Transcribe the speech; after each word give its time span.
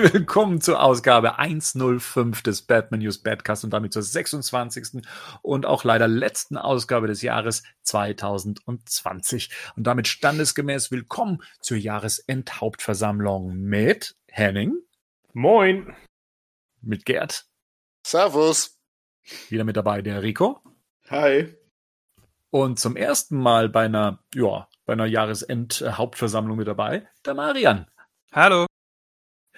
Willkommen 0.00 0.62
zur 0.62 0.82
Ausgabe 0.82 1.38
105 1.38 2.42
des 2.42 2.62
Batman 2.62 3.00
News 3.00 3.18
Badcast 3.18 3.64
und 3.64 3.70
damit 3.70 3.92
zur 3.92 4.02
26. 4.02 5.02
und 5.42 5.66
auch 5.66 5.84
leider 5.84 6.08
letzten 6.08 6.56
Ausgabe 6.56 7.06
des 7.06 7.20
Jahres 7.20 7.64
2020. 7.82 9.50
Und 9.76 9.86
damit 9.86 10.08
standesgemäß 10.08 10.90
willkommen 10.90 11.42
zur 11.60 11.76
Jahresendhauptversammlung 11.76 13.54
mit 13.54 14.16
Henning. 14.28 14.72
Moin. 15.34 15.94
Mit 16.80 17.04
Gerd. 17.04 17.44
Servus. 18.06 18.78
Wieder 19.50 19.64
mit 19.64 19.76
dabei 19.76 20.00
der 20.00 20.22
Rico. 20.22 20.62
Hi. 21.10 21.54
Und 22.48 22.80
zum 22.80 22.96
ersten 22.96 23.36
Mal 23.36 23.68
bei 23.68 23.84
einer, 23.84 24.24
ja, 24.34 24.66
bei 24.86 24.94
einer 24.94 25.06
Jahresendhauptversammlung 25.06 26.56
mit 26.56 26.68
dabei, 26.68 27.06
der 27.26 27.34
Marian. 27.34 27.86
Hallo. 28.32 28.69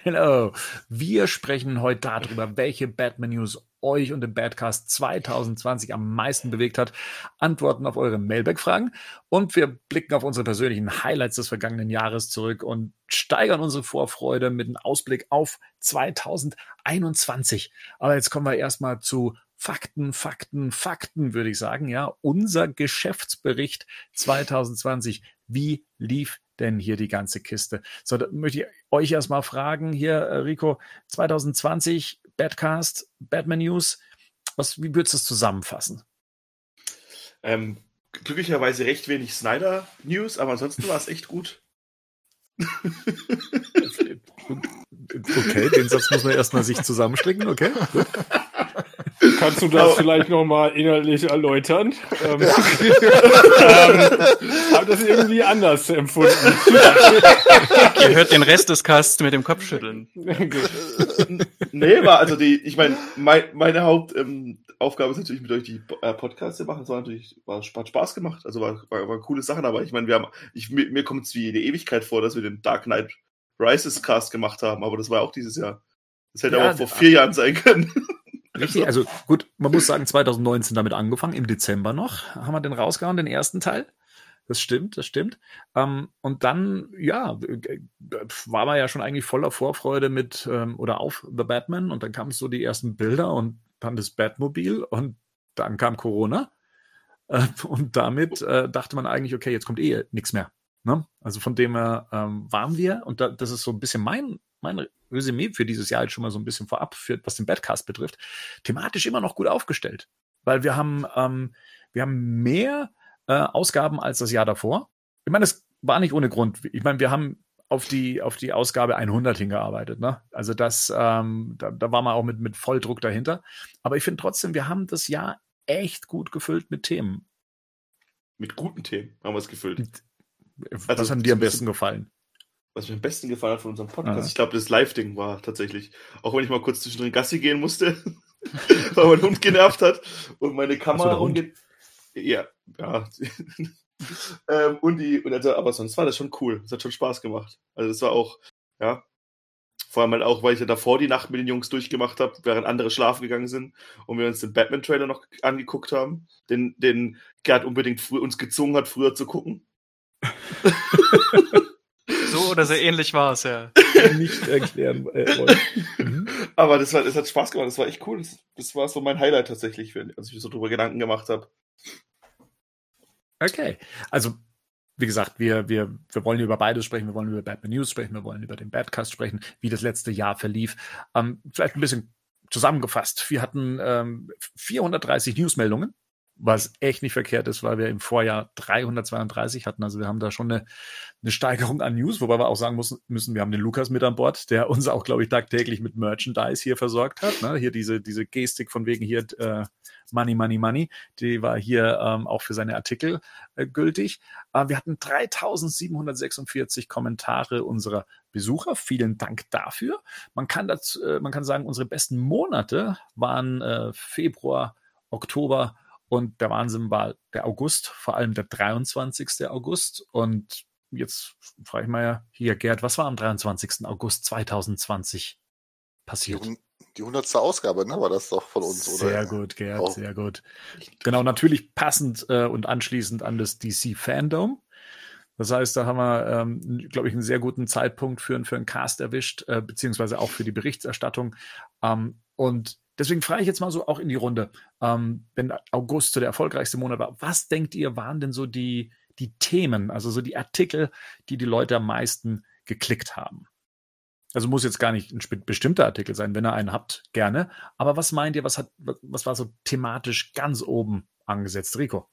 Hello. 0.05 0.51
Wir 0.89 1.27
sprechen 1.27 1.81
heute 1.81 2.01
darüber, 2.01 2.57
welche 2.57 2.89
Batman 2.89 3.29
News 3.29 3.65
euch 3.81 4.11
und 4.11 4.19
den 4.19 4.33
Badcast 4.33 4.89
2020 4.89 5.93
am 5.93 6.13
meisten 6.13 6.51
bewegt 6.51 6.77
hat, 6.77 6.91
antworten 7.39 7.85
auf 7.85 7.95
eure 7.95 8.17
Mailback-Fragen 8.17 8.91
und 9.29 9.55
wir 9.55 9.79
blicken 9.87 10.13
auf 10.13 10.25
unsere 10.25 10.43
persönlichen 10.43 11.05
Highlights 11.05 11.37
des 11.37 11.47
vergangenen 11.47 11.89
Jahres 11.89 12.29
zurück 12.29 12.63
und 12.63 12.91
steigern 13.07 13.61
unsere 13.61 13.83
Vorfreude 13.83 14.49
mit 14.49 14.67
einem 14.67 14.75
Ausblick 14.75 15.27
auf 15.29 15.57
2021. 15.79 17.71
Aber 17.97 18.15
jetzt 18.15 18.29
kommen 18.29 18.45
wir 18.45 18.57
erstmal 18.57 18.99
zu 18.99 19.37
Fakten, 19.55 20.11
Fakten, 20.11 20.73
Fakten, 20.73 21.33
würde 21.33 21.51
ich 21.51 21.57
sagen. 21.57 21.87
Ja, 21.87 22.13
unser 22.19 22.67
Geschäftsbericht 22.67 23.87
2020. 24.11 25.23
Wie 25.47 25.85
lief 25.97 26.41
denn 26.59 26.79
hier 26.79 26.97
die 26.97 27.07
ganze 27.07 27.41
Kiste? 27.41 27.81
So, 28.03 28.17
da 28.17 28.27
möchte 28.31 28.61
ich 28.61 28.65
euch 28.91 29.11
erstmal 29.11 29.43
fragen 29.43 29.93
hier, 29.93 30.13
äh, 30.15 30.37
Rico, 30.37 30.79
2020, 31.07 32.21
Badcast, 32.37 33.09
Batman 33.19 33.59
News, 33.59 33.99
was, 34.55 34.81
wie 34.81 34.93
würdest 34.93 35.13
du 35.13 35.17
das 35.17 35.25
zusammenfassen? 35.25 36.03
Ähm, 37.41 37.77
glücklicherweise 38.11 38.85
recht 38.85 39.07
wenig 39.07 39.33
Snyder 39.33 39.87
News, 40.03 40.37
aber 40.37 40.51
ansonsten 40.51 40.87
war 40.87 40.97
es 40.97 41.07
echt 41.07 41.27
gut. 41.27 41.61
okay, 45.37 45.69
den 45.69 45.89
Satz 45.89 46.11
muss 46.11 46.23
man 46.23 46.33
erstmal 46.33 46.63
sich 46.63 46.81
zusammenstricken, 46.81 47.47
okay? 47.47 47.71
Kannst 49.43 49.61
du 49.61 49.67
das 49.67 49.95
vielleicht 49.95 50.29
nochmal 50.29 50.71
inhaltlich 50.71 51.29
erläutern? 51.29 51.93
Ähm, 52.23 52.41
ähm, 52.41 52.47
habe 54.71 54.85
das 54.87 55.03
irgendwie 55.03 55.43
anders 55.43 55.89
empfunden. 55.89 56.31
Ihr 58.01 58.15
hört 58.15 58.31
den 58.31 58.43
Rest 58.43 58.69
des 58.69 58.85
Casts 58.85 59.21
mit 59.21 59.33
dem 59.33 59.43
Kopf 59.43 59.63
schütteln. 59.63 60.07
nee, 61.73 62.03
war 62.05 62.19
also 62.19 62.37
die, 62.37 62.55
ich 62.63 62.77
meine, 62.77 62.95
mein, 63.17 63.43
meine 63.51 63.81
Hauptaufgabe 63.81 65.09
ähm, 65.09 65.11
ist 65.11 65.17
natürlich 65.17 65.41
mit 65.41 65.51
euch 65.51 65.63
die 65.63 65.81
äh, 66.01 66.13
Podcasts 66.13 66.57
zu 66.57 66.63
machen. 66.63 66.83
Es 66.83 66.89
war 66.89 67.01
natürlich, 67.01 67.35
war, 67.45 67.57
hat 67.57 67.87
Spaß 67.87 68.15
gemacht, 68.15 68.45
also 68.45 68.61
war, 68.61 68.81
war, 68.89 69.09
war 69.09 69.19
coole 69.19 69.41
Sachen, 69.41 69.65
aber 69.65 69.83
ich 69.83 69.91
meine, 69.91 70.07
wir 70.07 70.15
haben, 70.15 70.27
ich, 70.53 70.69
mir, 70.69 70.89
mir 70.89 71.03
kommt 71.03 71.25
es 71.25 71.35
wie 71.35 71.49
eine 71.49 71.59
Ewigkeit 71.59 72.05
vor, 72.05 72.21
dass 72.21 72.35
wir 72.35 72.43
den 72.43 72.61
Dark 72.61 72.83
Knight 72.83 73.11
Rises 73.59 74.01
Cast 74.01 74.31
gemacht 74.31 74.61
haben, 74.61 74.85
aber 74.85 74.95
das 74.95 75.09
war 75.09 75.21
auch 75.21 75.33
dieses 75.33 75.57
Jahr. 75.57 75.83
Das 76.31 76.43
hätte 76.43 76.57
ja, 76.57 76.71
auch 76.71 76.77
vor 76.77 76.87
vier 76.87 77.09
Jahren 77.11 77.33
sein 77.33 77.55
können. 77.55 77.91
Richtig, 78.57 78.85
also 78.85 79.05
gut, 79.25 79.49
man 79.57 79.71
muss 79.71 79.87
sagen, 79.87 80.05
2019 80.05 80.75
damit 80.75 80.93
angefangen, 80.93 81.33
im 81.33 81.47
Dezember 81.47 81.91
noch, 81.93 82.35
haben 82.35 82.53
wir 82.53 82.61
den 82.61 82.73
rausgehauen, 82.73 83.17
den 83.17 83.27
ersten 83.27 83.59
Teil. 83.59 83.87
Das 84.45 84.59
stimmt, 84.59 84.97
das 84.97 85.05
stimmt. 85.05 85.39
Ähm, 85.73 86.09
und 86.21 86.43
dann, 86.43 86.93
ja, 86.97 87.39
war 88.45 88.65
man 88.65 88.77
ja 88.77 88.87
schon 88.87 89.01
eigentlich 89.01 89.23
voller 89.23 89.51
Vorfreude 89.51 90.09
mit 90.09 90.47
ähm, 90.51 90.77
oder 90.77 90.99
auf 90.99 91.25
The 91.35 91.45
Batman 91.45 91.91
und 91.91 92.03
dann 92.03 92.11
kamen 92.11 92.31
so 92.31 92.47
die 92.49 92.63
ersten 92.63 92.95
Bilder 92.97 93.33
und 93.33 93.59
dann 93.79 93.95
das 93.95 94.11
Batmobil 94.11 94.83
und 94.83 95.15
dann 95.55 95.77
kam 95.77 95.97
Corona. 95.97 96.51
Äh, 97.29 97.47
und 97.63 97.95
damit 97.95 98.41
äh, 98.41 98.69
dachte 98.69 98.95
man 98.95 99.07
eigentlich, 99.07 99.33
okay, 99.33 99.51
jetzt 99.51 99.65
kommt 99.65 99.79
eh 99.79 100.03
nichts 100.11 100.33
mehr. 100.33 100.51
Ne? 100.83 101.05
Also 101.21 101.39
von 101.39 101.55
dem 101.55 101.75
her 101.75 102.07
ähm, 102.11 102.51
waren 102.51 102.75
wir, 102.75 103.03
und 103.05 103.21
da, 103.21 103.29
das 103.29 103.51
ist 103.51 103.63
so 103.63 103.71
ein 103.71 103.79
bisschen 103.79 104.03
mein 104.03 104.39
mein 104.63 104.87
Resümee 105.11 105.51
für 105.53 105.65
dieses 105.65 105.89
Jahr 105.89 106.03
jetzt 106.03 106.13
schon 106.13 106.23
mal 106.23 106.31
so 106.31 106.39
ein 106.39 106.45
bisschen 106.45 106.67
vorab, 106.67 106.95
für, 106.95 107.19
was 107.23 107.35
den 107.35 107.45
Badcast 107.45 107.85
betrifft, 107.85 108.17
thematisch 108.63 109.05
immer 109.05 109.21
noch 109.21 109.35
gut 109.35 109.47
aufgestellt. 109.47 110.09
Weil 110.43 110.63
wir 110.63 110.75
haben, 110.75 111.05
ähm, 111.15 111.53
wir 111.93 112.01
haben 112.01 112.41
mehr 112.41 112.91
äh, 113.27 113.33
Ausgaben 113.33 113.99
als 113.99 114.17
das 114.17 114.31
Jahr 114.31 114.45
davor. 114.45 114.89
Ich 115.25 115.31
meine, 115.31 115.43
das 115.43 115.65
war 115.81 115.99
nicht 115.99 116.13
ohne 116.13 116.29
Grund. 116.29 116.61
Ich 116.73 116.83
meine, 116.83 116.99
wir 116.99 117.11
haben 117.11 117.43
auf 117.69 117.87
die, 117.87 118.21
auf 118.21 118.37
die 118.37 118.53
Ausgabe 118.53 118.95
100 118.95 119.37
hingearbeitet. 119.37 119.99
Ne? 119.99 120.21
Also 120.31 120.53
das, 120.53 120.93
ähm, 120.95 121.55
da, 121.57 121.71
da 121.71 121.91
war 121.91 122.01
man 122.01 122.13
auch 122.13 122.23
mit, 122.23 122.39
mit 122.39 122.55
Volldruck 122.55 123.01
dahinter. 123.01 123.43
Aber 123.81 123.97
ich 123.97 124.03
finde 124.03 124.21
trotzdem, 124.21 124.53
wir 124.53 124.67
haben 124.67 124.87
das 124.87 125.07
Jahr 125.07 125.41
echt 125.65 126.07
gut 126.07 126.31
gefüllt 126.31 126.69
mit 126.71 126.83
Themen. 126.83 127.25
Mit 128.37 128.55
guten 128.55 128.83
Themen 128.83 129.17
haben 129.23 129.33
wir 129.33 129.39
es 129.39 129.47
gefüllt. 129.47 130.03
Was 130.55 130.89
also, 130.99 131.15
hat 131.15 131.25
dir 131.25 131.33
am 131.33 131.39
besten 131.39 131.65
gefallen? 131.65 132.11
Was 132.73 132.87
mir 132.89 132.95
am 132.95 133.01
besten 133.01 133.29
gefallen 133.29 133.53
hat 133.53 133.61
von 133.61 133.71
unserem 133.71 133.89
Podcast. 133.89 134.19
Aha. 134.19 134.27
Ich 134.27 134.35
glaube, 134.35 134.53
das 134.53 134.69
Live-Ding 134.69 135.15
war 135.15 135.41
tatsächlich. 135.41 135.91
Auch 136.21 136.33
wenn 136.33 136.43
ich 136.43 136.49
mal 136.49 136.61
kurz 136.61 136.81
zwischendrin 136.81 137.11
Gassi 137.11 137.39
gehen 137.39 137.59
musste, 137.59 137.97
weil 138.95 139.07
mein 139.07 139.21
Hund 139.21 139.41
genervt 139.41 139.81
hat 139.81 140.01
und 140.39 140.55
meine 140.55 140.77
Kamera 140.77 141.15
umgeht. 141.15 141.55
Ja, 142.13 142.47
ja. 142.79 143.09
ähm, 144.49 144.77
und 144.81 144.97
die, 144.97 145.19
und 145.21 145.33
also, 145.33 145.55
aber 145.55 145.73
sonst 145.73 145.97
war 145.97 146.05
das 146.05 146.17
schon 146.17 146.31
cool. 146.41 146.61
Es 146.65 146.71
hat 146.71 146.81
schon 146.81 146.91
Spaß 146.91 147.21
gemacht. 147.21 147.59
Also 147.75 147.91
es 147.91 148.01
war 148.01 148.11
auch, 148.11 148.39
ja. 148.79 149.03
Vor 149.89 150.01
allem 150.01 150.13
halt 150.13 150.23
auch, 150.23 150.41
weil 150.41 150.55
ich 150.55 150.59
ja 150.59 150.65
davor 150.65 150.97
die 150.97 151.07
Nacht 151.07 151.29
mit 151.29 151.39
den 151.39 151.47
Jungs 151.47 151.69
durchgemacht 151.69 152.19
habe, 152.19 152.33
während 152.41 152.65
andere 152.65 152.89
schlafen 152.89 153.21
gegangen 153.21 153.47
sind 153.47 153.75
und 154.07 154.17
wir 154.17 154.25
uns 154.25 154.39
den 154.39 154.51
Batman-Trailer 154.51 155.05
noch 155.05 155.23
angeguckt 155.43 155.91
haben, 155.91 156.27
den, 156.49 156.73
den 156.79 157.19
Gerd 157.43 157.63
unbedingt 157.63 158.11
uns 158.11 158.39
gezwungen 158.39 158.75
hat, 158.75 158.87
früher 158.87 159.13
zu 159.13 159.27
gucken. 159.27 159.67
So 162.43 162.51
oder 162.51 162.65
so 162.65 162.73
ähnlich 162.73 163.13
war 163.13 163.33
es, 163.33 163.43
ja. 163.43 163.71
Nicht 164.17 164.47
erklären 164.47 165.07
äh, 165.13 165.45
mhm. 165.97 166.27
Aber 166.55 166.77
das, 166.77 166.93
war, 166.93 167.03
das 167.03 167.15
hat 167.15 167.27
Spaß 167.27 167.51
gemacht, 167.51 167.67
das 167.67 167.77
war 167.77 167.87
echt 167.87 168.05
cool. 168.07 168.19
Das, 168.19 168.39
das 168.55 168.75
war 168.75 168.87
so 168.87 169.01
mein 169.01 169.19
Highlight 169.19 169.47
tatsächlich, 169.47 169.95
als 169.95 170.27
ich 170.27 170.33
mir 170.33 170.39
so 170.39 170.49
drüber 170.49 170.69
Gedanken 170.69 170.99
gemacht 170.99 171.29
habe. 171.29 171.49
Okay. 173.39 173.77
Also, 174.11 174.35
wie 174.97 175.05
gesagt, 175.05 175.39
wir, 175.39 175.67
wir, 175.69 175.97
wir 176.11 176.25
wollen 176.25 176.39
über 176.39 176.57
beides 176.57 176.85
sprechen. 176.85 177.07
Wir 177.07 177.13
wollen 177.13 177.29
über 177.29 177.41
Batman 177.41 177.71
News 177.71 177.89
sprechen. 177.89 178.13
Wir 178.13 178.23
wollen 178.23 178.43
über 178.43 178.55
den 178.55 178.69
Badcast 178.69 179.11
sprechen, 179.11 179.39
wie 179.59 179.69
das 179.69 179.81
letzte 179.81 180.11
Jahr 180.11 180.37
verlief. 180.37 180.75
Ähm, 181.15 181.41
vielleicht 181.51 181.75
ein 181.75 181.81
bisschen 181.81 182.13
zusammengefasst. 182.51 183.29
Wir 183.29 183.41
hatten 183.41 183.79
ähm, 183.81 184.31
430 184.55 185.37
Newsmeldungen 185.37 185.93
was 186.35 186.73
echt 186.79 187.03
nicht 187.03 187.13
verkehrt 187.13 187.47
ist, 187.47 187.63
weil 187.63 187.77
wir 187.77 187.87
im 187.87 187.99
Vorjahr 187.99 188.51
332 188.55 189.65
hatten. 189.65 189.83
Also 189.83 189.99
wir 189.99 190.07
haben 190.07 190.19
da 190.19 190.31
schon 190.31 190.51
eine, 190.51 190.65
eine 191.21 191.31
Steigerung 191.31 191.81
an 191.81 191.95
News, 191.95 192.21
wobei 192.21 192.39
wir 192.39 192.47
auch 192.47 192.55
sagen 192.55 192.75
müssen, 192.75 192.99
müssen, 193.07 193.35
wir 193.35 193.41
haben 193.41 193.51
den 193.51 193.61
Lukas 193.61 193.89
mit 193.89 194.03
an 194.03 194.15
Bord, 194.15 194.49
der 194.49 194.69
uns 194.69 194.87
auch, 194.87 195.03
glaube 195.03 195.23
ich, 195.23 195.29
tagtäglich 195.29 195.79
mit 195.79 195.95
Merchandise 195.95 196.63
hier 196.63 196.75
versorgt 196.75 197.21
hat. 197.21 197.41
Ne? 197.41 197.55
Hier 197.57 197.71
diese, 197.71 198.01
diese 198.01 198.25
Gestik 198.25 198.71
von 198.71 198.85
wegen 198.85 199.05
hier 199.05 199.25
äh, 199.37 199.63
Money, 200.11 200.35
Money, 200.35 200.57
Money, 200.57 200.89
die 201.19 201.41
war 201.41 201.57
hier 201.57 201.99
ähm, 202.01 202.27
auch 202.27 202.41
für 202.41 202.53
seine 202.53 202.75
Artikel 202.75 203.19
äh, 203.55 203.65
gültig. 203.67 204.19
Äh, 204.53 204.67
wir 204.67 204.77
hatten 204.77 204.97
3746 204.99 206.89
Kommentare 206.89 207.63
unserer 207.63 208.05
Besucher. 208.31 208.75
Vielen 208.75 209.17
Dank 209.17 209.43
dafür. 209.51 210.01
Man 210.33 210.47
kann, 210.47 210.67
dazu, 210.67 211.03
äh, 211.03 211.19
man 211.19 211.31
kann 211.31 211.43
sagen, 211.43 211.65
unsere 211.65 211.87
besten 211.87 212.17
Monate 212.17 212.97
waren 213.15 213.61
äh, 213.61 213.91
Februar, 213.93 214.75
Oktober 215.09 215.75
und 216.13 216.39
der 216.41 216.51
Wahnsinn 216.51 216.91
war 216.91 217.15
der 217.33 217.47
August, 217.47 217.87
vor 217.87 218.15
allem 218.15 218.35
der 218.35 218.43
23. 218.43 219.49
August. 219.49 220.05
Und 220.11 220.63
jetzt 220.91 221.35
frage 221.65 221.85
ich 221.85 221.89
mal 221.89 222.03
ja 222.03 222.25
hier, 222.29 222.55
Gerd, 222.55 222.83
was 222.83 222.99
war 222.99 223.07
am 223.07 223.15
23. 223.15 223.83
August 223.87 224.25
2020 224.25 225.39
passiert? 226.05 226.45
Die, 226.45 226.59
die 226.97 227.01
100. 227.01 227.35
Ausgabe, 227.35 227.87
ne? 227.87 227.99
War 227.99 228.11
das 228.11 228.29
doch 228.29 228.43
von 228.43 228.61
uns, 228.61 228.85
sehr 228.85 228.93
oder? 228.93 229.09
Sehr 229.09 229.25
gut, 229.25 229.55
Gerd, 229.55 229.79
oh. 229.79 229.89
sehr 229.89 230.13
gut. 230.13 230.43
Genau, 231.03 231.23
natürlich 231.23 231.73
passend 231.73 232.27
äh, 232.29 232.45
und 232.45 232.67
anschließend 232.67 233.23
an 233.23 233.39
das 233.39 233.57
DC 233.57 233.97
Fandom. 233.97 234.61
Das 235.37 235.49
heißt, 235.49 235.75
da 235.75 235.87
haben 235.87 235.97
wir, 235.97 236.27
ähm, 236.27 236.89
glaube 236.89 237.07
ich, 237.07 237.15
einen 237.15 237.23
sehr 237.23 237.39
guten 237.39 237.65
Zeitpunkt 237.65 238.21
für, 238.21 238.45
für 238.45 238.55
einen 238.55 238.67
Cast 238.67 239.01
erwischt, 239.01 239.45
äh, 239.47 239.63
beziehungsweise 239.63 240.19
auch 240.19 240.29
für 240.29 240.43
die 240.43 240.51
Berichterstattung. 240.51 241.35
Ähm, 241.81 242.19
und 242.35 242.77
Deswegen 242.97 243.21
frage 243.21 243.41
ich 243.41 243.47
jetzt 243.47 243.59
mal 243.59 243.71
so 243.71 243.87
auch 243.87 243.99
in 243.99 244.09
die 244.09 244.15
Runde, 244.15 244.51
ähm, 244.81 245.25
wenn 245.35 245.53
August 245.71 246.13
so 246.13 246.19
der 246.19 246.27
erfolgreichste 246.27 246.77
Monat 246.77 246.99
war, 246.99 247.19
was 247.19 247.47
denkt 247.47 247.73
ihr, 247.75 247.95
waren 247.95 248.19
denn 248.19 248.31
so 248.31 248.45
die, 248.45 248.91
die 249.19 249.33
Themen, 249.39 249.89
also 249.89 250.11
so 250.11 250.21
die 250.21 250.37
Artikel, 250.37 250.91
die 251.29 251.37
die 251.37 251.45
Leute 251.45 251.77
am 251.77 251.87
meisten 251.87 252.45
geklickt 252.65 253.15
haben? 253.15 253.47
Also 254.33 254.47
muss 254.47 254.63
jetzt 254.63 254.79
gar 254.79 254.91
nicht 254.91 255.11
ein 255.11 255.43
bestimmter 255.45 255.85
Artikel 255.85 256.15
sein, 256.15 256.33
wenn 256.33 256.45
ihr 256.45 256.53
einen 256.53 256.71
habt, 256.71 257.03
gerne. 257.13 257.51
Aber 257.77 257.97
was 257.97 258.11
meint 258.11 258.35
ihr, 258.35 258.43
was 258.43 258.57
hat, 258.57 258.71
was 258.77 259.25
war 259.25 259.35
so 259.35 259.53
thematisch 259.63 260.33
ganz 260.33 260.63
oben 260.63 261.07
angesetzt, 261.25 261.77
Rico? 261.77 262.09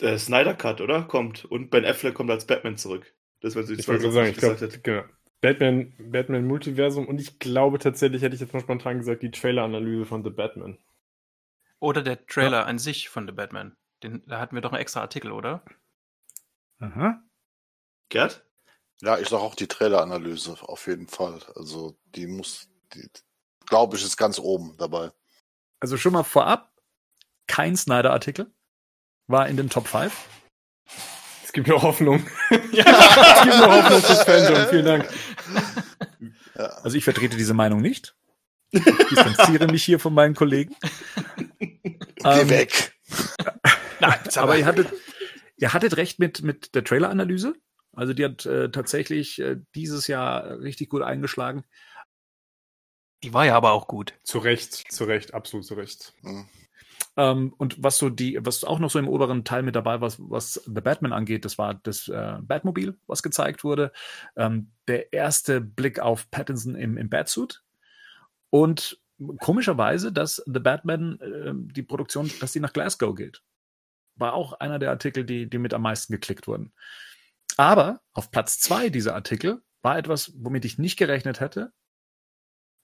Äh, 0.00 0.18
Snyder 0.18 0.54
Cut, 0.54 0.80
oder? 0.80 1.04
Kommt. 1.04 1.44
Und 1.44 1.70
Ben 1.70 1.84
Affleck 1.84 2.14
kommt 2.14 2.30
als 2.30 2.46
Batman 2.46 2.76
zurück. 2.76 3.14
Das, 3.40 3.54
was 3.54 3.70
ich, 3.70 3.78
ich 3.78 3.88
wollte 3.88 4.10
sagen, 4.10 4.30
ich 4.30 4.36
glaube, 4.36 4.68
genau. 4.82 5.04
Batman, 5.40 5.94
Batman 5.98 6.46
Multiversum 6.46 7.08
und 7.08 7.20
ich 7.20 7.38
glaube 7.38 7.78
tatsächlich, 7.78 8.22
hätte 8.22 8.34
ich 8.34 8.40
jetzt 8.40 8.52
mal 8.52 8.60
spontan 8.60 8.98
gesagt, 8.98 9.22
die 9.22 9.30
Trailer-Analyse 9.30 10.04
von 10.04 10.22
The 10.22 10.30
Batman. 10.30 10.78
Oder 11.78 12.02
der 12.02 12.26
Trailer 12.26 12.60
ja. 12.60 12.64
an 12.64 12.78
sich 12.78 13.08
von 13.08 13.26
The 13.26 13.32
Batman. 13.32 13.76
Den, 14.02 14.22
da 14.26 14.38
hatten 14.38 14.54
wir 14.54 14.60
doch 14.60 14.72
einen 14.72 14.82
extra 14.82 15.00
Artikel, 15.00 15.32
oder? 15.32 15.64
Aha. 16.78 17.22
Gerd? 18.10 18.44
Ja, 19.00 19.18
ich 19.18 19.28
sage 19.28 19.42
auch 19.42 19.54
die 19.54 19.68
Trailer-Analyse, 19.68 20.56
auf 20.62 20.86
jeden 20.86 21.08
Fall. 21.08 21.40
Also 21.54 21.98
die 22.14 22.26
muss, 22.26 22.68
die, 22.92 23.08
glaube 23.66 23.96
ich, 23.96 24.04
ist 24.04 24.18
ganz 24.18 24.38
oben 24.38 24.76
dabei. 24.76 25.10
Also 25.80 25.96
schon 25.96 26.12
mal 26.12 26.22
vorab, 26.22 26.70
kein 27.46 27.76
Snyder-Artikel 27.76 28.52
war 29.26 29.48
in 29.48 29.56
den 29.56 29.70
Top 29.70 29.86
5. 29.88 30.12
Es 31.50 31.54
gibt 31.54 31.66
noch 31.66 31.82
Hoffnung. 31.82 32.24
ja, 32.70 32.84
es 32.84 33.42
gibt 33.42 33.58
noch 33.58 33.72
Hoffnung 33.72 34.00
fürs 34.02 34.22
Fandom. 34.22 34.68
Vielen 34.68 34.84
Dank. 34.84 35.08
Also 36.54 36.96
ich 36.96 37.02
vertrete 37.02 37.36
diese 37.36 37.54
Meinung 37.54 37.80
nicht. 37.80 38.14
Ich 38.70 38.84
distanziere 38.84 39.66
mich 39.66 39.82
hier 39.82 39.98
von 39.98 40.14
meinen 40.14 40.36
Kollegen. 40.36 40.76
Geh 41.58 41.76
ähm, 42.22 42.50
weg. 42.50 42.94
Nein, 43.98 44.20
aber 44.36 44.58
ihr 44.58 44.64
hattet, 44.64 44.92
ihr 45.56 45.72
hattet 45.72 45.96
recht 45.96 46.20
mit, 46.20 46.42
mit 46.42 46.72
der 46.76 46.84
Trailer-Analyse. 46.84 47.54
Also 47.94 48.12
die 48.12 48.24
hat 48.26 48.46
äh, 48.46 48.70
tatsächlich 48.70 49.40
äh, 49.40 49.56
dieses 49.74 50.06
Jahr 50.06 50.60
richtig 50.60 50.88
gut 50.88 51.02
eingeschlagen. 51.02 51.64
Die 53.24 53.34
war 53.34 53.44
ja 53.44 53.56
aber 53.56 53.72
auch 53.72 53.88
gut. 53.88 54.14
Zu 54.22 54.38
Recht, 54.38 54.84
zu 54.92 55.02
Recht, 55.02 55.34
absolut 55.34 55.66
zu 55.66 55.74
Recht. 55.74 56.12
Mhm. 56.22 56.48
Ähm, 57.20 57.52
und 57.58 57.82
was 57.82 57.98
so 57.98 58.08
die, 58.08 58.38
was 58.40 58.64
auch 58.64 58.78
noch 58.78 58.90
so 58.90 58.98
im 58.98 59.06
oberen 59.06 59.44
Teil 59.44 59.62
mit 59.62 59.76
dabei 59.76 60.00
war, 60.00 60.10
was 60.16 60.54
The 60.54 60.80
Batman 60.80 61.12
angeht, 61.12 61.44
das 61.44 61.58
war 61.58 61.74
das 61.74 62.08
äh, 62.08 62.38
Batmobil, 62.40 62.98
was 63.06 63.22
gezeigt 63.22 63.62
wurde. 63.62 63.92
Ähm, 64.36 64.72
der 64.88 65.12
erste 65.12 65.60
Blick 65.60 65.98
auf 65.98 66.30
Pattinson 66.30 66.74
im, 66.76 66.96
im 66.96 67.10
Batsuit. 67.10 67.62
Und 68.48 69.02
komischerweise, 69.38 70.12
dass 70.12 70.42
The 70.46 70.60
Batman, 70.60 71.20
äh, 71.20 71.52
die 71.74 71.82
Produktion, 71.82 72.30
dass 72.40 72.52
die 72.52 72.60
nach 72.60 72.72
Glasgow 72.72 73.14
geht. 73.14 73.42
War 74.14 74.32
auch 74.32 74.54
einer 74.54 74.78
der 74.78 74.88
Artikel, 74.88 75.26
die, 75.26 75.48
die 75.48 75.58
mit 75.58 75.74
am 75.74 75.82
meisten 75.82 76.14
geklickt 76.14 76.48
wurden. 76.48 76.72
Aber 77.58 78.00
auf 78.14 78.30
Platz 78.30 78.60
zwei 78.60 78.88
dieser 78.88 79.14
Artikel 79.14 79.62
war 79.82 79.98
etwas, 79.98 80.32
womit 80.38 80.64
ich 80.64 80.78
nicht 80.78 80.96
gerechnet 80.96 81.40
hätte. 81.40 81.70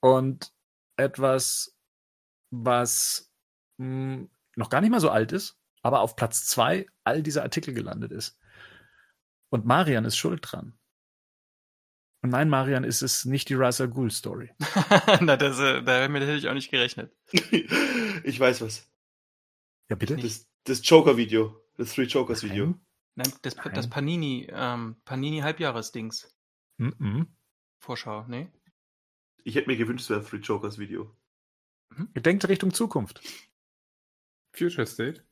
Und 0.00 0.52
etwas, 0.98 1.74
was 2.50 3.32
mh, 3.78 4.16
hm, 4.16 4.30
noch 4.56 4.70
gar 4.70 4.80
nicht 4.80 4.90
mal 4.90 5.00
so 5.00 5.10
alt 5.10 5.32
ist, 5.32 5.58
aber 5.82 6.00
auf 6.00 6.16
Platz 6.16 6.46
zwei 6.46 6.86
all 7.04 7.22
dieser 7.22 7.42
Artikel 7.42 7.74
gelandet 7.74 8.12
ist. 8.12 8.38
Und 9.50 9.64
Marian 9.64 10.04
ist 10.04 10.16
schuld 10.16 10.40
dran. 10.42 10.78
Und 12.22 12.30
nein, 12.30 12.48
Marian, 12.48 12.82
ist 12.82 13.02
es 13.02 13.24
nicht 13.24 13.48
die 13.48 13.54
Raza 13.54 13.86
Ghul 13.86 14.10
Story. 14.10 14.50
Na, 15.20 15.36
das, 15.36 15.58
äh, 15.60 15.82
damit 15.82 16.22
hätte 16.22 16.34
ich 16.34 16.48
auch 16.48 16.54
nicht 16.54 16.70
gerechnet. 16.70 17.14
ich 18.24 18.40
weiß 18.40 18.62
was. 18.62 18.90
Ja, 19.88 19.96
bitte? 19.96 20.16
Das, 20.16 20.48
das 20.64 20.80
Joker-Video. 20.82 21.62
Das 21.76 21.92
Three 21.92 22.04
Jokers-Video. 22.04 22.74
Nein, 23.14 23.32
das, 23.42 23.56
Nein. 23.56 23.74
das 23.74 23.88
Panini, 23.88 24.48
ähm, 24.50 24.96
Panini 25.04 25.40
Halbjahresdings. 25.40 26.34
Mm 26.78 26.88
-mm. 26.88 27.26
Vorschau, 27.78 28.26
ne? 28.26 28.50
Ich 29.44 29.54
hätte 29.54 29.68
mir 29.68 29.76
gewünscht, 29.76 30.04
es 30.04 30.10
wäre 30.10 30.24
Three 30.24 30.38
Jokers 30.38 30.78
Video. 30.78 31.14
Mhm. 31.90 32.12
Denkt 32.14 32.48
Richtung 32.48 32.74
Zukunft. 32.74 33.20
Future 34.56 34.86
State. 34.86 35.22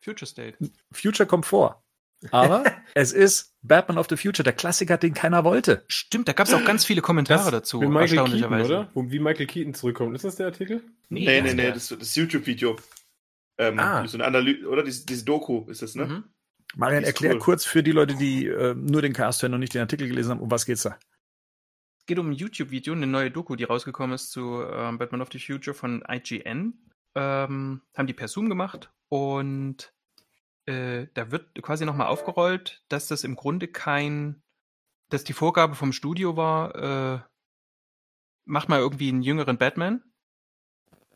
Future 0.00 0.26
State. 0.26 0.58
Future 0.92 1.26
kommt 1.26 1.46
vor. 1.46 1.84
Aber 2.30 2.64
es 2.94 3.12
ist 3.12 3.54
Batman 3.62 3.98
of 3.98 4.06
the 4.10 4.16
Future, 4.16 4.42
der 4.42 4.52
Klassiker, 4.52 4.96
den 4.96 5.14
keiner 5.14 5.44
wollte. 5.44 5.84
Stimmt, 5.88 6.28
da 6.28 6.32
gab 6.32 6.46
es 6.46 6.54
auch 6.54 6.64
ganz 6.64 6.84
viele 6.84 7.00
Kommentare 7.00 7.50
das 7.50 7.50
dazu. 7.50 7.80
Michael 7.80 8.24
Keaton, 8.24 8.60
oder? 8.60 8.90
Wie 8.94 9.18
Michael 9.18 9.46
Keaton 9.46 9.74
zurückkommt. 9.74 10.14
Ist 10.16 10.24
das 10.24 10.36
der 10.36 10.46
Artikel? 10.46 10.82
Nee, 11.08 11.24
nee, 11.24 11.40
nee, 11.42 11.54
nee 11.54 11.72
das, 11.72 11.88
das 11.88 12.14
YouTube-Video. 12.14 12.76
Ähm, 13.58 13.78
ah. 13.78 14.06
So 14.06 14.16
eine 14.16 14.24
Analyse, 14.24 14.66
oder? 14.68 14.82
Diese, 14.82 15.04
diese 15.04 15.24
Doku 15.24 15.64
ist 15.68 15.82
das, 15.82 15.94
ne? 15.94 16.06
Mhm. 16.06 16.24
Marian, 16.76 17.04
erklär 17.04 17.32
cool. 17.32 17.38
kurz 17.38 17.64
für 17.64 17.82
die 17.82 17.92
Leute, 17.92 18.14
die 18.14 18.46
äh, 18.46 18.74
nur 18.74 19.02
den 19.02 19.12
Cast 19.12 19.42
hören 19.42 19.54
und 19.54 19.60
nicht 19.60 19.74
den 19.74 19.80
Artikel 19.80 20.06
gelesen 20.06 20.32
haben, 20.32 20.40
um 20.40 20.50
was 20.50 20.66
geht's 20.66 20.82
da? 20.82 20.98
Es 21.98 22.06
geht 22.06 22.18
um 22.18 22.30
ein 22.30 22.34
YouTube-Video, 22.34 22.94
eine 22.94 23.06
neue 23.06 23.30
Doku, 23.30 23.56
die 23.56 23.64
rausgekommen 23.64 24.14
ist 24.14 24.30
zu 24.30 24.62
ähm, 24.62 24.98
Batman 24.98 25.22
of 25.22 25.28
the 25.32 25.38
Future 25.38 25.74
von 25.74 26.04
IGN. 26.08 26.74
Ähm, 27.18 27.82
haben 27.96 28.06
die 28.06 28.14
per 28.14 28.28
Zoom 28.28 28.48
gemacht 28.48 28.92
und 29.08 29.92
äh, 30.66 31.08
da 31.14 31.32
wird 31.32 31.60
quasi 31.62 31.84
nochmal 31.84 32.06
aufgerollt, 32.06 32.84
dass 32.88 33.08
das 33.08 33.24
im 33.24 33.34
Grunde 33.34 33.66
kein, 33.66 34.40
dass 35.08 35.24
die 35.24 35.32
Vorgabe 35.32 35.74
vom 35.74 35.92
Studio 35.92 36.36
war, 36.36 36.74
äh, 36.76 37.20
mach 38.44 38.68
mal 38.68 38.78
irgendwie 38.78 39.08
einen 39.08 39.22
jüngeren 39.22 39.58
Batman 39.58 40.04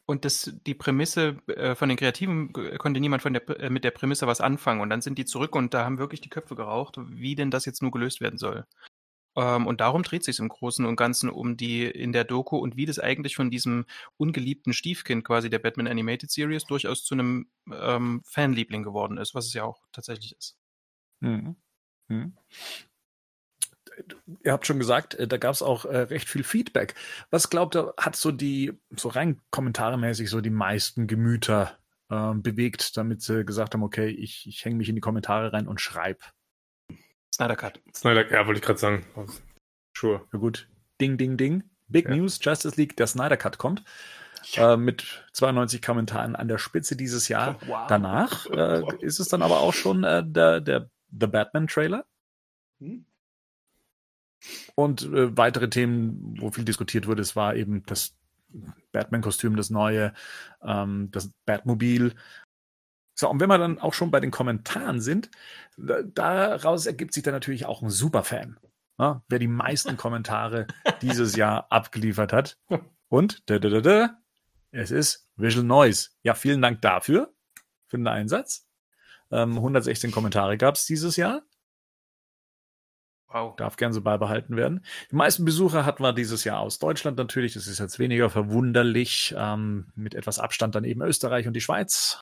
und 0.07 0.25
das, 0.25 0.53
die 0.67 0.75
Prämisse 0.75 1.37
äh, 1.47 1.77
von 1.77 1.89
den 1.89 1.97
Kreativen 1.97 2.53
äh, 2.57 2.77
konnte 2.79 2.99
niemand 2.99 3.23
von 3.23 3.33
der, 3.33 3.49
äh, 3.61 3.71
mit 3.71 3.85
der 3.85 3.93
Prämisse 3.93 4.27
was 4.27 4.41
anfangen. 4.41 4.81
Und 4.81 4.91
dann 4.91 5.01
sind 5.03 5.19
die 5.19 5.25
zurück 5.25 5.55
und 5.55 5.73
da 5.73 5.85
haben 5.85 5.99
wirklich 5.99 6.21
die 6.21 6.31
Köpfe 6.31 6.57
geraucht, 6.57 6.97
wie 6.99 7.37
denn 7.37 7.53
das 7.53 7.65
jetzt 7.65 7.83
nur 7.83 7.93
gelöst 7.93 8.21
werden 8.21 8.39
soll. 8.39 8.67
Ähm, 9.37 9.67
und 9.67 9.81
darum 9.81 10.03
dreht 10.03 10.25
sich 10.25 10.39
im 10.39 10.49
Großen 10.49 10.85
und 10.85 10.97
Ganzen 10.97 11.31
um 11.31 11.57
die 11.57 11.85
in 11.85 12.13
der 12.13 12.25
Doku 12.25 12.59
und 12.59 12.77
wie 12.77 12.87
das 12.87 12.99
eigentlich 12.99 13.37
von 13.37 13.51
diesem 13.51 13.87
ungeliebten 14.17 14.73
Stiefkind 14.73 15.25
quasi 15.25 15.51
der 15.51 15.59
Batman 15.59 15.87
Animated 15.87 16.31
Series 16.31 16.65
durchaus 16.65 17.05
zu 17.05 17.15
einem 17.15 17.49
ähm, 17.73 18.23
Fanliebling 18.25 18.83
geworden 18.83 19.19
ist, 19.19 19.35
was 19.35 19.47
es 19.47 19.55
ja 19.55 19.65
auch 19.65 19.81
tatsächlich 19.93 20.37
ist. 20.37 20.57
Mhm. 21.21 21.57
Mhm 22.09 22.37
ihr 24.45 24.53
habt 24.53 24.67
schon 24.67 24.79
gesagt, 24.79 25.15
äh, 25.15 25.27
da 25.27 25.37
gab 25.37 25.55
es 25.55 25.63
auch 25.63 25.85
äh, 25.85 25.99
recht 25.99 26.29
viel 26.29 26.45
Feedback. 26.45 26.95
Was 27.31 27.51
glaubt 27.51 27.77
ihr, 27.77 27.95
hat 27.99 28.17
so 28.17 28.31
die, 28.31 28.73
so 28.97 29.09
rein 29.09 29.41
kommentarmäßig, 29.51 30.31
so 30.31 30.41
die 30.41 30.51
meisten 30.51 31.07
Gemüter 31.07 31.79
äh, 32.09 32.35
bewegt, 32.35 32.97
damit 32.97 33.23
sie 33.23 33.45
gesagt 33.45 33.75
haben, 33.75 33.83
okay, 33.83 34.09
ich, 34.09 34.47
ich 34.47 34.65
hänge 34.65 34.77
mich 34.77 34.89
in 34.89 34.95
die 34.95 35.01
Kommentare 35.01 35.53
rein 35.53 35.69
und 35.69 35.81
schreibe? 35.81 36.21
Snyder 37.35 37.57
Cut. 37.57 37.81
Snyder, 37.95 38.31
ja, 38.31 38.47
wollte 38.47 38.59
ich 38.59 38.65
gerade 38.65 38.79
sagen. 38.79 39.05
Sure. 39.97 40.27
Ja 40.33 40.39
gut. 40.39 40.69
Ding, 41.01 41.17
ding, 41.17 41.37
ding. 41.37 41.65
Big 41.89 42.09
ja. 42.09 42.17
News, 42.17 42.39
Justice 42.43 42.77
League, 42.77 42.97
der 42.97 43.07
Snyder 43.07 43.37
Cut 43.37 43.59
kommt. 43.59 43.85
Ja. 44.53 44.75
Äh, 44.75 44.77
mit 44.77 45.25
92 45.33 45.83
Kommentaren 45.83 46.37
an 46.37 46.49
der 46.49 46.59
Spitze 46.59 46.97
dieses 46.97 47.29
Jahr. 47.29 47.59
Wow. 47.67 47.87
Danach 47.89 48.47
äh, 48.47 48.83
ist 49.01 49.21
es 49.21 49.29
dann 49.29 49.43
aber 49.43 49.61
auch 49.61 49.73
schon 49.73 50.05
äh, 50.05 50.23
der, 50.27 50.61
der 50.61 50.91
The 51.11 51.27
Batman 51.27 51.69
Trailer. 51.69 52.05
Hm? 52.81 53.07
Und 54.75 55.03
äh, 55.03 55.37
weitere 55.37 55.71
Themen, 55.71 56.37
wo 56.41 56.51
viel 56.51 56.65
diskutiert 56.65 57.07
wurde, 57.07 57.23
es 57.23 57.37
war 57.37 57.55
eben 57.55 57.85
das 57.87 58.17
Batman-Kostüm, 58.93 59.57
das 59.57 59.71
neue, 59.71 60.13
ähm, 60.63 61.11
das 61.13 61.31
Batmobil. 61.47 62.15
So, 63.15 63.29
und 63.29 63.41
wenn 63.41 63.49
wir 63.49 63.59
dann 63.59 63.79
auch 63.79 63.95
schon 63.95 64.11
bei 64.11 64.21
den 64.21 64.31
Kommentaren 64.31 65.01
sind, 65.01 65.31
da, 65.77 66.03
daraus 66.03 66.87
ergibt 66.87 67.15
sich 67.15 67.23
dann 67.23 67.35
natürlich 67.35 67.67
auch 67.67 67.83
ein 67.83 67.91
Superfan. 67.91 68.59
Ja, 68.99 69.23
wer 69.29 69.39
die 69.39 69.49
meisten 69.49 69.97
Kommentare 69.97 70.67
dieses 71.03 71.37
Jahr 71.37 71.67
abgeliefert 71.71 72.33
hat. 72.33 72.59
Und 73.09 73.49
da, 73.51 73.59
da, 73.59 73.69
da, 73.69 73.81
da, 73.81 74.19
es 74.71 74.91
ist 74.91 75.29
Visual 75.37 75.65
Noise. 75.65 76.11
Ja, 76.23 76.35
vielen 76.35 76.63
Dank 76.63 76.81
dafür, 76.81 77.33
für 77.87 77.99
den 77.99 78.07
Einsatz. 78.07 78.67
Ähm, 79.31 79.57
116 79.57 80.11
Kommentare 80.11 80.57
gab 80.57 80.77
es 80.77 80.87
dieses 80.87 81.17
Jahr. 81.17 81.43
Wow. 83.29 83.57
Darf 83.57 83.77
gern 83.77 83.95
so 83.95 84.03
beibehalten 84.03 84.57
werden. 84.57 84.85
Die 85.11 85.17
meisten 85.17 85.45
Besucher 85.47 85.87
hatten 85.87 86.03
wir 86.03 86.13
dieses 86.13 86.45
Jahr 86.45 86.61
aus 86.61 86.79
Deutschland 86.79 87.17
natürlich. 87.17 87.55
Das 87.55 87.67
ist 87.67 87.79
jetzt 87.79 87.99
weniger 87.99 88.29
verwunderlich. 88.29 89.35
Ähm, 89.37 89.91
mit 89.95 90.15
etwas 90.15 90.39
Abstand 90.39 90.75
dann 90.75 90.85
eben 90.85 91.01
Österreich 91.01 91.47
und 91.47 91.55
die 91.55 91.63
Schweiz 91.63 92.21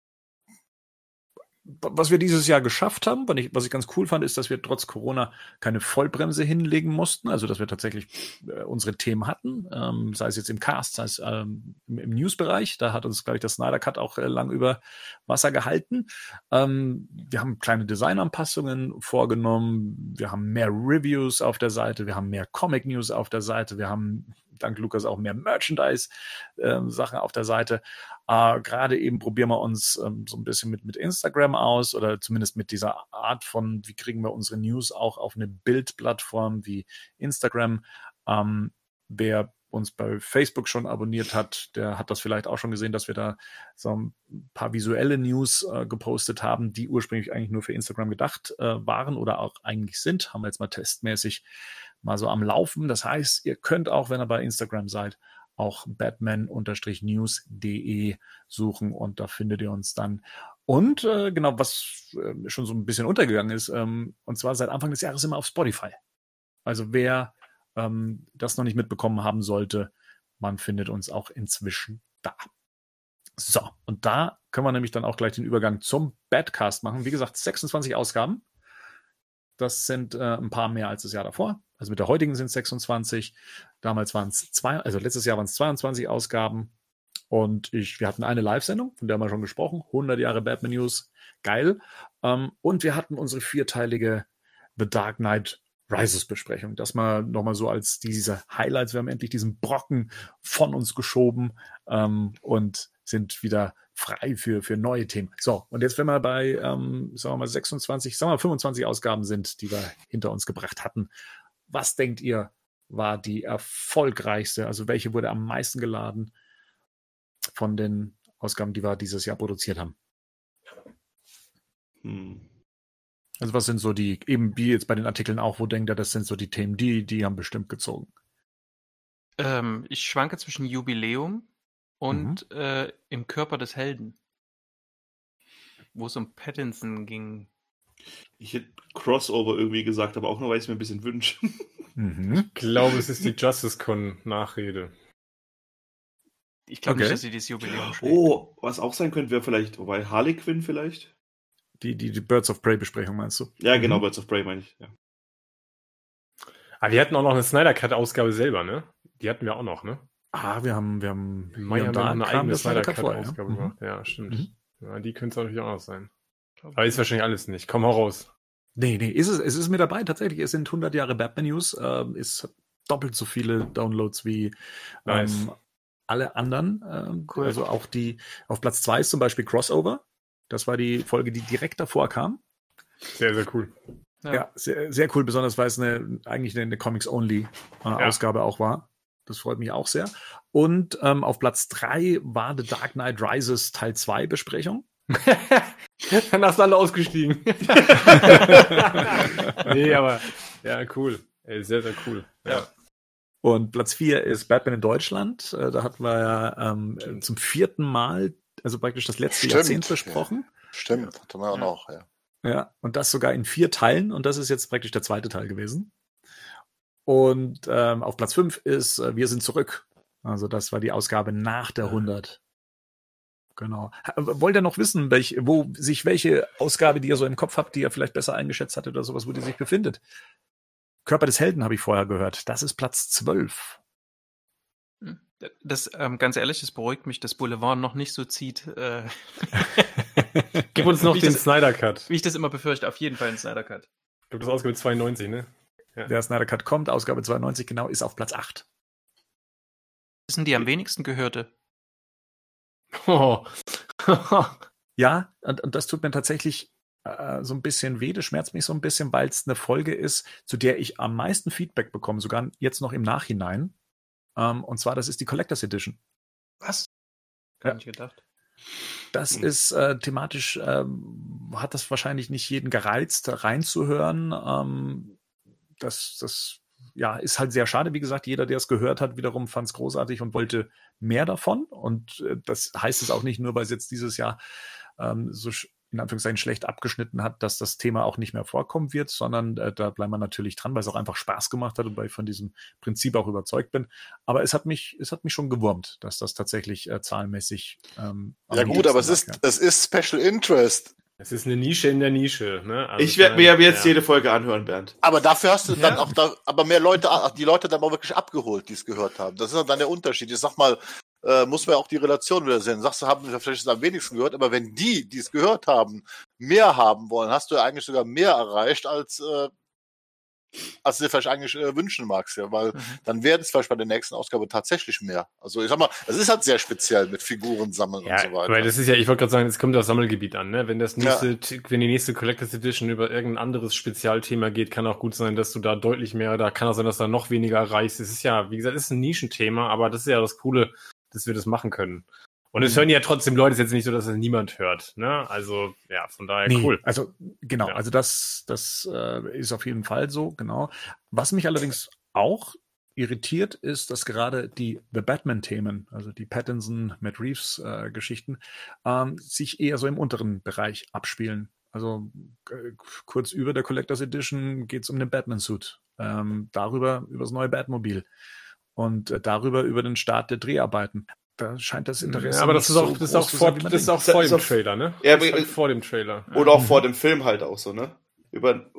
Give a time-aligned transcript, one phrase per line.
[1.81, 4.50] was wir dieses Jahr geschafft haben, was ich, was ich ganz cool fand, ist, dass
[4.50, 8.07] wir trotz Corona keine Vollbremse hinlegen mussten, also dass wir tatsächlich
[8.47, 12.11] äh, unsere Themen hatten, ähm, sei es jetzt im Cast, sei es ähm, im, im
[12.11, 14.81] News-Bereich, da hat uns, glaube ich, das Snyder Cut auch äh, lang über
[15.27, 16.07] Wasser gehalten.
[16.50, 22.31] Ähm, wir haben kleine Designanpassungen vorgenommen, wir haben mehr Reviews auf der Seite, wir haben
[22.31, 24.27] mehr Comic-News auf der Seite, wir haben
[24.62, 27.83] dank Lukas auch mehr Merchandise-Sachen ähm, auf der Seite.
[28.29, 32.21] Äh, Gerade eben probieren wir uns ähm, so ein bisschen mit, mit Instagram aus oder
[32.21, 36.87] zumindest mit dieser Art von, wie kriegen wir unsere News auch auf eine Bildplattform wie
[37.19, 37.85] Instagram.
[38.26, 38.73] Ähm,
[39.09, 43.09] wer uns bei Facebook schon abonniert hat, der hat das vielleicht auch schon gesehen, dass
[43.09, 43.37] wir da
[43.77, 44.15] so ein
[44.53, 49.17] paar visuelle News äh, gepostet haben, die ursprünglich eigentlich nur für Instagram gedacht äh, waren
[49.17, 50.35] oder auch eigentlich sind.
[50.35, 51.45] Haben wir jetzt mal testmäßig
[52.03, 52.89] mal so am Laufen.
[52.89, 55.19] Das heißt, ihr könnt auch, wenn ihr bei Instagram seid,
[55.57, 58.17] auch batman-news.de
[58.49, 60.25] suchen und da findet ihr uns dann.
[60.65, 64.71] Und äh, genau, was äh, schon so ein bisschen untergegangen ist, ähm, und zwar seit
[64.71, 65.91] Anfang des Jahres immer auf Spotify.
[66.65, 67.35] Also wer
[67.77, 69.93] ähm, das noch nicht mitbekommen haben sollte,
[70.39, 72.35] man findet uns auch inzwischen da.
[73.37, 77.05] So, und da können wir nämlich dann auch gleich den Übergang zum Badcast machen.
[77.05, 78.43] Wie gesagt, 26 Ausgaben.
[79.57, 81.62] Das sind äh, ein paar mehr als das Jahr davor.
[81.79, 83.35] Also mit der heutigen sind es 26.
[83.81, 86.73] Damals waren es zwei, also letztes Jahr waren es 22 Ausgaben.
[87.29, 89.83] Und ich, wir hatten eine Live-Sendung, von der haben wir schon gesprochen.
[89.87, 91.11] 100 Jahre Batman News.
[91.43, 91.79] Geil.
[92.23, 94.27] Ähm, und wir hatten unsere vierteilige
[94.77, 96.76] The Dark Knight Rises Besprechung.
[96.76, 98.94] Das mal nochmal so als diese Highlights.
[98.94, 101.52] Wir haben endlich diesen Brocken von uns geschoben
[101.88, 105.30] ähm, und sind wieder frei für, für neue Themen.
[105.38, 108.87] So, und jetzt, wenn wir bei, ähm, sagen wir mal, 26, sagen wir mal, 25
[108.87, 111.11] Ausgaben sind, die wir hinter uns gebracht hatten,
[111.66, 112.50] was denkt ihr,
[112.88, 114.66] war die erfolgreichste?
[114.66, 116.32] Also, welche wurde am meisten geladen
[117.54, 119.97] von den Ausgaben, die wir dieses Jahr produziert haben?
[122.02, 122.50] Hm.
[123.40, 125.94] Also, was sind so die, eben wie jetzt bei den Artikeln auch, wo denkt ihr,
[125.94, 128.12] das sind so die Themen, die, die haben bestimmt gezogen?
[129.38, 131.49] Ähm, ich schwanke zwischen Jubiläum
[131.99, 132.56] und mhm.
[132.56, 134.18] äh, im Körper des Helden.
[135.94, 137.49] Wo es um Pattinson ging.
[138.38, 141.38] Ich hätte Crossover irgendwie gesagt, aber auch nur, weil ich es mir ein bisschen wünsche.
[141.97, 142.44] Mhm.
[142.47, 144.92] Ich glaube, es ist die Justice Con Nachrede.
[146.66, 147.02] Ich glaube okay.
[147.02, 148.14] nicht, dass sie dieses Jubiläum schlägt.
[148.14, 151.14] Oh, was auch sein könnte, wäre vielleicht, wobei Harley Quinn vielleicht?
[151.82, 153.46] Die, die, die Birds of Prey Besprechung meinst du?
[153.58, 154.02] Ja, genau, mhm.
[154.02, 154.88] Birds of Prey meine ich, ja.
[156.80, 158.84] Aber ah, wir hatten auch noch eine Snyder Cut Ausgabe selber, ne?
[159.20, 159.99] Die hatten wir auch noch, ne?
[160.32, 163.56] Ah, wir haben, wir haben, Mai haben wir eine eigene Snyder Cut Ausgabe ja?
[163.56, 163.80] gemacht.
[163.80, 163.87] Mhm.
[163.87, 164.38] Ja, stimmt.
[164.38, 164.56] Mhm.
[164.80, 166.08] Ja, die könnte es natürlich auch noch sein.
[166.62, 167.68] Aber ist wahrscheinlich alles nicht.
[167.68, 168.32] Komm mal raus.
[168.75, 170.40] Nee, nee, ist es, es ist mit dabei tatsächlich.
[170.40, 171.76] Es sind 100 Jahre Batman News.
[171.78, 172.49] Ähm, ist
[172.88, 174.52] doppelt so viele Downloads wie
[175.04, 175.42] nice.
[175.42, 175.52] ähm,
[176.06, 176.82] alle anderen.
[176.90, 177.44] Ähm, cool.
[177.44, 178.18] Also auch die,
[178.49, 180.04] auf Platz zwei ist zum Beispiel Crossover.
[180.50, 182.40] Das war die Folge, die direkt davor kam.
[182.99, 183.73] Sehr, sehr cool.
[184.23, 188.47] Ja, ja sehr, sehr cool, besonders weil es eine, eigentlich eine, eine Comics-Only-Ausgabe äh, ja.
[188.47, 188.90] auch war.
[189.25, 190.11] Das freut mich auch sehr.
[190.50, 194.85] Und ähm, auf Platz 3 war The Dark Knight Rises Teil 2 Besprechung.
[196.30, 197.42] Dann hast du alle ausgestiegen.
[199.73, 200.21] nee, aber
[200.62, 201.21] ja, cool.
[201.45, 202.25] Ey, sehr, sehr cool.
[202.45, 202.66] Ja.
[203.42, 205.52] Und Platz 4 ist Batman in Deutschland.
[205.59, 209.88] Äh, da hatten wir ja ähm, zum vierten Mal, also praktisch das letzte Stimmt, Jahrzehnt
[209.88, 210.45] besprochen.
[210.47, 210.69] Ja.
[210.73, 212.07] Stimmt, hatten wir auch noch, ja.
[212.43, 214.12] Ja, und das sogar in vier Teilen.
[214.12, 215.93] Und das ist jetzt praktisch der zweite Teil gewesen.
[217.05, 219.87] Und ähm, auf Platz 5 ist äh, Wir sind zurück.
[220.23, 222.40] Also das war die Ausgabe nach der 100.
[223.57, 223.90] Genau.
[224.17, 227.75] Wollt ihr noch wissen, welch, wo sich welche Ausgabe, die ihr so im Kopf habt,
[227.75, 230.00] die ihr vielleicht besser eingeschätzt hattet oder sowas, wo die sich befindet?
[231.05, 232.49] Körper des Helden habe ich vorher gehört.
[232.49, 233.81] Das ist Platz 12.
[235.62, 238.66] Das, ähm, ganz ehrlich, das beruhigt mich, dass Boulevard noch nicht so zieht.
[238.76, 239.02] Äh
[240.75, 242.09] Gib uns noch den das, Snyder Cut.
[242.09, 243.88] Wie ich das immer befürchte, auf jeden Fall ein Snyder Cut.
[244.23, 245.47] Ich glaube, das ist Ausgabe 92, ne?
[245.97, 246.06] Ja.
[246.06, 248.66] Der Snyder Cut kommt, Ausgabe 92 genau, ist auf Platz 8.
[250.26, 251.52] Das sind die am wenigsten gehörte.
[253.06, 253.44] Oh.
[254.97, 256.73] ja, und, und, das tut mir tatsächlich
[257.04, 259.94] äh, so ein bisschen weh, das schmerzt mich so ein bisschen, weil es eine Folge
[259.94, 263.75] ist, zu der ich am meisten Feedback bekomme, sogar jetzt noch im Nachhinein.
[264.40, 265.99] Ähm, und zwar, das ist die Collectors Edition.
[266.59, 266.87] Was?
[267.62, 267.76] Ja.
[267.76, 268.25] ich gedacht.
[269.12, 269.44] Das hm.
[269.44, 274.32] ist äh, thematisch, ähm, hat das wahrscheinlich nicht jeden gereizt, reinzuhören.
[274.32, 275.18] Ähm,
[275.78, 276.61] das, das
[276.94, 277.92] ja, ist halt sehr schade.
[277.92, 281.64] Wie gesagt, jeder, der es gehört hat, wiederum fand es großartig und wollte mehr davon.
[281.64, 284.38] Und äh, das heißt es auch nicht nur, weil es jetzt dieses Jahr
[284.99, 285.50] ähm, so
[285.92, 289.73] in Anführungszeichen schlecht abgeschnitten hat, dass das Thema auch nicht mehr vorkommen wird, sondern äh,
[289.73, 292.12] da bleiben wir natürlich dran, weil es auch einfach Spaß gemacht hat und weil ich
[292.12, 293.88] von diesem Prinzip auch überzeugt bin.
[294.26, 297.78] Aber es hat mich, es hat mich schon gewurmt, dass das tatsächlich äh, zahlenmäßig.
[297.99, 300.94] Ähm, ja gut, aber es ist, es ist Special Interest.
[301.20, 302.62] Es ist eine Nische in der Nische.
[302.64, 302.88] Ne?
[302.88, 304.97] Also ich werde mir ja jetzt jede Folge anhören, Bernd.
[305.02, 305.90] Aber dafür hast du ja.
[305.90, 309.18] dann auch da, aber mehr Leute, die Leute dann auch wirklich abgeholt, die es gehört
[309.18, 309.37] haben.
[309.37, 310.30] Das ist dann der Unterschied.
[310.30, 310.78] Ich sag mal,
[311.25, 312.81] äh, muss man auch die Relation wieder sehen.
[312.81, 316.05] Sagst du, haben wir vielleicht am wenigsten gehört, aber wenn die, die es gehört haben,
[316.39, 319.49] mehr haben wollen, hast du ja eigentlich sogar mehr erreicht als äh,
[320.83, 322.81] als du dir vielleicht eigentlich äh, wünschen magst, ja, weil mhm.
[323.05, 325.29] dann werden es vielleicht bei der nächsten Ausgabe tatsächlich mehr.
[325.41, 328.33] Also ich sag mal, es ist halt sehr speziell mit Figuren sammeln ja, und so
[328.33, 328.53] weiter.
[328.53, 330.67] Weil das ist ja, ich wollte gerade sagen, es kommt das Sammelgebiet an, ne?
[330.67, 331.61] Wenn das nächste, ja.
[331.69, 335.53] wenn die nächste Collectors Edition über irgendein anderes Spezialthema geht, kann auch gut sein, dass
[335.53, 338.00] du da deutlich mehr, da kann auch sein, dass du da noch weniger erreichst.
[338.00, 340.73] Es ist ja, wie gesagt, es ist ein Nischenthema, aber das ist ja das Coole,
[341.11, 342.05] dass wir das machen können.
[342.52, 344.93] Und es hören ja trotzdem Leute, es ist jetzt nicht so, dass es niemand hört.
[344.97, 345.29] Ne?
[345.31, 346.81] Also, ja, von daher Nee, cool.
[346.83, 347.76] Also genau, Ja.
[347.76, 350.69] also das, das äh, ist auf jeden Fall so, genau.
[351.12, 352.57] Was mich allerdings auch
[352.97, 358.38] irritiert, ist, dass gerade die The Batman-Themen, also die Pattinson, Matt Reeves-Geschichten,
[358.85, 361.50] ähm, sich eher so im unteren Bereich abspielen.
[361.71, 362.11] Also
[362.50, 362.73] äh,
[363.05, 365.81] kurz über der Collectors Edition geht es um den Batman-Suit.
[365.99, 368.05] Ähm, darüber über das neue Batmobil.
[368.75, 371.07] Und äh, darüber über den Start der Dreharbeiten.
[371.37, 372.39] Da scheint das Interesse.
[372.39, 374.03] Ja, aber das nicht ist auch, so das ist auch zu vor, das ist auch
[374.03, 374.95] vor Das dem Trailer, ne?
[375.03, 376.25] Ja, aber- halt vor dem Trailer.
[376.35, 377.97] Oder auch vor dem Film halt auch so, ne?
[378.31, 378.71] Über,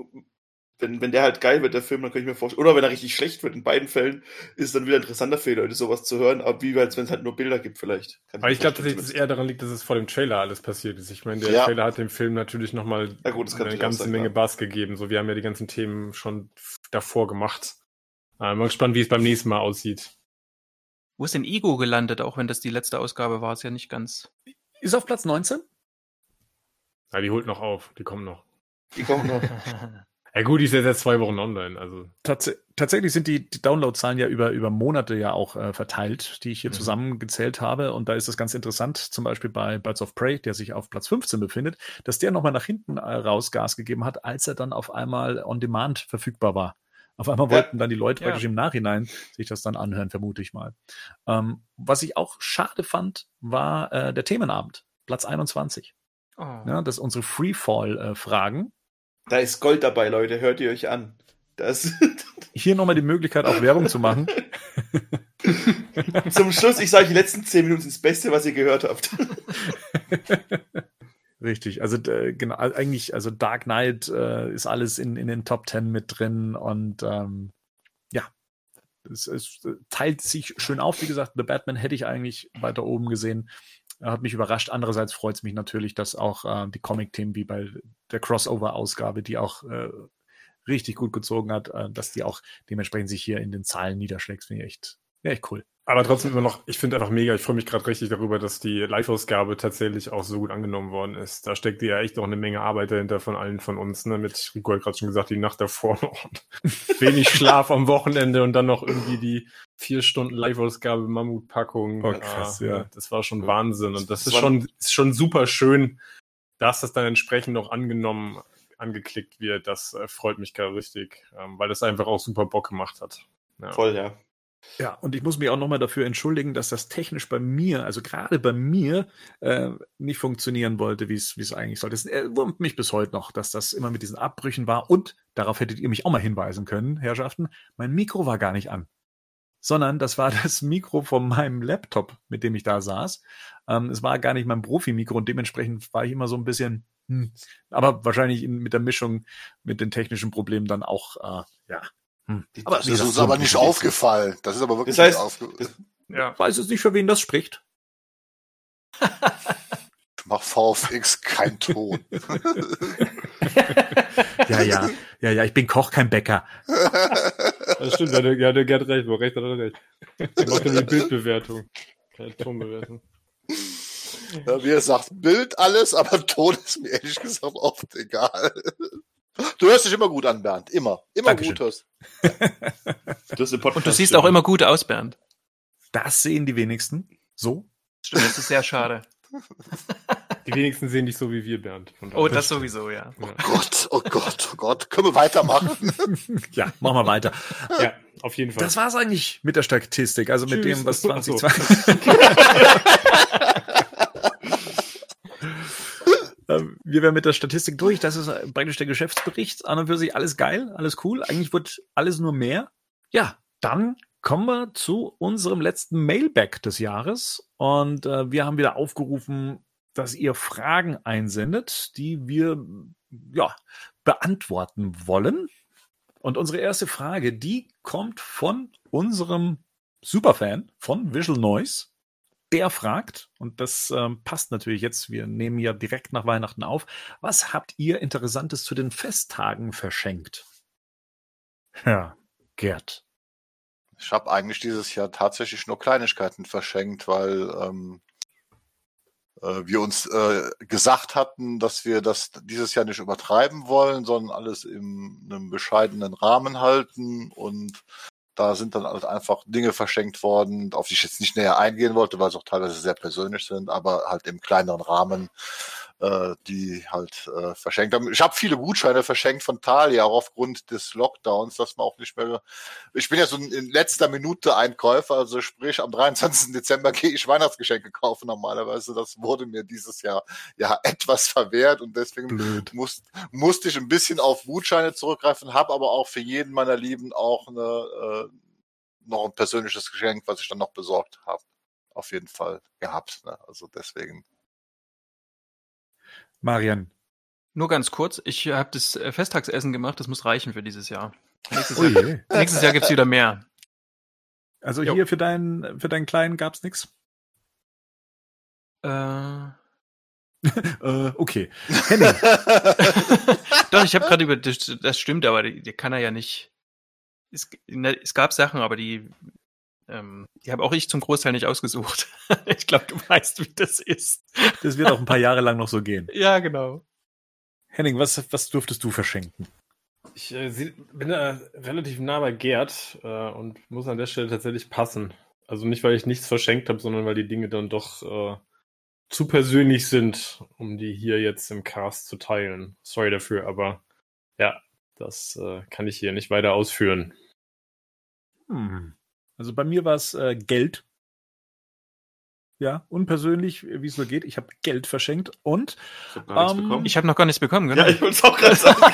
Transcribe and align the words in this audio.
wenn, 0.80 1.02
wenn 1.02 1.12
der 1.12 1.22
halt 1.24 1.42
geil 1.42 1.62
wird, 1.62 1.74
der 1.74 1.82
Film, 1.82 2.02
dann 2.02 2.12
kann 2.12 2.22
ich 2.22 2.28
mir 2.28 2.36
vorstellen. 2.36 2.62
Oder 2.66 2.76
wenn 2.76 2.84
er 2.84 2.90
richtig 2.90 3.16
schlecht 3.16 3.44
wird, 3.44 3.56
in 3.56 3.64
beiden 3.64 3.88
Fällen 3.88 4.24
ist 4.56 4.68
es 4.68 4.72
dann 4.74 4.86
wieder 4.86 4.96
ein 4.96 5.02
interessanter 5.02 5.38
Fehler, 5.38 5.70
sowas 5.72 6.04
zu 6.04 6.18
hören, 6.20 6.42
aber 6.42 6.62
wie 6.62 6.74
wenn 6.76 6.88
es 6.88 6.98
halt 7.12 7.24
nur 7.24 7.36
Bilder 7.36 7.60
gibt, 7.60 7.78
vielleicht. 7.78 8.20
Kann 8.32 8.42
Aber 8.42 8.52
ich 8.52 8.60
glaube 8.60 8.82
dass 8.82 8.94
es 8.94 9.12
eher 9.12 9.28
daran 9.28 9.48
liegt, 9.48 9.62
dass 9.62 9.70
es 9.70 9.84
vor 9.84 9.96
dem 9.96 10.08
Trailer 10.08 10.38
alles 10.38 10.62
passiert 10.62 10.98
ist. 11.00 11.12
Ich 11.12 11.26
meine, 11.26 11.42
der 11.42 11.52
Ja. 11.52 11.66
Trailer 11.66 11.84
hat 11.86 11.98
dem 11.98 12.10
Film 12.10 12.34
natürlich 12.34 12.74
nochmal 12.74 13.16
Ja, 13.26 13.32
gut, 13.32 13.54
eine 13.60 13.78
ganze 13.78 14.00
sein, 14.04 14.12
Menge 14.12 14.26
ja. 14.26 14.32
Bass 14.32 14.58
gegeben. 14.58 14.96
So, 14.98 15.10
wir 15.10 15.20
haben 15.20 15.28
ja 15.28 15.36
die 15.36 15.42
ganzen 15.42 15.68
Themen 15.68 16.14
schon 16.14 16.50
davor 16.92 17.28
gemacht. 17.28 17.76
Äh, 18.42 18.56
mal 18.56 18.66
gespannt, 18.66 18.96
wie 18.96 19.02
es 19.02 19.08
beim 19.10 19.22
nächsten 19.24 19.50
Mal 19.50 19.60
aussieht. 19.60 20.18
Wo 21.18 21.26
ist 21.26 21.36
denn 21.36 21.46
Ego 21.46 21.78
gelandet, 21.78 22.22
auch 22.22 22.38
wenn 22.38 22.48
das 22.48 22.60
die 22.60 22.70
letzte 22.72 23.00
Ausgabe 23.00 23.42
war, 23.42 23.54
ist 23.54 23.64
ja 23.64 23.70
nicht 23.70 23.90
ganz. 23.90 24.32
Ist 24.82 24.96
auf 24.96 25.06
Platz 25.06 25.26
19? 25.26 25.60
Ja, 27.14 27.22
die 27.22 27.30
holt 27.30 27.46
noch 27.46 27.62
auf, 27.62 27.94
die 27.98 28.04
kommen 28.04 28.24
noch. 28.26 28.44
Die 28.96 29.04
kommen 29.04 29.28
noch. 29.28 29.42
Ja 30.34 30.44
gut, 30.44 30.62
die 30.62 30.64
ist 30.64 30.72
jetzt 30.72 30.86
seit 30.86 30.96
zwei 30.96 31.20
Wochen 31.20 31.38
online, 31.40 31.78
also. 31.78 32.10
Tats 32.24 32.50
tatsächlich 32.78 33.12
sind 33.12 33.28
die, 33.28 33.50
die 33.50 33.62
Downloadzahlen 33.62 34.18
ja 34.18 34.28
über, 34.28 34.52
über 34.52 34.70
Monate 34.70 35.16
ja 35.16 35.34
auch 35.34 35.58
äh, 35.58 35.74
verteilt, 35.74 36.42
die 36.46 36.52
ich 36.52 36.62
hier 36.62 36.70
Mhm. 36.70 36.76
zusammengezählt 36.76 37.60
habe. 37.60 37.92
Und 37.92 38.08
da 38.08 38.14
ist 38.14 38.30
es 38.30 38.38
ganz 38.38 38.54
interessant, 38.54 38.98
zum 38.98 39.26
Beispiel 39.26 39.50
bei 39.50 39.78
Birds 39.78 40.02
of 40.02 40.16
Prey, 40.16 40.40
der 40.42 40.54
sich 40.54 40.72
auf 40.72 40.90
Platz 40.90 41.10
15 41.10 41.42
befindet, 41.42 41.76
dass 42.06 42.18
der 42.18 42.32
nochmal 42.32 42.54
nach 42.54 42.64
hinten 42.64 42.96
äh, 42.96 43.02
raus 43.02 43.52
Gas 43.52 43.76
gegeben 43.76 44.06
hat, 44.06 44.24
als 44.24 44.48
er 44.48 44.56
dann 44.56 44.72
auf 44.72 44.94
einmal 44.94 45.44
on 45.44 45.60
demand 45.60 46.00
verfügbar 46.00 46.56
war. 46.56 46.78
Auf 47.22 47.30
einmal 47.30 47.52
wollten 47.52 47.78
dann 47.78 47.92
die 47.92 47.96
Leute 47.96 48.24
praktisch 48.24 48.46
im 48.46 48.56
Nachhinein 48.56 49.08
sich 49.38 49.48
das 49.48 49.62
dann 49.62 49.76
anhören, 49.76 50.10
vermute 50.10 50.42
ich 50.42 50.54
mal. 50.54 50.74
Ähm, 51.28 51.62
was 51.78 52.02
ich 52.02 52.18
auch 52.18 52.42
schade 52.42 52.82
fand, 52.82 53.28
war 53.42 53.94
äh, 53.94 54.12
der 54.12 54.26
Themenabend, 54.26 54.86
Platz 55.06 55.24
21. 55.24 55.94
Oh. 56.38 56.42
Ja, 56.42 56.82
das 56.82 56.96
ist 56.96 57.00
unsere 57.00 57.22
Freefall-Fragen. 57.22 58.72
Da 59.28 59.38
ist 59.38 59.60
Gold 59.60 59.84
dabei, 59.84 60.10
Leute, 60.10 60.40
hört 60.40 60.60
ihr 60.62 60.72
euch 60.72 60.90
an. 60.90 61.14
Das 61.58 61.94
Hier 62.56 62.74
nochmal 62.74 62.96
die 62.96 63.04
Möglichkeit, 63.04 63.46
auch 63.46 63.62
Werbung 63.62 63.88
zu 63.88 64.00
machen. 64.00 64.26
zum 66.32 66.52
Schluss, 66.52 66.80
ich 66.80 66.90
sage, 66.90 67.10
die 67.10 67.14
letzten 67.14 67.44
zehn 67.44 67.66
Minuten 67.66 67.84
sind 67.84 67.94
das 67.94 68.02
Beste, 68.02 68.32
was 68.32 68.48
ihr 68.48 68.54
gehört 68.54 68.84
habt. 68.84 69.12
Richtig, 71.42 71.82
also 71.82 71.98
äh, 71.98 72.34
genau, 72.34 72.56
eigentlich, 72.56 73.16
also 73.16 73.32
Dark 73.32 73.64
Knight 73.64 74.08
äh, 74.10 74.54
ist 74.54 74.68
alles 74.68 75.00
in, 75.00 75.16
in 75.16 75.28
den 75.28 75.44
Top 75.44 75.66
Ten 75.66 75.92
mit 75.92 76.06
drin 76.08 76.56
und 76.56 77.02
ähm, 77.02 77.52
ja, 78.12 78.32
es, 79.10 79.26
es 79.26 79.60
teilt 79.90 80.22
sich 80.22 80.54
schön 80.58 80.80
auf. 80.80 81.02
Wie 81.02 81.08
gesagt, 81.08 81.34
The 81.36 81.44
Batman 81.44 81.76
hätte 81.76 81.96
ich 81.96 82.06
eigentlich 82.06 82.52
weiter 82.60 82.84
oben 82.84 83.08
gesehen. 83.08 83.50
Hat 84.04 84.22
mich 84.22 84.34
überrascht. 84.34 84.70
Andererseits 84.70 85.14
freut 85.14 85.36
es 85.36 85.44
mich 85.44 85.54
natürlich, 85.54 85.96
dass 85.96 86.16
auch 86.16 86.46
äh, 86.46 86.70
die 86.70 86.80
Comic-Themen 86.80 87.34
wie 87.36 87.44
bei 87.44 87.70
der 88.12 88.20
Crossover-Ausgabe, 88.20 89.24
die 89.24 89.38
auch 89.40 89.64
äh, 89.64 89.90
richtig 90.68 90.96
gut 90.96 91.12
gezogen 91.12 91.52
hat, 91.52 91.70
äh, 91.70 91.90
dass 91.90 92.12
die 92.12 92.24
auch 92.24 92.42
dementsprechend 92.70 93.10
sich 93.10 93.24
hier 93.24 93.40
in 93.40 93.52
den 93.52 93.64
Zahlen 93.64 93.98
niederschlägt. 93.98 94.44
Finde 94.44 94.64
ich 94.64 94.74
echt, 94.76 95.00
echt 95.24 95.52
cool. 95.52 95.66
Aber 95.92 96.06
trotzdem 96.06 96.32
immer 96.32 96.40
noch, 96.40 96.62
ich 96.68 96.78
finde 96.78 96.96
einfach 96.96 97.10
mega, 97.10 97.36
ich 97.36 97.42
freue 97.42 97.58
mich 97.58 97.66
gerade 97.66 97.86
richtig 97.86 98.08
darüber, 98.08 98.40
dass 98.40 98.62
die 98.62 98.80
Live-Ausgabe 98.80 99.58
tatsächlich 99.58 100.10
auch 100.14 100.24
so 100.24 100.40
gut 100.40 100.50
angenommen 100.50 100.92
worden 100.92 101.16
ist. 101.16 101.46
Da 101.48 101.54
steckt 101.54 101.82
ja 101.82 102.00
echt 102.00 102.18
auch 102.18 102.24
eine 102.24 102.38
Menge 102.38 102.62
Arbeit 102.62 102.92
dahinter 102.92 103.20
von 103.20 103.36
allen 103.36 103.60
von 103.60 103.78
uns, 103.78 104.06
ne? 104.06 104.18
Mit 104.18 104.54
Rico 104.56 104.72
hat 104.72 104.84
gerade 104.84 104.98
schon 104.98 105.10
gesagt, 105.10 105.32
die 105.32 105.38
Nacht 105.38 105.60
davor 105.60 105.98
noch 106.02 106.24
und 106.24 106.46
wenig 107.02 107.28
Schlaf 107.28 107.72
am 107.72 107.88
Wochenende 107.88 108.42
und 108.42 108.54
dann 108.54 108.68
noch 108.68 108.84
irgendwie 108.84 109.18
die 109.18 109.48
vier 109.76 110.02
Stunden 110.02 110.34
Live-Ausgabe 110.34 111.10
Mammutpackung. 111.10 112.06
Oh, 112.06 112.14
krass, 112.14 112.62
Ah, 112.62 112.66
ja. 112.66 112.86
Das 112.94 113.12
war 113.12 113.22
schon 113.22 113.46
Wahnsinn. 113.46 113.90
Und 113.90 114.10
das 114.10 114.24
Das 114.24 114.28
ist 114.28 114.40
schon, 114.40 114.70
ist 114.80 114.94
schon 114.94 115.12
super 115.12 115.46
schön, 115.46 116.00
dass 116.58 116.80
das 116.80 116.94
dann 116.94 117.06
entsprechend 117.06 117.54
noch 117.54 117.70
angenommen, 117.70 118.42
angeklickt 118.78 119.42
wird. 119.42 119.68
Das 119.68 119.94
äh, 119.94 120.08
freut 120.08 120.38
mich 120.38 120.54
gerade 120.54 120.74
richtig, 120.74 121.26
ähm, 121.38 121.60
weil 121.60 121.68
das 121.68 121.84
einfach 121.84 122.08
auch 122.08 122.20
super 122.20 122.46
Bock 122.46 122.70
gemacht 122.70 123.02
hat. 123.02 123.26
Ja. 123.60 123.72
Voll, 123.74 123.94
ja. 123.94 124.14
Ja, 124.78 124.94
und 124.96 125.16
ich 125.16 125.24
muss 125.24 125.38
mich 125.38 125.50
auch 125.50 125.58
nochmal 125.58 125.80
dafür 125.80 126.06
entschuldigen, 126.06 126.54
dass 126.54 126.70
das 126.70 126.88
technisch 126.88 127.28
bei 127.28 127.40
mir, 127.40 127.84
also 127.84 128.02
gerade 128.02 128.40
bei 128.40 128.54
mir, 128.54 129.08
äh, 129.40 129.72
nicht 129.98 130.18
funktionieren 130.18 130.80
wollte, 130.80 131.10
wie 131.10 131.16
es 131.16 131.54
eigentlich 131.54 131.80
sollte. 131.80 131.96
Es 131.96 132.06
äh, 132.06 132.30
wurmt 132.36 132.60
mich 132.60 132.76
bis 132.76 132.94
heute 132.94 133.12
noch, 133.14 133.32
dass 133.32 133.52
das 133.52 133.74
immer 133.74 133.92
mit 133.92 134.02
diesen 134.02 134.18
Abbrüchen 134.18 134.68
war. 134.68 134.90
Und 134.90 135.16
darauf 135.34 135.60
hättet 135.60 135.80
ihr 135.80 135.90
mich 135.90 136.06
auch 136.06 136.12
mal 136.12 136.22
hinweisen 136.22 136.66
können, 136.66 136.98
Herrschaften, 136.98 137.48
mein 137.78 137.92
Mikro 137.92 138.26
war 138.26 138.38
gar 138.38 138.52
nicht 138.52 138.70
an. 138.72 138.88
Sondern 139.60 140.00
das 140.00 140.18
war 140.18 140.32
das 140.44 140.62
Mikro 140.62 141.02
von 141.02 141.28
meinem 141.28 141.62
Laptop, 141.62 142.18
mit 142.30 142.44
dem 142.44 142.56
ich 142.56 142.64
da 142.64 142.82
saß. 142.82 143.22
Ähm, 143.68 143.90
es 143.90 144.04
war 144.04 144.20
gar 144.20 144.34
nicht 144.34 144.46
mein 144.48 144.62
Profi-Mikro 144.62 145.18
und 145.18 145.30
dementsprechend 145.30 145.94
war 145.94 146.06
ich 146.06 146.12
immer 146.12 146.28
so 146.28 146.36
ein 146.38 146.44
bisschen, 146.44 146.86
hm, 147.08 147.34
aber 147.70 148.06
wahrscheinlich 148.06 148.44
in, 148.44 148.60
mit 148.60 148.74
der 148.74 148.80
Mischung 148.80 149.26
mit 149.64 149.82
den 149.82 149.92
technischen 149.92 150.32
Problemen 150.32 150.68
dann 150.68 150.84
auch, 150.84 151.18
äh, 151.18 151.44
ja. 151.70 151.82
Hm. 152.28 152.46
Aber 152.66 152.78
das 152.78 152.88
ist 152.88 153.02
uns 153.02 153.18
aber 153.18 153.38
nicht 153.38 153.56
aufgefallen. 153.56 154.38
Das 154.44 154.56
ist 154.56 154.62
aber 154.62 154.78
wirklich 154.78 154.96
Das 154.96 155.06
heißt, 155.06 155.18
nicht 155.18 155.26
aufgefallen. 155.26 155.86
Ja. 156.10 156.32
Ich 156.32 156.40
weiß 156.40 156.58
jetzt 156.58 156.70
nicht, 156.70 156.82
für 156.82 156.94
wen 156.94 157.08
das 157.08 157.20
spricht. 157.20 157.64
Ich 159.02 160.26
mach 160.26 160.44
VFX 160.44 161.22
kein 161.22 161.60
Ton. 161.60 162.06
Ja, 164.50 164.62
ja, 164.62 164.90
ja, 165.22 165.32
ja, 165.32 165.44
ich 165.46 165.54
bin 165.54 165.66
Koch, 165.66 165.92
kein 165.92 166.10
Bäcker. 166.10 166.46
Das 166.68 167.94
stimmt, 167.94 168.12
ja, 168.12 168.22
der, 168.22 168.34
ja, 168.38 168.52
der 168.52 168.66
Gerd 168.66 168.88
recht, 168.88 169.08
wo 169.08 169.16
recht 169.16 169.36
hat 169.36 169.44
er 169.44 169.58
recht. 169.58 169.76
Er 170.18 170.50
macht 170.50 170.66
die 170.66 170.84
Bildbewertung, 170.84 171.70
keine 172.16 172.36
Tonbewertung. 172.36 173.02
Ja, 174.46 174.64
wie 174.64 174.72
er 174.72 174.82
sagt, 174.82 175.10
Bild 175.12 175.58
alles, 175.58 175.94
aber 175.94 176.26
Ton 176.26 176.56
ist 176.66 176.82
mir 176.82 176.90
ehrlich 176.90 177.20
gesagt 177.20 177.56
oft 177.56 177.96
egal. 177.96 178.54
Du 179.58 179.68
hörst 179.68 179.86
dich 179.86 179.94
immer 179.94 180.10
gut 180.10 180.26
an, 180.26 180.42
Bernd. 180.42 180.70
Immer. 180.70 181.02
Immer 181.14 181.28
Dankeschön. 181.30 181.56
gut 181.56 181.60
hörst. 181.62 181.86
Den 183.52 183.60
Podcast 183.60 183.76
Und 183.78 183.86
du 183.86 183.92
siehst 183.92 184.16
auch 184.16 184.26
immer 184.26 184.44
gut 184.44 184.62
aus, 184.64 184.84
Bernd. 184.86 185.18
Das 185.92 186.22
sehen 186.22 186.46
die 186.46 186.56
wenigsten. 186.56 187.10
So? 187.36 187.70
Stimmt, 188.06 188.26
das 188.26 188.38
ist 188.38 188.48
sehr 188.48 188.64
schade. 188.64 189.04
Die 190.48 190.54
wenigsten 190.56 190.90
sehen 190.90 191.06
dich 191.06 191.18
so 191.18 191.32
wie 191.32 191.46
wir, 191.46 191.62
Bernd. 191.62 191.94
Oh, 192.16 192.28
das 192.28 192.48
sowieso, 192.48 192.90
ja. 192.90 193.14
Ja. 193.20 193.34
Gott, 193.44 193.88
oh 193.92 194.02
Gott, 194.02 194.50
oh 194.52 194.56
Gott. 194.58 194.90
Können 194.90 195.08
wir 195.08 195.16
weitermachen? 195.16 195.70
Ja, 196.52 196.74
machen 196.80 196.96
wir 196.98 197.06
weiter. 197.06 197.32
ja, 197.80 197.94
auf 198.24 198.34
jeden 198.36 198.52
Fall. 198.52 198.64
Das 198.64 198.76
war's 198.76 198.96
eigentlich 198.96 199.40
mit 199.44 199.56
der 199.56 199.64
Statistik, 199.64 200.32
also 200.32 200.48
mit 200.48 200.64
Tschüss. 200.64 200.80
dem, 200.80 200.86
was 200.86 201.06
Ach 201.06 201.22
so. 201.24 201.38
2020. 201.38 202.12
Ähm, 206.48 206.78
Wir 206.84 207.02
wären 207.02 207.14
mit 207.14 207.26
der 207.26 207.34
Statistik 207.34 207.78
durch. 207.78 208.00
Das 208.00 208.16
ist 208.16 208.28
äh, 208.28 208.48
praktisch 208.48 208.78
der 208.78 208.88
Geschäftsbericht. 208.88 209.66
An 209.66 209.80
und 209.80 209.88
für 209.88 209.98
sich 209.98 210.16
alles 210.16 210.38
geil, 210.38 210.72
alles 210.76 210.98
cool. 211.04 211.24
Eigentlich 211.24 211.54
wird 211.54 211.82
alles 211.96 212.20
nur 212.20 212.34
mehr. 212.34 212.72
Ja, 213.12 213.38
dann 213.60 213.96
kommen 214.22 214.46
wir 214.46 214.74
zu 214.74 215.16
unserem 215.18 215.62
letzten 215.62 216.06
Mailback 216.06 216.62
des 216.62 216.80
Jahres. 216.80 217.50
Und 217.58 218.06
äh, 218.06 218.32
wir 218.32 218.46
haben 218.46 218.58
wieder 218.58 218.76
aufgerufen, 218.76 219.60
dass 219.94 220.16
ihr 220.16 220.34
Fragen 220.34 220.98
einsendet, 221.04 221.98
die 221.98 222.28
wir 222.28 222.64
ja, 223.34 223.56
beantworten 224.04 224.94
wollen. 225.06 225.48
Und 226.20 226.38
unsere 226.38 226.60
erste 226.60 226.88
Frage, 226.88 227.34
die 227.34 227.68
kommt 227.82 228.20
von 228.20 228.72
unserem 228.90 229.58
Superfan 230.04 230.72
von 230.78 231.14
Visual 231.14 231.40
Noise. 231.40 231.88
Der 232.52 232.70
fragt, 232.70 233.30
und 233.40 233.62
das 233.62 233.92
ähm, 233.92 234.24
passt 234.24 234.52
natürlich 234.52 234.82
jetzt, 234.82 235.10
wir 235.10 235.26
nehmen 235.26 235.58
ja 235.58 235.72
direkt 235.72 236.12
nach 236.12 236.26
Weihnachten 236.26 236.64
auf, 236.64 236.86
was 237.22 237.54
habt 237.54 237.74
ihr 237.78 238.02
Interessantes 238.02 238.64
zu 238.66 238.76
den 238.76 238.92
Festtagen 238.92 239.72
verschenkt? 239.72 240.46
Ja, 241.86 242.18
Gerd. 242.58 243.06
Ich 243.98 244.12
habe 244.12 244.32
eigentlich 244.32 244.60
dieses 244.60 244.94
Jahr 244.96 245.12
tatsächlich 245.12 245.68
nur 245.68 245.80
Kleinigkeiten 245.80 246.46
verschenkt, 246.46 247.08
weil 247.08 247.50
ähm, 247.62 248.02
äh, 249.42 249.66
wir 249.66 249.82
uns 249.82 250.06
äh, 250.08 250.50
gesagt 250.60 251.16
hatten, 251.16 251.60
dass 251.60 251.86
wir 251.86 252.02
das 252.02 252.32
dieses 252.44 252.76
Jahr 252.76 252.86
nicht 252.86 253.00
übertreiben 253.00 253.68
wollen, 253.68 254.06
sondern 254.06 254.36
alles 254.36 254.64
in 254.64 255.28
einem 255.30 255.50
bescheidenen 255.50 256.14
Rahmen 256.14 256.60
halten. 256.60 257.32
Und 257.32 257.84
da 258.42 258.56
sind 258.56 258.74
dann 258.74 258.86
halt 258.86 259.06
einfach 259.06 259.44
Dinge 259.46 259.72
verschenkt 259.72 260.24
worden, 260.24 260.74
auf 260.74 260.88
die 260.88 260.96
ich 260.96 261.04
jetzt 261.04 261.22
nicht 261.22 261.38
näher 261.38 261.60
eingehen 261.60 261.94
wollte, 261.94 262.20
weil 262.20 262.30
es 262.30 262.36
auch 262.36 262.44
teilweise 262.44 262.80
sehr 262.80 262.96
persönlich 262.96 263.46
sind, 263.46 263.70
aber 263.70 264.06
halt 264.08 264.26
im 264.26 264.42
kleineren 264.42 264.82
Rahmen 264.82 265.30
äh, 266.02 266.36
die 266.48 266.84
halt 266.90 267.28
äh, 267.28 267.54
verschenkt 267.54 267.94
haben. 267.94 268.12
Ich 268.12 268.22
habe 268.22 268.34
viele 268.36 268.58
Gutscheine 268.58 269.04
verschenkt 269.04 269.44
von 269.44 269.62
Thalia, 269.62 270.04
auch 270.04 270.18
aufgrund 270.18 270.72
des 270.72 270.96
Lockdowns, 270.96 271.58
dass 271.58 271.78
man 271.78 271.86
auch 271.86 271.98
nicht 272.00 272.18
mehr. 272.18 272.42
Ich 272.96 273.08
bin 273.08 273.20
ja 273.20 273.28
so 273.28 273.36
ein 273.36 273.52
in 273.52 273.70
letzter 273.70 274.08
Minute 274.08 274.56
Einkäufer, 274.56 275.16
also 275.16 275.42
sprich 275.42 275.80
am 275.80 275.92
23. 275.92 276.54
Dezember 276.54 276.92
gehe 276.92 277.12
ich 277.12 277.28
Weihnachtsgeschenke 277.28 277.92
kaufen 277.92 278.26
normalerweise. 278.28 278.96
Das 278.96 279.16
wurde 279.22 279.46
mir 279.46 279.64
dieses 279.64 280.02
Jahr 280.02 280.24
ja 280.58 280.80
etwas 280.84 281.28
verwehrt 281.28 281.82
und 281.82 281.96
deswegen 281.96 282.64
muss, 282.72 283.04
musste 283.32 283.70
ich 283.70 283.78
ein 283.78 283.88
bisschen 283.88 284.20
auf 284.20 284.44
Gutscheine 284.44 284.94
zurückgreifen, 284.94 285.54
habe 285.54 285.72
aber 285.72 285.92
auch 285.92 286.08
für 286.08 286.20
jeden 286.20 286.52
meiner 286.52 286.78
Lieben 286.78 287.14
auch 287.14 287.48
eine, 287.48 287.62
äh, 287.62 288.30
noch 289.06 289.26
ein 289.26 289.34
persönliches 289.34 289.92
Geschenk, 289.92 290.24
was 290.26 290.42
ich 290.42 290.50
dann 290.50 290.58
noch 290.58 290.72
besorgt 290.72 291.20
habe. 291.28 291.44
Auf 291.94 292.12
jeden 292.12 292.28
Fall 292.28 292.62
gehabt. 292.80 293.22
Ne? 293.26 293.38
Also 293.48 293.68
deswegen 293.68 294.26
Marian. 296.42 296.92
Nur 297.54 297.68
ganz 297.68 297.92
kurz, 297.92 298.22
ich 298.26 298.48
habe 298.48 298.70
das 298.72 298.96
äh, 298.96 299.12
Festtagsessen 299.12 299.74
gemacht, 299.74 300.00
das 300.00 300.08
muss 300.08 300.26
reichen 300.26 300.54
für 300.54 300.64
dieses 300.64 300.90
Jahr. 300.90 301.14
Nächstes 301.50 301.80
oh 301.80 301.84
Jahr, 301.84 302.20
nächstes 302.34 302.62
Jahr 302.62 302.74
gibt's 302.74 302.90
wieder 302.90 303.06
mehr. 303.06 303.46
Also 304.62 304.84
jo. 304.84 304.94
hier 304.94 305.08
für 305.08 305.18
deinen, 305.18 305.80
für 305.80 305.90
deinen 305.90 306.06
Kleinen 306.06 306.38
gab's 306.38 306.64
nix? 306.64 306.94
Äh. 308.84 309.48
äh, 310.82 311.12
okay. 311.16 311.50
Doch, 313.72 313.84
ich 313.84 313.94
habe 313.96 314.06
gerade 314.06 314.24
über 314.24 314.36
das, 314.36 314.78
das 314.82 315.00
stimmt, 315.00 315.26
aber 315.26 315.44
die, 315.44 315.62
die, 315.62 315.74
kann 315.74 315.94
er 315.94 316.00
ja 316.00 316.12
nicht. 316.12 316.52
Es, 317.32 317.50
es 317.68 318.14
gab 318.14 318.34
Sachen, 318.34 318.60
aber 318.62 318.76
die 318.76 319.10
ähm, 319.92 320.26
die 320.46 320.52
habe 320.52 320.64
auch 320.64 320.74
ich 320.74 320.90
zum 320.90 321.02
Großteil 321.02 321.34
nicht 321.34 321.46
ausgesucht. 321.46 322.08
ich 322.46 322.68
glaube, 322.68 322.86
du 322.88 322.96
weißt, 323.08 323.40
wie 323.40 323.54
das 323.54 323.80
ist. 323.80 324.24
Das 324.64 324.78
wird 324.78 324.92
auch 324.92 325.00
ein 325.00 325.06
paar 325.06 325.18
Jahre 325.18 325.42
lang 325.42 325.58
noch 325.58 325.68
so 325.68 325.82
gehen. 325.82 326.08
Ja, 326.14 326.40
genau. 326.40 326.86
Henning, 327.68 327.98
was, 327.98 328.32
was 328.32 328.50
durftest 328.50 328.84
du 328.84 328.92
verschenken? 328.92 329.48
Ich 330.14 330.34
äh, 330.34 330.50
bin 330.94 331.10
da 331.10 331.40
relativ 331.54 332.00
nah 332.00 332.20
bei 332.20 332.32
Gerd 332.32 333.00
äh, 333.04 333.30
und 333.30 333.60
muss 333.70 333.88
an 333.88 333.98
der 333.98 334.08
Stelle 334.08 334.30
tatsächlich 334.30 334.70
passen. 334.70 335.14
Also 335.48 335.68
nicht, 335.68 335.84
weil 335.84 335.96
ich 335.96 336.06
nichts 336.06 336.28
verschenkt 336.28 336.70
habe, 336.70 336.80
sondern 336.80 337.06
weil 337.06 337.16
die 337.16 337.28
Dinge 337.28 337.50
dann 337.50 337.70
doch 337.70 338.02
äh, 338.04 338.38
zu 339.10 339.28
persönlich 339.28 339.88
sind, 339.88 340.44
um 340.58 340.78
die 340.78 340.94
hier 340.94 341.22
jetzt 341.22 341.52
im 341.52 341.64
Cast 341.64 342.08
zu 342.08 342.18
teilen. 342.18 342.78
Sorry 342.82 343.12
dafür, 343.12 343.48
aber 343.48 343.84
ja, 344.38 344.62
das 344.96 345.36
äh, 345.36 345.62
kann 345.70 345.88
ich 345.88 345.98
hier 345.98 346.14
nicht 346.14 346.30
weiter 346.30 346.54
ausführen. 346.54 347.14
Hm. 348.48 348.96
Also 349.42 349.54
bei 349.54 349.64
mir 349.64 349.84
war 349.86 349.96
es 349.96 350.14
äh, 350.14 350.36
Geld. 350.36 350.86
Ja, 352.60 352.86
unpersönlich, 352.90 353.64
wie 353.64 353.88
es 353.88 353.96
so 353.96 354.06
geht. 354.06 354.24
Ich 354.24 354.38
habe 354.38 354.50
Geld 354.62 354.86
verschenkt 354.86 355.32
und 355.42 355.78
ich 356.12 356.18
habe 356.18 356.32
ähm, 356.52 356.86
habe 356.86 357.08
noch 357.08 357.16
gar 357.16 357.26
nichts 357.26 357.40
bekommen, 357.40 357.70
genau. 357.70 357.82
Ja, 357.82 357.90
ich 357.90 358.00
wollte 358.00 358.14
es 358.14 358.24
auch 358.24 358.38
gerade 358.38 358.56
sagen. 358.56 358.80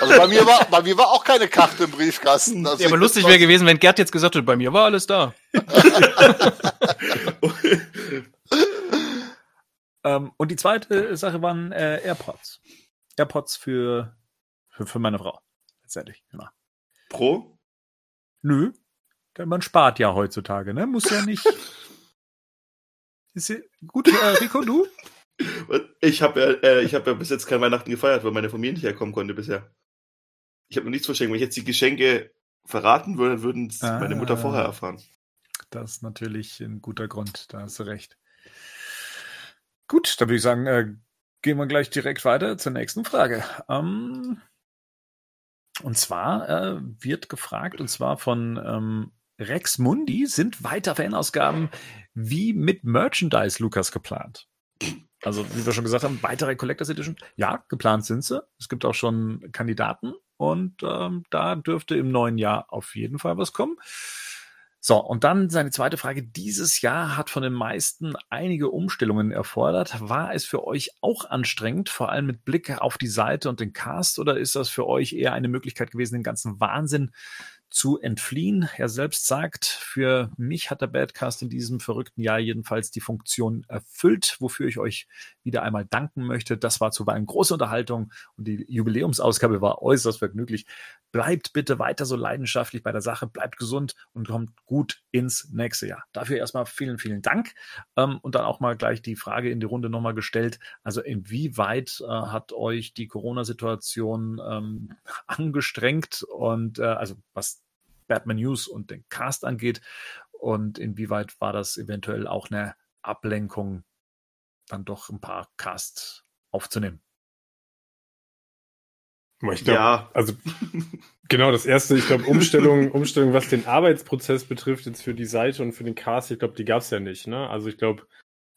also 0.00 0.18
bei 0.18 0.26
mir 0.26 0.44
war 0.44 0.66
bei 0.68 0.82
mir 0.82 0.98
war 0.98 1.12
auch 1.12 1.22
keine 1.22 1.46
Karte 1.46 1.84
im 1.84 1.92
Briefkasten. 1.92 2.66
Also 2.66 2.82
ja, 2.82 2.88
aber 2.88 2.96
lustig 2.96 3.24
wäre 3.24 3.38
gewesen, 3.38 3.68
wenn 3.68 3.78
Gerd 3.78 4.00
jetzt 4.00 4.10
gesagt 4.10 4.34
hätte, 4.34 4.42
bei 4.42 4.56
mir 4.56 4.72
war 4.72 4.86
alles 4.86 5.06
da. 5.06 5.32
ähm, 10.02 10.32
und 10.36 10.50
die 10.50 10.56
zweite 10.56 11.16
Sache 11.16 11.40
waren 11.40 11.70
äh, 11.70 12.00
AirPods. 12.02 12.60
AirPods 13.16 13.54
für, 13.54 14.16
für, 14.70 14.86
für 14.86 14.98
meine 14.98 15.20
Frau. 15.20 15.40
Letztendlich, 15.84 16.24
genau. 16.32 16.48
Pro? 17.12 17.58
Nö. 18.42 18.72
Man 19.38 19.62
spart 19.62 19.98
ja 19.98 20.14
heutzutage, 20.14 20.74
ne? 20.74 20.86
Muss 20.86 21.08
ja 21.10 21.22
nicht. 21.22 21.46
Ist 23.34 23.48
ja, 23.48 23.56
gut, 23.86 24.08
äh, 24.08 24.26
Rico, 24.40 24.60
du? 24.62 24.86
Ich 26.00 26.20
habe 26.20 26.40
ja, 26.40 26.50
äh, 26.68 26.82
ich 26.82 26.94
hab 26.94 27.06
ja 27.06 27.14
bis 27.14 27.30
jetzt 27.30 27.46
kein 27.46 27.60
Weihnachten 27.60 27.90
gefeiert, 27.90 28.24
weil 28.24 28.32
meine 28.32 28.50
Familie 28.50 28.74
nicht 28.74 28.82
herkommen 28.82 29.14
konnte 29.14 29.32
bisher. 29.32 29.70
Ich 30.68 30.76
habe 30.76 30.84
noch 30.84 30.90
nichts 30.90 31.06
verschenkt. 31.06 31.30
Wenn 31.30 31.36
ich 31.36 31.42
jetzt 31.42 31.56
die 31.56 31.64
Geschenke 31.64 32.34
verraten 32.66 33.16
würde, 33.16 33.42
würden 33.42 33.68
es 33.68 33.82
ah, 33.82 33.98
meine 33.98 34.16
Mutter 34.16 34.36
vorher 34.36 34.64
erfahren. 34.64 35.00
Das 35.70 35.92
ist 35.92 36.02
natürlich 36.02 36.60
ein 36.60 36.82
guter 36.82 37.08
Grund, 37.08 37.52
da 37.52 37.60
hast 37.60 37.78
du 37.78 37.84
recht. 37.84 38.18
Gut, 39.88 40.20
dann 40.20 40.28
würde 40.28 40.36
ich 40.36 40.42
sagen, 40.42 40.66
äh, 40.66 40.94
gehen 41.40 41.56
wir 41.56 41.66
gleich 41.66 41.88
direkt 41.90 42.24
weiter 42.24 42.58
zur 42.58 42.72
nächsten 42.72 43.04
Frage. 43.04 43.44
Ähm, 43.68 44.40
und 45.82 45.96
zwar 45.96 46.48
äh, 46.48 46.80
wird 47.00 47.28
gefragt, 47.28 47.80
und 47.80 47.88
zwar 47.88 48.16
von 48.16 48.60
ähm, 48.64 49.12
Rex 49.38 49.78
Mundi, 49.78 50.26
sind 50.26 50.62
weiter 50.62 50.94
Fanausgaben 50.94 51.70
wie 52.14 52.52
mit 52.52 52.84
Merchandise, 52.84 53.62
Lukas, 53.62 53.92
geplant? 53.92 54.46
Also, 55.22 55.46
wie 55.54 55.64
wir 55.64 55.72
schon 55.72 55.84
gesagt 55.84 56.04
haben, 56.04 56.18
weitere 56.22 56.56
Collectors 56.56 56.88
Edition. 56.88 57.16
Ja, 57.36 57.64
geplant 57.68 58.04
sind 58.04 58.24
sie. 58.24 58.42
Es 58.58 58.68
gibt 58.68 58.84
auch 58.84 58.94
schon 58.94 59.50
Kandidaten 59.52 60.14
und 60.36 60.82
ähm, 60.82 61.24
da 61.30 61.54
dürfte 61.54 61.96
im 61.96 62.10
neuen 62.10 62.38
Jahr 62.38 62.66
auf 62.72 62.96
jeden 62.96 63.18
Fall 63.18 63.38
was 63.38 63.52
kommen. 63.52 63.76
So, 64.84 64.98
und 64.98 65.22
dann 65.22 65.48
seine 65.48 65.70
zweite 65.70 65.96
Frage. 65.96 66.24
Dieses 66.24 66.80
Jahr 66.80 67.16
hat 67.16 67.30
von 67.30 67.44
den 67.44 67.52
meisten 67.52 68.14
einige 68.30 68.68
Umstellungen 68.68 69.30
erfordert. 69.30 69.94
War 70.00 70.34
es 70.34 70.44
für 70.44 70.66
euch 70.66 70.90
auch 71.00 71.24
anstrengend, 71.24 71.88
vor 71.88 72.10
allem 72.10 72.26
mit 72.26 72.44
Blick 72.44 72.68
auf 72.80 72.98
die 72.98 73.06
Seite 73.06 73.48
und 73.48 73.60
den 73.60 73.72
Cast, 73.72 74.18
oder 74.18 74.36
ist 74.36 74.56
das 74.56 74.70
für 74.70 74.88
euch 74.88 75.12
eher 75.12 75.34
eine 75.34 75.46
Möglichkeit 75.46 75.92
gewesen, 75.92 76.14
den 76.14 76.24
ganzen 76.24 76.58
Wahnsinn 76.58 77.12
zu 77.72 77.98
entfliehen. 77.98 78.68
Er 78.76 78.88
selbst 78.88 79.26
sagt, 79.26 79.64
für 79.64 80.30
mich 80.36 80.70
hat 80.70 80.82
der 80.82 80.86
Badcast 80.88 81.42
in 81.42 81.48
diesem 81.48 81.80
verrückten 81.80 82.20
Jahr 82.20 82.38
jedenfalls 82.38 82.90
die 82.90 83.00
Funktion 83.00 83.64
erfüllt, 83.66 84.36
wofür 84.40 84.68
ich 84.68 84.78
euch 84.78 85.08
wieder 85.42 85.62
einmal 85.62 85.86
danken 85.86 86.24
möchte. 86.24 86.58
Das 86.58 86.80
war 86.80 86.90
zuweilen 86.90 87.26
große 87.26 87.54
Unterhaltung 87.54 88.12
und 88.36 88.46
die 88.46 88.64
Jubiläumsausgabe 88.68 89.60
war 89.62 89.82
äußerst 89.82 90.18
vergnüglich. 90.18 90.66
Bleibt 91.12 91.52
bitte 91.52 91.78
weiter 91.78 92.04
so 92.04 92.16
leidenschaftlich 92.16 92.82
bei 92.82 92.92
der 92.92 93.02
Sache, 93.02 93.26
bleibt 93.26 93.58
gesund 93.58 93.94
und 94.12 94.28
kommt 94.28 94.50
gut 94.64 95.02
ins 95.10 95.50
nächste 95.52 95.86
Jahr. 95.86 96.04
Dafür 96.12 96.38
erstmal 96.38 96.66
vielen, 96.66 96.98
vielen 96.98 97.22
Dank. 97.22 97.52
Ähm, 97.96 98.18
und 98.22 98.34
dann 98.34 98.44
auch 98.44 98.60
mal 98.60 98.76
gleich 98.76 99.02
die 99.02 99.16
Frage 99.16 99.50
in 99.50 99.60
die 99.60 99.66
Runde 99.66 99.90
nochmal 99.90 100.14
gestellt. 100.14 100.58
Also 100.82 101.02
inwieweit 101.02 102.02
äh, 102.02 102.06
hat 102.06 102.52
euch 102.52 102.94
die 102.94 103.08
Corona-Situation 103.08 104.40
ähm, 104.46 104.94
angestrengt 105.26 106.22
und 106.22 106.78
äh, 106.78 106.84
also 106.84 107.16
was 107.34 107.61
Batman 108.12 108.36
News 108.36 108.68
und 108.68 108.90
den 108.90 109.06
Cast 109.08 109.46
angeht 109.46 109.80
und 110.32 110.78
inwieweit 110.78 111.40
war 111.40 111.54
das 111.54 111.78
eventuell 111.78 112.26
auch 112.26 112.50
eine 112.50 112.74
Ablenkung, 113.00 113.84
dann 114.68 114.84
doch 114.84 115.08
ein 115.08 115.18
paar 115.18 115.50
Casts 115.56 116.26
aufzunehmen? 116.50 117.00
Ich 119.50 119.64
glaube, 119.64 119.78
ja. 119.78 120.10
also 120.12 120.34
genau 121.30 121.50
das 121.52 121.64
erste, 121.64 121.96
ich 121.96 122.06
glaube, 122.06 122.24
Umstellung, 122.24 122.90
Umstellung, 122.92 123.32
was 123.32 123.48
den 123.48 123.64
Arbeitsprozess 123.64 124.44
betrifft, 124.44 124.84
jetzt 124.84 125.02
für 125.02 125.14
die 125.14 125.24
Seite 125.24 125.62
und 125.62 125.72
für 125.72 125.84
den 125.84 125.94
Cast, 125.94 126.30
ich 126.30 126.38
glaube, 126.38 126.54
die 126.54 126.66
gab 126.66 126.82
es 126.82 126.90
ja 126.90 127.00
nicht. 127.00 127.26
Ne? 127.26 127.48
Also 127.48 127.70
ich 127.70 127.78
glaube, 127.78 128.06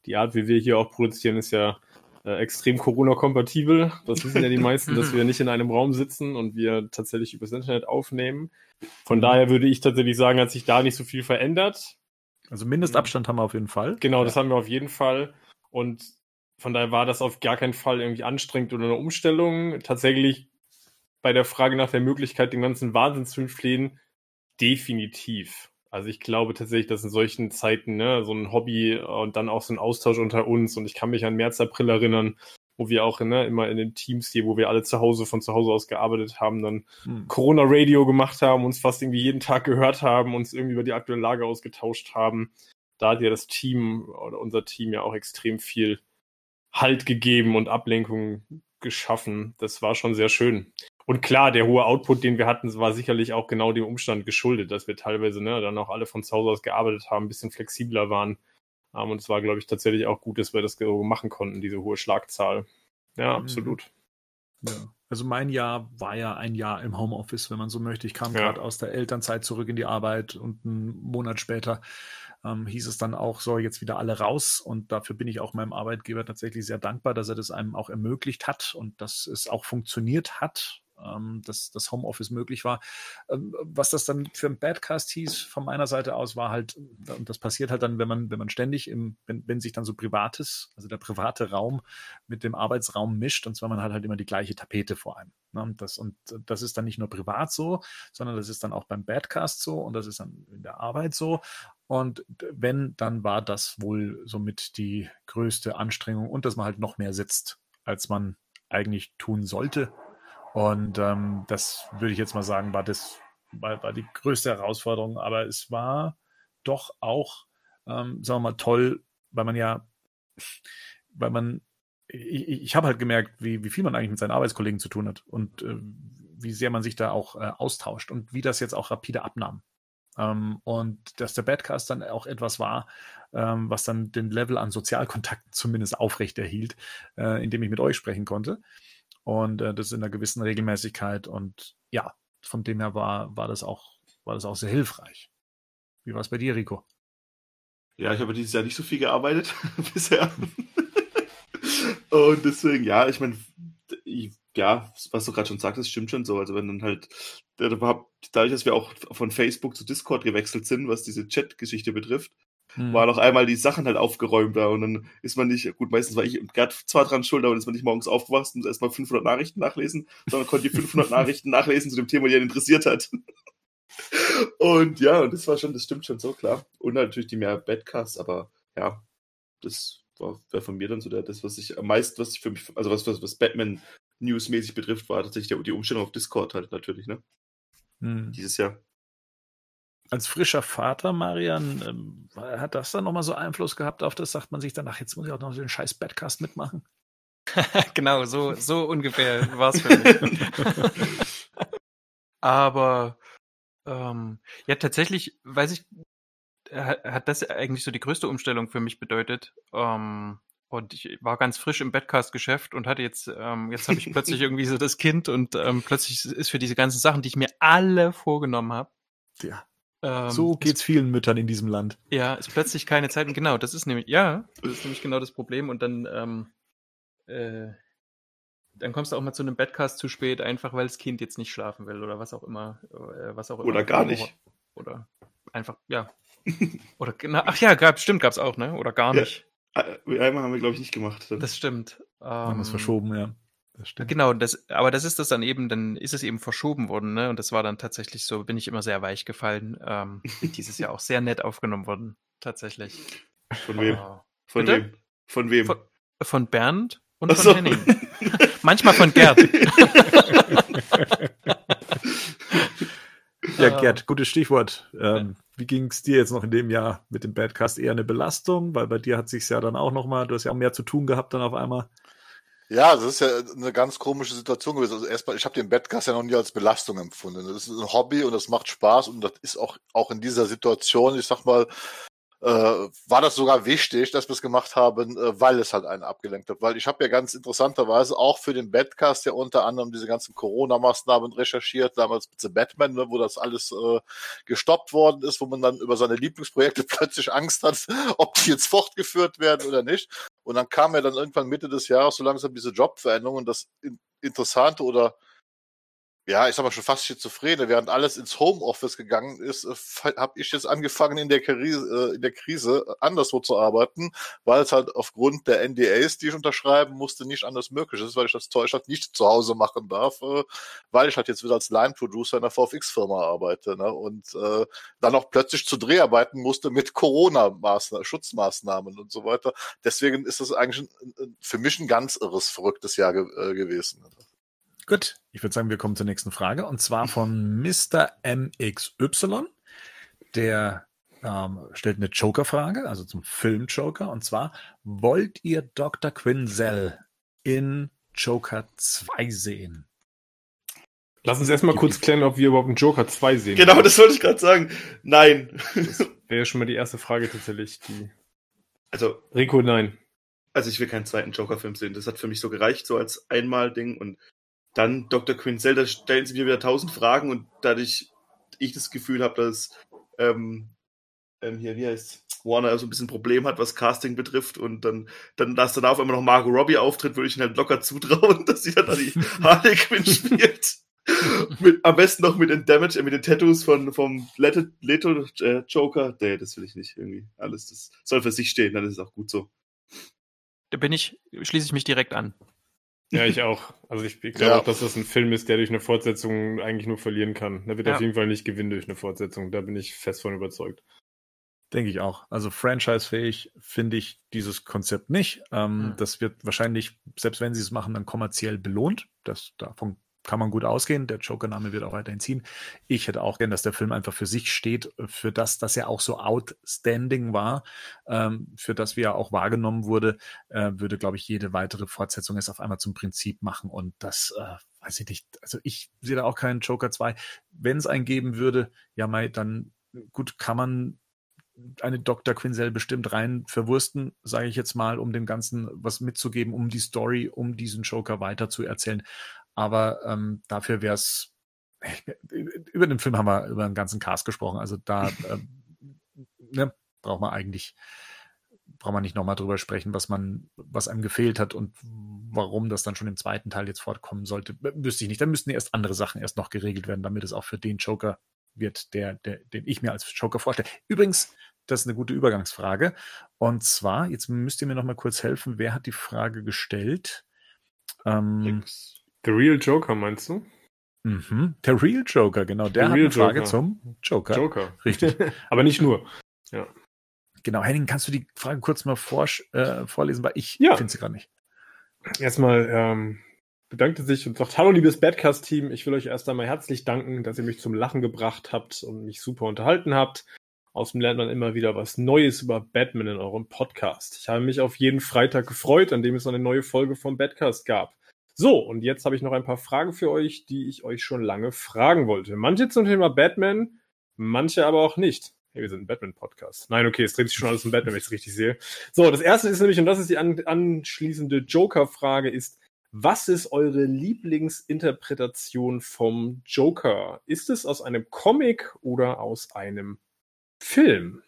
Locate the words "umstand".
53.85-54.25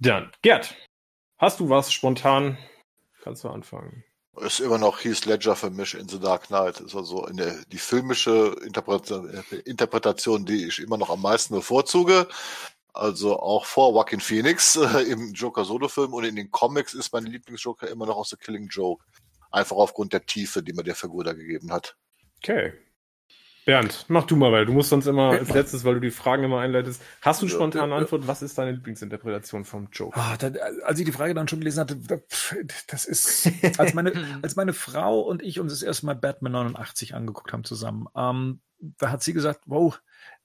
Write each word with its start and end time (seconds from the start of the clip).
Dann, 0.00 0.32
Gerd, 0.42 0.74
hast 1.38 1.60
du 1.60 1.68
was 1.68 1.92
spontan? 1.92 2.58
Kannst 3.22 3.44
du 3.44 3.48
anfangen. 3.48 4.02
Ist 4.40 4.60
immer 4.60 4.78
noch 4.78 5.04
Heath 5.04 5.26
Ledger 5.26 5.54
für 5.54 5.70
mich 5.70 5.94
in 5.94 6.08
The 6.08 6.18
Dark 6.18 6.48
Knight. 6.48 6.80
Ist 6.80 6.96
also 6.96 7.26
der, 7.26 7.64
die 7.66 7.78
filmische 7.78 8.56
Interpretation, 9.64 10.44
die 10.44 10.66
ich 10.66 10.80
immer 10.80 10.96
noch 10.96 11.10
am 11.10 11.22
meisten 11.22 11.54
bevorzuge. 11.54 12.26
Also 12.92 13.38
auch 13.40 13.66
vor 13.66 13.92
Joaquin 13.92 14.20
Phoenix 14.20 14.76
äh, 14.76 15.02
im 15.02 15.32
Joker-Solo-Film 15.32 16.14
und 16.14 16.24
in 16.24 16.36
den 16.36 16.50
Comics 16.50 16.94
ist 16.94 17.12
mein 17.12 17.26
Lieblingsjoker 17.26 17.88
immer 17.88 18.06
noch 18.06 18.16
aus 18.16 18.30
The 18.30 18.36
Killing 18.36 18.68
Joke. 18.68 19.04
Einfach 19.50 19.76
aufgrund 19.76 20.12
der 20.12 20.26
Tiefe, 20.26 20.62
die 20.62 20.72
mir 20.72 20.84
der 20.84 20.94
Figur 20.94 21.24
da 21.24 21.32
gegeben 21.32 21.72
hat. 21.72 21.96
Okay. 22.38 22.72
Bernd, 23.64 24.04
mach 24.08 24.24
du 24.24 24.36
mal, 24.36 24.52
weil 24.52 24.66
du 24.66 24.72
musst 24.72 24.90
sonst 24.90 25.06
immer 25.06 25.30
als 25.30 25.48
letztes, 25.50 25.84
weil 25.84 25.94
du 25.94 26.00
die 26.00 26.10
Fragen 26.10 26.44
immer 26.44 26.60
einleitest. 26.60 27.02
Hast 27.22 27.40
du 27.40 27.48
spontan 27.48 27.84
eine 27.84 27.94
Antwort? 27.94 28.26
Was 28.26 28.42
ist 28.42 28.58
deine 28.58 28.72
Lieblingsinterpretation 28.72 29.64
vom 29.64 29.88
Joker? 29.90 30.20
Ah, 30.20 30.36
da, 30.36 30.48
als 30.84 30.98
ich 30.98 31.06
die 31.06 31.12
Frage 31.12 31.32
dann 31.32 31.48
schon 31.48 31.60
gelesen 31.60 31.80
hatte, 31.80 31.98
das 32.88 33.04
ist, 33.06 33.50
als 33.78 33.94
meine, 33.94 34.12
als 34.42 34.56
meine 34.56 34.74
Frau 34.74 35.20
und 35.20 35.42
ich 35.42 35.60
uns 35.60 35.72
das 35.72 35.82
erste 35.82 36.06
Mal 36.06 36.14
Batman 36.14 36.52
89 36.52 37.14
angeguckt 37.14 37.52
haben 37.52 37.64
zusammen, 37.64 38.06
ähm, 38.14 38.60
da 38.78 39.10
hat 39.10 39.22
sie 39.22 39.32
gesagt, 39.32 39.62
wow, 39.66 39.98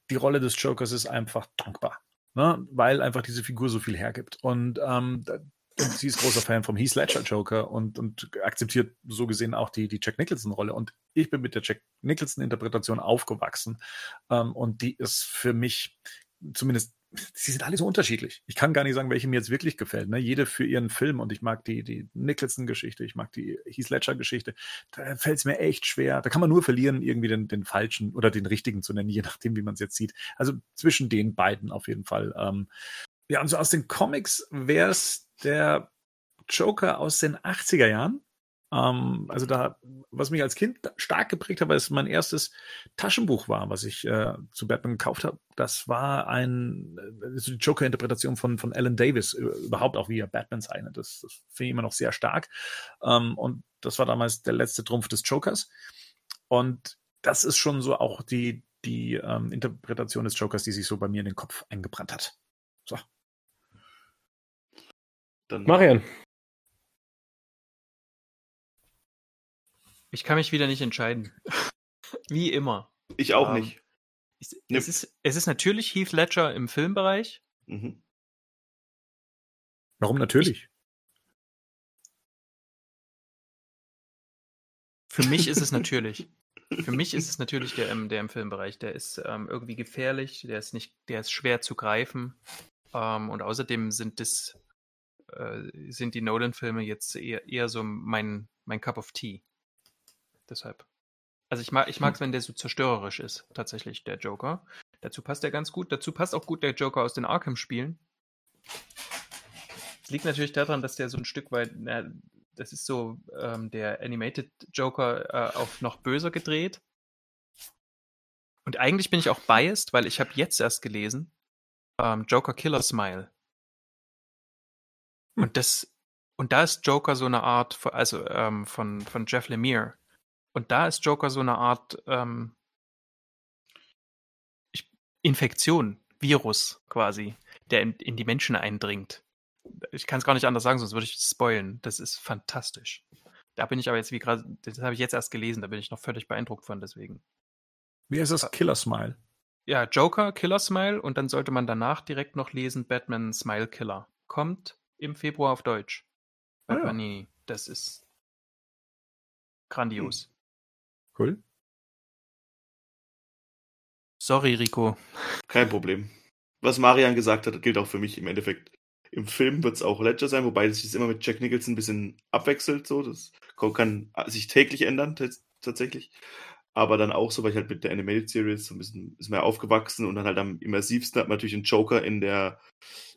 die 0.09 0.15
Rolle 0.15 0.39
des 0.39 0.61
Jokers 0.61 0.93
ist 0.93 1.07
einfach 1.07 1.47
dankbar, 1.57 1.99
ne? 2.35 2.65
weil 2.71 3.01
einfach 3.01 3.21
diese 3.21 3.43
Figur 3.43 3.69
so 3.69 3.79
viel 3.79 3.97
hergibt. 3.97 4.37
Und, 4.41 4.79
ähm, 4.81 5.23
da, 5.25 5.39
und 5.79 5.91
sie 5.91 6.07
ist 6.07 6.19
großer 6.19 6.41
Fan 6.41 6.63
vom 6.63 6.75
Heath 6.75 6.95
Ledger 6.95 7.21
Joker 7.21 7.71
und, 7.71 7.99
und 7.99 8.29
akzeptiert 8.43 8.95
so 9.07 9.27
gesehen 9.27 9.53
auch 9.53 9.69
die, 9.69 9.87
die 9.87 9.99
Jack 10.01 10.17
Nicholson 10.17 10.51
Rolle. 10.51 10.73
Und 10.73 10.93
ich 11.13 11.29
bin 11.29 11.41
mit 11.41 11.55
der 11.55 11.61
Jack 11.63 11.81
Nicholson 12.01 12.43
Interpretation 12.43 12.99
aufgewachsen. 12.99 13.77
Ähm, 14.29 14.55
und 14.55 14.81
die 14.81 14.95
ist 14.95 15.23
für 15.23 15.53
mich 15.53 15.97
zumindest 16.53 16.95
sie 17.33 17.51
sind 17.51 17.63
alle 17.63 17.77
so 17.77 17.85
unterschiedlich. 17.85 18.43
Ich 18.45 18.55
kann 18.55 18.73
gar 18.73 18.83
nicht 18.83 18.93
sagen, 18.93 19.09
welche 19.09 19.27
mir 19.27 19.37
jetzt 19.37 19.49
wirklich 19.49 19.77
gefällt. 19.77 20.09
Ne? 20.09 20.17
Jede 20.17 20.45
für 20.45 20.65
ihren 20.65 20.89
Film 20.89 21.19
und 21.19 21.31
ich 21.31 21.41
mag 21.41 21.65
die, 21.65 21.83
die 21.83 22.07
Nicholson-Geschichte, 22.13 23.03
ich 23.03 23.15
mag 23.15 23.31
die 23.31 23.57
Heath 23.65 23.89
Ledger-Geschichte. 23.89 24.53
Da 24.91 25.15
fällt 25.15 25.39
es 25.39 25.45
mir 25.45 25.59
echt 25.59 25.85
schwer. 25.85 26.21
Da 26.21 26.29
kann 26.29 26.41
man 26.41 26.49
nur 26.49 26.61
verlieren, 26.61 27.01
irgendwie 27.01 27.27
den, 27.27 27.47
den 27.47 27.65
falschen 27.65 28.13
oder 28.13 28.29
den 28.29 28.45
richtigen 28.45 28.83
zu 28.83 28.93
nennen, 28.93 29.09
je 29.09 29.21
nachdem, 29.21 29.55
wie 29.55 29.61
man 29.61 29.73
es 29.73 29.79
jetzt 29.79 29.95
sieht. 29.95 30.13
Also 30.35 30.53
zwischen 30.75 31.09
den 31.09 31.33
beiden 31.33 31.71
auf 31.71 31.87
jeden 31.87 32.05
Fall. 32.05 32.33
Ähm, 32.37 32.69
ja, 33.27 33.41
und 33.41 33.47
so 33.47 33.57
aus 33.57 33.69
den 33.69 33.87
Comics 33.87 34.47
wäre 34.51 34.91
es 34.91 35.28
der 35.43 35.91
Joker 36.47 36.99
aus 36.99 37.19
den 37.19 37.37
80er 37.37 37.87
Jahren. 37.87 38.21
Ähm, 38.71 39.25
also 39.29 39.45
da, 39.45 39.77
was 40.11 40.29
mich 40.29 40.41
als 40.41 40.55
Kind 40.55 40.79
stark 40.95 41.29
geprägt 41.29 41.61
hat, 41.61 41.69
weil 41.69 41.77
es 41.77 41.89
mein 41.89 42.07
erstes 42.07 42.51
Taschenbuch 42.97 43.49
war, 43.49 43.69
was 43.69 43.83
ich 43.83 44.05
äh, 44.05 44.33
zu 44.51 44.67
Batman 44.67 44.93
gekauft 44.93 45.23
habe. 45.23 45.39
Das 45.55 45.87
war 45.87 46.27
ein 46.27 46.97
also 47.23 47.51
die 47.51 47.57
Joker-Interpretation 47.57 48.35
von 48.35 48.57
von 48.57 48.73
Alan 48.73 48.95
Davis 48.95 49.33
äh, 49.33 49.41
überhaupt 49.41 49.97
auch 49.97 50.09
wie 50.09 50.19
er 50.19 50.27
Batman 50.27 50.61
zeichnet. 50.61 50.97
Das, 50.97 51.19
das 51.21 51.41
finde 51.49 51.65
ich 51.65 51.71
immer 51.71 51.81
noch 51.81 51.93
sehr 51.93 52.11
stark. 52.11 52.49
Ähm, 53.03 53.37
und 53.37 53.63
das 53.81 53.97
war 53.97 54.05
damals 54.05 54.43
der 54.43 54.53
letzte 54.53 54.83
Trumpf 54.83 55.07
des 55.07 55.23
Jokers. 55.25 55.69
Und 56.47 56.97
das 57.21 57.43
ist 57.43 57.57
schon 57.57 57.81
so 57.81 57.97
auch 57.97 58.21
die 58.21 58.63
die 58.85 59.15
ähm, 59.15 59.51
Interpretation 59.51 60.23
des 60.23 60.39
Jokers, 60.39 60.63
die 60.63 60.71
sich 60.71 60.87
so 60.87 60.97
bei 60.97 61.07
mir 61.07 61.19
in 61.19 61.25
den 61.25 61.35
Kopf 61.35 61.65
eingebrannt 61.69 62.13
hat. 62.13 62.37
So. 62.87 62.97
Dann 65.49 65.63
Marian. 65.63 66.03
Ich 70.11 70.23
kann 70.23 70.35
mich 70.37 70.51
wieder 70.51 70.67
nicht 70.67 70.81
entscheiden. 70.81 71.31
Wie 72.29 72.51
immer. 72.51 72.91
ich 73.17 73.33
auch 73.33 73.49
Ähm, 73.49 73.55
nicht. 73.61 73.81
Es, 74.39 74.53
Ne. 74.69 74.77
es, 74.77 74.87
ist, 74.87 75.17
es 75.23 75.35
ist 75.35 75.47
natürlich 75.47 75.93
Heath 75.93 76.11
Ledger 76.13 76.53
im 76.53 76.67
Filmbereich. 76.67 77.43
Mhm. 77.65 78.01
Warum 79.99 80.17
natürlich? 80.17 80.69
Für 85.11 85.23
mich 85.27 85.47
ist 85.47 85.61
es 85.61 85.71
natürlich. 85.73 86.29
Für 86.83 86.91
mich 86.91 87.13
ist 87.15 87.27
es 87.29 87.39
natürlich 87.39 87.73
der, 87.75 87.89
im- 87.91 88.09
der 88.09 88.19
im 88.19 88.29
Filmbereich. 88.29 88.77
Der 88.79 88.93
ist 88.93 89.21
ähm, 89.25 89.47
irgendwie 89.49 89.75
gefährlich, 89.75 90.43
der 90.47 90.59
ist 90.59 90.73
nicht, 90.73 90.93
der 91.09 91.19
ist 91.21 91.31
schwer 91.31 91.61
zu 91.61 91.75
greifen. 91.75 92.35
Ähm, 92.93 93.29
und 93.29 93.41
außerdem 93.41 93.91
sind 93.91 94.19
das, 94.19 94.57
äh, 95.33 95.91
sind 95.91 96.15
die 96.15 96.21
Nolan-Filme 96.21 96.81
jetzt 96.81 97.15
eher, 97.15 97.47
eher 97.47 97.69
so 97.69 97.83
mein, 97.83 98.47
mein 98.65 98.81
Cup 98.81 98.97
of 98.97 99.11
Tea. 99.11 99.43
Deshalb. 100.49 100.85
Also 101.49 101.61
ich 101.61 101.71
mag 101.71 101.87
ich 101.87 101.99
mag's, 101.99 102.19
wenn 102.19 102.31
der 102.31 102.41
so 102.41 102.53
zerstörerisch 102.53 103.19
ist, 103.19 103.47
tatsächlich, 103.53 104.03
der 104.03 104.17
Joker. 104.17 104.65
Dazu 105.01 105.21
passt 105.21 105.43
er 105.43 105.51
ganz 105.51 105.71
gut. 105.71 105.91
Dazu 105.91 106.11
passt 106.11 106.35
auch 106.35 106.45
gut 106.45 106.61
der 106.61 106.73
Joker 106.73 107.01
aus 107.01 107.13
den 107.13 107.25
Arkham-Spielen. 107.25 107.97
Es 110.03 110.09
liegt 110.11 110.25
natürlich 110.25 110.53
daran, 110.53 110.81
dass 110.81 110.95
der 110.95 111.09
so 111.09 111.17
ein 111.17 111.25
Stück 111.25 111.51
weit, 111.51 111.71
na, 111.75 112.11
das 112.55 112.73
ist 112.73 112.85
so 112.85 113.19
ähm, 113.39 113.71
der 113.71 114.01
Animated 114.01 114.51
Joker 114.73 115.33
äh, 115.33 115.55
auf 115.55 115.81
noch 115.81 115.97
böser 115.97 116.29
gedreht. 116.29 116.81
Und 118.65 118.77
eigentlich 118.77 119.09
bin 119.09 119.19
ich 119.19 119.29
auch 119.29 119.39
biased, 119.39 119.93
weil 119.93 120.05
ich 120.05 120.19
habe 120.19 120.31
jetzt 120.35 120.59
erst 120.59 120.81
gelesen, 120.81 121.31
ähm, 121.99 122.25
Joker 122.27 122.53
Killer 122.53 122.83
Smile. 122.83 123.31
Und 125.39 125.57
das, 125.57 125.91
und 126.37 126.51
da 126.51 126.63
ist 126.63 126.85
Joker 126.85 127.15
so 127.15 127.25
eine 127.25 127.43
Art, 127.43 127.79
also 127.93 128.27
ähm, 128.27 128.65
von, 128.65 129.01
von 129.01 129.25
Jeff 129.25 129.47
Lemire. 129.49 129.93
Und 130.53 130.71
da 130.71 130.87
ist 130.87 131.05
Joker 131.05 131.29
so 131.29 131.39
eine 131.39 131.57
Art 131.57 132.01
ähm, 132.07 132.55
Infektion, 135.21 135.99
Virus 136.19 136.81
quasi, 136.89 137.35
der 137.71 137.81
in, 137.81 137.93
in 137.93 138.15
die 138.15 138.25
Menschen 138.25 138.55
eindringt. 138.55 139.23
Ich 139.91 140.07
kann 140.07 140.19
es 140.19 140.25
gar 140.25 140.33
nicht 140.33 140.45
anders 140.45 140.63
sagen, 140.63 140.79
sonst 140.79 140.93
würde 140.93 141.05
ich 141.05 141.13
spoilen. 141.13 141.79
Das 141.81 141.99
ist 141.99 142.17
fantastisch. 142.17 143.03
Da 143.55 143.65
bin 143.65 143.79
ich 143.79 143.89
aber 143.89 143.97
jetzt 143.97 144.11
wie 144.11 144.19
gerade, 144.19 144.43
das 144.63 144.79
habe 144.79 144.93
ich 144.93 144.99
jetzt 144.99 145.13
erst 145.13 145.31
gelesen, 145.31 145.61
da 145.61 145.67
bin 145.67 145.79
ich 145.79 145.91
noch 145.91 145.99
völlig 145.99 146.27
beeindruckt 146.27 146.65
von, 146.65 146.79
deswegen. 146.79 147.21
Wie 148.07 148.19
heißt 148.19 148.31
das? 148.31 148.43
Äh, 148.43 148.49
Killer 148.51 148.75
Smile. 148.75 149.17
Ja, 149.65 149.83
Joker, 149.83 150.31
Killer 150.31 150.59
Smile 150.59 151.01
und 151.01 151.17
dann 151.17 151.29
sollte 151.29 151.51
man 151.51 151.67
danach 151.67 152.01
direkt 152.01 152.35
noch 152.35 152.53
lesen 152.53 152.85
Batman 152.85 153.33
Smile 153.33 153.67
Killer. 153.67 154.07
Kommt 154.27 154.78
im 154.99 155.15
Februar 155.15 155.53
auf 155.53 155.63
Deutsch. 155.63 156.05
Bei 156.67 156.75
ah, 156.75 156.91
ja. 156.91 157.25
Das 157.45 157.67
ist 157.67 158.05
grandios. 159.69 160.31
Cool. 161.17 161.41
Sorry, 164.21 164.53
Rico. 164.53 164.97
Kein 165.47 165.69
Problem. 165.69 166.09
Was 166.61 166.77
Marian 166.77 167.15
gesagt 167.15 167.47
hat, 167.47 167.61
gilt 167.61 167.77
auch 167.77 167.87
für 167.87 167.99
mich 167.99 168.17
im 168.17 168.27
Endeffekt. 168.27 168.71
Im 169.11 169.25
Film 169.25 169.63
wird 169.63 169.75
es 169.75 169.81
auch 169.81 170.01
Ledger 170.01 170.27
sein, 170.27 170.45
wobei 170.45 170.69
sich 170.69 170.83
das 170.83 170.93
immer 170.93 171.07
mit 171.07 171.25
Jack 171.25 171.41
Nicholson 171.41 171.73
ein 171.73 171.75
bisschen 171.75 172.17
abwechselt. 172.31 172.85
So. 172.85 173.01
Das 173.01 173.31
kann 173.73 174.11
sich 174.27 174.47
täglich 174.47 174.83
ändern, 174.83 175.15
tatsächlich. 175.61 176.11
Aber 176.75 176.97
dann 176.97 177.11
auch 177.11 177.31
so, 177.31 177.41
weil 177.41 177.51
ich 177.51 177.57
halt 177.57 177.69
mit 177.69 177.83
der 177.83 177.91
Animated 177.91 178.29
Series 178.29 178.67
so 178.67 178.75
ein 178.75 178.77
bisschen 178.77 179.15
ist 179.17 179.29
mehr 179.29 179.43
aufgewachsen 179.43 180.05
und 180.05 180.15
dann 180.15 180.25
halt 180.25 180.37
am 180.37 180.59
immersivsten 180.59 181.19
hat 181.19 181.27
man 181.27 181.37
natürlich 181.37 181.55
den 181.55 181.63
Joker 181.63 182.03
in 182.03 182.21
der 182.21 182.59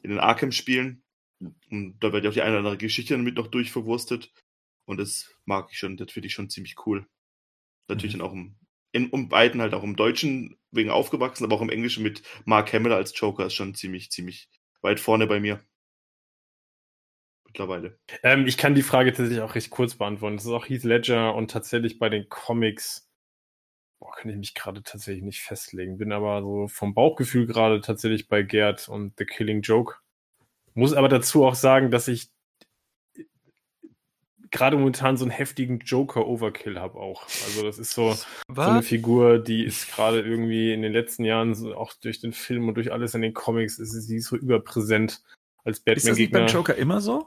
in 0.03 0.11
den 0.11 0.19
Arkham-Spielen. 0.19 1.03
Und 1.71 1.99
da 2.01 2.13
wird 2.13 2.25
ja 2.25 2.31
auch 2.31 2.35
die 2.35 2.43
eine 2.43 2.51
oder 2.51 2.59
andere 2.59 2.79
Geschichte 2.79 3.17
damit 3.17 3.37
noch 3.37 3.49
durchverwurstet. 3.49 4.33
Und 4.85 4.99
das 4.99 5.35
mag 5.45 5.69
ich 5.71 5.79
schon, 5.79 5.97
das 5.97 6.11
finde 6.13 6.27
ich 6.27 6.35
schon 6.35 6.51
ziemlich 6.51 6.77
cool. 6.87 7.07
Natürlich 7.89 8.15
mhm. 8.15 8.19
dann 8.21 8.29
auch 8.29 8.33
im 8.33 8.57
in 8.93 9.09
um 9.09 9.29
beiden 9.29 9.61
halt 9.61 9.73
auch 9.75 9.83
im 9.83 9.97
Deutschen 9.97 10.59
wegen 10.71 10.91
aufgewachsen, 10.91 11.45
aber 11.45 11.57
auch 11.57 11.63
im 11.63 11.71
Englischen 11.71 12.03
mit 12.03 12.23
Mark 12.45 12.73
Hamill 12.73 12.93
als 12.93 13.19
Joker 13.19 13.47
ist 13.47 13.55
schon 13.55 13.75
ziemlich, 13.75 14.11
ziemlich 14.11 14.51
weit 14.83 15.01
vorne 15.01 15.27
bei 15.27 15.41
mir. 15.41 15.65
Mittlerweile. 17.47 17.99
Ähm, 18.23 18.47
ich 18.47 18.59
kann 18.59 18.75
die 18.75 18.83
Frage 18.83 19.13
tatsächlich 19.13 19.41
auch 19.41 19.55
recht 19.55 19.71
kurz 19.71 19.95
beantworten. 19.95 20.37
Das 20.37 20.45
ist 20.45 20.53
auch 20.53 20.69
Heath 20.69 20.85
Ledger 20.85 21.35
und 21.35 21.51
tatsächlich 21.51 21.99
bei 21.99 22.09
den 22.09 22.29
Comics 22.29 23.11
boah, 23.99 24.13
kann 24.15 24.31
ich 24.31 24.37
mich 24.37 24.55
gerade 24.55 24.83
tatsächlich 24.83 25.23
nicht 25.23 25.41
festlegen. 25.41 25.99
Bin 25.99 26.13
aber 26.13 26.43
so 26.43 26.69
vom 26.69 26.95
Bauchgefühl 26.95 27.47
gerade 27.47 27.81
tatsächlich 27.81 28.29
bei 28.29 28.43
Gerd 28.43 28.89
und 28.89 29.15
The 29.17 29.25
Killing 29.25 29.63
Joke. 29.63 30.02
Muss 30.75 30.95
aber 30.95 31.09
dazu 31.09 31.45
auch 31.45 31.55
sagen, 31.55 31.91
dass 31.91 32.09
ich 32.09 32.31
gerade 34.53 34.77
momentan 34.77 35.17
so 35.17 35.25
einen 35.25 35.31
heftigen 35.31 35.81
Joker-Overkill 35.81 36.79
habe 36.79 36.99
auch. 36.99 37.23
Also 37.23 37.65
das 37.65 37.79
ist 37.79 37.93
so, 37.93 38.13
so 38.13 38.61
eine 38.61 38.83
Figur, 38.83 39.39
die 39.39 39.65
ist 39.65 39.91
gerade 39.91 40.21
irgendwie 40.21 40.73
in 40.73 40.83
den 40.83 40.93
letzten 40.93 41.25
Jahren, 41.25 41.55
so 41.55 41.75
auch 41.75 41.95
durch 41.95 42.21
den 42.21 42.33
Film 42.33 42.69
und 42.69 42.75
durch 42.75 42.93
alles 42.93 43.15
in 43.15 43.23
den 43.23 43.35
Comics, 43.35 43.79
ist 43.79 43.93
sie 43.93 44.21
so 44.21 44.37
überpräsent 44.37 45.23
als 45.65 45.81
Batman-Gegner. 45.81 45.97
Ist 45.97 46.09
das 46.09 46.19
nicht 46.19 46.33
beim 46.33 46.47
Joker 46.47 46.75
immer 46.75 47.01
so? 47.01 47.27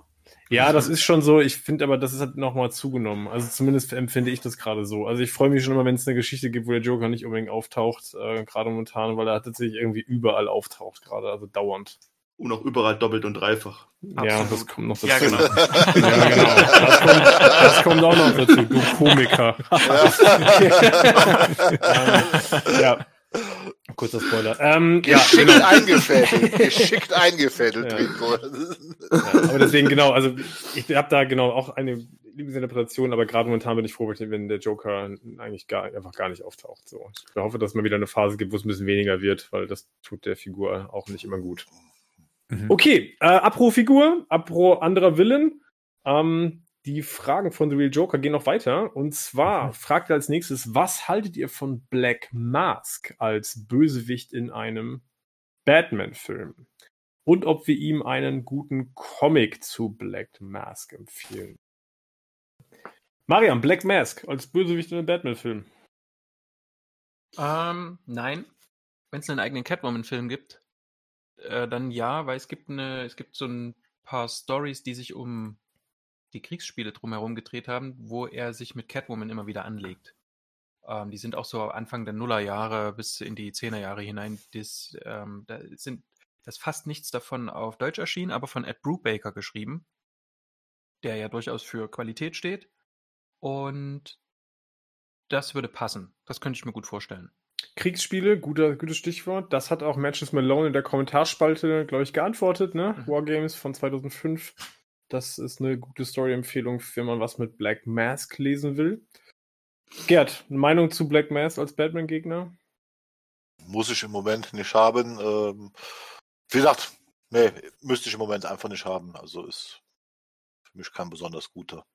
Ja, 0.49 0.71
das 0.71 0.87
ist 0.87 1.01
schon 1.01 1.21
so. 1.21 1.39
Ich 1.39 1.57
finde 1.57 1.83
aber, 1.83 1.97
das 1.97 2.13
ist 2.13 2.19
halt 2.19 2.37
nochmal 2.37 2.71
zugenommen. 2.71 3.27
Also 3.27 3.47
zumindest 3.47 3.93
empfinde 3.93 4.31
ich 4.31 4.41
das 4.41 4.57
gerade 4.57 4.85
so. 4.85 5.07
Also 5.07 5.23
ich 5.23 5.31
freue 5.31 5.49
mich 5.49 5.63
schon 5.63 5.73
immer, 5.73 5.85
wenn 5.85 5.95
es 5.95 6.07
eine 6.07 6.15
Geschichte 6.15 6.51
gibt, 6.51 6.67
wo 6.67 6.71
der 6.71 6.81
Joker 6.81 7.09
nicht 7.09 7.25
unbedingt 7.25 7.49
auftaucht, 7.49 8.13
äh, 8.13 8.43
gerade 8.43 8.69
momentan, 8.69 9.17
weil 9.17 9.27
er 9.27 9.41
tatsächlich 9.41 9.79
irgendwie 9.79 10.01
überall 10.01 10.47
auftaucht, 10.47 11.03
gerade, 11.03 11.31
also 11.31 11.47
dauernd. 11.47 11.97
Und 12.37 12.51
auch 12.51 12.61
überall 12.63 12.97
doppelt 12.97 13.23
und 13.23 13.33
dreifach. 13.35 13.87
Absolut. 14.15 14.31
Ja, 14.31 14.47
das 14.49 14.67
kommt 14.67 14.87
noch 14.87 14.97
dazu. 14.97 15.07
Ja, 15.07 15.19
genau. 15.19 15.39
ja, 16.07 16.29
genau. 16.29 16.55
Das 16.55 16.99
kommt, 16.99 17.25
das 17.61 17.83
kommt 17.83 18.03
auch 18.03 18.17
noch 18.17 18.35
dazu, 18.35 18.63
du 18.63 18.81
Komiker. 18.97 19.55
ja. 22.81 23.05
Kurzer 23.95 24.19
Spoiler. 24.19 24.57
Ähm, 24.59 25.01
geschickt 25.01 25.49
ja, 25.49 25.55
genau. 25.55 25.65
eingefädelt. 25.65 26.53
Geschickt 26.57 27.13
eingefädelt, 27.13 27.91
ja. 27.91 27.99
ja. 27.99 29.49
Aber 29.49 29.59
deswegen, 29.59 29.87
genau, 29.87 30.11
also 30.11 30.35
ich 30.75 30.93
habe 30.95 31.07
da 31.09 31.23
genau 31.23 31.51
auch 31.51 31.69
eine 31.69 32.05
Lieblingsinterpretation, 32.35 33.13
aber 33.13 33.25
gerade 33.25 33.47
momentan 33.47 33.75
bin 33.75 33.85
ich 33.85 33.93
froh, 33.93 34.13
wenn 34.17 34.47
der 34.47 34.57
Joker 34.57 35.09
eigentlich 35.37 35.67
gar, 35.67 35.83
einfach 35.83 36.11
gar 36.11 36.29
nicht 36.29 36.43
auftaucht. 36.43 36.87
So. 36.89 37.09
Ich 37.29 37.35
hoffe, 37.35 37.59
dass 37.59 37.73
man 37.73 37.85
wieder 37.85 37.95
eine 37.95 38.07
Phase 38.07 38.37
gibt, 38.37 38.51
wo 38.51 38.57
es 38.57 38.65
ein 38.65 38.67
bisschen 38.67 38.87
weniger 38.87 39.21
wird, 39.21 39.51
weil 39.51 39.67
das 39.67 39.87
tut 40.03 40.25
der 40.25 40.35
Figur 40.35 40.93
auch 40.93 41.07
nicht 41.07 41.23
immer 41.23 41.37
gut. 41.37 41.65
Mhm. 42.49 42.69
Okay, 42.69 43.15
äh, 43.19 43.25
apro 43.25 43.71
Figur, 43.71 44.25
apro 44.29 44.73
anderer 44.75 45.17
Willen. 45.17 45.63
Ähm, 46.05 46.65
die 46.85 47.01
Fragen 47.01 47.51
von 47.51 47.69
The 47.69 47.75
Real 47.75 47.89
Joker 47.89 48.19
gehen 48.19 48.33
noch 48.33 48.45
weiter. 48.45 48.95
Und 48.95 49.13
zwar 49.13 49.67
mhm. 49.67 49.73
fragt 49.73 50.09
er 50.09 50.15
als 50.15 50.29
nächstes, 50.29 50.75
was 50.75 51.07
haltet 51.07 51.35
ihr 51.35 51.49
von 51.49 51.81
Black 51.87 52.29
Mask 52.31 53.15
als 53.17 53.67
Bösewicht 53.67 54.33
in 54.33 54.51
einem 54.51 55.01
Batman-Film? 55.65 56.67
Und 57.27 57.45
ob 57.45 57.65
wir 57.67 57.75
ihm 57.75 58.03
einen 58.03 58.45
guten 58.45 58.93
Comic 58.93 59.63
zu 59.63 59.89
Black 59.89 60.39
Mask 60.39 60.93
empfehlen. 60.93 61.55
Mariam, 63.27 63.61
Black 63.61 63.83
Mask 63.83 64.27
als 64.27 64.45
Bösewicht 64.45 64.91
in 64.91 64.99
einem 64.99 65.07
Batman-Film. 65.07 65.65
Ähm, 67.37 67.97
nein. 68.05 68.45
Wenn 69.11 69.21
es 69.21 69.29
einen 69.29 69.39
eigenen 69.39 69.63
Catwoman-Film 69.63 70.29
gibt, 70.29 70.61
äh, 71.37 71.67
dann 71.67 71.91
ja, 71.91 72.25
weil 72.25 72.37
es 72.37 72.47
gibt 72.47 72.69
eine, 72.69 73.03
es 73.03 73.15
gibt 73.15 73.35
so 73.35 73.45
ein 73.45 73.75
paar 74.03 74.27
Stories, 74.29 74.83
die 74.83 74.93
sich 74.93 75.13
um 75.13 75.57
die 76.33 76.41
Kriegsspiele 76.41 76.91
drumherum 76.91 77.35
gedreht 77.35 77.67
haben, 77.67 77.95
wo 77.97 78.27
er 78.27 78.53
sich 78.53 78.75
mit 78.75 78.89
Catwoman 78.89 79.29
immer 79.29 79.47
wieder 79.47 79.65
anlegt. 79.65 80.15
Ähm, 80.87 81.09
die 81.11 81.17
sind 81.17 81.35
auch 81.35 81.45
so 81.45 81.63
Anfang 81.69 82.05
der 82.05 82.13
Nullerjahre 82.13 82.93
bis 82.93 83.21
in 83.21 83.35
die 83.35 83.51
Zehnerjahre 83.51 84.01
hinein. 84.01 84.39
Das, 84.53 84.95
ähm, 85.03 85.45
da 85.47 85.59
sind 85.75 86.03
das 86.43 86.57
fast 86.57 86.87
nichts 86.87 87.09
davon 87.09 87.49
auf 87.49 87.77
Deutsch 87.77 87.99
erschienen, 87.99 88.31
aber 88.31 88.47
von 88.47 88.65
Ed 88.65 88.81
Brubaker 88.81 89.31
geschrieben, 89.31 89.85
der 91.03 91.15
ja 91.15 91.29
durchaus 91.29 91.63
für 91.63 91.89
Qualität 91.89 92.35
steht. 92.35 92.69
Und 93.39 94.19
das 95.29 95.55
würde 95.55 95.67
passen. 95.67 96.13
Das 96.25 96.39
könnte 96.39 96.57
ich 96.57 96.65
mir 96.65 96.71
gut 96.71 96.85
vorstellen. 96.85 97.31
Kriegsspiele, 97.75 98.39
guter, 98.39 98.75
gutes 98.75 98.97
Stichwort. 98.97 99.51
Das 99.51 99.69
hat 99.69 99.83
auch 99.83 99.97
Matches 99.97 100.31
Malone 100.31 100.67
in 100.67 100.73
der 100.73 100.83
Kommentarspalte, 100.83 101.85
glaube 101.85 102.03
ich, 102.03 102.13
geantwortet, 102.13 102.73
ne? 102.75 102.95
Mhm. 102.97 103.07
Wargames 103.07 103.55
von 103.55 103.73
2005. 103.73 104.55
Das 105.09 105.37
ist 105.37 105.61
eine 105.61 105.77
gute 105.77 106.05
Story-Empfehlung, 106.05 106.81
wenn 106.95 107.05
man 107.05 107.19
was 107.19 107.37
mit 107.37 107.57
Black 107.57 107.85
Mask 107.85 108.37
lesen 108.37 108.77
will. 108.77 109.05
Gerd, 110.07 110.45
eine 110.49 110.59
Meinung 110.59 110.91
zu 110.91 111.07
Black 111.07 111.31
Mask 111.31 111.59
als 111.59 111.75
Batman-Gegner? 111.75 112.55
Muss 113.67 113.89
ich 113.89 114.03
im 114.03 114.11
Moment 114.11 114.53
nicht 114.53 114.73
haben. 114.73 115.19
Ähm, 115.19 115.71
wie 116.49 116.57
gesagt, 116.57 116.93
nee, 117.29 117.51
müsste 117.81 118.09
ich 118.09 118.13
im 118.13 118.19
Moment 118.19 118.45
einfach 118.45 118.69
nicht 118.69 118.85
haben. 118.85 119.15
Also 119.15 119.45
ist 119.45 119.81
für 120.63 120.77
mich 120.77 120.91
kein 120.91 121.09
besonders 121.09 121.51
guter. 121.51 121.85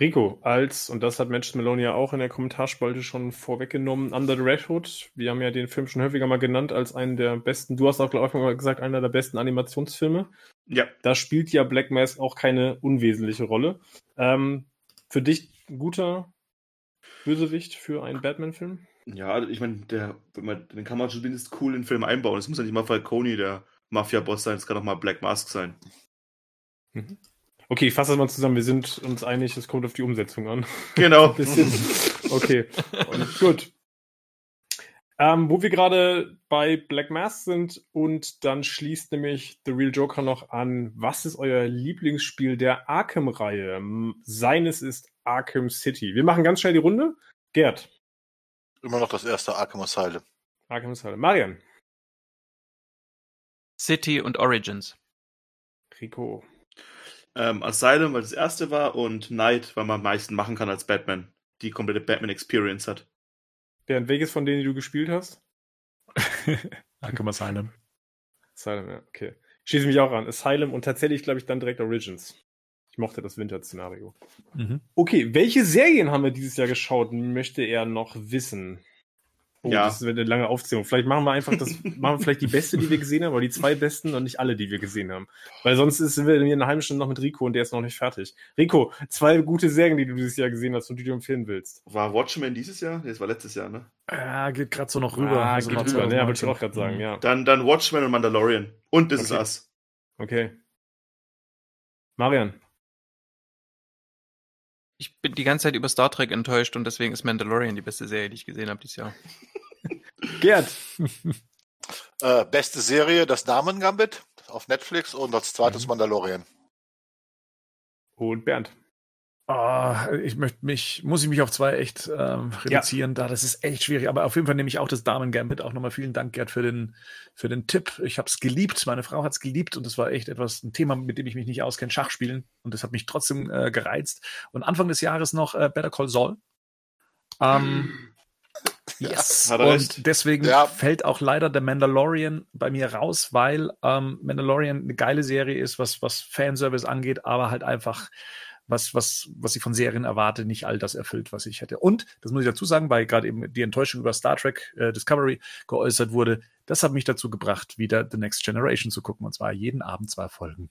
Rico, 0.00 0.38
als, 0.42 0.90
und 0.90 1.02
das 1.02 1.18
hat 1.18 1.28
Manchester 1.28 1.58
Malone 1.58 1.82
ja 1.82 1.94
auch 1.94 2.12
in 2.12 2.20
der 2.20 2.28
Kommentarspalte 2.28 3.02
schon 3.02 3.32
vorweggenommen, 3.32 4.12
Under 4.12 4.36
the 4.36 4.42
Red 4.42 4.68
Hood, 4.68 5.10
wir 5.14 5.30
haben 5.30 5.42
ja 5.42 5.50
den 5.50 5.66
Film 5.66 5.86
schon 5.86 6.02
häufiger 6.02 6.26
mal 6.26 6.38
genannt 6.38 6.72
als 6.72 6.94
einen 6.94 7.16
der 7.16 7.36
besten, 7.36 7.76
du 7.76 7.88
hast 7.88 8.00
auch, 8.00 8.10
glaube 8.10 8.26
ich, 8.28 8.34
mal 8.34 8.56
gesagt, 8.56 8.80
einer 8.80 9.00
der 9.00 9.08
besten 9.08 9.38
Animationsfilme. 9.38 10.28
Ja. 10.66 10.86
Da 11.02 11.14
spielt 11.14 11.50
ja 11.50 11.64
Black 11.64 11.90
Mask 11.90 12.20
auch 12.20 12.36
keine 12.36 12.78
unwesentliche 12.80 13.44
Rolle. 13.44 13.80
Ähm, 14.16 14.66
für 15.08 15.22
dich 15.22 15.50
ein 15.68 15.78
guter 15.78 16.32
Bösewicht 17.24 17.74
für 17.74 18.04
einen 18.04 18.20
Batman-Film? 18.20 18.86
Ja, 19.06 19.42
ich 19.48 19.60
meine, 19.60 19.76
der, 19.86 20.16
den 20.36 20.84
kann 20.84 20.98
man 20.98 21.08
zumindest 21.08 21.60
cool 21.60 21.74
in 21.74 21.82
den 21.82 21.86
Film 21.86 22.04
einbauen. 22.04 22.38
Es 22.38 22.48
muss 22.48 22.58
ja 22.58 22.64
nicht 22.64 22.72
mal 22.72 22.84
Falcone, 22.84 23.36
der 23.36 23.64
Mafia-Boss 23.90 24.44
sein, 24.44 24.56
es 24.56 24.66
kann 24.66 24.76
auch 24.76 24.82
mal 24.82 24.94
Black 24.94 25.22
Mask 25.22 25.48
sein. 25.48 25.74
Mhm. 26.92 27.18
Okay, 27.70 27.88
ich 27.88 27.94
fasse 27.94 28.12
das 28.12 28.18
mal 28.18 28.28
zusammen. 28.28 28.56
Wir 28.56 28.62
sind 28.62 28.98
uns 28.98 29.22
einig, 29.22 29.56
es 29.56 29.68
kommt 29.68 29.84
auf 29.84 29.92
die 29.92 30.02
Umsetzung 30.02 30.48
an. 30.48 30.66
Genau. 30.94 31.36
okay. 32.30 32.66
Und 33.10 33.38
gut. 33.38 33.72
Ähm, 35.20 35.50
wo 35.50 35.60
wir 35.60 35.68
gerade 35.68 36.38
bei 36.48 36.76
Black 36.76 37.10
Mass 37.10 37.44
sind 37.44 37.84
und 37.92 38.44
dann 38.44 38.62
schließt 38.62 39.10
nämlich 39.12 39.60
The 39.66 39.72
Real 39.72 39.90
Joker 39.90 40.22
noch 40.22 40.50
an, 40.50 40.92
was 40.94 41.26
ist 41.26 41.36
euer 41.36 41.64
Lieblingsspiel 41.64 42.56
der 42.56 42.88
Arkham-Reihe? 42.88 43.82
Seines 44.22 44.80
ist 44.80 45.10
Arkham 45.24 45.68
City. 45.68 46.14
Wir 46.14 46.24
machen 46.24 46.44
ganz 46.44 46.60
schnell 46.60 46.72
die 46.72 46.78
Runde. 46.78 47.16
Gerd. 47.52 47.90
Immer 48.82 49.00
noch 49.00 49.08
das 49.08 49.24
erste 49.24 49.56
Arkham 49.56 49.80
Asylum. 49.80 50.22
Arkham 50.68 50.92
Asylum. 50.92 51.18
Marian. 51.18 51.60
City 53.78 54.20
und 54.20 54.38
Origins. 54.38 54.96
Rico. 56.00 56.44
Ähm, 57.38 57.62
Asylum, 57.62 58.14
weil 58.14 58.22
das 58.22 58.32
erste 58.32 58.72
war 58.72 58.96
und 58.96 59.30
Night, 59.30 59.76
weil 59.76 59.84
man 59.84 60.00
am 60.00 60.02
meisten 60.02 60.34
machen 60.34 60.56
kann 60.56 60.68
als 60.68 60.84
Batman. 60.84 61.32
Die 61.62 61.70
komplette 61.70 62.00
Batman 62.00 62.30
Experience 62.30 62.88
hat. 62.88 63.08
Bernd, 63.86 64.08
welches 64.08 64.32
von 64.32 64.44
denen 64.44 64.58
die 64.58 64.64
du 64.64 64.74
gespielt 64.74 65.08
hast? 65.08 65.40
Arkham 67.00 67.28
Asylum. 67.28 67.70
Asylum, 68.54 68.88
ja, 68.90 69.02
okay. 69.06 69.34
Ich 69.64 69.70
schließe 69.70 69.86
mich 69.86 70.00
auch 70.00 70.10
an. 70.10 70.26
Asylum 70.26 70.74
und 70.74 70.84
tatsächlich, 70.84 71.22
glaube 71.22 71.38
ich, 71.38 71.46
dann 71.46 71.60
direkt 71.60 71.80
Origins. 71.80 72.34
Ich 72.90 72.98
mochte 72.98 73.22
das 73.22 73.38
Winter-Szenario. 73.38 74.16
Mhm. 74.54 74.80
Okay, 74.96 75.32
welche 75.32 75.64
Serien 75.64 76.10
haben 76.10 76.24
wir 76.24 76.32
dieses 76.32 76.56
Jahr 76.56 76.66
geschaut? 76.66 77.12
Möchte 77.12 77.62
er 77.62 77.86
noch 77.86 78.16
wissen? 78.16 78.80
Oh, 79.62 79.70
Ja. 79.72 79.86
das 79.86 80.02
wird 80.02 80.16
eine 80.16 80.28
lange 80.28 80.46
Aufzählung. 80.48 80.84
Vielleicht 80.84 81.08
machen 81.08 81.24
wir 81.24 81.32
einfach 81.32 81.56
das, 81.56 81.68
machen 81.82 82.18
wir 82.18 82.18
vielleicht 82.20 82.42
die 82.42 82.46
beste, 82.46 82.78
die 82.78 82.88
wir 82.90 82.98
gesehen 82.98 83.24
haben, 83.24 83.32
oder 83.32 83.40
die 83.40 83.50
zwei 83.50 83.74
besten 83.74 84.14
und 84.14 84.22
nicht 84.22 84.38
alle, 84.38 84.54
die 84.54 84.70
wir 84.70 84.78
gesehen 84.78 85.10
haben. 85.10 85.26
Weil 85.64 85.74
sonst 85.74 85.98
ist- 85.98 86.14
sind 86.14 86.28
wir 86.28 86.36
in 86.40 86.52
einer 86.52 86.66
halben 86.68 86.80
Stunde 86.80 87.00
noch 87.00 87.08
mit 87.08 87.20
Rico 87.20 87.44
und 87.44 87.54
der 87.54 87.62
ist 87.62 87.72
noch 87.72 87.80
nicht 87.80 87.96
fertig. 87.98 88.34
Rico, 88.56 88.92
zwei 89.08 89.38
gute 89.38 89.68
Serien, 89.68 89.96
die 89.98 90.06
du 90.06 90.14
dieses 90.14 90.36
Jahr 90.36 90.48
gesehen 90.50 90.76
hast 90.76 90.90
und 90.90 90.96
die 91.00 91.04
du 91.04 91.12
empfehlen 91.12 91.48
willst. 91.48 91.82
War 91.86 92.14
Watchmen 92.14 92.54
dieses 92.54 92.80
Jahr? 92.80 92.98
Nee, 93.02 93.08
das 93.10 93.18
war 93.18 93.26
letztes 93.26 93.54
Jahr, 93.56 93.68
ne? 93.68 93.86
Ja, 94.10 94.50
geht 94.52 94.70
gerade 94.70 94.90
so 94.92 95.00
noch 95.00 95.16
rüber. 95.16 95.42
Ah, 95.44 95.54
Also 95.54 95.70
geht 95.70 95.78
noch 95.78 95.86
rüber. 95.86 96.04
Ja, 96.04 96.08
2019. 96.08 96.26
wollte 96.28 96.44
ich 96.44 96.50
auch 96.50 96.58
gerade 96.60 96.74
sagen, 96.74 96.94
Mhm. 96.94 97.00
ja. 97.00 97.16
Dann, 97.18 97.44
dann 97.44 97.66
Watchmen 97.66 98.04
und 98.04 98.10
Mandalorian. 98.12 98.72
Und 98.90 99.08
This 99.08 99.22
Is 99.22 99.30
Okay. 99.32 99.38
Us. 99.40 99.72
Okay. 100.18 100.50
Marian. 102.16 102.54
Ich 104.98 105.20
bin 105.20 105.34
die 105.34 105.44
ganze 105.44 105.64
Zeit 105.64 105.76
über 105.76 105.88
Star 105.88 106.10
Trek 106.10 106.32
enttäuscht 106.32 106.74
und 106.76 106.84
deswegen 106.84 107.12
ist 107.12 107.24
Mandalorian 107.24 107.76
die 107.76 107.82
beste 107.82 108.08
Serie, 108.08 108.28
die 108.30 108.34
ich 108.34 108.44
gesehen 108.44 108.68
habe 108.68 108.80
dieses 108.80 108.96
Jahr. 108.96 109.14
Gerd. 110.40 110.68
Äh, 112.20 112.44
beste 112.44 112.80
Serie, 112.80 113.24
das 113.24 113.44
Damen 113.44 113.78
Gambit 113.80 114.22
auf 114.48 114.66
Netflix 114.68 115.14
und 115.14 115.34
als 115.34 115.52
zweites 115.52 115.82
Mhm. 115.84 115.88
Mandalorian. 115.90 116.44
Und 118.16 118.44
Bernd. 118.44 118.72
Ah, 119.50 120.10
ich 120.22 120.36
möchte 120.36 120.58
mich, 120.60 121.02
muss 121.04 121.22
ich 121.22 121.28
mich 121.30 121.40
auf 121.40 121.50
zwei 121.50 121.78
echt 121.78 122.10
ähm, 122.14 122.52
reduzieren, 122.66 123.14
da 123.14 123.28
das 123.28 123.42
ist 123.42 123.64
echt 123.64 123.82
schwierig. 123.82 124.06
Aber 124.06 124.26
auf 124.26 124.34
jeden 124.34 124.46
Fall 124.46 124.54
nehme 124.54 124.68
ich 124.68 124.78
auch 124.78 124.88
das 124.88 125.04
Damen 125.04 125.32
Gambit. 125.32 125.62
Auch 125.62 125.72
nochmal 125.72 125.90
vielen 125.90 126.12
Dank, 126.12 126.34
Gerd, 126.34 126.50
für 126.50 126.60
den, 126.60 126.94
für 127.34 127.48
den 127.48 127.66
Tipp. 127.66 127.98
Ich 128.04 128.18
habe 128.18 128.26
es 128.26 128.40
geliebt, 128.40 128.84
meine 128.84 129.02
Frau 129.02 129.24
hat 129.24 129.32
es 129.32 129.40
geliebt 129.40 129.74
und 129.78 129.86
das 129.86 129.96
war 129.96 130.10
echt 130.12 130.28
etwas, 130.28 130.62
ein 130.62 130.74
Thema, 130.74 130.96
mit 130.96 131.16
dem 131.16 131.26
ich 131.26 131.34
mich 131.34 131.46
nicht 131.46 131.62
auskenne, 131.62 131.90
Schachspielen. 131.90 132.46
Und 132.60 132.74
das 132.74 132.82
hat 132.82 132.92
mich 132.92 133.06
trotzdem 133.06 133.50
äh, 133.50 133.70
gereizt. 133.70 134.22
Und 134.52 134.64
Anfang 134.64 134.86
des 134.86 135.00
Jahres 135.00 135.32
noch 135.32 135.54
äh, 135.54 135.70
Better 135.74 135.90
Call 135.90 136.08
Saul. 136.08 136.36
Ähm, 137.40 137.90
yes. 138.98 139.50
Und 139.50 139.60
recht. 139.62 140.06
deswegen 140.06 140.44
Ja. 140.44 140.66
fällt 140.66 141.06
auch 141.06 141.22
leider 141.22 141.48
der 141.48 141.62
Mandalorian 141.62 142.44
bei 142.52 142.70
mir 142.70 142.92
raus, 142.92 143.32
weil 143.32 143.70
ähm, 143.82 144.18
Mandalorian 144.22 144.82
eine 144.82 144.94
geile 144.94 145.22
Serie 145.22 145.58
ist, 145.58 145.78
was, 145.78 146.02
was 146.02 146.20
Fanservice 146.20 146.84
angeht, 146.86 147.24
aber 147.24 147.50
halt 147.50 147.62
einfach 147.62 148.10
was, 148.68 148.94
was, 148.94 149.28
was 149.36 149.56
ich 149.56 149.62
von 149.62 149.74
Serien 149.74 150.04
erwarte, 150.04 150.44
nicht 150.44 150.66
all 150.66 150.78
das 150.78 150.94
erfüllt, 150.94 151.32
was 151.32 151.46
ich 151.46 151.60
hätte. 151.60 151.78
Und, 151.78 152.06
das 152.20 152.32
muss 152.32 152.42
ich 152.42 152.48
dazu 152.48 152.64
sagen, 152.64 152.90
weil 152.90 153.06
gerade 153.06 153.26
eben 153.26 153.52
die 153.52 153.62
Enttäuschung 153.62 154.00
über 154.00 154.12
Star 154.12 154.36
Trek 154.36 154.72
äh, 154.76 154.92
Discovery 154.92 155.40
geäußert 155.66 156.12
wurde, 156.12 156.40
das 156.66 156.82
hat 156.82 156.92
mich 156.92 157.04
dazu 157.04 157.30
gebracht, 157.30 157.78
wieder 157.78 158.06
The 158.10 158.18
Next 158.18 158.44
Generation 158.44 158.90
zu 158.90 159.02
gucken. 159.02 159.26
Und 159.26 159.32
zwar 159.34 159.52
jeden 159.52 159.82
Abend 159.82 160.10
zwei 160.10 160.28
Folgen. 160.28 160.70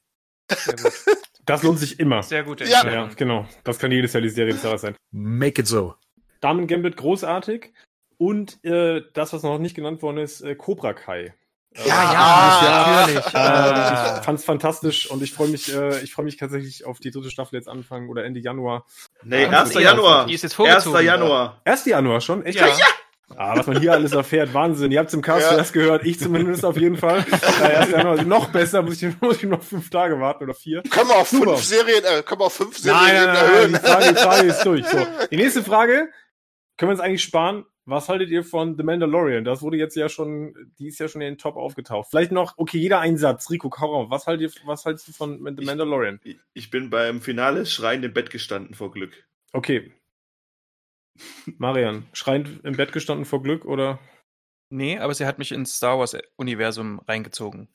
Das 1.45 1.64
lohnt 1.64 1.80
sich 1.80 2.00
immer. 2.00 2.24
Sehr 2.24 2.43
gute 2.43 2.66
Ja. 2.66 2.86
Ja, 2.91 3.10
genau. 3.16 3.48
Das 3.64 3.80
kann 3.80 3.91
jedes 3.91 4.14
Jahr 4.14 4.22
die 4.22 4.30
Serie 4.30 4.54
des 4.54 4.64
Jahres 4.64 4.82
sein. 4.82 4.95
Make 5.12 5.62
it 5.62 5.68
so. 5.68 5.95
Damen 6.41 6.68
Gambit 6.68 6.98
großartig. 6.98 7.74
Und 8.18 8.64
äh, 8.66 9.02
das, 9.14 9.32
was 9.32 9.43
noch 9.43 9.58
nicht 9.58 9.76
genannt 9.76 10.02
worden 10.02 10.18
ist, 10.18 10.41
äh, 10.41 10.56
Cobra 10.56 10.93
Kai. 10.93 11.34
Ja, 11.86 12.14
ja, 12.14 12.98
natürlich. 13.02 13.26
Äh, 13.34 13.38
Ah. 13.38 14.18
ich 14.20 14.26
fand's 14.26 14.44
fantastisch 14.46 15.10
und 15.12 15.22
ich 15.24 15.34
freue 15.34 15.48
mich, 15.50 15.74
äh, 15.74 16.00
ich 16.02 16.14
freue 16.14 16.26
mich 16.26 16.38
tatsächlich 16.38 16.86
auf 16.86 17.00
die 17.00 17.12
dritte 17.12 17.30
Staffel 17.30 17.56
jetzt 17.56 17.68
Anfang 17.70 18.10
oder 18.10 18.24
Ende 18.26 18.40
Januar. 18.40 18.86
Nee, 19.24 19.46
Ah, 19.46 19.62
1. 19.62 19.70
die- 19.72 19.80
Januar. 19.80 20.26
Die 20.26 20.34
ist 20.34 20.42
jetzt 20.44 20.54
1. 20.60 20.84
vorgezogen. 20.84 21.06
Januar. 21.06 21.62
1. 21.66 21.86
Januar 21.86 22.22
schon? 22.22 22.46
Echt? 22.46 22.60
Ja. 22.60 22.68
Ah, 23.36 23.58
was 23.58 23.68
man 23.68 23.80
hier 23.82 23.92
alles 23.92 24.14
erfährt, 24.14 24.54
Wahnsinn. 24.54 24.90
Ihr 24.92 25.00
habt's 25.00 25.14
im 25.14 25.22
Cast 25.22 25.42
Ja. 25.48 25.50
zuerst 25.54 25.74
gehört, 25.74 26.06
ich 26.06 26.18
zumindest 26.18 26.64
auf 26.64 26.78
jeden 26.78 26.96
Fall. 26.98 27.26
Äh, 27.62 27.76
1. 27.76 27.92
Januar, 27.92 28.24
noch 28.24 28.50
besser, 28.52 28.82
muss 28.82 29.02
ich, 29.02 29.20
muss 29.22 29.38
ich 29.38 29.44
noch 29.44 29.62
fünf 29.62 29.90
Tage 29.90 30.18
warten 30.20 30.46
oder 30.46 30.54
vier. 30.54 30.82
Können 30.84 31.10
wir 31.10 31.16
auf 31.18 31.28
Super. 31.30 31.52
fünf 31.58 31.64
Serien, 31.66 32.04
äh, 32.06 32.24
können 32.24 32.40
wir 32.42 32.46
auf 32.46 32.54
fünf 32.54 32.78
Serien 32.78 33.02
Nein, 33.04 33.16
nein, 33.16 33.26
nein, 33.26 33.36
nein, 33.36 33.54
erhöhen? 33.54 33.74
die 33.74 33.80
Frage, 33.80 34.08
die 34.14 34.16
Frage 34.22 34.48
ist 34.48 34.64
durch. 34.64 34.86
So, 34.88 35.08
die 35.30 35.36
nächste 35.38 35.62
Frage 35.64 36.10
können 36.78 36.90
wir 36.90 36.94
uns 36.94 37.00
eigentlich 37.02 37.24
sparen. 37.24 37.66
Was 37.90 38.10
haltet 38.10 38.30
ihr 38.30 38.44
von 38.44 38.76
The 38.76 38.84
Mandalorian? 38.84 39.46
Das 39.46 39.62
wurde 39.62 39.78
jetzt 39.78 39.96
ja 39.96 40.10
schon, 40.10 40.74
die 40.78 40.88
ist 40.88 41.00
ja 41.00 41.08
schon 41.08 41.22
in 41.22 41.34
den 41.34 41.38
Top 41.38 41.56
aufgetaucht. 41.56 42.10
Vielleicht 42.10 42.34
noch, 42.34 42.54
okay, 42.58 42.78
jeder 42.80 43.00
Einsatz. 43.00 43.50
Rico, 43.50 43.70
Kauram, 43.70 44.10
was 44.10 44.28
haltet 44.28 44.54
ihr, 44.56 44.62
was 44.68 44.86
haltest 44.86 45.08
du 45.08 45.14
von 45.14 45.38
The 45.58 45.64
Mandalorian? 45.66 46.20
Ich- 46.24 46.38
Ich 46.54 46.70
bin 46.70 46.90
beim 46.90 47.22
Finale 47.22 47.66
schreiend 47.66 48.04
im 48.04 48.14
Bett 48.14 48.30
gestanden 48.30 48.74
vor 48.76 48.92
Glück. 48.92 49.26
Okay. 49.54 49.94
Marian, 51.58 52.06
schreiend 52.14 52.64
im 52.66 52.76
Bett 52.76 52.92
gestanden 52.92 53.26
vor 53.26 53.42
Glück 53.42 53.66
oder 53.66 54.00
Nee, 54.70 55.00
aber 55.00 55.14
sie 55.14 55.26
hat 55.26 55.40
mich 55.40 55.54
ins 55.54 55.78
Star 55.78 55.98
Wars-Universum 55.98 57.00
reingezogen. 57.08 57.70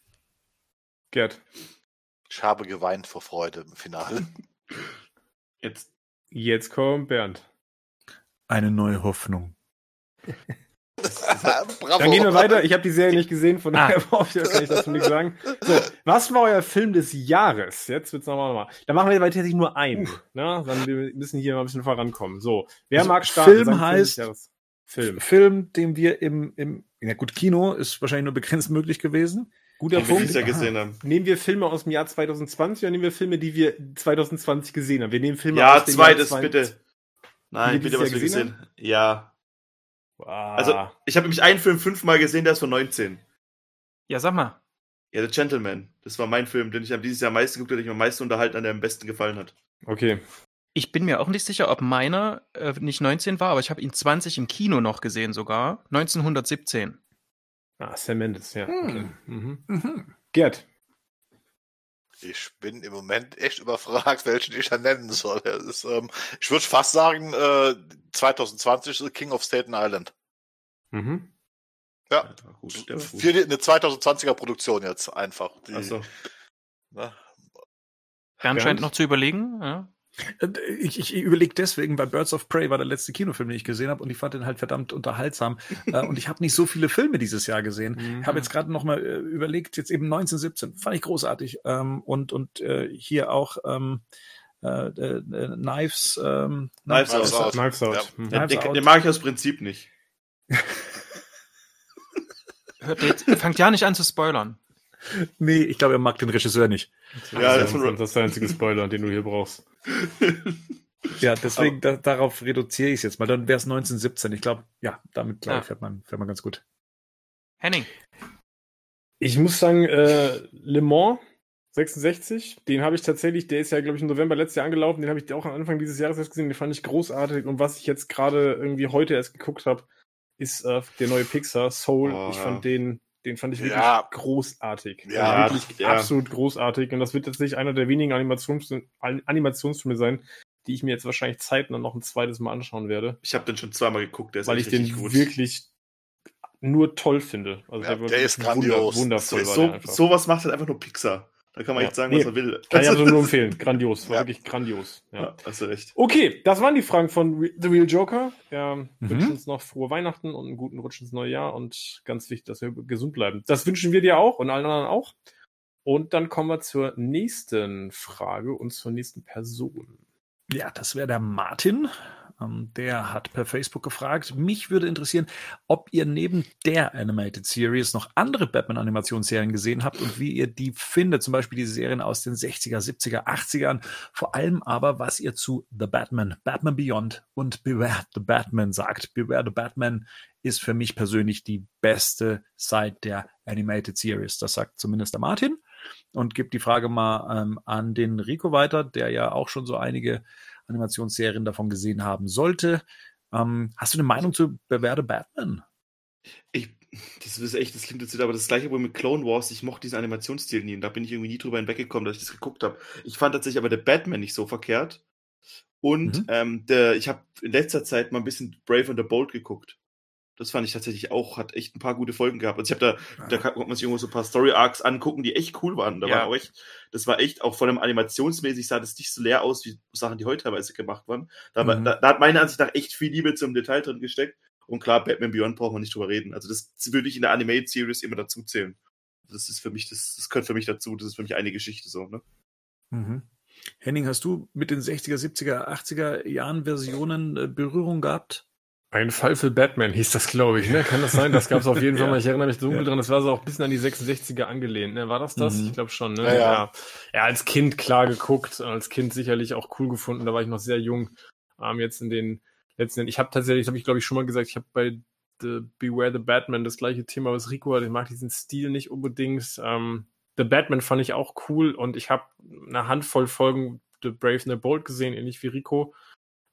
Gerd? 1.10 1.40
Ich 2.28 2.42
habe 2.42 2.66
geweint 2.66 3.06
vor 3.06 3.22
Freude 3.22 3.60
im 3.60 3.72
Finale. 3.74 4.26
Jetzt. 5.62 5.90
Jetzt 6.30 6.68
kommt 6.70 7.08
Bernd. 7.08 7.42
Eine 8.46 8.70
neue 8.70 9.02
Hoffnung. 9.02 9.54
Bravo. 11.80 11.98
Dann 11.98 12.10
gehen 12.10 12.22
wir 12.22 12.34
weiter. 12.34 12.62
Ich 12.64 12.72
habe 12.72 12.82
die 12.82 12.90
Serie 12.90 13.16
nicht 13.16 13.28
gesehen, 13.28 13.58
von 13.58 13.74
Ah. 13.74 13.88
daher 13.88 14.00
kann 14.50 14.62
ich 14.62 14.68
dazu 14.68 14.90
nichts 14.90 15.08
sagen. 15.08 15.36
So, 15.62 15.80
was 16.04 16.32
war 16.32 16.42
euer 16.42 16.62
Film 16.62 16.92
des 16.92 17.12
Jahres? 17.12 17.88
Jetzt 17.88 18.12
wird's 18.12 18.26
nochmal 18.26 18.48
nochmal. 18.48 18.72
Da 18.86 18.92
machen 18.94 19.10
wir 19.10 19.18
tatsächlich 19.18 19.54
nur 19.54 19.76
einen. 19.76 20.04
Ne? 20.34 20.62
Dann 20.64 20.86
wir 20.86 21.12
müssen 21.14 21.40
hier 21.40 21.54
mal 21.54 21.60
ein 21.60 21.66
bisschen 21.66 21.82
vorankommen. 21.82 22.40
So, 22.40 22.68
wer 22.88 23.00
Also, 23.00 23.08
mag 23.08 23.26
starten? 23.26 23.50
Film 23.52 23.68
heißt- 23.80 24.18
Jahres. 24.18 24.50
Film. 24.84 25.20
Film, 25.20 25.72
den 25.72 25.96
wir 25.96 26.20
im, 26.20 26.52
im, 26.56 26.84
ja 27.00 27.14
gut, 27.14 27.34
Kino 27.34 27.72
ist 27.72 28.00
wahrscheinlich 28.02 28.24
nur 28.24 28.34
begrenzt 28.34 28.68
möglich 28.70 28.98
gewesen. 28.98 29.50
Guter 29.78 30.06
wir 30.06 30.14
Punkt. 30.14 30.30
Jahr 30.30 30.44
gesehen 30.44 30.76
haben. 30.76 30.98
Nehmen 31.02 31.24
wir 31.24 31.38
Filme 31.38 31.64
aus 31.66 31.84
dem 31.84 31.92
Jahr 31.92 32.06
2020 32.06 32.84
oder 32.84 32.90
nehmen 32.90 33.02
wir 33.02 33.10
Filme, 33.10 33.38
die 33.38 33.54
wir 33.54 33.74
2020 33.96 34.74
gesehen 34.74 35.02
haben? 35.02 35.10
Wir 35.10 35.18
nehmen 35.20 35.38
Filme 35.38 35.60
Ja, 35.60 35.76
aus 35.76 35.86
dem 35.86 35.94
zweites, 35.94 36.30
Jahr 36.30 36.40
20 36.42 36.50
bitte. 36.52 36.66
Die 37.22 37.24
Nein, 37.54 37.72
wir 37.72 37.80
bitte, 37.80 38.00
was 38.00 38.12
wir 38.12 38.20
gesehen 38.20 38.48
gesehen 38.48 38.66
Ja. 38.76 39.31
Ah. 40.26 40.54
Also, 40.56 40.72
ich 41.06 41.16
habe 41.16 41.24
nämlich 41.24 41.42
einen 41.42 41.58
Film 41.58 41.78
fünfmal 41.78 42.18
gesehen, 42.18 42.44
der 42.44 42.54
ist 42.54 42.60
von 42.60 42.70
19. 42.70 43.18
Ja, 44.08 44.20
sag 44.20 44.34
mal. 44.34 44.60
Ja, 45.12 45.22
The 45.22 45.28
Gentleman. 45.28 45.88
Das 46.02 46.18
war 46.18 46.26
mein 46.26 46.46
Film, 46.46 46.70
den 46.70 46.82
ich 46.82 46.92
am 46.92 47.02
dieses 47.02 47.20
Jahr 47.20 47.28
am 47.28 47.34
meisten 47.34 47.58
geguckt 47.58 47.72
habe, 47.72 47.76
den 47.76 47.82
ich 47.84 47.86
mir 47.86 47.92
am 47.92 47.98
meisten 47.98 48.22
unterhalten, 48.22 48.56
an 48.56 48.62
der 48.62 48.72
am 48.72 48.80
besten 48.80 49.06
gefallen 49.06 49.36
hat. 49.36 49.54
okay. 49.86 50.20
Ich 50.74 50.90
bin 50.90 51.04
mir 51.04 51.20
auch 51.20 51.28
nicht 51.28 51.44
sicher, 51.44 51.70
ob 51.70 51.82
meiner 51.82 52.46
äh, 52.54 52.72
nicht 52.80 53.02
19 53.02 53.40
war, 53.40 53.50
aber 53.50 53.60
ich 53.60 53.68
habe 53.68 53.82
ihn 53.82 53.92
20 53.92 54.38
im 54.38 54.46
Kino 54.46 54.80
noch 54.80 55.02
gesehen 55.02 55.34
sogar. 55.34 55.84
1917. 55.90 56.96
Ah, 57.78 57.94
Sam 57.94 58.16
Mendes, 58.16 58.54
ja. 58.54 58.66
Hm. 58.66 58.88
Okay. 58.88 59.08
Mhm. 59.26 60.14
Gerd. 60.32 60.66
Ich 62.22 62.50
bin 62.60 62.82
im 62.82 62.92
Moment 62.92 63.38
echt 63.38 63.58
überfragt, 63.58 64.26
welchen 64.26 64.54
ich 64.54 64.68
da 64.68 64.78
nennen 64.78 65.10
soll. 65.10 65.40
Ist, 65.68 65.84
ähm, 65.84 66.10
ich 66.40 66.50
würde 66.50 66.64
fast 66.64 66.92
sagen, 66.92 67.32
äh, 67.32 67.74
2020 68.12 69.00
ist 69.00 69.14
King 69.14 69.32
of 69.32 69.42
Staten 69.42 69.74
Island. 69.74 70.14
Mhm. 70.90 71.32
Ja. 72.10 72.34
Gut, 72.60 72.86
gut. 72.86 73.24
Eine 73.24 73.56
2020er 73.56 74.34
Produktion 74.34 74.82
jetzt 74.82 75.08
einfach. 75.08 75.50
Die, 75.66 75.74
Ach 75.74 75.82
so. 75.82 76.02
ne? 76.90 77.14
Scheint 78.38 78.80
noch 78.80 78.90
zu 78.90 79.02
überlegen. 79.02 79.60
Ja. 79.62 79.88
Äh, 80.40 80.48
Ich, 80.78 80.98
ich 80.98 81.14
überlege 81.14 81.54
deswegen, 81.54 81.98
weil 81.98 82.06
Birds 82.06 82.32
of 82.32 82.48
Prey 82.48 82.70
war 82.70 82.78
der 82.78 82.86
letzte 82.86 83.12
Kinofilm, 83.12 83.48
den 83.48 83.56
ich 83.56 83.64
gesehen 83.64 83.90
habe 83.90 84.02
und 84.02 84.10
ich 84.10 84.16
fand 84.16 84.34
den 84.34 84.46
halt 84.46 84.58
verdammt 84.58 84.92
unterhaltsam. 84.92 85.58
Äh, 85.86 86.06
und 86.06 86.16
ich 86.16 86.28
habe 86.28 86.42
nicht 86.42 86.54
so 86.54 86.66
viele 86.66 86.88
Filme 86.88 87.18
dieses 87.18 87.46
Jahr 87.46 87.62
gesehen. 87.62 87.94
Mhm. 87.94 88.20
Ich 88.20 88.26
habe 88.26 88.38
jetzt 88.38 88.50
gerade 88.50 88.70
noch 88.70 88.84
mal 88.84 89.04
äh, 89.04 89.16
überlegt, 89.16 89.76
jetzt 89.76 89.90
eben 89.90 90.04
1917, 90.04 90.76
fand 90.76 90.96
ich 90.96 91.02
großartig. 91.02 91.58
Ähm, 91.64 92.02
und 92.02 92.32
und 92.32 92.60
äh, 92.60 92.88
hier 92.92 93.30
auch 93.30 93.58
ähm, 93.66 94.00
äh, 94.62 94.86
äh, 94.86 95.22
Knives, 95.22 96.20
ähm, 96.22 96.70
Knives 96.84 97.10
Knives 97.10 97.32
Out. 97.34 97.44
Out. 97.46 97.52
Knives 97.52 97.82
Out. 97.82 97.94
Ja. 97.94 98.02
Mhm. 98.16 98.28
Den, 98.28 98.38
Knives 98.38 98.48
den, 98.48 98.58
Out. 98.68 98.76
den 98.76 98.84
mag 98.84 99.00
ich 99.00 99.08
aus 99.08 99.18
Prinzip 99.18 99.60
nicht. 99.60 99.88
Hört 102.80 103.02
jetzt, 103.02 103.30
fangt 103.30 103.58
ja 103.58 103.70
nicht 103.70 103.84
an 103.84 103.94
zu 103.94 104.02
spoilern. 104.02 104.58
Nee, 105.38 105.62
ich 105.62 105.78
glaube, 105.78 105.94
er 105.94 105.98
mag 105.98 106.18
den 106.18 106.30
Regisseur 106.30 106.68
nicht. 106.68 106.92
Ja, 107.32 107.58
das, 107.58 107.72
das 107.72 107.82
ist, 107.82 108.00
das 108.00 108.10
ist 108.10 108.16
der 108.16 108.22
einzige 108.24 108.48
Spoiler, 108.50 108.88
den 108.88 109.02
du 109.02 109.10
hier 109.10 109.22
brauchst. 109.22 109.64
Ja, 111.20 111.34
deswegen 111.34 111.80
da, 111.80 111.96
darauf 111.96 112.42
reduziere 112.42 112.90
ich 112.90 112.96
es 112.96 113.02
jetzt 113.02 113.18
mal. 113.18 113.26
Dann 113.26 113.48
wäre 113.48 113.56
es 113.56 113.64
1917. 113.64 114.32
Ich 114.32 114.40
glaube, 114.40 114.64
ja, 114.80 115.00
damit 115.14 115.40
glaube 115.40 115.60
ich, 115.60 115.64
fährt 115.64 115.80
man, 115.80 116.02
fährt 116.04 116.18
man 116.18 116.28
ganz 116.28 116.42
gut. 116.42 116.64
Henning. 117.58 117.86
Ich 119.18 119.38
muss 119.38 119.58
sagen, 119.58 119.84
äh, 119.84 120.40
Le 120.52 120.80
Mans 120.80 121.18
66, 121.72 122.58
den 122.68 122.82
habe 122.82 122.96
ich 122.96 123.02
tatsächlich, 123.02 123.46
der 123.46 123.60
ist 123.60 123.70
ja, 123.70 123.80
glaube 123.80 123.96
ich, 123.96 124.02
im 124.02 124.08
November 124.08 124.36
letztes 124.36 124.56
Jahr 124.56 124.66
angelaufen, 124.66 125.00
den 125.00 125.08
habe 125.08 125.20
ich 125.20 125.32
auch 125.32 125.46
am 125.46 125.54
Anfang 125.54 125.78
dieses 125.78 125.98
Jahres 125.98 126.18
erst 126.18 126.30
gesehen, 126.30 126.48
den 126.48 126.54
fand 126.54 126.74
ich 126.74 126.82
großartig. 126.82 127.46
Und 127.46 127.58
was 127.58 127.78
ich 127.78 127.86
jetzt 127.86 128.08
gerade 128.08 128.54
irgendwie 128.54 128.88
heute 128.88 129.14
erst 129.14 129.32
geguckt 129.32 129.64
habe, 129.64 129.84
ist 130.38 130.64
äh, 130.64 130.82
der 130.98 131.08
neue 131.08 131.24
Pixar, 131.24 131.70
Soul. 131.70 132.12
Oh, 132.12 132.28
ich 132.30 132.36
fand 132.36 132.64
den, 132.64 133.00
den 133.24 133.36
fand 133.36 133.54
ich 133.54 133.60
wirklich 133.60 133.78
ja. 133.78 134.08
großartig. 134.10 135.06
Ja, 135.08 135.44
also 135.44 135.54
wirklich 135.54 135.78
ja. 135.78 135.92
absolut 135.92 136.30
großartig. 136.30 136.92
Und 136.92 137.00
das 137.00 137.14
wird 137.14 137.26
jetzt 137.26 137.40
nicht 137.40 137.54
einer 137.54 137.72
der 137.72 137.88
wenigen 137.88 138.12
Animations 138.12 138.74
Animationsfilme 139.00 139.96
sein, 139.96 140.22
die 140.66 140.74
ich 140.74 140.82
mir 140.82 140.90
jetzt 140.90 141.04
wahrscheinlich 141.04 141.38
zeitnah 141.38 141.78
noch 141.78 141.94
ein 141.94 142.02
zweites 142.02 142.40
Mal 142.40 142.52
anschauen 142.52 142.88
werde. 142.88 143.18
Ich 143.22 143.34
habe 143.34 143.44
den 143.44 143.56
schon 143.56 143.72
zweimal 143.72 144.04
geguckt, 144.04 144.34
der 144.34 144.42
ist 144.42 144.48
weil 144.48 144.58
ich 144.58 144.68
den 144.68 144.92
gut. 144.92 145.12
wirklich 145.12 145.64
nur 146.60 146.94
toll 146.94 147.20
finde. 147.20 147.62
Also 147.68 147.84
ja, 147.84 147.96
der, 147.96 148.08
der 148.08 148.22
ist 148.22 148.38
grandios. 148.38 148.96
Wundervoll. 148.96 149.44
So, 149.44 149.54
so, 149.54 149.92
sowas 149.92 150.26
macht 150.26 150.44
halt 150.44 150.54
einfach 150.54 150.68
nur 150.68 150.78
Pixar. 150.78 151.28
Da 151.54 151.62
kann 151.62 151.74
man 151.74 151.82
ja. 151.82 151.88
echt 151.88 151.96
sagen, 151.96 152.16
was 152.16 152.24
er 152.24 152.34
will. 152.34 152.62
Kann 152.70 152.80
ich 152.80 152.88
also 152.88 153.04
nur 153.04 153.20
empfehlen. 153.20 153.58
Grandios. 153.58 154.08
War 154.08 154.16
ja. 154.16 154.20
wirklich 154.22 154.42
grandios. 154.42 155.04
Ja. 155.12 155.22
ja, 155.22 155.36
hast 155.44 155.60
du 155.60 155.66
recht. 155.66 155.92
Okay, 155.94 156.40
das 156.44 156.62
waren 156.62 156.74
die 156.74 156.82
Fragen 156.82 157.10
von 157.10 157.46
The 157.58 157.68
Real 157.68 157.86
Joker. 157.86 158.32
Ja, 158.50 158.76
mhm. 158.76 158.88
wünschen 159.00 159.32
uns 159.32 159.46
noch 159.46 159.60
frohe 159.60 159.90
Weihnachten 159.90 160.34
und 160.34 160.46
einen 160.46 160.56
guten 160.56 160.78
Rutsch 160.78 161.02
ins 161.02 161.12
neue 161.12 161.30
Jahr 161.30 161.54
und 161.54 162.00
ganz 162.04 162.30
wichtig, 162.30 162.46
dass 162.46 162.62
wir 162.62 162.72
gesund 162.72 163.12
bleiben. 163.12 163.42
Das 163.46 163.66
wünschen 163.66 163.92
wir 163.92 164.00
dir 164.00 164.16
auch 164.16 164.38
und 164.38 164.48
allen 164.48 164.64
anderen 164.64 164.86
auch. 164.86 165.14
Und 165.84 166.14
dann 166.14 166.28
kommen 166.28 166.48
wir 166.48 166.60
zur 166.60 166.94
nächsten 166.96 167.90
Frage 167.90 168.54
und 168.54 168.72
zur 168.72 168.92
nächsten 168.92 169.24
Person. 169.24 169.98
Ja, 170.52 170.70
das 170.70 170.96
wäre 170.96 171.06
der 171.06 171.18
Martin. 171.18 171.88
Ähm, 172.42 172.70
der 172.76 173.12
hat 173.12 173.32
per 173.32 173.44
Facebook 173.44 173.82
gefragt, 173.82 174.34
mich 174.34 174.70
würde 174.70 174.86
interessieren, 174.86 175.26
ob 175.66 175.88
ihr 175.92 176.06
neben 176.06 176.44
der 176.64 176.94
Animated 176.94 177.46
Series 177.46 177.94
noch 177.94 178.10
andere 178.14 178.46
Batman-Animationsserien 178.46 179.52
gesehen 179.52 179.84
habt 179.84 180.00
und 180.00 180.18
wie 180.18 180.32
ihr 180.32 180.46
die 180.46 180.72
findet, 180.74 181.22
zum 181.22 181.32
Beispiel 181.32 181.56
die 181.56 181.66
Serien 181.66 182.00
aus 182.00 182.22
den 182.22 182.34
60er, 182.34 182.78
70er, 182.78 183.26
80ern, 183.26 183.80
vor 184.12 184.34
allem 184.34 184.62
aber, 184.62 184.98
was 184.98 185.20
ihr 185.20 185.34
zu 185.34 185.66
The 185.70 185.86
Batman, 185.86 186.36
Batman 186.44 186.76
Beyond 186.76 187.24
und 187.34 187.62
Beware 187.62 188.06
the 188.14 188.20
Batman 188.20 188.72
sagt. 188.72 189.14
Beware 189.14 189.44
the 189.44 189.50
Batman 189.50 190.06
ist 190.42 190.60
für 190.60 190.74
mich 190.74 190.96
persönlich 190.96 191.44
die 191.44 191.66
beste 191.80 192.44
seit 192.56 193.04
der 193.04 193.28
Animated 193.44 193.96
Series. 193.96 194.38
Das 194.38 194.54
sagt 194.54 194.78
zumindest 194.78 195.14
der 195.14 195.20
Martin 195.20 195.58
und 196.12 196.34
gibt 196.34 196.54
die 196.54 196.58
Frage 196.58 196.88
mal 196.88 197.42
ähm, 197.42 197.60
an 197.64 197.94
den 197.94 198.20
Rico 198.20 198.52
weiter, 198.52 198.84
der 198.84 199.10
ja 199.10 199.32
auch 199.32 199.48
schon 199.48 199.66
so 199.66 199.76
einige 199.76 200.22
Animationsserien 200.66 201.44
davon 201.44 201.68
gesehen 201.68 202.04
haben 202.04 202.28
sollte. 202.28 202.82
Ähm, 203.32 203.72
hast 203.76 203.94
du 203.94 203.98
eine 203.98 204.06
Meinung 204.06 204.32
zu 204.32 204.58
Bewährte 204.68 205.02
Batman? 205.02 205.62
Ich, 206.52 206.70
das 207.22 207.38
ist 207.38 207.54
echt, 207.54 207.74
das 207.74 207.82
klingt 207.82 208.02
jetzt 208.02 208.14
wieder, 208.14 208.24
aber 208.24 208.32
das 208.32 208.48
gleiche 208.48 208.70
wohl 208.70 208.78
mit 208.78 208.94
Clone 208.94 209.24
Wars. 209.24 209.50
Ich 209.50 209.62
mochte 209.62 209.82
diesen 209.82 209.98
Animationsstil 209.98 210.64
nie 210.64 210.74
und 210.74 210.82
da 210.82 210.88
bin 210.88 211.04
ich 211.04 211.12
irgendwie 211.12 211.30
nie 211.30 211.38
drüber 211.38 211.58
hinweggekommen, 211.58 212.04
dass 212.04 212.16
ich 212.16 212.22
das 212.22 212.32
geguckt 212.32 212.62
habe. 212.62 212.78
Ich 213.04 213.18
fand 213.18 213.34
tatsächlich 213.34 213.58
aber 213.58 213.68
der 213.68 213.78
Batman 213.78 214.20
nicht 214.20 214.34
so 214.34 214.46
verkehrt. 214.46 215.04
Und 215.80 216.20
mhm. 216.20 216.26
ähm, 216.28 216.66
der, 216.66 216.94
ich 216.94 217.08
habe 217.08 217.24
in 217.42 217.52
letzter 217.52 217.82
Zeit 217.82 218.12
mal 218.12 218.18
ein 218.18 218.24
bisschen 218.24 218.56
Brave 218.66 218.90
and 218.90 218.98
the 218.98 219.02
Bold 219.02 219.32
geguckt. 219.32 219.78
Das 220.42 220.50
fand 220.50 220.66
ich 220.66 220.72
tatsächlich 220.72 221.12
auch, 221.12 221.38
hat 221.38 221.54
echt 221.54 221.76
ein 221.76 221.78
paar 221.78 221.94
gute 221.94 222.12
Folgen 222.12 222.40
gehabt. 222.40 222.58
Also 222.58 222.74
ich 222.74 222.80
habe 222.80 222.98
da, 223.18 223.28
da 223.28 223.38
konnte 223.38 223.68
man 223.68 223.76
sich 223.76 223.84
irgendwo 223.84 223.98
so 223.98 224.08
ein 224.08 224.12
paar 224.12 224.24
Story 224.24 224.50
Arcs 224.50 224.82
angucken, 224.82 225.22
die 225.22 225.36
echt 225.36 225.62
cool 225.62 225.76
waren. 225.76 226.00
Da 226.00 226.08
ja. 226.08 226.16
war 226.16 226.26
auch 226.26 226.34
echt, 226.34 226.52
das 226.90 227.06
war 227.06 227.20
echt, 227.20 227.42
auch 227.42 227.56
von 227.56 227.68
einem 227.68 227.78
animationsmäßig 227.78 228.66
sah 228.66 228.80
das 228.80 228.98
nicht 228.98 229.12
so 229.12 229.22
leer 229.22 229.42
aus, 229.42 229.64
wie 229.64 229.78
Sachen, 229.92 230.18
die 230.18 230.24
heute 230.24 230.42
teilweise 230.42 230.72
gemacht 230.72 231.06
waren. 231.06 231.30
Da, 231.54 231.62
mhm. 231.62 231.84
da, 231.84 231.94
da 231.94 232.08
hat 232.08 232.18
meiner 232.18 232.40
Ansicht 232.40 232.58
nach 232.58 232.74
echt 232.74 232.92
viel 232.92 233.12
Liebe 233.12 233.34
zum 233.34 233.54
Detail 233.54 233.82
drin 233.82 234.00
gesteckt. 234.00 234.36
Und 234.66 234.80
klar, 234.80 235.04
Batman 235.04 235.30
Beyond 235.30 235.56
braucht 235.56 235.72
man 235.72 235.82
nicht 235.82 235.94
drüber 235.94 236.08
reden. 236.08 236.34
Also 236.34 236.48
das 236.48 236.72
würde 236.90 237.08
ich 237.08 237.14
in 237.14 237.22
der 237.22 237.30
Animated 237.30 237.68
Series 237.68 238.02
immer 238.02 238.16
dazu 238.16 238.42
zählen. 238.42 238.76
Das 239.28 239.48
ist 239.48 239.60
für 239.60 239.70
mich, 239.70 239.88
das, 239.88 240.14
das 240.16 240.28
gehört 240.28 240.46
für 240.46 240.54
mich 240.54 240.66
dazu. 240.66 240.96
Das 240.96 241.06
ist 241.06 241.16
für 241.16 241.22
mich 241.22 241.36
eine 241.36 241.52
Geschichte 241.52 241.88
so, 241.88 242.08
ne? 242.08 242.20
Mhm. 242.90 243.22
Henning, 243.78 244.06
hast 244.06 244.24
du 244.24 244.48
mit 244.54 244.70
den 244.70 244.80
60er, 244.80 245.16
70er, 245.16 245.68
80er 245.68 246.26
Jahren 246.26 246.64
Versionen 246.64 247.36
äh, 247.36 247.46
Berührung 247.46 248.00
gehabt? 248.00 248.48
Ein 248.92 249.10
Fall 249.10 249.36
für 249.36 249.50
Batman 249.50 249.94
hieß 249.94 250.10
das, 250.12 250.26
glaube 250.26 250.60
ich. 250.60 250.68
Ne? 250.68 250.84
Kann 250.84 251.00
das 251.00 251.12
sein? 251.12 251.32
Das 251.32 251.48
gab 251.48 251.60
es 251.60 251.66
auf 251.66 251.80
jeden 251.80 251.96
Fall 251.96 252.08
mal. 252.10 252.18
Ich 252.18 252.26
erinnere 252.26 252.48
mich 252.48 252.58
dunkel 252.58 252.80
ja. 252.80 252.84
dran. 252.84 252.98
Das 252.98 253.08
war 253.08 253.22
so 253.22 253.32
auch 253.32 253.38
ein 253.38 253.44
bisschen 253.46 253.64
an 253.64 253.70
die 253.70 253.78
66er 253.78 254.42
angelehnt. 254.42 254.92
Ne? 254.92 255.08
War 255.08 255.18
das 255.18 255.34
das? 255.34 255.56
Mhm. 255.56 255.66
Ich 255.68 255.72
glaube 255.72 255.88
schon. 255.88 256.12
Ne? 256.12 256.24
Ja, 256.24 256.34
ja. 256.34 256.72
ja, 257.14 257.22
als 257.22 257.46
Kind 257.46 257.78
klar 257.78 258.06
geguckt. 258.06 258.60
Als 258.60 258.90
Kind 258.90 259.14
sicherlich 259.14 259.54
auch 259.54 259.80
cool 259.80 259.88
gefunden. 259.88 260.26
Da 260.26 260.34
war 260.34 260.42
ich 260.42 260.46
noch 260.46 260.58
sehr 260.58 260.78
jung. 260.78 261.08
Ähm, 261.58 261.80
jetzt 261.80 262.02
in 262.02 262.10
den 262.10 262.42
letzten 262.76 263.00
Jahren. 263.00 263.08
Ich 263.08 263.18
habe 263.18 263.30
tatsächlich, 263.32 263.66
habe 263.66 263.78
ich 263.78 263.84
glaube 263.84 263.98
ich 263.98 264.04
schon 264.04 264.16
mal 264.16 264.26
gesagt, 264.26 264.48
ich 264.48 264.56
habe 264.56 264.66
bei 264.74 264.98
The 265.40 265.60
Beware 265.78 266.12
the 266.12 266.18
Batman 266.18 266.62
das 266.62 266.76
gleiche 266.76 267.06
Thema, 267.06 267.32
was 267.32 267.50
Rico 267.50 267.74
hat. 267.74 267.82
Ich 267.82 267.88
mag 267.88 268.08
diesen 268.08 268.28
Stil 268.28 268.68
nicht 268.68 268.90
unbedingt. 268.90 269.58
Ähm, 269.64 270.04
the 270.36 270.44
Batman 270.44 270.82
fand 270.82 271.00
ich 271.00 271.14
auch 271.14 271.32
cool 271.48 271.74
und 271.74 271.96
ich 271.96 272.10
habe 272.10 272.24
eine 272.68 272.88
Handvoll 272.88 273.26
Folgen 273.26 273.80
The 274.02 274.10
Brave 274.10 274.34
and 274.34 274.50
the 274.50 274.56
Bold 274.56 274.84
gesehen, 274.84 275.14
ähnlich 275.14 275.42
wie 275.42 275.48
Rico. 275.48 275.94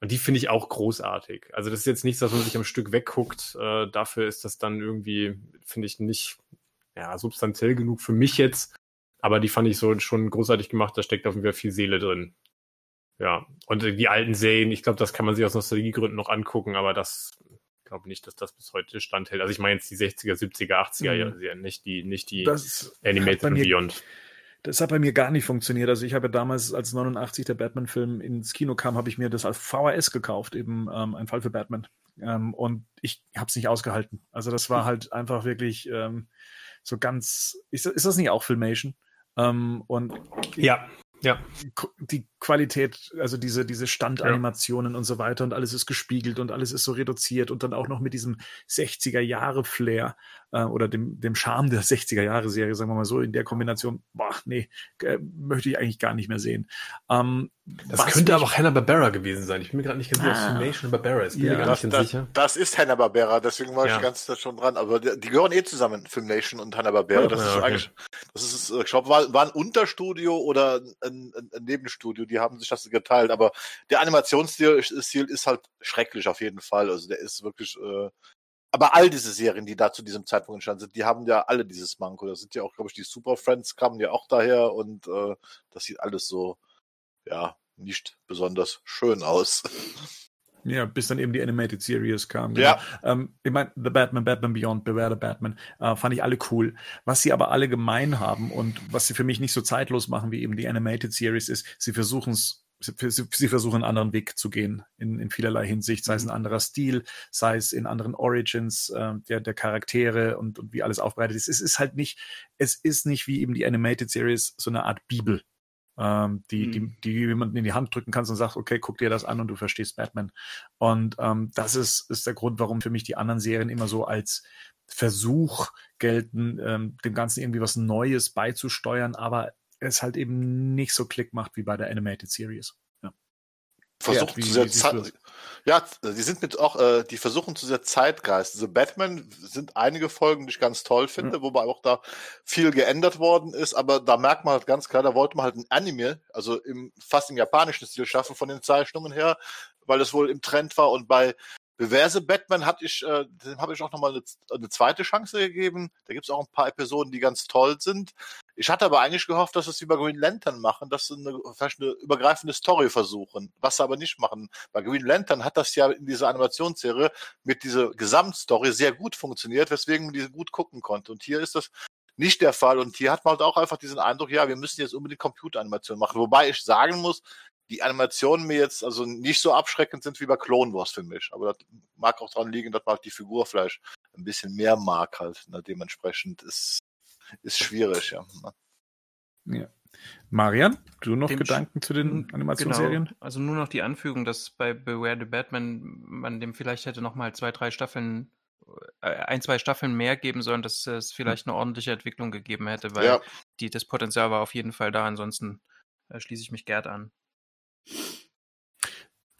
Und 0.00 0.10
die 0.10 0.18
finde 0.18 0.38
ich 0.38 0.48
auch 0.48 0.68
großartig. 0.68 1.48
Also 1.52 1.70
das 1.70 1.80
ist 1.80 1.86
jetzt 1.86 2.04
nichts, 2.04 2.20
dass 2.20 2.32
man 2.32 2.42
sich 2.42 2.56
am 2.56 2.64
Stück 2.64 2.90
wegguckt. 2.92 3.56
Äh, 3.60 3.86
dafür 3.90 4.26
ist 4.26 4.44
das 4.44 4.58
dann 4.58 4.80
irgendwie, 4.80 5.38
finde 5.64 5.86
ich, 5.86 6.00
nicht 6.00 6.38
ja, 6.96 7.18
substanziell 7.18 7.74
genug 7.74 8.00
für 8.00 8.12
mich 8.12 8.38
jetzt. 8.38 8.74
Aber 9.20 9.40
die 9.40 9.48
fand 9.48 9.68
ich 9.68 9.76
so 9.76 9.98
schon 9.98 10.30
großartig 10.30 10.70
gemacht. 10.70 10.96
Da 10.96 11.02
steckt 11.02 11.26
auf 11.26 11.34
jeden 11.34 11.44
Fall 11.44 11.52
viel 11.52 11.72
Seele 11.72 11.98
drin. 11.98 12.34
Ja, 13.18 13.46
und 13.66 13.82
die 13.82 14.08
alten 14.08 14.32
Serien, 14.32 14.72
ich 14.72 14.82
glaube, 14.82 14.98
das 14.98 15.12
kann 15.12 15.26
man 15.26 15.34
sich 15.34 15.44
aus 15.44 15.52
Nostalgiegründen 15.52 16.16
noch 16.16 16.30
angucken, 16.30 16.74
aber 16.74 16.94
das 16.94 17.32
glaube 17.90 18.08
nicht, 18.08 18.26
dass 18.26 18.36
das 18.36 18.52
bis 18.52 18.72
heute 18.72 19.00
standhält. 19.00 19.42
Also 19.42 19.50
ich 19.50 19.58
meine 19.58 19.74
jetzt 19.74 19.90
die 19.90 19.96
60er, 19.96 20.34
70er, 20.34 20.74
80er 20.76 21.24
mhm. 21.24 21.38
Serien, 21.38 21.60
nicht 21.60 21.84
die, 21.84 22.04
nicht 22.04 22.30
die 22.30 22.44
das 22.44 22.96
Animated 23.04 23.52
Beyond. 23.54 24.02
Das 24.62 24.80
hat 24.80 24.90
bei 24.90 24.98
mir 24.98 25.12
gar 25.12 25.30
nicht 25.30 25.44
funktioniert. 25.44 25.88
Also 25.88 26.04
ich 26.04 26.14
habe 26.14 26.26
ja 26.26 26.32
damals, 26.32 26.74
als 26.74 26.92
89 26.92 27.44
der 27.44 27.54
Batman-Film 27.54 28.20
ins 28.20 28.52
Kino 28.52 28.74
kam, 28.74 28.96
habe 28.96 29.08
ich 29.08 29.16
mir 29.16 29.30
das 29.30 29.46
als 29.46 29.56
VHS 29.58 30.10
gekauft, 30.10 30.54
eben 30.54 30.88
ähm, 30.92 31.14
ein 31.14 31.26
Fall 31.26 31.40
für 31.40 31.50
Batman. 31.50 31.86
Ähm, 32.20 32.52
und 32.54 32.86
ich 33.00 33.22
habe 33.36 33.46
es 33.48 33.56
nicht 33.56 33.68
ausgehalten. 33.68 34.26
Also 34.32 34.50
das 34.50 34.68
war 34.68 34.84
halt 34.86 35.12
einfach 35.12 35.44
wirklich 35.44 35.88
ähm, 35.90 36.28
so 36.82 36.98
ganz. 36.98 37.56
Ist, 37.70 37.86
ist 37.86 38.06
das 38.06 38.16
nicht 38.16 38.30
auch 38.30 38.42
Filmation? 38.42 38.94
Ähm, 39.36 39.82
und 39.86 40.12
ja, 40.56 40.86
ja. 41.22 41.38
Die 41.98 42.26
Qualität, 42.38 43.10
also 43.18 43.36
diese, 43.36 43.66
diese 43.66 43.86
Standanimationen 43.86 44.92
ja. 44.92 44.98
und 44.98 45.04
so 45.04 45.18
weiter 45.18 45.44
und 45.44 45.52
alles 45.52 45.72
ist 45.72 45.86
gespiegelt 45.86 46.38
und 46.38 46.50
alles 46.50 46.72
ist 46.72 46.84
so 46.84 46.92
reduziert 46.92 47.50
und 47.50 47.62
dann 47.62 47.74
auch 47.74 47.88
noch 47.88 48.00
mit 48.00 48.14
diesem 48.14 48.38
60er-Jahre-Flair 48.68 50.16
äh, 50.52 50.64
oder 50.64 50.88
dem, 50.88 51.20
dem 51.20 51.34
Charme 51.34 51.70
der 51.70 51.82
60er-Jahre-Serie, 51.82 52.74
sagen 52.74 52.90
wir 52.90 52.94
mal 52.94 53.04
so, 53.04 53.20
in 53.20 53.32
der 53.32 53.44
Kombination, 53.44 54.02
boah, 54.12 54.34
nee, 54.44 54.68
äh, 55.02 55.18
möchte 55.36 55.68
ich 55.68 55.78
eigentlich 55.78 55.98
gar 55.98 56.14
nicht 56.14 56.28
mehr 56.28 56.38
sehen. 56.38 56.68
Ähm, 57.08 57.50
das 57.88 58.04
könnte 58.06 58.34
aber 58.34 58.44
auch 58.44 58.54
Hanna-Barbera 58.54 59.10
gewesen 59.10 59.44
sein. 59.44 59.60
Ich 59.62 59.70
bin 59.70 59.78
mir 59.78 59.84
gerade 59.84 59.98
nicht 59.98 60.10
ganz 60.10 60.24
sicher, 60.24 60.36
ah, 60.36 60.58
Filmation 60.58 60.90
Barbera 60.90 61.22
ist. 61.22 61.36
Bin 61.36 61.46
ja, 61.46 61.52
mir 61.52 61.58
gar 61.58 61.70
nicht 61.70 61.84
das, 61.84 62.06
sicher. 62.06 62.26
Das 62.32 62.56
ist 62.56 62.78
Hanna-Barbera, 62.78 63.40
deswegen 63.40 63.76
war 63.76 63.86
ja. 63.86 63.96
ich 63.96 64.02
ganz 64.02 64.30
schon 64.38 64.56
dran. 64.56 64.76
Aber 64.76 64.98
die, 64.98 65.18
die 65.18 65.28
gehören 65.28 65.52
eh 65.52 65.62
zusammen, 65.62 66.04
Filmation 66.06 66.60
und 66.60 66.76
Hanna-Barbera. 66.76 67.28
Das, 67.28 67.40
ja, 67.40 67.46
ist 67.46 67.56
okay. 67.56 67.66
eigentlich, 67.66 67.90
das 68.34 68.42
ist, 68.42 68.70
ich 68.70 68.84
glaube, 68.86 69.08
war, 69.08 69.32
war 69.32 69.44
ein 69.44 69.50
Unterstudio 69.50 70.36
oder 70.36 70.76
ein, 70.76 70.94
ein, 71.02 71.32
ein 71.54 71.64
Nebenstudio. 71.64 72.24
Die 72.24 72.40
haben 72.40 72.58
sich 72.58 72.68
das 72.68 72.88
geteilt. 72.90 73.30
Aber 73.30 73.52
der 73.90 74.00
Animationsstil 74.00 74.70
ist 74.78 75.46
halt 75.46 75.60
schrecklich 75.80 76.26
auf 76.28 76.40
jeden 76.40 76.60
Fall. 76.60 76.90
Also 76.90 77.08
der 77.08 77.18
ist 77.18 77.42
wirklich. 77.42 77.76
Äh, 77.76 78.10
aber 78.72 78.94
all 78.94 79.10
diese 79.10 79.32
Serien, 79.32 79.66
die 79.66 79.76
da 79.76 79.92
zu 79.92 80.02
diesem 80.02 80.26
Zeitpunkt 80.26 80.56
entstanden 80.56 80.80
sind, 80.80 80.96
die 80.96 81.04
haben 81.04 81.26
ja 81.26 81.42
alle 81.42 81.64
dieses 81.64 81.98
Manko. 81.98 82.26
Da 82.26 82.36
sind 82.36 82.54
ja 82.54 82.62
auch, 82.62 82.74
glaube 82.74 82.88
ich, 82.88 82.94
die 82.94 83.02
Super 83.02 83.36
Friends 83.36 83.74
kamen 83.76 83.98
ja 84.00 84.10
auch 84.10 84.26
daher 84.28 84.72
und 84.72 85.06
äh, 85.08 85.34
das 85.70 85.84
sieht 85.84 86.00
alles 86.00 86.28
so, 86.28 86.58
ja, 87.26 87.56
nicht 87.76 88.16
besonders 88.26 88.80
schön 88.84 89.22
aus. 89.22 89.62
Ja, 90.64 90.84
bis 90.84 91.08
dann 91.08 91.18
eben 91.18 91.32
die 91.32 91.40
Animated 91.40 91.80
Series 91.80 92.28
kam. 92.28 92.54
Genau. 92.54 92.66
Ja. 92.66 92.80
Ähm, 93.02 93.34
ich 93.42 93.50
meine, 93.50 93.72
The 93.76 93.90
Batman, 93.90 94.24
Batman 94.24 94.52
Beyond, 94.52 94.84
Beware 94.84 95.10
the 95.10 95.16
Batman, 95.16 95.58
äh, 95.78 95.96
fand 95.96 96.14
ich 96.14 96.22
alle 96.22 96.38
cool. 96.50 96.74
Was 97.06 97.22
sie 97.22 97.32
aber 97.32 97.50
alle 97.50 97.68
gemein 97.68 98.20
haben 98.20 98.50
und 98.50 98.78
was 98.92 99.06
sie 99.06 99.14
für 99.14 99.24
mich 99.24 99.40
nicht 99.40 99.52
so 99.52 99.62
zeitlos 99.62 100.08
machen 100.08 100.30
wie 100.30 100.42
eben 100.42 100.56
die 100.56 100.68
Animated 100.68 101.12
Series 101.12 101.48
ist, 101.48 101.64
sie 101.78 101.92
versuchen 101.92 102.34
es 102.34 102.66
Sie, 102.80 103.48
versuchen 103.48 103.76
einen 103.76 103.84
anderen 103.84 104.12
Weg 104.14 104.38
zu 104.38 104.48
gehen 104.48 104.82
in, 104.96 105.20
in 105.20 105.30
vielerlei 105.30 105.66
Hinsicht, 105.66 106.04
sei 106.04 106.14
es 106.14 106.22
ein 106.22 106.28
mhm. 106.28 106.34
anderer 106.34 106.60
Stil, 106.60 107.04
sei 107.30 107.56
es 107.56 107.72
in 107.72 107.86
anderen 107.86 108.14
Origins 108.14 108.88
äh, 108.88 109.14
der, 109.28 109.40
der 109.40 109.54
Charaktere 109.54 110.38
und, 110.38 110.58
und 110.58 110.72
wie 110.72 110.82
alles 110.82 110.98
aufbereitet 110.98 111.36
ist. 111.36 111.48
Es 111.48 111.60
ist 111.60 111.78
halt 111.78 111.94
nicht, 111.94 112.18
es 112.56 112.74
ist 112.74 113.04
nicht 113.04 113.26
wie 113.26 113.42
eben 113.42 113.52
die 113.52 113.66
Animated 113.66 114.10
Series 114.10 114.54
so 114.56 114.70
eine 114.70 114.84
Art 114.84 115.06
Bibel, 115.08 115.42
ähm, 115.98 116.42
die, 116.50 116.66
mhm. 116.68 116.72
die, 116.72 117.00
die 117.04 117.12
jemanden 117.12 117.56
in 117.56 117.64
die 117.64 117.74
Hand 117.74 117.94
drücken 117.94 118.12
kannst 118.12 118.30
und 118.30 118.38
sagst, 118.38 118.56
okay, 118.56 118.78
guck 118.78 118.96
dir 118.96 119.10
das 119.10 119.26
an 119.26 119.40
und 119.40 119.48
du 119.48 119.56
verstehst 119.56 119.96
Batman. 119.96 120.32
Und 120.78 121.16
ähm, 121.18 121.50
das 121.54 121.76
ist, 121.76 122.10
ist 122.10 122.26
der 122.26 122.34
Grund, 122.34 122.60
warum 122.60 122.80
für 122.80 122.90
mich 122.90 123.04
die 123.04 123.16
anderen 123.16 123.40
Serien 123.40 123.68
immer 123.68 123.88
so 123.88 124.04
als 124.06 124.42
Versuch 124.86 125.68
gelten, 125.98 126.58
ähm, 126.64 126.96
dem 127.04 127.14
Ganzen 127.14 127.40
irgendwie 127.42 127.60
was 127.60 127.76
Neues 127.76 128.30
beizusteuern, 128.30 129.14
aber 129.14 129.52
es 129.80 130.02
halt 130.02 130.16
eben 130.16 130.74
nicht 130.74 130.92
so 130.92 131.06
Klick 131.06 131.32
macht 131.32 131.56
wie 131.56 131.62
bei 131.62 131.76
der 131.76 131.90
Animated 131.90 132.30
Series. 132.30 132.74
Ja. 133.02 133.12
versuchen 134.00 134.42
zu 134.42 134.52
sehr 134.52 134.68
Zeit, 134.68 135.12
ja, 135.64 135.84
die 136.02 136.22
sind 136.22 136.42
mit 136.42 136.58
auch, 136.58 136.76
äh, 136.76 137.04
die 137.04 137.16
versuchen 137.16 137.56
zu 137.56 137.66
sehr 137.66 137.82
Zeitgeist. 137.82 138.54
Also 138.54 138.68
Batman 138.68 139.28
sind 139.30 139.76
einige 139.76 140.08
Folgen, 140.08 140.46
die 140.46 140.52
ich 140.52 140.60
ganz 140.60 140.84
toll 140.84 141.08
finde, 141.08 141.38
mhm. 141.38 141.42
wobei 141.42 141.62
auch 141.62 141.82
da 141.82 142.00
viel 142.44 142.70
geändert 142.70 143.18
worden 143.18 143.52
ist, 143.52 143.74
aber 143.74 144.00
da 144.00 144.16
merkt 144.16 144.44
man 144.44 144.52
halt 144.52 144.66
ganz 144.66 144.88
klar, 144.88 145.02
da 145.02 145.14
wollte 145.14 145.36
man 145.36 145.44
halt 145.44 145.56
ein 145.56 145.66
Anime, 145.68 146.20
also 146.32 146.62
im 146.62 146.92
fast 146.98 147.30
im 147.30 147.36
japanischen 147.36 147.86
Stil 147.86 148.06
schaffen 148.06 148.36
von 148.36 148.48
den 148.48 148.62
Zeichnungen 148.62 149.12
her, 149.12 149.38
weil 149.86 149.98
das 149.98 150.12
wohl 150.12 150.30
im 150.30 150.40
Trend 150.40 150.76
war 150.76 150.90
und 150.90 151.08
bei 151.08 151.34
Beverse 151.80 152.20
Batman 152.20 152.66
hatte 152.66 152.84
ich, 152.84 153.02
äh, 153.02 153.24
dem 153.42 153.58
habe 153.58 153.72
ich 153.72 153.80
auch 153.80 153.90
nochmal 153.90 154.10
eine, 154.10 154.22
eine 154.50 154.68
zweite 154.68 155.02
Chance 155.02 155.38
gegeben. 155.38 155.90
Da 156.04 156.12
gibt 156.12 156.26
es 156.26 156.30
auch 156.30 156.40
ein 156.40 156.52
paar 156.52 156.68
Episoden, 156.68 157.10
die 157.10 157.20
ganz 157.20 157.46
toll 157.46 157.80
sind. 157.80 158.12
Ich 158.56 158.68
hatte 158.68 158.84
aber 158.84 159.00
eigentlich 159.00 159.26
gehofft, 159.26 159.56
dass 159.56 159.64
sie 159.64 159.70
es 159.70 159.86
bei 159.86 159.96
Green 159.96 160.16
Lantern 160.16 160.60
machen, 160.60 160.90
dass 160.90 161.06
sie 161.06 161.14
eine, 161.14 161.38
vielleicht 161.54 161.80
eine 161.80 161.90
übergreifende 161.92 162.52
Story 162.52 162.90
versuchen, 162.90 163.52
was 163.60 163.76
sie 163.76 163.82
aber 163.82 163.96
nicht 163.96 164.18
machen. 164.18 164.48
Bei 164.72 164.82
Green 164.82 165.04
Lantern 165.04 165.44
hat 165.44 165.56
das 165.56 165.74
ja 165.74 165.90
in 165.90 166.06
dieser 166.06 166.28
Animationsserie 166.28 167.10
mit 167.44 167.64
dieser 167.64 167.90
Gesamtstory 167.90 168.72
sehr 168.72 168.92
gut 168.92 169.16
funktioniert, 169.16 169.70
weswegen 169.70 170.06
man 170.06 170.14
diese 170.14 170.30
gut 170.30 170.52
gucken 170.52 170.80
konnte. 170.80 171.12
Und 171.12 171.22
hier 171.22 171.40
ist 171.40 171.54
das 171.54 171.70
nicht 172.16 172.40
der 172.42 172.52
Fall. 172.52 172.78
Und 172.78 172.96
hier 172.96 173.12
hat 173.12 173.24
man 173.24 173.32
halt 173.32 173.42
auch 173.42 173.56
einfach 173.56 173.78
diesen 173.78 173.98
Eindruck, 173.98 174.30
ja, 174.30 174.46
wir 174.46 174.56
müssen 174.56 174.80
jetzt 174.80 174.94
unbedingt 174.94 175.20
Computeranimation 175.20 175.98
machen. 175.98 176.20
Wobei 176.20 176.50
ich 176.50 176.62
sagen 176.62 177.00
muss, 177.00 177.22
die 177.70 177.82
Animationen 177.82 178.46
mir 178.46 178.58
jetzt 178.58 178.84
also 178.84 179.04
nicht 179.04 179.40
so 179.40 179.54
abschreckend 179.54 180.02
sind 180.02 180.20
wie 180.20 180.26
bei 180.26 180.36
Clone 180.36 180.72
Wars 180.72 180.90
für 180.90 181.02
mich. 181.04 181.30
Aber 181.32 181.46
das 181.46 181.58
mag 181.96 182.20
auch 182.20 182.30
daran 182.30 182.52
liegen, 182.52 182.72
dass 182.72 182.84
man 182.84 182.96
halt 182.96 183.04
die 183.04 183.10
Figur 183.10 183.46
vielleicht 183.46 183.80
ein 184.16 184.24
bisschen 184.24 184.54
mehr 184.54 184.76
mag 184.76 185.18
halt. 185.20 185.44
Ne? 185.48 185.62
Dementsprechend 185.62 186.42
ist, 186.42 186.80
ist 187.42 187.58
schwierig, 187.58 188.10
ja. 188.10 188.26
Ja. 189.46 189.68
Marian, 190.30 190.78
du 191.00 191.16
noch 191.16 191.28
Dem 191.28 191.38
Gedanken 191.38 191.82
zu 191.82 191.92
den 191.92 192.32
Animationsserien? 192.32 193.06
Genau. 193.06 193.16
Also 193.20 193.40
nur 193.40 193.56
noch 193.56 193.68
die 193.68 193.82
Anfügung, 193.82 194.24
dass 194.24 194.50
bei 194.50 194.72
Beware 194.72 195.18
the 195.18 195.24
Batman 195.24 195.80
man 195.82 196.40
dem 196.40 196.54
vielleicht 196.54 196.86
hätte 196.86 197.02
noch 197.02 197.14
mal 197.14 197.34
zwei, 197.34 197.50
drei 197.50 197.70
Staffeln, 197.70 198.30
äh, 199.00 199.08
ein, 199.08 199.42
zwei 199.42 199.58
Staffeln 199.58 199.94
mehr 199.94 200.16
geben 200.16 200.42
sollen, 200.42 200.62
dass 200.62 200.86
es 200.86 201.12
vielleicht 201.12 201.46
eine 201.46 201.56
ordentliche 201.56 201.92
Entwicklung 201.92 202.30
gegeben 202.30 202.68
hätte, 202.68 202.94
weil 202.94 203.04
ja. 203.04 203.20
die, 203.58 203.70
das 203.70 203.84
Potenzial 203.84 204.30
war 204.30 204.40
auf 204.40 204.54
jeden 204.54 204.72
Fall 204.72 204.92
da. 204.92 205.04
Ansonsten 205.04 205.60
äh, 206.08 206.20
schließe 206.20 206.42
ich 206.42 206.52
mich 206.52 206.64
Gerd 206.64 206.86
an. 206.86 207.10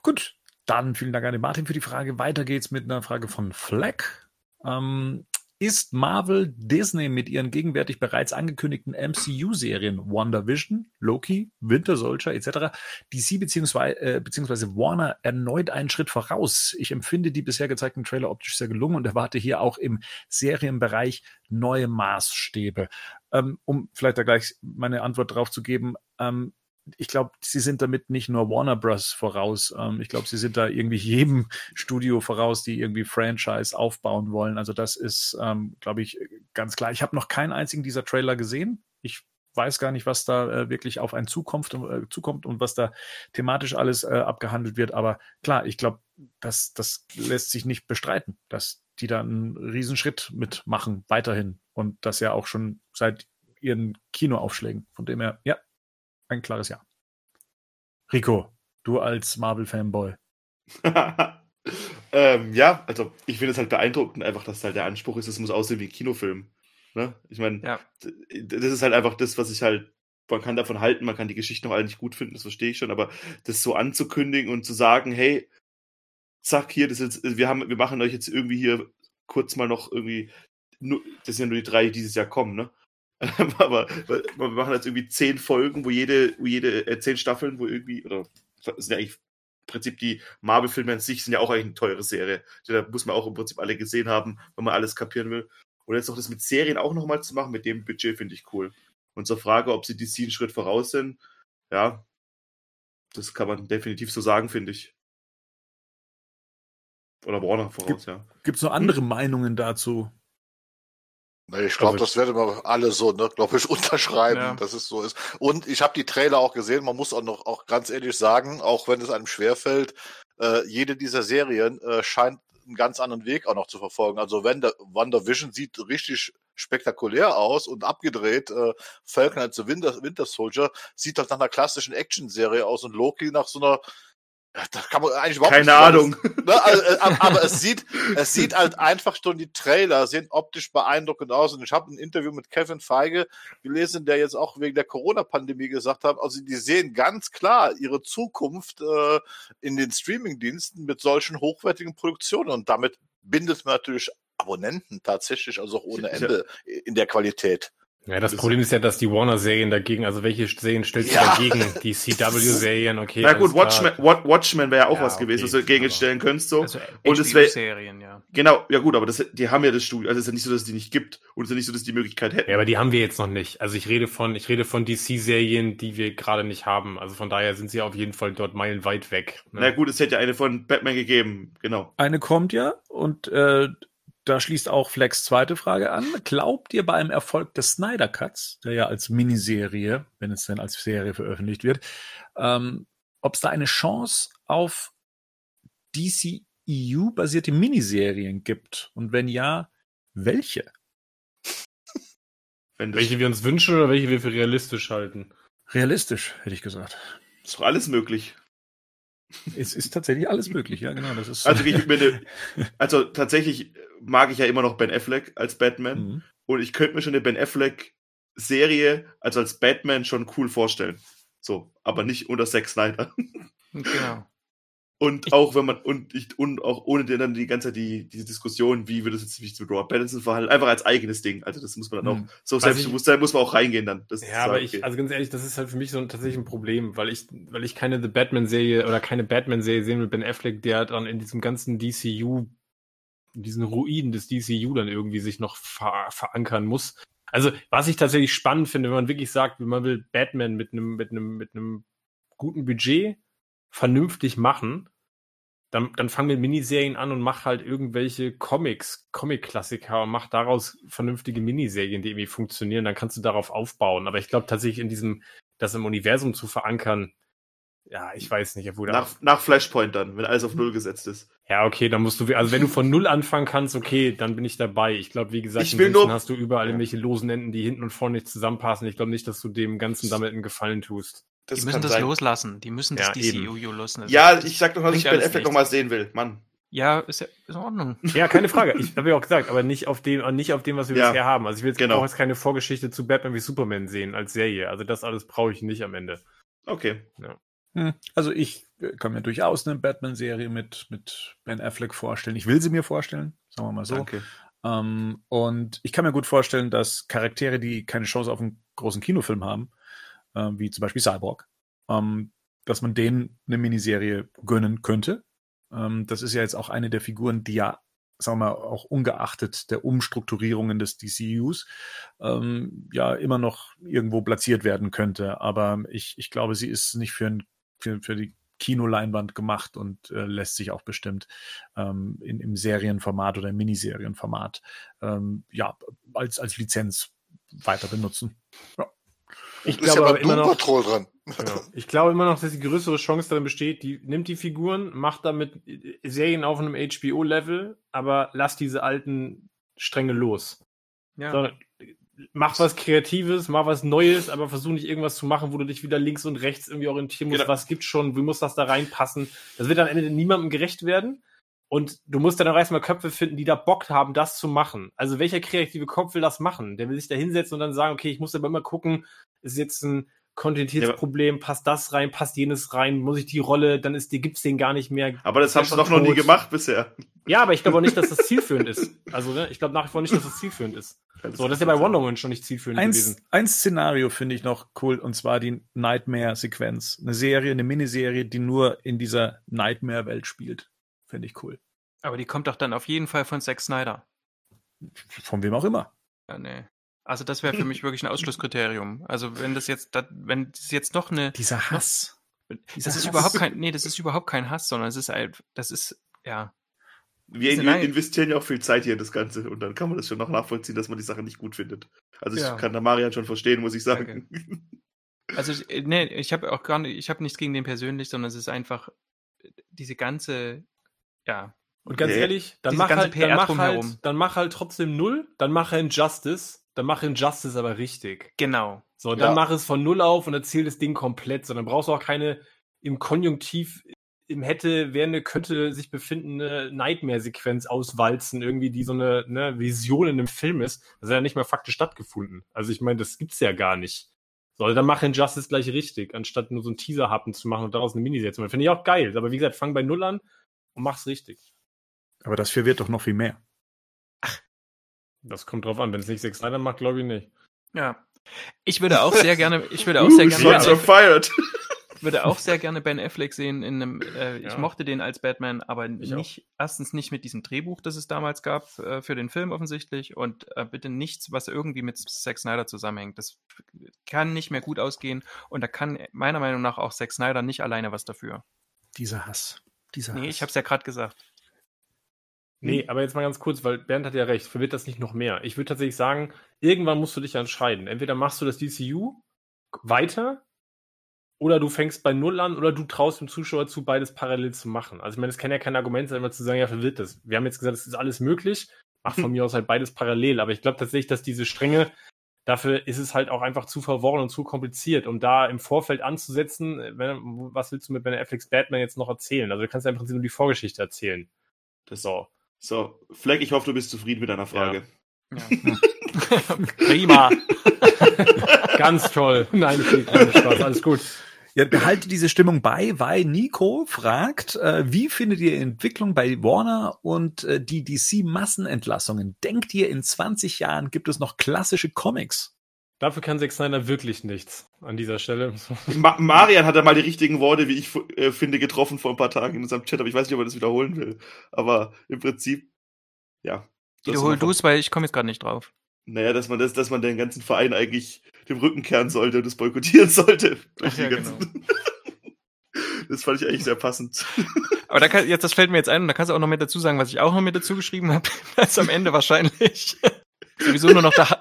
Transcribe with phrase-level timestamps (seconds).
[0.02, 0.36] Gut,
[0.66, 2.18] dann vielen Dank an den Martin für die Frage.
[2.18, 4.28] Weiter geht's mit einer Frage von Fleck.
[4.64, 5.26] Ähm,
[5.60, 12.74] ist Marvel Disney mit ihren gegenwärtig bereits angekündigten MCU-Serien WandaVision, Loki, Winter Soldier etc.
[13.12, 13.92] DC bzw.
[13.92, 16.74] Äh, beziehungsweise Warner erneut einen Schritt voraus?
[16.78, 20.00] Ich empfinde die bisher gezeigten Trailer optisch sehr gelungen und erwarte hier auch im
[20.30, 22.88] Serienbereich neue Maßstäbe.
[23.30, 26.54] Ähm, um vielleicht da gleich meine Antwort drauf zu geben, ähm,
[26.96, 29.12] ich glaube, sie sind damit nicht nur Warner Bros.
[29.12, 29.74] voraus.
[29.76, 34.58] Ähm, ich glaube, sie sind da irgendwie jedem Studio voraus, die irgendwie Franchise aufbauen wollen.
[34.58, 36.18] Also das ist, ähm, glaube ich,
[36.54, 36.92] ganz klar.
[36.92, 38.82] Ich habe noch keinen einzigen dieser Trailer gesehen.
[39.02, 39.22] Ich
[39.54, 42.92] weiß gar nicht, was da äh, wirklich auf einen zukommt, äh, zukommt und was da
[43.32, 44.94] thematisch alles äh, abgehandelt wird.
[44.94, 46.00] Aber klar, ich glaube,
[46.40, 51.58] das, das lässt sich nicht bestreiten, dass die da einen Riesenschritt mitmachen, weiterhin.
[51.72, 53.26] Und das ja auch schon seit
[53.60, 54.86] ihren Kinoaufschlägen.
[54.92, 55.56] Von dem her, ja,
[56.30, 56.84] ein klares Ja.
[58.12, 58.52] Rico,
[58.82, 60.14] du als Marvel-Fanboy.
[62.12, 65.38] ähm, ja, also ich finde es halt beeindruckend einfach, dass halt der Anspruch ist, es
[65.38, 66.50] muss aussehen wie ein Kinofilm.
[66.94, 67.14] Ne?
[67.28, 67.80] Ich meine, ja.
[68.00, 69.92] das ist halt einfach das, was ich halt,
[70.28, 72.70] man kann davon halten, man kann die Geschichte noch alle nicht gut finden, das verstehe
[72.70, 73.10] ich schon, aber
[73.44, 75.48] das so anzukündigen und zu sagen, hey,
[76.42, 78.90] zack, hier, das ist, wir haben, wir machen euch jetzt irgendwie hier
[79.26, 80.30] kurz mal noch irgendwie,
[80.80, 82.70] nur, das sind ja nur die drei, die dieses Jahr kommen, ne?
[83.58, 87.66] aber wir machen jetzt irgendwie zehn Folgen, wo jede, wo jede, äh, zehn Staffeln, wo
[87.66, 88.26] irgendwie, oder
[88.60, 92.02] sind ja eigentlich im Prinzip die Marvel-Filme an sich sind ja auch eigentlich eine teure
[92.02, 92.42] Serie.
[92.66, 95.48] Da muss man auch im Prinzip alle gesehen haben, wenn man alles kapieren will.
[95.84, 98.44] Und jetzt noch das mit Serien auch nochmal zu machen, mit dem Budget finde ich
[98.52, 98.72] cool.
[99.14, 101.20] Und zur Frage, ob sie DC einen Schritt voraus sind,
[101.70, 102.04] ja,
[103.12, 104.94] das kann man definitiv so sagen, finde ich.
[107.26, 108.24] Oder Warner voraus, Gibt, ja.
[108.42, 109.08] Gibt es noch andere hm?
[109.08, 110.10] Meinungen dazu?
[111.52, 114.54] Nee, ich glaube, also, das werden wir alle so, ne, glaube ich, unterschreiben, ja.
[114.54, 115.16] dass es so ist.
[115.40, 118.60] Und ich habe die Trailer auch gesehen, man muss auch noch auch ganz ehrlich sagen,
[118.60, 119.94] auch wenn es einem schwerfällt,
[120.40, 124.20] äh, jede dieser Serien äh, scheint einen ganz anderen Weg auch noch zu verfolgen.
[124.20, 128.72] Also wenn der WandaVision sieht richtig spektakulär aus und abgedreht, äh,
[129.04, 133.48] Falcon als Winter, Winter Soldier sieht doch nach einer klassischen Action-Serie aus und Loki nach
[133.48, 133.80] so einer
[134.52, 136.16] da kann man eigentlich überhaupt Keine Ahnung.
[136.44, 137.86] ne, also, äh, aber es sieht,
[138.16, 141.54] es sieht halt einfach schon, die Trailer sehen optisch beeindruckend aus.
[141.54, 143.28] Und ich habe ein Interview mit Kevin Feige
[143.62, 148.02] gelesen, der jetzt auch wegen der Corona-Pandemie gesagt hat, also die sehen ganz klar ihre
[148.02, 149.20] Zukunft äh,
[149.60, 152.50] in den Streaming-Diensten mit solchen hochwertigen Produktionen.
[152.50, 156.46] Und damit bindet man natürlich Abonnenten tatsächlich, also auch ohne Ende
[156.84, 157.72] in der Qualität.
[158.06, 161.36] Ja, das, das Problem ist ja, dass die Warner-Serien dagegen, also welche Serien stellst ja.
[161.36, 161.64] du dagegen?
[161.82, 163.20] Die CW-Serien, okay.
[163.22, 166.18] Na gut, Watchmen, Watchmen wäre ja auch ja, was gewesen, okay, was du dagegen stellen
[166.18, 166.62] könntest, so.
[166.62, 167.48] Also und es wäre.
[167.48, 168.22] Serien, ja.
[168.32, 170.42] Genau, ja gut, aber das, die haben ja das Studio, also es ist ja nicht
[170.44, 172.32] so, dass es die nicht gibt und es ist ja nicht so, dass die Möglichkeit
[172.32, 172.50] hätten.
[172.50, 173.60] Ja, aber die haben wir jetzt noch nicht.
[173.60, 176.98] Also ich rede von, ich rede von DC-Serien, die wir gerade nicht haben.
[176.98, 179.44] Also von daher sind sie auf jeden Fall dort meilenweit weg.
[179.52, 179.60] Ne?
[179.60, 181.92] Na gut, es hätte ja eine von Batman gegeben, genau.
[181.98, 183.68] Eine kommt ja und äh,
[184.24, 186.06] da schließt auch Flex zweite Frage an.
[186.24, 190.74] Glaubt ihr beim Erfolg des Snyder Cuts, der ja als Miniserie, wenn es denn als
[190.82, 191.80] Serie veröffentlicht wird,
[192.36, 192.86] ähm,
[193.22, 194.92] ob es da eine Chance auf
[195.96, 198.90] DC-EU-basierte Miniserien gibt?
[198.94, 199.70] Und wenn ja,
[200.14, 200.70] welche?
[202.78, 205.34] welche wir uns wünschen oder welche wir für realistisch halten?
[205.68, 206.96] Realistisch, hätte ich gesagt.
[207.44, 208.34] Ist doch alles möglich.
[209.56, 211.14] Es ist tatsächlich alles möglich, ja, genau.
[211.14, 212.20] Das ist also, ich meine,
[212.78, 215.98] also tatsächlich mag ich ja immer noch Ben Affleck als Batman.
[215.98, 216.22] Mhm.
[216.46, 221.00] Und ich könnte mir schon eine Ben Affleck-Serie, also als Batman, schon cool vorstellen.
[221.40, 223.12] So, aber nicht unter Zack Snyder.
[223.72, 224.26] Genau.
[225.02, 228.26] Und auch wenn man, und, ich, und auch ohne dann die ganze Zeit die, diese
[228.26, 231.42] Diskussion, wie wird es jetzt sich mit Robert Pattinson verhalten, einfach als eigenes Ding.
[231.42, 232.28] Also das muss man dann auch, Hm.
[232.44, 234.04] so Was Selbstbewusstsein muss man auch reingehen dann.
[234.10, 234.64] Das Ja, aber okay.
[234.64, 237.08] ich, also ganz ehrlich, das ist halt für mich so ein, tatsächlich ein Problem, weil
[237.08, 241.06] ich, weil ich keine The Batman-Serie oder keine Batman-Serie sehen will, Ben Affleck, der dann
[241.06, 242.44] in diesem ganzen DCU,
[243.32, 247.02] in diesen Ruinen des DCU dann irgendwie sich noch ver verankern muss.
[247.32, 250.96] Also, was ich tatsächlich spannend finde, wenn man wirklich sagt, man will Batman mit einem,
[250.96, 251.84] mit einem, mit einem
[252.36, 253.16] guten Budget
[253.70, 254.89] vernünftig machen,
[255.70, 260.78] dann, dann fang mit Miniserien an und mach halt irgendwelche Comics, Comic-Klassiker und mach daraus
[260.88, 262.84] vernünftige Miniserien, die irgendwie funktionieren.
[262.84, 264.08] Dann kannst du darauf aufbauen.
[264.08, 265.22] Aber ich glaube tatsächlich in diesem,
[265.58, 267.12] das im Universum zu verankern,
[267.90, 271.28] ja, ich weiß nicht, obwohl nach, nach Flashpoint dann, wenn alles auf Null gesetzt ist.
[271.48, 274.44] ja, okay, dann musst du, also wenn du von Null anfangen kannst, okay, dann bin
[274.44, 274.94] ich dabei.
[274.94, 276.70] Ich glaube, wie gesagt, Ich will ansonsten nur- hast du überall Ja.
[276.70, 278.86] irgendwelche losen Enden, die hinten und vorne nicht zusammenpassen.
[278.88, 281.26] Ich glaube nicht, dass du dem Ganzen damit einen Gefallen tust.
[281.46, 282.02] Das die müssen das sein.
[282.02, 282.60] loslassen.
[282.60, 283.44] Die müssen das Ja, eben.
[283.44, 284.02] DCU loslassen.
[284.02, 285.44] Das- Ja, ich sag doch mal, dass ich Ben Affleck nichts.
[285.48, 286.10] noch mal sehen will.
[286.12, 286.38] Mann.
[286.72, 287.96] Ja, ist ja ist in Ordnung.
[288.14, 288.74] Ja, keine Frage.
[288.78, 291.08] Ich habe ja auch gesagt, aber nicht auf dem, nicht auf dem, was wir Ja.
[291.08, 291.44] bisher haben.
[291.48, 291.96] Also ich will jetzt Genau.
[291.96, 294.68] auch jetzt keine Vorgeschichte zu Batman wie Superman sehen als Serie.
[294.70, 296.20] Also das alles brauche ich nicht am Ende.
[296.66, 297.02] Okay.
[297.16, 297.34] Hm,
[298.14, 302.36] Also ich äh, kann mir durchaus eine Batman-Serie mit, mit Ben Affleck vorstellen.
[302.36, 303.96] Ich will sie mir vorstellen, sagen wir mal so.
[303.96, 304.22] Danke.
[304.64, 309.00] Ähm, und ich kann mir gut vorstellen, dass Charaktere, die keine Chance auf einen großen
[309.00, 309.70] Kinofilm haben,
[310.34, 311.48] ähm, wie zum Beispiel Cyborg,
[311.88, 312.32] ähm,
[312.64, 315.24] dass man denen eine Miniserie gönnen könnte.
[315.72, 317.80] Ähm, das ist ja jetzt auch eine der Figuren, die ja,
[318.18, 321.66] sagen wir mal, auch ungeachtet der Umstrukturierungen des DCUs,
[322.20, 325.40] ähm, ja immer noch irgendwo platziert werden könnte.
[325.40, 327.46] Aber ich, ich glaube, sie ist nicht für, ein,
[327.80, 331.26] für, für die Kinoleinwand gemacht und äh, lässt sich auch bestimmt
[331.76, 334.62] ähm, in, im Serienformat oder im Miniserienformat
[335.02, 335.76] ähm, ja
[336.14, 337.10] als, als Lizenz
[337.50, 338.36] weiter benutzen.
[339.64, 341.06] Ich ist ja glaube aber beim immer noch, Patrol dran.
[341.26, 344.90] ja, ich glaube immer noch, dass die größere Chance darin besteht, die nimmt die Figuren,
[344.96, 345.60] macht damit
[346.02, 350.64] Serien auf einem HBO-Level, aber lass diese alten Stränge los.
[351.16, 351.30] Ja.
[351.30, 351.58] Sondern
[352.32, 355.82] mach was Kreatives, mach was Neues, aber versuch nicht irgendwas zu machen, wo du dich
[355.82, 357.42] wieder links und rechts irgendwie orientieren musst.
[357.42, 357.52] Genau.
[357.52, 358.16] Was gibt's schon?
[358.16, 359.28] Wie muss das da reinpassen?
[359.58, 361.22] Das wird am Ende niemandem gerecht werden.
[361.72, 364.90] Und du musst dann auch erstmal Köpfe finden, die da Bock haben, das zu machen.
[364.96, 366.76] Also welcher kreative Kopf will das machen?
[366.76, 369.06] Der will sich da hinsetzen und dann sagen, okay, ich muss aber immer gucken,
[369.42, 370.10] ist jetzt ein
[370.40, 374.40] Kontinuitätsproblem, passt das rein, passt jenes rein, muss ich die Rolle, dann ist die, gibt's
[374.40, 375.20] den gar nicht mehr.
[375.22, 376.96] Aber das ja haben sie doch noch nie gemacht bisher.
[377.26, 378.90] Ja, aber ich glaube auch nicht, dass das zielführend ist.
[379.12, 380.98] Also, ne, ich glaube nach wie vor nicht, dass das zielführend ist.
[381.34, 383.20] So, das ist ja bei Wonder Woman schon nicht zielführend Ein, gewesen.
[383.30, 387.00] ein Szenario finde ich noch cool, und zwar die Nightmare-Sequenz.
[387.02, 390.70] Eine Serie, eine Miniserie, die nur in dieser Nightmare-Welt spielt.
[391.06, 391.58] Finde ich cool.
[392.00, 394.06] Aber die kommt doch dann auf jeden Fall von Zack Snyder.
[395.06, 395.92] Von wem auch immer.
[396.30, 396.64] Ja, nee.
[397.04, 399.04] Also das wäre für mich wirklich ein Ausschlusskriterium.
[399.08, 402.20] Also wenn das jetzt, dat- wenn das jetzt doch eine, Dieser Hass.
[402.76, 405.70] das ist überhaupt kein, nee, das ist überhaupt kein Hass, sondern es ist halt, das
[405.70, 406.52] ist, ja,
[407.26, 409.96] Wir Nein- investieren ja auch viel Zeit hier in das Ganze und dann kann man
[409.98, 411.88] das schon noch nachvollziehen, dass man die Sache nicht gut findet.
[412.20, 412.56] Also ich Ja.
[412.56, 414.28] kann da Marian schon verstehen, muss ich sagen.
[415.36, 418.08] Also ich- äh, nee, ich habe auch gar nicht, ich habe nichts gegen den persönlich,
[418.08, 418.88] sondern es ist einfach
[419.44, 420.64] äh, diese ganze,
[421.24, 422.18] ja, Und ganz Nee.
[422.18, 426.59] ehrlich, dann mach, halt, dann, mach halt, dann mach halt trotzdem null, dann mach Injustice,
[426.74, 428.32] dann mach Injustice aber richtig.
[428.36, 428.82] genau.
[428.96, 429.34] So, dann Ja.
[429.34, 431.46] mach es von null auf und erzähl das Ding komplett.
[431.46, 432.40] So, dann brauchst du auch keine
[432.82, 433.82] im Konjunktiv,
[434.26, 440.18] im hätte, werde, könnte sich befindende Nightmare-Sequenz auswalzen, irgendwie, die so eine ne, Vision in
[440.18, 440.82] einem Film ist.
[441.00, 442.44] Das hat ja nicht mal faktisch stattgefunden.
[442.52, 444.10] Also ich meine, das gibt's ja gar nicht.
[444.56, 447.94] So, dann mach Injustice gleich richtig, anstatt nur so einen Teaser-Happen zu machen und daraus
[447.94, 448.50] eine Miniserie zu machen.
[448.50, 449.16] Finde ich auch geil.
[449.16, 450.20] Aber wie gesagt, fang bei null an
[450.74, 451.54] und mach's richtig.
[452.22, 453.40] Aber das verwirrt doch noch viel mehr.
[455.22, 455.92] Das kommt drauf an.
[455.92, 457.30] Wenn es nicht Zack Snyder macht, glaube ich nicht.
[457.74, 458.04] Ja.
[458.64, 461.30] Ich würde auch sehr gerne, ich würde auch Uh, sehr gerne, Shots fired.
[461.96, 464.56] Ich würde auch sehr gerne Ben Affleck sehen in einem, äh, ich Ja.
[464.58, 466.16] mochte den als Batman, aber Ich auch.
[466.16, 470.16] nicht, erstens nicht mit diesem Drehbuch, das es damals gab, äh, für den Film offensichtlich
[470.16, 473.18] und äh, bitte nichts, was irgendwie mit Zack Snyder zusammenhängt.
[473.18, 473.36] Das
[474.06, 477.62] kann nicht mehr gut ausgehen und da kann meiner Meinung nach auch Zack Snyder nicht
[477.62, 478.44] alleine was dafür.
[478.96, 479.62] Dieser Hass.
[479.94, 480.36] Dieser Nee, Hass.
[480.36, 481.29] ich hab's ja gerade gesagt.
[482.62, 485.14] Nee, aber jetzt mal ganz kurz, weil Bernd hat ja recht, verwirrt das nicht noch
[485.14, 485.42] mehr.
[485.44, 487.86] Ich würde tatsächlich sagen, irgendwann musst du dich entscheiden.
[487.86, 489.14] Entweder machst du das DCU
[489.82, 490.44] weiter
[491.40, 494.68] oder du fängst bei Null an oder du traust dem Zuschauer zu, beides parallel zu
[494.68, 495.00] machen.
[495.00, 497.20] Also ich meine, es kann ja kein Argument sein, immer zu sagen, ja, verwirrt das.
[497.24, 498.68] Wir haben jetzt gesagt, es ist alles möglich,
[499.02, 500.38] mach von mir aus halt beides parallel.
[500.38, 501.90] Aber ich glaube tatsächlich, dass diese Stränge,
[502.44, 506.02] dafür ist es halt auch einfach zu verworren und zu kompliziert, um da im Vorfeld
[506.02, 507.20] anzusetzen, wenn,
[507.54, 509.50] was willst du mit Ben Afflecks Batman jetzt noch erzählen?
[509.50, 511.30] Also du kannst ja im Prinzip nur die Vorgeschichte erzählen.
[511.86, 512.28] Das so.
[512.62, 514.82] So, Fleck, ich hoffe, du bist zufrieden mit deiner Frage.
[515.32, 515.38] Ja.
[516.76, 517.30] Prima.
[518.76, 519.48] Ganz toll.
[519.52, 521.00] Nein, okay, kein Spaß, alles gut.
[521.54, 526.98] Ja, behalte diese Stimmung bei, weil Nico fragt, äh, wie findet ihr Entwicklung bei Warner
[527.02, 529.36] und äh, die DC-Massenentlassungen?
[529.42, 532.56] Denkt ihr, in 20 Jahren gibt es noch klassische Comics?
[533.00, 535.54] Dafür kann Zack Snyder wirklich nichts an dieser Stelle.
[535.94, 539.16] Ma Marian hat da mal die richtigen Worte, wie ich äh, finde, getroffen vor ein
[539.16, 541.18] paar Tagen in unserem Chat, aber ich weiß nicht, ob er das wiederholen will.
[541.52, 542.70] Aber im Prinzip,
[543.42, 543.68] ja.
[544.04, 545.72] Wiederhol du es, weil ich komme jetzt gerade nicht drauf.
[546.06, 549.46] Naja, dass man das, dass man den ganzen Verein eigentlich dem Rücken kehren sollte und
[549.46, 550.56] das boykottieren sollte.
[550.82, 551.32] Ach, ja, genau.
[553.08, 554.24] das fand ich eigentlich sehr passend.
[554.88, 556.48] Aber da kann, jetzt, das fällt mir jetzt ein und da kannst du auch noch
[556.48, 558.28] mit dazu sagen, was ich auch noch mit dazu geschrieben habe.
[558.56, 559.98] Das am Ende wahrscheinlich
[560.58, 561.40] sowieso nur noch der,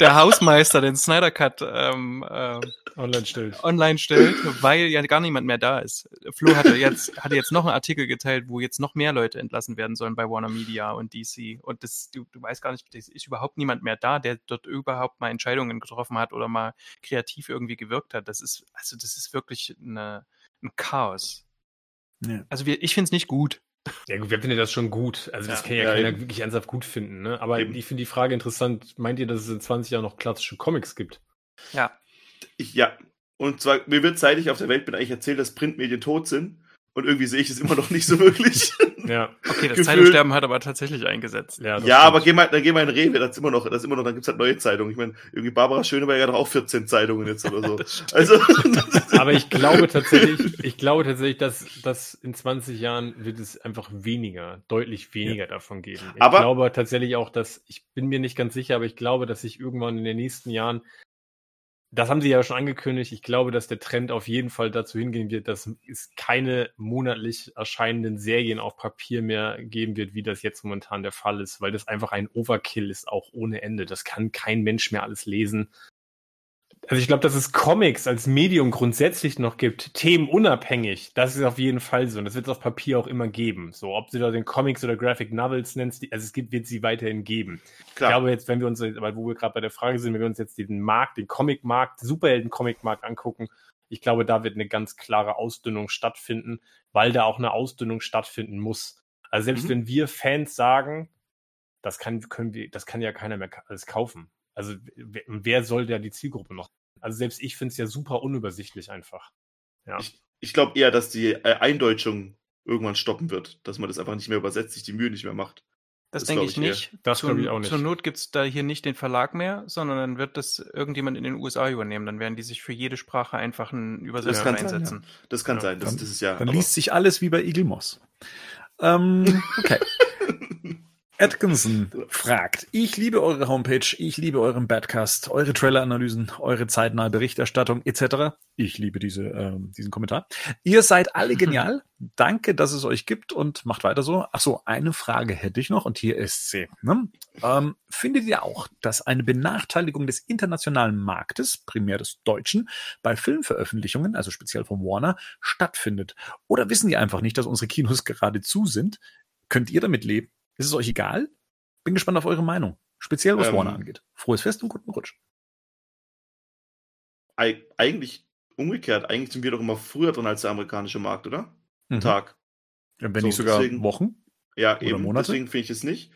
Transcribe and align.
der 0.00 0.14
Hausmeister 0.14 0.80
den 0.80 0.96
Snyder 0.96 1.30
Cut 1.30 1.62
ähm, 1.62 2.24
äh, 2.28 2.60
online 2.96 3.26
stellt. 3.26 3.62
Online 3.64 3.98
stellt, 3.98 4.36
weil 4.62 4.86
ja 4.86 5.02
gar 5.02 5.20
niemand 5.20 5.46
mehr 5.46 5.58
da 5.58 5.78
ist. 5.80 6.08
Flo 6.34 6.54
hatte 6.56 6.76
jetzt, 6.76 7.16
hatte 7.18 7.34
jetzt 7.34 7.52
noch 7.52 7.64
einen 7.64 7.74
Artikel 7.74 8.06
geteilt, 8.06 8.48
wo 8.48 8.60
jetzt 8.60 8.80
noch 8.80 8.94
mehr 8.94 9.12
Leute 9.12 9.38
entlassen 9.38 9.76
werden 9.76 9.96
sollen 9.96 10.14
bei 10.14 10.28
Warner 10.28 10.48
Media 10.48 10.92
und 10.92 11.14
DC. 11.14 11.58
Und 11.62 11.82
das, 11.82 12.10
du, 12.12 12.24
du 12.32 12.42
weißt 12.42 12.62
gar 12.62 12.72
nicht, 12.72 12.86
es 12.94 13.08
ist 13.08 13.26
überhaupt 13.26 13.56
niemand 13.58 13.82
mehr 13.82 13.96
da, 13.96 14.18
der 14.18 14.38
dort 14.46 14.66
überhaupt 14.66 15.20
mal 15.20 15.30
Entscheidungen 15.30 15.80
getroffen 15.80 16.18
hat 16.18 16.32
oder 16.32 16.48
mal 16.48 16.74
kreativ 17.02 17.48
irgendwie 17.48 17.76
gewirkt 17.76 18.14
hat. 18.14 18.28
Das 18.28 18.40
ist, 18.40 18.64
also 18.72 18.96
das 18.96 19.16
ist 19.16 19.32
wirklich 19.32 19.76
eine, 19.80 20.24
ein 20.62 20.70
Chaos. 20.76 21.44
Ja. 22.20 22.44
Also 22.48 22.66
wir, 22.66 22.82
ich 22.82 22.94
finde 22.94 23.08
es 23.08 23.12
nicht 23.12 23.26
gut. 23.26 23.60
Ja 24.08 24.18
gut, 24.18 24.30
wer 24.30 24.40
findet 24.40 24.58
das 24.58 24.72
schon 24.72 24.90
gut? 24.90 25.30
Also 25.32 25.50
das 25.50 25.60
ja, 25.62 25.66
kann 25.66 25.76
ja, 25.76 25.82
ja 25.84 25.94
keiner 25.94 26.08
eben. 26.08 26.20
wirklich 26.20 26.40
ernsthaft 26.40 26.66
gut 26.66 26.84
finden. 26.84 27.22
Ne? 27.22 27.40
Aber 27.40 27.60
eben. 27.60 27.74
ich 27.74 27.84
finde 27.84 28.02
die 28.02 28.06
Frage 28.06 28.34
interessant. 28.34 28.98
Meint 28.98 29.18
ihr, 29.18 29.26
dass 29.26 29.42
es 29.42 29.48
in 29.48 29.60
20 29.60 29.90
Jahren 29.90 30.02
noch 30.02 30.16
klassische 30.16 30.56
Comics 30.56 30.94
gibt? 30.94 31.20
Ja. 31.72 31.92
Ich, 32.56 32.74
ja. 32.74 32.96
Und 33.36 33.60
zwar, 33.60 33.80
mir 33.86 34.02
wird 34.02 34.18
seit 34.18 34.38
ich 34.38 34.50
auf 34.50 34.58
der 34.58 34.68
Welt 34.68 34.86
bin 34.86 34.94
eigentlich 34.94 35.10
erzählt, 35.10 35.38
dass 35.38 35.54
Printmedien 35.54 36.00
tot 36.00 36.28
sind. 36.28 36.63
Und 36.96 37.06
irgendwie 37.06 37.26
sehe 37.26 37.40
ich 37.40 37.50
es 37.50 37.58
immer 37.58 37.74
noch 37.74 37.90
nicht 37.90 38.06
so 38.06 38.20
wirklich. 38.20 38.72
ja. 39.04 39.30
Okay, 39.48 39.66
das 39.66 39.84
Zeitungssterben 39.84 40.32
hat 40.32 40.44
aber 40.44 40.60
tatsächlich 40.60 41.04
eingesetzt. 41.06 41.60
Ja, 41.60 41.78
ja 41.78 41.98
aber 41.98 42.20
geh 42.20 42.32
mal, 42.32 42.46
dann 42.46 42.62
geh 42.62 42.70
mal 42.70 42.84
in 42.84 42.88
Rewe, 42.88 43.18
das 43.18 43.32
ist 43.32 43.38
immer 43.38 43.50
noch, 43.50 43.68
das 43.68 43.78
ist 43.78 43.84
immer 43.84 43.96
noch, 43.96 44.04
dann 44.04 44.14
gibt's 44.14 44.28
halt 44.28 44.38
neue 44.38 44.56
Zeitungen. 44.58 44.92
Ich 44.92 44.96
meine, 44.96 45.14
irgendwie 45.32 45.50
Barbara 45.50 45.82
Schöneberger 45.82 46.22
hat 46.22 46.28
doch 46.30 46.38
auch 46.38 46.46
14 46.46 46.86
Zeitungen 46.86 47.26
jetzt 47.26 47.50
oder 47.50 47.66
so. 47.66 47.78
also. 48.16 48.34
aber 49.18 49.32
ich 49.32 49.50
glaube 49.50 49.88
tatsächlich, 49.88 50.62
ich 50.62 50.76
glaube 50.76 51.02
tatsächlich, 51.02 51.38
dass, 51.38 51.66
dass 51.82 52.14
in 52.14 52.32
20 52.32 52.78
Jahren 52.78 53.14
wird 53.18 53.40
es 53.40 53.60
einfach 53.60 53.90
weniger, 53.92 54.62
deutlich 54.68 55.12
weniger 55.14 55.44
ja. 55.44 55.50
davon 55.50 55.82
geben. 55.82 56.02
Ich 56.14 56.22
aber, 56.22 56.38
glaube 56.38 56.70
tatsächlich 56.72 57.16
auch, 57.16 57.30
dass, 57.30 57.64
ich 57.66 57.84
bin 57.94 58.06
mir 58.06 58.20
nicht 58.20 58.36
ganz 58.36 58.54
sicher, 58.54 58.76
aber 58.76 58.84
ich 58.84 58.94
glaube, 58.94 59.26
dass 59.26 59.40
sich 59.40 59.58
irgendwann 59.58 59.98
in 59.98 60.04
den 60.04 60.16
nächsten 60.16 60.50
Jahren 60.50 60.82
das 61.94 62.10
haben 62.10 62.20
sie 62.20 62.28
ja 62.28 62.42
schon 62.42 62.56
angekündigt. 62.56 63.12
Ich 63.12 63.22
glaube, 63.22 63.52
dass 63.52 63.68
der 63.68 63.78
Trend 63.78 64.10
auf 64.10 64.26
jeden 64.26 64.50
Fall 64.50 64.70
dazu 64.70 64.98
hingehen 64.98 65.30
wird, 65.30 65.46
dass 65.46 65.70
es 65.88 66.10
keine 66.16 66.70
monatlich 66.76 67.52
erscheinenden 67.56 68.18
Serien 68.18 68.58
auf 68.58 68.76
Papier 68.76 69.22
mehr 69.22 69.58
geben 69.62 69.96
wird, 69.96 70.12
wie 70.12 70.24
das 70.24 70.42
jetzt 70.42 70.64
momentan 70.64 71.04
der 71.04 71.12
Fall 71.12 71.40
ist, 71.40 71.60
weil 71.60 71.70
das 71.70 71.86
einfach 71.86 72.10
ein 72.10 72.28
Overkill 72.32 72.90
ist, 72.90 73.06
auch 73.06 73.28
ohne 73.32 73.62
Ende. 73.62 73.86
Das 73.86 74.02
kann 74.02 74.32
kein 74.32 74.62
Mensch 74.62 74.90
mehr 74.90 75.04
alles 75.04 75.24
lesen. 75.24 75.70
Also 76.88 77.00
ich 77.00 77.06
glaube, 77.06 77.22
dass 77.22 77.34
es 77.34 77.52
Comics 77.52 78.06
als 78.06 78.26
Medium 78.26 78.70
grundsätzlich 78.70 79.38
noch 79.38 79.56
gibt, 79.56 79.94
themenunabhängig, 79.94 81.12
das 81.14 81.36
ist 81.36 81.42
auf 81.42 81.58
jeden 81.58 81.80
Fall 81.80 82.08
so. 82.08 82.18
Und 82.18 82.26
das 82.26 82.34
wird 82.34 82.46
es 82.46 82.50
auf 82.50 82.60
Papier 82.60 82.98
auch 82.98 83.06
immer 83.06 83.28
geben. 83.28 83.72
So, 83.72 83.94
ob 83.94 84.10
sie 84.10 84.18
da 84.18 84.30
den 84.30 84.44
Comics 84.44 84.84
oder 84.84 84.96
Graphic 84.96 85.32
Novels 85.32 85.76
nennst, 85.76 86.04
also 86.10 86.24
es 86.24 86.32
gibt, 86.32 86.52
wird 86.52 86.66
sie 86.66 86.82
weiterhin 86.82 87.24
geben. 87.24 87.60
Klar. 87.94 88.10
Ich 88.10 88.14
glaube 88.14 88.30
jetzt, 88.30 88.48
wenn 88.48 88.60
wir 88.60 88.66
uns, 88.66 88.80
weil 88.80 89.16
wo 89.16 89.26
wir 89.26 89.34
gerade 89.34 89.54
bei 89.54 89.60
der 89.60 89.70
Frage 89.70 89.98
sind, 89.98 90.12
wenn 90.12 90.20
wir 90.20 90.26
uns 90.26 90.38
jetzt 90.38 90.58
den 90.58 90.80
Markt, 90.80 91.16
den 91.16 91.26
Comic-Markt, 91.26 92.00
Superhelden-Comic-Markt 92.00 93.04
angucken, 93.04 93.48
ich 93.88 94.00
glaube, 94.00 94.24
da 94.24 94.44
wird 94.44 94.54
eine 94.54 94.66
ganz 94.66 94.96
klare 94.96 95.36
Ausdünnung 95.36 95.88
stattfinden, 95.88 96.60
weil 96.92 97.12
da 97.12 97.24
auch 97.24 97.38
eine 97.38 97.52
Ausdünnung 97.52 98.00
stattfinden 98.00 98.58
muss. 98.58 99.02
Also 99.30 99.46
selbst 99.46 99.64
mhm. 99.64 99.68
wenn 99.68 99.86
wir 99.86 100.08
Fans 100.08 100.54
sagen, 100.54 101.08
das 101.82 101.98
kann, 101.98 102.20
können 102.28 102.54
wir, 102.54 102.70
das 102.70 102.86
kann 102.86 103.02
ja 103.02 103.12
keiner 103.12 103.36
mehr 103.36 103.50
alles 103.68 103.86
kaufen. 103.86 104.30
Also 104.54 104.74
wer 104.96 105.64
soll 105.64 105.86
da 105.86 105.98
die 105.98 106.10
Zielgruppe 106.10 106.54
noch? 106.54 106.70
Also 107.00 107.18
selbst 107.18 107.42
ich 107.42 107.56
finde 107.56 107.72
es 107.72 107.76
ja 107.76 107.86
super 107.86 108.22
unübersichtlich 108.22 108.90
einfach. 108.90 109.30
Ja. 109.86 109.98
Ich, 109.98 110.20
ich 110.40 110.52
glaube 110.52 110.78
eher, 110.78 110.90
dass 110.90 111.10
die 111.10 111.32
äh, 111.32 111.56
Eindeutschung 111.60 112.36
irgendwann 112.64 112.96
stoppen 112.96 113.30
wird, 113.30 113.66
dass 113.66 113.78
man 113.78 113.88
das 113.88 113.98
einfach 113.98 114.14
nicht 114.14 114.28
mehr 114.28 114.38
übersetzt, 114.38 114.74
sich 114.74 114.84
die 114.84 114.92
Mühe 114.92 115.10
nicht 115.10 115.24
mehr 115.24 115.34
macht. 115.34 115.64
Das, 116.10 116.22
das 116.22 116.28
denke 116.28 116.44
ich, 116.44 116.52
ich 116.52 116.56
nicht. 116.58 116.98
Das 117.02 117.22
glaube 117.22 117.40
ich 117.40 117.48
auch 117.48 117.58
nicht. 117.58 117.68
Zur 117.68 117.78
Not 117.78 118.04
gibt 118.04 118.18
es 118.18 118.30
da 118.30 118.44
hier 118.44 118.62
nicht 118.62 118.84
den 118.84 118.94
Verlag 118.94 119.34
mehr, 119.34 119.64
sondern 119.66 119.98
dann 119.98 120.16
wird 120.16 120.36
das 120.36 120.60
irgendjemand 120.60 121.16
in 121.16 121.24
den 121.24 121.34
USA 121.34 121.68
übernehmen. 121.68 122.06
Dann 122.06 122.20
werden 122.20 122.36
die 122.36 122.44
sich 122.44 122.62
für 122.62 122.72
jede 122.72 122.96
Sprache 122.96 123.36
einfach 123.36 123.72
einen 123.72 123.98
Übersetzer 123.98 124.46
einsetzen. 124.46 124.86
Sein, 124.86 125.02
ja. 125.02 125.26
Das 125.28 125.44
kann 125.44 125.56
ja. 125.56 125.62
sein. 125.62 125.80
Das, 125.80 125.90
dann, 125.90 125.98
das 125.98 126.08
ist 126.08 126.20
ja. 126.20 126.36
Dann 126.36 126.48
liest 126.48 126.72
sich 126.72 126.92
alles 126.92 127.20
wie 127.20 127.30
bei 127.30 127.42
Eagle 127.42 127.64
Moss. 127.64 128.00
Ähm, 128.78 129.42
okay. 129.58 129.80
Atkinson 131.16 131.92
fragt, 132.08 132.66
ich 132.72 132.96
liebe 132.96 133.22
eure 133.22 133.46
Homepage, 133.46 133.94
ich 133.98 134.16
liebe 134.16 134.40
euren 134.40 134.66
Badcast, 134.66 135.30
eure 135.30 135.52
Trailer-Analysen, 135.52 136.32
eure 136.40 136.66
zeitnahe 136.66 137.08
Berichterstattung 137.08 137.82
etc. 137.84 138.36
Ich 138.56 138.78
liebe 138.78 138.98
diese, 138.98 139.26
äh, 139.26 139.52
diesen 139.56 139.92
Kommentar. 139.92 140.26
Ihr 140.64 140.82
seid 140.82 141.14
alle 141.14 141.36
genial. 141.36 141.82
Danke, 142.16 142.56
dass 142.56 142.72
es 142.72 142.84
euch 142.84 143.06
gibt 143.06 143.32
und 143.32 143.64
macht 143.64 143.84
weiter 143.84 144.02
so. 144.02 144.26
Ach 144.32 144.40
so, 144.40 144.62
eine 144.64 144.92
Frage 144.92 145.34
hätte 145.34 145.60
ich 145.60 145.70
noch 145.70 145.84
und 145.84 145.98
hier 145.98 146.16
ist 146.16 146.50
sie. 146.50 146.68
Ne? 146.82 147.08
Ähm, 147.42 147.76
findet 147.88 148.24
ihr 148.24 148.42
auch, 148.42 148.66
dass 148.80 149.00
eine 149.00 149.22
Benachteiligung 149.22 150.08
des 150.08 150.18
internationalen 150.18 150.96
Marktes, 150.96 151.58
primär 151.58 151.96
des 151.96 152.22
deutschen, 152.24 152.68
bei 153.02 153.14
Filmveröffentlichungen, 153.14 154.16
also 154.16 154.32
speziell 154.32 154.64
von 154.64 154.80
Warner, 154.80 155.16
stattfindet? 155.40 156.16
Oder 156.48 156.68
wissen 156.68 156.88
die 156.88 156.96
einfach 156.96 157.20
nicht, 157.20 157.38
dass 157.38 157.46
unsere 157.46 157.68
Kinos 157.68 158.04
gerade 158.04 158.40
zu 158.40 158.66
sind? 158.66 158.98
Könnt 159.48 159.70
ihr 159.70 159.80
damit 159.80 160.04
leben? 160.04 160.33
Ist 160.56 160.66
es 160.66 160.74
euch 160.74 160.88
egal? 160.88 161.28
Bin 161.84 161.94
gespannt 161.94 162.18
auf 162.18 162.26
eure 162.26 162.42
Meinung. 162.42 162.78
Speziell 162.98 163.36
was 163.36 163.48
ähm, 163.48 163.56
Warner 163.56 163.74
angeht. 163.74 164.02
Frohes 164.14 164.42
Fest 164.42 164.62
und 164.62 164.68
guten 164.68 164.90
Rutsch. 164.90 165.18
Eigentlich 167.36 168.26
umgekehrt. 168.56 169.10
Eigentlich 169.10 169.32
sind 169.32 169.42
wir 169.42 169.50
doch 169.50 169.60
immer 169.60 169.76
früher 169.76 170.12
drin 170.12 170.26
als 170.26 170.42
der 170.42 170.52
amerikanische 170.52 170.98
Markt, 170.98 171.26
oder? 171.26 171.54
Mhm. 171.88 172.00
Tag. 172.00 172.36
Ja, 173.00 173.12
wenn 173.12 173.20
so, 173.20 173.26
nicht 173.26 173.36
sogar 173.36 173.58
deswegen, 173.58 173.82
Wochen. 173.82 174.24
Ja, 174.56 174.80
eben. 174.80 175.02
Monate? 175.02 175.26
Deswegen 175.26 175.48
finde 175.48 175.64
ich 175.64 175.70
es 175.70 175.82
nicht. 175.82 176.12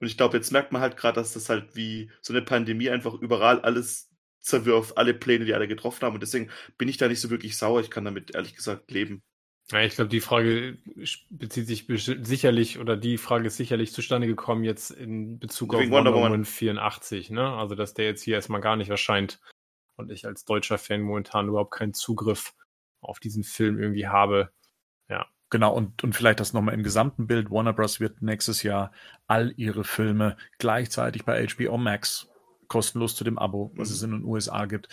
Und 0.00 0.06
ich 0.06 0.16
glaube, 0.16 0.36
jetzt 0.36 0.52
merkt 0.52 0.72
man 0.72 0.82
halt 0.82 0.96
gerade, 0.96 1.16
dass 1.16 1.32
das 1.32 1.48
halt 1.48 1.74
wie 1.74 2.10
so 2.20 2.32
eine 2.32 2.42
Pandemie 2.42 2.90
einfach 2.90 3.14
überall 3.14 3.60
alles 3.60 4.10
zerwirft, 4.40 4.96
alle 4.96 5.14
Pläne, 5.14 5.44
die 5.44 5.54
alle 5.54 5.66
getroffen 5.66 6.02
haben. 6.02 6.14
Und 6.14 6.22
deswegen 6.22 6.50
bin 6.76 6.88
ich 6.88 6.98
da 6.98 7.08
nicht 7.08 7.20
so 7.20 7.30
wirklich 7.30 7.56
sauer. 7.56 7.80
Ich 7.80 7.90
kann 7.90 8.04
damit 8.04 8.34
ehrlich 8.34 8.54
gesagt 8.54 8.90
leben. 8.90 9.22
Ja, 9.70 9.82
ich 9.82 9.96
glaube, 9.96 10.08
die 10.08 10.20
Frage 10.20 10.78
bezieht 11.28 11.66
sich 11.66 11.86
sicherlich, 11.86 12.78
oder 12.78 12.96
die 12.96 13.18
Frage 13.18 13.48
ist 13.48 13.58
sicherlich 13.58 13.92
zustande 13.92 14.26
gekommen 14.26 14.64
jetzt 14.64 14.90
in 14.90 15.38
Bezug 15.38 15.74
Wegen 15.74 15.92
auf 15.92 15.98
Wonder 15.98 16.14
Woman 16.14 16.46
84, 16.46 17.30
ne? 17.30 17.52
Also, 17.52 17.74
dass 17.74 17.92
der 17.92 18.06
jetzt 18.06 18.22
hier 18.22 18.36
erstmal 18.36 18.62
gar 18.62 18.76
nicht 18.76 18.88
erscheint 18.88 19.40
und 19.96 20.10
ich 20.10 20.24
als 20.24 20.46
deutscher 20.46 20.78
Fan 20.78 21.02
momentan 21.02 21.48
überhaupt 21.48 21.72
keinen 21.72 21.92
Zugriff 21.92 22.54
auf 23.02 23.20
diesen 23.20 23.44
Film 23.44 23.78
irgendwie 23.78 24.08
habe. 24.08 24.50
Ja. 25.10 25.26
Genau, 25.50 25.74
und, 25.74 26.02
und 26.02 26.14
vielleicht 26.14 26.40
das 26.40 26.54
nochmal 26.54 26.74
im 26.74 26.82
gesamten 26.82 27.26
Bild. 27.26 27.50
Warner 27.50 27.74
Bros. 27.74 28.00
wird 28.00 28.22
nächstes 28.22 28.62
Jahr 28.62 28.90
all 29.26 29.52
ihre 29.56 29.84
Filme 29.84 30.38
gleichzeitig 30.58 31.24
bei 31.26 31.46
HBO 31.46 31.76
Max 31.76 32.28
kostenlos 32.68 33.16
zu 33.16 33.24
dem 33.24 33.38
Abo, 33.38 33.72
was 33.74 33.90
es 33.90 34.02
in 34.02 34.12
den 34.12 34.24
USA 34.24 34.66
gibt, 34.66 34.88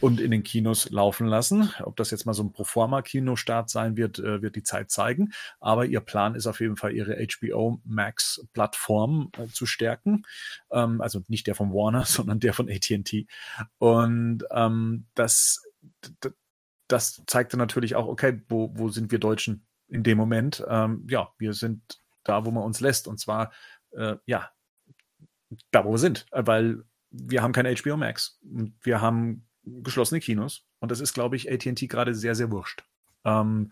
und 0.00 0.20
in 0.20 0.30
den 0.30 0.42
Kinos 0.42 0.90
laufen 0.90 1.26
lassen. 1.26 1.72
Ob 1.82 1.96
das 1.96 2.10
jetzt 2.10 2.26
mal 2.26 2.34
so 2.34 2.42
ein 2.42 2.52
Proforma-Kinostart 2.52 3.70
sein 3.70 3.96
wird, 3.96 4.18
äh, 4.18 4.42
wird 4.42 4.56
die 4.56 4.62
Zeit 4.62 4.90
zeigen. 4.90 5.32
Aber 5.60 5.86
ihr 5.86 6.00
Plan 6.00 6.34
ist 6.34 6.46
auf 6.46 6.60
jeden 6.60 6.76
Fall, 6.76 6.92
ihre 6.92 7.16
HBO 7.16 7.80
Max-Plattform 7.84 9.30
äh, 9.38 9.46
zu 9.46 9.66
stärken. 9.66 10.24
Ähm, 10.70 11.00
also 11.00 11.22
nicht 11.28 11.46
der 11.46 11.54
von 11.54 11.72
Warner, 11.72 12.04
sondern 12.06 12.40
der 12.40 12.52
von 12.52 12.68
AT&T. 12.68 13.26
Und 13.78 14.44
ähm, 14.50 15.06
das, 15.14 15.62
das 16.88 17.22
zeigte 17.26 17.56
natürlich 17.56 17.94
auch, 17.94 18.06
okay, 18.06 18.42
wo, 18.48 18.70
wo 18.74 18.88
sind 18.88 19.12
wir 19.12 19.18
Deutschen 19.18 19.66
in 19.88 20.02
dem 20.02 20.18
Moment? 20.18 20.64
Ähm, 20.68 21.06
ja, 21.08 21.32
wir 21.38 21.54
sind 21.54 22.00
da, 22.24 22.44
wo 22.44 22.50
man 22.50 22.64
uns 22.64 22.80
lässt. 22.80 23.08
Und 23.08 23.18
zwar, 23.18 23.52
äh, 23.92 24.16
ja, 24.26 24.50
da, 25.70 25.84
wo 25.84 25.92
wir 25.92 25.98
sind. 25.98 26.26
Weil 26.30 26.84
wir 27.10 27.42
haben 27.42 27.52
kein 27.52 27.66
HBO 27.66 27.96
Max. 27.96 28.38
Wir 28.82 29.00
haben 29.00 29.46
geschlossene 29.64 30.20
Kinos. 30.20 30.64
Und 30.78 30.90
das 30.90 31.00
ist, 31.00 31.12
glaube 31.12 31.36
ich, 31.36 31.50
AT&T 31.50 31.86
gerade 31.86 32.14
sehr, 32.14 32.34
sehr 32.34 32.50
wurscht. 32.50 32.84
Ähm, 33.24 33.70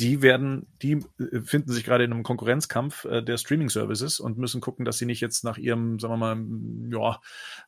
die 0.00 0.22
werden, 0.22 0.66
die 0.82 1.04
äh, 1.18 1.40
finden 1.42 1.70
sich 1.70 1.84
gerade 1.84 2.04
in 2.04 2.12
einem 2.12 2.22
Konkurrenzkampf 2.22 3.04
äh, 3.04 3.22
der 3.22 3.36
Streaming-Services 3.36 4.20
und 4.20 4.38
müssen 4.38 4.60
gucken, 4.60 4.84
dass 4.84 4.98
sie 4.98 5.06
nicht 5.06 5.20
jetzt 5.20 5.44
nach 5.44 5.58
ihrem, 5.58 5.98
sagen 5.98 6.18
wir 6.18 6.34
mal, 6.34 6.90
ja, 6.90 7.20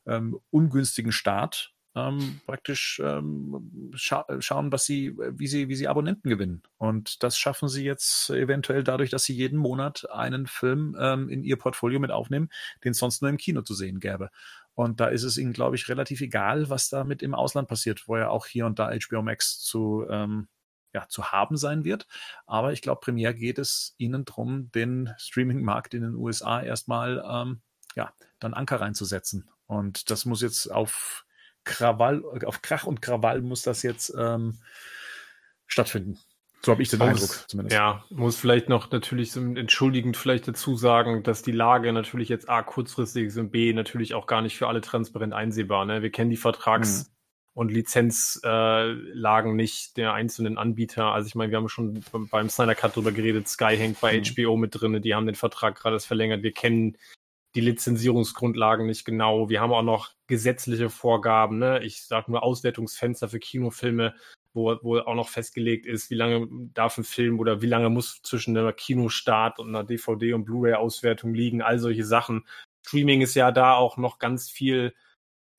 ähm, 0.05 0.39
ungünstigen 0.49 1.11
Start 1.11 1.75
ähm, 1.95 2.41
praktisch 2.45 3.01
ähm, 3.03 3.91
scha 3.95 4.25
schauen, 4.39 4.71
was 4.71 4.85
sie, 4.85 5.15
wie 5.17 5.47
sie, 5.47 5.69
wie 5.69 5.75
sie 5.75 5.87
Abonnenten 5.87 6.29
gewinnen. 6.29 6.61
Und 6.77 7.23
das 7.23 7.37
schaffen 7.37 7.69
sie 7.69 7.85
jetzt 7.85 8.29
eventuell 8.29 8.83
dadurch, 8.83 9.09
dass 9.09 9.23
sie 9.23 9.33
jeden 9.33 9.57
Monat 9.57 10.09
einen 10.11 10.45
Film 10.45 10.97
ähm, 10.99 11.29
in 11.29 11.43
ihr 11.43 11.57
Portfolio 11.57 11.99
mit 11.99 12.11
aufnehmen, 12.11 12.49
den 12.83 12.91
es 12.91 12.97
sonst 12.97 13.21
nur 13.21 13.29
im 13.29 13.37
Kino 13.37 13.61
zu 13.61 13.73
sehen 13.73 13.99
gäbe. 13.99 14.29
Und 14.75 14.99
da 14.99 15.07
ist 15.07 15.23
es 15.23 15.37
ihnen, 15.37 15.53
glaube 15.53 15.75
ich, 15.75 15.89
relativ 15.89 16.21
egal, 16.21 16.69
was 16.69 16.89
damit 16.89 17.23
im 17.23 17.33
Ausland 17.33 17.67
passiert, 17.67 18.07
wo 18.07 18.17
ja 18.17 18.29
auch 18.29 18.45
hier 18.45 18.65
und 18.65 18.77
da 18.77 18.91
HBO 18.91 19.21
Max 19.21 19.59
zu, 19.59 20.05
ähm, 20.09 20.47
ja, 20.93 21.07
zu 21.07 21.31
haben 21.31 21.57
sein 21.57 21.85
wird. 21.85 22.07
Aber 22.45 22.73
ich 22.73 22.81
glaube, 22.81 23.01
Premiere 23.01 23.33
geht 23.33 23.57
es 23.57 23.95
ihnen 23.97 24.25
darum, 24.25 24.71
den 24.71 25.13
Streaming-Markt 25.17 25.93
in 25.93 26.01
den 26.01 26.15
USA 26.15 26.61
erstmal 26.61 27.23
ähm, 27.27 27.61
ja, 27.95 28.13
dann 28.39 28.53
Anker 28.53 28.81
reinzusetzen. 28.81 29.49
Und 29.65 30.09
das 30.09 30.25
muss 30.25 30.41
jetzt 30.41 30.67
auf 30.67 31.25
Krawall, 31.63 32.23
auf 32.45 32.61
Krach 32.61 32.83
und 32.85 33.01
Krawall 33.01 33.41
muss 33.41 33.63
das 33.63 33.81
jetzt 33.81 34.13
ähm, 34.17 34.59
stattfinden. 35.67 36.19
So 36.65 36.71
habe 36.71 36.81
ich 36.81 36.89
den 36.89 36.99
Eindruck 36.99 37.45
zumindest. 37.47 37.75
Ja, 37.75 38.03
muss 38.09 38.37
vielleicht 38.37 38.69
noch 38.69 38.89
natürlich 38.89 39.31
so 39.31 39.39
entschuldigend 39.39 40.17
vielleicht 40.17 40.47
dazu 40.47 40.75
sagen, 40.75 41.21
dass 41.21 41.43
die 41.43 41.51
Lage 41.51 41.93
natürlich 41.93 42.27
jetzt 42.27 42.49
A 42.49 42.63
kurzfristig 42.63 43.27
ist 43.27 43.37
und 43.37 43.51
B 43.51 43.71
natürlich 43.71 44.15
auch 44.15 44.25
gar 44.25 44.41
nicht 44.41 44.57
für 44.57 44.67
alle 44.67 44.81
transparent 44.81 45.31
einsehbar. 45.31 45.85
Ne? 45.85 46.01
Wir 46.01 46.09
kennen 46.09 46.31
die 46.31 46.37
Vertrags- 46.37 47.03
mhm. 47.03 47.11
und 47.53 47.71
Lizenzlagen 47.71 49.51
äh, 49.51 49.55
nicht 49.55 49.95
der 49.97 50.13
einzelnen 50.13 50.57
Anbieter. 50.57 51.11
Also 51.11 51.27
ich 51.27 51.35
meine, 51.35 51.51
wir 51.51 51.59
haben 51.59 51.69
schon 51.69 52.03
beim 52.31 52.49
Snyder 52.49 52.73
Cut 52.73 52.95
drüber 52.95 53.11
geredet, 53.11 53.47
Sky 53.47 53.77
hängt 53.77 54.01
bei 54.01 54.17
mhm. 54.17 54.23
HBO 54.23 54.57
mit 54.57 54.73
drin, 54.73 54.99
die 55.03 55.13
haben 55.13 55.27
den 55.27 55.35
Vertrag 55.35 55.75
gerade 55.75 55.99
verlängert. 55.99 56.41
Wir 56.41 56.51
kennen 56.51 56.97
die 57.53 57.61
Lizenzierungsgrundlagen 57.61 58.87
nicht 58.87 59.05
genau. 59.05 59.49
Wir 59.49 59.61
haben 59.61 59.71
auch 59.71 59.83
noch 59.83 60.09
gesetzliche 60.25 60.89
Vorgaben. 60.89 61.59
Ne? 61.59 61.83
Ich 61.83 62.03
sage 62.05 62.31
nur 62.31 62.41
Auswertungsfenster 62.41 63.29
für 63.29 63.39
Kinofilme, 63.39 64.15
wo, 64.55 64.77
wo 64.81 64.97
auch 64.99 65.15
noch 65.15 65.29
festgelegt 65.29 65.85
ist, 65.85 66.09
wie 66.09 66.15
lange 66.15 66.47
darf 66.73 66.97
ein 66.97 67.03
Film 67.03 67.39
oder 67.39 67.61
wie 67.61 67.67
lange 67.67 67.89
muss 67.89 68.21
zwischen 68.23 68.57
einer 68.57 68.73
Kinostart 68.73 69.59
und 69.59 69.69
einer 69.69 69.83
DVD- 69.83 70.33
und 70.33 70.45
Blu-ray-Auswertung 70.45 71.33
liegen. 71.33 71.61
All 71.61 71.79
solche 71.79 72.05
Sachen. 72.05 72.45
Streaming 72.87 73.21
ist 73.21 73.35
ja 73.35 73.51
da 73.51 73.73
auch 73.73 73.97
noch 73.97 74.19
ganz 74.19 74.49
viel 74.49 74.93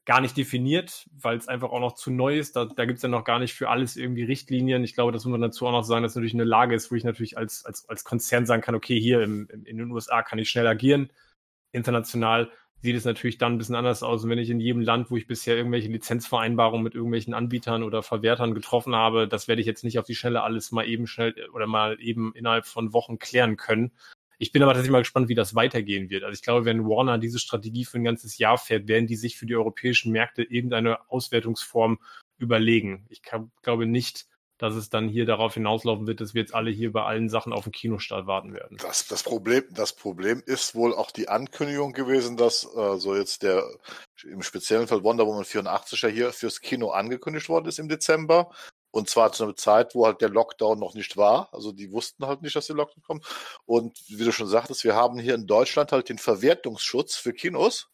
gar 0.07 0.21
nicht 0.21 0.37
definiert, 0.37 1.09
weil 1.21 1.37
es 1.37 1.49
einfach 1.49 1.71
auch 1.71 1.81
noch 1.81 1.95
zu 1.95 2.11
neu 2.11 2.39
ist. 2.39 2.57
Da, 2.57 2.65
da 2.65 2.85
gibt 2.85 2.99
es 2.99 3.03
ja 3.03 3.09
noch 3.09 3.25
gar 3.25 3.41
nicht 3.41 3.55
für 3.55 3.69
alles 3.69 3.97
irgendwie 3.97 4.23
Richtlinien. 4.23 4.85
Ich 4.85 4.95
glaube, 4.95 5.13
das 5.13 5.25
muss 5.25 5.33
man 5.33 5.41
dazu 5.41 5.67
auch 5.67 5.73
noch 5.73 5.83
sagen, 5.83 6.05
dass 6.05 6.15
natürlich 6.15 6.35
eine 6.35 6.45
Lage 6.45 6.77
ist, 6.77 6.91
wo 6.91 6.95
ich 6.95 7.05
natürlich 7.05 7.37
als, 7.37 7.65
als, 7.67 7.89
als 7.89 8.05
Konzern 8.05 8.47
sagen 8.47 8.63
kann, 8.63 8.77
okay, 8.77 8.99
hier 9.01 9.23
im, 9.23 9.49
im, 9.51 9.67
in 9.67 9.79
den 9.79 9.91
USA 9.91 10.23
kann 10.23 10.39
ich 10.39 10.49
schnell 10.49 10.67
agieren 10.67 11.11
international 11.73 12.51
sieht 12.83 12.97
es 12.97 13.05
natürlich 13.05 13.39
dann 13.39 13.55
ein 13.55 13.59
bisschen 13.59 13.75
anders 13.75 14.03
aus. 14.03 14.23
Und 14.23 14.31
wenn 14.31 14.39
ich 14.39 14.51
in 14.51 14.61
jedem 14.61 14.83
Land, 14.83 15.11
wo 15.11 15.17
ich 15.17 15.27
bisher 15.27 15.57
irgendwelche 15.57 15.89
Lizenzvereinbarungen 15.89 16.85
mit 16.85 16.95
irgendwelchen 16.95 17.35
Anbietern 17.35 17.83
oder 17.83 18.03
Verwertern 18.03 18.55
getroffen 18.55 18.95
habe, 18.95 19.27
das 19.27 19.49
werde 19.49 19.61
ich 19.61 19.67
jetzt 19.67 19.85
nicht 19.85 19.99
auf 19.99 20.07
die 20.07 20.15
Schnelle 20.15 20.43
alles 20.43 20.71
mal 20.73 20.87
eben 20.87 21.07
schnell 21.07 21.35
oder 21.53 21.67
mal 21.67 21.99
eben 22.01 22.33
innerhalb 22.35 22.67
von 22.67 22.93
Wochen 22.93 23.19
klären 23.19 23.57
können. 23.57 23.93
Ich 24.39 24.53
bin 24.53 24.63
aber 24.63 24.73
tatsächlich 24.73 24.93
mal 24.93 24.99
gespannt, 24.99 25.29
wie 25.29 25.35
das 25.35 25.55
weitergehen 25.55 26.11
wird. 26.11 26.23
Also 26.23 26.35
ich 26.35 26.43
glaube, 26.43 26.67
wenn 26.67 26.85
Warner 26.85 27.17
diese 27.17 27.39
Strategie 27.39 27.87
für 27.87 27.99
ein 27.99 28.05
ganzes 28.05 28.37
Jahr 28.37 28.59
fährt, 28.59 28.87
werden 28.87 29.07
die 29.07 29.17
sich 29.17 29.39
für 29.39 29.47
die 29.47 29.57
europäischen 29.57 30.13
Märkte 30.13 30.43
irgendeine 30.43 31.11
Auswertungsform 31.11 31.99
überlegen. 32.39 33.07
Ich 33.09 33.23
glaube 33.63 33.87
nicht, 33.87 34.27
dass 34.59 34.75
es 34.75 34.89
dann 34.89 35.09
hier 35.09 35.27
darauf 35.27 35.55
hinauslaufen 35.55 36.07
wird, 36.07 36.21
dass 36.21 36.35
wir 36.35 36.41
jetzt 36.41 36.55
alle 36.55 36.71
hier 36.71 36.93
bei 36.93 37.03
allen 37.03 37.29
Sachen 37.29 37.53
auf 37.53 37.65
den 37.65 37.73
Kinostart 37.73 38.27
warten 38.27 38.55
werden. 38.55 38.79
Das, 38.79 39.07
das, 39.07 39.23
Problem, 39.23 39.65
das 39.71 39.93
Problem 39.93 40.43
ist 40.47 40.75
wohl 40.75 40.95
auch 40.95 41.11
die 41.11 41.29
Ankündigung 41.29 41.93
gewesen, 41.93 42.37
dass 42.37 42.65
äh, 42.65 42.97
so 42.97 43.15
jetzt 43.15 43.43
der 43.43 43.65
im 44.25 44.43
speziellen 44.43 44.89
Fall 44.89 45.03
Wonder 45.03 45.27
Woman 45.27 45.45
84 45.45 46.01
ja 46.03 46.09
hier 46.09 46.33
fürs 46.33 46.61
Kino 46.61 46.91
angekündigt 46.91 47.49
worden 47.49 47.67
ist 47.67 47.79
im 47.79 47.89
Dezember. 47.89 48.51
Und 48.91 49.11
zwar 49.11 49.31
zu 49.33 49.45
einer 49.45 49.57
Zeit, 49.57 49.95
wo 49.95 50.07
halt 50.07 50.23
der 50.23 50.31
Lockdown 50.31 50.79
noch 50.79 50.95
nicht 50.95 51.19
war. 51.19 51.51
Also 51.53 51.71
die 51.71 51.93
wussten 51.93 52.27
halt 52.27 52.41
nicht, 52.41 52.57
dass 52.57 52.67
der 52.67 52.77
Lockdown 52.77 53.03
kommt. 53.03 53.27
Und 53.67 53.99
wie 54.09 54.25
du 54.25 54.33
schon 54.33 54.49
sagtest, 54.49 54.85
wir 54.85 54.95
haben 54.95 55.19
hier 55.19 55.35
in 55.35 55.47
Deutschland 55.47 55.93
halt 55.93 56.09
den 56.09 56.17
Verwertungsschutz 56.17 57.17
für 57.17 57.35
Kinos. 57.35 57.91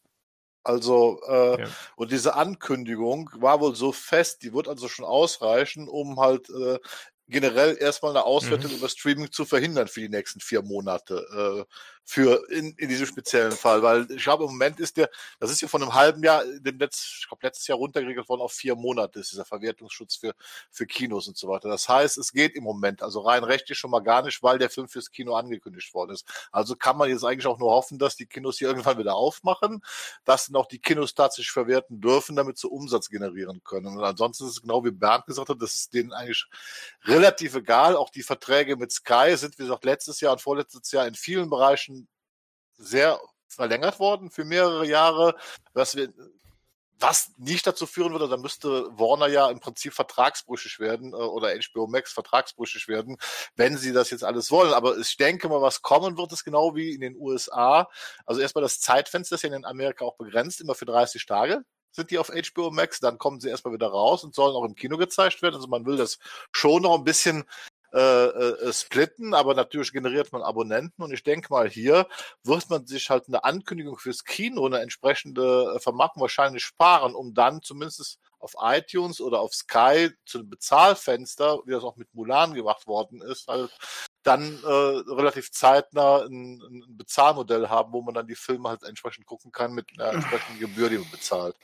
Also, 0.63 1.19
äh, 1.27 1.59
ja. 1.61 1.67
und 1.97 2.11
diese 2.11 2.35
Ankündigung 2.35 3.29
war 3.35 3.59
wohl 3.59 3.75
so 3.75 3.91
fest, 3.91 4.43
die 4.43 4.53
wird 4.53 4.69
also 4.69 4.87
schon 4.87 5.03
ausreichen, 5.05 5.89
um 5.89 6.19
halt 6.19 6.49
äh, 6.49 6.79
generell 7.27 7.77
erstmal 7.79 8.11
eine 8.11 8.25
Auswertung 8.25 8.71
mhm. 8.71 8.77
über 8.77 8.89
Streaming 8.89 9.31
zu 9.31 9.45
verhindern 9.45 9.87
für 9.87 10.01
die 10.01 10.09
nächsten 10.09 10.39
vier 10.39 10.61
Monate. 10.61 11.65
Äh, 11.67 11.73
für 12.05 12.49
in, 12.49 12.73
in 12.73 12.89
diesem 12.89 13.05
speziellen 13.05 13.53
Fall, 13.53 13.81
weil 13.81 14.11
ich 14.11 14.23
glaube, 14.23 14.43
im 14.43 14.51
Moment 14.51 14.79
ist 14.79 14.97
der, 14.97 15.09
das 15.39 15.51
ist 15.51 15.61
ja 15.61 15.67
von 15.67 15.81
einem 15.81 15.93
halben 15.93 16.21
Jahr, 16.21 16.43
dem 16.45 16.77
Letz, 16.77 17.19
ich 17.19 17.27
glaube, 17.27 17.45
letztes 17.45 17.67
Jahr 17.67 17.77
runtergeregelt 17.77 18.27
worden 18.27 18.41
auf 18.41 18.51
vier 18.51 18.75
Monate, 18.75 19.19
ist 19.19 19.31
dieser 19.31 19.45
Verwertungsschutz 19.45 20.17
für, 20.17 20.33
für 20.69 20.85
Kinos 20.85 21.27
und 21.27 21.37
so 21.37 21.47
weiter. 21.47 21.69
Das 21.69 21.87
heißt, 21.87 22.17
es 22.17 22.33
geht 22.33 22.55
im 22.55 22.63
Moment, 22.63 23.01
also 23.01 23.21
rein 23.21 23.43
rechtlich 23.43 23.77
schon 23.77 23.91
mal 23.91 24.01
gar 24.01 24.21
nicht, 24.21 24.43
weil 24.43 24.57
der 24.59 24.69
Film 24.69 24.89
fürs 24.89 25.11
Kino 25.11 25.35
angekündigt 25.35 25.93
worden 25.93 26.11
ist. 26.11 26.25
Also 26.51 26.75
kann 26.75 26.97
man 26.97 27.09
jetzt 27.09 27.23
eigentlich 27.23 27.47
auch 27.47 27.59
nur 27.59 27.71
hoffen, 27.71 27.99
dass 27.99 28.17
die 28.17 28.25
Kinos 28.25 28.57
hier 28.57 28.67
irgendwann 28.67 28.97
wieder 28.97 29.15
aufmachen, 29.15 29.81
dass 30.25 30.47
dann 30.47 30.57
auch 30.57 30.67
die 30.67 30.79
Kinos 30.79 31.15
tatsächlich 31.15 31.51
verwerten 31.51 32.01
dürfen, 32.01 32.35
damit 32.35 32.57
sie 32.57 32.67
Umsatz 32.67 33.09
generieren 33.09 33.63
können. 33.63 33.97
Und 33.97 34.03
ansonsten 34.03 34.45
ist 34.45 34.51
es 34.51 34.61
genau 34.61 34.83
wie 34.83 34.91
Bernd 34.91 35.25
gesagt 35.25 35.49
hat, 35.49 35.61
das 35.61 35.75
ist 35.75 35.93
denen 35.93 36.11
eigentlich 36.11 36.47
relativ 37.13 37.55
egal. 37.55 37.95
Auch 37.95 38.09
die 38.09 38.23
Verträge 38.23 38.75
mit 38.75 38.91
Sky 38.91 39.35
sind, 39.35 39.57
wie 39.57 39.63
gesagt, 39.63 39.85
letztes 39.85 40.19
Jahr 40.21 40.33
und 40.33 40.41
vorletztes 40.41 40.91
Jahr 40.91 41.07
in 41.07 41.15
vielen 41.15 41.49
Bereichen 41.49 42.07
sehr 42.77 43.19
verlängert 43.47 43.99
worden 43.99 44.31
für 44.31 44.45
mehrere 44.45 44.85
Jahre, 44.85 45.35
was 45.73 45.95
wir 45.95 46.11
was 46.99 47.31
nicht 47.37 47.67
dazu 47.67 47.85
führen 47.85 48.13
würde, 48.13 48.29
dann 48.29 48.41
müsste 48.41 48.87
Warner 48.97 49.27
ja 49.27 49.49
im 49.49 49.59
Prinzip 49.59 49.93
vertragsbrüchig 49.93 50.79
werden 50.79 51.11
äh, 51.11 51.17
oder 51.17 51.53
HBO 51.53 51.85
Max 51.85 52.13
vertragsbrüchig 52.13 52.87
werden, 52.87 53.17
wenn 53.55 53.77
sie 53.77 53.91
das 53.91 54.09
jetzt 54.09 54.23
alles 54.23 54.51
wollen. 54.51 54.73
Aber 54.73 54.97
ich 54.97 55.17
denke 55.17 55.49
mal, 55.49 55.61
was 55.61 55.81
kommen 55.81 56.17
wird, 56.17 56.31
ist 56.31 56.45
genau 56.45 56.75
wie 56.75 56.93
in 56.93 57.01
den 57.01 57.17
USA. 57.17 57.89
Also 58.25 58.41
erstmal 58.41 58.61
das 58.63 58.79
Zeitfenster 58.79 59.35
ist 59.35 59.41
ja 59.41 59.53
in 59.53 59.65
Amerika 59.65 60.05
auch 60.05 60.15
begrenzt, 60.15 60.61
immer 60.61 60.75
für 60.75 60.85
30 60.85 61.25
Tage 61.25 61.63
sind 61.93 62.11
die 62.11 62.17
auf 62.17 62.29
HBO 62.29 62.71
Max, 62.71 62.99
dann 62.99 63.17
kommen 63.17 63.39
sie 63.39 63.49
erstmal 63.49 63.73
wieder 63.73 63.87
raus 63.87 64.23
und 64.23 64.35
sollen 64.35 64.55
auch 64.55 64.65
im 64.65 64.75
Kino 64.75 64.97
gezeigt 64.97 65.41
werden. 65.41 65.55
Also 65.55 65.67
man 65.67 65.85
will 65.85 65.97
das 65.97 66.19
schon 66.51 66.81
noch 66.81 66.97
ein 66.97 67.03
bisschen 67.03 67.45
äh, 67.93 68.25
äh, 68.25 68.73
splitten, 68.73 69.35
aber 69.35 69.53
natürlich 69.53 69.93
generiert 69.93 70.31
man 70.31 70.41
Abonnenten 70.41 71.03
und 71.03 71.13
ich 71.13 71.21
denke 71.21 71.49
mal, 71.51 71.69
hier 71.69 72.07
wird 72.43 72.67
man 72.71 72.87
sich 72.87 73.11
halt 73.11 73.27
eine 73.27 73.43
Ankündigung 73.43 73.97
fürs 73.99 74.23
Kino, 74.23 74.65
eine 74.65 74.79
entsprechende 74.79 75.75
äh, 75.75 75.79
Vermarktung 75.79 76.21
wahrscheinlich 76.21 76.63
sparen, 76.63 77.13
um 77.13 77.35
dann 77.35 77.61
zumindest 77.61 78.17
auf 78.39 78.55
iTunes 78.59 79.21
oder 79.21 79.39
auf 79.41 79.53
Sky 79.53 80.09
zu 80.25 80.39
einem 80.39 80.49
Bezahlfenster, 80.49 81.59
wie 81.65 81.71
das 81.71 81.83
auch 81.83 81.95
mit 81.95 82.11
Mulan 82.15 82.55
gemacht 82.55 82.87
worden 82.87 83.21
ist, 83.21 83.47
halt 83.47 83.71
dann 84.23 84.59
äh, 84.63 84.67
relativ 84.67 85.51
zeitnah 85.51 86.23
ein, 86.23 86.61
ein 86.61 86.97
Bezahlmodell 86.97 87.69
haben, 87.69 87.93
wo 87.93 88.01
man 88.01 88.13
dann 88.13 88.27
die 88.27 88.35
Filme 88.35 88.69
halt 88.69 88.83
entsprechend 88.83 89.25
gucken 89.25 89.51
kann 89.51 89.73
mit 89.73 89.87
einer 89.93 90.13
entsprechenden 90.13 90.59
Gebühr, 90.59 90.89
die 90.89 90.97
man 90.97 91.11
bezahlt 91.11 91.55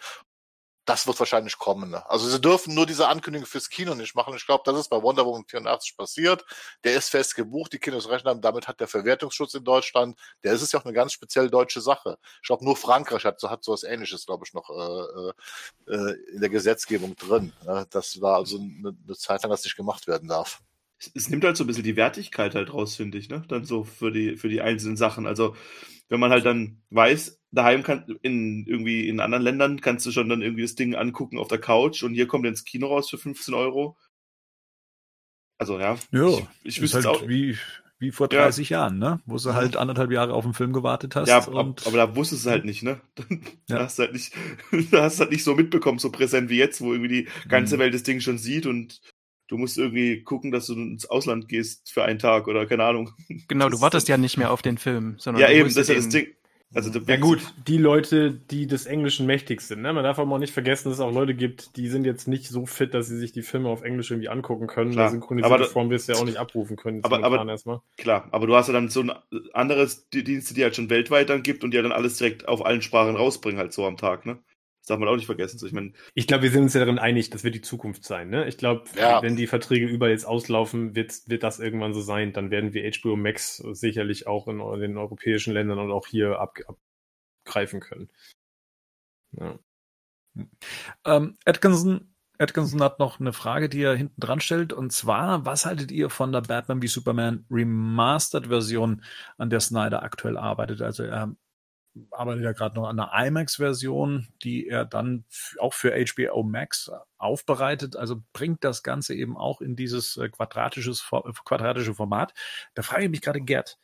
das 0.90 1.06
wird 1.06 1.20
wahrscheinlich 1.20 1.58
kommen. 1.60 1.92
Ne? 1.92 2.10
Also 2.10 2.28
sie 2.28 2.42
dürfen 2.42 2.74
nur 2.74 2.88
diese 2.88 3.08
Ankündigung 3.08 3.46
fürs 3.46 3.70
Kino 3.70 3.94
nicht 3.94 4.16
machen. 4.16 4.34
Ich 4.36 4.46
glaube, 4.46 4.64
das 4.66 4.80
ist 4.80 4.90
bei 4.90 5.02
Wonder 5.02 5.24
Woman 5.24 5.46
84 5.46 5.96
passiert. 5.96 6.44
Der 6.84 6.96
ist 6.96 7.10
fest 7.10 7.36
gebucht, 7.36 7.74
die 7.74 7.78
Kinos 7.78 8.10
rechnen 8.10 8.32
haben, 8.32 8.42
damit 8.42 8.68
hat 8.68 8.80
der 8.80 8.88
Verwertungsschutz 8.88 9.54
in 9.54 9.64
Deutschland. 9.64 10.18
Der 10.44 10.54
ist 10.54 10.64
es 10.64 10.72
ja 10.72 10.80
auch 10.80 10.86
eine 10.86 10.94
ganz 10.94 11.14
speziell 11.14 11.50
deutsche 11.50 11.80
Sache. 11.80 12.18
Ich 12.42 12.48
glaube, 12.48 12.66
nur 12.66 12.76
Frankreich 12.76 13.24
hat, 13.24 13.42
hat 13.44 13.64
so 13.64 13.72
was 13.72 13.84
ähnliches, 13.84 14.26
glaube 14.26 14.46
ich, 14.48 14.54
noch 14.54 14.70
äh, 14.72 15.94
äh, 15.94 16.14
in 16.34 16.42
der 16.42 16.50
Gesetzgebung 16.50 17.16
drin. 17.16 17.54
Ne? 17.66 17.86
Das 17.92 18.20
war 18.20 18.38
also 18.38 18.58
eine, 18.58 18.98
eine 19.06 19.16
Zeit 19.16 19.44
lang, 19.44 19.52
dass 19.52 19.64
nicht 19.64 19.78
gemacht 19.78 20.08
werden 20.08 20.28
darf 20.28 20.60
es 21.14 21.30
nimmt 21.30 21.44
halt 21.44 21.56
so 21.58 21.64
ein 21.64 21.68
bisschen 21.68 21.84
die 21.84 21.96
Wertigkeit 21.96 22.56
halt 22.56 22.74
raus, 22.74 22.96
finde 22.96 23.18
ich, 23.18 23.30
ne? 23.30 23.44
Dann 23.48 23.64
so 23.64 23.84
für 23.84 24.12
die, 24.12 24.36
für 24.36 24.50
die 24.50 24.62
einzelnen 24.62 24.98
Sachen. 24.98 25.26
Also, 25.26 25.56
wenn 26.10 26.20
man 26.20 26.32
halt 26.32 26.46
dann 26.46 26.82
weiß, 26.90 27.40
daheim 27.52 27.84
kann, 27.84 28.18
in 28.22 28.66
irgendwie 28.68 29.08
in 29.08 29.20
anderen 29.20 29.44
Ländern 29.44 29.82
kannst 29.82 30.06
du 30.06 30.12
schon 30.12 30.30
dann 30.30 30.42
irgendwie 30.42 30.64
das 30.64 30.76
Ding 30.76 30.96
angucken 30.96 31.38
auf 31.38 31.48
der 31.48 31.60
Couch 31.60 32.04
und 32.04 32.14
hier 32.14 32.28
kommt 32.28 32.46
ins 32.46 32.66
Kino 32.66 32.88
raus 32.88 33.10
für 33.10 33.18
15 33.18 33.54
Euro. 33.54 33.98
Also, 35.58 35.80
ja. 35.80 35.98
Ja, 36.12 36.28
ich, 36.28 36.78
ich 36.78 36.82
wüsste 36.82 36.98
halt 36.98 37.08
auch. 37.08 37.28
Wie, 37.28 37.58
wie 38.00 38.12
vor 38.12 38.28
30 38.28 38.70
ja. 38.70 38.80
Jahren, 38.80 38.98
ne? 38.98 39.22
Wo 39.26 39.38
du 39.38 39.54
halt 39.54 39.76
anderthalb 39.76 40.12
Jahre 40.12 40.34
auf 40.34 40.44
den 40.44 40.54
Film 40.54 40.74
gewartet 40.74 41.16
hast. 41.16 41.28
Ja, 41.28 41.46
und 41.46 41.86
aber 41.86 41.98
da 41.98 42.16
wusstest 42.16 42.46
du 42.46 42.50
halt 42.50 42.66
nicht, 42.66 42.84
ne? 42.84 43.00
Da 43.68 43.76
ja. 43.76 43.84
hast 43.84 44.00
du 44.00 44.04
halt 44.04 44.14
nicht, 44.14 44.34
da 44.92 45.04
hast 45.04 45.18
du 45.18 45.22
halt 45.22 45.32
nicht 45.32 45.44
so 45.44 45.56
mitbekommen, 45.56 46.00
so 46.00 46.12
präsent 46.12 46.50
wie 46.50 46.58
jetzt, 46.58 46.82
wo 46.82 46.94
irgendwie 46.94 47.24
die 47.24 47.28
ganze 47.48 47.76
mhm. 47.76 47.82
Welt 47.82 47.94
das 47.94 48.04
Ding 48.04 48.20
schon 48.20 48.38
sieht 48.38 48.66
und 48.66 49.02
du 49.50 49.58
musst 49.58 49.78
irgendwie 49.78 50.24
gucken, 50.24 50.52
dass 50.52 50.68
du 50.68 50.74
ins 50.74 51.06
Ausland 51.06 51.50
gehst 51.50 51.92
für 51.92 52.04
einen 52.04 52.20
Tag 52.20 52.48
oder 52.48 52.66
keine 52.66 52.86
Ahnung. 52.86 53.12
Genau, 53.48 53.68
du 53.70 53.82
wartest 53.82 54.08
ja 54.08 54.18
nicht 54.18 54.38
mehr 54.38 54.52
auf 54.52 54.62
den 54.62 54.78
Film, 54.78 55.16
sondern. 55.18 55.42
Ja, 55.42 55.50
eben, 55.50 55.68
das 55.68 55.76
ist 55.78 55.90
ja 55.90 55.96
das 55.96 56.10
Ding. 56.10 56.28
Also 56.72 56.92
ja 57.00 57.18
gut, 57.18 57.40
die 57.68 57.78
Leute, 57.78 58.32
die 58.32 58.68
des 58.68 58.86
Englischen 58.86 59.26
mächtig 59.26 59.62
sind. 59.62 59.82
Ne? 59.82 59.92
Man 59.92 60.04
darf 60.04 60.20
aber 60.20 60.36
auch 60.36 60.40
nicht 60.40 60.54
vergessen, 60.54 60.90
dass 60.90 61.00
es 61.00 61.04
auch 61.04 61.12
Leute 61.12 61.34
gibt, 61.34 61.76
die 61.78 61.88
sind 61.88 62.06
jetzt 62.06 62.28
nicht 62.28 62.48
so 62.48 62.68
fit, 62.68 62.94
dass 62.94 63.08
sie 63.08 63.18
sich 63.18 63.32
die 63.32 63.42
Filme 63.42 63.70
auf 63.70 63.82
Englisch 63.82 64.12
irgendwie 64.12 64.30
angucken 64.30 64.68
können. 64.68 64.92
Klar, 64.92 65.10
synchronisierte 65.10 65.56
aber 65.56 65.66
Form 65.66 65.90
wirst 65.90 66.08
du 66.08 66.14
ja 66.14 66.20
auch 66.20 66.26
nicht 66.26 66.38
abrufen 66.38 66.78
können. 66.78 67.04
Aber, 67.04 67.24
aber 67.24 67.44
erstmal. 67.48 67.80
klar, 67.98 68.28
aber 68.32 68.46
du 68.46 68.56
hast 68.56 68.68
ja 68.68 68.74
dann 68.74 68.90
so 68.90 69.02
ein 69.02 69.12
anderes 69.52 70.10
Dienste, 70.10 70.54
die 70.54 70.62
halt 70.62 70.76
schon 70.76 70.92
weltweit 70.92 71.32
dann 71.32 71.42
gibt 71.42 71.64
und 71.64 71.72
die 71.72 71.78
ja 71.78 71.82
dann 71.82 71.92
alles 71.92 72.18
direkt 72.18 72.48
auf 72.48 72.64
allen 72.64 72.84
Sprachen 72.84 73.16
rausbringen, 73.16 73.58
halt 73.58 73.74
so 73.74 73.88
am 73.88 73.98
Tag, 73.98 74.28
ne? 74.28 74.38
Darf 74.90 75.00
man 75.00 75.08
auch 75.08 75.16
nicht 75.16 75.26
vergessen. 75.26 75.58
So, 75.58 75.66
ich 75.66 75.74
meine, 75.74 75.94
ich 76.14 76.28
glaube, 76.28 76.44
wir 76.44 76.52
sind 76.52 76.64
uns 76.64 76.74
ja 76.74 76.80
darin 76.80 77.00
einig, 77.00 77.30
das 77.30 77.44
wird 77.44 77.56
die 77.56 77.62
Zukunft 77.62 78.04
sein. 78.04 78.30
Ne? 78.30 78.48
Ich 78.48 78.58
glaube, 78.58 78.84
ja. 78.98 79.22
wenn 79.22 79.36
die 79.36 79.48
Verträge 79.48 79.86
überall 79.86 80.12
jetzt 80.12 80.26
auslaufen, 80.26 80.96
wird, 80.96 81.14
wird 81.28 81.44
das 81.44 81.60
irgendwann 81.60 81.94
so 81.94 82.02
sein. 82.02 82.34
Dann 82.34 82.52
werden 82.52 82.74
wir 82.74 82.90
HBO 82.92 83.16
Max 83.16 83.58
sicherlich 83.58 84.28
auch 84.28 84.48
in, 84.48 84.60
in 84.60 84.80
den 84.80 84.98
europäischen 84.98 85.54
Ländern 85.54 85.80
und 85.80 85.92
auch 85.92 86.08
hier 86.08 86.40
ab, 86.40 86.58
abgreifen 87.46 87.80
können. 87.80 88.10
Ja. 89.32 89.60
Ähm, 91.06 91.38
Atkinson, 91.46 92.14
Atkinson 92.38 92.82
hat 92.82 93.00
noch 93.00 93.20
eine 93.20 93.34
Frage, 93.34 93.68
die 93.70 93.82
er 93.82 93.96
hinten 93.96 94.20
dran 94.22 94.40
stellt. 94.40 94.72
Und 94.72 94.92
zwar, 94.92 95.46
was 95.46 95.66
haltet 95.66 95.92
ihr 95.92 96.10
von 96.10 96.32
der 96.32 96.42
Batman 96.42 96.82
wie 96.82 96.88
Superman 96.88 97.46
Remastered 97.52 98.48
Version, 98.48 99.04
an 99.38 99.50
der 99.50 99.60
Snyder 99.60 100.04
aktuell 100.04 100.38
arbeitet? 100.38 100.82
Also 100.82 101.04
er 101.04 101.36
arbeitet 102.12 102.44
ja 102.44 102.52
gerade 102.52 102.76
noch 102.76 102.88
an 102.88 103.00
einer 103.00 103.28
IMAX-Version, 103.28 104.28
die 104.44 104.68
er 104.68 104.86
dann 104.86 105.26
auch 105.60 105.74
für 105.74 105.94
HBO 105.94 106.44
Max 106.44 106.92
aufbereitet. 107.18 107.96
Also 107.96 108.24
bringt 108.34 108.64
das 108.64 108.84
Ganze 108.84 109.16
eben 109.16 109.38
auch 109.38 109.62
in 109.62 109.76
dieses 109.76 110.18
äh, 110.18 110.30
quadratisches, 110.30 111.10
quadratische 111.46 111.96
Format. 111.96 112.34
Da 112.76 112.82
frage 112.82 113.06
ich 113.06 113.10
mich 113.10 113.22
gerade, 113.22 113.42
Gerd, 113.42 113.80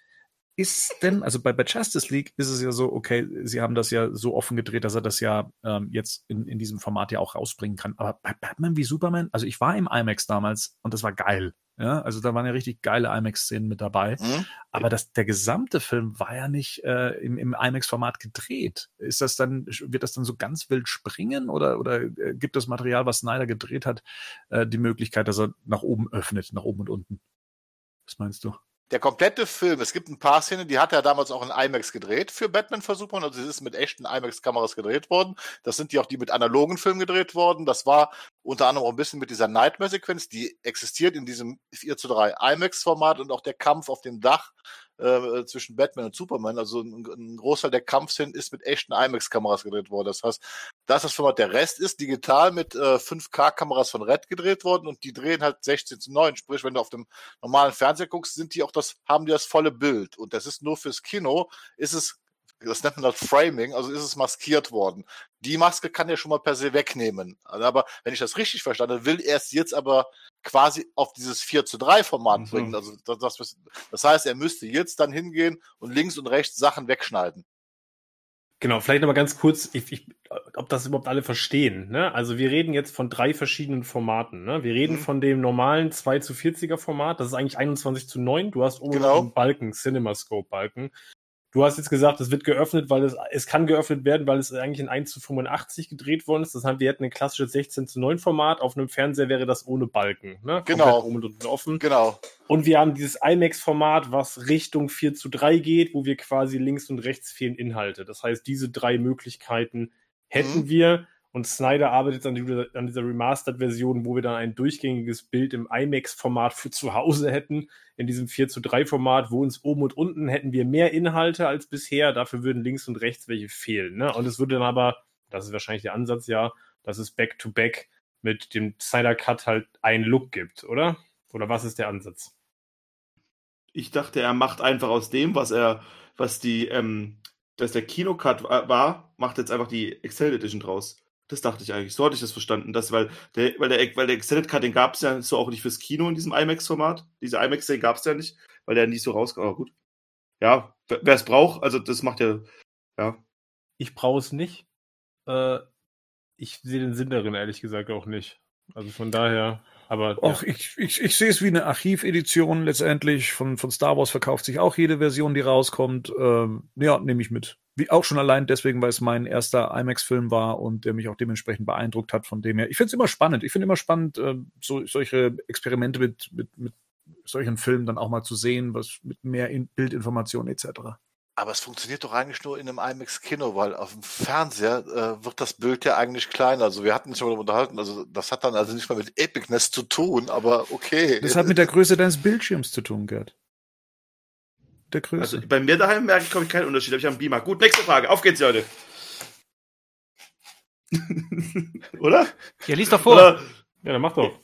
ist 0.56 0.96
denn, 1.02 1.24
also 1.24 1.42
bei, 1.42 1.52
bei 1.52 1.64
Justice 1.64 2.14
League 2.14 2.34
ist 2.38 2.50
es 2.50 2.62
ja 2.62 2.72
so, 2.72 2.92
okay, 2.94 3.28
sie 3.44 3.62
haben 3.62 3.76
das 3.76 3.90
ja 3.92 4.14
so 4.14 4.36
offen 4.36 4.56
gedreht, 4.56 4.84
dass 4.84 4.96
er 4.96 5.02
das 5.02 5.20
ja 5.20 5.52
ähm, 5.64 5.90
jetzt 5.92 6.24
in, 6.28 6.48
in 6.48 6.60
diesem 6.60 6.80
Format 6.80 7.12
ja 7.12 7.20
auch 7.20 7.36
rausbringen 7.36 7.76
kann. 7.76 7.94
Aber 7.98 8.20
bei 8.22 8.34
Batman 8.40 8.78
wie 8.78 8.86
Superman, 8.86 9.30
also 9.32 9.46
ich 9.46 9.60
war 9.60 9.76
im 9.76 9.90
IMAX 9.92 10.28
damals 10.28 10.78
und 10.82 10.94
das 10.94 11.04
war 11.04 11.12
geil. 11.12 11.54
Ja, 11.78 12.02
also 12.04 12.22
da 12.22 12.34
waren 12.34 12.46
ja 12.46 12.54
richtig 12.54 12.82
geile 12.82 13.10
IMAX-Szenen 13.10 13.68
mit 13.68 13.82
dabei. 13.82 14.16
Mhm. 14.22 14.46
Aber 14.72 14.88
das, 14.88 15.12
der 15.12 15.26
gesamte 15.26 15.82
Film 15.82 16.18
war 16.18 16.34
ja 16.34 16.48
nicht 16.48 16.86
äh, 16.86 17.10
im, 17.18 17.38
im 17.38 17.54
IMAX-Format 17.54 18.20
gedreht. 18.20 18.88
Ist 18.98 19.20
das 19.20 19.36
dann, 19.36 19.66
wird 19.66 20.04
das 20.04 20.14
dann 20.14 20.24
so 20.24 20.38
ganz 20.38 20.70
wild 20.70 20.88
springen 20.88 21.50
oder, 21.50 21.78
oder 21.78 22.04
äh, 22.04 22.34
gibt 22.34 22.56
das 22.56 22.68
Material, 22.68 23.06
was 23.06 23.20
Snyder 23.20 23.46
gedreht 23.46 23.86
hat, 23.86 24.04
äh, 24.50 24.66
die 24.66 24.78
Möglichkeit, 24.78 25.28
dass 25.28 25.38
er 25.38 25.54
nach 25.66 25.82
oben 25.82 26.08
öffnet, 26.14 26.54
nach 26.54 26.64
oben 26.64 26.80
und 26.80 26.90
unten? 26.90 27.20
Was 28.08 28.20
meinst 28.20 28.46
du? 28.46 28.56
Der 28.92 29.00
komplette 29.00 29.48
Film, 29.48 29.82
es 29.82 29.94
gibt 29.94 30.10
ein 30.10 30.20
paar 30.20 30.42
Szenen, 30.42 30.68
die 30.68 30.78
hat 30.78 30.94
er 30.94 31.02
damals 31.02 31.32
auch 31.32 31.42
in 31.44 31.50
IMAX 31.50 31.92
gedreht 31.92 32.30
für 32.32 32.50
Batman 32.50 32.82
vs. 32.82 33.02
Also 33.12 33.42
es 33.42 33.48
ist 33.48 33.62
mit 33.62 33.76
echten 33.76 34.06
IMAX-Kameras 34.06 34.76
gedreht 34.76 35.10
worden. 35.10 35.36
Das 35.64 35.78
sind 35.78 35.92
die 35.92 36.00
auch 36.00 36.06
die 36.06 36.18
mit 36.18 36.32
analogen 36.32 36.78
Filmen 36.78 37.00
gedreht 37.00 37.34
worden. 37.34 37.66
Das 37.66 37.86
war 37.86 38.12
unter 38.46 38.68
anderem 38.68 38.86
auch 38.86 38.92
ein 38.92 38.96
bisschen 38.96 39.20
mit 39.20 39.32
dieser 39.32 39.48
Nightmare-Sequenz, 39.48 40.30
die 40.30 40.56
existiert 40.62 41.16
in 41.16 41.26
diesem 41.26 41.60
4 41.74 41.98
zu 41.98 42.08
3 42.08 42.36
IMAX-Format 42.54 43.20
und 43.20 43.32
auch 43.32 43.42
der 43.42 43.56
Kampf 43.56 43.90
auf 43.90 44.02
dem 44.02 44.22
Dach 44.22 44.52
äh, 45.00 45.46
zwischen 45.46 45.76
Batman 45.76 46.06
und 46.06 46.16
Superman. 46.16 46.60
Also 46.60 46.82
ein, 46.82 47.04
ein 47.08 47.38
Großteil 47.38 47.72
der 47.72 47.82
Kampfszenen 47.82 48.36
ist 48.36 48.52
mit 48.52 48.64
echten 48.64 48.94
IMAX-Kameras 48.94 49.64
gedreht 49.64 49.90
worden. 49.90 50.08
Das 50.08 50.22
heißt, 50.22 50.44
das 50.86 50.98
ist 50.98 51.04
das 51.06 51.14
Format. 51.14 51.40
Der 51.40 51.54
Rest 51.54 51.80
ist 51.80 52.00
digital 52.00 52.52
mit 52.52 52.76
äh, 52.76 52.98
5K-Kameras 52.98 53.90
von 53.90 54.04
Red 54.04 54.28
gedreht 54.28 54.64
worden 54.64 54.88
und 54.88 55.04
die 55.04 55.12
drehen 55.12 55.42
halt 55.42 55.64
16 55.64 56.00
zu 56.00 56.14
9. 56.14 56.36
Sprich, 56.36 56.64
wenn 56.64 56.76
du 56.76 56.82
auf 56.82 56.92
dem 56.92 57.08
normalen 57.42 57.74
Fernseher 57.74 58.08
guckst, 58.08 58.36
sind 58.36 58.54
die 58.54 58.62
auch 58.62 58.72
das, 58.72 58.94
haben 59.10 59.26
die 59.26 59.32
das 59.32 59.46
volle 59.46 59.72
Bild. 59.72 60.20
Und 60.20 60.36
das 60.36 60.46
ist 60.46 60.62
nur 60.62 60.78
fürs 60.78 61.02
Kino, 61.02 61.50
ist 61.78 61.94
es 61.94 62.20
das 62.60 62.84
nennt 62.84 62.98
man 62.98 63.12
das 63.12 63.28
Framing, 63.28 63.74
also 63.74 63.92
ist 63.92 64.02
es 64.02 64.16
maskiert 64.16 64.72
worden. 64.72 65.06
Die 65.46 65.58
Maske 65.58 65.90
kann 65.90 66.10
er 66.10 66.18
schon 66.18 66.30
mal 66.30 66.40
per 66.40 66.56
se 66.56 66.74
wegnehmen. 66.74 67.38
Aber 67.44 67.86
wenn 68.04 68.14
ich 68.14 68.20
das 68.20 68.38
richtig 68.38 68.64
verstanden 68.64 69.06
will 69.06 69.22
er 69.22 69.38
es 69.38 69.52
jetzt 69.52 69.74
aber 69.74 70.08
quasi 70.44 70.92
auf 70.96 71.14
dieses 71.14 71.42
4 71.42 71.66
zu 71.66 71.78
3 71.78 72.04
Format 72.04 72.42
mhm. 72.42 72.50
bringen. 72.50 72.76
Also 72.76 72.96
das, 73.06 73.38
das, 73.38 73.58
das 73.92 74.04
heißt, 74.04 74.26
er 74.26 74.36
müsste 74.36 74.66
jetzt 74.66 75.00
dann 75.00 75.12
hingehen 75.12 75.62
und 75.80 75.94
links 75.94 76.18
und 76.18 76.28
rechts 76.28 76.56
Sachen 76.56 76.88
wegschneiden. 76.88 77.46
Genau, 78.62 78.80
vielleicht 78.80 79.02
nochmal 79.02 79.16
ganz 79.16 79.38
kurz, 79.38 79.70
ich, 79.74 79.92
ich, 79.92 80.08
ob 80.56 80.70
das 80.70 80.88
überhaupt 80.88 81.08
alle 81.08 81.22
verstehen. 81.22 81.90
Ne? 81.90 82.14
Also 82.16 82.38
wir 82.38 82.50
reden 82.50 82.74
jetzt 82.74 82.96
von 82.96 83.10
drei 83.10 83.34
verschiedenen 83.34 83.84
Formaten. 83.84 84.46
Ne? 84.46 84.64
Wir 84.64 84.74
reden 84.74 84.96
mhm. 84.96 85.00
von 85.00 85.22
dem 85.22 85.42
normalen 85.42 85.92
2 85.92 86.20
zu 86.20 86.34
40er 86.34 86.78
Format, 86.78 87.20
das 87.20 87.28
ist 87.28 87.34
eigentlich 87.34 87.58
21 87.58 88.08
zu 88.08 88.20
9. 88.20 88.52
Du 88.52 88.64
hast 88.64 88.82
oben 88.82 88.94
genau. 88.94 89.20
einen 89.20 89.34
Balken, 89.34 89.74
CinemaScope-Balken. 89.74 90.92
Du 91.56 91.64
hast 91.64 91.78
jetzt 91.78 91.90
gesagt, 91.90 92.20
es 92.20 92.32
wird 92.32 92.44
geöffnet, 92.44 92.90
weil 92.90 93.06
es, 93.06 93.16
es 93.32 93.48
kann 93.48 93.66
geöffnet 93.66 94.04
werden, 94.04 94.28
weil 94.28 94.40
es 94.40 94.52
eigentlich 94.52 94.82
in 94.82 94.90
1 94.90 95.10
zu 95.10 95.22
85 95.22 95.88
gedreht 95.88 96.28
worden 96.28 96.44
ist. 96.44 96.54
Das 96.54 96.66
heißt, 96.66 96.82
wir 96.82 96.90
hätten 96.90 97.06
ein 97.06 97.10
klassisches 97.10 97.54
16 97.54 97.88
zu 97.88 98.02
9 98.02 98.20
Format. 98.20 98.60
Auf 98.60 98.76
einem 98.76 98.90
Fernseher 98.90 99.30
wäre 99.30 99.46
das 99.46 99.66
ohne 99.66 99.88
Balken. 99.88 100.38
Ne? 100.44 100.64
Genau. 100.66 101.06
Oben 101.06 101.24
und 101.24 101.46
offen. 101.46 101.80
Genau. 101.80 102.20
Und 102.48 102.66
wir 102.66 102.78
haben 102.78 102.94
dieses 102.94 103.18
IMAX-Format, 103.24 104.12
was 104.12 104.50
Richtung 104.50 104.90
4 104.90 105.14
zu 105.14 105.30
3 105.30 105.60
geht, 105.60 105.94
wo 105.94 106.04
wir 106.04 106.18
quasi 106.18 106.58
links 106.58 106.90
und 106.90 107.00
rechts 107.00 107.32
fehlen 107.32 107.56
Inhalte. 107.56 108.04
Das 108.04 108.22
heißt, 108.22 108.46
diese 108.46 108.68
drei 108.68 108.98
Möglichkeiten 108.98 109.94
hätten 110.28 110.64
mhm. 110.64 110.70
wir. 110.70 111.08
Und 111.36 111.46
Snyder 111.46 111.92
arbeitet 111.92 112.26
an, 112.26 112.34
die, 112.34 112.66
an 112.76 112.88
dieser 112.88 113.02
Remastered-Version, 113.02 114.06
wo 114.06 114.16
wir 114.16 114.22
dann 114.22 114.36
ein 114.36 114.56
durchgängiges 114.56 115.24
Bild 115.24 115.54
im 115.54 115.68
IMAX-Format 115.70 116.54
für 116.54 116.72
zu 116.72 116.94
Hause 116.94 117.30
hätten, 117.30 117.68
in 117.98 118.08
diesem 118.08 118.30
4 118.30 118.48
zu 118.48 118.62
3 118.62 118.86
Format, 118.86 119.32
wo 119.32 119.42
uns 119.42 119.62
oben 119.62 119.82
und 119.82 119.98
unten 119.98 120.30
hätten 120.30 120.54
wir 120.54 120.64
mehr 120.64 120.94
Inhalte 120.94 121.50
als 121.50 121.68
bisher, 121.68 122.14
dafür 122.14 122.44
würden 122.44 122.64
links 122.64 122.88
und 122.88 123.02
rechts 123.02 123.28
welche 123.28 123.50
fehlen. 123.50 123.98
Ne? 123.98 124.14
Und 124.14 124.26
es 124.26 124.40
würde 124.40 124.56
dann 124.56 124.64
aber, 124.64 125.04
das 125.30 125.46
ist 125.46 125.52
wahrscheinlich 125.52 125.82
der 125.82 125.94
Ansatz, 125.94 126.28
ja, 126.28 126.54
dass 126.84 127.00
es 127.00 127.12
Back-to-Back 127.12 127.80
-back 127.80 127.86
mit 128.22 128.56
dem 128.56 128.74
Snyder 128.80 129.14
Cut 129.14 129.46
halt 129.46 129.68
einen 129.82 130.06
Look 130.06 130.32
gibt, 130.32 130.64
oder? 130.64 130.96
Oder 131.34 131.50
was 131.50 131.66
ist 131.66 131.80
der 131.80 131.90
Ansatz? 131.90 132.34
Ich 133.74 133.92
dachte, 133.92 134.22
er 134.22 134.34
macht 134.34 134.62
einfach 134.62 134.88
aus 134.88 135.10
dem, 135.10 135.36
was 135.36 135.52
er, 135.52 135.84
was 136.16 136.40
die, 136.40 136.70
ähm, 136.70 137.18
dass 137.58 137.74
der 137.74 137.86
Kinocut 137.86 138.44
war, 138.44 139.14
macht 139.18 139.38
jetzt 139.38 139.52
einfach 139.52 139.68
die 139.68 140.02
Extended 140.02 140.40
Edition 140.40 140.62
draus. 140.62 141.02
Das 141.28 141.42
dachte 141.42 141.64
ich 141.64 141.74
eigentlich. 141.74 141.96
So 141.96 142.06
hatte 142.06 142.16
ich 142.16 142.22
das 142.22 142.32
verstanden. 142.32 142.72
Das, 142.72 142.92
weil, 142.92 143.10
der, 143.36 143.54
weil, 143.58 143.70
der, 143.70 143.96
weil 143.96 144.08
der 144.08 144.16
Extended 144.16 144.48
Cut, 144.48 144.64
den 144.64 144.74
gab 144.74 144.94
es 144.94 145.02
ja 145.02 145.22
so 145.22 145.38
auch 145.38 145.50
nicht 145.50 145.62
fürs 145.62 145.80
Kino 145.80 146.08
in 146.08 146.16
diesem 146.16 146.34
IMAX-Format. 146.34 147.06
Diese 147.22 147.38
IMAX, 147.38 147.66
den 147.66 147.80
gab 147.80 147.96
es 147.96 148.06
ja 148.06 148.14
nicht, 148.14 148.38
weil 148.66 148.76
der 148.76 148.88
nicht 148.88 149.02
so 149.02 149.12
rauskam. 149.12 149.42
Aber 149.42 149.56
gut. 149.56 149.72
Ja, 150.42 150.76
wer 150.88 151.16
es 151.16 151.26
braucht, 151.26 151.64
also 151.64 151.80
das 151.80 152.04
macht 152.04 152.20
ja. 152.20 152.40
Ja. 153.00 153.18
Ich 153.78 153.96
brauche 153.96 154.20
es 154.20 154.32
nicht. 154.32 154.68
Äh, 155.28 155.60
ich 156.38 156.60
sehe 156.60 156.80
den 156.80 156.94
Sinn 156.94 157.10
darin, 157.10 157.34
ehrlich 157.34 157.62
gesagt, 157.62 157.90
auch 157.90 158.06
nicht. 158.06 158.40
Also 158.74 158.90
von 158.90 159.12
daher. 159.12 159.64
Aber. 159.88 160.22
Och, 160.24 160.44
ja. 160.44 160.50
ich, 160.50 160.76
ich, 160.78 161.02
ich 161.02 161.16
sehe 161.16 161.30
es 161.30 161.42
wie 161.42 161.48
eine 161.48 161.66
Archivedition 161.66 162.64
letztendlich. 162.64 163.34
Von, 163.34 163.58
von 163.58 163.72
Star 163.72 163.98
Wars 163.98 164.10
verkauft 164.10 164.46
sich 164.46 164.60
auch 164.60 164.78
jede 164.78 164.98
Version, 164.98 165.34
die 165.34 165.42
rauskommt. 165.42 166.12
Ähm, 166.18 166.70
ja, 166.76 167.00
nehme 167.00 167.22
ich 167.22 167.32
mit. 167.32 167.58
Wie 167.76 167.92
auch 167.92 168.04
schon 168.04 168.18
allein 168.18 168.48
deswegen, 168.48 168.82
weil 168.82 168.90
es 168.90 169.02
mein 169.02 169.26
erster 169.26 169.76
IMAX-Film 169.78 170.32
war 170.32 170.60
und 170.60 170.86
der 170.86 170.94
mich 170.94 171.10
auch 171.10 171.18
dementsprechend 171.18 171.66
beeindruckt 171.66 172.14
hat, 172.14 172.26
von 172.26 172.42
dem 172.42 172.58
her. 172.58 172.70
Ich 172.70 172.78
finde 172.78 172.88
es 172.88 172.94
immer 172.94 173.08
spannend. 173.08 173.44
Ich 173.44 173.52
finde 173.52 173.66
immer 173.66 173.76
spannend, 173.76 174.18
äh, 174.18 174.36
so, 174.62 174.86
solche 174.86 175.36
Experimente 175.48 176.00
mit, 176.00 176.30
mit, 176.32 176.58
mit 176.58 176.74
solchen 177.26 177.58
Filmen 177.58 177.86
dann 177.86 177.98
auch 177.98 178.10
mal 178.10 178.24
zu 178.24 178.36
sehen, 178.36 178.74
was 178.74 179.00
mit 179.04 179.24
mehr 179.24 179.50
in 179.50 179.68
Bildinformationen 179.68 180.52
etc. 180.52 180.98
Aber 181.38 181.52
es 181.52 181.60
funktioniert 181.60 182.04
doch 182.04 182.14
eigentlich 182.14 182.44
nur 182.44 182.58
in 182.58 182.70
einem 182.70 182.80
IMAX-Kino, 182.80 183.56
weil 183.56 183.76
auf 183.76 183.92
dem 183.92 184.04
Fernseher 184.04 184.86
äh, 184.88 185.26
wird 185.26 185.42
das 185.42 185.54
Bild 185.54 185.84
ja 185.84 185.98
eigentlich 185.98 186.30
kleiner. 186.30 186.64
Also 186.64 186.84
wir 186.86 186.96
hatten 186.96 187.10
uns 187.10 187.20
schon 187.20 187.30
mal 187.30 187.38
unterhalten, 187.38 187.78
also 187.78 188.06
das 188.06 188.32
hat 188.32 188.46
dann 188.46 188.56
also 188.56 188.74
nicht 188.74 188.88
mal 188.88 188.96
mit 188.98 189.20
Epicness 189.20 189.70
zu 189.70 189.84
tun, 189.84 190.30
aber 190.30 190.72
okay. 190.72 191.20
Das 191.20 191.36
hat 191.36 191.48
mit 191.48 191.58
der 191.58 191.66
Größe 191.68 191.98
deines 191.98 192.22
Bildschirms 192.22 192.72
zu 192.72 192.82
tun, 192.82 193.06
Gerd 193.06 193.36
der 194.96 195.02
Größe. 195.02 195.38
Also 195.38 195.48
bei 195.48 195.60
mir 195.60 195.78
daheim 195.78 196.06
merke 196.06 196.24
ich, 196.24 196.32
glaube 196.32 196.46
ich, 196.46 196.52
keinen 196.52 196.68
Unterschied. 196.68 196.92
Da 196.92 196.96
habe 196.96 197.00
ich 197.00 197.08
einen 197.08 197.18
Beamer. 197.18 197.42
Gut, 197.42 197.62
nächste 197.62 197.84
Frage. 197.84 198.10
Auf 198.10 198.22
geht's, 198.22 198.40
Leute. 198.40 198.66
Oder? 202.00 202.28
Ja, 202.66 202.76
lies 202.76 202.90
doch 202.90 203.02
vor. 203.02 203.14
Oder, 203.14 203.42
ja, 203.84 203.94
dann 203.94 204.02
mach 204.02 204.14
doch. 204.14 204.40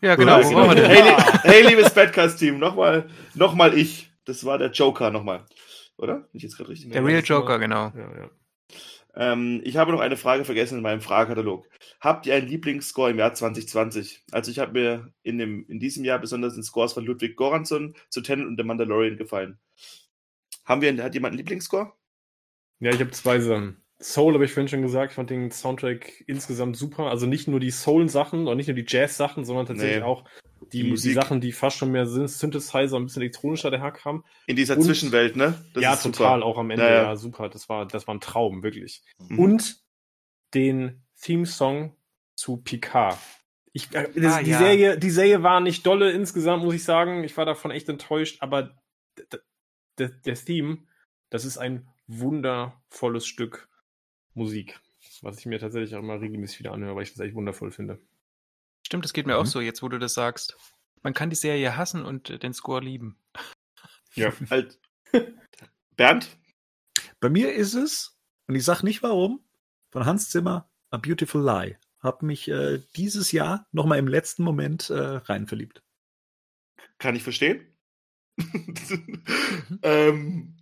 Ja, 0.00 0.16
genau. 0.16 0.42
Wo 0.44 0.48
genau. 0.48 0.74
Hey, 0.74 1.16
hey, 1.42 1.62
liebes 1.66 1.94
Badcast-Team, 1.94 2.58
nochmal 2.58 3.08
noch 3.34 3.54
mal 3.54 3.76
ich. 3.76 4.10
Das 4.24 4.44
war 4.44 4.58
der 4.58 4.70
Joker 4.70 5.10
nochmal. 5.10 5.46
Oder? 5.96 6.20
Bin 6.20 6.28
ich 6.32 6.42
jetzt 6.42 6.56
gerade 6.56 6.70
richtig? 6.70 6.90
Der 6.92 7.04
Real 7.04 7.22
Joker, 7.22 7.58
genau. 7.58 7.92
Ja, 7.94 8.16
ja. 8.16 8.30
Ähm, 9.16 9.60
ich 9.64 9.76
habe 9.76 9.92
noch 9.92 10.00
eine 10.00 10.16
Frage 10.16 10.44
vergessen 10.44 10.78
in 10.78 10.82
meinem 10.82 11.00
Fragekatalog. 11.00 11.68
Habt 12.00 12.26
ihr 12.26 12.34
einen 12.34 12.48
Lieblingsscore 12.48 13.10
im 13.10 13.18
Jahr 13.18 13.32
2020? 13.32 14.24
Also 14.32 14.50
ich 14.50 14.58
habe 14.58 14.72
mir 14.72 15.12
in, 15.22 15.38
dem, 15.38 15.64
in 15.68 15.78
diesem 15.78 16.04
Jahr 16.04 16.18
besonders 16.18 16.54
den 16.54 16.64
Scores 16.64 16.94
von 16.94 17.04
Ludwig 17.04 17.36
Goransson 17.36 17.94
zu 18.08 18.22
Tenet 18.22 18.46
und 18.46 18.56
The 18.56 18.64
Mandalorian 18.64 19.16
gefallen. 19.16 19.60
Haben 20.64 20.80
wir, 20.80 21.02
hat 21.02 21.14
jemand 21.14 21.32
einen 21.32 21.38
Lieblingsscore? 21.38 21.92
Ja, 22.80 22.90
ich 22.90 23.00
habe 23.00 23.10
zwei 23.12 23.38
Sachen. 23.38 23.83
Soul 24.04 24.34
habe 24.34 24.44
ich 24.44 24.52
vorhin 24.52 24.68
schon 24.68 24.82
gesagt, 24.82 25.12
ich 25.12 25.16
fand 25.16 25.30
den 25.30 25.50
Soundtrack 25.50 26.24
insgesamt 26.26 26.76
super. 26.76 27.04
Also 27.04 27.24
nicht 27.24 27.48
nur 27.48 27.58
die 27.58 27.70
Soul-Sachen 27.70 28.46
und 28.46 28.56
nicht 28.58 28.66
nur 28.66 28.74
die 28.74 28.84
Jazz-Sachen, 28.86 29.46
sondern 29.46 29.64
tatsächlich 29.64 30.00
nee. 30.00 30.04
auch 30.04 30.24
die, 30.74 30.82
die, 30.82 30.90
die, 30.90 31.12
Sachen, 31.14 31.40
die 31.40 31.52
fast 31.52 31.78
schon 31.78 31.90
mehr 31.90 32.04
sind, 32.04 32.28
Synthesizer, 32.28 32.96
ein 32.96 33.06
bisschen 33.06 33.22
elektronischer 33.22 33.70
daherkamen. 33.70 34.22
In 34.46 34.56
dieser 34.56 34.76
und, 34.76 34.82
Zwischenwelt, 34.82 35.36
ne? 35.36 35.64
Das 35.72 35.82
ja, 35.82 35.96
total, 35.96 36.42
auch 36.42 36.58
am 36.58 36.70
Ende, 36.70 36.84
ja, 36.84 37.02
ja. 37.02 37.16
super. 37.16 37.48
Das 37.48 37.70
war, 37.70 37.86
das 37.86 38.06
war 38.06 38.14
ein 38.14 38.20
Traum, 38.20 38.62
wirklich. 38.62 39.02
Mhm. 39.18 39.38
Und 39.38 39.82
den 40.52 41.02
Theme-Song 41.22 41.96
zu 42.36 42.58
Picard. 42.58 43.18
Ich, 43.72 43.94
äh, 43.94 44.10
das, 44.14 44.34
ah, 44.34 44.42
die, 44.42 44.50
ja. 44.50 44.58
Serie, 44.58 44.98
die 44.98 45.10
Serie 45.10 45.42
war 45.42 45.60
nicht 45.60 45.86
dolle 45.86 46.12
insgesamt, 46.12 46.62
muss 46.62 46.74
ich 46.74 46.84
sagen. 46.84 47.24
Ich 47.24 47.38
war 47.38 47.46
davon 47.46 47.70
echt 47.70 47.88
enttäuscht, 47.88 48.42
aber 48.42 48.76
der 49.96 50.34
Theme, 50.34 50.84
das 51.30 51.46
ist 51.46 51.56
ein 51.56 51.88
wundervolles 52.06 53.26
Stück 53.26 53.70
Musik. 54.34 54.80
Was 55.22 55.38
ich 55.38 55.46
mir 55.46 55.58
tatsächlich 55.58 55.94
auch 55.94 56.00
immer 56.00 56.20
regelmäßig 56.20 56.60
wieder 56.60 56.72
anhöre, 56.72 56.96
weil 56.96 57.04
ich 57.04 57.12
das 57.12 57.20
echt 57.20 57.34
wundervoll 57.34 57.70
finde. 57.70 58.00
Stimmt, 58.86 59.04
das 59.04 59.12
geht 59.12 59.26
mir 59.26 59.34
mhm. 59.34 59.40
auch 59.40 59.46
so, 59.46 59.60
jetzt 59.60 59.82
wo 59.82 59.88
du 59.88 59.98
das 59.98 60.14
sagst. 60.14 60.56
Man 61.02 61.14
kann 61.14 61.30
die 61.30 61.36
Serie 61.36 61.76
hassen 61.76 62.04
und 62.04 62.30
äh, 62.30 62.38
den 62.38 62.54
Score 62.54 62.82
lieben. 62.82 63.18
Ja. 64.16 64.32
halt. 64.50 64.78
Bernd? 65.96 66.28
Bei 67.18 67.28
mir 67.28 67.52
ist 67.52 67.74
es, 67.74 68.16
und 68.46 68.54
ich 68.54 68.64
sag 68.64 68.84
nicht 68.84 69.02
warum, 69.02 69.44
von 69.90 70.06
Hans 70.06 70.30
Zimmer, 70.30 70.70
A 70.90 70.98
Beautiful 70.98 71.44
Lie. 71.44 71.76
Hab 71.98 72.22
mich 72.22 72.46
äh, 72.46 72.78
dieses 72.94 73.32
Jahr 73.32 73.66
nochmal 73.72 73.98
im 73.98 74.06
letzten 74.06 74.44
Moment 74.44 74.88
äh, 74.88 74.94
rein 74.94 75.48
verliebt. 75.48 75.82
Kann 76.98 77.16
ich 77.16 77.24
verstehen. 77.24 77.66
Mhm. 78.36 79.80
ähm, 79.82 80.56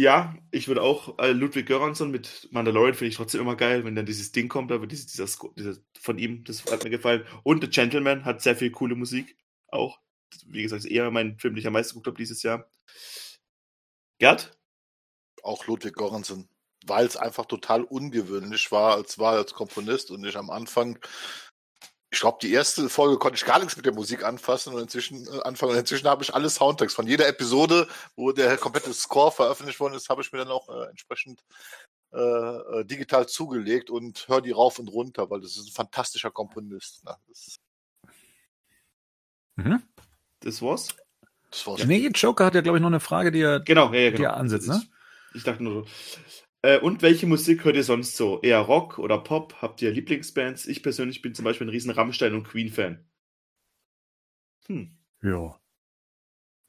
ja, 0.00 0.34
ich 0.50 0.68
würde 0.68 0.82
auch 0.82 1.18
äh, 1.18 1.32
Ludwig 1.32 1.66
Göransson 1.66 2.10
mit 2.10 2.48
Mandalorian 2.50 2.94
finde 2.94 3.10
ich 3.10 3.16
trotzdem 3.16 3.40
immer 3.40 3.56
geil, 3.56 3.84
wenn 3.84 3.94
dann 3.94 4.06
dieses 4.06 4.32
Ding 4.32 4.48
kommt, 4.48 4.72
aber 4.72 4.86
dieses, 4.86 5.06
dieser, 5.06 5.26
dieser 5.56 5.76
von 6.00 6.18
ihm, 6.18 6.44
das 6.44 6.64
hat 6.70 6.84
mir 6.84 6.90
gefallen. 6.90 7.24
Und 7.42 7.62
The 7.62 7.70
Gentleman 7.70 8.24
hat 8.24 8.42
sehr 8.42 8.56
viel 8.56 8.70
coole 8.70 8.94
Musik 8.94 9.36
auch. 9.68 10.00
Wie 10.46 10.62
gesagt, 10.62 10.84
ist 10.84 10.90
eher 10.90 11.10
mein 11.10 11.38
Film, 11.38 11.54
den 11.54 11.60
ich 11.60 11.66
am 11.66 11.74
meisten 11.74 11.92
geguckt 11.92 12.08
habe 12.08 12.16
dieses 12.16 12.42
Jahr. 12.42 12.68
Gerd? 14.18 14.58
Auch 15.42 15.66
Ludwig 15.66 15.94
Göransson, 15.94 16.48
weil 16.86 17.06
es 17.06 17.16
einfach 17.16 17.46
total 17.46 17.82
ungewöhnlich 17.82 18.72
war, 18.72 18.94
als 18.94 19.18
war 19.18 19.34
als 19.34 19.54
Komponist 19.54 20.10
und 20.10 20.24
ich 20.24 20.36
am 20.36 20.50
Anfang 20.50 20.98
ich 22.14 22.20
glaube, 22.20 22.38
die 22.40 22.52
erste 22.52 22.88
Folge 22.88 23.18
konnte 23.18 23.36
ich 23.36 23.44
gar 23.44 23.58
nichts 23.58 23.76
mit 23.76 23.84
der 23.84 23.92
Musik 23.92 24.24
anfassen 24.24 24.72
und 24.72 24.80
inzwischen 24.80 25.26
äh, 25.26 25.42
anfangen. 25.42 25.72
Und 25.72 25.78
inzwischen 25.78 26.06
habe 26.06 26.22
ich 26.22 26.32
alle 26.32 26.48
Soundtracks 26.48 26.94
von 26.94 27.08
jeder 27.08 27.26
Episode, 27.26 27.88
wo 28.14 28.30
der 28.30 28.56
komplette 28.56 28.94
Score 28.94 29.32
veröffentlicht 29.32 29.80
worden 29.80 29.94
ist, 29.94 30.08
habe 30.08 30.22
ich 30.22 30.32
mir 30.32 30.38
dann 30.38 30.48
auch 30.48 30.68
äh, 30.68 30.88
entsprechend 30.90 31.42
äh, 32.12 32.18
äh 32.18 32.84
digital 32.84 33.26
zugelegt 33.26 33.90
und 33.90 34.28
höre 34.28 34.42
die 34.42 34.52
rauf 34.52 34.78
und 34.78 34.88
runter, 34.88 35.28
weil 35.28 35.40
das 35.40 35.56
ist 35.56 35.68
ein 35.68 35.72
fantastischer 35.72 36.30
Komponist. 36.30 37.04
Ne? 37.04 37.16
Das, 37.26 37.56
mhm. 39.56 39.82
das 40.38 40.62
war's. 40.62 40.88
Das 41.50 41.66
war's. 41.66 41.84
Nee, 41.84 42.06
Joker 42.14 42.46
hat 42.46 42.54
ja, 42.54 42.60
glaube 42.60 42.78
ich, 42.78 42.82
noch 42.82 42.88
eine 42.88 43.00
Frage, 43.00 43.32
die 43.32 43.40
er, 43.40 43.58
genau, 43.58 43.92
ja, 43.92 43.98
ja, 43.98 44.10
genau. 44.10 44.16
die 44.18 44.24
er 44.24 44.36
ansetzt. 44.36 44.68
Ne? 44.68 44.80
Ich, 45.30 45.38
ich 45.38 45.42
dachte 45.42 45.64
nur 45.64 45.84
so. 45.84 45.90
Äh, 46.64 46.78
und 46.78 47.02
welche 47.02 47.26
Musik 47.26 47.66
hört 47.66 47.76
ihr 47.76 47.84
sonst 47.84 48.16
so? 48.16 48.40
Eher 48.40 48.60
Rock 48.60 48.98
oder 48.98 49.18
Pop? 49.18 49.56
Habt 49.60 49.82
ihr 49.82 49.90
Lieblingsbands? 49.90 50.66
Ich 50.66 50.82
persönlich 50.82 51.20
bin 51.20 51.34
zum 51.34 51.44
Beispiel 51.44 51.66
ein 51.66 51.70
riesen 51.70 51.90
Rammstein- 51.90 52.32
und 52.32 52.44
Queen-Fan. 52.44 53.06
Hm. 54.68 54.96
Ja. 55.22 55.60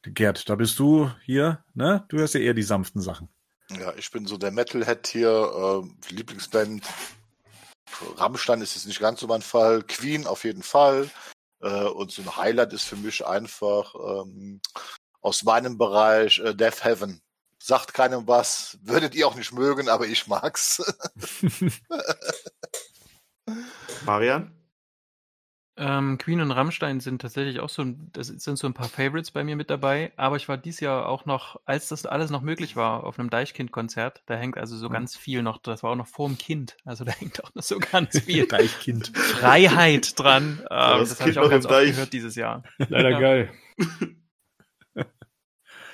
Gerd, 0.03 0.49
da 0.49 0.55
bist 0.55 0.77
du 0.79 1.09
hier, 1.23 1.63
ne? 1.75 2.03
Du 2.09 2.17
hörst 2.17 2.33
ja 2.33 2.41
eher 2.41 2.53
die 2.53 2.61
sanften 2.61 3.01
Sachen. 3.01 3.29
Ja, 3.69 3.93
ich 3.95 4.11
bin 4.11 4.27
so 4.27 4.37
der 4.37 4.51
Metalhead 4.51 5.07
hier. 5.07 5.29
Äh, 5.29 6.13
Lieblingsband 6.13 6.85
Rammstein 8.17 8.59
ist 8.59 8.75
jetzt 8.75 8.87
nicht 8.87 8.99
ganz 8.99 9.21
so 9.21 9.27
mein 9.27 9.41
Fall. 9.41 9.81
Queen 9.83 10.27
auf 10.27 10.43
jeden 10.43 10.63
Fall. 10.63 11.09
Äh, 11.61 11.85
und 11.85 12.11
so 12.11 12.21
ein 12.21 12.35
Highlight 12.35 12.73
ist 12.73 12.83
für 12.83 12.97
mich 12.97 13.25
einfach 13.25 13.95
ähm, 13.95 14.59
aus 15.21 15.43
meinem 15.43 15.77
Bereich 15.77 16.39
äh, 16.39 16.53
Death 16.53 16.83
Heaven 16.83 17.21
sagt 17.65 17.95
keinem 17.95 18.27
was, 18.27 18.77
würdet 18.83 19.15
ihr 19.15 19.27
auch 19.27 19.35
nicht 19.35 19.51
mögen, 19.51 19.89
aber 19.89 20.05
ich 20.05 20.27
mag's. 20.27 20.83
Marian? 24.05 24.51
Ähm, 25.77 26.19
Queen 26.19 26.39
und 26.41 26.51
Rammstein 26.51 26.99
sind 26.99 27.21
tatsächlich 27.21 27.59
auch 27.59 27.69
so, 27.69 27.83
das 28.13 28.27
sind 28.27 28.57
so 28.57 28.67
ein 28.67 28.75
paar 28.75 28.87
Favorites 28.87 29.31
bei 29.31 29.43
mir 29.43 29.55
mit 29.55 29.71
dabei, 29.71 30.13
aber 30.15 30.35
ich 30.35 30.47
war 30.47 30.57
dieses 30.57 30.79
Jahr 30.79 31.09
auch 31.09 31.25
noch, 31.25 31.59
als 31.65 31.89
das 31.89 32.05
alles 32.05 32.29
noch 32.29 32.43
möglich 32.43 32.75
war, 32.75 33.03
auf 33.03 33.17
einem 33.17 33.31
Deichkind-Konzert. 33.31 34.21
Da 34.27 34.35
hängt 34.35 34.57
also 34.57 34.77
so 34.77 34.87
mhm. 34.87 34.93
ganz 34.93 35.17
viel 35.17 35.41
noch, 35.41 35.57
das 35.57 35.81
war 35.81 35.91
auch 35.91 35.95
noch 35.95 36.07
vorm 36.07 36.37
Kind, 36.37 36.77
also 36.85 37.03
da 37.03 37.11
hängt 37.19 37.43
auch 37.43 37.53
noch 37.55 37.63
so 37.63 37.79
ganz 37.79 38.19
viel 38.19 38.45
Deichkind. 38.47 39.11
Freiheit 39.17 40.17
dran. 40.19 40.59
Ähm, 40.69 40.99
das, 40.99 41.09
das 41.09 41.19
habe 41.19 41.31
ich 41.31 41.39
auch 41.39 41.49
ganz 41.49 41.65
oft 41.65 41.83
gehört 41.83 42.13
dieses 42.13 42.35
Jahr. 42.35 42.61
Leider 42.77 43.09
ja. 43.09 43.19
geil. 43.19 43.49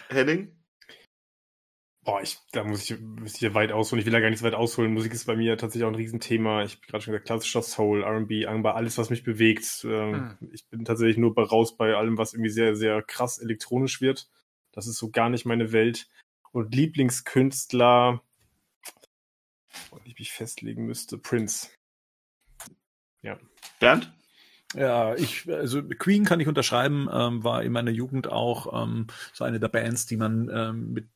Henning? 0.10 0.61
Boah, 2.04 2.20
ich, 2.22 2.40
da 2.52 2.64
muss 2.64 2.90
ich, 2.90 3.00
muss 3.00 3.36
ich 3.36 3.42
ja 3.42 3.54
weit 3.54 3.72
ausholen. 3.72 4.00
Ich 4.00 4.06
will 4.08 4.14
da 4.14 4.20
gar 4.20 4.32
nicht 4.32 4.40
so 4.40 4.46
weit 4.46 4.56
ausholen. 4.56 4.92
Musik 4.92 5.14
ist 5.14 5.26
bei 5.26 5.36
mir 5.36 5.56
tatsächlich 5.56 5.84
auch 5.84 5.92
ein 5.92 5.96
Riesenthema. 5.96 6.64
Ich 6.64 6.78
habe 6.78 6.88
gerade 6.88 7.04
schon 7.04 7.12
gesagt, 7.12 7.28
klassischer 7.28 7.62
Soul, 7.62 8.02
R&B, 8.02 8.48
Angbar, 8.48 8.76
alles, 8.76 8.98
was 8.98 9.12
mich 9.12 9.24
bewegt. 9.24 9.86
Ähm, 9.86 10.36
hm. 10.40 10.50
Ich 10.52 10.68
bin 10.68 10.84
tatsächlich 10.84 11.18
nur 11.18 11.38
raus 11.38 11.78
bei 11.78 11.94
allem, 11.94 12.18
was 12.18 12.34
irgendwie 12.34 12.50
sehr, 12.50 12.76
sehr 12.76 13.04
krass 13.04 13.38
elektronisch 13.38 14.02
wird. 14.02 14.30
Das 14.72 14.88
ist 14.88 14.98
so 14.98 15.12
gar 15.12 15.30
nicht 15.30 15.46
meine 15.46 15.72
Welt. 15.74 16.10
Und 16.52 16.74
Lieblingskünstler, 16.74 18.24
wenn 19.92 20.06
ich 20.06 20.18
mich 20.18 20.32
festlegen 20.32 20.86
müsste, 20.86 21.20
Prince. 21.20 21.70
Ja. 23.22 23.40
Bernd? 23.80 24.12
Ja, 24.74 25.16
ich, 25.16 25.52
also 25.52 25.84
Queen 25.84 26.24
kann 26.24 26.40
ich 26.40 26.48
unterschreiben, 26.48 27.10
ähm, 27.12 27.44
war 27.44 27.64
in 27.64 27.74
meiner 27.74 27.92
Jugend 27.92 28.28
auch 28.28 28.82
ähm, 28.82 29.08
so 29.34 29.44
eine 29.44 29.60
der 29.60 29.68
Bands, 29.68 30.06
die 30.06 30.16
man 30.16 30.50
ähm, 30.54 30.94
mit, 30.94 31.08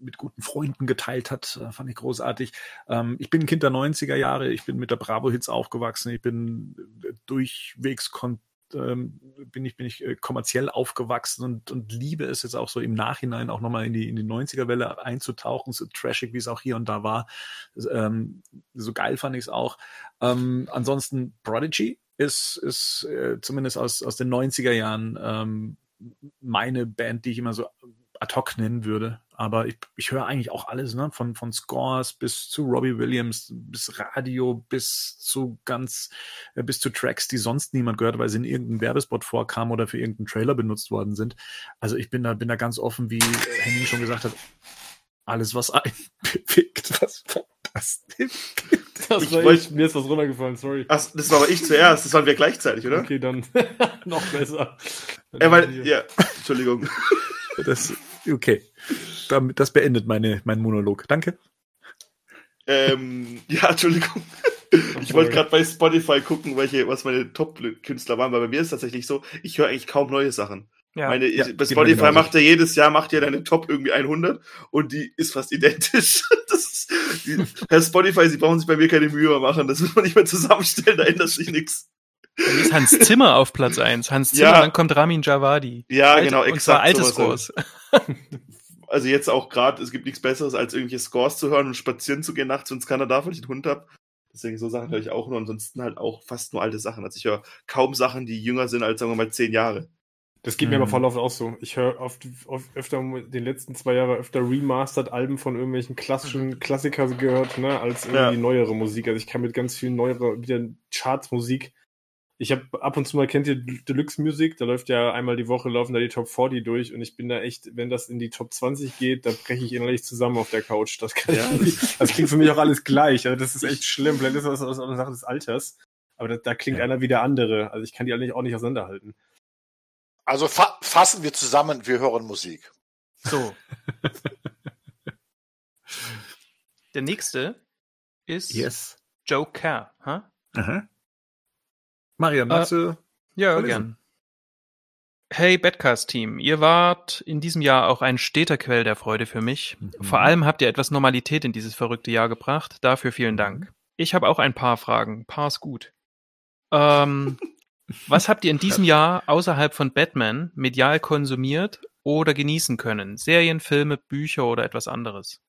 mit 0.00 0.18
guten 0.18 0.42
Freunden 0.42 0.86
geteilt 0.86 1.30
hat. 1.30 1.60
Äh, 1.62 1.70
fand 1.70 1.88
ich 1.88 1.94
großartig. 1.94 2.52
Ähm, 2.88 3.16
ich 3.20 3.30
bin 3.30 3.46
Kind 3.46 3.62
der 3.62 3.70
90er 3.70 4.16
Jahre, 4.16 4.50
ich 4.50 4.64
bin 4.64 4.78
mit 4.78 4.90
der 4.90 4.96
Bravo-Hits 4.96 5.48
aufgewachsen, 5.48 6.12
ich 6.12 6.20
bin 6.20 6.74
äh, 7.04 7.12
durchwegs 7.26 8.10
kon 8.10 8.40
ähm, 8.74 9.20
bin 9.50 9.64
ich, 9.64 9.76
bin 9.76 9.86
ich 9.86 10.04
äh, 10.04 10.14
kommerziell 10.16 10.68
aufgewachsen 10.68 11.42
und, 11.42 11.70
und 11.70 11.90
liebe 11.90 12.24
es 12.24 12.42
jetzt 12.42 12.54
auch 12.54 12.68
so 12.68 12.80
im 12.80 12.92
Nachhinein 12.92 13.48
auch 13.48 13.60
nochmal 13.60 13.86
in 13.86 13.94
die, 13.94 14.08
in 14.08 14.16
die 14.16 14.24
90er-Welle 14.24 15.02
einzutauchen, 15.02 15.72
so 15.72 15.86
trashig, 15.86 16.34
wie 16.34 16.38
es 16.38 16.48
auch 16.48 16.60
hier 16.60 16.76
und 16.76 16.86
da 16.86 17.02
war. 17.02 17.28
Ähm, 17.90 18.42
so 18.74 18.92
geil 18.92 19.16
fand 19.16 19.36
ich 19.36 19.44
es 19.44 19.48
auch. 19.48 19.78
Ähm, 20.20 20.68
ansonsten 20.70 21.34
Prodigy 21.44 21.98
ist, 22.18 22.56
ist 22.58 23.04
äh, 23.04 23.40
zumindest 23.40 23.78
aus, 23.78 24.02
aus 24.02 24.16
den 24.16 24.28
90er 24.28 24.72
Jahren 24.72 25.18
ähm, 25.20 25.76
meine 26.40 26.84
Band, 26.84 27.24
die 27.24 27.30
ich 27.30 27.38
immer 27.38 27.54
so 27.54 27.66
ad 28.20 28.34
hoc 28.34 28.58
nennen 28.58 28.84
würde. 28.84 29.20
Aber 29.30 29.66
ich, 29.66 29.78
ich 29.94 30.10
höre 30.10 30.26
eigentlich 30.26 30.50
auch 30.50 30.66
alles, 30.66 30.94
ne? 30.94 31.10
Von, 31.12 31.36
von 31.36 31.52
Scores 31.52 32.12
bis 32.12 32.48
zu 32.48 32.64
Robbie 32.64 32.98
Williams, 32.98 33.52
bis 33.54 33.96
Radio, 33.98 34.66
bis 34.68 35.16
zu 35.20 35.60
ganz, 35.64 36.10
äh, 36.56 36.64
bis 36.64 36.80
zu 36.80 36.90
Tracks, 36.90 37.28
die 37.28 37.38
sonst 37.38 37.72
niemand 37.72 37.98
gehört, 37.98 38.18
weil 38.18 38.28
sie 38.28 38.38
in 38.38 38.44
irgendeinem 38.44 38.80
Werbespot 38.80 39.24
vorkamen 39.24 39.70
oder 39.70 39.86
für 39.86 39.98
irgendeinen 39.98 40.26
Trailer 40.26 40.56
benutzt 40.56 40.90
worden 40.90 41.14
sind. 41.14 41.36
Also 41.78 41.96
ich 41.96 42.10
bin 42.10 42.24
da, 42.24 42.34
bin 42.34 42.48
da 42.48 42.56
ganz 42.56 42.80
offen, 42.80 43.10
wie 43.10 43.20
Henning 43.20 43.86
schon 43.86 44.00
gesagt 44.00 44.24
hat, 44.24 44.32
alles, 45.24 45.54
was 45.54 45.70
einen 45.70 45.94
bewegt, 46.22 47.00
was 47.00 47.22
fantastisch 47.28 48.54
das 49.08 49.32
war 49.32 49.52
ich, 49.52 49.70
mir 49.70 49.86
ist 49.86 49.94
was 49.94 50.04
runtergefallen, 50.04 50.56
sorry. 50.56 50.84
Ach, 50.88 51.04
das 51.14 51.30
war 51.30 51.38
aber 51.38 51.48
ich 51.48 51.64
zuerst, 51.64 52.04
das 52.04 52.12
waren 52.12 52.26
wir 52.26 52.34
gleichzeitig, 52.34 52.86
oder? 52.86 53.00
Okay, 53.00 53.18
dann 53.18 53.44
noch 54.04 54.24
besser. 54.26 54.76
Ja, 55.40 55.50
weil, 55.50 55.86
ja, 55.86 56.02
Entschuldigung. 56.36 56.88
Das, 57.64 57.92
okay. 58.30 58.62
Das 59.54 59.72
beendet 59.72 60.06
meine, 60.06 60.40
mein 60.44 60.60
Monolog. 60.60 61.06
Danke. 61.08 61.38
Ähm, 62.66 63.40
ja, 63.48 63.70
Entschuldigung. 63.70 64.22
Ich 65.00 65.14
wollte 65.14 65.30
gerade 65.30 65.50
bei 65.50 65.64
Spotify 65.64 66.20
gucken, 66.20 66.56
welche, 66.56 66.86
was 66.86 67.04
meine 67.04 67.32
Top-Künstler 67.32 68.18
waren, 68.18 68.32
weil 68.32 68.40
bei 68.40 68.48
mir 68.48 68.60
ist 68.60 68.70
tatsächlich 68.70 69.06
so, 69.06 69.22
ich 69.42 69.58
höre 69.58 69.68
eigentlich 69.68 69.86
kaum 69.86 70.10
neue 70.10 70.32
Sachen. 70.32 70.68
Ja, 70.94 71.08
Meine, 71.08 71.28
ja, 71.28 71.46
bei 71.54 71.64
Spotify 71.64 72.10
macht 72.12 72.34
er 72.34 72.40
jedes 72.40 72.74
Jahr 72.74 72.90
macht 72.90 73.12
er 73.12 73.20
deine 73.20 73.44
Top 73.44 73.68
irgendwie 73.68 73.92
100 73.92 74.42
und 74.70 74.92
die 74.92 75.12
ist 75.16 75.32
fast 75.32 75.52
identisch. 75.52 76.22
Das 76.48 76.67
Herr 77.68 77.82
Spotify, 77.82 78.28
Sie 78.28 78.36
brauchen 78.36 78.58
sich 78.58 78.66
bei 78.66 78.76
mir 78.76 78.88
keine 78.88 79.08
Mühe 79.08 79.28
mehr 79.28 79.40
machen. 79.40 79.68
Das 79.68 79.80
muss 79.80 79.94
man 79.94 80.04
nicht 80.04 80.16
mehr 80.16 80.24
zusammenstellen, 80.24 80.98
da 80.98 81.04
ändert 81.04 81.28
sich 81.28 81.50
nichts. 81.50 81.88
Dann 82.36 82.58
ist 82.58 82.72
Hans 82.72 82.98
Zimmer 83.00 83.36
auf 83.36 83.52
Platz 83.52 83.78
1. 83.78 84.10
Hans 84.10 84.30
Zimmer, 84.30 84.50
ja. 84.50 84.60
dann 84.60 84.72
kommt 84.72 84.94
Ramin 84.94 85.22
Javadi. 85.22 85.84
Ja, 85.88 86.14
Alte, 86.14 86.26
genau, 86.26 86.42
exakt. 86.42 86.52
Und 86.52 86.60
zwar 86.60 86.80
alte 86.80 87.04
Scores. 87.04 87.52
Also 88.90 89.06
jetzt 89.06 89.28
auch 89.28 89.50
gerade, 89.50 89.82
es 89.82 89.90
gibt 89.90 90.06
nichts 90.06 90.20
Besseres, 90.20 90.54
als 90.54 90.72
irgendwelche 90.72 90.98
Scores 90.98 91.36
zu 91.36 91.50
hören 91.50 91.66
und 91.66 91.74
spazieren 91.74 92.22
zu 92.22 92.32
gehen 92.32 92.48
nachts, 92.48 92.70
wenn 92.70 92.78
es 92.78 92.86
keiner 92.86 93.06
darf, 93.06 93.26
weil 93.26 93.34
ich 93.34 93.40
einen 93.40 93.48
Hund 93.48 93.66
habe. 93.66 93.86
Deswegen 94.32 94.56
so 94.56 94.68
Sachen 94.68 94.90
höre 94.90 94.98
ich 94.98 95.10
auch 95.10 95.28
nur. 95.28 95.38
Ansonsten 95.38 95.82
halt 95.82 95.98
auch 95.98 96.22
fast 96.24 96.52
nur 96.52 96.62
alte 96.62 96.78
Sachen. 96.78 97.04
Also 97.04 97.16
ich 97.18 97.24
höre 97.24 97.42
kaum 97.66 97.94
Sachen, 97.94 98.24
die 98.24 98.42
jünger 98.42 98.68
sind 98.68 98.82
als, 98.82 99.00
sagen 99.00 99.12
wir 99.12 99.16
mal, 99.16 99.30
zehn 99.30 99.52
Jahre. 99.52 99.88
Das 100.48 100.56
geht 100.56 100.68
mhm. 100.68 100.70
mir 100.70 100.76
aber 100.76 100.86
mhm. 100.86 100.90
voll 100.90 101.04
oft 101.04 101.18
auch 101.18 101.30
so. 101.30 101.58
Ich 101.60 101.76
höre 101.76 102.00
oft, 102.00 102.26
oft 102.46 102.74
öfter 102.74 103.02
den 103.02 103.44
letzten 103.44 103.74
zwei 103.74 103.92
Jahre 103.92 104.16
öfter 104.16 104.40
remastered 104.40 105.12
Alben 105.12 105.36
von 105.36 105.56
irgendwelchen 105.56 105.94
klassischen 105.94 106.58
Klassikern 106.58 107.18
gehört, 107.18 107.58
ne, 107.58 107.78
als 107.78 108.06
irgendwie 108.06 108.36
ja. 108.36 108.40
neuere 108.40 108.74
Musik. 108.74 109.08
Also 109.08 109.18
ich 109.18 109.26
kann 109.26 109.42
mit 109.42 109.52
ganz 109.52 109.76
viel 109.76 109.90
neuerer 109.90 110.40
wieder 110.40 110.66
Charts-Musik. 110.90 111.74
Ich 112.38 112.50
habe 112.50 112.66
ab 112.80 112.96
und 112.96 113.06
zu 113.06 113.18
mal 113.18 113.26
kennt 113.26 113.46
ihr 113.46 113.56
Deluxe 113.56 114.22
Music, 114.22 114.56
da 114.56 114.64
läuft 114.64 114.88
ja 114.88 115.12
einmal 115.12 115.36
die 115.36 115.48
Woche 115.48 115.68
laufen 115.68 115.92
da 115.92 116.00
die 116.00 116.08
Top 116.08 116.28
40 116.28 116.64
durch 116.64 116.94
und 116.94 117.02
ich 117.02 117.14
bin 117.14 117.28
da 117.28 117.42
echt, 117.42 117.76
wenn 117.76 117.90
das 117.90 118.08
in 118.08 118.18
die 118.18 118.30
Top 118.30 118.54
20 118.54 118.96
geht, 118.98 119.26
da 119.26 119.32
breche 119.44 119.66
ich 119.66 119.74
innerlich 119.74 120.02
zusammen 120.02 120.38
auf 120.38 120.48
der 120.48 120.62
Couch. 120.62 120.96
Das, 121.02 121.14
kann 121.14 121.34
ja. 121.34 121.46
ich, 121.62 121.98
das 121.98 122.12
klingt 122.12 122.30
für 122.30 122.38
mich 122.38 122.48
auch 122.50 122.56
alles 122.56 122.84
gleich. 122.84 123.26
Also 123.26 123.38
das 123.38 123.54
ist 123.54 123.64
echt 123.64 123.84
schlimm. 123.84 124.16
Vielleicht 124.16 124.36
ist 124.36 124.46
das 124.46 124.62
auch 124.62 124.88
eine 124.88 124.96
Sache 124.96 125.10
des 125.10 125.24
Alters. 125.24 125.76
Aber 126.16 126.28
da, 126.28 126.36
da 126.38 126.54
klingt 126.54 126.78
ja. 126.78 126.84
einer 126.84 127.02
wie 127.02 127.08
der 127.08 127.20
andere. 127.20 127.70
Also 127.70 127.84
ich 127.84 127.92
kann 127.92 128.06
die 128.06 128.14
eigentlich 128.14 128.32
auch 128.32 128.40
nicht 128.40 128.54
auseinanderhalten. 128.54 129.14
Also 130.28 130.46
fa 130.46 130.76
fassen 130.82 131.22
wir 131.22 131.32
zusammen, 131.32 131.86
wir 131.86 132.00
hören 132.00 132.26
Musik. 132.26 132.70
So. 133.16 133.56
Der 136.94 137.00
nächste 137.00 137.58
ist 138.26 138.52
Yes. 138.52 138.98
Joe 139.24 139.46
Kerr. 139.50 139.94
Huh? 140.04 140.20
Aha. 140.54 140.86
Marian, 142.18 142.48
magst 142.48 142.72
du? 142.72 142.94
Ja, 143.36 143.54
Vorlesen. 143.54 143.68
gern. 143.68 143.96
Hey 145.32 145.56
Badcast-Team, 145.56 146.38
ihr 146.38 146.60
wart 146.60 147.22
in 147.22 147.40
diesem 147.40 147.62
Jahr 147.62 147.88
auch 147.88 148.02
ein 148.02 148.18
steter 148.18 148.58
Quell 148.58 148.84
der 148.84 148.96
Freude 148.96 149.24
für 149.24 149.40
mich. 149.40 149.78
Mhm. 149.80 149.92
Vor 150.02 150.20
allem 150.20 150.44
habt 150.44 150.60
ihr 150.60 150.68
etwas 150.68 150.90
Normalität 150.90 151.46
in 151.46 151.52
dieses 151.52 151.74
verrückte 151.74 152.10
Jahr 152.10 152.28
gebracht. 152.28 152.76
Dafür 152.82 153.12
vielen 153.12 153.38
Dank. 153.38 153.72
Ich 153.96 154.12
habe 154.12 154.28
auch 154.28 154.38
ein 154.38 154.52
paar 154.52 154.76
Fragen. 154.76 155.24
Paar 155.24 155.46
ist 155.46 155.60
gut. 155.60 155.94
Ähm, 156.70 157.38
was 158.06 158.28
habt 158.28 158.44
ihr 158.44 158.50
in 158.50 158.58
diesem 158.58 158.84
Jahr 158.84 159.22
außerhalb 159.26 159.74
von 159.74 159.92
Batman 159.92 160.52
medial 160.54 161.00
konsumiert 161.00 161.80
oder 162.02 162.34
genießen 162.34 162.76
können? 162.76 163.16
Serien, 163.16 163.60
Filme, 163.60 163.96
Bücher 163.96 164.46
oder 164.46 164.64
etwas 164.64 164.88
anderes? 164.88 165.42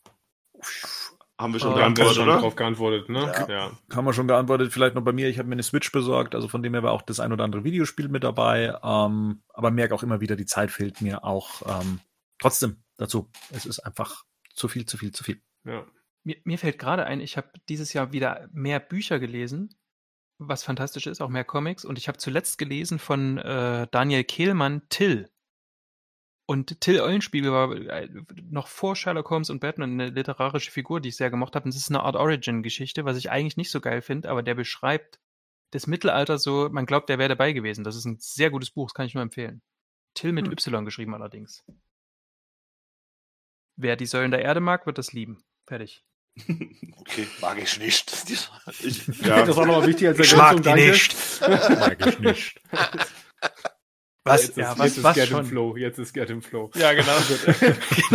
Haben 1.40 1.54
wir 1.54 1.60
schon 1.62 1.76
Wir 1.76 1.84
haben 1.84 1.94
beantwortet, 1.94 2.16
schon 2.16 2.30
oder? 2.30 2.40
drauf 2.40 2.56
geantwortet, 2.56 3.10
ne? 3.10 3.32
Ja. 3.34 3.50
ja. 3.50 3.72
Haben 3.94 4.06
wir 4.06 4.14
schon 4.14 4.28
beantwortet. 4.28 4.74
Vielleicht 4.74 4.96
noch 4.96 5.04
bei 5.04 5.14
mir. 5.14 5.30
Ich 5.30 5.40
habe 5.40 5.48
mir 5.48 5.54
eine 5.56 5.64
Switch 5.64 5.90
besorgt. 5.92 6.36
Also 6.36 6.50
von 6.50 6.62
dem 6.62 6.74
her 6.74 6.84
war 6.84 6.92
auch 6.92 7.02
das 7.02 7.22
ein 7.22 7.32
oder 7.32 7.46
andere 7.46 7.64
Videospiel 7.64 8.10
mit 8.10 8.26
dabei. 8.26 8.78
Ähm, 8.84 9.42
aber 9.54 9.72
merke 9.72 9.96
auch 9.96 10.04
immer 10.04 10.20
wieder, 10.20 10.36
die 10.36 10.46
Zeit 10.46 10.70
fehlt 10.70 11.02
mir 11.02 11.24
auch 11.24 11.62
ähm, 11.82 12.02
trotzdem 12.40 12.84
dazu. 12.98 13.30
Es 13.52 13.66
ist 13.66 13.80
einfach 13.80 14.26
zu 14.54 14.68
viel, 14.68 14.86
zu 14.86 14.98
viel, 14.98 15.12
zu 15.12 15.24
viel. 15.24 15.42
ja. 15.66 15.86
Mir, 16.26 16.36
mir 16.44 16.58
fällt 16.58 16.78
gerade 16.78 17.06
ein, 17.06 17.22
ich 17.22 17.38
habe 17.38 17.50
dieses 17.70 17.94
Jahr 17.94 18.12
wieder 18.12 18.50
mehr 18.52 18.82
Bücher 18.82 19.20
gelesen, 19.20 19.79
was 20.40 20.64
fantastisch 20.64 21.06
ist, 21.06 21.22
auch 21.22 21.30
mehr 21.30 21.44
Comics. 21.44 21.86
Und 21.86 21.98
ich 21.98 22.08
habe 22.08 22.18
zuletzt 22.18 22.58
gelesen 22.58 22.98
von 22.98 23.38
äh, 23.38 23.88
Daniel 23.92 24.24
Kehlmann 24.24 24.82
Till. 24.90 25.30
Und 26.48 26.82
Till 26.82 27.02
Eulenspiegel 27.02 27.52
war 27.52 27.72
äh, 27.76 28.10
noch 28.50 28.68
vor 28.68 28.96
Sherlock 28.96 29.30
Holmes 29.30 29.52
und 29.52 29.60
Batman 29.60 29.92
eine 29.92 30.10
literarische 30.10 30.72
Figur, 30.72 31.00
die 31.00 31.10
ich 31.10 31.18
sehr 31.18 31.30
gemocht 31.30 31.56
habe. 31.56 31.66
Und 31.66 31.70
es 31.70 31.78
ist 31.78 31.90
eine 31.90 32.02
Art 32.02 32.16
Origin-Geschichte, 32.16 33.06
was 33.06 33.18
ich 33.18 33.30
eigentlich 33.30 33.58
nicht 33.58 33.70
so 33.70 33.82
geil 33.82 34.02
finde, 34.02 34.30
aber 34.30 34.42
der 34.42 34.56
beschreibt 34.56 35.20
das 35.72 35.86
Mittelalter 35.86 36.40
so, 36.40 36.70
man 36.72 36.88
glaubt, 36.88 37.10
der 37.10 37.20
wäre 37.20 37.30
dabei 37.30 37.54
gewesen. 37.54 37.84
Das 37.84 37.96
ist 37.96 38.06
ein 38.06 38.18
sehr 38.20 38.50
gutes 38.50 38.72
Buch, 38.72 38.88
das 38.88 38.96
kann 38.96 39.06
ich 39.06 39.14
nur 39.14 39.22
empfehlen. 39.22 39.62
Till 40.16 40.32
mit 40.32 40.48
Hm. 40.48 40.54
Y 40.54 40.86
geschrieben 40.86 41.14
allerdings. 41.14 41.64
Wer 43.76 43.96
die 43.96 44.08
Säulen 44.08 44.32
der 44.32 44.42
Erde 44.42 44.60
mag, 44.60 44.88
wird 44.88 44.98
das 44.98 45.14
lieben. 45.14 45.44
Fertig. 45.68 46.04
Okay, 47.00 47.28
mag 47.42 47.58
ich 47.62 47.80
nicht. 47.80 48.12
Ich, 48.84 49.08
ja. 49.22 49.38
ja. 49.40 49.46
Das 49.46 49.56
war 49.56 49.66
nochmal 49.66 49.88
wichtig 49.88 50.08
als 50.10 50.20
Ergänzung, 50.20 50.62
danke. 50.62 51.80
Mag 51.80 52.08
ich 52.08 52.20
nicht. 52.20 52.62
Was? 54.26 54.42
Jetzt 54.44 54.50
ist, 54.52 54.58
ja, 54.58 54.70
jetzt 54.72 54.80
was, 54.80 54.98
ist 54.98 55.04
was 55.04 55.16
Get 55.16 55.30
schon? 55.30 55.40
im 55.40 55.46
Flow. 55.46 55.78
Jetzt 55.78 55.98
ist 55.98 56.14
Get 56.14 56.30
im 56.30 56.42
Flow. 56.42 56.70
Ja, 56.76 56.94
genau. 56.94 57.12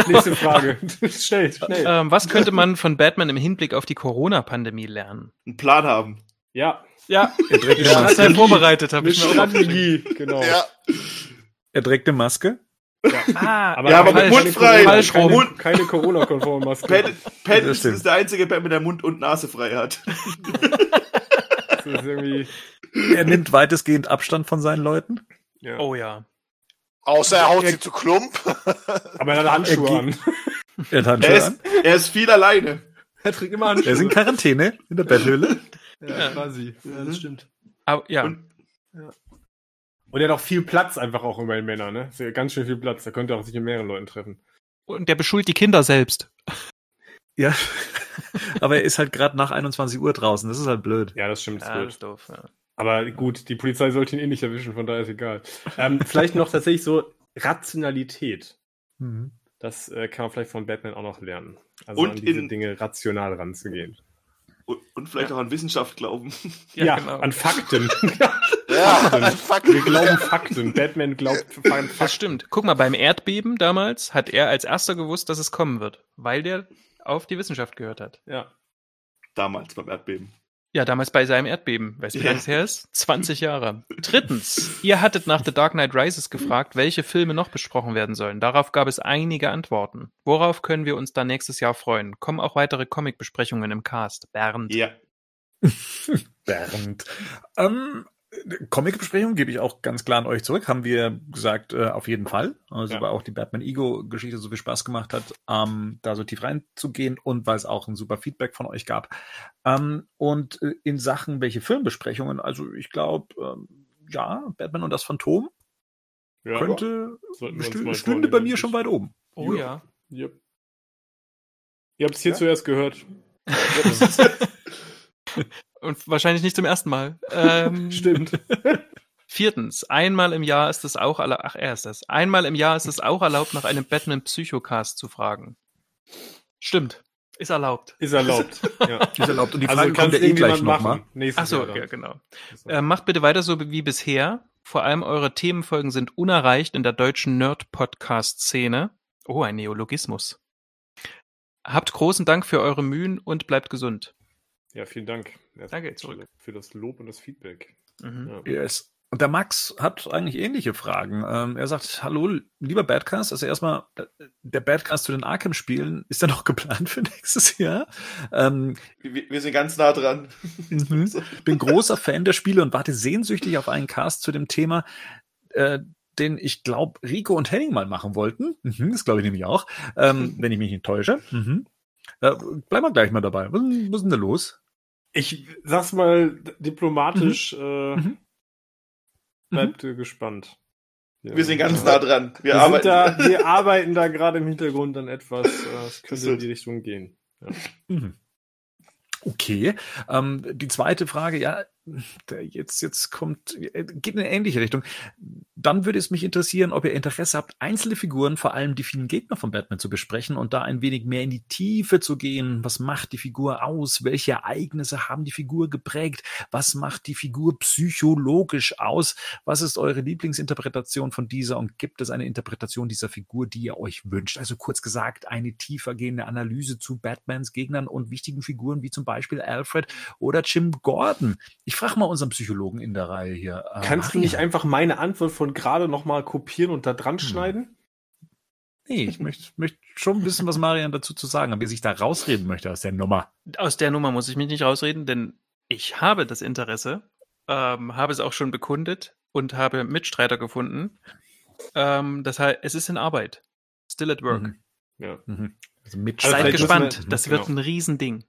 Nächste 0.06 0.36
Frage. 0.36 0.78
schnell, 1.10 1.52
schnell. 1.52 1.84
ähm, 1.86 2.10
was 2.10 2.28
könnte 2.28 2.52
man 2.52 2.76
von 2.76 2.96
Batman 2.96 3.30
im 3.30 3.36
Hinblick 3.36 3.74
auf 3.74 3.86
die 3.86 3.94
Corona-Pandemie 3.94 4.86
lernen? 4.86 5.32
einen 5.46 5.56
Plan 5.56 5.84
haben. 5.84 6.22
Ja, 6.52 6.84
Ja, 7.08 7.34
Er 7.50 7.58
trägt, 7.60 7.80
Ja, 7.80 7.96
eine 7.98 8.06
das 8.08 8.16
Maske. 8.16 8.30
ist 8.30 8.36
vorbereitet, 8.36 8.92
habe 8.92 9.06
mit 9.08 9.16
ich 9.16 9.22
mir 9.24 9.28
auch 9.30 9.32
Strategie, 9.32 10.04
genau. 10.16 10.42
Ja, 10.42 10.64
er 11.72 11.82
trägt 11.82 12.06
eine 12.06 12.16
Maske. 12.16 12.60
Ah, 13.34 13.74
Aber, 13.74 13.90
Ja, 13.90 14.00
aber 14.00 14.12
mit 14.12 14.22
keine 14.24 14.30
Mund 14.34 14.48
frei. 14.54 14.84
Rum. 14.84 15.32
Keine, 15.58 15.76
keine 15.78 15.86
Corona-konforme 15.86 16.64
Maske. 16.66 16.86
Pat, 16.88 17.12
Pat 17.44 17.58
Das 17.62 17.64
ist, 17.66 17.78
stimmt. 17.80 18.04
der 18.04 18.12
einzige 18.14 18.46
Batman, 18.46 18.70
der 18.70 18.80
Mund 18.80 19.04
und 19.04 19.20
Nase 19.20 19.48
frei 19.48 19.74
hat. 19.76 20.02
Das 21.84 21.86
ist 22.00 22.04
irgendwie, 22.06 22.48
Er 23.14 23.24
nimmt 23.24 23.52
weitestgehend 23.52 24.08
Abstand 24.08 24.46
von 24.46 24.60
seinen 24.60 24.82
Leuten. 24.82 25.20
ja. 25.60 25.78
oh 25.78 25.94
ja. 25.94 26.24
außer 27.02 27.36
er 27.36 27.48
haut 27.50 27.66
sie 27.66 27.78
zu 27.78 27.90
Klump. 27.90 28.32
Aber 29.18 29.34
er 29.34 29.40
hat 29.40 29.50
Handschuhe 29.50 29.88
Er 29.90 29.98
an. 29.98 30.14
Er 30.90 30.98
hat 31.00 31.06
Handschuhe 31.06 31.30
Er 31.32 31.36
ist, 31.36 31.44
an. 31.46 31.60
er 31.82 31.94
ist 31.94 32.08
viel 32.08 32.30
alleine. 32.30 32.80
Er 33.22 33.32
trägt 33.32 33.52
immer 33.52 33.68
Handschuhe. 33.68 33.88
Er 33.90 33.94
ist 33.96 34.00
in 34.00 34.08
Quarantäne 34.08 34.78
in 34.88 34.96
der 34.96 35.04
Betthöhle. 35.04 35.58
ja, 36.00 36.30
quasi. 36.30 36.74
Ja, 36.84 36.90
Mhm. 37.02 37.06
das 37.06 37.16
stimmt. 37.18 37.46
Aber, 37.84 38.04
ja. 38.08 38.24
Und- 38.24 38.50
Und 40.14 40.20
er 40.20 40.28
hat 40.28 40.36
auch 40.36 40.40
viel 40.40 40.62
Platz 40.62 40.96
einfach 40.96 41.24
auch 41.24 41.40
über 41.40 41.56
den 41.56 41.64
Männern, 41.64 41.92
ne? 41.92 42.06
Ist 42.08 42.20
ja 42.20 42.30
Ganz 42.30 42.52
schön 42.52 42.66
viel 42.66 42.76
Platz. 42.76 43.02
Da 43.02 43.10
könnte 43.10 43.34
er 43.34 43.40
auch 43.40 43.42
sich 43.42 43.52
mit 43.54 43.64
mehreren 43.64 43.88
Leuten 43.88 44.06
treffen. 44.06 44.38
Und 44.84 45.08
der 45.08 45.16
beschult 45.16 45.48
die 45.48 45.54
Kinder 45.54 45.82
selbst. 45.82 46.30
Ja. 47.36 47.52
Aber 48.60 48.76
er 48.76 48.84
ist 48.84 49.00
halt 49.00 49.10
gerade 49.10 49.36
nach 49.36 49.50
21 49.50 49.98
Uhr 49.98 50.12
draußen. 50.12 50.48
Das 50.48 50.60
ist 50.60 50.68
halt 50.68 50.84
blöd. 50.84 51.12
Ja, 51.16 51.26
das 51.26 51.42
stimmt. 51.42 51.62
das 51.62 51.68
ist 51.68 51.74
blöd. 51.74 51.88
ist 51.88 52.02
doof. 52.04 52.26
Ja. 52.28 52.48
Aber 52.76 53.10
gut, 53.10 53.48
die 53.48 53.56
Polizei 53.56 53.90
sollte 53.90 54.14
ihn 54.14 54.22
eh 54.22 54.28
nicht 54.28 54.44
erwischen, 54.44 54.74
von 54.74 54.86
daher 54.86 55.02
ist 55.02 55.08
egal. 55.08 55.42
Ähm, 55.76 55.98
vielleicht 56.06 56.36
noch 56.36 56.48
tatsächlich 56.48 56.84
so 56.84 57.12
Rationalität. 57.36 58.56
Mhm. 58.98 59.32
Das 59.58 59.88
äh, 59.88 60.06
kann 60.06 60.26
man 60.26 60.30
vielleicht 60.30 60.52
von 60.52 60.64
Batman 60.64 60.94
auch 60.94 61.02
noch 61.02 61.20
lernen. 61.20 61.58
Also 61.86 62.02
Und 62.02 62.10
an 62.10 62.16
diese 62.18 62.38
in- 62.38 62.48
Dinge 62.48 62.80
rational 62.80 63.34
ranzugehen. 63.34 63.98
Und, 64.66 64.78
und 64.94 65.08
vielleicht 65.08 65.32
auch 65.32 65.38
an 65.38 65.50
Wissenschaft 65.50 65.96
glauben. 65.96 66.32
Ja, 66.74 67.00
genau. 67.00 67.18
an 67.18 67.32
Fakten. 67.32 67.88
Ja, 68.74 69.30
Fakten. 69.30 69.72
Wir 69.74 69.82
glauben 69.82 70.18
Fakten. 70.18 70.72
Batman 70.72 71.16
glaubt 71.16 71.44
Fakten. 71.66 71.90
Das 71.98 72.14
stimmt. 72.14 72.46
Guck 72.50 72.64
mal, 72.64 72.74
beim 72.74 72.94
Erdbeben 72.94 73.56
damals 73.56 74.14
hat 74.14 74.30
er 74.30 74.48
als 74.48 74.64
erster 74.64 74.94
gewusst, 74.94 75.28
dass 75.28 75.38
es 75.38 75.50
kommen 75.50 75.80
wird, 75.80 76.04
weil 76.16 76.42
der 76.42 76.66
auf 77.04 77.26
die 77.26 77.38
Wissenschaft 77.38 77.76
gehört 77.76 78.00
hat. 78.00 78.20
Ja. 78.26 78.52
Damals 79.34 79.74
beim 79.74 79.88
Erdbeben. 79.88 80.32
Ja, 80.74 80.84
damals 80.84 81.12
bei 81.12 81.24
seinem 81.24 81.46
Erdbeben. 81.46 81.94
Weißt 82.00 82.16
du, 82.16 82.20
wie 82.20 82.24
lange 82.24 82.38
es 82.38 82.48
her 82.48 82.64
ist? 82.64 82.88
20 82.96 83.40
Jahre. 83.40 83.84
Drittens, 84.00 84.82
ihr 84.82 85.00
hattet 85.00 85.28
nach 85.28 85.44
The 85.44 85.54
Dark 85.54 85.72
Knight 85.72 85.94
Rises 85.94 86.30
gefragt, 86.30 86.74
welche 86.74 87.04
Filme 87.04 87.32
noch 87.32 87.48
besprochen 87.48 87.94
werden 87.94 88.16
sollen. 88.16 88.40
Darauf 88.40 88.72
gab 88.72 88.88
es 88.88 88.98
einige 88.98 89.50
Antworten. 89.50 90.10
Worauf 90.24 90.62
können 90.62 90.84
wir 90.84 90.96
uns 90.96 91.12
dann 91.12 91.28
nächstes 91.28 91.60
Jahr 91.60 91.74
freuen? 91.74 92.18
Kommen 92.18 92.40
auch 92.40 92.56
weitere 92.56 92.86
Comic-Besprechungen 92.86 93.70
im 93.70 93.84
Cast. 93.84 94.32
Bernd. 94.32 94.74
Ja. 94.74 94.90
Bernd. 96.44 97.04
Ähm, 97.56 98.06
Comic-Besprechung 98.70 99.34
gebe 99.34 99.50
ich 99.50 99.58
auch 99.58 99.82
ganz 99.82 100.04
klar 100.04 100.18
an 100.18 100.26
euch 100.26 100.42
zurück. 100.44 100.68
Haben 100.68 100.84
wir 100.84 101.20
gesagt, 101.30 101.72
äh, 101.72 101.86
auf 101.88 102.08
jeden 102.08 102.26
Fall. 102.26 102.56
Also, 102.70 102.94
Ja. 102.94 103.00
weil 103.00 103.10
auch 103.10 103.22
die 103.22 103.30
Batman-Ego-Geschichte 103.30 104.38
so 104.38 104.48
viel 104.48 104.58
Spaß 104.58 104.84
gemacht 104.84 105.12
hat, 105.12 105.34
ähm, 105.48 105.98
da 106.02 106.14
so 106.14 106.24
tief 106.24 106.42
reinzugehen 106.42 107.18
und 107.22 107.46
weil 107.46 107.56
es 107.56 107.66
auch 107.66 107.88
ein 107.88 107.96
super 107.96 108.16
Feedback 108.18 108.54
von 108.54 108.66
euch 108.66 108.86
gab. 108.86 109.08
Ähm, 109.64 110.08
und 110.16 110.60
äh, 110.62 110.74
in 110.84 110.98
Sachen, 110.98 111.40
welche 111.40 111.60
Filmbesprechungen, 111.60 112.40
also 112.40 112.72
ich 112.74 112.90
glaube, 112.90 113.34
ähm, 113.40 113.86
ja, 114.10 114.44
Batman 114.56 114.82
und 114.82 114.90
das 114.90 115.02
Phantom 115.04 115.48
ja. 116.44 116.58
könnte, 116.58 117.18
Sollten 117.32 117.56
wir 117.58 117.64
uns 117.64 117.66
stü 117.66 117.82
mal 117.84 117.94
stünde 117.94 118.28
bei 118.28 118.40
mir 118.40 118.56
schon 118.56 118.72
weit 118.72 118.86
oben. 118.86 119.14
Oh 119.34 119.52
ja. 119.54 119.82
Yep. 120.12 120.38
Ihr 121.98 122.06
habt 122.06 122.16
es 122.16 122.20
hier 122.22 122.32
Ja? 122.32 122.38
zuerst 122.38 122.64
gehört. 122.64 123.04
Und 125.80 126.08
wahrscheinlich 126.08 126.42
nicht 126.42 126.56
zum 126.56 126.64
ersten 126.64 126.90
Mal. 126.90 127.18
Ähm, 127.30 127.90
Stimmt. 127.92 128.32
Viertens, 129.26 129.84
einmal 129.84 130.32
im 130.32 130.42
Jahr 130.42 130.70
ist 130.70 130.84
es 130.84 130.96
auch 130.96 131.18
erlaubt, 131.18 131.42
ach, 131.44 131.56
er 131.56 131.72
ist 131.72 131.86
das. 131.86 132.08
Einmal 132.08 132.44
im 132.44 132.54
Jahr 132.54 132.76
ist 132.76 132.86
es 132.86 133.00
auch 133.00 133.20
erlaubt, 133.22 133.52
nach 133.54 133.64
einem 133.64 133.84
Batman 133.84 134.22
Psychocast 134.22 134.96
zu 134.98 135.08
fragen. 135.08 135.56
Stimmt. 136.60 137.02
Ist 137.38 137.50
erlaubt. 137.50 137.96
Ist 137.98 138.12
erlaubt. 138.12 138.60
Ja. 138.88 138.98
Ist 138.98 139.18
erlaubt. 139.18 139.54
Und 139.54 139.60
die 139.62 139.68
Also 139.68 139.80
Frage 139.80 139.92
kann 139.92 140.04
kommt 140.04 140.14
es 140.14 140.20
ja 140.20 140.28
eh 140.28 140.32
gleich 140.34 140.62
nochmal. 140.62 140.78
machen. 140.98 141.08
Nächstes 141.14 141.42
Ach 141.42 141.46
so, 141.48 141.56
Jahr 141.58 141.66
dann. 141.66 141.76
ja, 141.76 141.86
genau. 141.86 142.20
Äh, 142.68 142.80
macht 142.82 143.06
bitte 143.06 143.22
weiter 143.22 143.42
so 143.42 143.58
wie 143.58 143.82
bisher. 143.82 144.48
Vor 144.62 144.84
allem 144.84 145.02
eure 145.02 145.34
Themenfolgen 145.34 145.90
sind 145.90 146.16
unerreicht 146.16 146.74
in 146.76 146.82
der 146.82 146.92
deutschen 146.92 147.36
Nerd-Podcast-Szene. 147.38 148.90
Oh, 149.26 149.42
ein 149.42 149.56
Neologismus. 149.56 150.38
Habt 151.66 151.92
großen 151.92 152.24
Dank 152.24 152.46
für 152.46 152.60
eure 152.60 152.82
Mühen 152.84 153.18
und 153.18 153.46
bleibt 153.46 153.68
gesund. 153.70 154.14
Ja, 154.74 154.84
vielen 154.86 155.06
Dank. 155.06 155.30
Erst 155.56 155.72
Danke, 155.72 155.94
zurück. 155.94 156.24
Für 156.36 156.52
das 156.52 156.74
Lob 156.74 157.00
und 157.00 157.06
das 157.06 157.18
Feedback. 157.18 157.76
Mhm. 158.02 158.28
Ja. 158.46 158.52
Yes. 158.64 158.90
Und 159.10 159.20
der 159.20 159.28
Max 159.28 159.72
hat 159.78 160.12
eigentlich 160.12 160.36
ähnliche 160.36 160.74
Fragen. 160.74 161.22
Ähm, 161.28 161.56
er 161.56 161.68
sagt, 161.68 162.02
hallo, 162.02 162.40
lieber 162.58 162.82
Badcast, 162.82 163.30
also 163.30 163.46
erstmal, 163.46 163.84
äh, 163.94 164.06
der 164.42 164.58
Badcast 164.60 165.04
zu 165.04 165.12
den 165.12 165.22
Arkham-Spielen, 165.22 166.04
ist 166.08 166.20
ja 166.22 166.26
noch 166.26 166.42
geplant 166.42 166.88
für 166.90 167.02
nächstes 167.02 167.56
Jahr? 167.58 167.86
Ähm, 168.32 168.74
Wir, 169.00 169.30
wir 169.30 169.40
sind 169.40 169.52
ganz 169.52 169.76
nah 169.76 169.92
dran. 169.92 170.26
mhm. 170.68 171.04
Ich 171.38 171.44
bin 171.44 171.58
großer 171.58 171.96
Fan 171.96 172.24
der 172.24 172.32
Spiele 172.32 172.60
und 172.62 172.72
warte 172.72 172.92
sehnsüchtig 172.92 173.56
auf 173.58 173.68
einen 173.68 173.86
Cast 173.86 174.22
zu 174.22 174.32
dem 174.32 174.48
Thema, 174.48 174.84
äh, 175.50 175.78
den 176.18 176.36
ich 176.36 176.64
glaube, 176.64 176.98
Rico 177.04 177.36
und 177.36 177.52
Henning 177.52 177.72
mal 177.72 177.86
machen 177.86 178.16
wollten. 178.16 178.56
Mhm, 178.64 178.90
das 178.90 179.04
glaube 179.04 179.20
ich 179.20 179.24
nämlich 179.24 179.44
auch, 179.44 179.68
ähm, 179.96 180.34
wenn 180.40 180.50
ich 180.50 180.58
mich 180.58 180.72
nicht 180.72 180.84
täusche. 180.84 181.20
Mhm. 181.30 181.66
Äh, 182.20 182.32
bleiben 182.68 182.86
wir 182.86 182.92
gleich 182.92 183.12
mal 183.12 183.20
dabei. 183.20 183.52
Was, 183.52 183.60
ist- 183.62 183.92
was 183.92 183.96
ist 183.98 184.02
denn 184.02 184.10
da 184.10 184.16
los? 184.16 184.60
Ich 185.14 185.46
sag's 185.62 185.92
mal 185.92 186.40
diplomatisch, 186.58 187.52
äh, 187.54 187.96
Mhm. 187.96 188.18
bleibt 189.50 189.84
äh, 189.84 189.94
gespannt. 189.94 190.58
Ja. 191.22 191.36
Wir 191.36 191.44
sind 191.44 191.58
ganz 191.58 191.82
nah 191.84 191.98
dran. 191.98 192.34
Wir, 192.42 192.54
Wir, 192.54 192.60
arbeiten. 192.62 192.86
da, 192.86 193.18
wir 193.28 193.46
arbeiten 193.46 193.94
da 193.94 194.08
gerade 194.08 194.38
im 194.38 194.46
Hintergrund 194.48 194.96
an 194.96 195.08
etwas. 195.08 195.46
äh, 195.46 195.86
Es 195.86 196.02
könnte 196.02 196.30
in 196.32 196.38
die 196.38 196.48
Richtung 196.48 196.82
gehen. 196.82 197.16
Mhm. 197.88 198.14
Okay. 199.22 199.74
Ähm, 200.08 200.42
die 200.52 200.68
zweite 200.68 201.06
Frage, 201.06 201.38
ja, 201.38 201.64
jetzt, 202.50 202.80
jetzt 202.80 203.10
kommt, 203.10 203.54
äh, 203.60 203.84
geht 203.84 204.14
in 204.14 204.20
eine 204.20 204.30
ähnliche 204.30 204.60
Richtung. 204.60 204.82
Dann 205.56 205.84
würde 205.84 205.98
es 205.98 206.10
mich 206.10 206.24
interessieren, 206.24 206.72
ob 206.72 206.84
ihr 206.84 206.92
Interesse 206.92 207.36
habt, 207.38 207.54
einzelne 207.58 207.96
Figuren, 207.96 208.36
vor 208.36 208.54
allem 208.54 208.74
die 208.74 208.82
vielen 208.82 209.08
Gegner 209.08 209.36
von 209.36 209.50
Batman 209.50 209.78
zu 209.78 209.88
besprechen 209.88 210.36
und 210.36 210.52
da 210.52 210.62
ein 210.62 210.82
wenig 210.82 211.04
mehr 211.04 211.22
in 211.22 211.30
die 211.30 211.44
Tiefe 211.44 212.00
zu 212.00 212.16
gehen. 212.16 212.64
Was 212.64 212.78
macht 212.78 213.12
die 213.12 213.18
Figur 213.18 213.62
aus? 213.62 214.04
Welche 214.04 214.32
Ereignisse 214.32 215.08
haben 215.08 215.24
die 215.24 215.32
Figur 215.32 215.70
geprägt? 215.70 216.22
Was 216.50 216.74
macht 216.74 217.06
die 217.06 217.14
Figur 217.14 217.58
psychologisch 217.58 218.78
aus? 218.78 219.16
Was 219.44 219.62
ist 219.62 219.78
eure 219.78 220.00
Lieblingsinterpretation 220.00 221.12
von 221.12 221.28
dieser 221.28 221.58
und 221.58 221.78
gibt 221.78 222.00
es 222.00 222.10
eine 222.10 222.26
Interpretation 222.26 222.88
dieser 222.88 223.08
Figur, 223.08 223.46
die 223.46 223.60
ihr 223.60 223.78
euch 223.78 224.02
wünscht? 224.04 224.38
Also 224.38 224.56
kurz 224.56 224.82
gesagt, 224.82 225.28
eine 225.28 225.54
tiefergehende 225.54 226.26
Analyse 226.26 226.78
zu 226.78 226.98
Batmans 226.98 227.52
Gegnern 227.52 227.86
und 227.86 228.10
wichtigen 228.10 228.42
Figuren 228.42 228.82
wie 228.82 228.90
zum 228.90 229.04
Beispiel 229.04 229.40
Alfred 229.40 229.86
oder 230.18 230.42
Jim 230.44 230.72
Gordon. 230.82 231.36
Ich 231.64 231.73
frage 231.74 231.98
mal 231.98 232.06
unseren 232.06 232.30
Psychologen 232.30 232.80
in 232.80 232.94
der 232.94 233.08
Reihe 233.08 233.34
hier. 233.34 233.64
Äh, 233.74 233.80
Kannst 233.82 234.08
Marian. 234.08 234.12
du 234.12 234.18
nicht 234.20 234.36
einfach 234.36 234.64
meine 234.64 234.98
Antwort 234.98 235.32
von 235.32 235.54
gerade 235.54 235.88
nochmal 235.88 236.24
kopieren 236.24 236.70
und 236.70 236.86
da 236.86 236.94
dran 236.94 237.18
hm. 237.18 237.18
schneiden? 237.20 237.76
Nee, 238.88 239.04
ich 239.04 239.20
möchte, 239.20 239.52
möchte 239.56 239.78
schon 239.94 240.24
wissen, 240.24 240.46
was 240.46 240.58
Marian 240.58 240.92
dazu 240.92 241.14
zu 241.14 241.26
sagen 241.26 241.52
hat, 241.52 241.60
wie 241.60 241.66
sich 241.66 241.80
da 241.80 241.92
rausreden 241.92 242.46
möchte 242.46 242.70
aus 242.70 242.80
der 242.80 242.92
Nummer. 242.92 243.32
Aus 243.58 243.76
der 243.76 243.90
Nummer 243.90 244.10
muss 244.10 244.28
ich 244.28 244.36
mich 244.36 244.48
nicht 244.48 244.62
rausreden, 244.62 245.06
denn 245.06 245.38
ich 245.68 246.00
habe 246.00 246.26
das 246.26 246.42
Interesse, 246.42 247.08
ähm, 247.48 247.96
habe 247.96 248.12
es 248.12 248.20
auch 248.20 248.32
schon 248.32 248.50
bekundet 248.50 249.16
und 249.32 249.54
habe 249.54 249.84
Mitstreiter 249.84 250.38
gefunden. 250.38 250.98
Ähm, 251.74 252.22
das 252.24 252.38
heißt, 252.38 252.58
es 252.62 252.74
ist 252.74 252.88
in 252.88 252.96
Arbeit. 252.96 253.42
Still 253.90 254.10
at 254.10 254.22
work. 254.22 254.42
Mhm. 254.42 254.56
Ja. 254.98 255.18
Mhm. 255.26 255.56
Also 255.84 255.98
Seid 256.20 256.52
gespannt, 256.52 257.02
wir, 257.02 257.08
das 257.08 257.28
wird 257.28 257.46
genau. 257.46 257.60
ein 257.60 257.64
Riesending. 257.64 258.24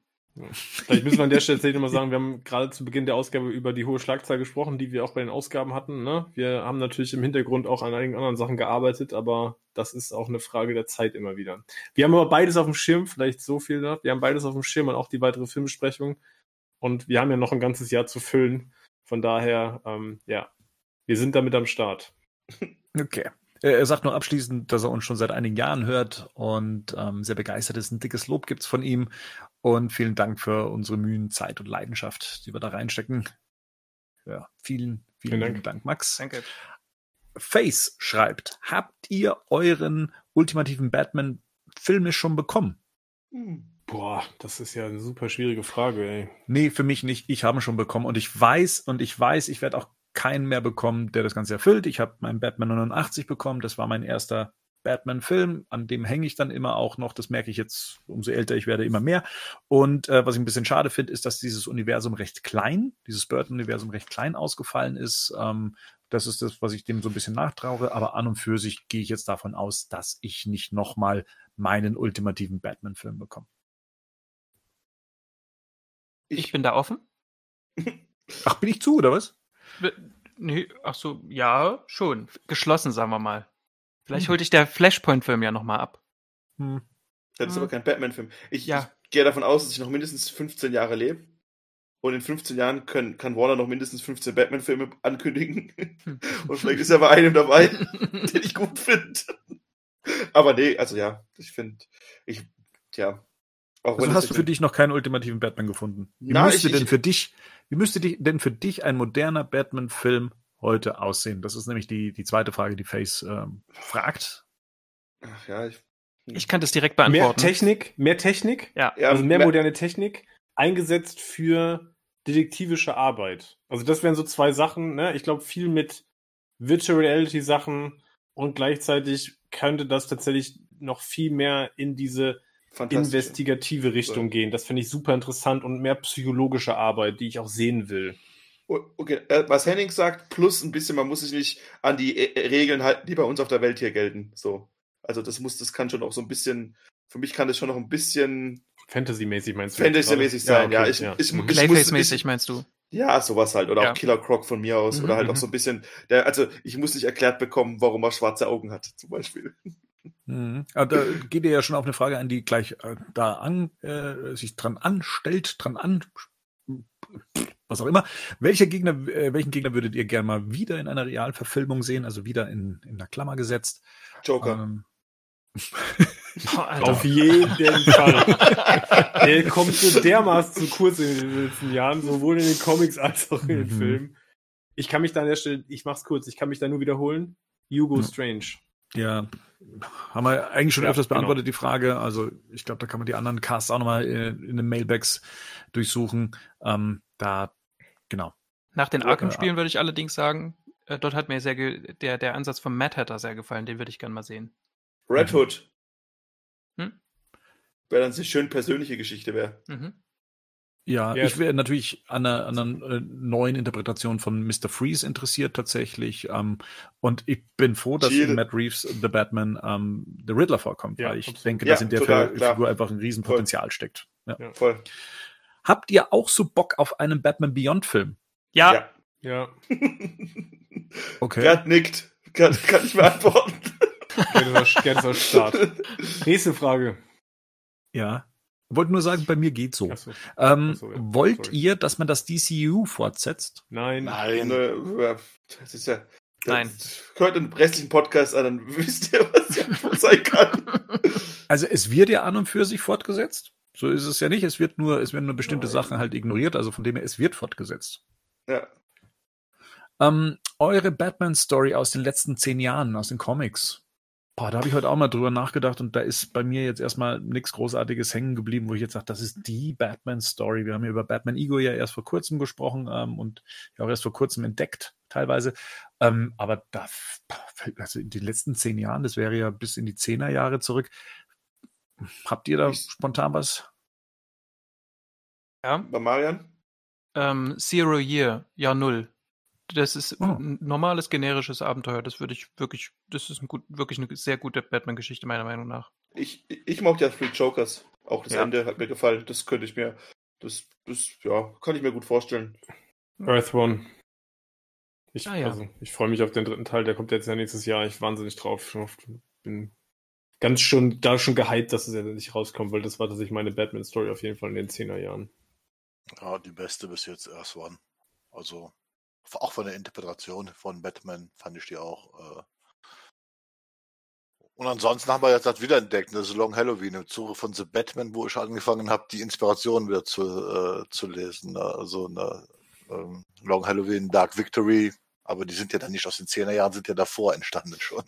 Vielleicht 0.52 1.06
müssen 1.06 1.18
wir 1.18 1.24
an 1.24 1.30
der 1.30 1.40
Stelle 1.40 1.58
tatsächlich 1.58 1.82
mal 1.82 1.90
sagen, 1.90 2.12
wir 2.12 2.18
haben 2.18 2.44
gerade 2.44 2.70
zu 2.70 2.84
Beginn 2.84 3.06
der 3.06 3.16
Ausgabe 3.16 3.50
über 3.50 3.72
die 3.72 3.86
hohe 3.86 4.00
Schlagzahl 4.00 4.38
gesprochen, 4.38 4.78
die 4.78 4.92
wir 4.92 5.06
auch 5.06 5.14
bei 5.14 5.22
den 5.22 5.30
Ausgaben 5.30 5.74
hatten. 5.74 6.04
Ne? 6.04 6.26
Wir 6.34 6.64
haben 6.64 6.78
natürlich 6.78 7.14
im 7.14 7.24
Hintergrund 7.24 7.68
auch 7.68 7.82
an 7.82 7.94
einigen 7.94 8.16
anderen 8.16 8.36
Sachen 8.36 8.58
gearbeitet, 8.58 9.14
aber 9.14 9.58
das 9.74 9.94
ist 9.94 10.12
auch 10.12 10.28
eine 10.28 10.40
Frage 10.40 10.74
der 10.74 10.88
Zeit 10.88 11.16
immer 11.16 11.38
wieder. 11.38 11.64
Wir 11.94 12.04
haben 12.04 12.14
aber 12.14 12.28
beides 12.28 12.58
auf 12.58 12.66
dem 12.66 12.74
Schirm, 12.74 13.08
vielleicht 13.08 13.40
so 13.40 13.60
viel 13.60 13.80
da. 13.80 14.00
Wir 14.04 14.12
haben 14.12 14.20
beides 14.20 14.44
auf 14.44 14.54
dem 14.54 14.64
Schirm 14.64 14.90
und 14.90 14.96
auch 14.96 15.08
die 15.08 15.22
weitere 15.22 15.48
Filmbesprechung. 15.48 16.18
Und 16.80 17.08
wir 17.08 17.22
haben 17.22 17.32
ja 17.32 17.38
noch 17.38 17.54
ein 17.54 17.62
ganzes 17.62 17.90
Jahr 17.90 18.06
zu 18.06 18.20
füllen. 18.20 18.74
Von 19.06 19.22
daher, 19.22 19.82
ähm, 19.86 20.20
ja, 20.26 20.50
wir 21.06 21.16
sind 21.16 21.36
damit 21.36 21.56
am 21.56 21.66
Start. 21.66 22.14
Okay. 22.98 23.30
Er 23.66 23.86
sagt 23.88 24.04
nur 24.04 24.14
abschließend, 24.14 24.72
dass 24.72 24.84
er 24.84 24.92
uns 24.92 25.04
schon 25.06 25.16
seit 25.16 25.32
einigen 25.32 25.56
Jahren 25.56 25.88
hört 25.88 26.30
und 26.36 26.94
ähm, 26.96 27.24
sehr 27.24 27.34
begeistert 27.34 27.78
ist. 27.78 27.92
Ein 27.92 28.00
dickes 28.00 28.28
Lob 28.28 28.46
gibt's 28.46 28.68
von 28.68 28.84
ihm. 28.84 29.10
Und 29.62 29.92
vielen 29.92 30.14
Dank 30.14 30.40
für 30.40 30.70
unsere 30.70 31.00
Mühen, 31.00 31.32
Zeit 31.32 31.60
und 31.60 31.66
Leidenschaft, 31.66 32.46
die 32.46 32.54
wir 32.54 32.60
da 32.60 32.68
reinstecken. 32.68 33.28
Ja, 34.28 34.48
vielen, 34.62 35.04
vielen, 35.18 35.40
vielen 35.40 35.40
Dank. 35.40 35.64
Dank, 35.64 35.86
Max. 35.86 36.18
Danke. 36.18 36.44
Face 37.36 37.96
schreibt, 37.98 38.60
habt 38.62 39.10
ihr 39.10 39.36
euren 39.50 40.14
ultimativen 40.34 40.92
Batman-Filme 40.92 42.12
schon 42.12 42.36
bekommen? 42.36 42.78
Hm. 43.32 43.72
Boah, 43.88 44.24
das 44.38 44.60
ist 44.60 44.76
ja 44.76 44.86
eine 44.86 45.00
super 45.00 45.28
schwierige 45.28 45.64
Frage, 45.64 46.08
ey. 46.08 46.30
Nee, 46.46 46.70
für 46.70 46.84
mich 46.84 47.02
nicht. 47.02 47.32
Ich 47.32 47.44
habe 47.44 47.58
ihn 47.58 47.62
schon 47.62 47.78
bekommen 47.78 48.06
und 48.06 48.16
ich 48.16 48.40
weiß 48.40 48.82
und 48.82 49.02
ich 49.02 49.20
weiß, 49.20 49.48
ich 49.50 49.64
werde 49.64 49.78
auch 49.78 49.90
keinen 50.16 50.48
mehr 50.48 50.62
bekommen, 50.62 51.12
der 51.12 51.22
das 51.22 51.36
Ganze 51.36 51.54
erfüllt. 51.54 51.86
Ich 51.86 52.00
habe 52.00 52.16
meinen 52.20 52.40
Batman 52.40 52.70
89 52.70 53.28
bekommen. 53.28 53.62
Das 53.62 53.78
war 53.78 53.86
mein 53.86 54.02
erster 54.02 54.54
Batman-Film, 54.86 55.66
an 55.70 55.88
dem 55.88 56.06
hänge 56.06 56.26
ich 56.26 56.36
dann 56.36 56.52
immer 56.52 56.78
auch 56.78 56.98
noch. 56.98 57.12
Das 57.12 57.30
merke 57.30 57.52
ich 57.52 57.58
jetzt, 57.58 58.00
umso 58.08 58.32
älter 58.32 58.56
ich 58.56 58.68
werde, 58.68 58.86
immer 58.86 59.02
mehr. 59.02 59.26
Und 59.68 60.08
äh, 60.08 60.26
was 60.26 60.36
ich 60.36 60.42
ein 60.42 60.46
bisschen 60.46 60.64
schade 60.64 60.90
finde, 60.90 61.12
ist, 61.12 61.26
dass 61.26 61.40
dieses 61.40 61.68
Universum 61.68 62.14
recht 62.14 62.44
klein, 62.44 62.94
dieses 63.06 63.26
Burton-Universum 63.26 63.90
recht 63.90 64.10
klein 64.10 64.36
ausgefallen 64.36 64.96
ist. 64.96 65.34
Ähm, 65.38 65.76
das 66.10 66.28
ist 66.28 66.42
das, 66.42 66.62
was 66.62 66.72
ich 66.72 66.86
dem 66.86 67.02
so 67.02 67.10
ein 67.10 67.14
bisschen 67.14 67.34
nachtraue. 67.34 67.92
Aber 67.92 68.16
an 68.16 68.28
und 68.28 68.36
für 68.36 68.58
sich 68.58 68.88
gehe 68.88 69.02
ich 69.02 69.10
jetzt 69.10 69.28
davon 69.28 69.56
aus, 69.56 69.90
dass 69.90 70.20
ich 70.22 70.46
nicht 70.46 70.72
nochmal 70.72 71.26
meinen 71.58 71.98
ultimativen 71.98 72.62
Batman-Film 72.62 73.18
bekomme. 73.18 73.48
Ich 76.30 76.52
bin 76.52 76.64
da 76.64 76.74
offen. 76.74 77.00
Ach, 78.46 78.56
bin 78.60 78.70
ich 78.70 78.82
zu, 78.82 78.98
oder 78.98 79.12
was? 79.12 79.36
Nee, 80.38 80.68
ach 80.84 80.96
so, 80.96 81.22
ja, 81.30 81.84
schon. 81.88 82.28
Geschlossen, 82.48 82.92
sagen 82.92 83.12
wir 83.12 83.20
mal. 83.20 83.48
Vielleicht 84.06 84.28
hm. 84.28 84.32
holt 84.32 84.42
dich 84.42 84.50
der 84.50 84.68
Flashpoint-Film 84.68 85.44
ja 85.44 85.52
nochmal 85.52 85.80
ab. 85.80 86.02
Hm. 86.58 86.82
Das 87.38 87.48
ist 87.48 87.56
hm. 87.56 87.64
aber 87.64 87.70
kein 87.70 87.84
Batman-Film. 87.84 88.30
Ich, 88.52 88.66
ja. 88.68 88.92
ich, 89.04 89.10
gehe 89.10 89.24
davon 89.24 89.44
aus, 89.44 89.64
dass 89.64 89.74
ich 89.74 89.80
noch 89.80 89.90
mindestens 89.90 90.30
15 90.30 90.74
Jahre 90.74 90.96
lebe. 90.96 91.26
Und 92.02 92.14
in 92.14 92.22
15 92.22 92.56
Jahren 92.56 92.86
können, 92.86 93.18
kann 93.18 93.36
Warner 93.36 93.56
noch 93.56 93.68
mindestens 93.68 94.02
15 94.04 94.36
Batman-Filme 94.36 94.92
ankündigen. 95.02 95.74
Hm. 96.04 96.20
Und 96.48 96.58
vielleicht 96.58 96.80
ist 96.80 96.90
er 96.90 97.00
bei 97.00 97.10
einem 97.10 97.34
dabei, 97.34 97.68
den 98.02 98.42
ich 98.44 98.54
gut 98.54 98.78
finde. 98.78 99.20
Aber 100.34 100.54
nee, 100.54 100.78
also 100.78 100.96
ja, 100.96 101.26
ich 101.38 101.52
finde, 101.52 101.84
ich, 102.26 102.42
ja. 102.96 103.26
Auch 103.82 103.98
also 103.98 104.14
hast 104.14 104.30
du 104.30 104.34
für 104.34 104.44
dich 104.44 104.62
noch 104.62 104.72
keinen 104.72 104.92
ultimativen 104.92 105.40
Batman 105.40 105.68
gefunden? 105.68 106.14
Wie 106.20 106.34
Na, 106.34 106.46
müsste 106.46 106.68
ich, 106.68 106.74
denn 106.74 106.88
für 106.88 107.00
dich, 107.00 107.34
wie 107.70 107.76
müsste 107.76 108.00
denn 108.00 108.40
für 108.40 108.52
dich 108.52 108.84
ein 108.84 108.96
moderner 108.96 109.44
Batman-Film 109.44 110.32
heute 110.62 111.02
aussehen? 111.02 111.42
Das 111.42 111.56
ist 111.56 111.68
nämlich 111.68 111.88
die, 111.88 112.14
die 112.14 112.24
zweite 112.24 112.52
Frage, 112.52 112.76
die 112.76 112.84
Face 112.84 113.24
ähm, 113.28 113.64
fragt. 113.72 114.46
Ach 115.22 115.48
ja, 115.48 115.68
ich, 115.68 115.84
ich 116.26 116.48
kann 116.48 116.62
das 116.62 116.72
direkt 116.72 116.96
beantworten. 116.96 117.42
Mehr 117.42 117.50
Technik, 117.50 117.98
mehr 117.98 118.18
Technik, 118.18 118.72
ja. 118.76 118.94
also 118.94 119.24
mehr, 119.24 119.40
mehr 119.40 119.48
moderne 119.48 119.74
Technik, 119.74 120.26
eingesetzt 120.56 121.20
für 121.20 121.94
detektivische 122.28 122.98
Arbeit. 122.98 123.58
Also 123.68 123.84
das 123.84 124.04
wären 124.04 124.16
so 124.16 124.24
zwei 124.24 124.52
Sachen, 124.52 124.96
ne? 124.96 125.14
Ich 125.16 125.24
glaube 125.24 125.42
viel 125.42 125.70
mit 125.70 126.06
Virtual 126.58 126.98
Reality 126.98 127.42
Sachen 127.42 128.02
und 128.34 128.56
gleichzeitig 128.56 129.38
könnte 129.52 129.86
das 129.86 130.08
tatsächlich 130.08 130.60
noch 130.80 131.02
viel 131.02 131.32
mehr 131.32 131.72
in 131.78 131.96
diese 131.96 132.42
investigative 132.80 133.94
Richtung 133.94 134.30
gehen. 134.30 134.52
Das 134.52 134.66
finde 134.66 134.82
ich 134.82 134.90
super 134.90 135.14
interessant 135.14 135.64
und 135.64 135.82
mehr 135.82 135.96
psychologische 135.96 136.76
Arbeit, 136.76 137.20
die 137.20 137.28
ich 137.28 137.40
auch 137.40 137.48
sehen 137.48 137.90
will. 137.90 138.16
Okay, 138.68 139.20
äh, 139.30 139.44
was 139.48 139.66
Henning 139.66 139.92
sagt, 139.92 140.30
plus 140.30 140.64
ein 140.64 140.72
bisschen, 140.72 140.96
man 140.96 141.08
muss 141.08 141.22
sich 141.22 141.32
nicht 141.32 141.62
an 141.82 141.98
die 141.98 142.18
äh, 142.18 142.48
Regeln 142.48 142.82
halten, 142.82 143.06
die 143.06 143.14
bei 143.14 143.24
uns 143.24 143.40
auf 143.40 143.48
der 143.48 143.62
Welt 143.62 143.80
hier 143.80 143.92
gelten. 143.92 144.32
So. 144.34 144.68
Also 145.04 145.22
das 145.22 145.40
muss, 145.40 145.58
das 145.58 145.72
kann 145.72 145.90
schon 145.90 146.02
auch 146.02 146.14
so 146.14 146.22
ein 146.22 146.28
bisschen, 146.28 146.76
für 147.08 147.20
mich 147.20 147.34
kann 147.34 147.48
das 147.48 147.58
schon 147.58 147.68
noch 147.68 147.76
ein 147.76 147.90
bisschen 147.90 148.66
Fantasy-mäßig 148.88 149.56
meinst 149.56 149.80
du? 149.80 149.84
Fantasy-mäßig 149.84 150.44
sein, 150.44 150.72
ja. 150.72 150.82
Okay, 150.82 150.88
ja. 150.88 150.92
Ich, 150.92 151.00
ja. 151.00 151.16
Ich, 151.18 151.34
mhm. 151.34 151.48
Clayface-mäßig 151.48 152.26
meinst 152.26 152.50
du? 152.50 152.64
Ja, 152.92 153.20
sowas 153.20 153.56
halt. 153.56 153.70
Oder 153.70 153.84
ja. 153.84 153.92
auch 153.92 153.96
Killer 153.96 154.18
Croc 154.18 154.46
von 154.46 154.62
mir 154.62 154.78
aus. 154.78 155.00
Mhm, 155.00 155.06
oder 155.06 155.16
halt 155.16 155.28
auch 155.28 155.34
mhm. 155.34 155.40
so 155.40 155.48
ein 155.48 155.52
bisschen, 155.52 155.84
der, 156.10 156.26
also 156.26 156.48
ich 156.64 156.78
muss 156.78 156.94
nicht 156.94 157.04
erklärt 157.04 157.40
bekommen, 157.40 157.82
warum 157.82 158.04
er 158.04 158.12
schwarze 158.12 158.48
Augen 158.48 158.72
hat, 158.72 158.86
zum 158.96 159.10
Beispiel. 159.10 159.56
Mhm. 160.26 160.66
Aber 160.74 160.86
da 160.86 161.04
geht 161.30 161.46
ihr 161.46 161.52
ja 161.52 161.62
schon 161.62 161.76
auf 161.76 161.86
eine 161.86 161.94
Frage 161.94 162.18
an, 162.18 162.30
die 162.30 162.44
gleich 162.44 162.74
äh, 162.84 162.96
da 163.14 163.34
an, 163.34 163.72
äh, 163.82 164.36
sich 164.36 164.56
dran 164.56 164.78
anstellt, 164.78 165.56
dran 165.60 165.78
an, 165.78 166.04
was 167.68 167.82
auch 167.82 167.86
immer. 167.86 168.06
Welcher 168.40 168.66
Gegner, 168.66 168.92
äh, 169.08 169.34
welchen 169.34 169.52
Gegner 169.52 169.74
würdet 169.74 169.96
ihr 169.96 170.06
gerne 170.06 170.28
mal 170.28 170.52
wieder 170.52 170.80
in 170.80 170.88
einer 170.88 171.06
Realverfilmung 171.06 171.84
sehen, 171.84 172.06
also 172.06 172.26
wieder 172.26 172.50
in, 172.50 172.80
in 172.86 172.96
einer 172.96 173.08
Klammer 173.08 173.36
gesetzt? 173.36 173.84
Joker. 174.24 174.64
Ähm, 174.64 174.86
oh, 176.56 176.60
Auf 176.82 177.06
jeden 177.06 177.48
Fall. 177.48 178.26
Der 179.26 179.44
kommt 179.48 179.74
so 179.74 180.00
dermaßen 180.00 180.68
zu 180.68 180.76
kurz 180.76 181.00
in 181.00 181.20
den 181.20 181.46
letzten 181.46 181.74
Jahren, 181.74 182.02
sowohl 182.02 182.40
in 182.40 182.46
den 182.46 182.60
Comics 182.60 182.98
als 182.98 183.32
auch 183.32 183.42
in 183.44 183.48
den 183.48 183.68
mhm. 183.68 183.78
Filmen. 183.78 184.18
Ich 184.76 184.88
kann 184.90 185.02
mich 185.02 185.14
da 185.14 185.22
an 185.22 185.28
der 185.28 185.38
Stelle, 185.38 185.64
ich 185.70 185.86
mach's 185.86 186.04
kurz, 186.04 186.28
ich 186.28 186.36
kann 186.36 186.50
mich 186.50 186.60
da 186.60 186.68
nur 186.68 186.82
wiederholen. 186.82 187.38
Hugo 187.72 188.02
Strange. 188.04 188.46
Ja, 188.98 189.28
haben 190.14 190.26
wir 190.26 190.52
eigentlich 190.52 190.74
schon 190.74 190.84
ja, 190.84 190.90
öfters 190.90 191.08
genau. 191.08 191.20
beantwortet, 191.20 191.46
genau. 191.46 191.54
die 191.54 191.58
Frage. 191.58 192.00
Also 192.00 192.32
ich 192.52 192.66
glaube, 192.66 192.80
da 192.80 192.88
kann 192.88 193.00
man 193.00 193.06
die 193.06 193.16
anderen 193.16 193.42
Casts 193.42 193.72
auch 193.72 193.80
nochmal 193.80 194.06
in, 194.06 194.44
in 194.44 194.58
den 194.58 194.68
Mailbacks 194.68 195.22
durchsuchen. 195.72 196.36
Ähm, 196.62 197.02
da, 197.18 197.54
genau. 198.10 198.34
Nach 198.74 198.90
den 198.90 199.04
Arkham-Spielen 199.04 199.56
würde 199.56 199.68
ich 199.68 199.80
allerdings 199.80 200.14
sagen, 200.14 200.58
äh, 200.86 201.00
dort 201.00 201.14
hat 201.14 201.30
mir 201.30 201.40
sehr 201.42 201.56
der, 201.56 202.18
der 202.18 202.36
Ansatz 202.36 202.60
von 202.60 202.76
Mad 202.76 202.96
Hatter 202.98 203.20
sehr 203.20 203.36
gefallen. 203.36 203.66
Den 203.66 203.80
würde 203.80 203.90
ich 203.90 204.00
gerne 204.00 204.14
mal 204.14 204.24
sehen. 204.24 204.54
Red 205.10 205.32
mhm. 205.32 205.38
Hood. 205.38 205.72
Hm? 206.78 207.00
Wäre 207.90 208.02
dann 208.04 208.14
eine 208.14 208.24
schön 208.24 208.50
persönliche 208.50 208.98
Geschichte 208.98 209.34
wäre. 209.34 209.62
Mhm. 209.68 209.94
Ja, 210.88 211.16
ja, 211.16 211.26
ich 211.26 211.40
wäre 211.40 211.54
natürlich 211.54 212.04
an 212.08 212.28
einer, 212.28 212.46
an 212.46 212.60
einer 212.60 212.96
äh, 212.98 213.02
neuen 213.02 213.56
Interpretation 213.56 214.20
von 214.20 214.44
Mr. 214.44 214.70
Freeze 214.70 215.06
interessiert 215.06 215.56
tatsächlich. 215.56 216.30
Ähm, 216.30 216.60
und 217.00 217.24
ich 217.26 217.44
bin 217.58 217.74
froh, 217.74 217.98
dass 217.98 218.12
Chill. 218.12 218.30
in 218.30 218.36
Matt 218.36 218.54
Reeves 218.54 218.82
The 218.82 219.08
Batman 219.08 219.60
ähm, 219.64 220.06
The 220.28 220.34
Riddler 220.34 220.60
vorkommt, 220.60 221.00
ja, 221.00 221.10
weil 221.10 221.18
ich 221.18 221.28
absolut. 221.28 221.46
denke, 221.46 221.66
dass 221.66 221.82
in 221.82 221.90
der 221.90 222.02
total, 222.02 222.38
Figur 222.38 222.68
einfach 222.70 222.92
ein 222.92 223.00
Riesenpotenzial 223.00 223.64
voll. 223.64 223.72
steckt. 223.72 224.08
Ja. 224.28 224.38
ja. 224.40 224.54
voll. 224.54 224.80
Habt 225.64 225.90
ihr 225.90 226.14
auch 226.14 226.30
so 226.30 226.46
Bock 226.46 226.76
auf 226.78 227.00
einen 227.00 227.24
Batman 227.24 227.56
Beyond 227.56 227.88
Film? 227.88 228.18
Ja. 228.54 228.88
Ja. 229.22 229.50
okay. 231.20 231.42
Gerd 231.42 231.68
nickt. 231.68 232.12
Kann, 232.34 232.54
kann 232.68 232.86
ich 232.86 232.94
beantworten. 232.94 233.54
Gerne 234.84 235.02
so 235.02 235.14
Start. 235.14 235.58
Nächste 236.26 236.54
Frage. 236.54 236.98
Ja. 237.92 238.28
Wollte 238.76 238.92
nur 238.92 239.02
sagen, 239.02 239.26
bei 239.26 239.36
mir 239.36 239.52
geht 239.52 239.76
so. 239.76 239.90
Ach 239.92 239.98
so. 239.98 240.12
Ähm, 240.38 240.72
Ach 240.74 240.80
so, 240.80 240.92
ja. 240.92 240.98
wollt 241.00 241.46
Sorry. 241.46 241.58
ihr, 241.58 241.76
dass 241.76 241.98
man 241.98 242.08
das 242.08 242.26
DCU 242.26 242.86
fortsetzt? 242.86 243.64
Nein. 243.70 244.06
Nein. 244.06 244.48
Ne, 244.48 244.76
ja, 245.00 245.16
Das 245.60 245.74
ist 245.74 245.86
ja. 245.88 246.02
Nein. 246.46 246.70
Das 246.78 247.02
hört 247.16 247.36
den 247.36 247.52
restlichen 247.54 247.90
Podcast 247.90 248.36
an, 248.36 248.44
dann 248.44 248.62
wisst 248.78 249.14
ihr, 249.14 249.28
was 249.34 249.56
ja 249.56 249.66
sein 249.98 250.24
kann. 250.24 250.64
Also 251.48 251.68
es 251.68 251.92
wird 251.92 252.10
ja 252.10 252.24
an 252.24 252.38
und 252.38 252.50
für 252.50 252.66
sich 252.66 252.82
fortgesetzt. 252.82 253.52
So 253.78 253.92
ist 253.92 254.06
es 254.06 254.20
ja 254.20 254.30
nicht. 254.30 254.44
Es 254.44 254.60
wird 254.60 254.80
nur, 254.80 255.00
es 255.00 255.14
werden 255.14 255.28
nur 255.28 255.36
bestimmte 255.36 255.68
Nein. 255.68 255.74
Sachen 255.74 255.98
halt 256.00 256.16
ignoriert. 256.16 256.56
Also 256.56 256.72
von 256.72 256.84
dem 256.84 256.96
her, 256.96 257.06
es 257.06 257.20
wird 257.20 257.36
fortgesetzt. 257.36 258.04
Ja. 258.50 258.66
Ähm, 260.00 260.40
eure 260.58 260.92
Batman-Story 260.92 261.76
aus 261.76 261.92
den 261.92 262.02
letzten 262.02 262.36
zehn 262.36 262.60
Jahren, 262.60 262.96
aus 262.96 263.10
den 263.10 263.20
Comics. 263.20 263.85
Boah, 264.38 264.52
da 264.52 264.58
habe 264.58 264.68
ich 264.68 264.74
heute 264.74 264.90
auch 264.90 264.98
mal 264.98 265.08
drüber 265.08 265.32
nachgedacht 265.32 265.80
und 265.80 265.96
da 265.96 266.02
ist 266.02 266.34
bei 266.34 266.44
mir 266.44 266.66
jetzt 266.66 266.82
erstmal 266.82 267.22
nichts 267.22 267.54
Großartiges 267.54 268.14
hängen 268.14 268.36
geblieben, 268.36 268.68
wo 268.68 268.74
ich 268.74 268.82
jetzt 268.82 268.92
sage, 268.92 269.06
das 269.06 269.22
ist 269.22 269.48
die 269.48 269.72
Batman-Story. 269.74 270.66
Wir 270.66 270.74
haben 270.74 270.84
ja 270.84 270.90
über 270.90 271.06
Batman 271.06 271.38
Ego 271.38 271.58
ja 271.58 271.72
erst 271.72 271.94
vor 271.94 272.04
kurzem 272.04 272.38
gesprochen 272.38 272.90
ähm, 272.92 273.18
und 273.18 273.44
ja 273.78 273.86
auch 273.86 273.90
erst 273.90 274.04
vor 274.04 274.12
kurzem 274.12 274.44
entdeckt, 274.44 274.94
teilweise. 275.08 275.54
Ähm, 276.02 276.34
aber 276.36 276.66
da 276.72 276.86
fällt, 277.56 277.80
also 277.80 278.00
in 278.00 278.10
den 278.10 278.24
letzten 278.24 278.56
zehn 278.56 278.78
Jahren, 278.78 279.04
das 279.04 279.16
wäre 279.16 279.38
ja 279.38 279.52
bis 279.52 279.78
in 279.78 279.86
die 279.86 279.96
Zehnerjahre 279.96 280.60
zurück. 280.60 280.90
Habt 282.26 282.50
ihr 282.50 282.58
da 282.58 282.70
Ich- 282.72 282.92
spontan 282.92 283.34
was? 283.34 283.70
Ja. 285.64 285.78
Bei 285.78 286.00
Marian? 286.00 286.52
Ähm, 287.16 287.56
Zero 287.58 287.98
Year, 288.00 288.44
Jahr 288.56 288.76
Null. 288.76 289.08
Das 289.74 289.96
ist 289.96 290.18
Oh. 290.22 290.26
ein 290.26 290.58
normales 290.62 291.10
generisches 291.10 291.62
Abenteuer. 291.62 292.02
Das 292.04 292.20
würde 292.20 292.34
ich 292.34 292.48
wirklich, 292.58 292.92
das 293.08 293.30
ist 293.30 293.42
ein 293.42 293.48
gut, 293.48 293.64
wirklich 293.68 293.98
eine 294.00 294.16
sehr 294.16 294.38
gute 294.38 294.62
Batman-Geschichte, 294.62 295.26
meiner 295.26 295.44
Meinung 295.44 295.68
nach. 295.68 295.92
Ich, 296.14 296.46
ich 296.50 296.82
mochte 296.82 297.06
ja 297.06 297.10
Three 297.10 297.30
Jokers. 297.34 297.86
Auch 298.04 298.24
das 298.24 298.34
Ja. 298.34 298.44
Ende 298.44 298.66
hat 298.66 298.78
mir 298.78 298.88
gefallen. 298.88 299.26
Das 299.26 299.46
könnte 299.46 299.66
ich 299.66 299.76
mir, 299.76 299.98
das, 300.40 300.70
das, 300.86 301.10
ja, 301.24 301.52
kann 301.62 301.76
ich 301.76 301.82
mir 301.82 301.92
gut 301.92 302.06
vorstellen. 302.06 302.58
Earth 303.20 303.54
One. 303.54 303.86
Ich, 305.14 305.28
Ah, 305.28 305.36
ja. 305.36 305.48
also, 305.48 305.68
ich 305.80 305.92
freue 305.94 306.10
mich 306.10 306.22
auf 306.22 306.32
den 306.32 306.46
dritten 306.46 306.66
Teil, 306.66 306.84
der 306.84 306.94
kommt 306.94 307.12
jetzt 307.12 307.26
ja 307.28 307.36
nächstes 307.36 307.66
Jahr. 307.66 307.86
Ich 307.86 308.02
wahnsinnig 308.02 308.36
drauf. 308.36 308.76
Ich 308.76 309.08
bin 309.44 309.72
ganz 310.42 310.62
schon, 310.62 311.00
da 311.02 311.18
schon 311.18 311.36
gehypt, 311.36 311.72
dass 311.74 311.88
es 311.88 311.96
ja 311.96 312.04
nicht 312.04 312.36
rauskommt, 312.36 312.72
weil 312.72 312.82
das 312.82 313.00
war 313.00 313.08
tatsächlich 313.08 313.32
meine 313.32 313.52
Batman-Story 313.52 314.10
auf 314.12 314.22
jeden 314.22 314.38
Fall 314.38 314.50
in 314.50 314.56
den 314.56 314.70
10er 314.70 314.98
Jahren. 314.98 315.30
Ja, 316.22 316.38
die 316.38 316.52
beste 316.52 316.88
bis 316.90 317.06
jetzt 317.08 317.28
erst 317.28 317.56
waren. 317.56 317.80
Also, 318.32 318.72
auch 319.34 319.52
von 319.52 319.66
der 319.66 319.76
Interpretation 319.76 320.50
von 320.50 320.82
Batman 320.82 321.32
fand 321.36 321.58
ich 321.58 321.66
die 321.66 321.78
auch. 321.78 322.40
Äh 322.40 322.44
und 324.58 324.68
ansonsten 324.68 325.12
haben 325.12 325.22
wir 325.22 325.32
jetzt 325.32 325.46
das 325.46 325.60
wiederentdeckt, 325.60 326.14
ne, 326.14 326.24
The 326.24 326.34
Long 326.34 326.56
Halloween 326.56 326.94
im 326.94 327.08
Zuge 327.08 327.36
von 327.36 327.54
The 327.54 327.66
Batman, 327.66 328.16
wo 328.16 328.26
ich 328.26 328.38
angefangen 328.38 328.90
habe, 328.90 329.06
die 329.12 329.22
Inspiration 329.22 329.90
wieder 329.90 330.06
zu, 330.06 330.24
äh, 330.24 330.84
zu 330.90 331.08
lesen. 331.08 331.54
Ne? 331.54 331.60
Also 331.60 332.08
ne, 332.08 332.48
ähm, 332.90 333.26
Long 333.42 333.68
Halloween, 333.68 334.08
Dark 334.10 334.38
Victory, 334.38 334.94
aber 335.26 335.46
die 335.46 335.56
sind 335.56 335.74
ja 335.74 335.80
dann 335.80 335.92
nicht 335.92 336.08
aus 336.08 336.18
den 336.18 336.28
10er 336.28 336.52
Jahren, 336.52 336.72
sind 336.72 336.88
ja 336.88 336.94
davor 336.94 337.34
entstanden 337.34 337.76
schon. 337.80 338.04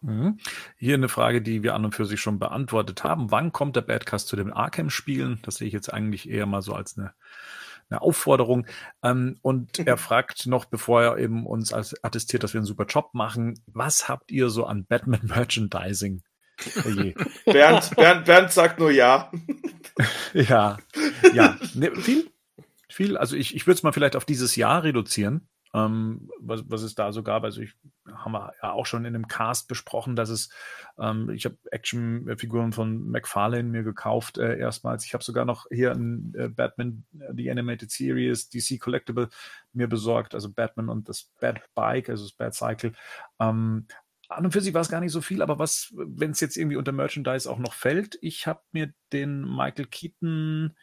Mhm. 0.00 0.38
Hier 0.78 0.94
eine 0.94 1.08
Frage, 1.08 1.42
die 1.42 1.62
wir 1.62 1.74
an 1.74 1.84
und 1.84 1.94
für 1.94 2.06
sich 2.06 2.20
schon 2.20 2.38
beantwortet 2.38 3.04
haben. 3.04 3.30
Wann 3.30 3.52
kommt 3.52 3.76
der 3.76 3.82
Badcast 3.82 4.26
zu 4.26 4.36
den 4.36 4.52
Arkham-Spielen? 4.52 5.40
Das 5.42 5.56
sehe 5.56 5.68
ich 5.68 5.72
jetzt 5.72 5.92
eigentlich 5.92 6.28
eher 6.28 6.46
mal 6.46 6.62
so 6.62 6.74
als 6.74 6.98
eine, 6.98 7.14
eine 7.92 8.02
Aufforderung. 8.02 8.66
Ähm, 9.02 9.38
und 9.42 9.78
er 9.78 9.96
fragt 9.96 10.46
noch, 10.46 10.64
bevor 10.64 11.02
er 11.02 11.18
eben 11.18 11.46
uns 11.46 11.72
als 11.72 12.02
attestiert, 12.02 12.42
dass 12.42 12.54
wir 12.54 12.58
einen 12.58 12.66
super 12.66 12.86
Job 12.86 13.10
machen, 13.12 13.60
was 13.66 14.08
habt 14.08 14.30
ihr 14.30 14.50
so 14.50 14.64
an 14.64 14.86
Batman-Merchandising? 14.86 16.22
Oh 16.84 16.88
je. 16.88 17.14
Bernd, 17.44 17.96
Bernd, 17.96 18.24
Bernd 18.24 18.52
sagt 18.52 18.78
nur 18.78 18.90
ja. 18.90 19.30
ja, 20.32 20.78
ja, 21.32 21.58
ne, 21.74 21.94
viel, 21.96 22.30
viel. 22.88 23.16
Also 23.16 23.36
ich, 23.36 23.54
ich 23.54 23.66
würde 23.66 23.76
es 23.76 23.82
mal 23.82 23.92
vielleicht 23.92 24.16
auf 24.16 24.24
dieses 24.24 24.56
Jahr 24.56 24.82
reduzieren, 24.82 25.48
ähm, 25.74 26.28
was, 26.38 26.64
was 26.68 26.82
es 26.82 26.94
da 26.94 27.12
so 27.12 27.22
gab. 27.22 27.44
Also 27.44 27.62
ich 27.62 27.74
haben 28.14 28.32
wir 28.32 28.52
ja 28.62 28.72
auch 28.72 28.86
schon 28.86 29.04
in 29.04 29.14
einem 29.14 29.28
Cast 29.28 29.68
besprochen, 29.68 30.16
dass 30.16 30.28
es, 30.28 30.50
ähm, 30.98 31.30
ich 31.30 31.44
habe 31.44 31.56
Actionfiguren 31.70 32.72
von 32.72 33.08
McFarlane 33.10 33.68
mir 33.68 33.82
gekauft 33.82 34.38
äh, 34.38 34.58
erstmals. 34.58 35.04
Ich 35.04 35.14
habe 35.14 35.24
sogar 35.24 35.44
noch 35.44 35.66
hier 35.70 35.92
ein 35.92 36.34
äh, 36.36 36.48
Batman, 36.48 37.04
äh, 37.18 37.34
die 37.34 37.50
Animated 37.50 37.90
Series, 37.90 38.48
DC 38.48 38.80
Collectible 38.80 39.28
mir 39.72 39.88
besorgt, 39.88 40.34
also 40.34 40.50
Batman 40.52 40.88
und 40.88 41.08
das 41.08 41.30
Bad 41.40 41.62
Bike, 41.74 42.08
also 42.08 42.24
das 42.24 42.32
Bad 42.32 42.54
Cycle. 42.54 42.92
Ähm, 43.40 43.86
an 44.28 44.46
und 44.46 44.52
für 44.52 44.60
sich 44.60 44.74
war 44.74 44.80
es 44.80 44.88
gar 44.88 45.00
nicht 45.00 45.12
so 45.12 45.20
viel, 45.20 45.42
aber 45.42 45.58
was, 45.58 45.92
wenn 45.94 46.30
es 46.30 46.40
jetzt 46.40 46.56
irgendwie 46.56 46.76
unter 46.76 46.92
Merchandise 46.92 47.50
auch 47.50 47.58
noch 47.58 47.74
fällt, 47.74 48.18
ich 48.22 48.46
habe 48.46 48.62
mir 48.72 48.92
den 49.12 49.42
Michael 49.42 49.86
Keaton 49.86 50.74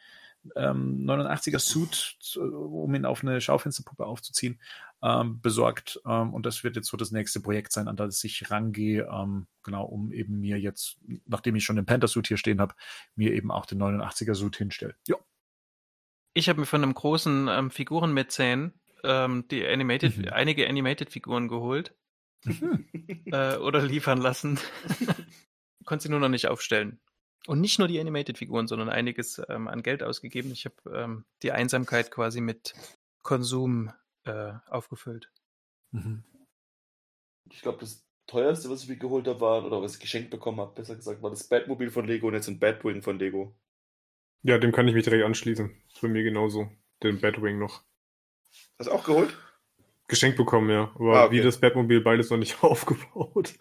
ähm, 0.55 1.05
89er 1.05 1.59
Suit, 1.59 2.17
zu- 2.19 2.41
um 2.41 2.93
ihn 2.95 3.05
auf 3.05 3.23
eine 3.23 3.41
Schaufensterpuppe 3.41 4.05
aufzuziehen, 4.05 4.59
ähm, 5.01 5.41
besorgt. 5.41 5.99
Ähm, 6.05 6.33
und 6.33 6.45
das 6.45 6.63
wird 6.63 6.75
jetzt 6.75 6.87
so 6.87 6.97
das 6.97 7.11
nächste 7.11 7.39
Projekt 7.41 7.71
sein, 7.71 7.87
an 7.87 7.95
das 7.97 8.23
ich 8.23 8.49
rangehe, 8.51 9.07
ähm, 9.11 9.47
genau, 9.63 9.85
um 9.85 10.11
eben 10.11 10.39
mir 10.39 10.59
jetzt, 10.59 10.97
nachdem 11.25 11.55
ich 11.55 11.63
schon 11.63 11.75
den 11.75 11.85
Panther-Suit 11.85 12.27
hier 12.27 12.37
stehen 12.37 12.61
habe, 12.61 12.73
mir 13.15 13.33
eben 13.33 13.51
auch 13.51 13.65
den 13.65 13.79
89er 13.79 14.35
Suit 14.35 14.55
hinstelle. 14.57 14.95
Ja. 15.07 15.15
Ich 16.33 16.47
habe 16.47 16.59
mir 16.59 16.65
von 16.65 16.83
einem 16.83 16.93
großen 16.93 17.47
ähm, 17.49 17.71
Figurenmäzen 17.71 18.73
ähm, 19.03 19.47
die 19.49 19.65
Animated, 19.65 20.17
Mhm. 20.17 20.29
einige 20.29 20.67
Animated-Figuren 20.67 21.47
geholt 21.47 21.95
Mhm. 22.43 22.85
äh, 23.33 23.57
oder 23.57 23.81
liefern 23.81 24.19
lassen. 24.19 24.59
Konnte 25.85 26.03
sie 26.03 26.09
nur 26.09 26.19
noch 26.19 26.29
nicht 26.29 26.47
aufstellen. 26.47 26.99
Und 27.47 27.61
nicht 27.61 27.79
nur 27.79 27.87
die 27.87 27.99
Animated-Figuren, 27.99 28.67
sondern 28.67 28.89
einiges 28.89 29.41
ähm, 29.49 29.67
an 29.67 29.81
Geld 29.81 30.03
ausgegeben. 30.03 30.51
Ich 30.51 30.65
habe 30.65 30.75
ähm, 30.95 31.25
die 31.41 31.51
Einsamkeit 31.51 32.11
quasi 32.11 32.41
mit 32.41 32.73
Konsum 33.23 33.91
äh, 34.25 34.53
aufgefüllt. 34.67 35.31
Mhm. 35.91 36.23
Ich 37.51 37.61
glaube, 37.61 37.79
das 37.79 38.05
teuerste, 38.27 38.69
was 38.69 38.83
ich 38.83 38.89
mir 38.89 38.97
geholt 38.97 39.27
habe, 39.27 39.41
war, 39.41 39.65
oder 39.65 39.81
was 39.81 39.95
ich 39.95 39.99
geschenkt 39.99 40.29
bekommen 40.29 40.59
habe, 40.59 40.75
besser 40.75 40.95
gesagt, 40.95 41.21
war 41.21 41.31
das 41.31 41.47
Batmobil 41.47 41.89
von 41.89 42.05
Lego 42.05 42.27
und 42.27 42.33
jetzt 42.33 42.47
ein 42.47 42.59
Batwing 42.59 43.01
von 43.01 43.17
Lego. 43.17 43.55
Ja, 44.43 44.57
dem 44.57 44.71
kann 44.71 44.87
ich 44.87 44.93
mich 44.93 45.03
direkt 45.03 45.25
anschließen. 45.25 45.69
Ist 45.87 46.01
bei 46.01 46.07
mir 46.07 46.23
genauso. 46.23 46.69
Den 47.01 47.19
Batwing 47.19 47.57
noch. 47.57 47.83
Hast 48.77 48.87
du 48.87 48.91
auch 48.91 49.03
geholt? 49.03 49.35
Geschenkt 50.09 50.37
bekommen, 50.37 50.69
ja. 50.71 50.91
Aber 50.95 51.21
Ah, 51.21 51.25
okay. 51.25 51.35
wie 51.37 51.41
das 51.41 51.59
Batmobil 51.61 52.01
beides 52.01 52.29
noch 52.31 52.37
nicht 52.37 52.61
aufgebaut. 52.63 53.53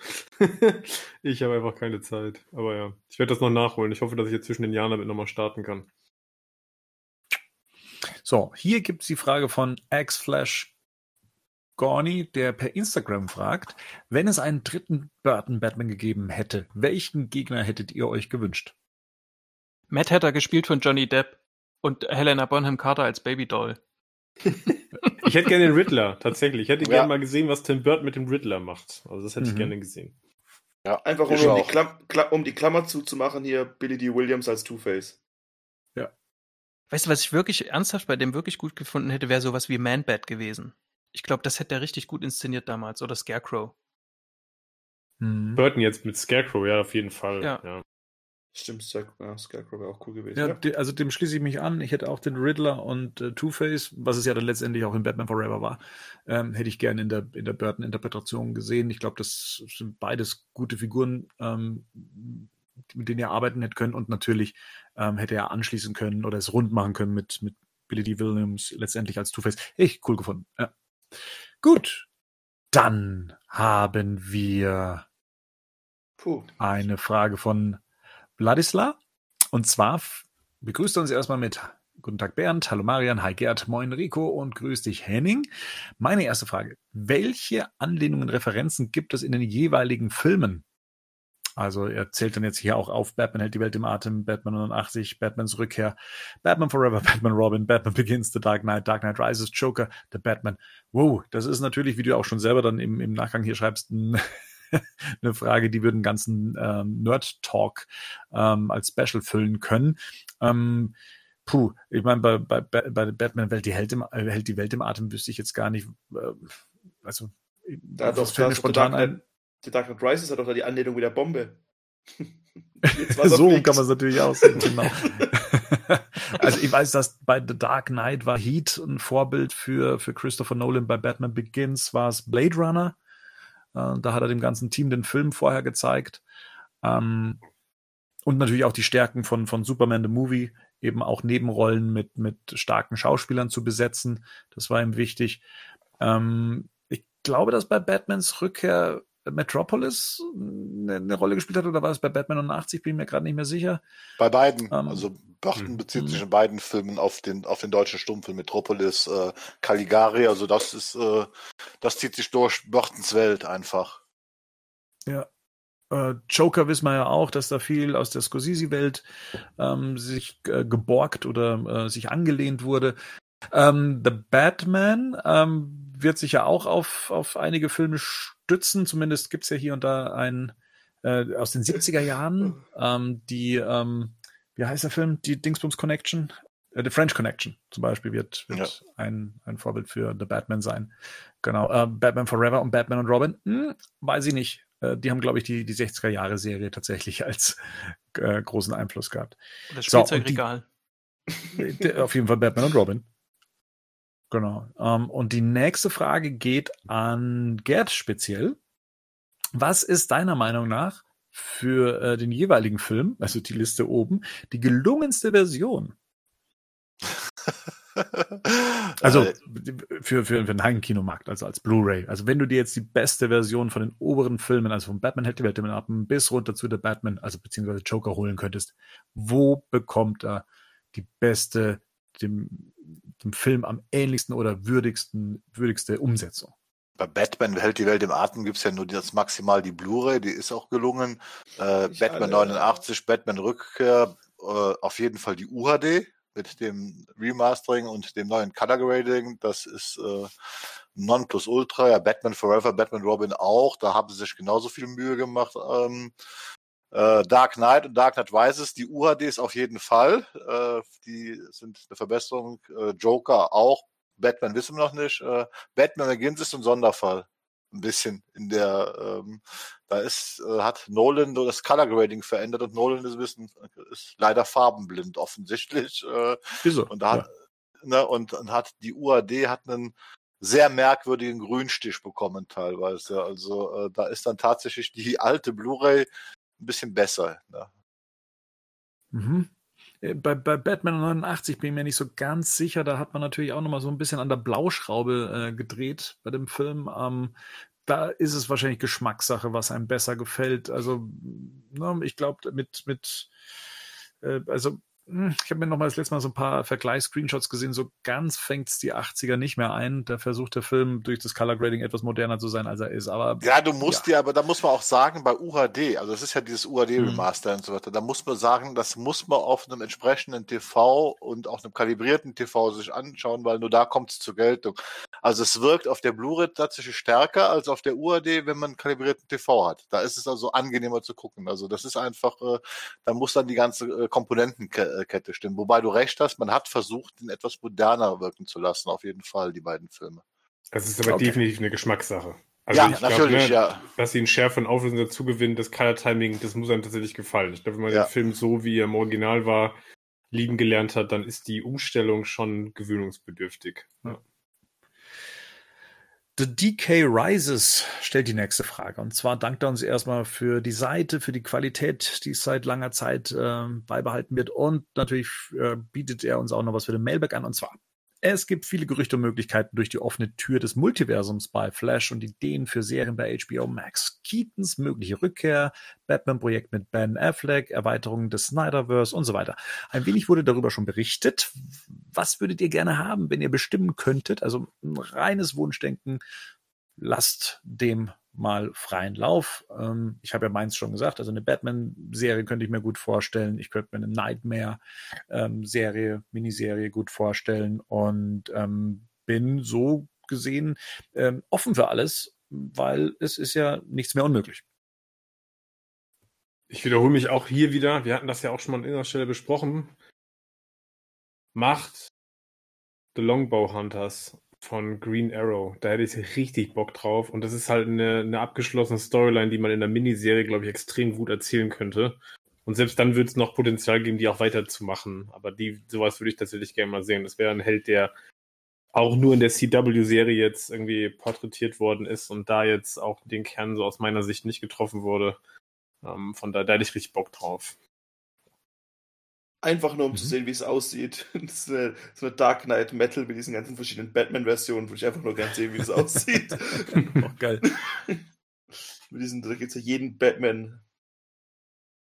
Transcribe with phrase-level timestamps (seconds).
[1.22, 2.40] ich habe einfach keine Zeit.
[2.52, 3.92] Aber ja, ich werde das noch nachholen.
[3.92, 5.90] Ich hoffe, dass ich jetzt zwischen den Jahren damit nochmal starten kann.
[8.22, 10.74] So, hier gibt es die Frage von X-Flash
[11.76, 13.76] Gorny, der per Instagram fragt,
[14.08, 18.74] wenn es einen dritten Burton Batman gegeben hätte, welchen Gegner hättet ihr euch gewünscht?
[19.88, 21.38] Matt Hatter gespielt von Johnny Depp
[21.80, 23.78] und Helena Bonham Carter als Babydoll.
[25.28, 26.62] Ich hätte gerne den Riddler, tatsächlich.
[26.62, 26.90] Ich hätte Ja.
[26.90, 29.02] gerne mal gesehen, was Tim Burton mit dem Riddler macht.
[29.08, 29.58] Also das hätte ich Mhm.
[29.58, 30.18] gerne gesehen.
[30.84, 34.14] Einfach um, Ich um, die Klam Kla um die Klammer zuzumachen, hier Billy D.
[34.14, 35.22] Williams als Two-Face.
[36.90, 39.76] Weißt du, was ich wirklich ernsthaft bei dem wirklich gut gefunden hätte, wäre sowas wie
[39.76, 40.72] Man-Bat gewesen.
[41.12, 43.02] Ich glaube, das hätte er richtig gut inszeniert damals.
[43.02, 43.74] Oder Scarecrow.
[45.20, 45.54] Hm.
[45.54, 47.42] Burton jetzt mit Scarecrow, ja, auf jeden Fall.
[47.42, 47.60] Ja.
[47.62, 47.82] ja.
[48.60, 50.36] Stimmt, Scarecrow wäre auch cool gewesen.
[50.36, 51.80] Ja, de, also dem schließe ich mich an.
[51.80, 55.04] Ich hätte auch den Riddler und äh, Two-Face, was es ja dann letztendlich auch in
[55.04, 55.78] Batman Forever war,
[56.26, 58.90] ähm, hätte ich gerne in der, in der Burton-Interpretation gesehen.
[58.90, 61.86] Ich glaube, das sind beides gute Figuren, ähm,
[62.94, 64.56] mit denen er arbeiten hätte können und natürlich
[64.96, 67.54] ähm, hätte er anschließen können oder es rund machen können mit, mit
[67.86, 68.18] Billy D.
[68.18, 69.56] Williams letztendlich als Two-Face.
[69.76, 70.46] Ich cool gefunden.
[70.58, 70.74] Ja.
[71.62, 72.08] Gut.
[72.72, 75.06] Dann haben wir
[76.16, 76.42] Puh.
[76.58, 77.78] eine Frage von
[78.38, 78.96] Wladisla.
[79.50, 80.00] Und zwar
[80.60, 81.60] begrüßt uns erstmal mit
[82.00, 85.42] Guten Tag Bernd, hallo Marian, hi Gerd, moin Rico und grüß dich Henning.
[85.98, 86.76] Meine erste Frage.
[86.92, 90.64] Welche Anlehnungen, Referenzen gibt es in den jeweiligen Filmen?
[91.56, 94.54] Also er zählt dann jetzt hier auch auf Batman hält die Welt im Atem, Batman
[94.54, 95.96] 89, Batmans Rückkehr,
[96.44, 100.56] Batman Forever, Batman Robin, Batman Begins, The Dark Knight, Dark Knight Rises, Joker, The Batman.
[100.92, 103.90] Wow, das ist natürlich, wie du auch schon selber dann im, im Nachgang hier schreibst,
[103.90, 104.20] ein,
[105.22, 107.86] eine Frage, die wir den ganzen ähm, Nerd-Talk
[108.32, 109.98] ähm, als Special füllen können.
[110.40, 110.94] Ähm,
[111.44, 114.72] puh, ich meine, bei, bei, bei Batman Welt die, hält, im, äh, hält die Welt
[114.74, 116.32] im Atem, wüsste ich jetzt gar nicht, äh,
[117.02, 117.30] also
[117.82, 119.22] da doch fällt mir spontan ein.
[119.64, 121.56] The Dark Knight Rises hat doch da die Anlehnung mit der Bombe.
[123.24, 124.90] so kann man es natürlich aussehen, genau.
[126.38, 130.54] also ich weiß, dass bei The Dark Knight war Heat ein Vorbild für, für Christopher
[130.54, 130.86] Nolan.
[130.86, 132.96] Bei Batman Begins war es Blade Runner.
[133.78, 136.22] Äh, da hat er dem ganzen Team den Film vorher gezeigt.
[136.82, 137.38] Ähm,
[138.24, 142.36] und natürlich auch die Stärken von, von Superman the Movie, eben auch Nebenrollen mit, mit
[142.54, 144.24] starken Schauspielern zu besetzen.
[144.50, 145.40] Das war ihm wichtig.
[146.00, 151.90] Ähm, ich glaube, dass bei Batmans Rückkehr Metropolis eine, eine, Rolle gespielt hat oder war
[151.90, 152.82] es bei Batman 89?
[152.82, 153.82] Bin mir gerade nicht mehr sicher.
[154.18, 154.66] Bei beiden.
[154.66, 156.08] Ähm, also Bachten hm, bezieht hm.
[156.08, 160.26] sich in beiden Filmen auf den, auf den deutschen Stummfilm Metropolis, äh, Caligari.
[160.26, 161.26] Also das ist, äh,
[161.80, 164.02] das zieht sich durch Bachtens Welt einfach.
[165.06, 165.26] Ja.
[165.90, 169.04] Äh, Joker wissen wir ja auch, dass da viel aus der Scorsese-Welt
[169.58, 172.94] ähm, sich äh, geborgt oder äh, sich angelehnt wurde.
[173.52, 178.86] Ähm, The Batman ähm, wird sich ja auch auf, auf einige Filme stützen.
[178.86, 180.52] Zumindest gibt es ja hier und da einen
[181.02, 184.14] äh, aus den 70er Jahren, ähm, die, ähm,
[184.54, 185.20] wie heißt der Film?
[185.22, 186.32] Die Dingsbums Connection?
[186.74, 188.92] Äh, The French Connection zum Beispiel wird, wird ja.
[188.96, 190.92] ein, ein Vorbild für The Batman sein.
[191.42, 191.70] Genau.
[191.70, 193.36] Äh, Batman Forever und Batman und Robin?
[193.44, 194.64] Hm, weiß ich nicht.
[194.80, 197.56] Äh, die haben, glaube ich, die, die 60er Jahre Serie tatsächlich als
[198.14, 199.36] äh, großen Einfluss gehabt.
[199.74, 200.64] Das Spielzeugregal.
[201.58, 203.04] So, die, auf jeden Fall Batman und Robin.
[204.30, 204.66] Genau.
[204.78, 208.56] Ähm, und die nächste Frage geht an Gerd speziell.
[209.52, 214.22] Was ist deiner Meinung nach für äh, den jeweiligen Film, also die Liste oben,
[214.52, 215.94] die gelungenste Version?
[219.02, 219.34] also äh.
[220.02, 222.06] für, für, für den Heimkinomarkt, also als Blu-ray.
[222.06, 225.24] Also wenn du dir jetzt die beste Version von den oberen Filmen, also von Batman
[225.24, 228.74] hätte Welt ab bis runter zu der Batman, also beziehungsweise Joker holen könntest,
[229.14, 230.44] wo bekommt er
[230.96, 231.80] die beste,
[232.20, 232.72] dem
[233.24, 236.52] dem Film am ähnlichsten oder würdigsten, würdigste Umsetzung.
[236.96, 240.20] Bei Batman hält die Welt im Atem gibt es ja nur das maximal die Blu-ray,
[240.20, 241.22] die ist auch gelungen.
[241.56, 247.86] Äh, Batman alle, 89, Batman Rückkehr, äh, auf jeden Fall die UHD mit dem Remastering
[247.86, 249.38] und dem neuen Color Grading.
[249.40, 250.26] Das ist äh,
[251.46, 251.88] Ultra.
[251.88, 253.76] Ja, Batman Forever, Batman Robin auch.
[253.76, 255.54] Da haben sie sich genauso viel Mühe gemacht.
[255.56, 256.12] Ähm,
[256.90, 260.26] äh, Dark Knight und Dark Knight Rises, die UHDs auf jeden Fall.
[260.34, 262.60] Äh, die sind eine Verbesserung.
[262.76, 263.82] Äh, Joker auch.
[264.16, 265.20] Batman wissen wir noch nicht.
[265.20, 267.26] Äh, Batman Begins ist ein Sonderfall.
[267.72, 269.42] Ein bisschen in der, ähm,
[269.88, 273.50] da ist, äh, hat Nolan das Color Grading verändert und Nolan ist, wissen,
[273.90, 276.02] ist leider farbenblind offensichtlich.
[276.04, 276.86] Äh, Wieso?
[276.86, 277.26] Und da hat,
[277.82, 277.88] ja.
[277.88, 279.94] ne, und, und hat die UAD hat einen
[280.40, 283.22] sehr merkwürdigen Grünstich bekommen teilweise.
[283.22, 286.06] Also äh, da ist dann tatsächlich die alte Blu-ray
[286.60, 287.40] ein bisschen besser.
[287.48, 287.66] Ne?
[289.10, 289.48] Mhm.
[290.00, 292.84] Äh, bei, bei Batman 89 bin ich mir nicht so ganz sicher.
[292.84, 296.30] Da hat man natürlich auch nochmal so ein bisschen an der Blauschraube äh, gedreht bei
[296.30, 296.90] dem Film.
[296.94, 297.34] Ähm,
[297.86, 300.68] da ist es wahrscheinlich Geschmackssache, was einem besser gefällt.
[300.70, 301.08] Also,
[301.70, 303.30] ne, ich glaube, mit, mit,
[304.20, 304.78] äh, also
[305.08, 307.72] ich habe mir noch mal das letzte Mal so ein paar Vergleichs-Screenshots gesehen.
[307.72, 310.04] So ganz fängt es die 80er nicht mehr ein.
[310.04, 313.08] Da versucht der Film durch das Color Grading etwas moderner zu sein, als er ist.
[313.08, 316.22] Aber ja, du musst ja, aber da muss man auch sagen, bei UHD, also das
[316.22, 317.08] ist ja dieses UHD mhm.
[317.08, 317.56] Remaster mhm.
[317.56, 321.48] und so weiter, da muss man sagen, das muss man auf einem entsprechenden TV und
[321.48, 324.74] auf einem kalibrierten TV sich anschauen, weil nur da kommt es zur Geltung.
[325.22, 328.76] Also es wirkt auf der Blu-ray tatsächlich stärker als auf der UHD, wenn man einen
[328.76, 329.86] kalibrierten TV hat.
[329.90, 331.48] Da ist es also angenehmer zu gucken.
[331.48, 332.58] Also das ist einfach, äh,
[333.04, 335.56] da muss dann die ganze äh, Komponentenkette Kette stimmen.
[335.56, 339.22] Wobei du recht hast, man hat versucht, ihn etwas moderner wirken zu lassen, auf jeden
[339.22, 340.22] Fall, die beiden Filme.
[340.70, 341.24] Das ist aber okay.
[341.26, 342.34] definitiv eine Geschmackssache.
[342.66, 343.82] Also ja, natürlich, glaub, ne, ja.
[343.96, 347.14] Dass sie einen Schärfe und Auflösung dazu gewinnen, das Color Timing, das muss einem tatsächlich
[347.14, 347.54] gefallen.
[347.54, 348.04] Ich glaube, wenn man ja.
[348.04, 349.74] den Film so, wie er im Original war,
[350.30, 353.86] lieben gelernt hat, dann ist die Umstellung schon gewöhnungsbedürftig.
[354.04, 354.20] Ja.
[356.38, 359.00] The DK Rises stellt die nächste Frage.
[359.00, 362.92] Und zwar dankt er uns erstmal für die Seite, für die Qualität, die seit langer
[362.92, 364.48] Zeit äh, beibehalten wird.
[364.48, 365.28] Und natürlich
[365.58, 367.44] äh, bietet er uns auch noch was für den Mailback an.
[367.44, 367.74] Und zwar
[368.20, 372.24] es gibt viele Gerüchte und Möglichkeiten durch die offene Tür des Multiversums bei Flash und
[372.24, 374.20] Ideen für Serien bei HBO Max.
[374.24, 375.72] Keatons mögliche Rückkehr,
[376.08, 379.54] Batman-Projekt mit Ben Affleck, Erweiterung des Snyderverse und so weiter.
[379.90, 381.52] Ein wenig wurde darüber schon berichtet.
[382.12, 384.42] Was würdet ihr gerne haben, wenn ihr bestimmen könntet?
[384.42, 386.18] Also ein reines Wunschdenken.
[387.00, 389.64] Lasst dem mal freien Lauf.
[389.76, 393.58] Ähm, ich habe ja meins schon gesagt, also eine Batman-Serie könnte ich mir gut vorstellen.
[393.58, 400.76] Ich könnte mir eine Nightmare-Serie, ähm, Miniserie gut vorstellen und ähm, bin so gesehen
[401.14, 404.62] ähm, offen für alles, weil es ist ja nichts mehr unmöglich.
[406.70, 408.04] Ich wiederhole mich auch hier wieder.
[408.04, 409.88] Wir hatten das ja auch schon mal an irgendeiner Stelle besprochen.
[411.54, 412.08] Macht
[413.16, 415.76] The Longbow Hunters von Green Arrow.
[415.80, 417.30] Da hätte ich richtig Bock drauf.
[417.30, 420.70] Und das ist halt eine, eine abgeschlossene Storyline, die man in der Miniserie, glaube ich,
[420.70, 422.18] extrem gut erzählen könnte.
[422.64, 425.30] Und selbst dann würde es noch Potenzial geben, die auch weiterzumachen.
[425.32, 427.22] Aber die, sowas würde ich tatsächlich gerne mal sehen.
[427.22, 428.12] Das wäre ein Held, der
[428.92, 433.44] auch nur in der CW-Serie jetzt irgendwie porträtiert worden ist und da jetzt auch den
[433.44, 435.36] Kern so aus meiner Sicht nicht getroffen wurde.
[436.04, 437.76] Ähm, von da, da hätte ich richtig Bock drauf.
[439.60, 440.16] Einfach nur, um mhm.
[440.16, 441.26] zu sehen, wie es aussieht.
[441.34, 445.04] Das ist eine, so eine Dark Knight Metal mit diesen ganzen verschiedenen Batman-Versionen, wo ich
[445.04, 446.56] einfach nur gerne sehen, wie es aussieht.
[447.22, 447.60] oh, geil.
[448.06, 450.80] mit diesen, da gibt es ja jeden Batman.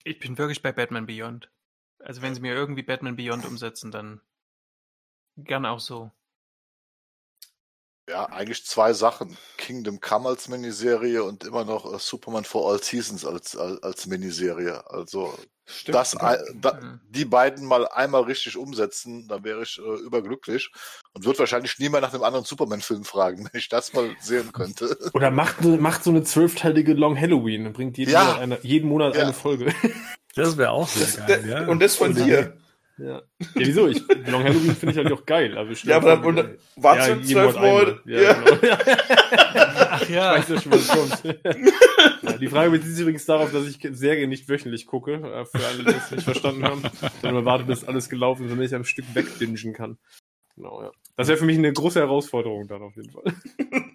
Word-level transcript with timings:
Ich 0.05 0.19
bin 0.19 0.39
wirklich 0.39 0.62
bei 0.62 0.73
Batman 0.73 1.06
Beyond. 1.06 1.51
Also 1.98 2.23
wenn 2.23 2.35
sie 2.35 2.40
mir 2.40 2.55
irgendwie 2.55 2.82
Batman 2.82 3.16
Beyond 3.16 3.44
umsetzen, 3.44 3.90
dann 3.90 4.20
gern 5.36 5.66
auch 5.66 5.81
so. 5.81 6.12
Ja, 8.09 8.27
eigentlich 8.27 8.66
zwei 8.66 8.93
Sachen. 8.93 9.37
Kingdom 9.59 10.01
Come 10.01 10.29
als 10.29 10.49
Miniserie 10.49 11.23
und 11.23 11.45
immer 11.45 11.65
noch 11.65 11.85
uh, 11.85 11.99
Superman 11.99 12.45
for 12.45 12.70
All 12.70 12.83
Seasons 12.83 13.24
als, 13.24 13.57
als, 13.57 13.83
als 13.83 14.07
Miniserie. 14.07 14.83
Also 14.91 15.33
Stimmt. 15.66 15.95
das, 15.95 16.11
da, 16.11 16.73
mhm. 16.74 17.01
die 17.09 17.24
beiden 17.24 17.65
mal 17.65 17.87
einmal 17.87 18.23
richtig 18.23 18.57
umsetzen, 18.57 19.29
dann 19.29 19.45
wäre 19.45 19.62
ich 19.62 19.79
äh, 19.79 20.01
überglücklich 20.05 20.73
und 21.12 21.24
würde 21.24 21.39
wahrscheinlich 21.39 21.79
nie 21.79 21.89
mehr 21.89 22.01
nach 22.01 22.12
einem 22.12 22.24
anderen 22.24 22.45
Superman-Film 22.45 23.05
fragen, 23.05 23.45
wenn 23.53 23.59
ich 23.59 23.69
das 23.69 23.93
mal 23.93 24.11
sehen 24.20 24.51
könnte. 24.53 24.99
Oder 25.15 25.31
macht, 25.31 25.62
macht 25.62 26.03
so 26.03 26.11
eine 26.11 26.24
zwölfteilige 26.24 26.95
Long 26.95 27.19
Halloween 27.19 27.66
und 27.66 27.73
bringt 27.73 27.99
jeden, 27.99 28.11
ja. 28.11 28.24
Monat, 28.24 28.41
eine, 28.41 28.59
jeden 28.62 28.89
Monat 28.89 29.15
ja. 29.15 29.23
eine 29.23 29.33
Folge. 29.33 29.73
Das 30.35 30.57
wäre 30.57 30.70
auch 30.70 30.89
sehr 30.89 31.07
das, 31.07 31.27
geil. 31.27 31.49
ja. 31.49 31.66
Und 31.69 31.81
das 31.81 31.97
von 31.97 32.15
dir. 32.15 32.57
Ja. 32.98 33.16
ja, 33.16 33.23
wieso? 33.55 33.89
Ich, 33.89 34.02
Long 34.27 34.44
Halloween 34.44 34.77
finde 34.77 34.93
ich 34.93 34.97
halt 34.98 35.12
auch 35.12 35.24
geil. 35.24 35.56
Also 35.56 35.89
ja, 35.89 35.97
aber 35.97 36.16
dann, 36.16 36.24
und, 36.24 36.59
warte 36.77 37.10
ja, 37.10 37.23
zwölf 37.23 37.55
Monate. 37.56 38.01
Ja, 38.05 38.20
ja. 38.20 38.32
Genau. 38.35 38.74
Ach 39.90 40.09
ja. 40.09 40.36
Ich 40.43 40.48
weiß 40.48 40.48
ja 40.48 40.60
schon, 40.60 40.73
was 40.73 40.89
kommt. 40.89 41.36
ja, 42.23 42.32
die 42.39 42.48
Frage 42.48 42.70
bezieht 42.70 42.93
sich 42.93 43.01
übrigens 43.01 43.24
darauf, 43.24 43.51
dass 43.52 43.66
ich 43.66 43.78
Serien 43.93 44.28
nicht 44.28 44.48
wöchentlich 44.48 44.86
gucke, 44.86 45.14
äh, 45.14 45.44
für 45.44 45.66
alle, 45.66 45.78
die 45.78 45.85
das 45.85 46.10
nicht 46.10 46.24
verstanden 46.24 46.64
haben. 46.64 46.82
Sondern 47.20 47.35
man 47.35 47.44
wartet, 47.44 47.66
bis 47.66 47.85
alles 47.85 48.09
gelaufen 48.09 48.44
ist, 48.44 48.51
damit 48.51 48.69
ich 48.69 48.74
am 48.74 48.85
Stück 48.85 49.06
wegbingen 49.14 49.73
kann. 49.73 49.98
Genau, 50.56 50.82
ja. 50.82 50.90
Das 51.16 51.28
wäre 51.28 51.39
für 51.39 51.44
mich 51.44 51.59
eine 51.59 51.73
große 51.73 52.01
Herausforderung 52.01 52.66
dann 52.69 52.82
auf 52.82 52.97
jeden 52.97 53.10
Fall. 53.10 53.24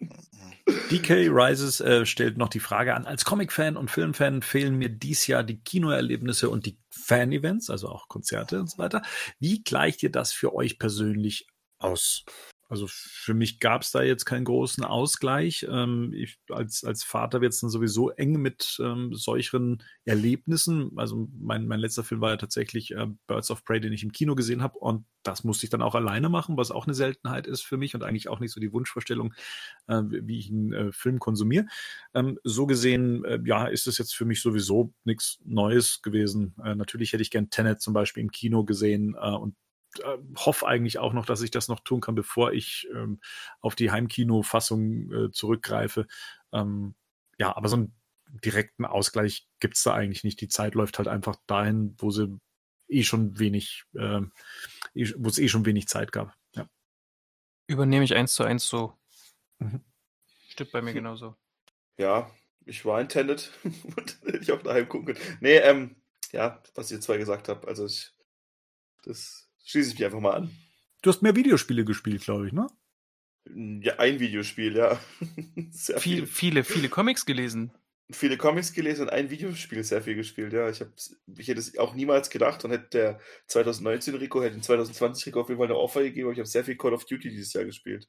DK 0.91 1.29
Rises 1.29 1.81
äh, 1.81 2.05
stellt 2.05 2.37
noch 2.37 2.49
die 2.49 2.59
Frage 2.59 2.93
an, 2.93 3.05
als 3.05 3.25
Comic-Fan 3.25 3.77
und 3.77 3.91
Filmfan 3.91 4.41
fehlen 4.41 4.77
mir 4.77 4.89
dies 4.89 5.27
Jahr 5.27 5.43
die 5.43 5.59
Kinoerlebnisse 5.59 6.49
und 6.49 6.65
die 6.65 6.77
Fan-Events, 6.97 7.69
also 7.69 7.89
auch 7.89 8.07
Konzerte 8.07 8.59
und 8.59 8.69
so 8.69 8.77
weiter. 8.77 9.01
Wie 9.39 9.63
gleicht 9.63 10.03
ihr 10.03 10.11
das 10.11 10.33
für 10.33 10.53
euch 10.53 10.79
persönlich 10.79 11.47
aus? 11.79 12.25
Also 12.69 12.85
für 12.89 13.34
mich 13.34 13.60
gab 13.60 13.84
es 13.84 13.91
da 13.91 14.02
jetzt 14.02 14.26
keinen 14.26 14.44
großen 14.44 14.84
Ausgleich. 14.84 15.65
Ähm, 15.69 16.11
ich, 16.14 16.38
als, 16.49 16.84
als 16.84 17.03
Vater 17.03 17.39
wird 17.39 17.53
es 17.53 17.61
dann 17.61 17.69
sowieso 17.69 18.10
eng 18.10 18.41
mit 18.41 18.77
ähm, 18.84 19.14
solchen 19.14 19.84
Erlebnissen. 20.03 20.91
Also 20.98 21.30
mein, 21.39 21.68
mein 21.68 21.80
letzter 21.80 22.03
Film 22.03 22.19
war 22.19 22.31
ja 22.31 22.38
tatsächlich 22.38 22.91
äh, 22.91 23.07
Birds 23.27 23.52
of 23.52 23.64
Prey, 23.64 23.80
den 23.80 23.94
ich 23.94 24.03
im 24.03 24.11
Kino 24.11 24.35
gesehen 24.35 24.61
habe. 24.64 24.77
Und 24.80 25.06
das 25.23 25.45
musste 25.45 25.65
ich 25.65 25.69
dann 25.69 25.81
auch 25.81 25.95
alleine 25.95 26.27
machen, 26.27 26.57
was 26.57 26.72
auch 26.72 26.85
eine 26.85 26.94
Seltenheit 26.94 27.48
ist 27.48 27.61
für 27.61 27.77
mich 27.77 27.95
und 27.95 28.03
eigentlich 28.03 28.27
auch 28.27 28.39
nicht 28.39 28.52
so 28.52 28.60
die 28.60 28.73
Wunschvorstellung, 28.73 29.34
äh, 29.88 30.02
wie 30.10 30.39
ich 30.39 30.49
einen 30.49 30.73
äh, 30.73 30.91
Film 30.91 31.19
konsumiere. 31.19 31.68
Ähm, 32.14 32.38
so 32.44 32.65
gesehen, 32.65 33.23
äh, 33.23 33.39
ja, 33.45 33.68
ist 33.68 33.88
es 33.88 33.98
jetzt 33.98 34.14
für 34.14 34.26
mich 34.26 34.41
sowieso 34.41 34.94
nichts 35.06 35.39
Neues 35.45 36.02
gewesen. 36.02 36.53
Äh, 36.64 36.76
natürlich 36.76 37.14
hätte 37.14 37.23
ich 37.23 37.31
gern 37.31 37.49
Tenet 37.49 37.81
zum 37.81 37.94
Beispiel 37.94 38.23
im 38.23 38.31
Kino 38.31 38.65
gesehen 38.65 39.15
äh, 39.19 39.31
und 39.31 39.56
hoffe 40.35 40.67
eigentlich 40.67 40.99
auch 40.99 41.13
noch, 41.13 41.25
dass 41.25 41.41
ich 41.41 41.51
das 41.51 41.67
noch 41.67 41.79
tun 41.81 42.01
kann, 42.01 42.15
bevor 42.15 42.53
ich 42.53 42.87
ähm, 42.93 43.19
auf 43.61 43.75
die 43.75 43.91
Heimkino-Fassung 43.91 45.11
äh, 45.11 45.31
zurückgreife. 45.31 46.07
Ähm, 46.51 46.95
ja, 47.37 47.55
aber 47.55 47.69
so 47.69 47.77
einen 47.77 47.95
direkten 48.43 48.85
Ausgleich 48.85 49.47
gibt's 49.59 49.83
da 49.83 49.93
eigentlich 49.93 50.23
nicht. 50.23 50.41
Die 50.41 50.47
Zeit 50.47 50.75
läuft 50.75 50.97
halt 50.97 51.07
einfach 51.07 51.37
dahin, 51.47 51.95
wo 51.97 52.11
sie 52.11 52.39
eh 52.87 53.03
schon 53.03 53.39
wenig, 53.39 53.83
äh, 53.93 54.21
wo 55.17 55.29
es 55.29 55.39
eh 55.39 55.47
schon 55.47 55.65
wenig 55.65 55.87
Zeit 55.87 56.11
gab. 56.11 56.35
Ja. 56.55 56.69
Übernehme 57.67 58.05
ich 58.05 58.15
eins 58.15 58.33
zu 58.33 58.43
eins 58.43 58.67
so. 58.67 58.97
Mhm. 59.59 59.83
Stimmt 60.49 60.71
bei 60.71 60.81
mir 60.81 60.93
genauso. 60.93 61.35
Ja, 61.97 62.31
ich 62.65 62.85
war 62.85 62.99
in 63.01 63.09
Tenet 63.09 63.51
und 63.63 64.19
hätte 64.25 64.37
ich 64.37 64.51
auch 64.51 64.61
daheim 64.61 64.87
gucken 64.87 65.13
können. 65.13 65.37
Nee, 65.39 65.57
ähm, 65.57 65.95
ja, 66.31 66.61
was 66.75 66.91
ihr 66.91 67.01
zwei 67.01 67.17
gesagt 67.17 67.49
habt, 67.49 67.67
also 67.67 67.85
ich, 67.85 68.11
das 69.03 69.46
Schließe 69.68 69.89
ich 69.89 69.95
mich 69.95 70.06
einfach 70.06 70.22
mal 70.22 70.34
an. 70.34 70.49
Du 71.02 71.10
hast 71.10 71.22
mehr 71.22 71.35
Videospiele 71.35 71.84
gespielt, 71.84 72.22
glaube 72.22 72.48
ich, 72.48 72.53
ne? 72.53 72.68
Ja, 73.84 73.98
ein 73.98 74.19
Videospiel, 74.19 74.77
ja. 74.77 74.98
sehr 75.72 75.99
viel, 75.99 76.26
viele, 76.26 76.64
viele 76.64 76.88
Comics 76.88 77.26
gelesen. 77.26 77.73
Viele 78.10 78.38
Comics 78.38 78.72
gelesen 78.72 79.03
und 79.03 79.10
ein 79.10 79.30
Videospiel 79.30 79.84
sehr 79.84 80.02
viel 80.02 80.15
gespielt, 80.15 80.53
ja. 80.53 80.69
Ich, 80.69 80.81
ich 81.38 81.48
hätte 81.49 81.60
es 81.60 81.77
auch 81.77 81.95
niemals 81.95 82.30
gedacht 82.30 82.64
und 82.64 82.72
hätte 82.72 82.88
der 82.94 83.19
2019 83.48 84.15
Rico, 84.15 84.41
hätte 84.41 84.56
den 84.56 84.64
2020 84.64 85.27
Rico 85.27 85.41
auf 85.41 85.49
jeden 85.49 85.60
Fall 85.60 85.68
eine 85.68 85.77
Offer 85.77 86.02
gegeben, 86.02 86.27
aber 86.27 86.34
ich 86.34 86.39
habe 86.39 86.48
sehr 86.48 86.64
viel 86.64 86.77
Call 86.77 86.94
of 86.94 87.03
Duty 87.03 87.30
dieses 87.30 87.52
Jahr 87.52 87.65
gespielt. 87.65 88.07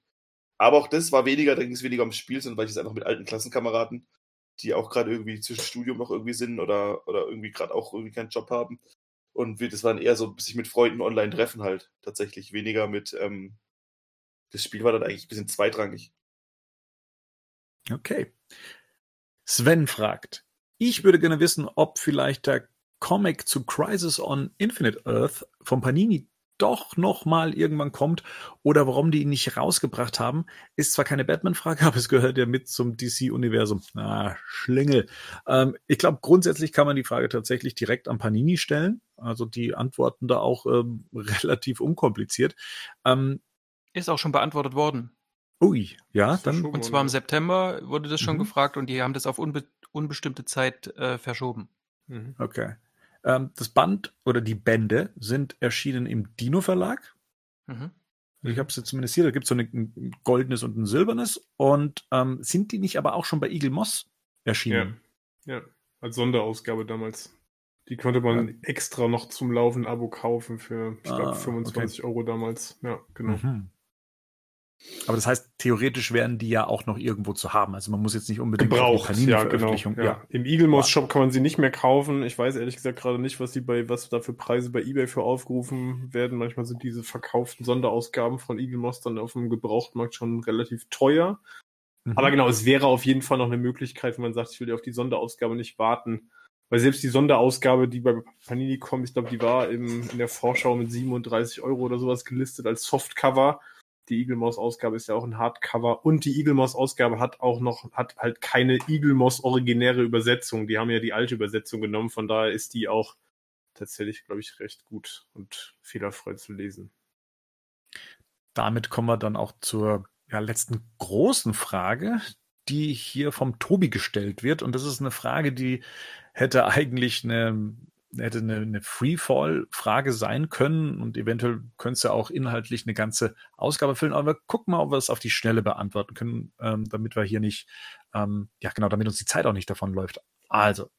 Aber 0.58 0.76
auch 0.76 0.86
das 0.86 1.10
war 1.10 1.26
weniger, 1.26 1.56
da 1.56 1.62
ging 1.62 1.72
es 1.72 1.82
weniger 1.82 2.02
ums 2.02 2.16
Spiel, 2.16 2.40
sondern 2.40 2.58
weil 2.58 2.66
ich 2.66 2.72
es 2.72 2.78
einfach 2.78 2.94
mit 2.94 3.04
alten 3.04 3.24
Klassenkameraden, 3.24 4.06
die 4.60 4.74
auch 4.74 4.90
gerade 4.90 5.10
irgendwie 5.10 5.40
zwischen 5.40 5.62
Studium 5.62 5.98
noch 5.98 6.12
irgendwie 6.12 6.34
sind 6.34 6.60
oder, 6.60 7.06
oder 7.08 7.26
irgendwie 7.26 7.50
gerade 7.50 7.74
auch 7.74 7.92
irgendwie 7.92 8.12
keinen 8.12 8.30
Job 8.30 8.48
haben, 8.50 8.80
und 9.38 9.60
das 9.60 9.84
waren 9.84 9.98
eher 9.98 10.16
so 10.16 10.34
sich 10.36 10.56
mit 10.56 10.66
Freunden 10.66 11.00
online 11.00 11.30
treffen 11.30 11.62
halt 11.62 11.92
tatsächlich. 12.02 12.52
Weniger 12.52 12.88
mit, 12.88 13.16
ähm, 13.20 13.56
das 14.50 14.64
Spiel 14.64 14.82
war 14.82 14.90
dann 14.90 15.04
eigentlich 15.04 15.26
ein 15.26 15.28
bisschen 15.28 15.46
zweitrangig. 15.46 16.12
Okay. 17.88 18.32
Sven 19.44 19.86
fragt, 19.86 20.44
ich 20.78 21.04
würde 21.04 21.20
gerne 21.20 21.38
wissen, 21.38 21.68
ob 21.76 22.00
vielleicht 22.00 22.48
der 22.48 22.68
Comic 22.98 23.46
zu 23.46 23.64
Crisis 23.64 24.18
on 24.18 24.52
Infinite 24.58 25.06
Earth 25.06 25.46
von 25.62 25.80
Panini 25.80 26.28
doch 26.58 26.96
noch 26.96 27.24
mal 27.24 27.54
irgendwann 27.54 27.92
kommt 27.92 28.22
oder 28.62 28.86
warum 28.86 29.10
die 29.10 29.22
ihn 29.22 29.28
nicht 29.28 29.56
rausgebracht 29.56 30.20
haben, 30.20 30.46
ist 30.76 30.92
zwar 30.92 31.04
keine 31.04 31.24
Batman-Frage, 31.24 31.82
aber 31.86 31.96
es 31.96 32.08
gehört 32.08 32.38
ja 32.38 32.46
mit 32.46 32.68
zum 32.68 32.96
DC-Universum. 32.96 33.82
Ah, 33.94 34.36
Schlingel. 34.46 35.06
Ähm, 35.46 35.76
ich 35.86 35.98
glaube, 35.98 36.18
grundsätzlich 36.20 36.72
kann 36.72 36.86
man 36.86 36.96
die 36.96 37.04
Frage 37.04 37.28
tatsächlich 37.28 37.74
direkt 37.74 38.08
an 38.08 38.18
Panini 38.18 38.56
stellen. 38.56 39.00
Also 39.16 39.44
die 39.44 39.74
antworten 39.74 40.28
da 40.28 40.38
auch 40.38 40.66
ähm, 40.66 41.06
relativ 41.14 41.80
unkompliziert. 41.80 42.54
Ähm, 43.04 43.40
ist 43.92 44.08
auch 44.08 44.18
schon 44.18 44.32
beantwortet 44.32 44.74
worden. 44.74 45.10
Ui, 45.60 45.96
ja, 46.12 46.36
dann. 46.36 46.64
Und 46.64 46.84
zwar 46.84 47.00
im 47.00 47.08
September 47.08 47.80
wurde 47.82 48.08
das 48.08 48.20
schon 48.20 48.36
mhm. 48.36 48.40
gefragt 48.40 48.76
und 48.76 48.86
die 48.86 49.02
haben 49.02 49.12
das 49.12 49.26
auf 49.26 49.38
unbe 49.38 49.64
unbestimmte 49.90 50.44
Zeit 50.44 50.86
äh, 50.96 51.18
verschoben. 51.18 51.68
Mhm. 52.06 52.36
Okay. 52.38 52.76
Ähm, 53.24 53.50
das 53.56 53.68
Band 53.68 54.14
oder 54.24 54.40
die 54.40 54.54
Bände 54.54 55.12
sind 55.16 55.56
erschienen 55.60 56.06
im 56.06 56.36
Dino 56.36 56.60
Verlag. 56.60 57.16
Mhm. 57.66 57.90
Ich 58.42 58.58
habe 58.58 58.68
es 58.68 58.76
jetzt 58.76 58.88
zumindest 58.88 59.14
hier, 59.14 59.24
da 59.24 59.30
gibt 59.30 59.44
es 59.44 59.48
so 59.48 59.56
ein 59.56 60.14
goldenes 60.22 60.62
und 60.62 60.76
ein 60.76 60.86
silbernes. 60.86 61.48
Und 61.56 62.06
ähm, 62.12 62.42
sind 62.42 62.70
die 62.72 62.78
nicht 62.78 62.96
aber 62.96 63.14
auch 63.14 63.24
schon 63.24 63.40
bei 63.40 63.48
Eagle 63.48 63.70
Moss 63.70 64.08
erschienen? 64.44 65.00
Ja, 65.44 65.56
ja. 65.56 65.62
als 66.00 66.16
Sonderausgabe 66.16 66.86
damals. 66.86 67.34
Die 67.88 67.96
konnte 67.96 68.20
man 68.20 68.48
ja. 68.48 68.54
extra 68.62 69.08
noch 69.08 69.28
zum 69.28 69.50
Laufen 69.50 69.86
Abo 69.86 70.08
kaufen 70.08 70.58
für, 70.58 70.96
ich 70.98 71.04
glaube, 71.04 71.28
ah, 71.28 71.34
25 71.34 72.00
okay. 72.00 72.08
Euro 72.08 72.22
damals. 72.22 72.78
Ja, 72.82 73.00
genau. 73.14 73.38
Mhm. 73.38 73.70
Aber 75.06 75.16
das 75.16 75.26
heißt, 75.26 75.52
theoretisch 75.58 76.12
wären 76.12 76.38
die 76.38 76.48
ja 76.48 76.66
auch 76.66 76.86
noch 76.86 76.98
irgendwo 76.98 77.32
zu 77.32 77.52
haben. 77.52 77.74
Also 77.74 77.90
man 77.90 78.00
muss 78.00 78.14
jetzt 78.14 78.28
nicht 78.28 78.40
unbedingt 78.40 78.70
Gebraucht, 78.70 79.16
ja, 79.16 79.44
genau. 79.44 79.74
Ja. 79.74 80.04
ja. 80.04 80.22
Im 80.28 80.44
Eagle 80.44 80.68
Moss 80.68 80.88
Shop 80.88 81.08
kann 81.08 81.22
man 81.22 81.30
sie 81.30 81.40
nicht 81.40 81.58
mehr 81.58 81.70
kaufen. 81.70 82.22
Ich 82.22 82.38
weiß 82.38 82.56
ehrlich 82.56 82.76
gesagt 82.76 83.00
gerade 83.00 83.18
nicht, 83.18 83.40
was 83.40 83.52
die 83.52 83.60
bei, 83.60 83.88
was 83.88 84.08
da 84.08 84.20
für 84.20 84.32
Preise 84.32 84.70
bei 84.70 84.82
eBay 84.82 85.06
für 85.06 85.22
aufgerufen 85.22 86.12
werden. 86.12 86.38
Manchmal 86.38 86.64
sind 86.64 86.82
diese 86.82 87.02
verkauften 87.02 87.64
Sonderausgaben 87.64 88.38
von 88.38 88.58
Eagle 88.58 88.78
Moss 88.78 89.00
dann 89.00 89.18
auf 89.18 89.32
dem 89.32 89.50
Gebrauchtmarkt 89.50 90.14
schon 90.14 90.42
relativ 90.44 90.86
teuer. 90.90 91.40
Mhm. 92.04 92.12
Aber 92.16 92.30
genau, 92.30 92.48
es 92.48 92.64
wäre 92.64 92.86
auf 92.86 93.04
jeden 93.04 93.22
Fall 93.22 93.38
noch 93.38 93.46
eine 93.46 93.58
Möglichkeit, 93.58 94.16
wenn 94.16 94.22
man 94.22 94.34
sagt, 94.34 94.52
ich 94.52 94.60
will 94.60 94.68
ja 94.68 94.74
auf 94.74 94.82
die 94.82 94.92
Sonderausgabe 94.92 95.56
nicht 95.56 95.78
warten. 95.78 96.30
Weil 96.70 96.80
selbst 96.80 97.02
die 97.02 97.08
Sonderausgabe, 97.08 97.88
die 97.88 98.00
bei 98.00 98.14
Panini 98.46 98.78
kommt, 98.78 99.08
ich 99.08 99.14
glaube, 99.14 99.30
die 99.30 99.40
war 99.40 99.70
im, 99.70 100.08
in 100.10 100.18
der 100.18 100.28
Vorschau 100.28 100.76
mit 100.76 100.92
37 100.92 101.62
Euro 101.62 101.80
oder 101.80 101.98
sowas 101.98 102.24
gelistet 102.24 102.66
als 102.66 102.84
Softcover. 102.84 103.60
Die 104.08 104.20
Eagle 104.20 104.36
Moss 104.36 104.58
Ausgabe 104.58 104.96
ist 104.96 105.08
ja 105.08 105.14
auch 105.14 105.24
ein 105.24 105.38
Hardcover 105.38 106.04
und 106.04 106.24
die 106.24 106.38
Eagle 106.38 106.54
Moss 106.54 106.74
Ausgabe 106.74 107.18
hat 107.18 107.40
auch 107.40 107.60
noch, 107.60 107.92
hat 107.92 108.16
halt 108.16 108.40
keine 108.40 108.78
Eagle 108.88 109.14
Moss 109.14 109.44
originäre 109.44 110.02
Übersetzung. 110.02 110.66
Die 110.66 110.78
haben 110.78 110.90
ja 110.90 111.00
die 111.00 111.12
alte 111.12 111.34
Übersetzung 111.34 111.80
genommen, 111.80 112.10
von 112.10 112.28
daher 112.28 112.52
ist 112.52 112.74
die 112.74 112.88
auch 112.88 113.16
tatsächlich, 113.74 114.24
glaube 114.24 114.40
ich, 114.40 114.58
recht 114.60 114.84
gut 114.84 115.26
und 115.34 115.76
fehlerfrei 115.80 116.34
zu 116.34 116.52
lesen. 116.52 116.90
Damit 118.54 118.90
kommen 118.90 119.08
wir 119.08 119.16
dann 119.16 119.36
auch 119.36 119.52
zur 119.60 120.08
ja, 120.30 120.40
letzten 120.40 120.82
großen 120.98 121.54
Frage, 121.54 122.20
die 122.68 122.92
hier 122.92 123.32
vom 123.32 123.58
Tobi 123.58 123.88
gestellt 123.88 124.42
wird. 124.42 124.62
Und 124.62 124.74
das 124.74 124.84
ist 124.84 125.00
eine 125.00 125.10
Frage, 125.10 125.52
die 125.52 125.82
hätte 126.32 126.66
eigentlich 126.66 127.24
eine, 127.24 127.72
hätte 128.16 128.38
eine, 128.38 128.56
eine 128.56 128.82
Freefall-Frage 128.82 130.12
sein 130.12 130.48
können 130.48 131.00
und 131.00 131.16
eventuell 131.16 131.60
könnte 131.76 131.98
es 131.98 132.02
ja 132.02 132.10
auch 132.10 132.30
inhaltlich 132.30 132.86
eine 132.86 132.94
ganze 132.94 133.34
Ausgabe 133.56 133.96
füllen. 133.96 134.12
Aber 134.12 134.32
wir 134.32 134.38
gucken 134.46 134.72
mal, 134.72 134.80
ob 134.80 134.90
wir 134.92 134.96
es 134.96 135.10
auf 135.10 135.18
die 135.18 135.30
Schnelle 135.30 135.62
beantworten 135.62 136.14
können, 136.14 136.52
ähm, 136.60 136.88
damit 136.88 137.16
wir 137.16 137.24
hier 137.24 137.40
nicht, 137.40 137.68
ähm, 138.14 138.48
ja 138.62 138.70
genau, 138.70 138.88
damit 138.88 139.06
uns 139.06 139.18
die 139.18 139.24
Zeit 139.24 139.46
auch 139.46 139.52
nicht 139.52 139.68
davon 139.68 139.92
läuft. 139.92 140.20
Also, 140.48 140.90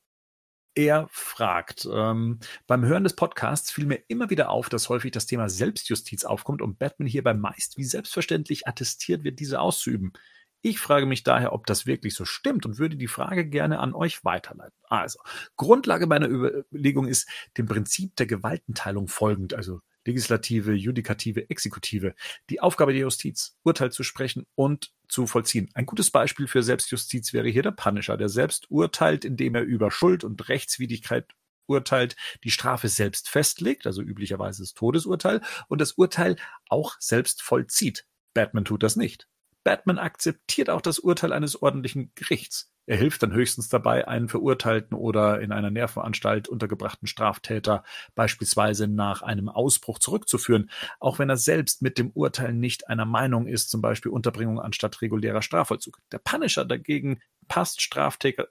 er 0.76 1.08
fragt, 1.12 1.88
ähm, 1.92 2.40
beim 2.68 2.86
Hören 2.86 3.04
des 3.04 3.16
Podcasts 3.16 3.72
fiel 3.72 3.86
mir 3.86 4.04
immer 4.08 4.30
wieder 4.30 4.50
auf, 4.50 4.70
dass 4.70 4.88
häufig 4.90 5.12
das 5.12 5.26
Thema 5.26 5.50
Selbstjustiz 5.50 6.24
aufkommt 6.24 6.62
und 6.62 6.80
Batman 6.80 7.08
hierbei 7.08 7.34
meist 7.34 7.78
wie 7.78 7.84
selbstverständlich 7.84 8.68
attestiert 8.68 9.24
wird, 9.24 9.40
diese 9.40 9.60
auszuüben. 9.60 10.14
Ich 10.62 10.80
frage 10.80 11.06
mich 11.06 11.24
daher, 11.24 11.54
ob 11.54 11.66
das 11.68 11.86
wirklich 11.86 12.16
so 12.16 12.26
stimmt 12.26 12.66
und 12.66 12.80
würde 12.80 12.98
die 12.98 13.08
Frage 13.08 13.46
gerne 13.48 13.80
an 13.80 13.94
euch 13.94 14.26
weiterleiten. 14.26 14.78
Also, 14.84 15.20
Grundlage 15.56 16.06
meiner 16.06 16.28
Überlegung 16.28 17.08
ist 17.08 17.30
dem 17.58 17.66
Prinzip 17.66 18.16
der 18.18 18.26
Gewaltenteilung 18.26 19.08
folgend, 19.08 19.54
also 19.54 19.80
Legislative, 20.06 20.74
Judikative, 20.74 21.50
Exekutive, 21.50 22.14
die 22.50 22.62
Aufgabe 22.62 22.92
der 22.92 23.02
Justiz, 23.02 23.58
Urteil 23.64 23.92
zu 23.92 24.04
sprechen 24.04 24.46
und 24.56 24.92
zu 25.08 25.28
vollziehen. 25.28 25.70
Ein 25.76 25.86
gutes 25.86 26.12
Beispiel 26.12 26.48
für 26.48 26.64
Selbstjustiz 26.64 27.32
wäre 27.32 27.48
hier 27.48 27.64
der 27.64 27.72
Punisher, 27.72 28.18
der 28.18 28.30
selbst 28.30 28.70
urteilt, 28.70 29.24
indem 29.24 29.56
er 29.56 29.64
über 29.64 29.92
Schuld 29.92 30.24
und 30.24 30.50
Rechtswidrigkeit 30.50 31.28
urteilt, 31.68 32.16
die 32.44 32.52
Strafe 32.52 32.88
selbst 32.90 33.30
festlegt, 33.30 33.86
also 33.86 34.02
üblicherweise 34.02 34.64
das 34.64 34.74
Todesurteil, 34.74 35.42
und 35.68 35.80
das 35.80 35.94
Urteil 35.94 36.36
auch 36.68 36.96
selbst 37.00 37.42
vollzieht. 37.42 38.06
Batman 38.34 38.66
tut 38.66 38.84
das 38.84 38.96
nicht. 38.96 39.28
Batman 39.64 40.00
akzeptiert 40.00 40.70
auch 40.70 40.82
das 40.82 41.00
Urteil 41.00 41.34
eines 41.34 41.62
ordentlichen 41.62 42.12
Gerichts. 42.16 42.72
Er 42.90 42.98
hilft 42.98 43.22
dann 43.22 43.34
höchstens 43.34 43.70
dabei, 43.70 44.08
einen 44.08 44.30
verurteilten 44.30 44.98
oder 44.98 45.42
in 45.42 45.52
einer 45.52 45.70
Nervenanstalt 45.70 46.48
untergebrachten 46.48 47.08
Straftäter 47.08 47.84
beispielsweise 48.16 48.88
nach 48.88 49.22
einem 49.22 49.48
Ausbruch 49.48 50.00
zurückzuführen, 50.00 50.72
auch 51.00 51.20
wenn 51.20 51.30
er 51.30 51.38
selbst 51.38 51.84
mit 51.84 52.00
dem 52.00 52.10
Urteil 52.10 52.52
nicht 52.52 52.88
einer 52.90 53.06
Meinung 53.06 53.46
ist, 53.46 53.70
zum 53.70 53.82
Beispiel 53.84 54.12
Unterbringung 54.12 54.60
anstatt 54.60 55.04
regulärer 55.04 55.44
Strafvollzug. 55.44 56.00
Der 56.12 56.18
Punisher 56.18 56.66
dagegen 56.66 57.20
passt 57.48 57.80
Straftäter, 57.84 58.48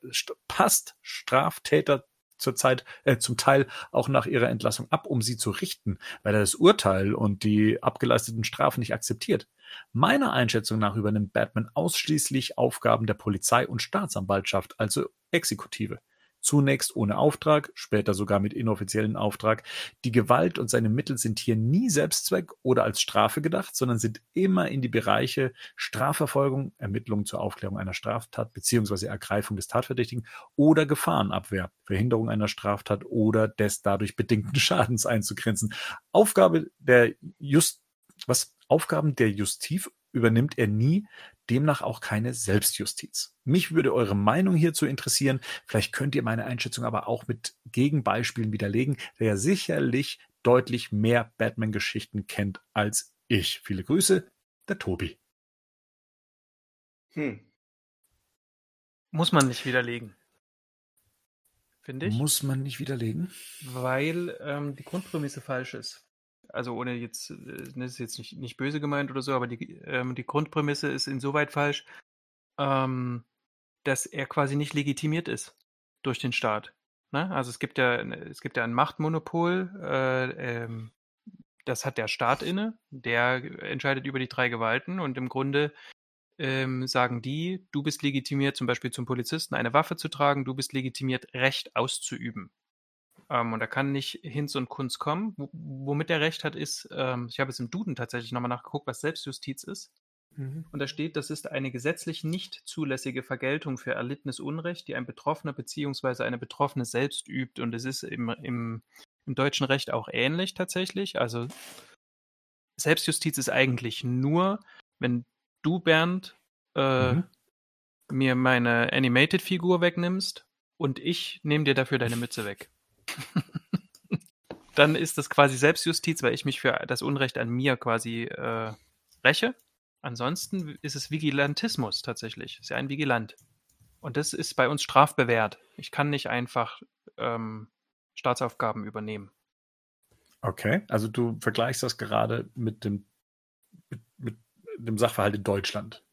passt 0.46 0.94
Straftäter 1.02 2.04
zurzeit 2.38 2.84
äh, 3.02 3.18
zum 3.18 3.36
Teil 3.36 3.66
auch 3.90 4.08
nach 4.08 4.26
ihrer 4.26 4.48
Entlassung 4.48 4.86
ab, 4.90 5.06
um 5.06 5.20
sie 5.20 5.36
zu 5.36 5.50
richten, 5.50 5.98
weil 6.22 6.34
er 6.34 6.40
das 6.40 6.54
Urteil 6.54 7.12
und 7.12 7.42
die 7.42 7.82
abgeleisteten 7.82 8.44
Strafen 8.44 8.78
nicht 8.78 8.94
akzeptiert. 8.94 9.48
Meiner 9.92 10.32
Einschätzung 10.32 10.78
nach 10.78 10.96
übernimmt 10.96 11.32
Batman 11.32 11.68
ausschließlich 11.74 12.58
Aufgaben 12.58 13.06
der 13.06 13.14
Polizei 13.14 13.66
und 13.66 13.82
Staatsanwaltschaft, 13.82 14.78
also 14.78 15.06
Exekutive. 15.30 15.98
Zunächst 16.40 16.94
ohne 16.94 17.18
Auftrag, 17.18 17.70
später 17.74 18.14
sogar 18.14 18.38
mit 18.38 18.54
inoffiziellen 18.54 19.16
Auftrag. 19.16 19.64
Die 20.04 20.12
Gewalt 20.12 20.58
und 20.58 20.70
seine 20.70 20.88
Mittel 20.88 21.18
sind 21.18 21.40
hier 21.40 21.56
nie 21.56 21.90
Selbstzweck 21.90 22.52
oder 22.62 22.84
als 22.84 23.00
Strafe 23.00 23.42
gedacht, 23.42 23.74
sondern 23.74 23.98
sind 23.98 24.22
immer 24.34 24.68
in 24.68 24.80
die 24.80 24.88
Bereiche 24.88 25.52
Strafverfolgung, 25.74 26.72
Ermittlung 26.78 27.26
zur 27.26 27.40
Aufklärung 27.40 27.76
einer 27.76 27.92
Straftat 27.92 28.52
bzw. 28.52 29.06
Ergreifung 29.06 29.56
des 29.56 29.66
Tatverdächtigen 29.66 30.26
oder 30.54 30.86
Gefahrenabwehr, 30.86 31.72
Verhinderung 31.84 32.30
einer 32.30 32.48
Straftat 32.48 33.04
oder 33.04 33.48
des 33.48 33.82
dadurch 33.82 34.14
bedingten 34.14 34.54
Schadens 34.60 35.06
einzugrenzen. 35.06 35.74
Aufgabe 36.12 36.70
der 36.78 37.14
Just 37.38 37.82
was 38.26 38.54
Aufgaben 38.68 39.16
der 39.16 39.30
Justiz 39.30 39.90
übernimmt 40.12 40.58
er 40.58 40.66
nie, 40.66 41.06
demnach 41.50 41.82
auch 41.82 42.00
keine 42.00 42.34
Selbstjustiz. 42.34 43.34
Mich 43.44 43.72
würde 43.72 43.94
eure 43.94 44.14
Meinung 44.14 44.54
hierzu 44.54 44.86
interessieren. 44.86 45.40
Vielleicht 45.66 45.92
könnt 45.92 46.14
ihr 46.14 46.22
meine 46.22 46.44
Einschätzung 46.44 46.84
aber 46.84 47.08
auch 47.08 47.26
mit 47.26 47.54
Gegenbeispielen 47.66 48.52
widerlegen, 48.52 48.96
der 49.18 49.28
ja 49.28 49.36
sicherlich 49.36 50.18
deutlich 50.42 50.92
mehr 50.92 51.32
Batman-Geschichten 51.38 52.26
kennt 52.26 52.60
als 52.72 53.14
ich. 53.26 53.60
Viele 53.60 53.84
Grüße, 53.84 54.30
der 54.68 54.78
Tobi. 54.78 55.18
Hm. 57.10 57.40
Muss 59.10 59.32
man 59.32 59.48
nicht 59.48 59.64
widerlegen. 59.64 60.14
Finde 61.80 62.06
ich. 62.06 62.14
Muss 62.14 62.42
man 62.42 62.62
nicht 62.62 62.80
widerlegen. 62.80 63.32
Weil 63.62 64.36
ähm, 64.40 64.76
die 64.76 64.84
Grundprämisse 64.84 65.40
falsch 65.40 65.72
ist 65.72 66.07
also 66.48 66.74
ohne 66.76 66.94
jetzt, 66.94 67.30
äh, 67.30 67.36
das 67.76 67.92
ist 67.92 67.98
jetzt 67.98 68.18
nicht, 68.18 68.36
nicht 68.38 68.56
böse 68.56 68.80
gemeint 68.80 69.10
oder 69.10 69.22
so, 69.22 69.32
aber 69.32 69.46
die, 69.46 69.74
ähm, 69.84 70.14
die 70.14 70.26
Grundprämisse 70.26 70.88
ist 70.88 71.06
insoweit 71.06 71.52
falsch, 71.52 71.84
ähm, 72.58 73.24
dass 73.84 74.06
er 74.06 74.26
quasi 74.26 74.56
nicht 74.56 74.74
legitimiert 74.74 75.28
ist 75.28 75.56
durch 76.02 76.18
den 76.18 76.32
Staat. 76.32 76.74
Ne? 77.12 77.30
Also 77.30 77.50
es 77.50 77.58
gibt 77.58 77.78
ja, 77.78 77.96
es 77.96 78.40
gibt 78.40 78.56
ja 78.56 78.64
ein 78.64 78.74
Machtmonopol, 78.74 79.70
äh, 79.82 80.64
ähm, 80.64 80.92
das 81.64 81.84
hat 81.84 81.98
der 81.98 82.08
Staat 82.08 82.42
inne, 82.42 82.78
der 82.90 83.42
entscheidet 83.62 84.06
über 84.06 84.18
die 84.18 84.28
drei 84.28 84.48
Gewalten 84.48 85.00
und 85.00 85.18
im 85.18 85.28
Grunde 85.28 85.74
ähm, 86.38 86.86
sagen 86.86 87.20
die, 87.20 87.66
du 87.72 87.82
bist 87.82 88.02
legitimiert, 88.02 88.56
zum 88.56 88.66
Beispiel 88.66 88.90
zum 88.90 89.06
Polizisten 89.06 89.54
eine 89.54 89.72
Waffe 89.74 89.96
zu 89.96 90.08
tragen, 90.08 90.44
du 90.44 90.54
bist 90.54 90.72
legitimiert, 90.72 91.34
Recht 91.34 91.74
auszuüben. 91.76 92.50
Ähm, 93.30 93.52
und 93.52 93.60
da 93.60 93.66
kann 93.66 93.92
nicht 93.92 94.20
Hinz 94.22 94.54
und 94.54 94.68
Kunz 94.68 94.98
kommen. 94.98 95.34
W 95.36 95.48
womit 95.52 96.10
er 96.10 96.20
recht 96.20 96.44
hat, 96.44 96.56
ist, 96.56 96.88
ähm, 96.92 97.26
ich 97.28 97.40
habe 97.40 97.50
es 97.50 97.60
im 97.60 97.70
Duden 97.70 97.96
tatsächlich 97.96 98.32
nochmal 98.32 98.48
nachgeguckt, 98.48 98.86
was 98.86 99.00
Selbstjustiz 99.00 99.64
ist. 99.64 99.92
Mhm. 100.36 100.66
Und 100.70 100.78
da 100.78 100.86
steht, 100.86 101.16
das 101.16 101.30
ist 101.30 101.50
eine 101.50 101.70
gesetzlich 101.70 102.24
nicht 102.24 102.62
zulässige 102.64 103.22
Vergeltung 103.22 103.76
für 103.76 103.92
erlittenes 103.92 104.40
Unrecht, 104.40 104.88
die 104.88 104.94
ein 104.94 105.06
Betroffener 105.06 105.52
bzw. 105.52 106.22
eine 106.22 106.38
Betroffene 106.38 106.84
selbst 106.84 107.28
übt. 107.28 107.60
Und 107.60 107.74
es 107.74 107.84
ist 107.84 108.02
im, 108.02 108.30
im, 108.42 108.82
im 109.26 109.34
deutschen 109.34 109.66
Recht 109.66 109.92
auch 109.92 110.08
ähnlich 110.10 110.54
tatsächlich. 110.54 111.20
Also 111.20 111.48
Selbstjustiz 112.80 113.36
ist 113.38 113.50
eigentlich 113.50 114.04
nur, 114.04 114.60
wenn 115.00 115.24
du, 115.62 115.80
Bernd, 115.80 116.36
äh, 116.76 117.14
mhm. 117.14 117.24
mir 118.10 118.34
meine 118.36 118.92
Animated-Figur 118.92 119.80
wegnimmst 119.80 120.46
und 120.76 120.98
ich 121.00 121.40
nehme 121.42 121.64
dir 121.64 121.74
dafür 121.74 121.98
deine 121.98 122.16
Mütze 122.16 122.44
weg. 122.44 122.70
dann 124.74 124.94
ist 124.94 125.18
das 125.18 125.30
quasi 125.30 125.56
Selbstjustiz, 125.56 126.22
weil 126.22 126.34
ich 126.34 126.44
mich 126.44 126.60
für 126.60 126.72
das 126.86 127.02
Unrecht 127.02 127.38
an 127.38 127.48
mir 127.48 127.76
quasi 127.76 128.24
äh, 128.24 128.72
räche. 129.24 129.54
Ansonsten 130.00 130.78
ist 130.82 130.94
es 130.94 131.10
Vigilantismus 131.10 132.02
tatsächlich. 132.02 132.60
Ist 132.60 132.70
ja 132.70 132.76
ein 132.76 132.88
Vigilant. 132.88 133.34
Und 134.00 134.16
das 134.16 134.32
ist 134.32 134.54
bei 134.54 134.68
uns 134.68 134.82
strafbewehrt. 134.82 135.58
Ich 135.76 135.90
kann 135.90 136.10
nicht 136.10 136.28
einfach 136.28 136.80
ähm, 137.16 137.68
Staatsaufgaben 138.14 138.84
übernehmen. 138.84 139.30
Okay, 140.40 140.82
also 140.88 141.08
du 141.08 141.36
vergleichst 141.40 141.82
das 141.82 141.98
gerade 141.98 142.48
mit 142.54 142.84
dem, 142.84 143.06
mit, 143.88 144.00
mit 144.16 144.38
dem 144.78 144.98
Sachverhalt 144.98 145.34
in 145.34 145.42
Deutschland. 145.42 146.04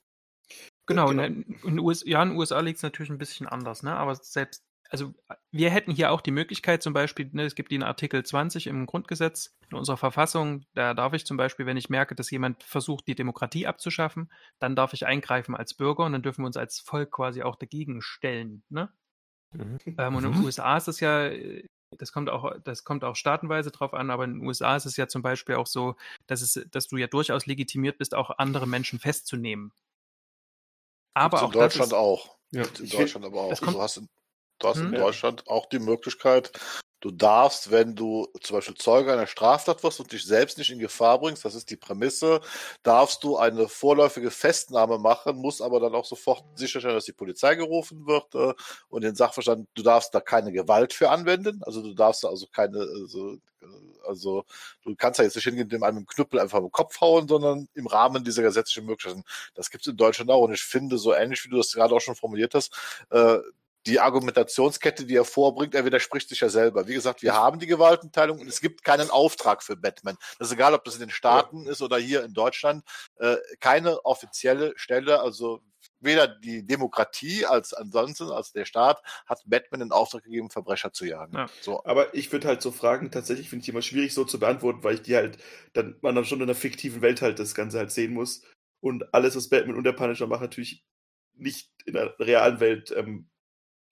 Genau, 0.88 1.08
genau. 1.08 1.24
In, 1.24 1.44
in, 1.64 1.80
US, 1.80 2.04
ja, 2.06 2.22
in 2.24 2.30
den 2.30 2.38
USA 2.38 2.60
liegt 2.60 2.78
es 2.78 2.84
natürlich 2.84 3.12
ein 3.12 3.18
bisschen 3.18 3.48
anders, 3.48 3.84
ne? 3.84 3.96
aber 3.96 4.16
selbst 4.16 4.66
also 4.96 5.14
wir 5.52 5.70
hätten 5.72 5.92
hier 5.92 6.10
auch 6.12 6.22
die 6.22 6.32
Möglichkeit, 6.32 6.82
zum 6.82 6.94
Beispiel, 6.94 7.30
ne, 7.34 7.44
es 7.44 7.56
gibt 7.56 7.72
den 7.72 7.84
Artikel 7.84 8.24
20 8.24 8.68
im 8.68 8.86
Grundgesetz 8.86 9.54
in 9.70 9.76
unserer 9.76 9.98
Verfassung, 9.98 10.64
da 10.74 10.94
darf 10.94 11.12
ich 11.12 11.26
zum 11.26 11.36
Beispiel, 11.36 11.66
wenn 11.66 11.76
ich 11.76 11.90
merke, 11.90 12.16
dass 12.16 12.32
jemand 12.32 12.64
versucht, 12.64 13.06
die 13.08 13.16
Demokratie 13.16 13.68
abzuschaffen, 13.68 14.32
dann 14.60 14.78
darf 14.78 14.94
ich 14.94 15.06
eingreifen 15.06 15.54
als 15.54 15.74
Bürger 15.74 16.06
und 16.06 16.14
dann 16.14 16.24
dürfen 16.24 16.44
wir 16.44 16.48
uns 16.48 16.56
als 16.56 16.80
Volk 16.80 17.12
quasi 17.12 17.44
auch 17.44 17.58
dagegen 17.58 18.02
stellen. 18.02 18.64
Ne? 18.70 18.90
Mhm. 19.52 19.80
Ähm, 19.98 20.16
und 20.16 20.24
in 20.24 20.32
den 20.32 20.40
mhm. 20.40 20.46
USA 20.46 20.78
ist 20.78 20.88
es 20.88 21.02
ja, 21.02 21.30
das 21.98 22.14
kommt 22.14 22.30
auch, 22.30 22.54
das 22.64 22.86
kommt 22.86 23.04
auch 23.04 23.18
staatenweise 23.18 23.72
drauf 23.72 23.94
an, 23.94 24.12
aber 24.12 24.24
in 24.24 24.36
den 24.36 24.48
USA 24.48 24.78
ist 24.78 24.86
es 24.86 24.96
ja 24.96 25.10
zum 25.10 25.22
Beispiel 25.22 25.56
auch 25.56 25.68
so, 25.68 25.96
dass 26.26 26.42
es, 26.42 26.66
dass 26.72 26.88
du 26.88 26.96
ja 26.96 27.08
durchaus 27.08 27.48
legitimiert 27.48 27.98
bist, 27.98 28.16
auch 28.16 28.30
andere 28.38 28.66
Menschen 28.66 29.00
festzunehmen. 29.00 29.74
Aber 31.14 31.42
auch 31.42 31.54
in 31.54 31.60
Deutschland 31.60 31.92
ist, 31.92 31.94
auch. 31.94 32.38
Ja. 32.52 32.64
In 32.80 32.90
Deutschland 32.90 33.26
aber 33.26 33.42
auch. 33.42 33.50
Das 33.50 33.60
kommt, 33.60 33.76
du 33.76 33.82
hast 33.82 33.98
in 33.98 34.08
Du 34.60 34.68
hast 34.68 34.80
hm, 34.80 34.94
in 34.94 35.00
Deutschland 35.00 35.48
auch 35.48 35.68
die 35.68 35.80
Möglichkeit, 35.80 36.52
Du 37.06 37.12
darfst, 37.12 37.70
wenn 37.70 37.94
du 37.96 38.28
zum 38.42 38.58
Beispiel 38.58 38.74
Zeuge 38.74 39.14
einer 39.14 39.28
Straftat 39.28 39.84
wirst 39.84 40.00
und 40.00 40.12
dich 40.12 40.26
selbst 40.26 40.58
nicht 40.58 40.72
in 40.72 40.80
Gefahr 40.80 41.20
bringst, 41.20 41.46
das 41.46 41.54
ist 41.54 41.70
die 41.70 41.76
Prämisse, 41.76 42.42
darfst 42.82 43.24
du 43.24 43.38
eine 43.38 43.68
vorläufige 43.68 44.32
Festnahme 44.32 44.98
machen, 44.98 45.36
musst 45.38 45.62
aber 45.62 45.80
dann 45.80 45.94
auch 45.94 46.06
sofort 46.06 46.44
sicherstellen, 46.58 46.96
dass 46.96 47.06
die 47.06 47.14
Polizei 47.14 47.54
gerufen 47.54 48.08
wird 48.08 48.34
äh, 48.34 48.56
und 48.90 49.04
den 49.04 49.14
Sachverstand, 49.14 49.68
du 49.76 49.84
darfst 49.84 50.16
da 50.16 50.20
keine 50.20 50.52
Gewalt 50.52 50.94
für 50.94 51.12
anwenden, 51.12 51.62
also 51.64 51.84
du 51.84 51.94
darfst 51.94 52.26
also 52.26 52.48
keine, 52.48 52.80
also, 52.80 53.38
also 54.08 54.44
du 54.84 54.96
kannst 54.96 55.20
da 55.20 55.24
jetzt 55.24 55.36
nicht 55.36 55.46
hingehen, 55.46 55.70
dem 55.70 55.84
einem 55.84 56.08
Knüppel 56.08 56.40
einfach 56.40 56.58
im 56.58 56.72
Kopf 56.72 57.00
hauen, 57.02 57.28
sondern 57.28 57.68
im 57.76 57.86
Rahmen 57.86 58.24
dieser 58.24 58.42
gesetzlichen 58.42 58.88
Möglichkeiten. 58.88 59.24
Das 59.54 59.70
gibt 59.70 59.86
es 59.86 59.92
in 59.92 59.98
Deutschland 59.98 60.32
auch 60.32 60.42
und 60.42 60.54
ich 60.56 60.64
finde, 60.64 60.98
so 60.98 61.14
ähnlich 61.14 61.46
wie 61.46 61.50
du 61.50 61.58
das 61.58 61.72
gerade 61.72 61.94
auch 61.94 62.02
schon 62.02 62.16
formuliert 62.16 62.56
hast, 62.56 62.74
äh, 63.12 63.38
die 63.86 64.00
Argumentationskette, 64.00 65.06
die 65.06 65.16
er 65.16 65.26
vorbringt, 65.26 65.76
er 65.76 65.86
widerspricht 65.86 66.30
sich 66.30 66.40
ja 66.40 66.50
selber. 66.50 66.88
Wie 66.88 66.94
gesagt, 66.94 67.22
wir 67.22 67.34
haben 67.34 67.60
die 67.60 67.68
Gewaltenteilung 67.68 68.40
und 68.40 68.48
es 68.48 68.62
gibt 68.62 68.84
keinen 68.84 69.10
Auftrag 69.10 69.64
für 69.64 69.76
Batman. 69.76 70.18
Das 70.40 70.48
ist 70.48 70.54
egal, 70.54 70.74
ob 70.74 70.84
das 70.84 70.96
in 70.96 71.02
den 71.02 71.10
Staaten 71.10 71.66
ja. 71.66 71.72
ist 71.72 71.82
oder 71.82 71.98
hier 71.98 72.24
in 72.24 72.34
Deutschland. 72.34 72.84
Äh, 73.18 73.38
keine 73.60 74.04
offizielle 74.06 74.74
Stelle, 74.76 75.20
also 75.22 75.62
weder 76.00 76.28
die 76.28 76.66
Demokratie 76.66 77.46
als 77.46 77.74
ansonsten, 77.74 78.32
als 78.32 78.52
der 78.52 78.66
Staat, 78.66 79.02
hat 79.26 79.42
Batman 79.46 79.82
den 79.82 79.92
Auftrag 79.92 80.24
gegeben, 80.24 80.50
Verbrecher 80.50 80.92
zu 80.92 81.06
jagen. 81.06 81.36
Ja. 81.36 81.48
So. 81.62 81.84
Aber 81.86 82.14
ich 82.14 82.32
würde 82.32 82.48
halt 82.48 82.62
so 82.62 82.72
Fragen 82.72 83.12
tatsächlich 83.12 83.50
finde 83.50 83.64
ich 83.64 83.70
immer 83.70 83.82
schwierig 83.82 84.14
so 84.14 84.26
zu 84.26 84.40
beantworten, 84.40 84.84
weil 84.84 84.96
ich 84.96 85.02
die 85.02 85.16
halt, 85.16 85.38
dann 85.74 85.98
man 86.02 86.16
dann 86.16 86.26
schon 86.26 86.40
in 86.40 86.44
einer 86.44 86.56
fiktiven 86.56 87.02
Welt 87.02 87.22
halt 87.22 87.40
das 87.40 87.56
Ganze 87.56 87.78
halt 87.78 87.92
sehen 87.92 88.14
muss. 88.14 88.44
Und 88.80 89.14
alles, 89.14 89.36
was 89.36 89.50
Batman 89.50 89.78
und 89.78 89.84
der 89.84 89.94
Punisher 89.94 90.28
machen, 90.28 90.44
natürlich 90.44 90.86
nicht 91.34 91.72
in 91.86 91.94
der 91.94 92.18
realen 92.20 92.60
Welt 92.60 92.94
ähm, 92.96 93.30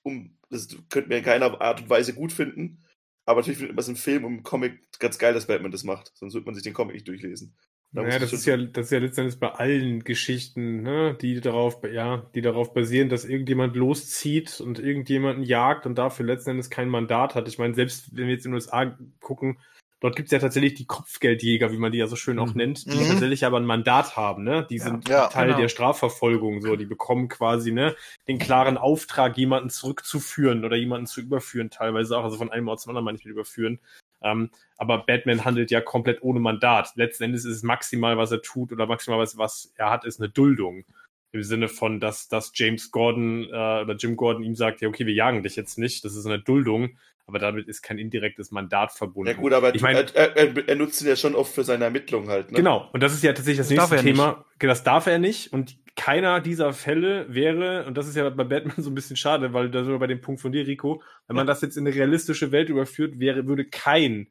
um, 0.04 0.38
das 0.50 0.68
könnte 0.90 1.10
mir 1.10 1.18
in 1.18 1.24
keiner 1.24 1.60
Art 1.62 1.82
und 1.82 1.90
Weise 1.90 2.14
gut 2.14 2.32
finden. 2.32 2.80
Aber 3.26 3.40
natürlich 3.40 3.58
findet 3.58 3.76
man 3.76 3.84
es 3.84 3.90
im 3.90 3.96
Film 3.96 4.26
und 4.26 4.34
im 4.34 4.44
Comic 4.44 4.80
ganz 5.00 5.18
geil, 5.18 5.34
dass 5.34 5.48
Batman 5.48 5.72
das 5.72 5.84
macht. 5.84 6.12
Sonst 6.16 6.34
würde 6.34 6.46
man 6.46 6.56
sich 6.56 6.64
den 6.64 6.74
Comic 6.74 6.94
nicht 6.94 7.08
durchlesen. 7.08 7.56
Naja, 7.96 8.18
das 8.18 8.34
ist 8.34 8.46
ja, 8.46 8.58
das 8.58 8.88
ist 8.88 8.92
ja 8.92 8.98
letztendlich 8.98 9.40
bei 9.40 9.52
allen 9.52 10.04
Geschichten, 10.04 10.82
ne, 10.82 11.16
die 11.22 11.40
darauf, 11.40 11.80
ja, 11.84 12.28
die 12.34 12.42
darauf 12.42 12.74
basieren, 12.74 13.08
dass 13.08 13.24
irgendjemand 13.24 13.76
loszieht 13.76 14.60
und 14.60 14.80
irgendjemanden 14.80 15.44
jagt 15.44 15.86
und 15.86 15.96
dafür 15.96 16.26
letzten 16.26 16.52
Endes 16.52 16.72
kein 16.72 16.90
Mandat 16.90 17.36
hat. 17.36 17.48
Ich 17.48 17.60
meine, 17.60 17.76
selbst 17.76 18.16
wenn 18.16 18.26
wir 18.26 18.34
jetzt 18.34 18.46
in 18.46 18.52
den 18.52 18.56
USA 18.56 18.98
gucken, 19.20 19.60
Dort 20.04 20.18
gibt 20.18 20.28
es 20.28 20.32
ja 20.34 20.40
tatsächlich 20.40 20.74
die 20.74 20.86
Kopfgeldjäger, 20.86 21.72
wie 21.72 21.78
man 21.78 21.94
die 21.94 21.98
ja 21.98 22.08
so 22.08 22.18
schön 22.18 22.38
auch 22.38 22.48
mhm. 22.48 22.58
nennt, 22.58 22.92
die 22.92 22.98
mhm. 22.98 23.08
tatsächlich 23.08 23.46
aber 23.46 23.58
ein 23.58 23.66
Mandat 23.66 24.18
haben, 24.18 24.44
ne? 24.44 24.68
Die 24.70 24.78
sind 24.78 25.08
ja, 25.08 25.28
Teil 25.28 25.48
genau. 25.48 25.60
der 25.60 25.70
Strafverfolgung, 25.70 26.60
so, 26.60 26.76
die 26.76 26.86
bekommen 26.86 27.30
quasi, 27.30 27.72
ne, 27.72 27.96
den 28.28 28.38
klaren 28.38 28.78
Auftrag, 28.78 29.38
jemanden 29.38 29.70
zurückzuführen 29.70 30.66
oder 30.66 30.76
jemanden 30.76 31.08
zu 31.08 31.22
überführen, 31.22 31.70
teilweise 31.70 32.18
auch, 32.18 32.26
also 32.26 32.36
von 32.36 32.52
einem 32.52 32.68
Ort 32.68 32.82
zum 32.82 32.90
anderen 32.90 33.06
manchmal 33.06 33.32
überführen. 33.32 33.80
Ähm, 34.22 34.50
aber 34.76 35.06
Batman 35.06 35.46
handelt 35.46 35.72
ja 35.72 35.80
komplett 35.80 36.22
ohne 36.22 36.42
Mandat. 36.42 36.92
Letzten 36.96 37.24
Endes 37.24 37.46
ist 37.46 37.56
es 37.56 37.64
maximal, 37.64 38.18
was 38.18 38.34
er 38.34 38.42
tut 38.42 38.74
oder 38.74 38.88
maximal 38.88 39.20
was, 39.20 39.38
was 39.38 39.72
er 39.78 39.90
hat, 39.90 40.04
ist 40.04 40.20
eine 40.20 40.28
Duldung. 40.28 40.84
Im 41.34 41.44
Sinne 41.44 41.68
von, 41.68 42.00
dass, 42.00 42.28
dass 42.28 42.52
James 42.56 42.92
Gordon 42.92 43.44
äh, 43.46 43.82
oder 43.82 43.96
Jim 43.96 44.16
Gordon 44.16 44.44
ihm 44.44 44.56
sagt, 44.56 44.82
ja, 44.82 44.88
okay, 44.88 45.06
wir 45.06 45.14
jagen 45.14 45.44
dich 45.44 45.56
jetzt 45.56 45.78
nicht, 45.78 46.06
das 46.06 46.16
ist 46.16 46.26
eine 46.26 46.40
Duldung 46.40 46.98
aber 47.26 47.40
damit 47.40 47.68
ist 47.68 47.82
kein 47.82 47.98
indirektes 47.98 48.52
Mandat 48.52 48.92
verbunden. 48.92 49.32
Ja 49.32 49.38
gut, 49.38 49.54
aber 49.54 49.74
ich 49.74 49.82
mein, 49.82 49.96
er, 49.96 50.36
er, 50.36 50.68
er, 50.68 50.76
nutzt 50.76 51.02
ihn 51.02 51.08
ja 51.08 51.16
schon 51.16 51.36
oft 51.36 51.54
für 51.54 51.64
seine 51.64 51.86
Ermittlungen 51.86 52.30
halt. 52.30 52.52
Ne? 52.52 52.58
Genau, 52.58 52.90
und 52.92 53.02
das 53.02 53.14
ist 53.14 53.24
ja 53.24 53.32
tatsächlich 53.32 53.60
das, 53.60 53.70
das 53.70 53.90
nächste 53.90 54.06
Thema. 54.06 54.46
Nicht. 54.60 54.70
Das 54.70 54.84
darf 54.84 55.08
er 55.08 55.20
nicht 55.20 55.54
und 55.54 55.78
keiner 55.96 56.42
dieser 56.42 56.74
Fälle 56.74 57.26
wäre, 57.34 57.86
und 57.86 57.98
das 57.98 58.08
ist 58.08 58.16
ja 58.16 58.30
bei 58.30 58.44
Batman 58.44 58.76
so 58.78 58.90
ein 58.90 58.96
bisschen 58.96 59.16
schade, 59.16 59.54
weil 59.54 59.70
da 59.70 59.84
sind 59.84 59.94
wir 59.94 60.00
bei 60.00 60.08
dem 60.08 60.22
Punkt 60.22 60.42
von 60.42 60.52
dir, 60.52 60.68
Rico, 60.68 61.02
wenn 61.28 61.36
man 61.36 61.48
das 61.48 61.62
jetzt 61.62 61.78
in 61.78 61.88
eine 61.88 61.96
realistische 61.96 62.52
Welt 62.52 62.70
überführt, 62.70 63.20
wäre, 63.20 63.48
würde 63.48 63.66
kein 63.66 64.28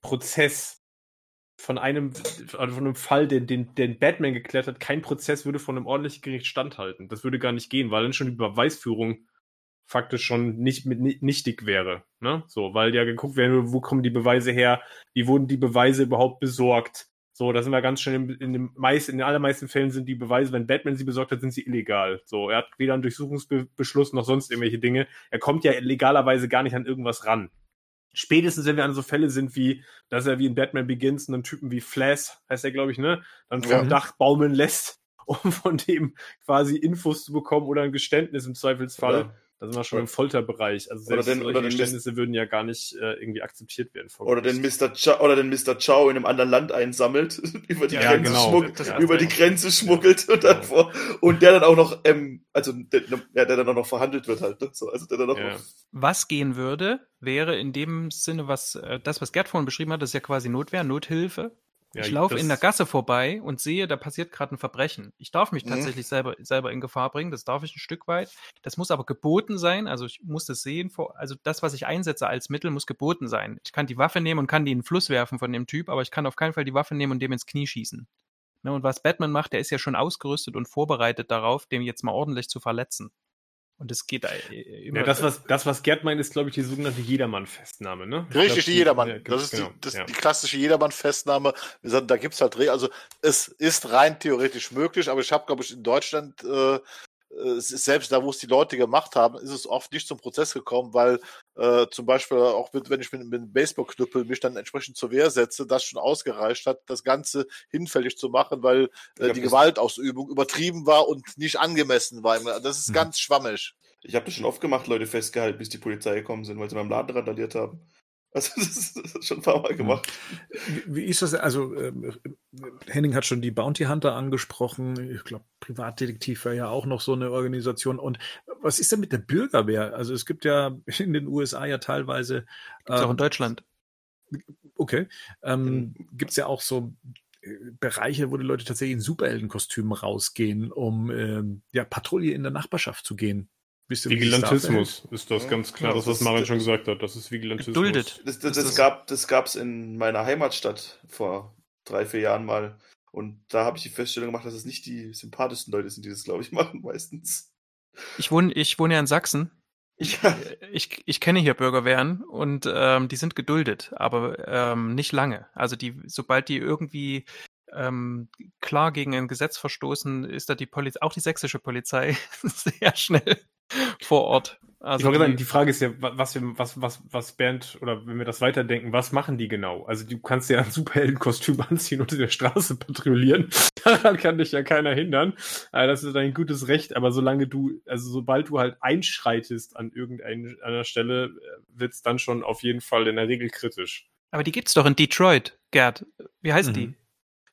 Prozess 0.00 0.82
von 1.56 1.78
einem, 1.78 2.12
also 2.58 2.74
von 2.74 2.84
einem 2.84 2.94
Fall, 2.94 3.26
den, 3.26 3.46
den, 3.46 3.74
den 3.74 3.98
Batman 3.98 4.34
geklärt 4.34 4.66
hat, 4.66 4.78
kein 4.78 5.02
Prozess 5.02 5.44
würde 5.44 5.58
von 5.58 5.76
einem 5.76 5.86
ordentlichen 5.86 6.22
Gericht 6.22 6.46
standhalten. 6.46 7.08
Das 7.08 7.24
würde 7.24 7.38
gar 7.38 7.52
nicht 7.52 7.70
gehen, 7.70 7.90
weil 7.90 8.02
dann 8.02 8.12
schon 8.12 8.28
die 8.28 8.36
Beweisführung 8.36 9.26
faktisch 9.86 10.24
schon 10.24 10.56
nicht 10.56 10.84
mit 10.84 11.22
nichtig 11.22 11.64
wäre. 11.64 12.02
Ne? 12.20 12.42
So, 12.48 12.74
weil 12.74 12.94
ja 12.94 13.04
geguckt 13.04 13.36
wäre, 13.36 13.72
wo 13.72 13.80
kommen 13.80 14.02
die 14.02 14.10
Beweise 14.10 14.50
her, 14.52 14.82
wie 15.14 15.26
wurden 15.26 15.46
die 15.46 15.56
Beweise 15.56 16.02
überhaupt 16.02 16.40
besorgt. 16.40 17.08
So, 17.32 17.52
da 17.52 17.62
sind 17.62 17.72
wir 17.72 17.82
ganz 17.82 18.00
schön 18.00 18.14
in, 18.14 18.40
in, 18.40 18.52
den 18.52 18.70
meisten, 18.74 19.12
in 19.12 19.18
den 19.18 19.26
allermeisten 19.26 19.68
Fällen 19.68 19.90
sind 19.90 20.06
die 20.06 20.14
Beweise, 20.14 20.52
wenn 20.52 20.66
Batman 20.66 20.96
sie 20.96 21.04
besorgt 21.04 21.30
hat, 21.32 21.40
sind 21.40 21.52
sie 21.52 21.66
illegal. 21.66 22.20
So, 22.24 22.50
er 22.50 22.58
hat 22.58 22.70
weder 22.78 22.94
einen 22.94 23.02
Durchsuchungsbeschluss 23.02 24.12
noch 24.12 24.24
sonst 24.24 24.50
irgendwelche 24.50 24.78
Dinge. 24.78 25.06
Er 25.30 25.38
kommt 25.38 25.62
ja 25.64 25.72
legalerweise 25.78 26.48
gar 26.48 26.62
nicht 26.62 26.74
an 26.74 26.86
irgendwas 26.86 27.26
ran. 27.26 27.50
Spätestens, 28.18 28.64
wenn 28.64 28.76
wir 28.76 28.84
an 28.84 28.94
so 28.94 29.02
Fälle 29.02 29.28
sind 29.28 29.56
wie, 29.56 29.84
dass 30.08 30.26
er 30.26 30.38
wie 30.38 30.46
in 30.46 30.54
Batman 30.54 30.86
Begins 30.86 31.28
einen 31.28 31.42
Typen 31.42 31.70
wie 31.70 31.82
Flash, 31.82 32.30
heißt 32.48 32.64
er, 32.64 32.72
glaube 32.72 32.90
ich, 32.90 32.96
ne, 32.96 33.22
dann 33.50 33.62
vom 33.62 33.70
ja. 33.70 33.84
Dach 33.84 34.12
baumeln 34.16 34.54
lässt, 34.54 35.02
um 35.26 35.52
von 35.52 35.76
dem 35.76 36.16
quasi 36.46 36.76
Infos 36.76 37.24
zu 37.24 37.32
bekommen 37.32 37.66
oder 37.66 37.82
ein 37.82 37.92
Geständnis 37.92 38.46
im 38.46 38.54
Zweifelsfall. 38.54 39.20
Ja 39.20 39.34
da 39.58 39.66
sind 39.66 39.76
wir 39.76 39.84
schon 39.84 40.00
im 40.00 40.06
Folterbereich. 40.06 40.90
Also 40.90 41.04
selbst 41.04 41.28
oder 41.28 41.34
den, 41.34 41.46
oder 41.46 41.62
Geständnisse 41.62 42.14
würden 42.14 42.34
ja 42.34 42.44
gar 42.44 42.62
nicht 42.62 42.94
äh, 42.96 43.14
irgendwie 43.14 43.40
akzeptiert 43.40 43.94
werden. 43.94 44.08
Oder 44.18 44.42
den, 44.42 44.60
Mr. 44.60 44.92
Chow, 44.92 45.20
oder 45.20 45.34
den 45.34 45.48
Mr. 45.48 45.74
Chow 45.74 46.10
in 46.10 46.16
einem 46.16 46.26
anderen 46.26 46.50
Land 46.50 46.72
einsammelt, 46.72 47.38
über 47.68 47.86
die 47.86 47.94
ja, 47.94 48.12
Grenze, 48.12 48.32
genau. 48.32 48.48
schmuggelt, 48.48 49.00
über 49.00 49.16
die 49.16 49.28
Grenze 49.28 49.72
schmuggelt 49.72 50.28
und 50.28 50.44
dann 50.44 50.62
vor, 50.62 50.92
und 51.22 51.40
der 51.40 51.52
dann 51.52 51.64
auch 51.64 51.76
noch, 51.76 52.00
ähm, 52.04 52.44
also 52.52 52.72
der, 52.72 53.00
der, 53.34 53.46
dann 53.46 53.68
auch 53.68 53.74
noch 53.74 53.86
verhandelt 53.86 54.28
wird 54.28 54.42
halt. 54.42 54.60
Ne? 54.60 54.68
So, 54.72 54.90
also 54.90 55.06
der 55.06 55.18
dann 55.18 55.30
auch 55.30 55.38
ja. 55.38 55.56
Was 55.90 56.28
gehen 56.28 56.56
würde, 56.56 57.00
wäre 57.20 57.58
in 57.58 57.72
dem 57.72 58.10
Sinne, 58.10 58.48
was 58.48 58.74
äh, 58.74 59.00
das, 59.00 59.22
was 59.22 59.32
Gerd 59.32 59.48
vorhin 59.48 59.64
beschrieben 59.64 59.92
hat, 59.92 60.02
das 60.02 60.10
ist 60.10 60.14
ja 60.14 60.20
quasi 60.20 60.50
Notwehr, 60.50 60.84
Nothilfe. 60.84 61.56
Ja, 61.94 62.02
ich 62.02 62.10
laufe 62.10 62.38
in 62.38 62.48
der 62.48 62.56
Gasse 62.56 62.84
vorbei 62.84 63.40
und 63.40 63.60
sehe, 63.60 63.86
da 63.86 63.96
passiert 63.96 64.30
gerade 64.30 64.54
ein 64.54 64.58
Verbrechen. 64.58 65.12
Ich 65.18 65.30
darf 65.30 65.52
mich 65.52 65.64
mhm. 65.64 65.70
tatsächlich 65.70 66.06
selber, 66.06 66.34
selber 66.40 66.72
in 66.72 66.80
Gefahr 66.80 67.10
bringen, 67.10 67.30
das 67.30 67.44
darf 67.44 67.62
ich 67.62 67.74
ein 67.74 67.78
Stück 67.78 68.06
weit. 68.06 68.30
Das 68.62 68.76
muss 68.76 68.90
aber 68.90 69.04
geboten 69.04 69.56
sein, 69.56 69.88
also 69.88 70.04
ich 70.04 70.20
muss 70.22 70.44
das 70.44 70.62
sehen, 70.62 70.92
also 71.14 71.34
das, 71.42 71.62
was 71.62 71.74
ich 71.74 71.86
einsetze 71.86 72.26
als 72.26 72.50
Mittel, 72.50 72.70
muss 72.70 72.86
geboten 72.86 73.28
sein. 73.28 73.58
Ich 73.64 73.72
kann 73.72 73.86
die 73.86 73.96
Waffe 73.96 74.20
nehmen 74.20 74.40
und 74.40 74.46
kann 74.46 74.64
die 74.64 74.72
in 74.72 74.78
den 74.78 74.84
Fluss 74.84 75.08
werfen 75.10 75.38
von 75.38 75.52
dem 75.52 75.66
Typ, 75.66 75.88
aber 75.88 76.02
ich 76.02 76.10
kann 76.10 76.26
auf 76.26 76.36
keinen 76.36 76.52
Fall 76.52 76.64
die 76.64 76.74
Waffe 76.74 76.94
nehmen 76.94 77.12
und 77.12 77.20
dem 77.20 77.32
ins 77.32 77.46
Knie 77.46 77.66
schießen. 77.66 78.06
Ne, 78.62 78.72
und 78.72 78.82
was 78.82 79.00
Batman 79.00 79.30
macht, 79.30 79.52
der 79.52 79.60
ist 79.60 79.70
ja 79.70 79.78
schon 79.78 79.94
ausgerüstet 79.94 80.56
und 80.56 80.66
vorbereitet 80.66 81.30
darauf, 81.30 81.66
dem 81.66 81.82
jetzt 81.82 82.02
mal 82.02 82.12
ordentlich 82.12 82.48
zu 82.48 82.58
verletzen. 82.58 83.12
Und 83.78 83.90
es 83.90 84.06
geht 84.06 84.24
äh, 84.24 84.86
immer. 84.86 85.00
Ja, 85.00 85.04
das, 85.04 85.22
was, 85.22 85.44
das, 85.44 85.66
was 85.66 85.82
Gerd 85.82 86.02
meint, 86.02 86.20
ist, 86.20 86.32
glaube 86.32 86.48
ich, 86.48 86.54
die 86.54 86.62
sogenannte 86.62 87.00
Jedermann-Festnahme, 87.00 88.06
ne? 88.06 88.26
Richtig, 88.34 88.54
glaub, 88.54 88.64
die 88.64 88.72
Jedermann. 88.72 89.08
Ja, 89.08 89.18
das 89.18 89.42
ist, 89.44 89.50
genau, 89.50 89.68
die, 89.68 89.80
das 89.80 89.94
ja. 89.94 90.04
die 90.04 90.12
klassische 90.14 90.56
Jedermann-Festnahme. 90.56 91.52
Da 91.82 92.16
gibt 92.16 92.34
es 92.34 92.40
halt, 92.40 92.56
also 92.68 92.88
es 93.20 93.48
ist 93.48 93.90
rein 93.90 94.18
theoretisch 94.18 94.72
möglich, 94.72 95.10
aber 95.10 95.20
ich 95.20 95.30
habe, 95.30 95.44
glaube 95.46 95.62
ich, 95.62 95.72
in 95.72 95.82
Deutschland 95.82 96.42
äh, 96.42 96.76
äh, 96.76 96.80
selbst 97.28 98.12
da, 98.12 98.22
wo 98.22 98.30
es 98.30 98.38
die 98.38 98.46
Leute 98.46 98.76
gemacht 98.76 99.16
haben, 99.16 99.38
ist 99.38 99.50
es 99.50 99.66
oft 99.66 99.92
nicht 99.92 100.08
zum 100.08 100.18
Prozess 100.18 100.54
gekommen, 100.54 100.94
weil 100.94 101.20
äh, 101.56 101.86
zum 101.90 102.06
Beispiel 102.06 102.38
auch 102.38 102.72
mit, 102.72 102.88
wenn 102.88 103.00
ich 103.00 103.12
mit, 103.12 103.24
mit 103.24 103.40
einem 103.40 103.52
Baseballknüppel 103.52 104.24
mich 104.24 104.40
dann 104.40 104.56
entsprechend 104.56 104.96
zur 104.96 105.10
Wehr 105.10 105.30
setze, 105.30 105.66
das 105.66 105.84
schon 105.84 106.00
ausgereicht 106.00 106.66
hat, 106.66 106.80
das 106.86 107.02
Ganze 107.02 107.46
hinfällig 107.70 108.16
zu 108.16 108.28
machen, 108.28 108.62
weil 108.62 108.88
äh, 109.18 109.32
die 109.32 109.40
Gewaltausübung 109.40 110.30
übertrieben 110.30 110.86
war 110.86 111.08
und 111.08 111.36
nicht 111.36 111.58
angemessen 111.58 112.22
war. 112.22 112.38
Das 112.60 112.78
ist 112.78 112.90
mhm. 112.90 112.94
ganz 112.94 113.18
schwammig. 113.18 113.74
Ich 114.02 114.14
habe 114.14 114.24
das 114.24 114.34
schon 114.34 114.44
oft 114.44 114.60
gemacht, 114.60 114.86
Leute 114.86 115.06
festgehalten, 115.06 115.58
bis 115.58 115.68
die 115.68 115.78
Polizei 115.78 116.14
gekommen 116.14 116.44
sind, 116.44 116.58
weil 116.58 116.70
sie 116.70 116.76
meinem 116.76 116.90
Laden 116.90 117.16
randaliert 117.16 117.54
haben. 117.54 117.80
Also 118.36 118.52
das 118.56 118.96
ist, 118.96 119.24
schon 119.24 119.38
ein 119.38 119.42
paar 119.42 119.62
Mal 119.62 119.74
gemacht. 119.74 120.12
Wie, 120.86 121.04
ist 121.04 121.22
das? 121.22 121.32
Also 121.32 121.72
äh, 121.72 121.90
Henning 122.86 123.14
hat 123.14 123.24
schon 123.24 123.40
die 123.40 123.50
Bounty 123.50 123.84
Hunter 123.84 124.14
angesprochen. 124.14 125.10
Ich 125.10 125.24
glaube, 125.24 125.46
Privatdetektiv 125.58 126.44
wäre 126.44 126.54
ja 126.54 126.68
auch 126.68 126.84
noch 126.84 127.00
so 127.00 127.14
eine 127.14 127.30
Organisation. 127.30 127.98
Und 127.98 128.18
was 128.60 128.78
ist 128.78 128.92
denn 128.92 129.00
mit 129.00 129.12
der 129.12 129.18
Bürgerwehr? 129.18 129.94
Also 129.94 130.12
es 130.12 130.26
gibt 130.26 130.44
ja 130.44 130.76
in 130.98 131.14
den 131.14 131.28
USA 131.28 131.64
ja 131.64 131.78
teilweise. 131.78 132.44
Gibt's 132.84 133.00
ähm, 133.00 133.06
auch 133.06 133.10
in 133.10 133.10
ähm, 133.12 133.16
Deutschland. 133.16 133.64
Okay. 134.74 135.08
Ähm, 135.42 135.94
Gibt 136.12 136.32
es 136.32 136.36
ja 136.36 136.44
auch 136.44 136.60
so 136.60 136.92
äh, 137.40 137.48
Bereiche, 137.80 138.30
wo 138.30 138.36
die 138.36 138.44
Leute 138.44 138.66
tatsächlich 138.66 138.96
in 138.96 139.00
Superheldenkostümen 139.00 139.92
rausgehen, 139.92 140.72
um 140.72 141.10
ähm, 141.10 141.62
ja, 141.72 141.84
Patrouille 141.84 142.34
in 142.34 142.42
der 142.42 142.52
Nachbarschaft 142.52 143.06
zu 143.06 143.16
gehen. 143.16 143.48
Ihr, 143.88 144.10
Vigilantismus 144.10 145.06
ist 145.12 145.30
das 145.30 145.48
ganz 145.48 145.72
klar, 145.72 145.90
ja, 145.90 145.96
das, 145.96 146.06
was 146.06 146.20
Marin 146.20 146.44
schon 146.44 146.58
gesagt 146.58 146.88
hat. 146.88 147.02
Das 147.02 147.14
ist 147.14 147.30
Vigilantismus. 147.30 147.74
Duldet. 147.74 148.20
Das, 148.24 148.40
das, 148.40 148.54
das, 148.54 148.64
das 148.64 148.76
gab 148.76 149.06
das 149.06 149.28
gab's 149.28 149.54
in 149.54 149.96
meiner 149.96 150.24
Heimatstadt 150.24 151.00
vor 151.06 151.54
drei, 151.84 152.04
vier 152.04 152.20
Jahren 152.20 152.44
mal. 152.44 152.78
Und 153.12 153.44
da 153.48 153.64
habe 153.64 153.76
ich 153.76 153.84
die 153.84 153.88
Feststellung 153.88 154.28
gemacht, 154.28 154.44
dass 154.44 154.54
es 154.54 154.64
nicht 154.64 154.84
die 154.86 155.14
sympathischsten 155.14 155.72
Leute 155.72 155.88
sind, 155.88 156.04
die 156.04 156.10
das, 156.10 156.24
glaube 156.24 156.42
ich, 156.42 156.52
machen 156.52 156.82
meistens. 156.82 157.52
Ich 158.18 158.30
wohne, 158.30 158.52
ich 158.52 158.78
wohne 158.78 158.94
ja 158.94 159.00
in 159.00 159.06
Sachsen. 159.06 159.52
Ich, 159.96 160.20
ja. 160.22 160.36
ich, 160.72 161.02
ich 161.06 161.20
kenne 161.20 161.38
hier 161.38 161.54
Bürgerwehren 161.54 162.22
und 162.24 162.68
ähm, 162.70 163.08
die 163.08 163.16
sind 163.16 163.36
geduldet, 163.36 163.92
aber 163.94 164.46
ähm, 164.48 164.94
nicht 164.96 165.12
lange. 165.12 165.46
Also 165.54 165.76
die, 165.76 165.94
sobald 166.06 166.48
die 166.48 166.58
irgendwie 166.58 167.24
ähm, 167.72 168.28
klar 168.60 168.90
gegen 168.90 169.14
ein 169.14 169.28
Gesetz 169.28 169.56
verstoßen, 169.58 170.24
ist 170.24 170.50
da 170.50 170.56
die 170.56 170.66
Polizei, 170.66 171.00
auch 171.02 171.12
die 171.12 171.20
sächsische 171.20 171.60
Polizei, 171.60 172.16
sehr 172.42 172.96
schnell 172.96 173.40
vor 174.00 174.24
Ort. 174.24 174.60
Also 174.86 175.00
ich 175.00 175.04
wollte 175.06 175.18
sagen, 175.18 175.36
die 175.36 175.44
Frage 175.44 175.70
ist 175.70 175.80
ja, 175.80 175.90
was, 175.98 176.34
wir, 176.34 176.42
was, 176.58 176.80
was, 176.80 177.02
was 177.10 177.32
Bernd, 177.32 177.76
oder 177.80 178.06
wenn 178.06 178.18
wir 178.18 178.24
das 178.24 178.40
weiterdenken, 178.40 178.92
was 178.92 179.10
machen 179.10 179.36
die 179.36 179.48
genau? 179.48 179.84
Also 179.84 180.06
du 180.06 180.18
kannst 180.18 180.48
ja 180.48 180.58
ein 180.58 180.70
Superheldenkostüm 180.70 181.60
anziehen 181.68 182.00
und 182.00 182.12
in 182.12 182.20
der 182.20 182.28
Straße 182.28 182.76
patrouillieren. 182.76 183.50
Daran 183.84 184.16
kann 184.16 184.38
dich 184.38 184.52
ja 184.52 184.62
keiner 184.62 184.94
hindern. 184.94 185.32
Also 185.72 185.90
das 185.90 186.04
ist 186.04 186.14
dein 186.14 186.34
gutes 186.34 186.68
Recht, 186.68 186.94
aber 186.94 187.10
solange 187.10 187.48
du, 187.48 187.80
also 187.86 188.08
sobald 188.10 188.50
du 188.50 188.60
halt 188.60 188.76
einschreitest 188.80 189.76
an 189.76 189.90
irgendeiner 189.92 190.84
Stelle, 190.84 191.24
äh, 191.24 191.30
wird's 191.68 192.02
dann 192.02 192.20
schon 192.20 192.44
auf 192.44 192.62
jeden 192.62 192.80
Fall 192.80 193.08
in 193.08 193.16
der 193.16 193.26
Regel 193.26 193.48
kritisch. 193.48 194.08
Aber 194.30 194.44
die 194.44 194.52
gibt's 194.52 194.74
doch 194.74 194.86
in 194.86 194.94
Detroit, 194.94 195.58
Gerd. 195.72 196.06
Wie 196.42 196.52
heißt 196.52 196.68
mhm. 196.68 196.74
die? 196.74 196.94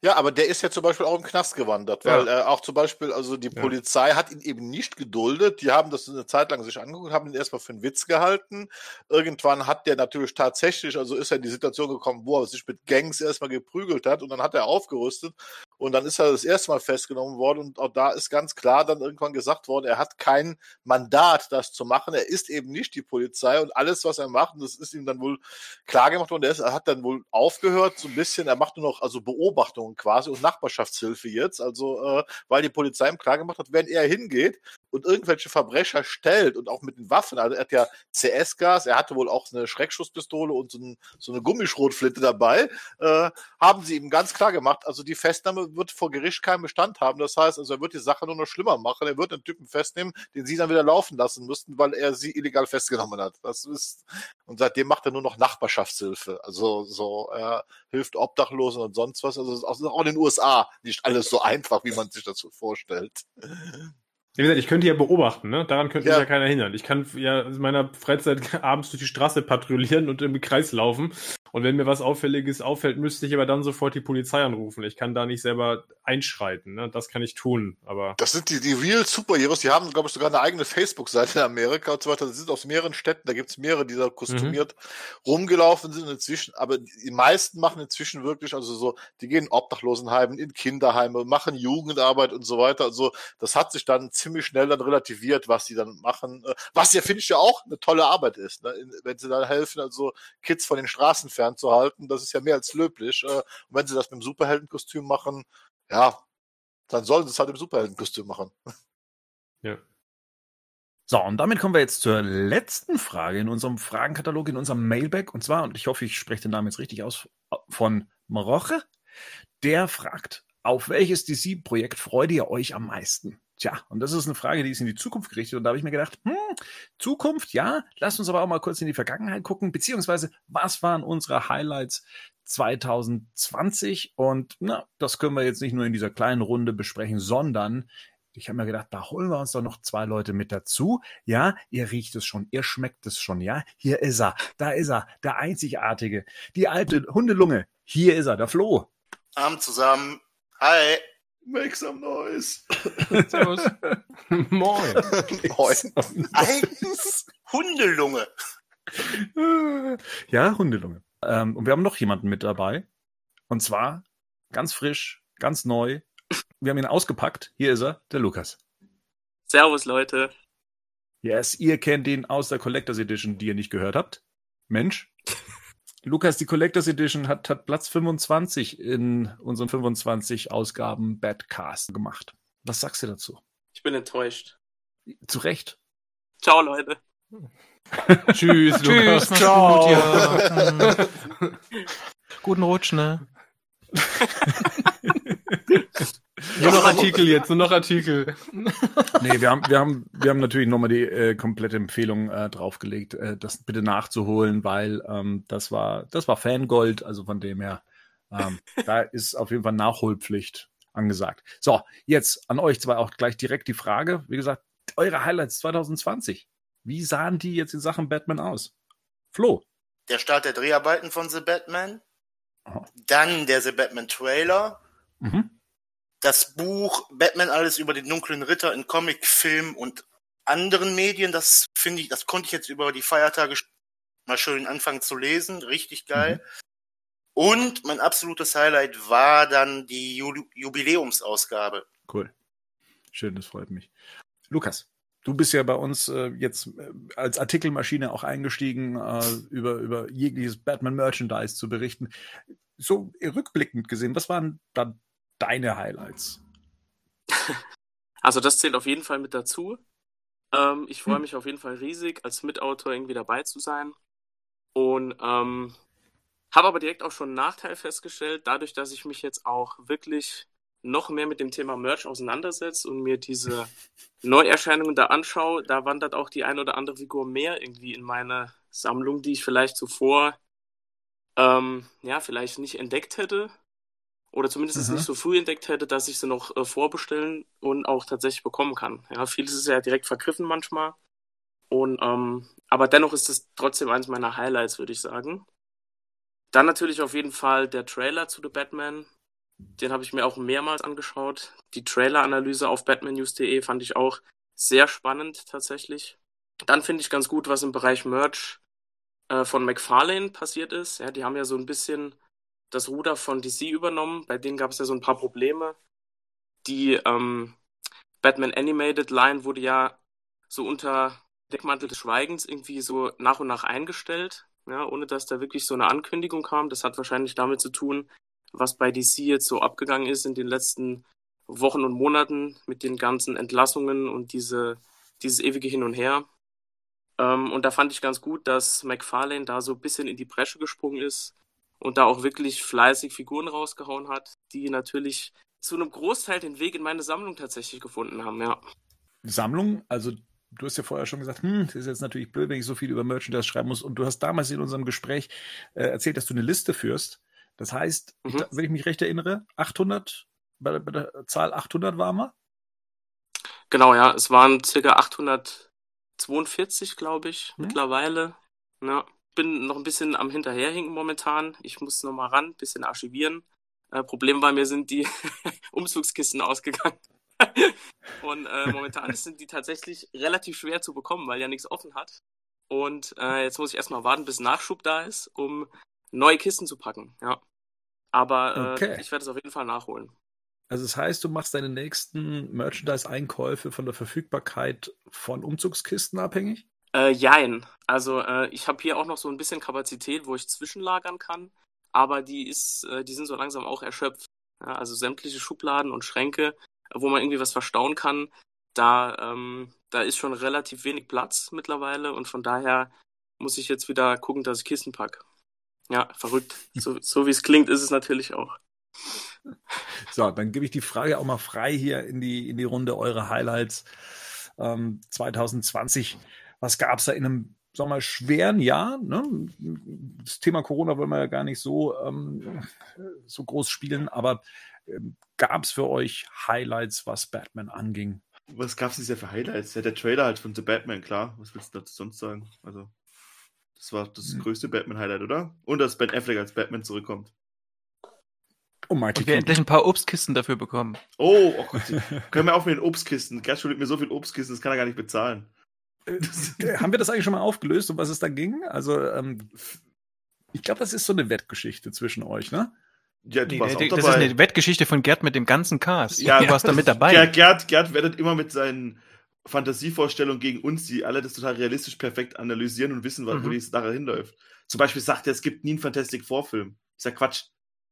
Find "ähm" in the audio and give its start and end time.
161.23-161.55, 205.07-205.45, 208.31-208.59, 260.53-260.85, 265.21-265.75, 281.35-281.85, 292.01-292.49, 316.93-317.53, 337.19-337.51, 409.19-409.73, 424.57-425.01, 431.99-432.64, 434.88-435.18, 459.01-459.49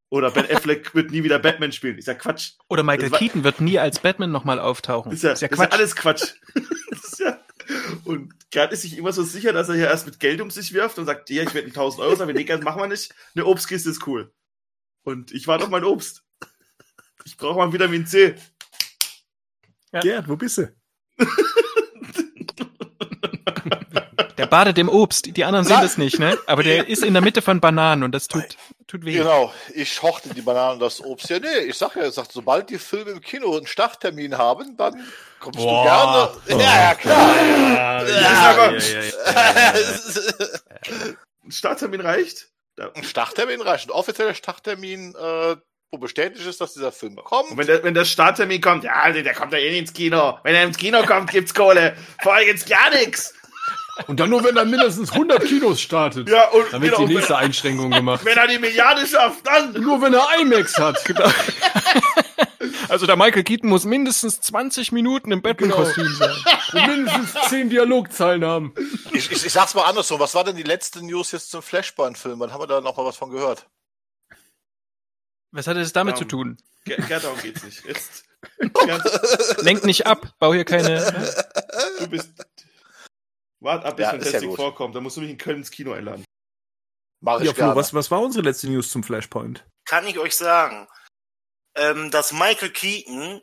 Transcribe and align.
Oder 0.09 0.31
Ben 0.31 0.45
Affleck 0.51 0.93
wird 0.95 1.11
nie 1.11 1.23
wieder 1.23 1.39
Batman 1.39 1.71
spielen. 1.71 1.97
Ist 1.97 2.07
ja 2.07 2.13
Quatsch. 2.13 2.53
Oder 2.67 2.83
Michael 2.83 3.11
Keaton 3.11 3.43
wird 3.45 3.61
nie 3.61 3.79
als 3.79 3.99
Batman 3.99 4.31
nochmal 4.31 4.59
auftauchen. 4.59 5.11
Ist 5.11 5.23
ja, 5.23 5.31
ist 5.31 5.41
ja, 5.41 5.47
Quatsch. 5.47 5.67
Ist 5.67 5.71
ja 5.71 5.77
alles 5.77 5.95
Quatsch. 5.95 6.33
ist 6.91 7.19
ja, 7.19 7.39
und 8.05 8.33
Gerd 8.51 8.73
ist 8.73 8.81
sich 8.81 8.97
immer 8.97 9.13
so 9.13 9.23
sicher, 9.23 9.53
dass 9.53 9.69
er 9.69 9.75
hier 9.75 9.87
erst 9.87 10.05
mit 10.05 10.19
Geld 10.19 10.41
um 10.41 10.51
sich 10.51 10.73
wirft 10.73 10.97
und 10.97 11.05
sagt, 11.05 11.29
ja, 11.29 11.43
ich 11.43 11.53
werde 11.53 11.67
1000 11.67 12.03
Euro 12.03 12.15
sagen, 12.15 12.33
nee, 12.33 12.43
Geld 12.43 12.63
machen 12.63 12.81
wir 12.81 12.87
nicht. 12.87 13.13
Eine 13.35 13.45
Obstkiste 13.45 13.89
ist 13.89 14.05
cool. 14.07 14.33
Und 15.03 15.31
ich 15.31 15.47
war 15.47 15.57
doch 15.57 15.69
mein 15.69 15.83
Obst. 15.83 16.23
Ich 17.25 17.37
brauche 17.37 17.57
mal 17.57 17.71
Vitamin 17.71 18.05
C. 18.05 18.35
Ja. 19.93 19.99
Gerd, 20.01 20.27
wo 20.27 20.35
bist 20.35 20.57
du? 20.57 20.73
Der 24.37 24.47
badet 24.47 24.77
im 24.79 24.89
Obst. 24.89 25.37
Die 25.37 25.45
anderen 25.45 25.65
sehen 25.65 25.81
das 25.81 25.97
nicht, 25.97 26.17
ne? 26.17 26.37
Aber 26.47 26.63
der 26.63 26.87
ist 26.87 27.03
in 27.03 27.13
der 27.13 27.21
Mitte 27.21 27.41
von 27.41 27.59
Bananen 27.59 28.03
und 28.03 28.11
das 28.11 28.27
tut, 28.27 28.57
tut 28.87 29.05
weh. 29.05 29.13
Genau. 29.13 29.53
Ich 29.73 30.01
hochte 30.01 30.33
die 30.33 30.41
Bananen 30.41 30.73
und 30.73 30.79
das 30.79 31.01
Obst. 31.01 31.29
Ja, 31.29 31.39
nee, 31.39 31.59
ich 31.59 31.77
sag 31.77 31.95
ja, 31.95 32.07
ich 32.07 32.13
sag, 32.13 32.31
sobald 32.31 32.69
die 32.69 32.79
Filme 32.79 33.11
im 33.11 33.21
Kino 33.21 33.55
einen 33.55 33.67
Starttermin 33.67 34.37
haben, 34.37 34.77
dann 34.77 35.05
kommst 35.39 35.59
Boah. 35.59 36.31
du 36.45 36.51
gerne. 36.51 36.63
Ja, 36.63 36.83
ja, 36.89 36.95
klar. 36.95 37.35
Ja, 37.35 38.03
ja, 38.03 38.73
ja, 39.55 39.73
Ein 41.43 41.51
Starttermin 41.51 42.01
reicht? 42.01 42.49
Ein 42.77 43.03
Starttermin 43.03 43.61
reicht. 43.61 43.87
Ein 43.87 43.91
offizieller 43.91 44.33
Starttermin, 44.33 45.15
äh, 45.15 45.55
wo 45.91 45.97
bestätigt 45.97 46.45
ist, 46.45 46.61
dass 46.61 46.73
dieser 46.73 46.91
Film 46.91 47.15
kommt. 47.15 47.51
Und 47.51 47.57
wenn 47.57 47.67
der, 47.67 47.83
wenn 47.83 47.93
der 47.93 48.05
Starttermin 48.05 48.61
kommt, 48.61 48.83
ja, 48.83 49.11
der 49.11 49.33
kommt 49.33 49.51
ja 49.53 49.59
eh 49.59 49.69
nicht 49.69 49.79
ins 49.79 49.93
Kino. 49.93 50.39
Wenn 50.43 50.55
er 50.55 50.63
ins 50.63 50.77
Kino 50.77 51.03
kommt, 51.03 51.31
gibt's 51.31 51.53
Kohle. 51.53 51.95
Vorher 52.21 52.45
gibt's 52.45 52.65
gar 52.65 52.89
nichts. 52.91 53.33
Und 54.07 54.19
dann 54.19 54.29
nur, 54.29 54.43
wenn 54.43 54.55
er 54.57 54.65
mindestens 54.65 55.11
100 55.11 55.43
Kinos 55.45 55.81
startet. 55.81 56.29
Ja, 56.29 56.49
und 56.49 56.71
dann 56.71 56.81
wird 56.81 56.95
genau, 56.95 57.07
die 57.07 57.15
nächste 57.15 57.37
Einschränkung 57.37 57.91
gemacht. 57.91 58.23
Wenn 58.25 58.37
er 58.37 58.47
die 58.47 58.59
Milliarde 58.59 59.05
schafft, 59.05 59.45
dann. 59.45 59.73
Nur 59.73 60.01
wenn 60.01 60.13
er 60.13 60.27
IMAX 60.39 60.77
hat. 60.77 61.03
Genau. 61.11 61.29
Also 62.87 63.05
der 63.05 63.15
Michael 63.15 63.43
Keaton 63.43 63.69
muss 63.69 63.85
mindestens 63.85 64.39
20 64.41 64.91
Minuten 64.91 65.31
im 65.31 65.41
Batman-Kostüm 65.41 66.05
genau. 66.05 66.17
sein. 66.17 66.35
Und 66.73 66.87
mindestens 66.87 67.49
10 67.49 67.69
Dialogzeilen 67.69 68.45
haben. 68.45 68.73
Ich, 69.13 69.31
ich, 69.31 69.45
ich 69.45 69.51
sag's 69.51 69.73
mal 69.73 69.85
andersrum. 69.85 70.19
Was 70.19 70.35
war 70.35 70.43
denn 70.43 70.55
die 70.55 70.63
letzte 70.63 71.03
News 71.05 71.31
jetzt 71.31 71.51
zum 71.51 71.61
Flashpoint-Film? 71.61 72.39
Wann 72.39 72.51
haben 72.51 72.61
wir 72.61 72.67
da 72.67 72.81
noch 72.81 72.97
mal 72.97 73.05
was 73.05 73.17
von 73.17 73.29
gehört? 73.29 73.65
Was 75.51 75.67
hat 75.67 75.77
es 75.77 75.93
damit 75.93 76.15
um, 76.15 76.19
zu 76.19 76.25
tun? 76.25 76.57
Gerd, 76.85 77.23
darum 77.23 77.39
geht's 77.41 77.63
nicht. 77.63 77.85
Jetzt. 77.85 78.25
Lenk 79.61 79.85
nicht 79.85 80.07
ab. 80.07 80.33
Bau 80.39 80.53
hier 80.53 80.65
keine. 80.65 80.89
Ne? 80.89 81.35
Du 81.99 82.07
bist 82.07 82.31
Wart 83.61 83.85
ab, 83.85 83.95
bis 83.95 84.03
ja, 84.05 84.09
Fantastic 84.11 84.49
ja 84.49 84.55
vorkommt. 84.55 84.95
Dann 84.95 85.03
musst 85.03 85.17
du 85.17 85.21
mich 85.21 85.29
in 85.29 85.37
Köln 85.37 85.57
ins 85.57 85.71
Kino 85.71 85.93
einladen. 85.93 86.25
Mach 87.21 87.39
ich 87.39 87.47
ja, 87.47 87.53
Flo, 87.53 87.75
was, 87.75 87.93
was 87.93 88.09
war 88.11 88.21
unsere 88.21 88.43
letzte 88.43 88.67
News 88.69 88.91
zum 88.91 89.03
Flashpoint? 89.03 89.65
Kann 89.85 90.07
ich 90.07 90.17
euch 90.17 90.35
sagen. 90.35 90.87
ähm, 91.75 92.11
dass 92.11 92.33
Michael 92.33 92.71
Keaton 92.71 93.41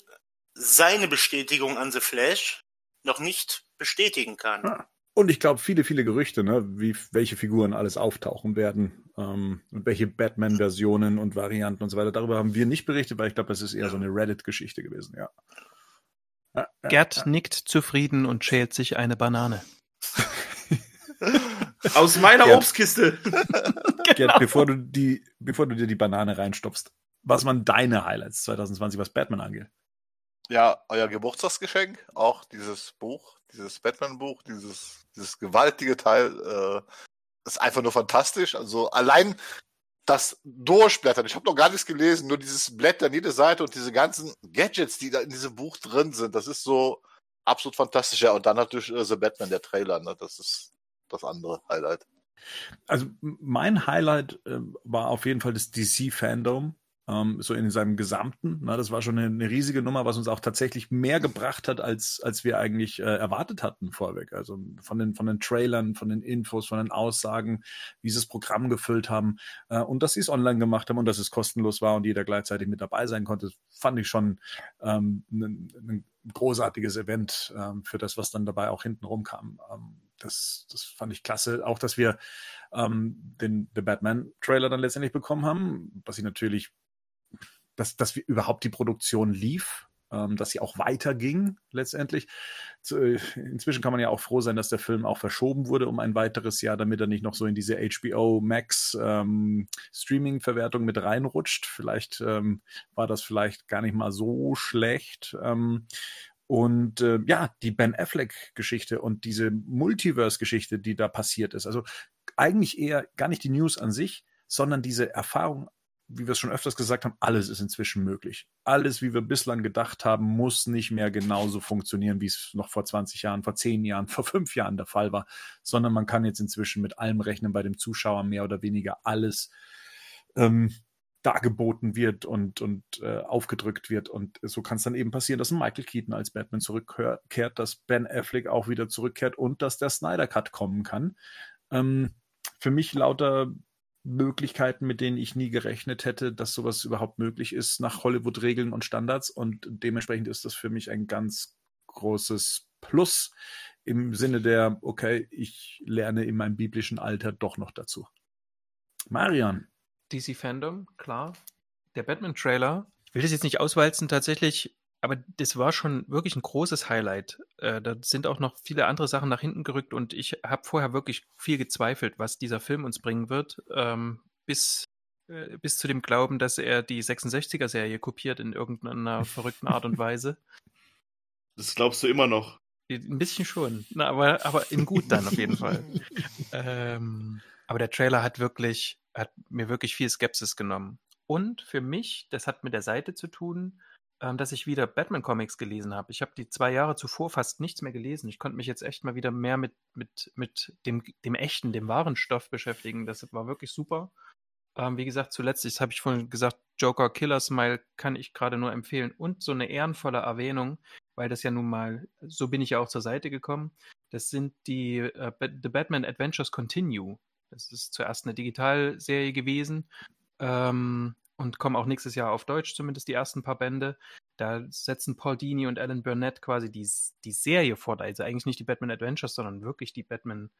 seine 0.55 1.09
Bestätigung 1.09 1.79
an 1.79 1.93
The 1.93 2.01
Flash 2.01 2.65
noch 3.05 3.21
nicht 3.21 3.65
bestätigen 3.79 4.37
kann. 4.37 4.67
Ah. 4.67 4.89
Und 5.15 5.31
ich 5.31 5.41
glaube, 5.41 5.59
viele, 5.59 5.83
viele 5.83 6.05
Gerüchte, 6.05 6.45
ne, 6.45 6.65
wie 6.79 6.95
welche 7.11 7.37
Figuren 7.37 7.73
alles 7.73 7.97
auftauchen 7.97 8.55
werden 8.55 9.11
ähm, 9.17 9.63
und 9.73 9.87
welche 9.87 10.07
Batman-Versionen 10.07 11.19
und 11.19 11.35
Varianten 11.35 11.83
und 11.83 11.91
so 11.91 11.97
weiter. 11.97 12.13
Darüber 12.13 12.37
haben 12.37 12.55
wir 12.55 12.67
nicht 12.67 12.87
berichtet, 12.87 13.19
weil 13.19 13.29
ich 13.29 13.35
glaube, 13.35 13.49
das 13.49 13.63
ist 13.63 13.75
eher 13.75 13.89
so 13.89 13.97
eine 13.97 14.07
Reddit-Geschichte 14.07 14.83
gewesen, 14.83 15.17
ja. 15.17 15.29
ja, 16.55 16.69
ja 16.83 16.89
Gerd 16.89 17.17
ja. 17.17 17.27
nickt 17.27 17.55
zufrieden 17.55 18.27
und 18.27 18.45
schält 18.45 18.75
sich 18.75 18.97
eine 18.97 19.17
Banane. 19.17 19.65
Aus 21.95 22.17
meiner 22.17 22.45
Gerd, 22.45 22.57
Obstkiste. 22.59 23.19
Gerd, 23.23 24.17
genau. 24.17 24.39
bevor 24.39 24.67
du 24.67 24.77
die, 24.77 25.25
bevor 25.39 25.67
du 25.67 25.75
dir 25.75 25.87
die 25.87 25.95
Banane 25.95 26.39
reinstopfst, 26.39 26.93
was 27.23 27.45
waren 27.45 27.65
deine 27.65 28.05
Highlights 28.05 28.43
2020, 28.45 28.99
was 28.99 29.11
Batman 29.11 29.41
angeht? 29.41 29.67
Ja, 30.49 30.83
euer 30.89 31.09
Geburtstagsgeschenk, 31.09 31.99
auch 32.15 32.45
dieses 32.45 32.93
Buch, 32.93 33.39
dieses 33.53 33.81
Batman-Buch, 33.81 34.43
dieses, 34.43 35.07
dieses 35.15 35.39
gewaltige 35.39 35.97
Teil, 35.97 36.33
äh, 36.41 36.81
ist 37.47 37.61
einfach 37.61 37.83
nur 37.83 37.93
fantastisch. 37.93 38.55
Also 38.55 38.91
allein 38.91 39.35
das 40.07 40.41
Durchblättern, 40.45 41.27
ich 41.27 41.35
habe 41.35 41.45
noch 41.45 41.55
gar 41.55 41.69
nichts 41.69 41.85
gelesen, 41.85 42.29
nur 42.29 42.39
dieses 42.39 42.75
Blättern, 42.75 43.13
jede 43.13 43.31
Seite 43.31 43.63
und 43.63 43.75
diese 43.75 43.93
ganzen 43.93 44.33
Gadgets, 44.53 44.99
die 44.99 45.11
da 45.11 45.21
in 45.21 45.29
diesem 45.29 45.55
Buch 45.55 45.77
drin 45.77 46.15
sind, 46.15 46.35
das 46.35 46.47
ist 46.47 46.63
so 46.63 47.03
absolut 47.49 47.77
fantastisch. 47.77 48.23
Ja, 48.23 48.33
und 48.33 48.47
dann 48.47 48.57
natürlich 48.57 48.91
äh, 48.91 49.05
The 49.05 49.17
Batman, 49.17 49.51
der 49.51 49.63
Trailer, 49.63 50.01
ne? 50.01 50.15
das 50.19 50.39
ist 50.39 50.75
das 51.09 51.25
andere 51.25 51.61
Highlight. 51.69 52.07
Also 52.87 53.07
mein 53.21 53.87
Highlight 53.87 54.39
äh, 54.47 54.59
war 54.85 55.09
auf 55.09 55.27
jeden 55.27 55.41
Fall 55.41 55.53
das 55.53 55.71
DC-Fandom 55.71 56.75
ähm, 57.09 57.41
so 57.41 57.55
in 57.55 57.71
seinem 57.71 57.97
Gesamten. 57.97 58.59
Na, 58.63 58.77
das 58.77 58.91
war 58.91 59.01
schon 59.01 59.19
eine, 59.19 59.27
eine, 59.29 59.51
riesige 59.51 59.83
Nummer, 59.83 60.05
was 60.05 60.19
uns 60.19 60.29
auch 60.29 60.41
tatsächlich 60.41 60.91
mehr 60.91 61.21
gebracht 61.21 61.67
hat, 61.67 61.81
als, 61.81 62.21
als 62.23 62.45
wir 62.45 62.59
eigentlich 62.59 63.01
äh, 63.01 63.17
erwartet 63.17 63.63
hatten 63.63 63.93
vorweg. 63.93 64.33
Also 64.33 64.59
von 64.83 64.99
den, 64.99 65.15
von 65.15 65.27
den 65.27 65.41
Trailern, 65.41 65.95
von 65.95 66.11
den 66.11 66.23
Infos, 66.23 66.67
von 66.69 66.79
den 66.79 66.91
Aussagen, 66.91 67.63
wie 68.03 68.11
sie 68.11 68.17
das 68.17 68.27
Programm 68.27 68.69
gefüllt 68.69 69.09
haben 69.09 69.39
äh, 69.71 69.81
und 69.81 70.03
dass 70.03 70.13
sie 70.13 70.21
es 70.21 70.29
online 70.29 70.59
gemacht 70.59 70.91
haben 70.91 70.99
und 70.99 71.07
dass 71.07 71.19
es 71.19 71.31
kostenlos 71.31 71.81
war 71.81 71.97
und 71.97 72.05
jeder 72.05 72.25
gleichzeitig 72.25 72.69
mit 72.69 72.81
dabei 72.81 73.07
sein 73.07 73.25
konnte, 73.25 73.51
fand 73.71 73.99
ich 73.99 74.09
schon 74.09 74.39
ähm, 74.83 75.25
ein, 75.33 75.73
ein 75.77 76.05
großartiges 76.35 76.97
Event 76.97 77.55
ähm, 77.57 77.85
für 77.85 77.99
das, 77.99 78.19
was 78.19 78.31
dann 78.31 78.45
dabei 78.45 78.69
auch 78.69 78.83
hinten 78.83 79.07
rumkam. 79.07 79.61
Ähm, 79.73 79.97
das, 80.19 80.67
das 80.71 80.83
fand 80.83 81.13
ich 81.13 81.23
klasse. 81.23 81.65
Auch, 81.65 81.79
dass 81.79 81.97
wir 81.97 82.19
ähm, 82.73 83.37
den 83.41 83.71
The 83.75 83.83
Batman-Trailer 83.83 84.69
dann 84.69 84.81
letztendlich 84.81 85.13
bekommen 85.13 85.47
haben, 85.47 86.03
was 86.05 86.19
ich 86.19 86.25
natürlich 86.25 86.71
dass, 87.79 87.97
dass 87.97 88.17
wir 88.17 88.25
überhaupt 88.27 88.65
die 88.65 88.71
Produktion 88.71 89.33
lief, 89.33 89.87
ähm, 90.11 90.37
dass 90.37 90.51
sie 90.51 90.61
auch 90.61 90.79
weiterging 90.79 91.59
letztendlich. 91.71 92.27
Äh, 92.91 93.19
inzwischen 93.37 93.83
kann 93.83 93.93
man 93.93 94.01
ja 94.01 94.09
auch 94.09 94.21
froh 94.21 94.41
sein, 94.41 94.57
dass 94.57 94.69
der 94.69 94.79
Film 94.79 95.07
auch 95.07 95.19
verschoben 95.19 95.69
wurde 95.69 95.87
um 95.87 96.01
ein 96.01 96.15
weiteres 96.15 96.61
Jahr, 96.61 96.77
damit 96.77 97.01
er 97.01 97.07
nicht 97.07 97.23
noch 97.23 97.35
so 97.35 97.47
in 97.47 97.55
diese 97.55 97.77
HBO 97.77 98.41
Max 98.41 98.97
ähm, 99.01 99.69
Streaming-Verwertung 99.93 100.85
mit 100.85 100.99
reinrutscht. 100.99 101.67
Vielleicht 101.67 102.21
ähm, 102.21 102.63
war 102.95 103.07
das 103.07 103.23
vielleicht 103.23 103.69
gar 103.69 103.83
nicht 103.83 103.95
mal 103.95 104.11
so 104.11 104.55
schlecht. 104.55 105.37
Ähm, 105.43 105.87
und 106.49 107.01
äh, 107.03 107.21
ja, 107.27 107.55
die 107.63 107.71
Ben 107.71 107.95
Affleck-Geschichte 107.95 109.01
und 109.01 109.25
diese 109.25 109.51
Multiverse-Geschichte, 109.51 110.79
die 110.79 110.97
da 110.97 111.07
passiert 111.07 111.55
ist. 111.55 111.67
Also 111.67 111.85
eigentlich 112.37 112.79
eher 112.79 113.07
gar 113.17 113.29
nicht 113.29 113.45
die 113.45 113.51
News 113.51 113.79
an 113.79 113.93
sich, 113.93 114.25
sondern 114.49 114.81
diese 114.81 115.15
Erfahrung 115.15 115.69
wie 116.09 116.27
wir 116.27 116.33
es 116.33 116.39
schon 116.39 116.51
öfters 116.51 116.75
gesagt 116.75 117.05
haben, 117.05 117.15
alles 117.21 117.51
ist 117.51 117.61
inzwischen 117.61 118.03
möglich. 118.03 118.49
Alles, 118.65 119.03
wie 119.03 119.13
wir 119.13 119.21
bislang 119.21 119.63
gedacht 119.63 120.07
haben, 120.07 120.25
muss 120.25 120.67
nicht 120.67 120.91
mehr 120.91 121.11
genauso 121.11 121.61
funktionieren, 121.61 122.21
wie 122.21 122.27
es 122.27 122.51
noch 122.55 122.71
vor 122.71 122.87
20 122.87 123.23
Jahren, 123.23 123.43
vor 123.43 123.55
10 123.55 123.85
Jahren, 123.85 124.09
vor 124.09 124.25
5 124.25 124.57
Jahren 124.57 124.79
der 124.79 124.87
Fall 124.87 125.13
war, 125.13 125.27
sondern 125.63 125.93
man 125.93 126.07
kann 126.07 126.25
jetzt 126.25 126.41
inzwischen 126.41 126.81
mit 126.81 126.99
allem 126.99 127.21
rechnen, 127.21 127.53
bei 127.53 127.63
dem 127.63 127.77
Zuschauer 127.77 128.25
mehr 128.25 128.45
oder 128.45 128.63
weniger 128.63 128.99
alles 129.05 129.51
ähm, 130.35 130.75
dargeboten 131.23 131.95
wird 131.95 132.25
und, 132.25 132.63
und 132.63 132.85
äh, 133.03 133.19
aufgedrückt 133.19 133.91
wird. 133.91 134.09
Und 134.09 134.39
so 134.43 134.63
kann 134.63 134.77
es 134.77 134.85
dann 134.85 134.95
eben 134.95 135.11
passieren, 135.11 135.39
dass 135.39 135.51
Michael 135.51 135.85
Keaton 135.85 136.15
als 136.15 136.31
Batman 136.31 136.61
zurückkehrt, 136.61 137.59
dass 137.59 137.77
Ben 137.77 138.07
Affleck 138.07 138.47
auch 138.47 138.67
wieder 138.69 138.89
zurückkehrt 138.89 139.37
und 139.37 139.61
dass 139.61 139.77
der 139.77 139.91
Snyder 139.91 140.27
Cut 140.27 140.53
kommen 140.53 140.85
kann. 140.85 141.17
Ähm, 141.71 142.15
für 142.61 142.71
mich 142.71 142.95
lauter 142.95 143.53
Möglichkeiten, 144.09 144.87
mit 144.87 145.01
denen 145.01 145.19
ich 145.19 145.37
nie 145.37 145.51
gerechnet 145.51 146.05
hätte, 146.05 146.33
dass 146.33 146.55
sowas 146.55 146.85
überhaupt 146.85 147.19
möglich 147.19 147.53
ist 147.53 147.81
nach 147.81 148.05
Hollywood-Regeln 148.05 148.73
und 148.73 148.85
Standards. 148.85 149.31
Und 149.31 149.67
dementsprechend 149.69 150.29
ist 150.29 150.45
das 150.45 150.55
für 150.55 150.71
mich 150.71 150.91
ein 150.91 151.07
ganz 151.07 151.59
großes 151.87 152.69
Plus 152.81 153.33
im 153.85 154.15
Sinne 154.15 154.41
der, 154.41 154.79
okay, 154.83 155.27
ich 155.31 155.83
lerne 155.85 156.25
in 156.25 156.37
meinem 156.37 156.57
biblischen 156.57 156.99
Alter 156.99 157.33
doch 157.33 157.57
noch 157.57 157.71
dazu. 157.71 158.07
Marian. 159.09 159.69
DC 160.13 160.37
Fandom, 160.37 160.87
klar. 160.97 161.33
Der 161.95 162.03
Batman-Trailer. 162.03 162.91
Ich 163.07 163.15
will 163.15 163.23
das 163.23 163.33
jetzt 163.33 163.45
nicht 163.45 163.61
auswalzen, 163.61 164.09
tatsächlich 164.09 164.78
aber 165.01 165.17
das 165.37 165.57
war 165.57 165.73
schon 165.73 166.05
wirklich 166.09 166.37
ein 166.37 166.43
großes 166.43 166.89
Highlight. 166.89 167.39
Äh, 167.59 167.81
da 167.81 167.97
sind 168.03 168.27
auch 168.27 168.41
noch 168.41 168.57
viele 168.63 168.87
andere 168.87 169.07
Sachen 169.09 169.29
nach 169.29 169.41
hinten 169.41 169.63
gerückt 169.63 169.95
und 169.95 170.13
ich 170.13 170.41
habe 170.45 170.63
vorher 170.65 170.93
wirklich 170.93 171.25
viel 171.37 171.59
gezweifelt, 171.59 172.19
was 172.19 172.39
dieser 172.39 172.61
Film 172.61 172.85
uns 172.85 173.01
bringen 173.01 173.29
wird, 173.29 173.63
ähm, 173.73 174.21
bis, 174.47 174.85
äh, 175.29 175.57
bis 175.59 175.79
zu 175.79 175.87
dem 175.87 176.03
Glauben, 176.03 176.39
dass 176.39 176.59
er 176.59 176.83
die 176.83 177.03
66er-Serie 177.03 177.99
kopiert 177.99 178.41
in 178.41 178.53
irgendeiner 178.53 179.25
verrückten 179.25 179.69
Art 179.69 179.85
und 179.85 179.99
Weise. 179.99 180.37
Das 181.57 181.75
glaubst 181.75 182.03
du 182.03 182.09
immer 182.09 182.27
noch. 182.27 182.59
Ein 182.91 183.19
bisschen 183.19 183.45
schon, 183.45 183.85
Na, 183.91 184.09
aber, 184.09 184.47
aber 184.47 184.73
in 184.73 184.87
gut 184.87 185.05
dann 185.09 185.27
auf 185.27 185.35
jeden 185.35 185.59
Fall. 185.59 185.85
ähm, 186.53 187.43
aber 187.67 187.79
der 187.79 187.91
Trailer 187.91 188.23
hat 188.23 188.39
wirklich, 188.39 188.99
hat 189.15 189.31
mir 189.51 189.69
wirklich 189.69 189.95
viel 189.95 190.09
Skepsis 190.09 190.57
genommen. 190.57 190.99
Und 191.27 191.61
für 191.61 191.83
mich, 191.83 192.29
das 192.31 192.47
hat 192.47 192.65
mit 192.65 192.73
der 192.73 192.81
Seite 192.81 193.15
zu 193.15 193.27
tun, 193.27 193.79
ähm, 194.21 194.37
dass 194.37 194.53
ich 194.53 194.67
wieder 194.67 194.87
Batman-Comics 194.87 195.59
gelesen 195.59 195.95
habe. 195.95 196.11
Ich 196.11 196.23
habe 196.23 196.33
die 196.37 196.49
zwei 196.49 196.73
Jahre 196.73 196.97
zuvor 196.97 197.31
fast 197.31 197.61
nichts 197.61 197.83
mehr 197.83 197.93
gelesen. 197.93 198.29
Ich 198.29 198.39
konnte 198.39 198.57
mich 198.57 198.67
jetzt 198.67 198.83
echt 198.83 199.05
mal 199.05 199.15
wieder 199.15 199.31
mehr 199.31 199.57
mit, 199.57 199.75
mit, 199.95 200.33
mit 200.35 200.75
dem, 200.87 201.03
dem 201.25 201.35
echten, 201.35 201.73
dem 201.73 201.89
wahren 201.89 202.17
Stoff 202.17 202.51
beschäftigen. 202.51 203.07
Das 203.07 203.33
war 203.33 203.47
wirklich 203.47 203.71
super. 203.71 204.11
Ähm, 204.77 204.97
wie 204.97 205.05
gesagt, 205.05 205.33
zuletzt, 205.33 205.65
das 205.65 205.81
habe 205.81 205.93
ich 205.93 206.01
vorhin 206.01 206.31
gesagt, 206.31 206.59
Joker 206.79 207.11
Killer 207.11 207.41
Smile 207.41 207.81
kann 207.97 208.17
ich 208.17 208.33
gerade 208.33 208.57
nur 208.57 208.73
empfehlen. 208.73 209.13
Und 209.13 209.43
so 209.43 209.53
eine 209.53 209.71
ehrenvolle 209.71 210.19
Erwähnung, 210.19 210.79
weil 211.15 211.29
das 211.29 211.43
ja 211.43 211.51
nun 211.51 211.69
mal, 211.69 212.09
so 212.21 212.49
bin 212.49 212.61
ich 212.61 212.71
ja 212.71 212.79
auch 212.79 212.89
zur 212.89 213.03
Seite 213.03 213.31
gekommen. 213.31 213.73
Das 214.11 214.31
sind 214.31 214.55
die 214.67 214.99
äh, 214.99 215.33
The 215.41 215.69
Batman 215.69 216.05
Adventures 216.05 216.51
Continue. 216.51 217.19
Das 217.51 217.73
ist 217.73 217.93
zuerst 217.95 218.27
eine 218.27 218.35
Digitalserie 218.35 219.33
gewesen. 219.33 219.89
Ähm, 220.39 221.15
und 221.39 221.59
kommen 221.59 221.77
auch 221.77 221.87
nächstes 221.87 222.15
Jahr 222.15 222.33
auf 222.33 222.45
Deutsch, 222.45 222.75
zumindest 222.75 223.09
die 223.09 223.13
ersten 223.15 223.43
paar 223.43 223.59
Bände. 223.59 223.97
Da 224.37 224.65
setzen 224.69 225.17
Paul 225.17 225.37
Dini 225.37 225.67
und 225.67 225.79
Alan 225.79 226.03
Burnett 226.03 226.43
quasi 226.43 226.71
die, 226.71 226.89
die 227.25 227.33
Serie 227.33 227.77
fort, 227.77 228.03
also 228.03 228.25
eigentlich 228.25 228.47
nicht 228.47 228.59
die 228.59 228.65
Batman 228.65 228.91
Adventures, 228.91 229.35
sondern 229.35 229.63
wirklich 229.63 229.93
die 229.93 230.03
Batman 230.03 230.51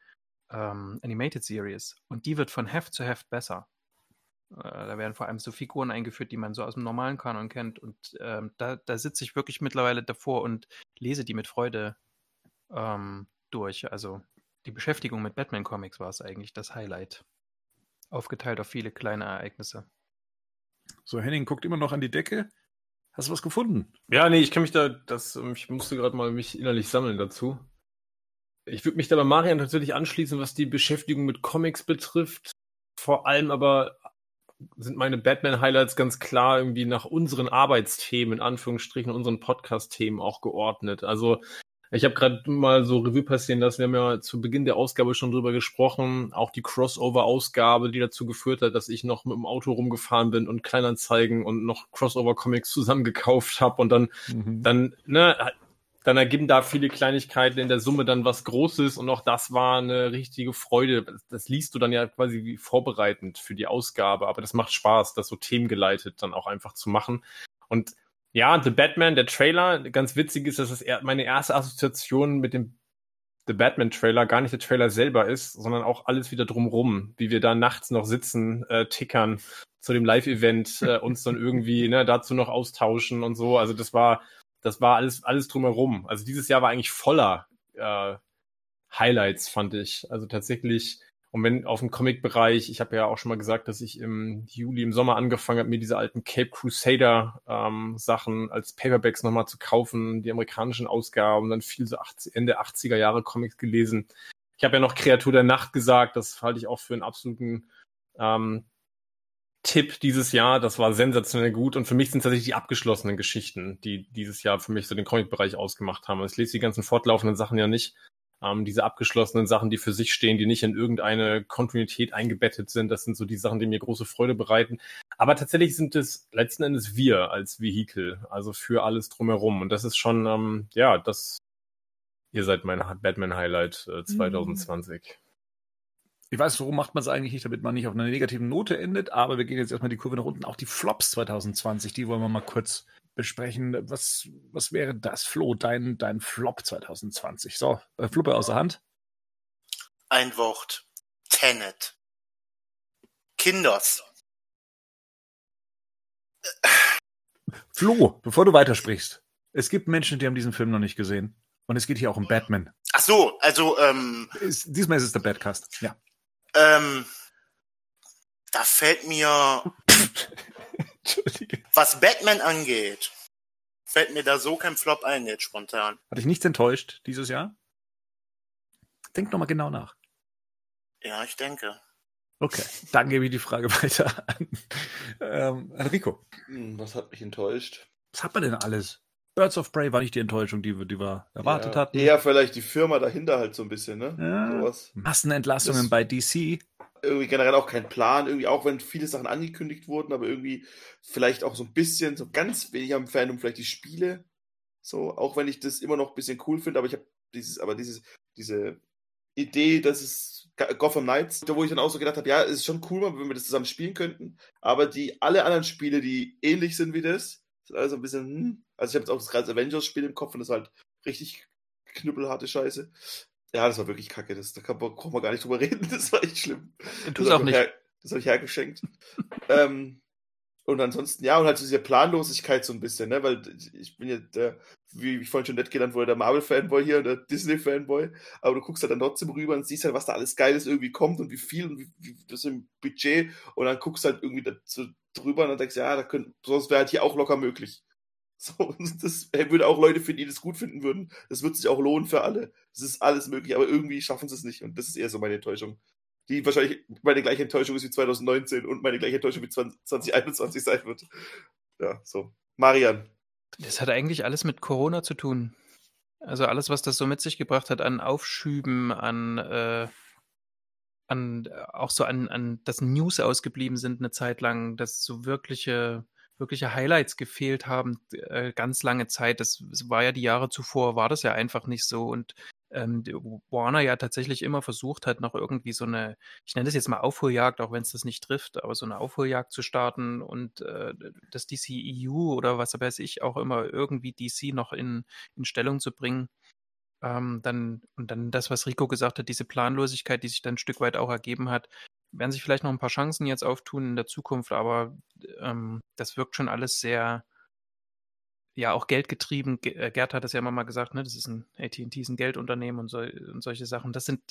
ähm, 0.51 0.99
Animated 1.03 1.43
Series. 1.43 1.95
Und 2.07 2.25
die 2.25 2.37
wird 2.37 2.49
von 2.49 2.65
Heft 2.65 2.93
zu 2.93 3.03
Heft 3.03 3.29
besser. 3.29 3.67
Äh, 4.51 4.63
da 4.63 4.97
werden 4.97 5.13
vor 5.13 5.27
allem 5.27 5.39
so 5.39 5.51
Figuren 5.51 5.91
eingeführt, 5.91 6.31
die 6.31 6.37
man 6.37 6.53
so 6.53 6.63
aus 6.63 6.73
dem 6.75 6.83
normalen 6.83 7.17
Kanon 7.17 7.49
kennt. 7.49 7.79
Und 7.79 7.97
ähm, 8.19 8.51
da, 8.57 8.77
da 8.77 8.97
sitze 8.97 9.23
ich 9.23 9.35
wirklich 9.35 9.61
mittlerweile 9.61 10.01
davor 10.01 10.41
und 10.41 10.67
lese 10.97 11.25
die 11.25 11.33
mit 11.33 11.47
Freude 11.47 11.97
ähm, 12.71 13.27
durch. 13.51 13.91
Also 13.91 14.21
die 14.65 14.71
Beschäftigung 14.71 15.21
mit 15.21 15.35
Batman-Comics 15.35 15.99
war 15.99 16.09
es 16.09 16.21
eigentlich 16.21 16.53
das 16.53 16.73
Highlight. 16.73 17.25
Aufgeteilt 18.09 18.59
auf 18.59 18.67
viele 18.67 18.91
kleine 18.91 19.25
Ereignisse. 19.25 19.89
So, 21.05 21.19
Henning 21.19 21.45
guckt 21.45 21.65
immer 21.65 21.77
noch 21.77 21.91
an 21.91 22.01
die 22.01 22.11
Decke. 22.11 22.49
Hast 23.13 23.27
du 23.27 23.31
was 23.33 23.41
gefunden? 23.41 23.91
Ja, 24.07 24.29
nee, 24.29 24.39
ich 24.39 24.51
kann 24.51 24.61
mich 24.61 24.71
da, 24.71 24.89
das, 24.89 25.35
ähm, 25.35 25.53
ich 25.53 25.69
musste 25.69 25.95
gerade 25.95 26.15
mal 26.15 26.31
mich 26.31 26.57
innerlich 26.57 26.87
sammeln 26.87 27.17
dazu. 27.17 27.59
Ich 28.65 28.85
würde 28.85 28.97
mich 28.97 29.07
da 29.07 29.15
bei 29.15 29.23
Marian 29.23 29.57
tatsächlich 29.57 29.93
anschließen, 29.93 30.39
was 30.39 30.53
die 30.53 30.65
Beschäftigung 30.65 31.25
mit 31.25 31.41
Comics 31.41 31.83
betrifft. 31.83 32.51
Vor 32.99 33.27
allem 33.27 33.51
aber 33.51 33.97
sind 34.77 34.97
meine 34.97 35.17
Batman-Highlights 35.17 35.95
ganz 35.95 36.19
klar 36.19 36.59
irgendwie 36.59 36.85
nach 36.85 37.05
unseren 37.05 37.47
Arbeitsthemen, 37.47 38.35
in 38.35 38.41
Anführungsstrichen, 38.41 39.11
unseren 39.11 39.39
Podcast-Themen 39.39 40.19
auch 40.19 40.41
geordnet. 40.41 41.03
Also 41.03 41.41
ich 41.91 42.05
habe 42.05 42.13
gerade 42.13 42.49
mal 42.51 42.83
so 42.83 42.99
Revue 42.99 43.23
passieren 43.23 43.59
lassen. 43.59 43.79
Wir 43.79 43.85
haben 43.85 44.15
ja 44.15 44.21
zu 44.21 44.41
Beginn 44.41 44.65
der 44.65 44.75
Ausgabe 44.75 45.15
schon 45.15 45.31
drüber 45.31 45.51
gesprochen. 45.51 46.33
Auch 46.33 46.51
die 46.51 46.61
Crossover-Ausgabe, 46.61 47.89
die 47.89 47.99
dazu 47.99 48.27
geführt 48.27 48.61
hat, 48.61 48.75
dass 48.75 48.89
ich 48.89 49.03
noch 49.03 49.25
mit 49.25 49.35
dem 49.35 49.47
Auto 49.47 49.71
rumgefahren 49.71 50.29
bin 50.29 50.47
und 50.47 50.61
Kleinanzeigen 50.61 51.43
und 51.43 51.65
noch 51.65 51.89
Crossover-Comics 51.91 52.69
zusammengekauft 52.69 53.59
habe 53.59 53.81
und 53.81 53.89
dann, 53.89 54.09
mhm. 54.27 54.61
dann, 54.61 54.95
ne, 55.07 55.35
dann 56.03 56.17
ergeben 56.17 56.47
da 56.47 56.61
viele 56.61 56.89
Kleinigkeiten 56.89 57.57
in 57.57 57.67
der 57.67 57.79
Summe 57.79 58.05
dann 58.05 58.23
was 58.23 58.43
Großes 58.43 58.97
und 58.97 59.09
auch 59.09 59.21
das 59.21 59.51
war 59.51 59.79
eine 59.79 60.11
richtige 60.11 60.53
Freude. 60.53 61.03
Das, 61.03 61.27
das 61.27 61.49
liest 61.49 61.73
du 61.73 61.79
dann 61.79 61.91
ja 61.91 62.05
quasi 62.05 62.43
wie 62.43 62.57
vorbereitend 62.57 63.39
für 63.39 63.55
die 63.55 63.65
Ausgabe, 63.65 64.27
aber 64.27 64.41
das 64.41 64.53
macht 64.53 64.71
Spaß, 64.71 65.15
das 65.15 65.27
so 65.27 65.35
themengeleitet 65.35 66.21
dann 66.21 66.35
auch 66.35 66.45
einfach 66.45 66.73
zu 66.73 66.89
machen. 66.89 67.23
Und 67.67 67.93
ja, 68.31 68.61
The 68.61 68.69
Batman, 68.69 69.15
der 69.15 69.25
Trailer, 69.25 69.79
ganz 69.89 70.15
witzig 70.15 70.47
ist, 70.47 70.59
dass 70.59 70.71
es 70.71 70.85
meine 71.01 71.23
erste 71.23 71.55
Assoziation 71.55 72.39
mit 72.39 72.53
dem 72.53 72.79
The 73.47 73.53
Batman 73.53 73.89
Trailer 73.89 74.27
gar 74.27 74.41
nicht 74.41 74.51
der 74.51 74.59
Trailer 74.59 74.91
selber 74.91 75.27
ist, 75.27 75.53
sondern 75.53 75.81
auch 75.81 76.05
alles 76.05 76.31
wieder 76.31 76.45
drumrum, 76.45 77.15
wie 77.17 77.31
wir 77.31 77.39
da 77.39 77.55
nachts 77.55 77.89
noch 77.89 78.05
sitzen, 78.05 78.63
äh, 78.69 78.85
tickern 78.85 79.41
zu 79.79 79.93
dem 79.93 80.05
Live-Event, 80.05 80.81
äh, 80.83 80.99
uns 80.99 81.23
dann 81.23 81.35
irgendwie 81.35 81.87
ne, 81.87 82.05
dazu 82.05 82.35
noch 82.35 82.47
austauschen 82.47 83.23
und 83.23 83.33
so. 83.33 83.57
Also 83.57 83.73
das 83.73 83.91
war, 83.91 84.21
das 84.61 84.81
war 84.81 84.97
alles, 84.97 85.23
alles 85.23 85.47
drumherum. 85.47 86.05
Also 86.07 86.25
dieses 86.25 86.47
Jahr 86.47 86.61
war 86.61 86.69
eigentlich 86.69 86.91
voller 86.91 87.47
äh, 87.73 88.17
Highlights, 88.93 89.49
fand 89.49 89.73
ich. 89.73 90.05
Also 90.11 90.27
tatsächlich 90.27 90.99
und 91.31 91.43
wenn 91.43 91.65
auf 91.65 91.79
dem 91.79 91.91
Comic-Bereich, 91.91 92.69
ich 92.71 92.81
habe 92.81 92.95
ja 92.95 93.05
auch 93.05 93.19
schon 93.19 93.29
mal 93.29 93.37
gesagt, 93.37 93.67
dass 93.67 93.81
ich 93.81 93.99
im 93.99 94.45
Juli, 94.47 94.81
im 94.81 94.93
Sommer 94.93 95.15
angefangen 95.15 95.59
habe, 95.59 95.69
mir 95.69 95.77
diese 95.77 95.97
alten 95.97 96.23
Cape 96.23 96.49
Crusader 96.49 97.41
ähm, 97.47 97.95
Sachen 97.97 98.51
als 98.51 98.73
Paperbacks 98.73 99.21
nochmal 99.21 99.45
zu 99.45 99.59
kaufen, 99.59 100.23
die 100.23 100.31
amerikanischen 100.31 100.87
Ausgaben, 100.87 101.51
dann 101.51 101.61
viel 101.61 101.85
so 101.85 101.97
80, 101.97 102.35
Ende 102.35 102.59
80er 102.59 102.95
Jahre 102.95 103.21
Comics 103.21 103.57
gelesen. 103.57 104.07
Ich 104.57 104.63
habe 104.63 104.77
ja 104.77 104.79
noch 104.79 104.95
Kreatur 104.95 105.31
der 105.31 105.43
Nacht 105.43 105.71
gesagt, 105.71 106.15
das 106.15 106.41
halte 106.41 106.57
ich 106.57 106.67
auch 106.67 106.79
für 106.79 106.95
einen 106.95 107.03
absoluten 107.03 107.69
ähm, 108.17 108.65
Tipp 109.61 109.99
dieses 109.99 110.31
Jahr. 110.31 110.59
Das 110.59 110.79
war 110.79 110.93
sensationell 110.93 111.51
gut 111.51 111.75
und 111.75 111.85
für 111.85 111.93
mich 111.93 112.09
sind 112.09 112.21
tatsächlich 112.21 112.45
die 112.45 112.55
abgeschlossenen 112.55 113.17
Geschichten, 113.17 113.79
die 113.81 114.09
dieses 114.11 114.41
Jahr 114.41 114.59
für 114.59 114.71
mich 114.71 114.87
so 114.87 114.95
den 114.95 115.05
Comic-Bereich 115.05 115.55
ausgemacht 115.55 116.07
haben. 116.07 116.25
Ich 116.25 116.37
lese 116.37 116.53
die 116.53 116.59
ganzen 116.59 116.81
fortlaufenden 116.81 117.35
Sachen 117.35 117.59
ja 117.59 117.67
nicht, 117.67 117.95
ähm, 118.41 118.65
diese 118.65 118.83
abgeschlossenen 118.83 119.47
Sachen, 119.47 119.69
die 119.69 119.77
für 119.77 119.93
sich 119.93 120.13
stehen, 120.13 120.37
die 120.37 120.45
nicht 120.45 120.63
in 120.63 120.75
irgendeine 120.75 121.43
Kontinuität 121.43 122.13
eingebettet 122.13 122.69
sind, 122.69 122.89
das 122.89 123.03
sind 123.03 123.15
so 123.15 123.25
die 123.25 123.37
Sachen, 123.37 123.59
die 123.59 123.67
mir 123.67 123.79
große 123.79 124.05
Freude 124.05 124.35
bereiten. 124.35 124.79
Aber 125.17 125.35
tatsächlich 125.35 125.75
sind 125.75 125.95
es 125.95 126.27
letzten 126.31 126.63
Endes 126.63 126.95
wir 126.95 127.31
als 127.31 127.59
Vehikel, 127.59 128.25
also 128.29 128.53
für 128.53 128.83
alles 128.83 129.09
drumherum. 129.09 129.61
Und 129.61 129.69
das 129.69 129.83
ist 129.83 129.97
schon, 129.97 130.25
ähm, 130.25 130.67
ja, 130.73 130.97
das, 130.97 131.39
ihr 132.31 132.43
seid 132.43 132.63
mein 132.65 132.81
Batman-Highlight 133.01 133.89
äh, 133.93 134.03
2020. 134.03 135.01
Mhm. 135.03 135.29
Ich 136.31 136.37
weiß, 136.37 136.59
warum 136.59 136.75
macht 136.75 136.93
man 136.93 137.01
es 137.01 137.07
eigentlich 137.07 137.33
nicht, 137.33 137.45
damit 137.45 137.63
man 137.63 137.73
nicht 137.73 137.87
auf 137.87 137.95
einer 137.95 138.03
negativen 138.03 138.49
Note 138.49 138.77
endet, 138.77 139.11
aber 139.11 139.39
wir 139.39 139.45
gehen 139.45 139.57
jetzt 139.57 139.71
erstmal 139.71 139.89
die 139.89 139.97
Kurve 139.97 140.15
nach 140.15 140.25
unten. 140.25 140.45
Auch 140.45 140.55
die 140.55 140.67
Flops 140.67 141.09
2020, 141.11 141.91
die 141.93 142.07
wollen 142.07 142.21
wir 142.21 142.29
mal 142.29 142.41
kurz 142.41 142.85
besprechen. 143.19 143.89
Was, 143.89 144.29
was 144.53 144.71
wäre 144.71 144.95
das, 144.95 145.23
Flo, 145.23 145.53
dein, 145.53 145.97
dein 145.97 146.21
Flop 146.21 146.65
2020? 146.65 147.57
So, 147.57 147.81
äh, 147.97 148.07
Fluppe 148.07 148.33
außer 148.33 148.55
Hand. 148.55 148.81
Ein 150.07 150.37
Wort. 150.37 150.87
Tenet. 151.29 151.97
Kinders. 153.37 154.01
Flo, 157.75 158.21
bevor 158.23 158.45
du 158.45 158.53
weitersprichst. 158.53 159.21
Es 159.51 159.69
gibt 159.69 159.89
Menschen, 159.89 160.17
die 160.17 160.25
haben 160.25 160.35
diesen 160.35 160.53
Film 160.53 160.71
noch 160.71 160.79
nicht 160.79 160.95
gesehen. 160.95 161.35
Und 161.67 161.75
es 161.75 161.87
geht 161.87 161.97
hier 161.97 162.09
auch 162.09 162.15
um 162.15 162.27
Batman. 162.29 162.73
Ach 162.93 163.01
so, 163.01 163.37
also 163.39 163.77
ähm, 163.79 164.29
ist, 164.39 164.63
diesmal 164.67 164.97
ist 164.97 165.03
es 165.03 165.11
der 165.11 165.19
Batcast, 165.19 165.81
ja. 165.81 165.93
Ähm, 166.55 167.05
da 168.53 168.63
fällt 168.63 169.05
mir 169.05 169.73
Entschuldige. 171.03 171.58
Was 171.79 171.97
Batman 172.01 172.41
angeht, 172.41 173.09
fällt 173.85 174.13
mir 174.13 174.21
da 174.21 174.37
so 174.37 174.57
kein 174.57 174.75
Flop 174.75 175.05
ein 175.05 175.25
jetzt 175.25 175.43
spontan. 175.43 175.97
Hat 176.11 176.17
dich 176.17 176.25
nichts 176.25 176.43
enttäuscht 176.43 177.01
dieses 177.05 177.29
Jahr? 177.29 177.55
Denk 179.15 179.31
nochmal 179.31 179.47
genau 179.47 179.69
nach. 179.69 179.95
Ja, 181.01 181.23
ich 181.23 181.37
denke. 181.37 181.79
Okay, 182.39 182.65
dann 182.91 183.07
gebe 183.07 183.23
ich 183.23 183.31
die 183.31 183.39
Frage 183.39 183.71
weiter 183.81 184.25
an 184.27 184.49
ähm, 185.21 185.71
Enrico. 185.71 186.27
Hm, 186.47 186.77
was 186.77 186.95
hat 186.95 187.11
mich 187.11 187.21
enttäuscht? 187.21 187.89
Was 188.11 188.25
hat 188.25 188.33
man 188.33 188.43
denn 188.43 188.55
alles? 188.55 189.01
Birds 189.39 189.57
of 189.57 189.71
Prey 189.71 189.93
war 189.93 190.01
nicht 190.01 190.15
die 190.15 190.19
Enttäuschung, 190.19 190.61
die 190.61 190.77
wir, 190.77 190.85
die 190.85 190.99
wir 190.99 191.25
erwartet 191.33 191.75
ja. 191.75 191.81
hatten. 191.81 191.97
Ja, 191.97 192.17
vielleicht 192.17 192.55
die 192.55 192.61
Firma 192.61 192.99
dahinter 192.99 193.39
halt 193.39 193.55
so 193.55 193.63
ein 193.63 193.69
bisschen, 193.69 193.99
ne? 193.99 194.15
Ja. 194.19 194.73
Massenentlassungen 194.95 195.83
das 195.83 195.89
bei 195.89 196.03
DC 196.03 196.59
irgendwie 197.01 197.27
generell 197.27 197.55
auch 197.55 197.65
kein 197.65 197.87
Plan, 197.87 198.27
irgendwie 198.27 198.47
auch 198.47 198.65
wenn 198.65 198.81
viele 198.81 199.07
Sachen 199.07 199.27
angekündigt 199.27 199.87
wurden, 199.87 200.11
aber 200.11 200.27
irgendwie 200.27 200.65
vielleicht 201.01 201.45
auch 201.45 201.55
so 201.55 201.63
ein 201.63 201.73
bisschen, 201.73 202.17
so 202.17 202.29
ganz 202.29 202.73
wenig 202.73 202.93
am 202.93 203.07
Fandom, 203.07 203.39
vielleicht 203.39 203.59
die 203.59 203.63
Spiele. 203.63 204.25
So, 204.81 205.15
auch 205.15 205.37
wenn 205.37 205.47
ich 205.47 205.61
das 205.61 205.79
immer 205.79 205.95
noch 205.95 206.09
ein 206.09 206.15
bisschen 206.15 206.41
cool 206.47 206.59
finde, 206.59 206.79
aber 206.79 206.87
ich 206.87 206.93
habe 206.93 207.05
dieses, 207.33 207.59
aber 207.59 207.75
dieses, 207.75 208.01
diese 208.35 208.81
Idee, 209.35 209.79
dass 209.79 210.01
es 210.01 210.49
Gotham 210.77 211.03
Knights, 211.03 211.39
da 211.41 211.55
wo 211.55 211.63
ich 211.63 211.69
dann 211.69 211.79
auch 211.79 211.89
so 211.89 211.99
gedacht 211.99 212.17
habe, 212.17 212.27
ja, 212.27 212.43
es 212.43 212.51
ist 212.51 212.65
schon 212.65 212.85
cool, 212.89 213.01
wenn 213.03 213.27
wir 213.27 213.35
das 213.35 213.45
zusammen 213.45 213.65
spielen 213.65 213.93
könnten, 213.93 214.37
aber 214.59 214.85
die 214.85 215.21
alle 215.21 215.45
anderen 215.45 215.63
Spiele, 215.63 216.01
die 216.01 216.37
ähnlich 216.41 216.75
sind 216.75 216.93
wie 216.93 217.01
das, 217.01 217.43
sind 217.63 217.77
also 217.77 217.95
ein 217.95 218.01
bisschen, 218.01 218.25
hm. 218.25 218.65
Also 218.79 218.91
ich 218.91 218.95
habe 218.95 219.03
jetzt 219.03 219.09
auch 219.09 219.17
das 219.17 219.29
ganze 219.29 219.51
Avengers-Spiel 219.51 220.03
im 220.03 220.15
Kopf 220.15 220.33
und 220.33 220.39
das 220.39 220.49
ist 220.49 220.53
halt 220.53 220.71
richtig 221.05 221.47
knüppelharte 221.85 222.47
Scheiße. 222.47 222.91
Ja, 223.53 223.67
das 223.67 223.77
war 223.77 223.87
wirklich 223.87 224.09
kacke. 224.09 224.35
Das, 224.35 224.53
da 224.53 224.61
kann, 224.61 224.77
braucht 224.77 225.11
man 225.11 225.21
gar 225.21 225.31
nicht 225.31 225.43
drüber 225.43 225.59
reden. 225.59 225.87
Das 225.91 226.11
war 226.11 226.23
echt 226.23 226.37
schlimm. 226.37 226.73
Du 227.13 227.23
das 227.23 227.31
auch 227.31 227.43
nicht. 227.43 227.55
Her, 227.55 227.73
das 228.01 228.11
habe 228.11 228.19
ich 228.19 228.25
hergeschenkt. 228.25 228.81
ähm, 229.49 230.01
und 230.65 230.79
ansonsten, 230.81 231.25
ja, 231.25 231.39
und 231.39 231.47
halt 231.47 231.57
so 231.57 231.63
diese 231.63 231.79
Planlosigkeit 231.79 232.63
so 232.63 232.73
ein 232.73 232.79
bisschen, 232.79 233.09
ne? 233.09 233.23
Weil 233.23 233.41
ich 233.73 233.97
bin 233.97 234.07
ja 234.07 234.17
der, 234.17 234.59
wie 234.91 235.17
ich 235.17 235.29
vorhin 235.29 235.47
schon 235.47 235.55
nett 235.55 235.71
genannt 235.71 235.95
wurde, 235.95 236.07
der 236.07 236.15
Marvel-Fanboy 236.15 236.85
hier, 236.85 237.01
der 237.01 237.15
Disney-Fanboy. 237.15 238.11
Aber 238.41 238.55
du 238.55 238.61
guckst 238.61 238.83
halt 238.83 238.91
dann 238.91 238.99
trotzdem 238.99 239.31
rüber 239.31 239.55
und 239.55 239.65
siehst 239.65 239.83
halt, 239.83 239.95
was 239.95 240.05
da 240.05 240.13
alles 240.13 240.35
Geiles 240.35 240.67
irgendwie 240.67 240.91
kommt 240.91 241.19
und 241.19 241.31
wie 241.31 241.37
viel 241.37 241.65
und 241.65 241.79
wie, 241.79 241.91
wie 241.97 242.15
das 242.27 242.45
im 242.45 242.69
Budget. 242.81 243.31
Und 243.55 243.65
dann 243.65 243.79
guckst 243.79 244.05
halt 244.05 244.21
irgendwie 244.21 244.43
dazu, 244.43 244.85
drüber 245.15 245.43
und 245.43 245.49
dann 245.49 245.57
denkst, 245.57 245.75
ja, 245.75 245.95
da 245.95 246.03
können, 246.03 246.35
sonst 246.45 246.69
wäre 246.69 246.79
halt 246.79 246.91
hier 246.91 247.01
auch 247.01 247.15
locker 247.15 247.35
möglich. 247.35 247.83
So, 248.41 248.73
das 249.01 249.29
würde 249.33 249.67
auch 249.67 249.77
Leute 249.77 249.99
finden, 249.99 250.19
die 250.19 250.25
das 250.25 250.39
gut 250.41 250.55
finden 250.55 250.81
würden. 250.81 251.11
Das 251.27 251.43
wird 251.43 251.57
sich 251.57 251.67
auch 251.67 251.79
lohnen 251.79 252.07
für 252.07 252.21
alle. 252.21 252.53
Das 252.73 252.81
ist 252.81 253.01
alles 253.01 253.27
möglich, 253.27 253.53
aber 253.53 253.67
irgendwie 253.67 254.01
schaffen 254.01 254.29
sie 254.29 254.35
es 254.35 254.45
nicht. 254.45 254.63
Und 254.63 254.77
das 254.77 254.87
ist 254.87 254.95
eher 254.95 255.09
so 255.09 255.19
meine 255.19 255.35
Enttäuschung. 255.35 255.77
Die 256.29 256.45
wahrscheinlich 256.45 256.85
meine 257.01 257.21
gleiche 257.21 257.43
Enttäuschung 257.43 257.75
ist 257.75 257.83
wie 257.83 257.89
2019 257.89 258.65
und 258.65 258.81
meine 258.81 258.97
gleiche 258.97 259.15
Enttäuschung 259.15 259.43
wie 259.43 259.49
2021 259.49 260.63
sein 260.63 260.85
wird. 260.85 261.05
Ja, 261.79 261.99
so. 262.03 262.33
Marian. 262.55 263.09
Das 263.57 263.81
hat 263.81 263.89
eigentlich 263.89 264.23
alles 264.23 264.45
mit 264.45 264.61
Corona 264.61 265.03
zu 265.03 265.15
tun. 265.15 265.53
Also 266.19 266.45
alles, 266.45 266.69
was 266.69 266.81
das 266.81 266.97
so 266.97 267.07
mit 267.07 267.19
sich 267.19 267.37
gebracht 267.37 267.69
hat 267.69 267.81
an 267.81 267.99
Aufschüben, 267.99 268.91
an, 268.91 269.37
äh, 269.37 269.87
an 271.07 271.49
auch 271.73 271.89
so 271.89 272.05
an, 272.05 272.29
an, 272.29 272.61
dass 272.63 272.81
News 272.81 273.19
ausgeblieben 273.19 273.75
sind 273.75 273.99
eine 273.99 274.11
Zeit 274.11 274.39
lang, 274.39 274.77
dass 274.77 275.03
so 275.03 275.25
wirkliche 275.25 276.05
wirkliche 276.39 276.73
Highlights 276.73 277.17
gefehlt 277.17 277.67
haben, 277.67 277.99
äh, 278.13 278.53
ganz 278.53 278.83
lange 278.83 279.07
Zeit. 279.07 279.39
Das 279.39 279.63
war 279.89 280.03
ja 280.03 280.11
die 280.11 280.21
Jahre 280.21 280.49
zuvor, 280.49 280.95
war 280.95 281.09
das 281.09 281.23
ja 281.23 281.33
einfach 281.33 281.67
nicht 281.67 281.85
so. 281.85 282.07
Und 282.07 282.35
ähm, 282.71 283.03
Warner 283.49 283.81
ja 283.81 283.95
tatsächlich 283.95 284.41
immer 284.43 284.61
versucht 284.61 285.07
hat, 285.07 285.21
noch 285.21 285.35
irgendwie 285.35 285.73
so 285.73 285.85
eine, 285.85 286.17
ich 286.45 286.55
nenne 286.55 286.65
das 286.65 286.75
jetzt 286.75 286.87
mal 286.87 286.99
Aufholjagd, 286.99 287.61
auch 287.61 287.71
wenn 287.71 287.81
es 287.81 287.91
das 287.91 288.05
nicht 288.05 288.23
trifft, 288.23 288.63
aber 288.63 288.75
so 288.75 288.85
eine 288.85 288.99
Aufholjagd 288.99 289.51
zu 289.51 289.61
starten 289.61 290.21
und 290.21 290.61
äh, 290.61 290.93
das 291.31 291.47
DCEU 291.47 292.33
oder 292.35 292.57
was 292.57 292.79
weiß 292.79 292.99
ich 292.99 293.21
auch 293.21 293.37
immer 293.37 293.65
irgendwie 293.73 294.13
DC 294.13 294.53
noch 294.53 294.73
in, 294.73 295.03
in 295.35 295.45
Stellung 295.45 295.79
zu 295.79 295.91
bringen. 295.91 296.29
Ähm, 297.01 297.41
dann, 297.43 297.81
und 297.95 298.11
dann 298.11 298.31
das, 298.31 298.49
was 298.49 298.67
Rico 298.67 298.87
gesagt 298.87 299.19
hat, 299.19 299.29
diese 299.29 299.45
Planlosigkeit, 299.45 300.23
die 300.23 300.27
sich 300.27 300.41
dann 300.41 300.55
ein 300.55 300.57
Stück 300.57 300.81
weit 300.81 300.97
auch 300.97 301.09
ergeben 301.09 301.49
hat, 301.49 301.69
werden 302.11 302.31
sich 302.31 302.41
vielleicht 302.41 302.63
noch 302.63 302.71
ein 302.71 302.79
paar 302.79 302.89
Chancen 302.89 303.27
jetzt 303.27 303.43
auftun 303.43 303.89
in 303.89 303.95
der 303.95 304.07
Zukunft, 304.07 304.51
aber 304.51 304.97
ähm, 305.39 305.81
das 305.95 306.17
wirkt 306.17 306.35
schon 306.35 306.49
alles 306.49 306.79
sehr, 306.79 307.25
ja, 308.55 308.73
auch 308.73 308.87
geldgetrieben. 308.87 309.59
Äh, 309.63 309.91
Gerd 309.91 310.13
hat 310.13 310.23
das 310.23 310.33
ja 310.33 310.39
immer 310.39 310.51
mal 310.51 310.63
gesagt, 310.63 310.93
ne? 310.93 311.03
Das 311.03 311.15
ist 311.15 311.27
ein 311.27 311.45
AT&T 311.57 311.99
ist 311.99 312.09
ein 312.09 312.17
Geldunternehmen 312.17 312.79
und, 312.79 312.89
so, 312.89 312.99
und 312.99 313.43
solche 313.43 313.65
Sachen. 313.65 313.93
Das 313.93 314.05
sind, 314.05 314.21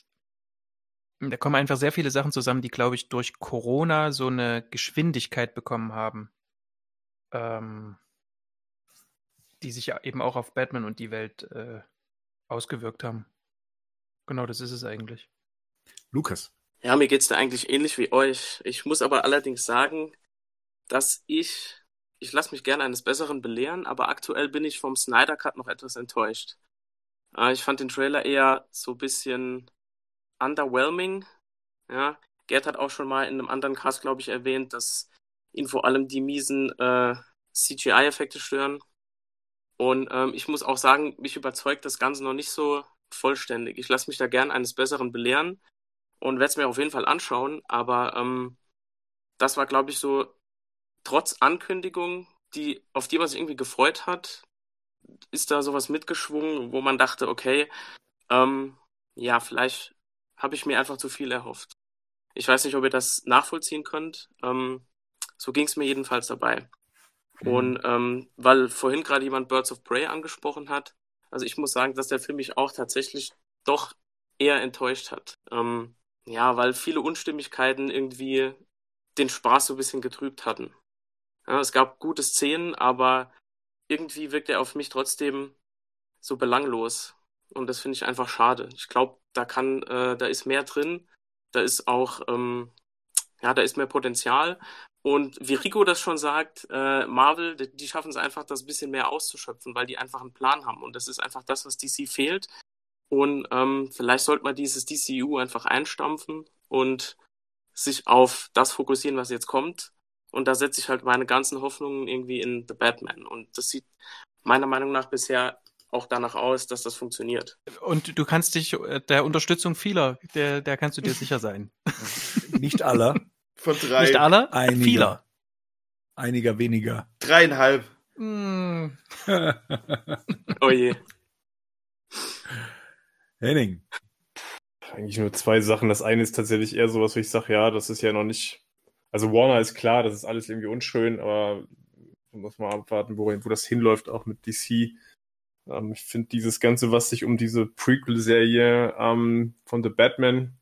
da 1.20 1.36
kommen 1.36 1.56
einfach 1.56 1.76
sehr 1.76 1.92
viele 1.92 2.10
Sachen 2.10 2.32
zusammen, 2.32 2.62
die, 2.62 2.68
glaube 2.68 2.94
ich, 2.94 3.09
durch 3.09 3.38
Corona 3.38 4.12
so 4.12 4.26
eine 4.26 4.66
Geschwindigkeit 4.70 5.55
bekommen 5.55 5.92
haben, 5.92 6.30
ähm, 7.32 7.96
die 9.62 9.72
sich 9.72 9.92
eben 10.02 10.22
auch 10.22 10.36
auf 10.36 10.55
Batman 10.55 10.84
und 10.84 10.98
die 10.98 11.10
Welt 11.10 11.44
äh, 11.52 11.80
ausgewirkt 12.48 13.05
haben. 13.05 13.26
Genau, 14.26 14.46
das 14.46 14.60
ist 14.60 14.72
es 14.72 14.84
eigentlich. 14.84 15.28
Lukas. 16.10 16.57
Ja, 16.82 16.94
mir 16.96 17.09
geht's 17.09 17.28
da 17.28 17.36
eigentlich 17.36 17.70
ähnlich 17.70 17.98
wie 17.98 18.12
euch. 18.12 18.60
Ich 18.64 18.84
muss 18.84 19.02
aber 19.02 19.24
allerdings 19.24 19.64
sagen, 19.64 20.12
dass 20.88 21.24
ich, 21.26 21.76
ich 22.20 22.32
lasse 22.32 22.52
mich 22.52 22.62
gerne 22.64 22.84
eines 22.84 23.02
Besseren 23.02 23.42
belehren, 23.42 23.84
aber 23.86 24.09
aktuell 24.09 24.48
bin 24.48 24.64
ich 24.64 24.78
vom 24.78 24.94
Snyder 24.96 25.36
Cut 25.36 25.56
noch 25.56 25.68
etwas 25.68 25.96
enttäuscht. 25.96 26.56
Ich 27.52 27.62
fand 27.62 27.80
den 27.80 27.88
Trailer 27.88 28.24
eher 28.24 28.66
so 28.70 28.92
ein 28.92 28.98
bisschen 28.98 29.70
underwhelming. 30.38 31.26
Ja, 31.90 32.18
Gerd 32.46 32.66
hat 32.66 32.76
auch 32.76 32.90
schon 32.90 33.09
mal 33.09 33.24
in 33.24 33.34
einem 33.34 33.48
anderen 33.48 33.74
Cast, 33.74 34.00
glaube 34.02 34.20
ich, 34.20 34.28
erwähnt, 34.28 34.72
dass 34.72 35.10
ihn 35.52 35.68
vor 35.68 35.84
allem 35.84 36.09
die 36.09 36.20
miesen 36.20 36.70
äh, 36.78 37.16
CGI-Effekte 37.52 38.38
stören. 38.38 38.80
Und 39.76 40.09
ähm, 40.10 40.32
ich 40.34 40.48
muss 40.48 40.62
auch 40.62 40.78
sagen, 40.78 41.16
mich 41.18 41.36
überzeugt 41.36 41.84
das 41.84 41.98
Ganze 41.98 42.24
noch 42.24 42.34
nicht 42.34 42.50
so 42.50 42.84
vollständig. 43.12 43.78
Ich 43.78 43.88
lasse 43.88 44.10
mich 44.10 44.18
da 44.18 44.26
gern 44.26 44.50
eines 44.50 44.74
Besseren 44.74 45.12
belehren 45.12 45.60
und 46.20 46.38
werde 46.38 46.50
es 46.50 46.56
mir 46.56 46.68
auf 46.68 46.78
jeden 46.78 46.90
Fall 46.90 47.06
anschauen. 47.06 47.62
Aber 47.68 48.16
ähm, 48.16 48.56
das 49.38 49.56
war, 49.56 49.66
glaube 49.66 49.90
ich, 49.90 49.98
so 49.98 50.26
trotz 51.04 51.36
Ankündigung 51.40 52.26
die, 52.54 52.82
auf 52.92 53.08
die 53.08 53.18
man 53.18 53.28
sich 53.28 53.38
irgendwie 53.38 53.56
gefreut 53.56 54.06
hat, 54.06 54.42
ist 55.30 55.50
da 55.50 55.62
sowas 55.62 55.88
mitgeschwungen, 55.88 56.72
wo 56.72 56.80
man 56.80 56.98
dachte, 56.98 57.28
okay, 57.28 57.70
ähm, 58.30 58.76
ja, 59.14 59.40
vielleicht 59.40 59.94
habe 60.36 60.54
ich 60.54 60.66
mir 60.66 60.78
einfach 60.78 60.96
zu 60.96 61.08
viel 61.08 61.32
erhofft. 61.32 61.72
Ich 62.34 62.46
weiß 62.46 62.64
nicht, 62.64 62.74
ob 62.74 62.84
ihr 62.84 62.90
das 62.90 63.22
nachvollziehen 63.24 63.84
könnt. 63.84 64.28
Ähm, 64.42 64.86
so 65.36 65.52
ging 65.52 65.66
es 65.66 65.76
mir 65.76 65.86
jedenfalls 65.86 66.28
dabei. 66.28 66.68
Mhm. 67.40 67.48
Und 67.48 67.80
ähm, 67.84 68.30
weil 68.36 68.68
vorhin 68.68 69.02
gerade 69.02 69.24
jemand 69.24 69.48
Birds 69.48 69.72
of 69.72 69.82
Prey 69.82 70.06
angesprochen 70.06 70.68
hat, 70.68 70.94
also 71.30 71.44
ich 71.44 71.56
muss 71.58 71.72
sagen, 71.72 71.94
dass 71.94 72.08
der 72.08 72.20
Film 72.20 72.36
mich 72.36 72.56
auch 72.56 72.72
tatsächlich 72.72 73.32
doch 73.64 73.92
eher 74.38 74.62
enttäuscht 74.62 75.10
hat. 75.10 75.38
Ähm, 75.50 75.94
ja, 76.28 76.56
weil 76.56 76.74
viele 76.74 77.00
Unstimmigkeiten 77.00 77.90
irgendwie 77.90 78.55
den 79.16 79.28
Spaß 79.28 79.66
so 79.66 79.74
ein 79.74 79.76
bisschen 79.78 80.00
getrübt 80.02 80.44
hatten. 80.46 80.74
Ja, 81.46 81.59
es 81.60 81.72
gab 81.72 81.98
gute 81.98 82.22
Szenen, 82.22 82.74
aber 82.74 83.32
irgendwie 83.88 84.30
wirkt 84.30 84.50
er 84.50 84.60
auf 84.60 84.74
mich 84.74 84.90
trotzdem 84.90 85.55
so 86.20 86.36
belanglos. 86.36 87.14
Und 87.55 87.66
das 87.66 87.80
finde 87.80 87.96
ich 87.96 88.05
einfach 88.05 88.28
schade. 88.28 88.68
Ich 88.74 88.88
glaube, 88.88 89.18
da 89.32 89.46
kann, 89.46 89.82
äh, 89.84 90.16
da 90.16 90.26
ist 90.26 90.44
mehr 90.44 90.64
drin. 90.64 91.09
Da 91.52 91.62
ist 91.62 91.88
auch, 91.88 92.20
ähm, 92.28 92.70
ja, 93.40 93.55
da 93.55 93.62
ist 93.62 93.78
mehr 93.78 93.86
Potenzial. 93.86 94.60
Und 95.00 95.38
wie 95.40 95.55
Rico 95.55 95.84
das 95.84 96.00
schon 96.00 96.18
sagt, 96.18 96.66
äh, 96.70 97.06
Marvel, 97.06 97.56
die, 97.56 97.74
die 97.74 97.88
schaffen 97.88 98.10
es 98.10 98.16
einfach, 98.16 98.44
das 98.44 98.66
bisschen 98.66 98.90
mehr 98.90 99.10
auszuschöpfen, 99.10 99.74
weil 99.74 99.86
die 99.86 99.96
einfach 99.96 100.20
einen 100.20 100.34
Plan 100.34 100.66
haben. 100.66 100.82
Und 100.82 100.94
das 100.94 101.09
ist 101.09 101.20
einfach 101.20 101.44
das, 101.44 101.64
was 101.64 101.78
DC 101.78 102.06
fehlt. 102.06 102.48
Und 103.09 103.47
ähm, 103.51 103.90
vielleicht 103.93 104.24
sollte 104.24 104.44
man 104.44 104.55
dieses 104.55 104.85
DCU 104.85 105.39
einfach 105.39 105.64
einstampfen 105.64 106.44
und 106.68 107.16
sich 107.72 108.06
auf 108.06 108.51
das 108.52 108.72
fokussieren, 108.72 109.16
was 109.16 109.30
jetzt 109.30 109.47
kommt. 109.47 109.93
Und 110.30 110.47
da 110.47 110.55
setze 110.55 110.80
ich 110.80 110.89
halt 110.89 111.05
meine 111.05 111.24
ganzen 111.24 111.62
Hoffnungen 111.62 112.06
irgendwie 112.06 112.40
in 112.40 112.66
The 112.68 112.74
Batman. 112.74 113.26
Und 113.26 113.56
das 113.56 113.68
sieht 113.68 113.85
meiner 114.43 114.66
Meinung 114.66 114.93
nach 114.93 115.06
bisher 115.06 115.59
auch 115.90 116.06
danach 116.06 116.35
aus, 116.35 116.66
dass 116.66 116.82
das 116.82 116.94
funktioniert. 116.94 117.59
Und 117.80 118.18
du 118.18 118.24
kannst 118.26 118.55
dich 118.55 118.74
äh, 118.74 119.01
der 119.01 119.24
Unterstützung 119.24 119.74
vieler, 119.74 120.18
der, 120.35 120.60
der 120.60 120.76
kannst 120.76 120.98
du 120.98 121.02
dir 121.02 121.14
sicher 121.14 121.39
sein. 121.39 121.70
Nicht 122.51 122.82
aller. 122.82 123.14
Von 123.56 123.76
drei. 123.78 124.02
Nicht 124.02 124.16
aller? 124.16 124.52
Einiger. 124.52 124.85
Vieler. 124.85 125.24
Einiger 126.14 126.59
weniger. 126.59 127.09
Dreieinhalb. 127.20 127.85
Mm. 128.16 128.89
Oh 130.60 130.70
je. 130.70 130.97
Henning. 133.40 133.82
Eigentlich 134.93 135.19
nur 135.19 135.32
zwei 135.32 135.60
Sachen. 135.60 135.89
Das 135.89 136.02
eine 136.02 136.23
ist 136.23 136.35
tatsächlich 136.35 136.74
eher 136.74 136.89
sowas, 136.89 137.15
wo 137.15 137.20
ich 137.20 137.31
sage, 137.31 137.52
ja, 137.52 137.70
das 137.70 137.90
ist 137.90 138.02
ja 138.02 138.12
noch 138.12 138.24
nicht. 138.24 138.65
Also 139.12 139.32
Warner 139.32 139.60
ist 139.60 139.74
klar, 139.74 140.02
das 140.02 140.15
ist 140.15 140.24
alles 140.24 140.48
irgendwie 140.48 140.66
unschön, 140.66 141.20
aber 141.20 141.66
man 142.32 142.43
muss 142.43 142.59
mal 142.59 142.73
abwarten, 142.73 143.16
wo, 143.16 143.27
wo 143.27 143.48
das 143.48 143.65
hinläuft, 143.65 144.09
auch 144.09 144.27
mit 144.27 144.47
DC. 144.47 144.93
Ähm, 145.69 145.93
ich 145.93 146.02
finde 146.02 146.28
dieses 146.28 146.60
Ganze, 146.60 146.93
was 146.93 147.10
sich 147.10 147.24
um 147.24 147.36
diese 147.36 147.66
Prequel-Serie 147.66 148.94
ähm, 148.98 149.55
von 149.65 149.82
The 149.82 149.89
Batman, 149.90 150.59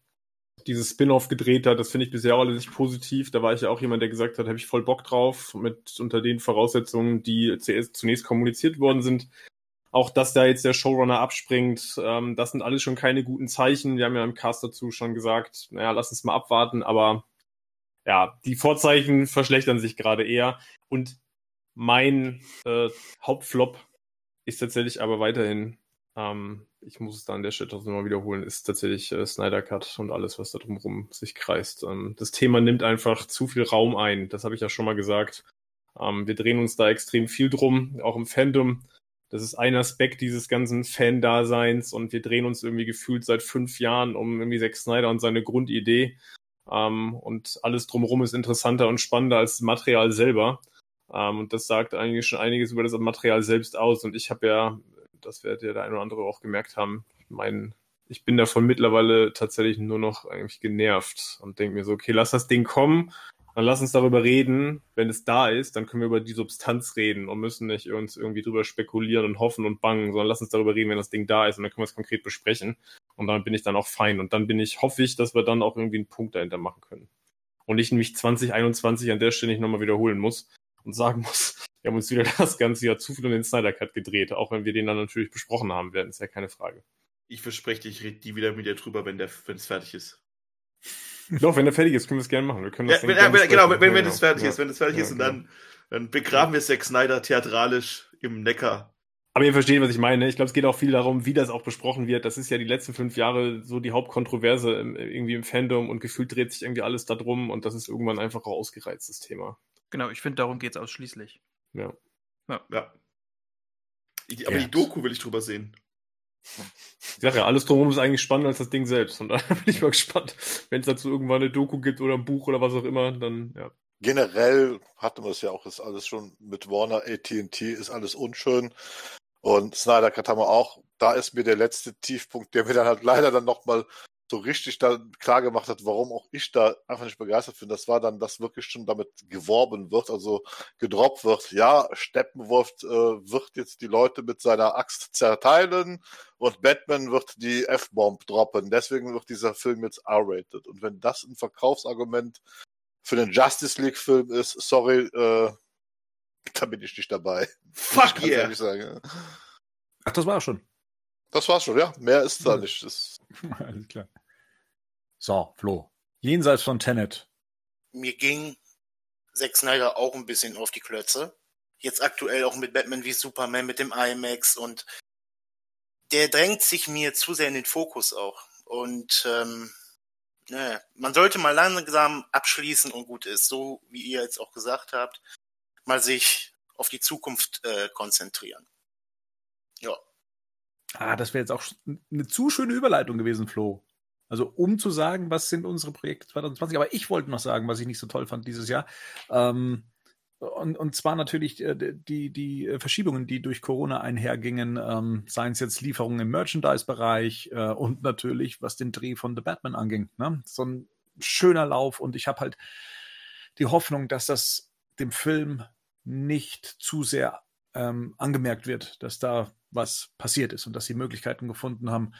dieses 0.66 0.90
Spin-off 0.90 1.28
gedreht 1.28 1.66
hat, 1.66 1.78
das 1.78 1.90
finde 1.90 2.06
ich 2.06 2.12
bisher 2.12 2.34
auch 2.34 2.40
alles 2.40 2.56
nicht 2.56 2.72
positiv. 2.72 3.30
Da 3.30 3.42
war 3.42 3.52
ich 3.52 3.62
ja 3.62 3.70
auch 3.70 3.80
jemand, 3.80 4.02
der 4.02 4.08
gesagt 4.08 4.38
hat, 4.38 4.46
habe 4.46 4.58
ich 4.58 4.66
voll 4.66 4.84
Bock 4.84 5.04
drauf, 5.04 5.54
mit 5.54 5.98
unter 6.00 6.20
den 6.20 6.40
Voraussetzungen, 6.40 7.22
die 7.22 7.56
zunächst 7.58 8.24
kommuniziert 8.24 8.78
worden 8.78 9.02
sind. 9.02 9.28
Auch 9.96 10.10
dass 10.10 10.34
da 10.34 10.44
jetzt 10.44 10.62
der 10.66 10.74
Showrunner 10.74 11.20
abspringt, 11.20 11.98
ähm, 11.98 12.36
das 12.36 12.50
sind 12.52 12.60
alles 12.60 12.82
schon 12.82 12.96
keine 12.96 13.24
guten 13.24 13.48
Zeichen. 13.48 13.96
Wir 13.96 14.04
haben 14.04 14.14
ja 14.14 14.24
im 14.24 14.34
Cast 14.34 14.62
dazu 14.62 14.90
schon 14.90 15.14
gesagt, 15.14 15.68
naja, 15.70 15.92
lass 15.92 16.10
uns 16.10 16.22
mal 16.22 16.34
abwarten, 16.34 16.82
aber 16.82 17.24
ja, 18.04 18.38
die 18.44 18.56
Vorzeichen 18.56 19.26
verschlechtern 19.26 19.78
sich 19.78 19.96
gerade 19.96 20.22
eher. 20.22 20.58
Und 20.90 21.16
mein 21.72 22.42
äh, 22.66 22.90
Hauptflop 23.22 23.78
ist 24.44 24.58
tatsächlich 24.58 25.00
aber 25.00 25.18
weiterhin, 25.18 25.78
ähm, 26.14 26.66
ich 26.82 27.00
muss 27.00 27.16
es 27.16 27.24
da 27.24 27.32
an 27.32 27.42
der 27.42 27.52
Stelle 27.52 27.70
trotzdem 27.70 27.94
mal 27.94 28.04
wiederholen, 28.04 28.42
ist 28.42 28.64
tatsächlich 28.64 29.12
äh, 29.12 29.24
Snyder 29.24 29.62
Cut 29.62 29.98
und 29.98 30.10
alles, 30.10 30.38
was 30.38 30.50
da 30.50 30.58
drumherum 30.58 31.08
sich 31.10 31.34
kreist. 31.34 31.84
Ähm, 31.84 32.16
das 32.18 32.32
Thema 32.32 32.60
nimmt 32.60 32.82
einfach 32.82 33.24
zu 33.24 33.46
viel 33.46 33.62
Raum 33.62 33.96
ein. 33.96 34.28
Das 34.28 34.44
habe 34.44 34.54
ich 34.54 34.60
ja 34.60 34.68
schon 34.68 34.84
mal 34.84 34.94
gesagt. 34.94 35.42
Ähm, 35.98 36.26
wir 36.26 36.34
drehen 36.34 36.58
uns 36.58 36.76
da 36.76 36.90
extrem 36.90 37.28
viel 37.28 37.48
drum, 37.48 37.98
auch 38.02 38.16
im 38.16 38.26
Fandom. 38.26 38.82
Das 39.28 39.42
ist 39.42 39.54
ein 39.54 39.74
Aspekt 39.74 40.20
dieses 40.20 40.48
ganzen 40.48 40.84
Fan-Daseins 40.84 41.92
und 41.92 42.12
wir 42.12 42.22
drehen 42.22 42.46
uns 42.46 42.62
irgendwie 42.62 42.84
gefühlt 42.84 43.24
seit 43.24 43.42
fünf 43.42 43.80
Jahren 43.80 44.14
um 44.14 44.38
irgendwie 44.40 44.60
Zack 44.60 44.76
Snyder 44.76 45.10
und 45.10 45.18
seine 45.18 45.42
Grundidee. 45.42 46.16
Ähm, 46.70 47.14
und 47.14 47.58
alles 47.62 47.86
drumherum 47.86 48.22
ist 48.22 48.34
interessanter 48.34 48.88
und 48.88 49.00
spannender 49.00 49.38
als 49.38 49.52
das 49.52 49.60
Material 49.62 50.12
selber. 50.12 50.60
Ähm, 51.12 51.40
und 51.40 51.52
das 51.52 51.66
sagt 51.66 51.94
eigentlich 51.94 52.26
schon 52.26 52.38
einiges 52.38 52.72
über 52.72 52.84
das 52.84 52.92
Material 52.92 53.42
selbst 53.42 53.76
aus. 53.76 54.04
Und 54.04 54.14
ich 54.14 54.30
habe 54.30 54.46
ja, 54.46 54.80
das 55.20 55.42
wird 55.42 55.62
ja 55.62 55.72
der 55.72 55.82
eine 55.82 55.94
oder 55.94 56.02
andere 56.02 56.22
auch 56.22 56.40
gemerkt 56.40 56.76
haben, 56.76 57.04
mein, 57.28 57.74
ich 58.08 58.24
bin 58.24 58.36
davon 58.36 58.64
mittlerweile 58.64 59.32
tatsächlich 59.32 59.78
nur 59.78 59.98
noch 59.98 60.26
eigentlich 60.26 60.60
genervt 60.60 61.38
und 61.40 61.58
denke 61.58 61.74
mir 61.74 61.84
so, 61.84 61.92
okay, 61.92 62.12
lass 62.12 62.30
das 62.30 62.46
Ding 62.46 62.62
kommen 62.62 63.12
dann 63.56 63.64
lass 63.64 63.80
uns 63.80 63.90
darüber 63.90 64.22
reden. 64.22 64.82
Wenn 64.96 65.08
es 65.08 65.24
da 65.24 65.48
ist, 65.48 65.76
dann 65.76 65.86
können 65.86 66.02
wir 66.02 66.08
über 66.08 66.20
die 66.20 66.34
Substanz 66.34 66.94
reden 66.94 67.26
und 67.26 67.40
müssen 67.40 67.68
nicht 67.68 67.90
uns 67.90 68.18
irgendwie 68.18 68.42
drüber 68.42 68.64
spekulieren 68.64 69.24
und 69.24 69.38
hoffen 69.38 69.64
und 69.64 69.80
bangen, 69.80 70.12
sondern 70.12 70.26
lass 70.26 70.42
uns 70.42 70.50
darüber 70.50 70.74
reden, 70.74 70.90
wenn 70.90 70.98
das 70.98 71.08
Ding 71.08 71.26
da 71.26 71.48
ist 71.48 71.56
und 71.56 71.62
dann 71.62 71.72
können 71.72 71.84
wir 71.84 71.88
es 71.88 71.94
konkret 71.94 72.22
besprechen. 72.22 72.76
Und 73.14 73.28
dann 73.28 73.44
bin 73.44 73.54
ich 73.54 73.62
dann 73.62 73.74
auch 73.74 73.86
fein. 73.86 74.20
Und 74.20 74.34
dann 74.34 74.46
bin 74.46 74.60
ich, 74.60 74.82
hoffe 74.82 75.02
ich, 75.02 75.16
dass 75.16 75.34
wir 75.34 75.42
dann 75.42 75.62
auch 75.62 75.74
irgendwie 75.74 75.96
einen 75.96 76.06
Punkt 76.06 76.34
dahinter 76.34 76.58
machen 76.58 76.82
können. 76.82 77.08
Und 77.64 77.78
ich 77.78 77.92
mich 77.92 78.14
2021 78.14 79.10
an 79.10 79.20
der 79.20 79.30
Stelle 79.30 79.52
nicht 79.52 79.62
nochmal 79.62 79.80
wiederholen 79.80 80.18
muss 80.18 80.50
und 80.84 80.92
sagen 80.92 81.22
muss, 81.22 81.64
wir 81.80 81.90
haben 81.90 81.96
uns 81.96 82.10
wieder 82.10 82.24
das 82.36 82.58
ganze 82.58 82.84
Jahr 82.84 82.98
zu 82.98 83.14
viel 83.14 83.24
um 83.24 83.32
den 83.32 83.42
Snyder 83.42 83.72
Cut 83.72 83.94
gedreht, 83.94 84.34
auch 84.34 84.50
wenn 84.50 84.66
wir 84.66 84.74
den 84.74 84.84
dann 84.84 84.98
natürlich 84.98 85.30
besprochen 85.30 85.72
haben 85.72 85.94
werden, 85.94 86.10
ist 86.10 86.20
ja 86.20 86.26
keine 86.26 86.50
Frage. 86.50 86.84
Ich 87.28 87.40
verspreche 87.40 87.80
dir, 87.80 87.88
ich 87.88 88.04
rede 88.04 88.20
die 88.20 88.36
wieder 88.36 88.52
mit 88.52 88.66
dir 88.66 88.74
drüber, 88.74 89.06
wenn 89.06 89.18
es 89.18 89.66
fertig 89.66 89.94
ist. 89.94 90.22
Doch, 91.30 91.56
wenn 91.56 91.64
der 91.64 91.74
fertig 91.74 91.94
ist, 91.94 92.08
können 92.08 92.18
wir 92.18 92.22
es 92.22 92.28
gerne 92.28 92.46
machen. 92.46 92.62
Wir 92.62 92.70
können 92.70 92.88
das 92.88 93.02
ja, 93.02 93.08
wenn, 93.08 93.16
ja, 93.16 93.46
genau, 93.46 93.68
wenn, 93.68 93.94
wenn 93.94 94.04
das 94.04 94.20
fertig 94.20 94.44
ist, 94.44 94.58
wenn 94.58 94.68
das 94.68 94.78
fertig 94.78 94.98
ist 94.98 95.12
und 95.12 95.18
dann, 95.18 95.48
dann 95.90 96.10
begraben 96.10 96.52
wir 96.52 96.60
Zack 96.60 96.84
Snyder 96.84 97.22
theatralisch 97.22 98.10
im 98.20 98.42
Neckar. 98.42 98.94
Aber 99.36 99.44
ihr 99.44 99.52
versteht, 99.52 99.82
was 99.82 99.90
ich 99.90 99.98
meine. 99.98 100.26
Ich 100.28 100.36
glaube, 100.36 100.46
es 100.46 100.54
geht 100.54 100.64
auch 100.64 100.78
viel 100.78 100.92
darum, 100.92 101.26
wie 101.26 101.34
das 101.34 101.50
auch 101.50 101.60
besprochen 101.60 102.06
wird. 102.06 102.24
Das 102.24 102.38
ist 102.38 102.48
ja 102.48 102.56
die 102.56 102.64
letzten 102.64 102.94
fünf 102.94 103.18
Jahre 103.18 103.62
so 103.62 103.80
die 103.80 103.90
Hauptkontroverse 103.90 104.72
irgendwie 104.72 105.34
im 105.34 105.44
Fandom 105.44 105.90
und 105.90 106.00
gefühlt 106.00 106.34
dreht 106.34 106.52
sich 106.52 106.62
irgendwie 106.62 106.80
alles 106.80 107.04
darum 107.04 107.50
und 107.50 107.66
das 107.66 107.74
ist 107.74 107.86
irgendwann 107.86 108.18
einfach 108.18 108.40
auch 108.46 108.56
ausgereiztes 108.56 109.20
Thema. 109.20 109.58
Genau, 109.90 110.08
ich 110.08 110.22
finde, 110.22 110.36
darum 110.36 110.58
geht 110.58 110.70
es 110.70 110.76
ausschließlich. 110.80 111.42
Ja. 111.74 111.92
Ja. 112.48 112.64
ja. 112.70 112.92
aber 114.46 114.56
ja. 114.56 114.58
die 114.58 114.70
Doku 114.70 115.02
will 115.02 115.12
ich 115.12 115.18
drüber 115.18 115.42
sehen. 115.42 115.76
Ich 117.00 117.18
sag 117.20 117.34
ja, 117.34 117.44
alles 117.44 117.64
drumherum 117.64 117.90
ist 117.90 117.98
eigentlich 117.98 118.22
spannender 118.22 118.48
als 118.48 118.58
das 118.58 118.70
Ding 118.70 118.86
selbst. 118.86 119.20
Und 119.20 119.28
da 119.30 119.36
bin 119.36 119.62
ich 119.66 119.82
mal 119.82 119.90
gespannt. 119.90 120.34
Wenn 120.70 120.80
es 120.80 120.86
dazu 120.86 121.10
irgendwann 121.10 121.42
eine 121.42 121.50
Doku 121.50 121.80
gibt 121.80 122.00
oder 122.00 122.14
ein 122.14 122.24
Buch 122.24 122.46
oder 122.46 122.60
was 122.60 122.72
auch 122.72 122.84
immer, 122.84 123.12
dann 123.12 123.54
ja. 123.56 123.70
Generell 124.00 124.78
hatten 124.98 125.24
wir 125.24 125.30
es 125.30 125.40
ja 125.40 125.50
auch, 125.50 125.64
ist 125.64 125.80
alles 125.80 126.06
schon 126.06 126.36
mit 126.38 126.68
Warner, 126.68 127.02
AT&T 127.06 127.72
ist 127.72 127.88
alles 127.88 128.14
unschön. 128.14 128.74
Und 129.40 129.74
Snyder 129.74 130.10
Cut 130.10 130.28
haben 130.28 130.38
wir 130.38 130.48
auch. 130.48 130.82
Da 130.98 131.12
ist 131.12 131.34
mir 131.34 131.44
der 131.44 131.56
letzte 131.56 131.94
Tiefpunkt, 131.94 132.54
der 132.54 132.64
mir 132.64 132.74
dann 132.74 132.86
halt 132.86 133.02
leider 133.02 133.30
dann 133.30 133.44
nochmal 133.44 133.86
so 134.28 134.38
richtig 134.38 134.78
dann 134.78 135.12
klar 135.18 135.40
gemacht 135.40 135.68
hat, 135.68 135.84
warum 135.84 136.12
auch 136.12 136.26
ich 136.32 136.50
da 136.50 136.74
einfach 136.88 137.04
nicht 137.04 137.18
begeistert 137.18 137.58
bin. 137.60 137.68
Das 137.68 137.86
war 137.86 138.00
dann, 138.00 138.18
dass 138.18 138.40
wirklich 138.40 138.66
schon 138.66 138.84
damit 138.84 139.08
geworben 139.28 139.90
wird, 139.92 140.10
also 140.10 140.42
gedroppt 140.78 141.24
wird. 141.24 141.52
Ja, 141.52 141.88
Steppenwolf 141.92 142.72
äh, 142.82 142.88
wird 142.88 143.50
jetzt 143.54 143.80
die 143.82 143.86
Leute 143.86 144.22
mit 144.22 144.40
seiner 144.40 144.76
Axt 144.76 145.14
zerteilen 145.14 146.02
und 146.38 146.60
Batman 146.60 147.12
wird 147.12 147.34
die 147.36 147.66
F-Bomb 147.66 148.26
droppen. 148.26 148.70
Deswegen 148.70 149.14
wird 149.14 149.28
dieser 149.28 149.54
Film 149.54 149.84
jetzt 149.84 150.02
R-rated. 150.06 150.66
Und 150.66 150.82
wenn 150.82 151.00
das 151.00 151.22
ein 151.22 151.36
Verkaufsargument 151.36 152.42
für 153.02 153.16
den 153.16 153.30
Justice 153.30 153.80
League 153.80 153.98
Film 153.98 154.32
ist, 154.32 154.60
sorry, 154.60 155.06
äh, 155.14 155.52
da 156.54 156.66
bin 156.66 156.82
ich 156.82 156.96
nicht 156.96 157.12
dabei. 157.12 157.48
Fuck 157.72 158.24
yeah. 158.24 158.50
Ach, 160.04 160.12
das 160.12 160.26
war 160.26 160.40
schon. 160.40 160.66
Das 161.36 161.50
war's 161.50 161.64
schon, 161.64 161.78
ja. 161.78 161.92
Mehr 161.98 162.22
ist 162.22 162.46
da 162.46 162.56
nicht. 162.56 162.82
Das 162.82 163.20
Alles 163.58 163.86
klar. 163.88 164.08
So, 165.18 165.54
Flo. 165.58 165.92
Jenseits 166.20 166.62
von 166.62 166.78
Tenet. 166.78 167.28
Mir 167.92 168.16
ging 168.16 168.56
Zack 169.34 169.54
Snyder 169.54 169.98
auch 169.98 170.14
ein 170.14 170.24
bisschen 170.24 170.56
auf 170.56 170.70
die 170.70 170.80
Klötze. 170.80 171.36
Jetzt 171.76 172.02
aktuell 172.02 172.44
auch 172.44 172.56
mit 172.56 172.72
Batman 172.72 173.04
wie 173.04 173.12
Superman, 173.12 173.66
mit 173.66 173.78
dem 173.78 173.92
IMAX 173.92 174.56
und 174.56 174.86
der 176.10 176.28
drängt 176.28 176.62
sich 176.62 176.88
mir 176.88 177.12
zu 177.12 177.34
sehr 177.34 177.48
in 177.48 177.54
den 177.54 177.66
Fokus 177.66 178.14
auch. 178.14 178.48
Und 178.64 179.28
ähm, 179.28 179.70
ne, 180.48 180.82
man 180.94 181.12
sollte 181.12 181.36
mal 181.36 181.50
langsam 181.50 182.24
abschließen 182.32 182.92
und 182.92 183.04
gut 183.04 183.26
ist, 183.26 183.46
so 183.46 183.82
wie 183.90 184.00
ihr 184.00 184.22
jetzt 184.22 184.40
auch 184.40 184.52
gesagt 184.52 184.94
habt, 184.94 185.20
mal 185.84 186.02
sich 186.02 186.54
auf 186.76 186.88
die 186.88 187.00
Zukunft 187.00 187.62
äh, 187.62 187.90
konzentrieren. 187.90 188.66
Ja. 189.80 189.94
Ah, 190.98 191.16
das 191.16 191.34
wäre 191.34 191.42
jetzt 191.42 191.52
auch 191.52 191.62
eine 192.10 192.26
zu 192.26 192.50
schöne 192.50 192.72
Überleitung 192.72 193.18
gewesen, 193.18 193.46
Flo. 193.46 193.84
Also 194.28 194.52
um 194.56 194.78
zu 194.78 194.90
sagen, 194.90 195.30
was 195.30 195.48
sind 195.48 195.64
unsere 195.64 195.92
Projekte 195.92 196.26
2020. 196.28 196.76
Aber 196.76 196.92
ich 196.92 197.10
wollte 197.10 197.30
noch 197.30 197.38
sagen, 197.38 197.68
was 197.68 197.80
ich 197.80 197.86
nicht 197.86 197.98
so 197.98 198.06
toll 198.06 198.26
fand 198.26 198.46
dieses 198.46 198.68
Jahr. 198.68 198.86
Ähm, 199.30 199.84
und, 200.38 200.76
und 200.76 200.94
zwar 200.94 201.16
natürlich 201.16 201.62
äh, 201.62 201.74
die, 201.76 202.30
die 202.30 202.76
Verschiebungen, 202.78 203.26
die 203.26 203.40
durch 203.40 203.62
Corona 203.62 204.00
einhergingen, 204.00 204.76
ähm, 204.76 205.24
seien 205.26 205.52
es 205.52 205.60
jetzt 205.60 205.80
Lieferungen 205.80 206.20
im 206.20 206.30
Merchandise-Bereich 206.30 207.50
äh, 207.52 207.70
und 207.70 208.02
natürlich, 208.02 208.60
was 208.60 208.76
den 208.76 208.92
Dreh 208.92 209.16
von 209.16 209.34
The 209.34 209.42
Batman 209.42 209.74
anging. 209.74 210.10
Ne? 210.18 210.42
So 210.44 210.64
ein 210.64 210.88
schöner 211.18 211.64
Lauf 211.64 212.00
und 212.00 212.16
ich 212.16 212.26
habe 212.26 212.40
halt 212.40 212.58
die 213.58 213.66
Hoffnung, 213.66 214.08
dass 214.08 214.26
das 214.26 214.70
dem 214.98 215.10
Film 215.10 215.62
nicht 216.04 216.66
zu 216.66 217.02
sehr 217.02 217.42
ähm, 217.74 218.14
angemerkt 218.18 218.66
wird, 218.66 219.02
dass 219.02 219.18
da 219.18 219.52
was 219.76 220.10
passiert 220.18 220.52
ist 220.52 220.66
und 220.66 220.74
dass 220.74 220.86
sie 220.86 220.94
Möglichkeiten 220.94 221.46
gefunden 221.46 221.90
haben, 221.90 222.12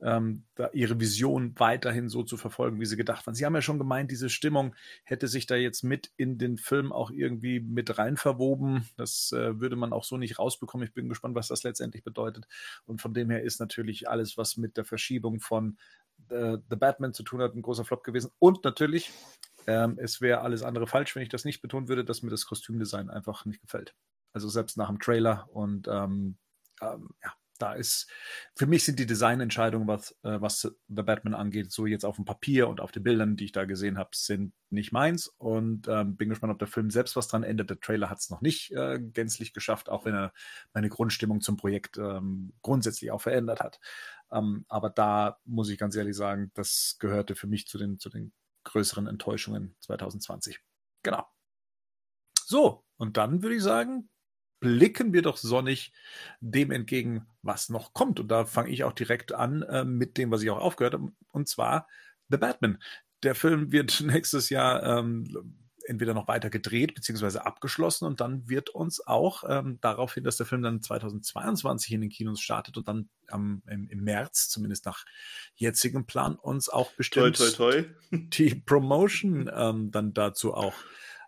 ähm, 0.00 0.44
ihre 0.72 1.00
Vision 1.00 1.54
weiterhin 1.56 2.08
so 2.08 2.22
zu 2.22 2.36
verfolgen, 2.36 2.80
wie 2.80 2.84
sie 2.84 2.96
gedacht 2.96 3.26
waren. 3.26 3.34
Sie 3.34 3.46
haben 3.46 3.54
ja 3.54 3.62
schon 3.62 3.78
gemeint, 3.78 4.10
diese 4.10 4.28
Stimmung 4.28 4.74
hätte 5.04 5.28
sich 5.28 5.46
da 5.46 5.54
jetzt 5.54 5.82
mit 5.82 6.10
in 6.16 6.36
den 6.36 6.58
Film 6.58 6.92
auch 6.92 7.10
irgendwie 7.10 7.60
mit 7.60 7.96
rein 7.96 8.16
verwoben. 8.16 8.88
Das 8.96 9.32
äh, 9.32 9.60
würde 9.60 9.76
man 9.76 9.92
auch 9.92 10.04
so 10.04 10.16
nicht 10.16 10.38
rausbekommen. 10.38 10.86
Ich 10.86 10.92
bin 10.92 11.08
gespannt, 11.08 11.34
was 11.34 11.48
das 11.48 11.62
letztendlich 11.62 12.04
bedeutet. 12.04 12.46
Und 12.84 13.00
von 13.00 13.14
dem 13.14 13.30
her 13.30 13.42
ist 13.42 13.60
natürlich 13.60 14.08
alles, 14.08 14.36
was 14.36 14.56
mit 14.56 14.76
der 14.76 14.84
Verschiebung 14.84 15.40
von 15.40 15.78
äh, 16.28 16.58
The 16.68 16.76
Batman 16.76 17.14
zu 17.14 17.22
tun 17.22 17.40
hat, 17.40 17.54
ein 17.54 17.62
großer 17.62 17.84
Flop 17.84 18.04
gewesen. 18.04 18.30
Und 18.38 18.64
natürlich, 18.64 19.10
ähm, 19.66 19.98
es 19.98 20.20
wäre 20.20 20.40
alles 20.40 20.62
andere 20.62 20.86
falsch, 20.86 21.14
wenn 21.16 21.22
ich 21.22 21.28
das 21.28 21.44
nicht 21.44 21.62
betonen 21.62 21.88
würde, 21.88 22.04
dass 22.04 22.22
mir 22.22 22.30
das 22.30 22.46
Kostümdesign 22.46 23.10
einfach 23.10 23.44
nicht 23.46 23.62
gefällt. 23.62 23.94
Also 24.32 24.48
selbst 24.48 24.76
nach 24.76 24.88
dem 24.88 24.98
Trailer 24.98 25.48
und 25.52 25.88
ähm, 25.88 26.36
ähm, 26.80 27.08
ja, 27.22 27.32
da 27.58 27.74
ist, 27.74 28.10
für 28.56 28.66
mich 28.66 28.84
sind 28.84 28.98
die 28.98 29.06
Designentscheidungen, 29.06 29.86
was, 29.86 30.12
äh, 30.22 30.40
was 30.40 30.62
The 30.88 31.02
Batman 31.02 31.34
angeht, 31.34 31.70
so 31.72 31.86
jetzt 31.86 32.04
auf 32.04 32.16
dem 32.16 32.24
Papier 32.24 32.68
und 32.68 32.80
auf 32.80 32.92
den 32.92 33.02
Bildern, 33.02 33.36
die 33.36 33.46
ich 33.46 33.52
da 33.52 33.64
gesehen 33.64 33.98
habe, 33.98 34.10
sind 34.12 34.52
nicht 34.70 34.92
meins. 34.92 35.28
Und 35.38 35.88
ähm, 35.88 36.16
bin 36.16 36.28
gespannt, 36.28 36.52
ob 36.52 36.58
der 36.58 36.68
Film 36.68 36.90
selbst 36.90 37.16
was 37.16 37.28
dran 37.28 37.44
ändert. 37.44 37.70
Der 37.70 37.80
Trailer 37.80 38.10
hat 38.10 38.18
es 38.18 38.30
noch 38.30 38.40
nicht 38.40 38.72
äh, 38.72 38.98
gänzlich 39.00 39.52
geschafft, 39.52 39.88
auch 39.88 40.04
wenn 40.04 40.14
er 40.14 40.32
meine 40.72 40.88
Grundstimmung 40.88 41.40
zum 41.40 41.56
Projekt 41.56 41.96
ähm, 41.96 42.52
grundsätzlich 42.62 43.10
auch 43.10 43.20
verändert 43.20 43.60
hat. 43.60 43.78
Ähm, 44.32 44.64
aber 44.68 44.90
da 44.90 45.38
muss 45.44 45.68
ich 45.68 45.78
ganz 45.78 45.94
ehrlich 45.94 46.16
sagen, 46.16 46.50
das 46.54 46.96
gehörte 46.98 47.36
für 47.36 47.46
mich 47.46 47.66
zu 47.68 47.78
den, 47.78 47.98
zu 47.98 48.08
den 48.10 48.32
größeren 48.64 49.06
Enttäuschungen 49.06 49.76
2020. 49.80 50.60
Genau. 51.02 51.24
So, 52.46 52.84
und 52.96 53.16
dann 53.16 53.42
würde 53.42 53.56
ich 53.56 53.62
sagen, 53.62 54.08
blicken 54.64 55.12
wir 55.12 55.20
doch 55.20 55.36
sonnig 55.36 55.92
dem 56.40 56.70
entgegen, 56.70 57.26
was 57.42 57.68
noch 57.68 57.92
kommt. 57.92 58.18
Und 58.18 58.28
da 58.28 58.46
fange 58.46 58.70
ich 58.70 58.82
auch 58.82 58.94
direkt 58.94 59.32
an 59.32 59.62
äh, 59.62 59.84
mit 59.84 60.16
dem, 60.16 60.30
was 60.30 60.42
ich 60.42 60.50
auch 60.50 60.60
aufgehört 60.60 60.94
habe, 60.94 61.12
und 61.32 61.48
zwar 61.48 61.86
The 62.30 62.38
Batman. 62.38 62.82
Der 63.22 63.34
Film 63.34 63.72
wird 63.72 64.00
nächstes 64.06 64.48
Jahr 64.48 64.82
ähm, 64.82 65.60
entweder 65.86 66.14
noch 66.14 66.28
weiter 66.28 66.48
gedreht 66.48 66.94
beziehungsweise 66.94 67.44
abgeschlossen 67.44 68.06
und 68.06 68.22
dann 68.22 68.48
wird 68.48 68.70
uns 68.70 69.06
auch 69.06 69.44
ähm, 69.46 69.78
darauf 69.82 70.14
hin, 70.14 70.24
dass 70.24 70.38
der 70.38 70.46
Film 70.46 70.62
dann 70.62 70.80
2022 70.80 71.92
in 71.92 72.00
den 72.00 72.08
Kinos 72.08 72.40
startet 72.40 72.78
und 72.78 72.88
dann 72.88 73.10
ähm, 73.30 73.62
im, 73.66 73.90
im, 73.90 74.02
März, 74.02 74.48
zumindest 74.48 74.86
nach 74.86 75.04
jetzigem 75.56 76.06
Plan, 76.06 76.36
uns 76.36 76.70
auch 76.70 76.90
bestimmt 76.92 77.36
toi, 77.36 77.50
toi, 77.50 77.82
toi. 77.82 77.84
die 78.10 78.54
Promotion 78.54 79.50
ähm, 79.54 79.90
dann 79.90 80.14
dazu 80.14 80.54
auch 80.54 80.72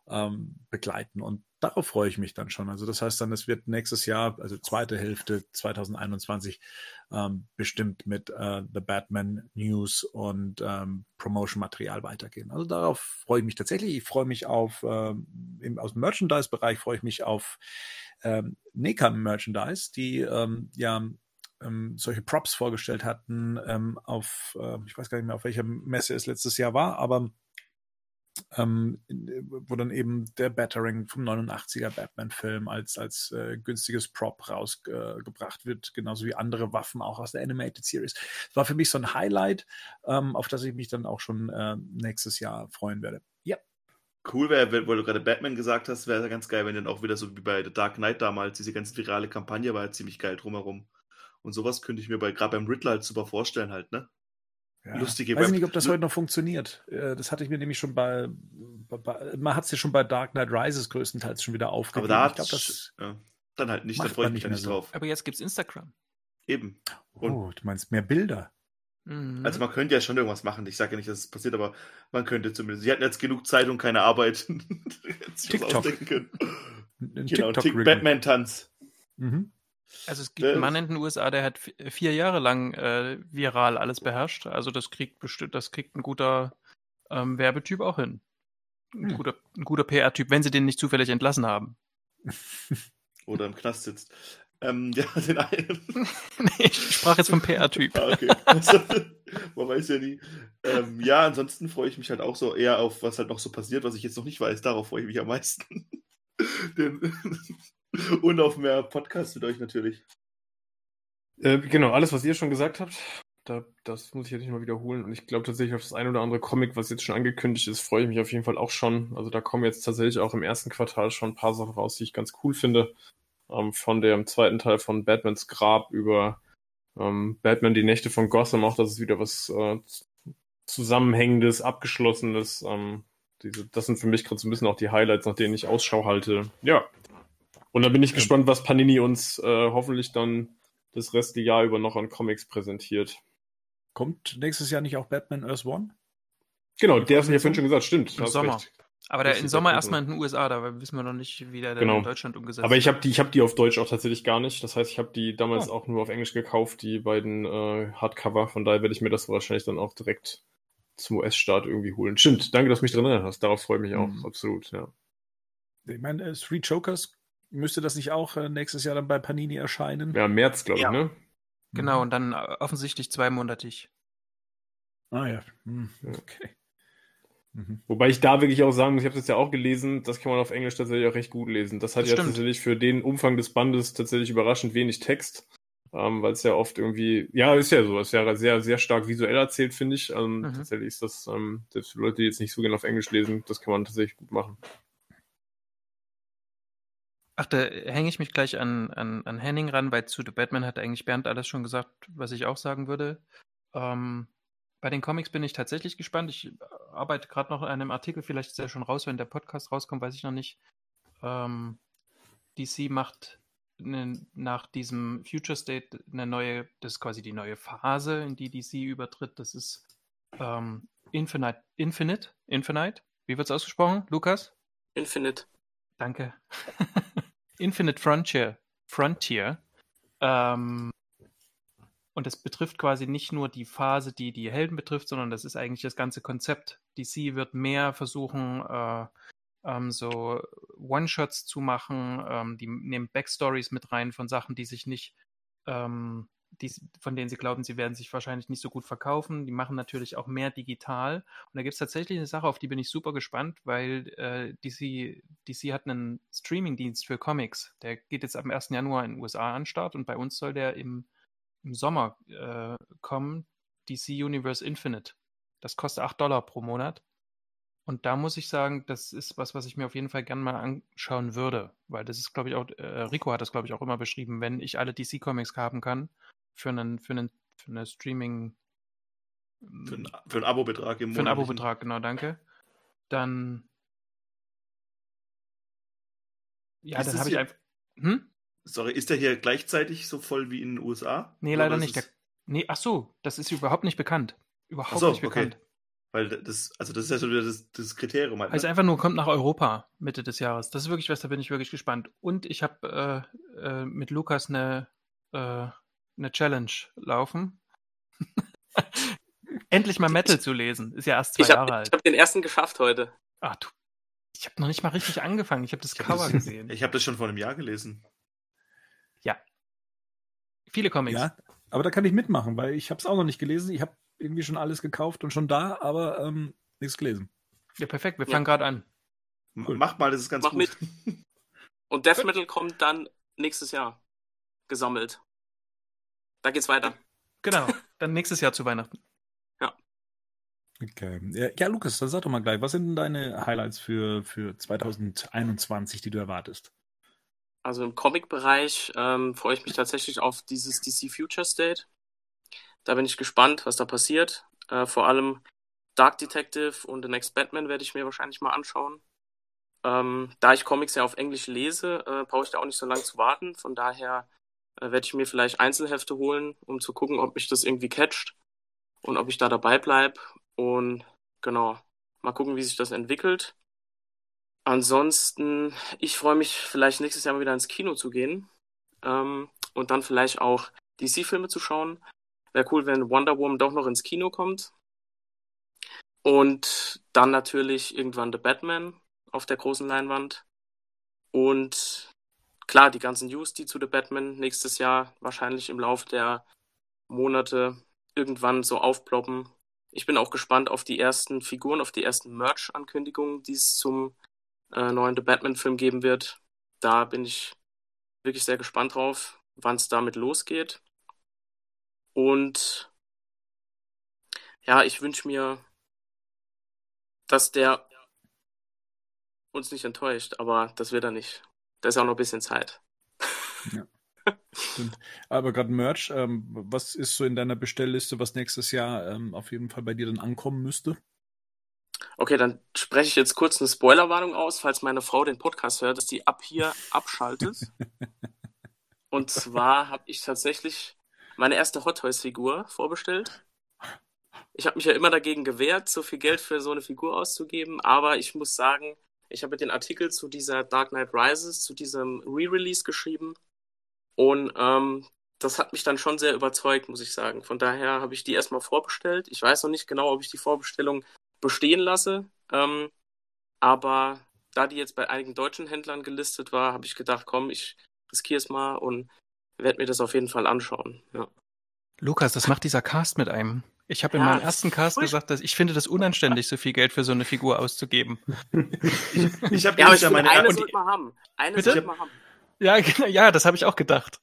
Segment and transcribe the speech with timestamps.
[0.08, 1.20] ähm, begleiten.
[1.20, 2.68] Und darauf freue ich mich dann schon.
[2.68, 6.60] Also das heißt dann, es wird nächstes Jahr, also zweite Hälfte 2021,
[7.12, 12.50] ähm, bestimmt mit äh, The Batman News und ähm, Promotion-Material weitergehen.
[12.50, 13.96] Also darauf freue ich mich tatsächlich.
[13.96, 17.58] Ich freue mich auf, ähm, im, aus dem Merchandise-Bereich freue ich mich auf
[18.22, 21.02] ähm, NECA Merchandise, die ähm, ja
[21.62, 25.62] ähm, solche Props vorgestellt hatten ähm, auf, äh, ich weiß gar nicht mehr, auf welcher
[25.62, 27.30] Messe es letztes Jahr war, aber
[28.56, 35.62] ähm, wo dann eben der Battering vom 89er Batman-Film als, als äh, günstiges Prop rausgebracht
[35.62, 38.14] äh, wird, genauso wie andere Waffen auch aus der Animated Series.
[38.14, 39.66] Das war für mich so ein Highlight,
[40.06, 43.22] ähm, auf das ich mich dann auch schon äh, nächstes Jahr freuen werde.
[43.44, 43.56] Ja.
[44.32, 47.16] Cool wäre, weil du gerade Batman gesagt hast, wäre ganz geil, wenn dann auch wieder
[47.16, 50.36] so wie bei The Dark Knight damals, diese ganze virale Kampagne war halt ziemlich geil
[50.36, 50.88] drumherum.
[51.42, 54.08] Und sowas könnte ich mir bei gerade beim Riddler halt super vorstellen halt, ne?
[54.86, 56.84] Ja, lustige Weiß ich nicht, ob das heute noch funktioniert.
[56.88, 58.28] Äh, das hatte ich mir nämlich schon bei,
[58.88, 62.12] bei man hat es ja schon bei Dark Knight Rises größtenteils schon wieder aufgegeben.
[62.12, 63.16] Aber da ich glaub, das ja,
[63.56, 64.70] dann halt nicht, da freue ich mich nicht so.
[64.70, 64.88] drauf.
[64.92, 65.92] Aber jetzt gibt's Instagram.
[66.46, 66.80] Eben.
[67.14, 68.52] Und oh, du meinst mehr Bilder?
[69.04, 69.44] Mhm.
[69.44, 70.66] Also man könnte ja schon irgendwas machen.
[70.66, 71.74] Ich sage ja nicht, dass es passiert, aber
[72.12, 72.84] man könnte zumindest.
[72.84, 74.46] Sie hatten jetzt genug Zeit und keine Arbeit.
[75.36, 76.06] TikTok.
[76.06, 76.30] Können.
[77.00, 78.72] Genau, TikTok Batman-Tanz.
[79.16, 79.52] Mhm.
[80.06, 83.78] Also es gibt einen Mann in den USA, der hat vier Jahre lang äh, viral
[83.78, 84.46] alles beherrscht.
[84.46, 86.56] Also das kriegt bestimmt, das kriegt ein guter
[87.10, 88.20] ähm, Werbetyp auch hin.
[88.94, 89.16] Ein hm.
[89.16, 91.76] guter, ein guter PR-Typ, wenn sie den nicht zufällig entlassen haben.
[93.26, 94.12] Oder im Knast sitzt.
[94.60, 95.80] Ähm, ja, den einen.
[96.38, 97.96] nee, ich sprach jetzt vom PR-Typ.
[97.96, 98.28] ah, okay.
[98.44, 98.80] Also,
[99.54, 100.20] man weiß ja nie.
[100.62, 103.50] Ähm, ja, ansonsten freue ich mich halt auch so eher auf, was halt noch so
[103.50, 104.62] passiert, was ich jetzt noch nicht weiß.
[104.62, 105.88] Darauf freue ich mich am meisten.
[106.76, 107.00] Den,
[108.22, 110.04] und auf mehr Podcasts mit euch natürlich.
[111.40, 112.94] Äh, genau, alles, was ihr schon gesagt habt,
[113.44, 115.04] da, das muss ich jetzt nicht mal wiederholen.
[115.04, 117.80] Und ich glaube tatsächlich auf das ein oder andere Comic, was jetzt schon angekündigt ist,
[117.80, 119.12] freue ich mich auf jeden Fall auch schon.
[119.16, 122.04] Also da kommen jetzt tatsächlich auch im ersten Quartal schon ein paar Sachen raus, die
[122.04, 122.94] ich ganz cool finde.
[123.50, 126.40] Ähm, von dem zweiten Teil von Batmans Grab über
[126.98, 129.78] ähm, Batman die Nächte von Gotham, auch das ist wieder was äh,
[130.66, 132.64] Zusammenhängendes, Abgeschlossenes.
[132.66, 133.04] Ähm,
[133.42, 135.68] diese, das sind für mich gerade so ein bisschen auch die Highlights, nach denen ich
[135.68, 136.50] Ausschau halte.
[136.62, 136.84] Ja,
[137.76, 140.48] und da bin ich gespannt, was Panini uns äh, hoffentlich dann
[140.92, 143.18] das restliche Jahr über noch an Comics präsentiert.
[143.92, 145.90] Kommt nächstes Jahr nicht auch Batman Earth One?
[146.80, 148.18] Genau, der hast du ja vorhin schon gesagt, stimmt.
[148.18, 148.54] Im Sommer.
[148.54, 148.72] Recht.
[149.10, 151.74] Aber der im Sommer erstmal in den USA, da wissen wir noch nicht, wie der
[151.74, 151.98] genau.
[151.98, 152.64] in Deutschland umgesetzt wird.
[152.64, 154.64] Aber ich habe die, hab die auf Deutsch auch tatsächlich gar nicht.
[154.64, 155.74] Das heißt, ich habe die damals oh.
[155.74, 158.48] auch nur auf Englisch gekauft, die beiden äh, Hardcover.
[158.48, 160.42] Von daher werde ich mir das wahrscheinlich dann auch direkt
[160.96, 162.16] zum US-Start irgendwie holen.
[162.16, 163.42] Stimmt, danke, dass du mich dran erinnert hast.
[163.42, 164.24] Darauf freue ich mich auch, mhm.
[164.24, 164.88] absolut, ja.
[165.84, 167.15] Ich meine, äh, Three Chokers
[167.50, 170.14] Müsste das nicht auch äh, nächstes Jahr dann bei Panini erscheinen?
[170.14, 170.90] Ja, März, glaube ja.
[170.90, 171.10] ich, ne?
[171.72, 173.90] Genau, und dann äh, offensichtlich zweimonatig.
[175.10, 176.50] Ah ja, hm, okay.
[177.52, 177.80] Mhm.
[177.86, 180.30] Wobei ich da wirklich auch sagen muss, ich habe das ja auch gelesen, das kann
[180.30, 181.80] man auf Englisch tatsächlich auch recht gut lesen.
[181.80, 182.30] Das hat das ja stimmt.
[182.30, 185.48] tatsächlich für den Umfang des Bandes tatsächlich überraschend wenig Text,
[185.92, 189.08] ähm, weil es ja oft irgendwie, ja, ist ja so, ist ja sehr, sehr stark
[189.08, 190.10] visuell erzählt, finde ich.
[190.10, 190.52] Ähm, mhm.
[190.52, 193.42] Tatsächlich ist das, ähm, selbst für Leute, die jetzt nicht so gerne auf Englisch lesen,
[193.48, 194.58] das kann man tatsächlich gut machen.
[197.36, 200.64] Ach, da hänge ich mich gleich an, an, an Henning ran, weil zu The Batman
[200.64, 203.22] hat eigentlich Bernd alles schon gesagt, was ich auch sagen würde.
[203.74, 204.26] Ähm,
[204.80, 206.30] bei den Comics bin ich tatsächlich gespannt.
[206.30, 206.50] Ich
[206.92, 210.00] arbeite gerade noch an einem Artikel, vielleicht ist er schon raus, wenn der Podcast rauskommt,
[210.00, 210.58] weiß ich noch nicht.
[211.22, 211.78] Ähm,
[212.56, 213.38] DC macht
[213.78, 218.50] ne, nach diesem Future State eine neue, das ist quasi die neue Phase, in die
[218.50, 219.38] DC übertritt.
[219.38, 219.86] Das ist
[220.38, 223.02] ähm, Infinite, Infinite, Infinite.
[223.26, 224.54] Wie wird es ausgesprochen, Lukas?
[224.94, 225.44] Infinite.
[225.98, 226.34] Danke.
[227.58, 228.58] Infinite Frontier.
[228.86, 229.58] Frontier.
[230.20, 230.90] Ähm,
[232.14, 235.56] und das betrifft quasi nicht nur die Phase, die die Helden betrifft, sondern das ist
[235.56, 236.80] eigentlich das ganze Konzept.
[236.96, 239.06] DC wird mehr versuchen, äh,
[239.64, 240.42] ähm, so
[240.78, 242.24] One-Shots zu machen.
[242.26, 245.14] Ähm, die nehmen Backstories mit rein von Sachen, die sich nicht
[245.66, 249.46] ähm, die, von denen sie glauben, sie werden sich wahrscheinlich nicht so gut verkaufen.
[249.46, 251.16] Die machen natürlich auch mehr digital.
[251.16, 254.54] Und da gibt es tatsächlich eine Sache, auf die bin ich super gespannt, weil äh,
[254.64, 257.74] DC, DC hat einen Streaming-Dienst für Comics.
[257.82, 258.70] Der geht jetzt am 1.
[258.70, 261.06] Januar in den USA an Start und bei uns soll der im,
[261.62, 263.46] im Sommer äh, kommen.
[263.88, 265.12] DC Universe Infinite.
[265.60, 267.02] Das kostet 8 Dollar pro Monat.
[267.86, 270.42] Und da muss ich sagen, das ist was, was ich mir auf jeden Fall gerne
[270.42, 273.72] mal anschauen würde, weil das ist, glaube ich, auch, äh, Rico hat das, glaube ich,
[273.72, 276.08] auch immer beschrieben, wenn ich alle DC-Comics haben kann,
[276.56, 278.56] für einen, für einen, für eine Streaming.
[279.60, 281.14] Für einen, für einen Abo-Betrag im Monat.
[281.14, 282.40] Für einen Abo-Betrag, genau, danke.
[283.08, 283.68] Dann.
[286.82, 287.56] Ja, ist dann habe ich einfach.
[287.98, 288.30] Hm?
[288.64, 291.36] Sorry, ist der hier gleichzeitig so voll wie in den USA?
[291.40, 291.94] Nee, leider nicht.
[291.94, 292.04] Der,
[292.46, 294.36] nee, ach so, das ist überhaupt nicht bekannt.
[294.68, 295.54] Überhaupt so, nicht bekannt.
[295.54, 295.66] Okay.
[296.12, 298.40] Weil das, also das ist ja schon wieder das, das Kriterium.
[298.40, 298.54] Halt, ne?
[298.54, 300.70] Also einfach nur kommt nach Europa Mitte des Jahres.
[300.70, 302.10] Das ist wirklich was, da bin ich wirklich gespannt.
[302.20, 303.26] Und ich habe
[303.60, 304.88] äh, äh, mit Lukas eine,
[305.32, 305.66] äh,
[306.16, 307.60] eine Challenge laufen.
[309.70, 310.94] Endlich mal Metal zu lesen.
[310.94, 311.88] Ist ja erst zwei ich hab, Jahre alt.
[311.88, 313.12] Ich habe den ersten geschafft heute.
[313.40, 313.68] Ach du.
[314.36, 315.64] Ich habe noch nicht mal richtig angefangen.
[315.64, 316.70] Ich habe das ich Cover hab das, gesehen.
[316.70, 318.04] Ich habe das schon vor einem Jahr gelesen.
[319.22, 319.40] Ja.
[320.70, 321.18] Viele Comics.
[321.18, 321.36] Ja,
[321.70, 323.74] aber da kann ich mitmachen, weil ich habe es auch noch nicht gelesen.
[323.74, 327.30] Ich habe irgendwie schon alles gekauft und schon da, aber ähm, nichts gelesen.
[327.78, 328.18] Ja, perfekt.
[328.18, 328.56] Wir fangen ja.
[328.56, 328.84] gerade an.
[329.56, 329.76] Cool.
[329.76, 330.76] Macht mal, das ist ganz Mach gut.
[331.04, 331.18] Mit.
[331.88, 334.02] Und Death Metal kommt dann nächstes Jahr
[334.68, 335.22] gesammelt.
[336.46, 336.94] Da geht's weiter.
[337.42, 337.66] Genau,
[337.98, 339.02] dann nächstes Jahr zu Weihnachten.
[339.60, 339.76] Ja.
[340.80, 341.18] Okay.
[341.58, 346.02] Ja, Lukas, dann sag doch mal gleich, was sind denn deine Highlights für, für 2021,
[346.02, 346.72] die du erwartest?
[347.64, 351.82] Also im Comic-Bereich ähm, freue ich mich tatsächlich auf dieses DC Future State.
[352.84, 354.44] Da bin ich gespannt, was da passiert.
[354.68, 355.40] Äh, vor allem
[355.96, 359.02] Dark Detective und The Next Batman werde ich mir wahrscheinlich mal anschauen.
[359.82, 362.86] Ähm, da ich Comics ja auf Englisch lese, äh, brauche ich da auch nicht so
[362.86, 363.56] lange zu warten.
[363.56, 364.28] Von daher
[364.80, 368.36] äh, werde ich mir vielleicht Einzelhefte holen, um zu gucken, ob mich das irgendwie catcht
[369.02, 370.20] und ob ich da dabei bleibe.
[370.56, 371.04] Und
[371.40, 371.78] genau,
[372.22, 373.54] mal gucken, wie sich das entwickelt.
[374.64, 378.48] Ansonsten, ich freue mich vielleicht nächstes Jahr mal wieder ins Kino zu gehen
[379.02, 382.02] ähm, und dann vielleicht auch DC-Filme zu schauen.
[382.52, 384.72] Wäre cool, wenn Wonder Woman doch noch ins Kino kommt.
[386.22, 390.44] Und dann natürlich irgendwann The Batman auf der großen Leinwand.
[391.30, 392.10] Und
[392.66, 396.44] klar, die ganzen News, die zu The Batman nächstes Jahr wahrscheinlich im Laufe der
[397.08, 397.76] Monate
[398.14, 399.48] irgendwann so aufploppen.
[399.92, 404.16] Ich bin auch gespannt auf die ersten Figuren, auf die ersten Merch-Ankündigungen, die es zum
[404.72, 406.40] äh, neuen The Batman-Film geben wird.
[406.80, 407.54] Da bin ich
[408.24, 410.82] wirklich sehr gespannt drauf, wann es damit losgeht.
[412.14, 412.90] Und
[414.62, 415.58] ja, ich wünsche mir,
[417.28, 417.88] dass der
[419.52, 421.42] uns nicht enttäuscht, aber das wird er nicht.
[421.80, 422.80] Da ist auch noch ein bisschen Zeit.
[423.72, 423.86] Ja.
[424.52, 424.98] Stimmt.
[425.28, 429.52] Aber gerade Merch, ähm, was ist so in deiner Bestellliste, was nächstes Jahr ähm, auf
[429.52, 430.96] jeden Fall bei dir dann ankommen müsste?
[432.18, 435.98] Okay, dann spreche ich jetzt kurz eine Spoilerwarnung aus, falls meine Frau den Podcast hört,
[435.98, 437.58] dass die ab hier abschaltet.
[439.10, 440.96] Und zwar habe ich tatsächlich
[441.36, 443.46] meine erste Hot Toys Figur vorbestellt.
[444.52, 447.80] Ich habe mich ja immer dagegen gewehrt, so viel Geld für so eine Figur auszugeben,
[447.80, 448.96] aber ich muss sagen,
[449.28, 453.34] ich habe den Artikel zu dieser Dark Knight Rises, zu diesem Re-Release geschrieben
[454.16, 455.06] und ähm,
[455.38, 457.42] das hat mich dann schon sehr überzeugt, muss ich sagen.
[457.42, 459.26] Von daher habe ich die erstmal vorbestellt.
[459.28, 461.04] Ich weiß noch nicht genau, ob ich die Vorbestellung
[461.40, 462.90] bestehen lasse, ähm,
[463.60, 464.20] aber
[464.54, 467.76] da die jetzt bei einigen deutschen Händlern gelistet war, habe ich gedacht, komm, ich
[468.10, 469.10] riskiere es mal und
[469.58, 471.02] werde mir das auf jeden Fall anschauen.
[471.12, 471.28] Ja.
[472.00, 473.62] Lukas, das macht dieser Cast mit einem.
[473.88, 476.72] Ich habe in ja, meinem ersten Cast gesagt, dass ich finde das unanständig, so viel
[476.72, 478.18] Geld für so eine Figur auszugeben.
[479.14, 481.12] ich, ich habe ja, aber meine eine sollte man haben.
[481.36, 482.10] Eine sollte man haben.
[482.58, 484.18] Ja, ja, das habe ich auch gedacht.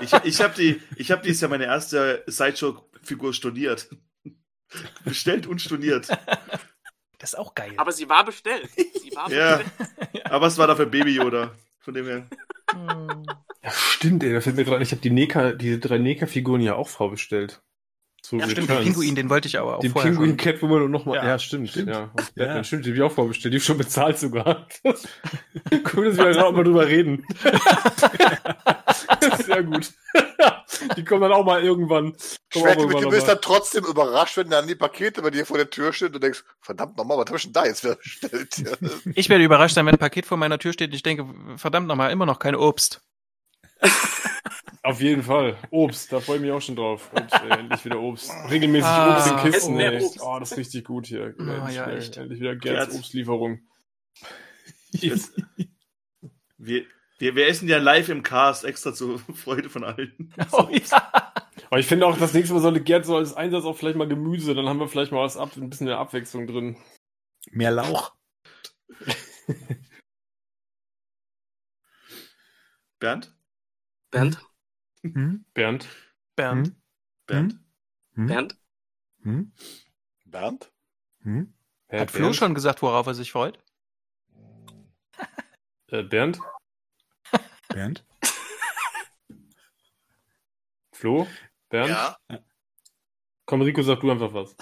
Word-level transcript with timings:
ich 0.00 0.12
ich 0.12 0.42
habe 0.42 0.54
die, 0.54 0.82
ich 0.96 1.10
habe 1.10 1.22
dieses 1.22 1.40
Jahr 1.40 1.50
meine 1.50 1.64
erste 1.64 2.24
Sideshow-Figur 2.26 3.32
studiert. 3.32 3.88
Bestellt 5.04 5.46
und 5.46 5.60
studiert. 5.60 6.08
Das 7.18 7.32
ist 7.32 7.38
auch 7.38 7.54
geil. 7.54 7.72
Aber 7.76 7.92
sie 7.92 8.08
war 8.08 8.24
bestellt. 8.24 8.68
Sie 8.76 9.14
war 9.14 9.30
ja, 9.30 9.58
bestellt. 9.58 10.26
aber 10.30 10.48
es 10.48 10.58
war 10.58 10.66
dafür 10.66 10.86
Baby 10.86 11.14
Yoda. 11.14 11.52
Von 11.78 11.94
dem 11.94 12.06
her. 12.06 12.26
Hm. 12.72 13.24
Ja, 13.62 13.70
stimmt, 13.70 14.24
ey, 14.24 14.32
da 14.32 14.40
fällt 14.40 14.56
mir 14.56 14.64
gerade, 14.64 14.82
ich 14.82 14.90
habe 14.90 15.00
die 15.00 15.10
Neka, 15.10 15.52
diese 15.52 15.78
drei 15.78 15.98
Neka-Figuren 15.98 16.60
ja 16.60 16.74
auch 16.74 16.88
vorbestellt. 16.88 17.62
So 18.26 18.38
Ja, 18.38 18.48
stimmt, 18.48 18.70
den. 18.70 18.78
Pinguin, 18.84 19.14
den 19.14 19.28
wollte 19.28 19.48
ich 19.48 19.58
aber 19.58 19.76
auch 19.76 19.80
Den 19.80 19.92
vorher 19.92 20.10
Pinguin, 20.12 20.30
schon. 20.30 20.36
Catwoman 20.38 20.82
und 20.84 20.90
nochmal. 20.92 21.16
Ja, 21.18 21.26
Ja, 21.26 21.38
stimmt. 21.38 21.68
stimmt. 21.68 21.90
Ja, 21.90 22.04
und 22.04 22.32
Ja. 22.36 22.46
Batman, 22.46 22.64
stimmt, 22.64 22.86
die 22.86 22.90
habe 22.90 22.96
ich 22.96 23.02
auch 23.02 23.12
vorbestellt. 23.12 23.52
Die 23.52 23.58
hab 23.58 23.60
ich 23.60 23.66
schon 23.66 23.76
bezahlt 23.76 24.18
sogar. 24.18 24.66
cool, 25.94 26.06
dass 26.06 26.16
wir 26.16 26.30
gerade 26.32 26.52
mal 26.56 26.64
drüber 26.64 26.86
reden. 26.86 27.26
Sehr 29.44 29.62
gut. 29.62 29.92
Die 30.96 31.04
kommen 31.04 31.20
dann 31.20 31.32
auch 31.32 31.44
mal 31.44 31.62
irgendwann. 31.62 32.14
Auch 32.56 32.66
irgendwann 32.66 33.02
du 33.02 33.10
bist 33.10 33.28
dann 33.28 33.38
trotzdem 33.42 33.84
überrascht, 33.84 34.38
wenn 34.38 34.48
dann 34.48 34.66
die 34.66 34.74
Pakete 34.74 35.20
bei 35.20 35.30
dir 35.30 35.44
vor 35.44 35.58
der 35.58 35.68
Tür 35.68 35.92
stehen 35.92 36.06
und 36.06 36.14
du 36.14 36.20
denkst, 36.20 36.44
verdammt 36.62 36.96
nochmal, 36.96 37.18
was 37.18 37.26
hab 37.28 37.36
ich 37.36 37.42
denn 37.42 37.52
da 37.52 37.66
jetzt 37.66 37.84
wieder 37.84 37.96
bestellt? 37.96 38.54
Ich 39.14 39.28
werde 39.28 39.44
überrascht 39.44 39.74
sein, 39.74 39.84
wenn 39.84 39.96
ein 39.96 39.98
Paket 39.98 40.24
vor 40.24 40.38
meiner 40.38 40.58
Tür 40.58 40.72
steht 40.72 40.88
und 40.90 40.94
ich 40.94 41.02
denke, 41.02 41.26
verdammt 41.56 41.88
nochmal, 41.88 42.10
immer 42.10 42.24
noch 42.26 42.38
kein 42.38 42.56
Obst. 42.56 43.02
Auf 44.82 45.00
jeden 45.00 45.22
Fall. 45.22 45.56
Obst, 45.70 46.12
da 46.12 46.20
freue 46.20 46.36
ich 46.36 46.42
mich 46.42 46.50
auch 46.52 46.60
schon 46.60 46.76
drauf. 46.76 47.10
Und, 47.12 47.32
äh, 47.32 47.48
endlich 47.58 47.84
wieder 47.86 48.00
Obst. 48.00 48.30
Regelmäßig 48.50 48.86
Ah. 48.86 49.16
Obst 49.16 49.30
in 49.30 49.36
Kisten. 49.52 49.80
Ey. 49.80 50.02
Obst. 50.04 50.20
Oh, 50.22 50.38
das 50.38 50.52
ist 50.52 50.58
richtig 50.58 50.84
gut 50.84 51.06
hier. 51.06 51.34
Oh, 51.38 51.42
endlich, 51.42 51.74
ja, 51.76 51.86
wieder- 51.86 51.96
echt. 51.96 52.16
endlich 52.18 52.40
wieder 52.40 52.54
Gerds 52.56 52.80
Gerds. 52.90 52.96
Obstlieferung. 52.98 53.60
Wir, 56.58 56.84
wir, 57.18 57.34
wir 57.34 57.46
essen 57.48 57.68
ja 57.68 57.78
live 57.78 58.08
im 58.10 58.22
Cast, 58.22 58.64
extra 58.64 58.92
zur 58.92 59.18
Freude 59.34 59.70
von 59.70 59.84
allen. 59.84 60.32
Oh, 60.52 60.68
ja. 60.70 61.32
Aber 61.70 61.78
ich 61.80 61.86
finde 61.86 62.06
auch, 62.06 62.16
das 62.18 62.34
nächste 62.34 62.52
Mal 62.54 62.60
sollte 62.60 62.82
Gerd 62.82 63.06
so 63.06 63.16
als 63.16 63.32
Einsatz 63.34 63.64
auch 63.64 63.76
vielleicht 63.76 63.96
mal 63.96 64.06
Gemüse, 64.08 64.54
dann 64.54 64.68
haben 64.68 64.78
wir 64.80 64.88
vielleicht 64.88 65.12
mal 65.12 65.24
was 65.24 65.36
ab, 65.38 65.56
ein 65.56 65.70
bisschen 65.70 65.86
mehr 65.86 65.98
Abwechslung 65.98 66.46
drin. 66.46 66.76
Mehr 67.50 67.70
Lauch. 67.70 68.12
Bernd? 73.00 73.33
Bernd? 74.14 74.38
Hm? 75.02 75.44
Bernd. 75.54 75.88
Bernd. 76.36 76.68
Hm? 76.68 76.76
Bernd? 77.26 77.58
Hm? 78.14 78.26
Bernd? 78.26 78.56
Hm? 79.24 79.52
Bernd? 80.24 80.72
Hm? 81.22 81.54
Hä, 81.88 81.98
Hat 82.00 82.10
Flo 82.12 82.20
Bernd? 82.26 82.36
schon 82.36 82.54
gesagt, 82.54 82.80
worauf 82.82 83.06
er 83.08 83.14
sich 83.14 83.32
freut? 83.32 83.58
Äh, 85.88 86.04
Bernd? 86.04 86.38
Bernd? 87.68 88.04
Flo? 90.92 91.26
Bernd? 91.70 91.90
Ja. 91.90 92.16
Komm, 93.46 93.62
Rico, 93.62 93.82
sag 93.82 94.00
du 94.00 94.10
einfach 94.12 94.32
was. 94.32 94.56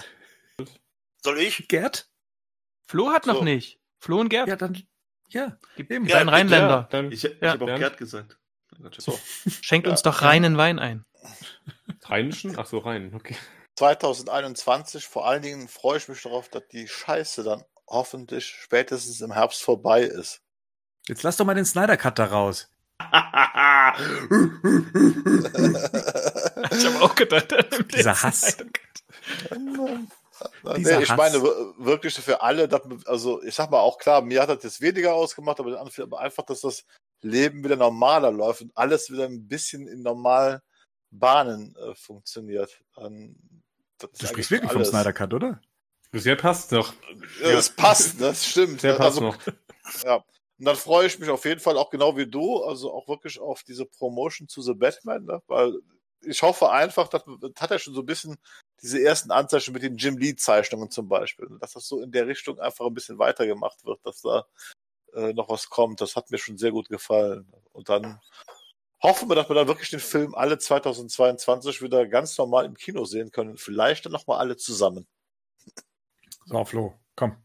Soll 1.23 1.37
ich? 1.39 1.67
Gerd? 1.67 2.09
Flo 2.87 3.11
hat 3.11 3.27
noch 3.27 3.37
So. 3.37 3.43
nicht. 3.43 3.79
Flo 3.99 4.19
und 4.19 4.29
Gerd. 4.29 4.47
Ja, 4.47 4.55
dann. 4.55 4.81
Ja. 5.29 5.57
Eben. 5.77 6.05
beiden 6.05 6.09
Ja, 6.09 6.23
Rheinländer. 6.23 6.87
dann 6.91 7.11
Ich, 7.11 7.23
ich 7.23 7.39
Ja. 7.39 7.51
habe 7.51 7.63
auch 7.63 7.67
Bernd? 7.67 7.79
Gerd 7.79 7.97
gesagt. 7.97 8.39
So. 8.97 9.19
Schenkt 9.61 9.87
uns 9.87 10.01
doch 10.01 10.21
reinen 10.21 10.57
Wein 10.57 10.79
ein. 10.79 11.05
Rheinischen? 12.03 12.57
Ach 12.57 12.65
so, 12.65 12.79
rein. 12.79 13.13
Okay. 13.15 13.35
2021, 13.75 15.07
vor 15.07 15.27
allen 15.27 15.41
Dingen 15.41 15.67
freue 15.67 15.97
ich 15.97 16.07
mich 16.07 16.21
darauf, 16.21 16.49
dass 16.49 16.63
die 16.71 16.87
Scheiße 16.87 17.43
dann 17.43 17.63
hoffentlich 17.87 18.45
spätestens 18.45 19.21
im 19.21 19.31
Herbst 19.33 19.63
vorbei 19.63 20.01
ist. 20.01 20.41
Jetzt 21.07 21.23
lass 21.23 21.37
doch 21.37 21.45
mal 21.45 21.55
den 21.55 21.65
Snyder 21.65 21.97
Cut 21.97 22.19
da 22.19 22.25
raus. 22.25 22.69
Ich 26.71 26.85
habe 26.85 27.01
auch 27.01 27.15
gedacht. 27.15 27.53
Dieser 27.93 28.21
Hass. 28.23 28.57
nee, 30.77 30.99
ich 31.01 31.09
Hass. 31.09 31.17
meine 31.17 31.41
wir- 31.43 31.73
wirklich 31.77 32.15
für 32.15 32.41
alle, 32.41 32.67
dass, 32.67 32.81
also 33.05 33.41
ich 33.43 33.53
sag 33.53 33.69
mal 33.71 33.79
auch 33.79 33.97
klar, 33.97 34.21
mir 34.21 34.41
hat 34.41 34.49
das 34.49 34.63
jetzt 34.63 34.81
weniger 34.81 35.13
ausgemacht, 35.13 35.59
aber 35.59 36.19
einfach, 36.19 36.43
dass 36.43 36.61
das 36.61 36.85
Leben 37.23 37.63
wieder 37.63 37.75
normaler 37.75 38.31
läuft 38.31 38.61
und 38.61 38.71
alles 38.75 39.11
wieder 39.11 39.25
ein 39.25 39.47
bisschen 39.47 39.87
in 39.87 40.01
normalen 40.01 40.59
Bahnen 41.11 41.75
äh, 41.75 41.95
funktioniert. 41.95 42.81
Ähm, 42.97 43.35
Du 43.99 44.27
sprichst 44.27 44.51
wirklich 44.51 44.71
vom 44.71 44.79
alles. 44.79 44.89
Snyder 44.89 45.13
Cut, 45.13 45.33
oder? 45.33 45.61
Bisher 46.11 46.35
passt 46.35 46.71
noch. 46.71 46.93
Ja, 47.41 47.53
das 47.53 47.69
passt, 47.69 48.19
das 48.21 48.45
stimmt. 48.45 48.73
Bisher 48.75 48.95
passt 48.95 49.21
Also, 49.21 49.21
noch. 49.21 49.37
Ja. 50.03 50.15
Und 50.59 50.65
dann 50.65 50.75
freue 50.75 51.07
ich 51.07 51.17
mich 51.19 51.29
auf 51.29 51.45
jeden 51.45 51.59
Fall 51.59 51.77
auch 51.77 51.89
genau 51.89 52.15
wie 52.15 52.27
du, 52.27 52.63
also 52.63 52.93
auch 52.93 53.07
wirklich 53.07 53.39
auf 53.39 53.63
diese 53.63 53.85
Promotion 53.85 54.47
zu 54.47 54.61
The 54.61 54.73
Batman, 54.73 55.25
ne? 55.25 55.41
weil 55.47 55.73
ich 56.21 56.41
hoffe 56.41 56.71
einfach, 56.71 57.07
dass 57.07 57.23
das 57.25 57.51
hat 57.59 57.71
ja 57.71 57.79
schon 57.79 57.93
so 57.93 58.01
ein 58.01 58.05
bisschen 58.05 58.37
diese 58.81 59.01
ersten 59.01 59.31
Anzeichen 59.31 59.73
mit 59.73 59.83
den 59.83 59.97
Jim 59.97 60.17
Lee 60.17 60.35
Zeichnungen 60.35 60.91
zum 60.91 61.09
Beispiel, 61.09 61.47
ne? 61.49 61.57
dass 61.59 61.73
das 61.73 61.87
so 61.87 62.01
in 62.01 62.11
der 62.11 62.27
Richtung 62.27 62.59
einfach 62.59 62.85
ein 62.85 62.93
bisschen 62.93 63.17
weitergemacht 63.17 63.83
wird, 63.83 63.99
dass 64.05 64.21
da 64.21 64.45
äh, 65.15 65.33
noch 65.33 65.49
was 65.49 65.69
kommt. 65.69 66.01
Das 66.01 66.15
hat 66.15 66.31
mir 66.31 66.37
schon 66.37 66.57
sehr 66.57 66.71
gut 66.71 66.89
gefallen. 66.89 67.51
Und 67.71 67.89
dann 67.89 68.19
hoffen 69.01 69.29
wir, 69.29 69.35
dass 69.35 69.49
wir 69.49 69.55
dann 69.55 69.67
wirklich 69.67 69.89
den 69.89 69.99
Film 69.99 70.33
alle 70.35 70.57
2022 70.57 71.81
wieder 71.81 72.07
ganz 72.07 72.37
normal 72.37 72.65
im 72.65 72.75
Kino 72.75 73.05
sehen 73.05 73.31
können. 73.31 73.57
Vielleicht 73.57 74.05
dann 74.05 74.11
nochmal 74.11 74.39
alle 74.39 74.57
zusammen. 74.57 75.07
So, 76.45 76.65
Flo, 76.65 76.99
komm. 77.15 77.37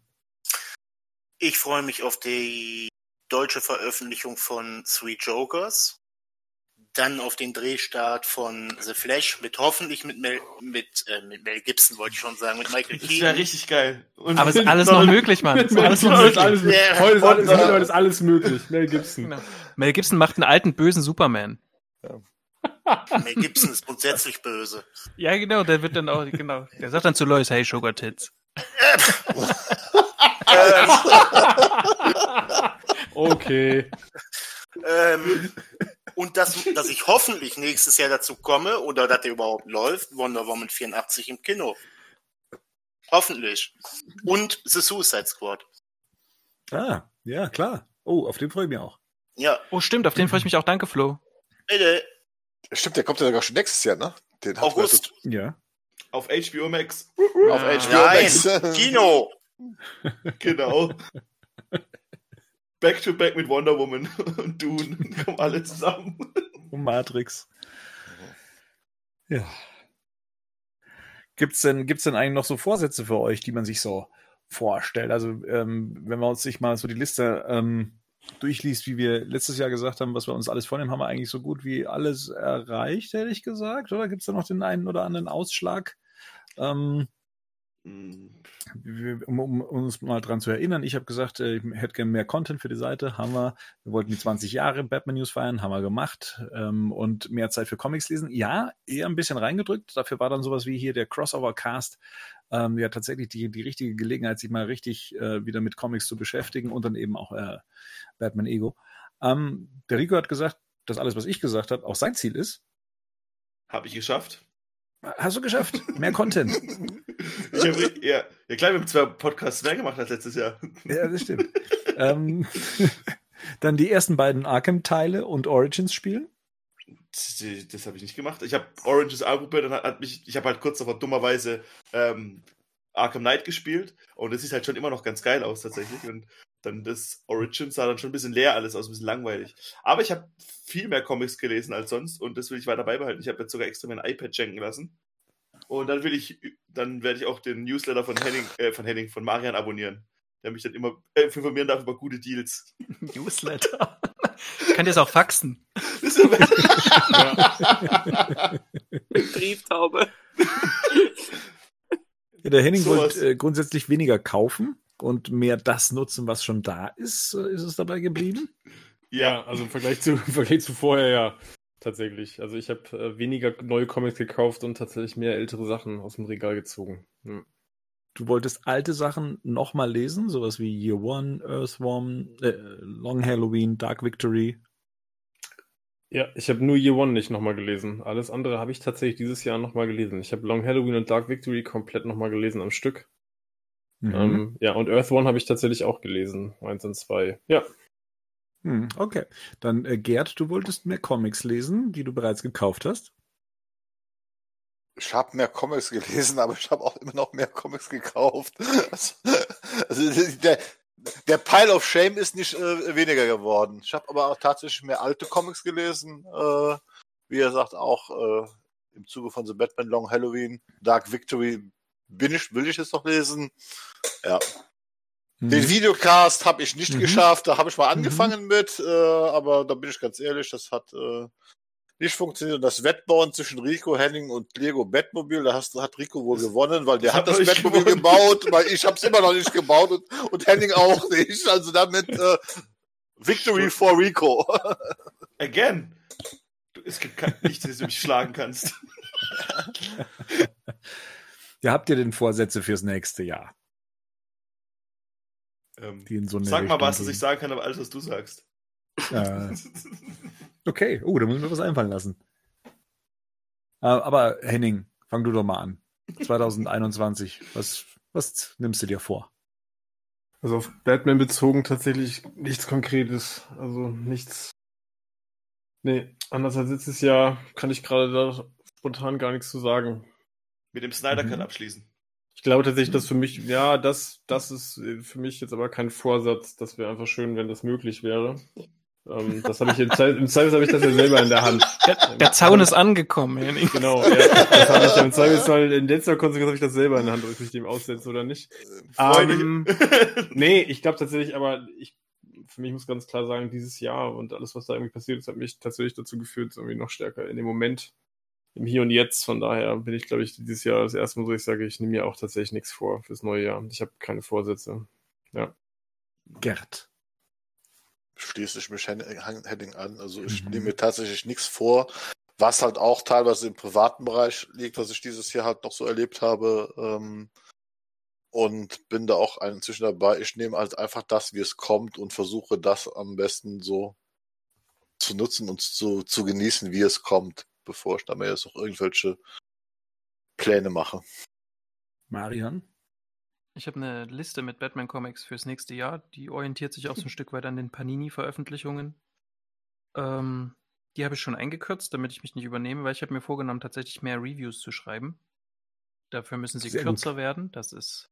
Ich 1.38 1.58
freue 1.58 1.82
mich 1.82 2.02
auf 2.02 2.18
die 2.18 2.88
deutsche 3.28 3.60
Veröffentlichung 3.60 4.36
von 4.36 4.84
Three 4.86 5.16
Jokers. 5.18 5.97
Dann 6.94 7.20
auf 7.20 7.36
den 7.36 7.52
Drehstart 7.52 8.26
von 8.26 8.76
The 8.80 8.92
Flash 8.94 9.40
mit 9.40 9.58
hoffentlich 9.58 10.04
mit 10.04 10.18
Mel, 10.18 10.40
mit, 10.60 11.04
äh, 11.06 11.20
mit 11.26 11.44
Mel 11.44 11.60
Gibson, 11.60 11.96
wollte 11.98 12.14
ich 12.14 12.18
schon 12.20 12.34
sagen, 12.36 12.58
mit 12.58 12.72
Michael 12.72 12.98
Das 12.98 13.08
wäre 13.08 13.20
Keaton. 13.20 13.36
richtig 13.36 13.66
geil. 13.68 14.04
Und 14.16 14.38
Aber 14.38 14.50
es 14.50 14.56
ist 14.56 14.66
alles 14.66 14.88
noch 14.90 15.04
möglich, 15.04 15.42
Mann. 15.42 15.58
Es 15.58 15.70
ist 15.70 15.78
alles 15.78 16.02
noch 16.02 16.10
Alles, 16.12 16.24
möglich. 16.24 16.38
alles, 16.44 16.62
Ja. 16.64 16.98
heute, 16.98 17.16
ist 17.18 17.22
alles, 17.24 17.48
heute 17.50 17.82
ist 17.82 17.90
alles 17.90 18.20
möglich. 18.20 18.62
Mel 18.70 18.86
Gibson. 18.86 19.24
Genau. 19.30 19.42
Mel 19.76 19.92
Gibson 19.92 20.18
macht 20.18 20.36
einen 20.36 20.44
alten, 20.44 20.74
bösen 20.74 21.02
Superman. 21.02 21.58
Mel 23.22 23.34
Gibson 23.34 23.70
ist 23.70 23.86
grundsätzlich 23.86 24.42
böse. 24.42 24.82
Ja, 25.16 25.36
genau, 25.36 25.62
der 25.62 25.82
wird 25.82 25.94
dann 25.94 26.08
auch, 26.08 26.24
genau. 26.30 26.66
Der 26.80 26.90
sagt 26.90 27.04
dann 27.04 27.14
zu 27.14 27.24
Lois, 27.26 27.50
hey, 27.50 27.64
Sugar 27.64 27.94
Tits. 27.94 28.32
Ähm, 30.48 30.88
Okay. 33.14 33.90
ähm, 34.86 35.52
und 36.14 36.36
dass, 36.36 36.64
dass 36.74 36.88
ich 36.88 37.06
hoffentlich 37.06 37.56
nächstes 37.56 37.96
Jahr 37.98 38.08
dazu 38.08 38.36
komme 38.36 38.78
oder 38.80 39.06
dass 39.08 39.20
der 39.22 39.32
überhaupt 39.32 39.66
läuft, 39.70 40.14
Wonder 40.16 40.46
Woman 40.46 40.68
84 40.68 41.28
im 41.28 41.42
Kino. 41.42 41.76
Hoffentlich. 43.10 43.74
Und 44.24 44.60
The 44.64 44.80
Suicide 44.80 45.26
Squad. 45.26 45.64
Ah, 46.70 47.02
ja, 47.24 47.48
klar. 47.48 47.88
Oh, 48.04 48.26
auf 48.28 48.38
den 48.38 48.50
freue 48.50 48.64
ich 48.64 48.68
mich 48.68 48.78
auch. 48.78 48.98
Ja, 49.36 49.58
Oh, 49.70 49.80
stimmt, 49.80 50.06
auf 50.06 50.14
den 50.14 50.28
freue 50.28 50.38
ich 50.38 50.44
mich 50.44 50.56
auch. 50.56 50.64
Danke, 50.64 50.86
Flo. 50.86 51.18
bitte. 51.66 52.04
Stimmt, 52.72 52.96
der 52.96 53.04
kommt 53.04 53.20
ja 53.20 53.26
sogar 53.26 53.40
schon 53.42 53.54
nächstes 53.54 53.82
Jahr, 53.84 53.96
ne? 53.96 54.14
Den 54.44 54.58
August. 54.58 55.12
Ja. 55.22 55.56
auf 56.10 56.28
HBO 56.28 56.68
Max. 56.68 57.10
Auf. 57.16 57.60
HBO 57.62 57.92
Nein, 57.92 58.24
Max. 58.24 58.76
Kino. 58.76 59.32
Genau. 60.38 60.92
Back 62.80 63.02
to 63.02 63.12
back 63.12 63.36
mit 63.36 63.48
Wonder 63.48 63.78
Woman 63.78 64.08
und 64.36 64.62
Dune. 64.62 64.96
Kommen 65.24 65.38
alle 65.38 65.62
zusammen. 65.62 66.18
Und 66.70 66.84
Matrix. 66.84 67.48
Ja. 69.28 69.42
Gibt's 71.36 71.62
denn, 71.62 71.86
gibt's 71.86 72.04
denn 72.04 72.14
eigentlich 72.14 72.34
noch 72.34 72.44
so 72.44 72.58
Vorsätze 72.58 73.06
für 73.06 73.18
euch, 73.20 73.40
die 73.40 73.52
man 73.52 73.64
sich 73.64 73.80
so 73.80 74.06
vorstellt? 74.48 75.10
Also, 75.10 75.30
ähm, 75.46 75.96
wenn 76.04 76.18
man 76.18 76.30
uns 76.30 76.42
sich 76.42 76.60
mal 76.60 76.76
so 76.76 76.86
die 76.86 76.94
Liste 76.94 77.46
ähm, 77.48 77.98
durchliest, 78.40 78.86
wie 78.86 78.98
wir 78.98 79.24
letztes 79.24 79.56
Jahr 79.56 79.70
gesagt 79.70 80.02
haben, 80.02 80.14
was 80.14 80.26
wir 80.26 80.34
uns 80.34 80.50
alles 80.50 80.66
vornehmen, 80.66 80.90
haben 80.90 81.00
wir 81.00 81.06
eigentlich 81.06 81.30
so 81.30 81.40
gut 81.40 81.64
wie 81.64 81.86
alles 81.86 82.28
erreicht, 82.28 83.14
hätte 83.14 83.30
ich 83.30 83.42
gesagt. 83.42 83.92
Oder 83.92 84.08
gibt's 84.08 84.26
da 84.26 84.32
noch 84.32 84.46
den 84.46 84.62
einen 84.62 84.88
oder 84.88 85.04
anderen 85.04 85.28
Ausschlag? 85.28 85.96
Ähm, 86.58 87.08
Hm, 87.08 87.08
um, 87.84 89.40
um 89.40 89.60
uns 89.60 90.02
mal 90.02 90.20
dran 90.20 90.40
zu 90.40 90.50
erinnern, 90.50 90.82
ich 90.82 90.94
habe 90.94 91.04
gesagt, 91.04 91.40
äh, 91.40 91.56
ich 91.56 91.62
hätte 91.72 91.94
gerne 91.94 92.10
mehr 92.10 92.24
Content 92.24 92.60
für 92.60 92.68
die 92.68 92.76
Seite, 92.76 93.16
haben 93.16 93.32
wir. 93.32 93.54
Wir 93.84 93.92
wollten 93.92 94.10
die 94.10 94.18
20 94.18 94.52
Jahre 94.52 94.84
Batman 94.84 95.16
News 95.16 95.30
feiern, 95.30 95.62
haben 95.62 95.70
wir 95.70 95.80
gemacht. 95.80 96.42
Ähm, 96.54 96.92
und 96.92 97.30
mehr 97.30 97.50
Zeit 97.50 97.68
für 97.68 97.76
Comics 97.76 98.08
lesen. 98.08 98.30
Ja, 98.30 98.72
eher 98.86 99.06
ein 99.06 99.16
bisschen 99.16 99.38
reingedrückt. 99.38 99.96
Dafür 99.96 100.20
war 100.20 100.30
dann 100.30 100.42
sowas 100.42 100.66
wie 100.66 100.78
hier 100.78 100.92
der 100.92 101.06
Crossover-Cast 101.06 101.98
ähm, 102.50 102.78
ja 102.78 102.88
tatsächlich 102.88 103.28
die, 103.28 103.50
die 103.50 103.62
richtige 103.62 103.94
Gelegenheit, 103.94 104.38
sich 104.38 104.50
mal 104.50 104.64
richtig 104.64 105.14
äh, 105.16 105.44
wieder 105.44 105.60
mit 105.60 105.76
Comics 105.76 106.06
zu 106.06 106.16
beschäftigen 106.16 106.72
und 106.72 106.84
dann 106.84 106.94
eben 106.94 107.16
auch 107.16 107.32
äh, 107.32 107.58
Batman 108.18 108.46
Ego. 108.46 108.76
Ähm, 109.22 109.68
der 109.90 109.98
Rico 109.98 110.16
hat 110.16 110.28
gesagt, 110.28 110.58
dass 110.86 110.98
alles, 110.98 111.16
was 111.16 111.26
ich 111.26 111.40
gesagt 111.40 111.70
habe, 111.70 111.86
auch 111.86 111.96
sein 111.96 112.14
Ziel 112.14 112.36
ist. 112.36 112.62
Hab 113.68 113.84
ich 113.84 113.94
geschafft. 113.94 114.47
Hast 115.02 115.36
du 115.36 115.40
geschafft? 115.40 115.80
Mehr 115.98 116.12
Content. 116.12 116.52
Ich 117.52 117.66
hab, 117.66 117.76
ja, 118.00 118.22
ja, 118.46 118.56
klar, 118.56 118.70
wir 118.70 118.78
haben 118.78 118.86
zwei 118.86 119.04
Podcasts 119.06 119.64
mehr 119.64 119.74
gemacht 119.74 119.98
als 119.98 120.08
letztes 120.08 120.36
Jahr. 120.36 120.60
Ja, 120.84 121.08
das 121.08 121.22
stimmt. 121.22 121.48
ähm, 121.96 122.46
dann 123.60 123.76
die 123.76 123.90
ersten 123.90 124.16
beiden 124.16 124.46
Arkham-Teile 124.46 125.26
und 125.26 125.48
Origins 125.48 125.92
spielen. 125.92 126.28
Das, 127.10 127.86
habe 127.86 127.96
ich 127.96 128.02
nicht 128.02 128.14
gemacht. 128.14 128.42
Ich 128.42 128.54
habe 128.54 128.66
Oranges 128.84 129.24
angeprobiert 129.24 129.64
und 129.64 129.72
hat 129.72 129.98
mich, 129.98 130.22
ich 130.28 130.36
habe 130.36 130.48
halt 130.48 130.60
kurz 130.60 130.78
davor 130.78 130.96
dummerweise 130.96 131.64
ähm, 131.92 132.44
Arkham 132.92 133.22
Knight 133.22 133.44
gespielt 133.44 133.96
und 134.14 134.32
es 134.32 134.42
sieht 134.42 134.52
halt 134.52 134.64
schon 134.64 134.76
immer 134.76 134.90
noch 134.90 135.02
ganz 135.02 135.20
geil 135.22 135.42
aus 135.42 135.62
tatsächlich. 135.62 136.04
Und 136.04 136.24
dann 136.62 136.84
das 136.84 137.22
Origin 137.26 137.70
sah 137.70 137.86
dann 137.86 137.98
schon 137.98 138.10
ein 138.10 138.12
bisschen 138.12 138.32
leer 138.32 138.54
alles 138.54 138.74
aus, 138.74 138.88
ein 138.88 138.90
bisschen 138.90 139.06
langweilig. 139.06 139.54
Aber 139.82 140.02
ich 140.02 140.10
habe 140.10 140.30
viel 140.64 140.88
mehr 140.88 141.02
Comics 141.02 141.38
gelesen 141.38 141.72
als 141.72 141.90
sonst 141.90 142.20
und 142.20 142.36
das 142.36 142.50
will 142.50 142.58
ich 142.58 142.66
weiter 142.66 142.84
beibehalten. 142.84 143.20
Ich 143.20 143.28
habe 143.28 143.42
jetzt 143.42 143.52
sogar 143.52 143.68
extra 143.68 143.88
mein 143.88 143.98
iPad 143.98 144.34
schenken 144.34 144.58
lassen. 144.58 144.98
Und 145.68 145.88
dann 145.88 146.02
will 146.02 146.14
ich, 146.14 146.40
dann 146.68 147.02
werde 147.02 147.20
ich 147.20 147.26
auch 147.26 147.40
den 147.40 147.64
Newsletter 147.64 148.04
von 148.04 148.16
Henning, 148.16 148.44
äh, 148.58 148.72
von 148.72 148.84
Henning, 148.84 149.08
von 149.08 149.24
Marian 149.24 149.54
abonnieren, 149.54 150.06
der 150.42 150.50
mich 150.50 150.62
dann 150.62 150.74
immer 150.74 151.02
äh, 151.14 151.22
informieren 151.22 151.68
darf 151.68 151.82
über 151.82 151.96
gute 151.96 152.20
Deals. 152.20 152.74
Newsletter. 153.00 154.00
Ich 154.66 154.74
kann 154.74 154.86
das 154.86 154.98
auch 154.98 155.08
faxen. 155.08 155.66
Brieftaube. 159.10 160.08
Ja, 162.44 162.50
der 162.50 162.62
Henning 162.62 162.82
Sowas. 162.82 162.98
wollte 162.98 163.30
äh, 163.30 163.34
grundsätzlich 163.34 163.88
weniger 163.88 164.16
kaufen 164.16 164.80
und 165.00 165.30
mehr 165.30 165.56
das 165.56 165.92
nutzen, 165.92 166.26
was 166.26 166.44
schon 166.44 166.62
da 166.62 166.88
ist. 166.88 167.34
Äh, 167.34 167.52
ist 167.52 167.62
es 167.62 167.76
dabei 167.76 168.00
geblieben? 168.00 168.48
Ja, 169.10 169.44
also 169.44 169.64
im 169.64 169.70
Vergleich 169.70 170.00
zu, 170.00 170.10
im 170.26 170.32
Vergleich 170.32 170.60
zu 170.62 170.72
vorher 170.74 171.08
ja. 171.08 171.38
Tatsächlich. 171.80 172.40
Also 172.40 172.56
ich 172.56 172.70
habe 172.70 172.82
äh, 172.92 173.18
weniger 173.18 173.54
neue 173.62 173.86
Comics 173.86 174.18
gekauft 174.18 174.64
und 174.64 174.76
tatsächlich 174.76 175.16
mehr 175.16 175.36
ältere 175.36 175.64
Sachen 175.64 176.00
aus 176.00 176.16
dem 176.16 176.24
Regal 176.24 176.56
gezogen. 176.56 177.06
Hm. 177.22 177.46
Du 178.14 178.26
wolltest 178.26 178.66
alte 178.66 178.94
Sachen 178.94 179.38
nochmal 179.44 179.92
lesen, 179.92 180.28
sowas 180.28 180.58
wie 180.58 180.76
Year 180.76 181.00
One, 181.00 181.40
Earthworm, 181.44 182.30
äh, 182.42 182.54
Long 182.80 183.24
Halloween, 183.24 183.78
Dark 183.78 184.02
Victory. 184.02 184.58
Ja, 186.10 186.28
ich 186.34 186.50
habe 186.50 186.64
nur 186.64 186.76
Year 186.76 186.96
One 186.96 187.12
nicht 187.12 187.30
nochmal 187.30 187.54
gelesen. 187.54 188.02
Alles 188.02 188.30
andere 188.30 188.58
habe 188.58 188.72
ich 188.72 188.80
tatsächlich 188.80 189.18
dieses 189.18 189.44
Jahr 189.44 189.58
nochmal 189.58 189.86
gelesen. 189.86 190.20
Ich 190.20 190.32
habe 190.32 190.46
Long 190.48 190.64
Halloween 190.64 190.96
und 190.96 191.10
Dark 191.10 191.28
Victory 191.28 191.62
komplett 191.62 192.06
nochmal 192.06 192.30
gelesen 192.30 192.60
am 192.60 192.72
Stück. 192.72 193.08
Mhm. 194.00 194.14
Ähm, 194.14 194.56
ja, 194.60 194.74
und 194.74 194.88
Earth 194.88 195.10
One 195.10 195.26
habe 195.26 195.38
ich 195.38 195.46
tatsächlich 195.46 195.84
auch 195.84 196.00
gelesen. 196.00 196.54
Eins 196.60 196.84
und 196.84 196.94
zwei. 196.94 197.40
Ja. 197.48 197.64
Hm, 198.62 198.88
okay. 198.96 199.24
Dann, 199.60 199.84
äh, 199.84 199.98
Gerd, 199.98 200.38
du 200.38 200.48
wolltest 200.48 200.86
mehr 200.86 200.98
Comics 200.98 201.44
lesen, 201.44 201.92
die 201.92 202.04
du 202.04 202.12
bereits 202.12 202.42
gekauft 202.42 202.84
hast. 202.84 203.12
Ich 204.96 205.14
habe 205.14 205.36
mehr 205.36 205.48
Comics 205.48 205.90
gelesen, 205.90 206.38
aber 206.38 206.54
ich 206.54 206.70
habe 206.70 206.82
auch 206.82 206.96
immer 206.96 207.14
noch 207.14 207.32
mehr 207.32 207.46
Comics 207.46 207.88
gekauft. 207.88 208.54
Also, 208.90 209.14
also 209.88 210.36
der, 210.38 210.58
der 211.28 211.38
Pile 211.38 211.74
of 211.74 211.84
Shame 211.84 212.16
ist 212.18 212.34
nicht 212.34 212.54
äh, 212.54 212.96
weniger 212.96 213.26
geworden. 213.26 213.80
Ich 213.82 213.94
habe 213.94 214.08
aber 214.08 214.26
auch 214.26 214.36
tatsächlich 214.36 214.82
mehr 214.82 215.02
alte 215.02 215.26
Comics 215.26 215.62
gelesen. 215.62 216.24
Äh, 216.26 216.76
wie 217.28 217.40
er 217.40 217.52
sagt, 217.52 217.74
auch 217.74 218.10
äh, 218.10 218.48
im 218.96 219.06
Zuge 219.06 219.30
von 219.30 219.46
The 219.46 219.54
Batman 219.54 219.86
Long 219.86 220.10
Halloween, 220.10 220.60
Dark 220.80 221.12
Victory 221.12 221.62
bin 222.08 222.34
ich, 222.34 222.52
will 222.54 222.66
ich 222.66 222.78
es 222.78 222.92
noch 222.92 223.04
lesen. 223.04 223.50
Ja. 224.24 224.38
Den 225.40 225.68
Videocast 225.68 226.44
habe 226.46 226.62
ich 226.64 226.74
nicht 226.74 226.94
Mhm. 226.94 226.98
geschafft, 227.00 227.46
da 227.46 227.58
habe 227.58 227.70
ich 227.70 227.76
mal 227.78 227.88
angefangen 227.88 228.46
mit, 228.48 228.80
äh, 228.80 228.82
aber 228.90 229.64
da 229.64 229.74
bin 229.74 229.88
ich 229.90 230.00
ganz 230.00 230.18
ehrlich, 230.18 230.50
das 230.50 230.72
hat 230.72 230.92
äh, 230.92 231.28
nicht 232.00 232.16
funktioniert. 232.16 232.56
Und 232.56 232.62
das 232.62 232.82
Wettbauen 232.82 233.32
zwischen 233.32 233.60
Rico 233.60 233.96
Henning 233.96 234.30
und 234.30 234.56
Lego 234.58 234.84
Batmobil, 234.84 235.44
da 235.44 235.52
hast, 235.54 235.74
hat 235.76 235.96
Rico 235.98 236.24
wohl 236.24 236.38
gewonnen, 236.38 236.86
weil 236.86 236.98
der 236.98 237.12
das 237.12 237.20
hat 237.20 237.28
hat 237.28 237.38
das 237.38 237.46
Batmobil 237.46 237.84
gewonnen. 237.84 237.96
gebaut, 238.02 238.46
weil 238.50 238.66
ich 238.66 238.84
habe 238.84 238.96
es 238.96 239.02
immer 239.04 239.20
noch 239.20 239.32
nicht 239.32 239.52
gebaut 239.52 239.90
und, 239.92 240.32
und 240.32 240.46
Henning 240.46 240.72
auch 240.72 241.08
nicht. 241.10 241.46
Also 241.48 241.70
damit 241.70 242.08
äh, 242.08 242.36
Victory 243.18 243.70
for 243.70 243.96
Rico. 243.96 244.44
Again. 245.38 245.94
Du, 246.72 246.80
es 246.84 246.98
gibt 246.98 247.16
kein, 247.16 247.34
nichts, 247.42 247.64
das 247.64 247.78
du 247.78 247.84
mich 247.84 248.00
schlagen 248.00 248.32
kannst. 248.32 248.74
Ja, 251.62 251.72
habt 251.72 251.90
ihr 251.90 251.96
denn 251.96 252.12
Vorsätze 252.12 252.62
fürs 252.62 252.82
nächste 252.82 253.22
Jahr? 253.24 253.54
Ähm, 255.78 256.04
Die 256.04 256.16
in 256.16 256.28
so 256.28 256.38
eine 256.38 256.46
sag 256.46 256.66
mal 256.66 256.74
Richtung 256.74 256.80
was, 256.80 256.98
was 257.00 257.06
gehen? 257.06 257.10
ich 257.10 257.18
sagen 257.18 257.40
kann, 257.40 257.52
aber 257.52 257.62
alles, 257.64 257.78
was 257.78 257.90
du 257.90 258.00
sagst. 258.00 258.46
Äh, 259.10 259.54
okay, 260.66 261.02
oh, 261.04 261.18
da 261.18 261.26
muss 261.26 261.36
ich 261.36 261.42
mir 261.42 261.50
was 261.50 261.60
einfallen 261.60 261.90
lassen. 261.90 262.18
Äh, 263.80 263.86
aber 263.86 264.38
Henning, 264.42 264.86
fang 265.08 265.24
du 265.24 265.32
doch 265.32 265.44
mal 265.44 265.58
an. 265.58 265.82
2021, 266.22 267.40
was, 267.54 267.84
was 268.12 268.54
nimmst 268.58 268.82
du 268.82 268.86
dir 268.86 269.00
vor? 269.00 269.32
Also 270.40 270.56
auf 270.58 270.70
Batman 270.84 271.18
bezogen 271.18 271.64
tatsächlich 271.64 272.24
nichts 272.36 272.66
Konkretes. 272.68 273.46
Also 273.58 273.88
nichts. 273.88 274.52
Nee, 275.82 276.16
anders 276.30 276.56
als 276.56 276.70
letztes 276.70 277.00
Jahr 277.00 277.38
kann 277.54 277.70
ich 277.70 277.82
gerade 277.82 278.12
da 278.12 278.44
spontan 278.76 279.18
gar 279.18 279.32
nichts 279.32 279.50
zu 279.50 279.58
sagen. 279.58 280.04
Mit 280.72 280.82
dem 280.82 280.92
Snyder 280.92 281.22
Mhm. 281.24 281.30
Cut 281.30 281.40
abschließen. 281.40 281.84
Ich 282.34 282.42
glaube 282.42 282.62
tatsächlich, 282.62 282.92
dass 282.92 283.08
für 283.08 283.14
mich, 283.14 283.38
ja, 283.38 283.78
das, 283.78 284.22
das 284.28 284.50
ist 284.52 284.78
äh, 284.78 285.02
für 285.02 285.18
mich 285.18 285.40
jetzt 285.40 285.52
aber 285.52 285.68
kein 285.68 285.90
Vorsatz. 285.90 286.54
Das 286.56 286.78
wäre 286.78 286.90
einfach 286.90 287.06
schön, 287.08 287.34
wenn 287.36 287.48
das 287.48 287.64
möglich 287.64 288.02
wäre. 288.04 288.36
Ähm, 289.08 289.42
das 289.42 289.60
habe 289.60 289.72
ich 289.72 289.78
im, 289.80 289.90
Zeit, 289.90 290.16
im 290.16 290.26
Zweifel 290.28 290.52
habe 290.52 290.64
ich 290.64 290.70
das 290.70 290.82
ja 290.82 290.92
selber 290.92 291.20
in 291.22 291.30
der 291.30 291.42
Hand. 291.42 291.64
Der, 291.86 292.16
der 292.16 292.32
Zaun 292.32 292.60
ist 292.60 292.72
angekommen, 292.72 293.38
Henning. 293.38 293.68
Genau, 293.72 294.02
ja. 294.02 294.14
Das 294.14 294.68
habe 294.68 294.86
ich 294.86 294.96
ja 294.96 295.02
im 295.02 295.12
Zweifelsfall 295.12 295.72
in 295.72 295.88
letzter 295.88 296.16
Konsequenz 296.16 296.48
habe 296.48 296.54
ich 296.56 296.60
das 296.60 296.74
selber 296.74 297.00
in 297.00 297.06
der 297.06 297.14
Hand, 297.14 297.24
ob 297.24 297.32
ich 297.32 297.40
mich 297.40 297.50
dem 297.50 297.66
aussetze 297.66 298.08
oder 298.08 298.22
nicht. 298.22 298.52
Freunde. 298.92 299.34
Ähm, 299.34 299.66
nee, 300.32 300.60
ich 300.62 300.82
glaube 300.82 300.98
tatsächlich, 300.98 301.34
aber 301.34 301.66
ich, 301.78 301.96
für 302.46 302.60
mich 302.60 302.72
muss 302.72 302.86
ganz 302.86 303.06
klar 303.06 303.26
sagen, 303.26 303.50
dieses 303.50 303.80
Jahr 303.80 304.14
und 304.14 304.32
alles, 304.32 304.54
was 304.54 304.66
da 304.66 304.74
irgendwie 304.74 304.92
passiert 304.92 305.18
ist, 305.18 305.28
hat 305.28 305.36
mich 305.36 305.58
tatsächlich 305.58 305.94
dazu 305.94 306.18
geführt, 306.18 306.52
irgendwie 306.56 306.76
noch 306.76 306.90
stärker 306.90 307.28
in 307.28 307.36
dem 307.36 307.46
Moment, 307.46 307.94
im 308.54 308.66
Hier 308.66 308.82
und 308.82 308.90
Jetzt. 308.90 309.24
Von 309.24 309.40
daher 309.40 309.76
bin 309.76 309.94
ich, 309.94 310.06
glaube 310.06 310.22
ich, 310.22 310.36
dieses 310.36 310.64
Jahr 310.64 310.82
das 310.82 310.94
erste 310.94 311.20
Mal 311.20 311.26
so, 311.26 311.32
ich 311.32 311.44
sage, 311.44 311.66
ich 311.66 311.80
nehme 311.80 311.92
mir 311.92 312.06
auch 312.06 312.16
tatsächlich 312.16 312.52
nichts 312.52 312.72
vor 312.72 313.02
fürs 313.02 313.22
neue 313.22 313.44
Jahr. 313.44 313.64
Ich 313.70 313.80
habe 313.80 313.92
keine 313.98 314.22
Vorsätze. 314.22 314.86
Gerd. 316.40 316.90
Schließe 318.16 318.58
ich 318.58 318.68
mich 318.68 318.86
Henning 318.88 319.74
an. 319.74 319.98
Also 320.00 320.22
ich 320.24 320.44
Mhm. 320.44 320.50
nehme 320.50 320.64
mir 320.66 320.76
tatsächlich 320.76 321.24
nichts 321.24 321.46
vor, 321.46 321.90
was 322.36 322.62
halt 322.62 322.76
auch 322.76 323.02
teilweise 323.02 323.46
im 323.46 323.54
privaten 323.54 324.04
Bereich 324.04 324.46
liegt, 324.52 324.76
was 324.76 324.90
ich 324.90 325.00
dieses 325.00 325.32
Jahr 325.32 325.44
halt 325.46 325.64
noch 325.64 325.72
so 325.72 325.86
erlebt 325.86 326.20
habe. 326.20 326.72
Ähm, 326.76 327.30
und 328.30 328.88
bin 328.88 329.06
da 329.06 329.14
auch 329.14 329.40
inzwischen 329.40 329.84
dabei. 329.84 330.20
Ich 330.20 330.36
nehme 330.36 330.58
halt 330.58 330.76
einfach 330.78 331.02
das, 331.02 331.32
wie 331.32 331.40
es 331.40 331.56
kommt 331.56 331.96
und 331.96 332.12
versuche 332.12 332.58
das 332.58 332.86
am 332.86 333.16
besten 333.16 333.62
so 333.62 333.96
zu 334.98 335.14
nutzen 335.16 335.48
und 335.48 335.60
zu, 335.62 336.02
zu 336.02 336.24
genießen, 336.24 336.70
wie 336.70 336.82
es 336.82 337.02
kommt, 337.02 337.46
bevor 337.68 337.96
ich 337.96 338.04
da 338.04 338.14
mir 338.14 338.28
jetzt 338.28 338.46
noch 338.46 338.56
irgendwelche 338.56 339.18
Pläne 340.36 340.70
mache. 340.70 341.00
Marian? 342.08 342.62
Ich 343.54 343.66
habe 343.66 343.76
eine 343.76 344.06
Liste 344.06 344.42
mit 344.42 344.58
Batman-Comics 344.58 345.24
fürs 345.24 345.46
nächste 345.46 345.74
Jahr. 345.74 345.98
Die 346.14 346.30
orientiert 346.30 346.72
sich 346.72 346.88
auch 346.88 346.96
so 346.96 347.02
ein 347.02 347.08
Stück 347.16 347.32
weit 347.32 347.46
an 347.46 347.56
den 347.56 347.70
Panini-Veröffentlichungen. 347.70 348.94
Ähm, 349.94 350.56
die 350.96 351.04
habe 351.04 351.14
ich 351.14 351.20
schon 351.20 351.34
eingekürzt, 351.34 351.92
damit 351.92 352.12
ich 352.12 352.22
mich 352.22 352.34
nicht 352.34 352.44
übernehme, 352.44 352.84
weil 352.84 352.92
ich 352.92 353.02
habe 353.02 353.12
mir 353.12 353.20
vorgenommen, 353.20 353.60
tatsächlich 353.60 354.02
mehr 354.02 354.16
Reviews 354.18 354.60
zu 354.60 354.72
schreiben. 354.72 355.20
Dafür 356.10 356.38
müssen 356.38 356.60
sie 356.60 356.70
Sehr 356.70 356.82
gut. 356.82 356.92
kürzer 356.92 357.16
werden. 357.16 357.52
Das 357.52 357.72
ist 357.72 358.10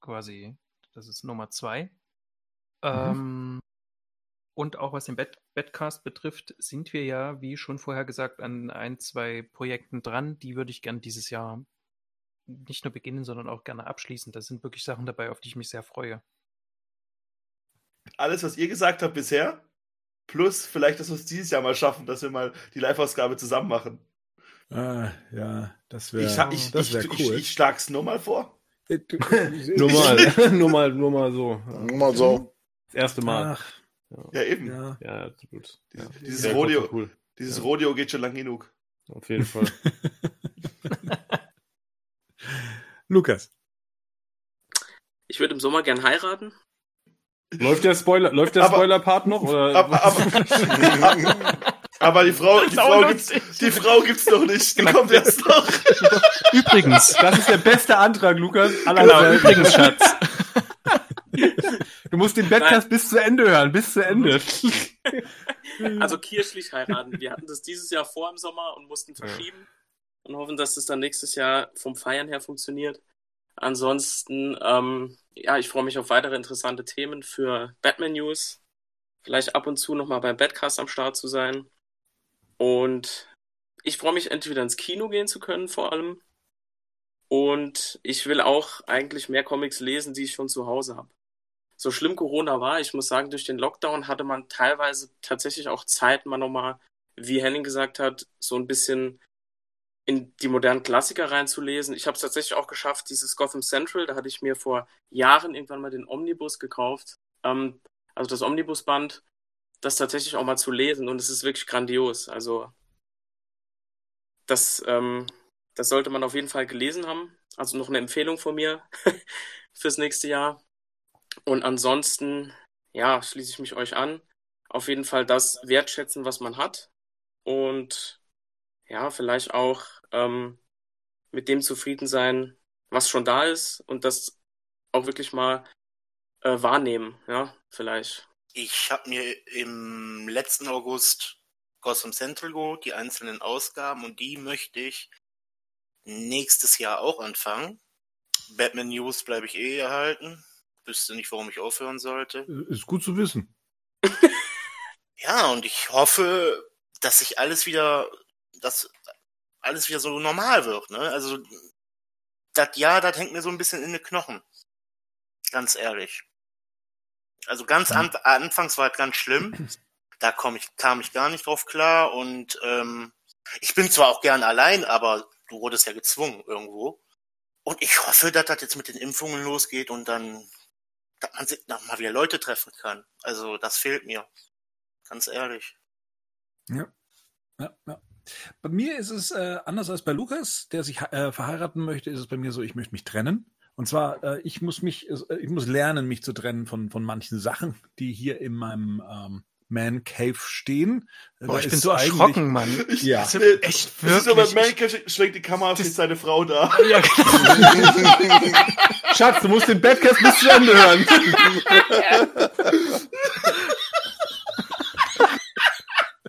quasi, 0.00 0.56
das 0.92 1.08
ist 1.08 1.24
Nummer 1.24 1.50
zwei. 1.50 1.90
Ähm, 2.82 3.60
und 4.54 4.76
auch 4.78 4.92
was 4.92 5.04
den 5.06 5.16
Bat 5.16 5.38
Batcast 5.54 6.04
betrifft, 6.04 6.54
sind 6.58 6.92
wir 6.92 7.04
ja, 7.04 7.40
wie 7.40 7.56
schon 7.56 7.78
vorher 7.78 8.04
gesagt, 8.04 8.40
an 8.40 8.70
ein, 8.70 8.98
zwei 8.98 9.42
Projekten 9.52 10.02
dran. 10.02 10.38
Die 10.38 10.56
würde 10.56 10.70
ich 10.70 10.82
gern 10.82 11.00
dieses 11.00 11.30
Jahr 11.30 11.64
nicht 12.46 12.84
nur 12.84 12.92
beginnen, 12.92 13.24
sondern 13.24 13.48
auch 13.48 13.64
gerne 13.64 13.86
abschließen. 13.86 14.32
Da 14.32 14.40
sind 14.40 14.62
wirklich 14.62 14.84
Sachen 14.84 15.06
dabei, 15.06 15.30
auf 15.30 15.40
die 15.40 15.48
ich 15.48 15.56
mich 15.56 15.68
sehr 15.68 15.82
freue. 15.82 16.22
Alles, 18.16 18.42
was 18.42 18.56
ihr 18.56 18.68
gesagt 18.68 19.02
habt 19.02 19.14
bisher, 19.14 19.62
plus 20.26 20.66
vielleicht, 20.66 21.00
dass 21.00 21.08
wir 21.08 21.14
es 21.16 21.24
dieses 21.26 21.50
Jahr 21.50 21.62
mal 21.62 21.74
schaffen, 21.74 22.06
dass 22.06 22.22
wir 22.22 22.30
mal 22.30 22.52
die 22.74 22.80
Live-Ausgabe 22.80 23.36
zusammen 23.36 23.68
machen. 23.68 23.98
Ah, 24.70 25.10
ja, 25.32 25.74
das 25.88 26.12
wäre 26.12 26.24
ich, 26.52 26.58
ich, 26.58 26.74
ich, 26.74 26.92
wär 26.94 27.04
ich, 27.04 27.20
cool. 27.26 27.34
ich 27.36 27.50
schlag's 27.50 27.90
nur 27.90 28.02
mal 28.02 28.18
vor. 28.18 28.58
Äh, 28.88 28.98
du- 28.98 29.18
Nur 29.76 29.90
mal, 29.92 30.50
nur 30.52 30.68
mal, 30.70 30.92
nur 30.92 31.10
mal 31.10 31.32
so. 31.32 31.56
Nur 31.66 31.96
mal 31.96 32.14
so. 32.16 32.54
Das 32.88 32.94
erste 32.94 33.22
Mal. 33.22 33.56
Ach, 33.56 33.72
Ja, 34.32 34.42
eben. 34.42 34.66
ja. 34.66 34.96
Ja, 35.00 35.24
absolut. 35.26 35.78
Ja. 35.94 36.04
Dieses 36.20 36.52
Rodeo, 36.54 36.88
Cool. 36.92 37.10
dieses 37.38 37.56
Ja. 37.58 37.62
Rodeo 37.62 37.94
geht 37.94 38.10
schon 38.10 38.20
lang 38.20 38.34
genug. 38.34 38.72
Auf 39.08 39.28
jeden 39.28 39.44
Fall. 39.44 39.64
Lukas. 43.08 43.50
Ich 45.28 45.40
würde 45.40 45.54
im 45.54 45.60
Sommer 45.60 45.82
gern 45.82 46.02
heiraten. 46.02 46.52
läuft 47.58 47.84
der 47.84 47.94
Spoiler, 47.94 48.32
läuft 48.32 48.56
der 48.56 48.64
Aber- 48.64 48.76
Spoiler-Part 48.76 49.26
noch? 49.26 49.42
Oder? 49.42 49.74
Aber, 49.76 50.02
aber, 50.04 50.26
aber 52.00 52.24
die 52.24 52.32
Frau, 52.32 52.60
die 52.66 52.74
Frau, 52.74 53.06
gibt's, 53.08 53.32
die 53.60 53.70
Frau 53.70 54.00
gibt's 54.02 54.26
noch 54.26 54.44
nicht. 54.44 54.78
Die 54.78 54.84
kommt 54.84 55.10
erst 55.12 55.44
noch. 55.46 55.66
Übrigens, 56.52 57.12
das 57.20 57.38
ist 57.38 57.48
der 57.48 57.58
beste 57.58 57.96
Antrag, 57.96 58.38
Lukas. 58.38 58.72
aller 58.86 59.02
genau, 59.02 59.32
übrigens, 59.38 59.72
Schatz. 59.74 60.14
Du 62.10 62.16
musst 62.16 62.36
den 62.36 62.48
Badcast 62.48 62.88
bis 62.88 63.08
zu 63.08 63.20
Ende 63.20 63.48
hören, 63.48 63.72
bis 63.72 63.92
zu 63.92 64.04
Ende. 64.04 64.40
Also 65.98 66.18
kirchlich 66.18 66.72
heiraten. 66.72 67.20
Wir 67.20 67.32
hatten 67.32 67.46
das 67.46 67.60
dieses 67.60 67.90
Jahr 67.90 68.04
vor 68.04 68.30
im 68.30 68.38
Sommer 68.38 68.76
und 68.76 68.86
mussten 68.86 69.14
verschieben 69.16 69.66
und 70.22 70.36
hoffen, 70.36 70.56
dass 70.56 70.74
das 70.74 70.86
dann 70.86 71.00
nächstes 71.00 71.34
Jahr 71.34 71.70
vom 71.74 71.96
Feiern 71.96 72.28
her 72.28 72.40
funktioniert. 72.40 73.02
Ansonsten, 73.56 74.56
ähm, 74.62 75.16
ja, 75.34 75.58
ich 75.58 75.68
freue 75.68 75.84
mich 75.84 75.98
auf 75.98 76.10
weitere 76.10 76.36
interessante 76.36 76.84
Themen 76.84 77.22
für 77.22 77.74
Batman 77.82 78.12
News. 78.12 78.62
Vielleicht 79.22 79.54
ab 79.54 79.66
und 79.66 79.76
zu 79.76 79.94
nochmal 79.94 80.20
beim 80.20 80.36
Badcast 80.36 80.78
am 80.78 80.88
Start 80.88 81.16
zu 81.16 81.28
sein. 81.28 81.68
Und 82.56 83.28
ich 83.82 83.96
freue 83.98 84.12
mich, 84.12 84.30
entweder 84.30 84.62
ins 84.62 84.76
Kino 84.76 85.08
gehen 85.08 85.28
zu 85.28 85.40
können, 85.40 85.68
vor 85.68 85.92
allem. 85.92 86.20
Und 87.28 87.98
ich 88.02 88.26
will 88.26 88.40
auch 88.40 88.80
eigentlich 88.86 89.28
mehr 89.28 89.44
Comics 89.44 89.80
lesen, 89.80 90.14
die 90.14 90.24
ich 90.24 90.32
schon 90.32 90.48
zu 90.48 90.66
Hause 90.66 90.96
habe. 90.96 91.08
So 91.76 91.90
schlimm 91.90 92.16
Corona 92.16 92.60
war, 92.60 92.80
ich 92.80 92.94
muss 92.94 93.08
sagen, 93.08 93.30
durch 93.30 93.44
den 93.44 93.58
Lockdown 93.58 94.08
hatte 94.08 94.24
man 94.24 94.48
teilweise 94.48 95.10
tatsächlich 95.22 95.68
auch 95.68 95.84
Zeit, 95.84 96.26
mal 96.26 96.38
nochmal, 96.38 96.78
wie 97.16 97.42
Henning 97.42 97.64
gesagt 97.64 97.98
hat, 97.98 98.26
so 98.38 98.56
ein 98.56 98.66
bisschen 98.66 99.20
in 100.06 100.36
die 100.36 100.48
modernen 100.48 100.82
Klassiker 100.82 101.30
reinzulesen. 101.30 101.94
Ich 101.94 102.06
habe 102.06 102.14
es 102.14 102.20
tatsächlich 102.20 102.54
auch 102.54 102.66
geschafft, 102.66 103.08
dieses 103.10 103.36
Gotham 103.36 103.62
Central, 103.62 104.06
da 104.06 104.14
hatte 104.14 104.28
ich 104.28 104.42
mir 104.42 104.56
vor 104.56 104.86
Jahren 105.10 105.54
irgendwann 105.54 105.80
mal 105.80 105.90
den 105.90 106.06
Omnibus 106.06 106.58
gekauft, 106.58 107.18
ähm, 107.42 107.80
also 108.14 108.28
das 108.28 108.42
Omnibusband, 108.42 109.22
das 109.80 109.96
tatsächlich 109.96 110.36
auch 110.36 110.44
mal 110.44 110.56
zu 110.56 110.70
lesen 110.70 111.08
und 111.08 111.20
es 111.20 111.30
ist 111.30 111.44
wirklich 111.44 111.66
grandios. 111.66 112.28
Also 112.28 112.72
das, 114.46 114.82
ähm, 114.86 115.26
das 115.74 115.88
sollte 115.88 116.10
man 116.10 116.22
auf 116.22 116.34
jeden 116.34 116.48
Fall 116.48 116.66
gelesen 116.66 117.06
haben. 117.06 117.36
Also 117.56 117.76
noch 117.78 117.88
eine 117.88 117.98
Empfehlung 117.98 118.38
von 118.38 118.54
mir 118.54 118.82
fürs 119.72 119.98
nächste 119.98 120.28
Jahr. 120.28 120.62
Und 121.44 121.64
ansonsten, 121.64 122.52
ja, 122.92 123.22
schließe 123.22 123.50
ich 123.52 123.58
mich 123.58 123.74
euch 123.74 123.96
an. 123.96 124.20
Auf 124.68 124.88
jeden 124.88 125.04
Fall 125.04 125.26
das 125.26 125.60
wertschätzen, 125.62 126.24
was 126.24 126.40
man 126.40 126.56
hat. 126.56 126.90
Und 127.44 128.20
ja, 128.86 129.10
vielleicht 129.10 129.52
auch 129.54 129.84
ähm, 130.12 130.58
mit 131.30 131.48
dem 131.48 131.62
zufrieden 131.62 132.06
sein, 132.06 132.56
was 132.90 133.08
schon 133.08 133.24
da 133.24 133.44
ist 133.44 133.80
und 133.86 134.04
das 134.04 134.38
auch 134.92 135.06
wirklich 135.06 135.32
mal 135.32 135.64
äh, 136.42 136.62
wahrnehmen, 136.62 137.18
ja, 137.26 137.54
vielleicht. 137.68 138.28
Ich 138.52 138.90
habe 138.92 139.08
mir 139.08 139.46
im 139.48 140.28
letzten 140.28 140.68
August 140.68 141.38
Gotham 141.80 142.12
Central 142.12 142.52
geholt, 142.52 142.84
die 142.84 142.94
einzelnen 142.94 143.42
Ausgaben 143.42 144.04
und 144.04 144.20
die 144.20 144.36
möchte 144.36 144.80
ich 144.80 145.10
nächstes 146.04 146.78
Jahr 146.78 147.00
auch 147.00 147.20
anfangen. 147.20 147.80
Batman 148.56 148.88
News 148.88 149.24
bleibe 149.24 149.46
ich 149.46 149.56
eh 149.56 149.78
erhalten. 149.78 150.44
Wüsste 150.86 151.14
nicht, 151.14 151.30
warum 151.32 151.48
ich 151.48 151.58
aufhören 151.58 151.98
sollte. 151.98 152.40
Ist 152.68 152.86
gut 152.86 153.02
zu 153.02 153.16
wissen. 153.16 153.54
ja, 155.16 155.46
und 155.48 155.64
ich 155.64 155.90
hoffe, 155.90 156.70
dass 157.00 157.20
sich 157.20 157.38
alles 157.38 157.66
wieder, 157.66 158.10
dass 158.60 158.88
alles 159.60 159.88
wieder 159.88 160.00
so 160.00 160.18
normal 160.18 160.64
wird, 160.66 160.90
ne? 160.90 160.98
Also, 160.98 161.38
das 162.52 162.76
Jahr, 162.76 163.00
das 163.00 163.16
hängt 163.16 163.32
mir 163.32 163.42
so 163.42 163.48
ein 163.48 163.58
bisschen 163.58 163.82
in 163.82 163.92
den 163.92 164.02
Knochen. 164.02 164.42
Ganz 165.50 165.74
ehrlich. 165.74 166.22
Also 167.46 167.64
ganz 167.64 167.92
an, 167.92 168.10
anfangs 168.24 168.78
war 168.78 168.90
es 168.90 168.96
ganz 168.96 169.16
schlimm. 169.16 169.68
Da 170.20 170.30
komm 170.30 170.54
ich, 170.54 170.74
kam 170.76 171.00
ich 171.00 171.12
gar 171.12 171.28
nicht 171.28 171.44
drauf 171.44 171.66
klar 171.66 172.14
und 172.14 172.56
ähm, 172.62 173.12
ich 173.60 173.74
bin 173.74 173.90
zwar 173.90 174.08
auch 174.08 174.20
gern 174.20 174.44
allein, 174.44 174.84
aber 174.84 175.28
du 175.48 175.60
wurdest 175.60 175.86
ja 175.86 175.92
gezwungen 175.92 176.42
irgendwo. 176.46 177.02
Und 177.64 177.82
ich 177.82 178.06
hoffe, 178.06 178.30
dass 178.30 178.44
das 178.44 178.62
jetzt 178.62 178.76
mit 178.76 178.88
den 178.88 178.96
Impfungen 178.96 179.42
losgeht 179.42 179.90
und 179.90 180.06
dann, 180.06 180.48
dass 181.24 181.34
man 181.34 181.46
sich 181.46 181.66
noch 181.68 181.86
mal 181.86 181.98
wieder 181.98 182.12
Leute 182.12 182.40
treffen 182.40 182.72
kann. 182.80 183.04
Also 183.22 183.56
das 183.56 183.76
fehlt 183.76 184.06
mir. 184.06 184.26
Ganz 185.08 185.26
ehrlich. 185.26 185.76
Ja. 186.68 186.92
Ja, 187.58 187.76
ja. 187.86 188.02
Bei 188.62 188.70
mir 188.70 188.98
ist 188.98 189.10
es 189.10 189.30
äh, 189.30 189.58
anders 189.66 189.90
als 189.90 190.02
bei 190.02 190.12
Lukas, 190.12 190.68
der 190.68 190.82
sich 190.82 191.00
äh, 191.02 191.30
verheiraten 191.30 191.84
möchte, 191.84 192.10
ist 192.10 192.20
es 192.20 192.26
bei 192.26 192.38
mir 192.38 192.52
so, 192.52 192.62
ich 192.62 192.74
möchte 192.74 192.92
mich 192.92 193.04
trennen. 193.04 193.54
Und 193.76 193.86
zwar, 193.86 194.22
äh, 194.24 194.40
ich 194.42 194.62
muss 194.62 194.82
mich, 194.82 195.08
äh, 195.10 195.36
ich 195.38 195.50
muss 195.50 195.66
lernen, 195.66 196.06
mich 196.06 196.22
zu 196.22 196.32
trennen 196.32 196.66
von, 196.66 196.90
von 196.90 197.04
manchen 197.04 197.38
Sachen, 197.38 197.78
die 197.98 198.12
hier 198.12 198.40
in 198.40 198.54
meinem 198.54 199.02
ähm, 199.08 199.44
Man 199.68 200.04
Cave 200.04 200.38
stehen. 200.38 201.08
Boah, 201.40 201.58
ich 201.58 201.68
bin 201.68 201.78
so 201.78 201.90
erschrocken, 201.90 202.52
Mann. 202.52 202.84
Ich, 202.88 203.02
ja. 203.02 203.20
Das 203.20 203.34
ist 203.34 203.64
echt 203.64 204.02
wirklich. 204.02 204.28
aber 204.28 204.46
Man 204.54 204.74
Cave 204.76 205.02
schwenkt 205.06 205.36
die 205.36 205.42
Kamera 205.42 205.74
steht 205.74 205.92
seine 205.92 206.16
Frau 206.16 206.44
da. 206.44 206.70
Ja, 206.88 207.02
Schatz, 209.14 209.42
du 209.42 209.48
musst 209.48 209.68
den 209.68 209.80
Badcast 209.80 210.20
bis 210.20 210.38
zu 210.40 210.50
Ende 210.50 210.74
hören. 210.74 211.06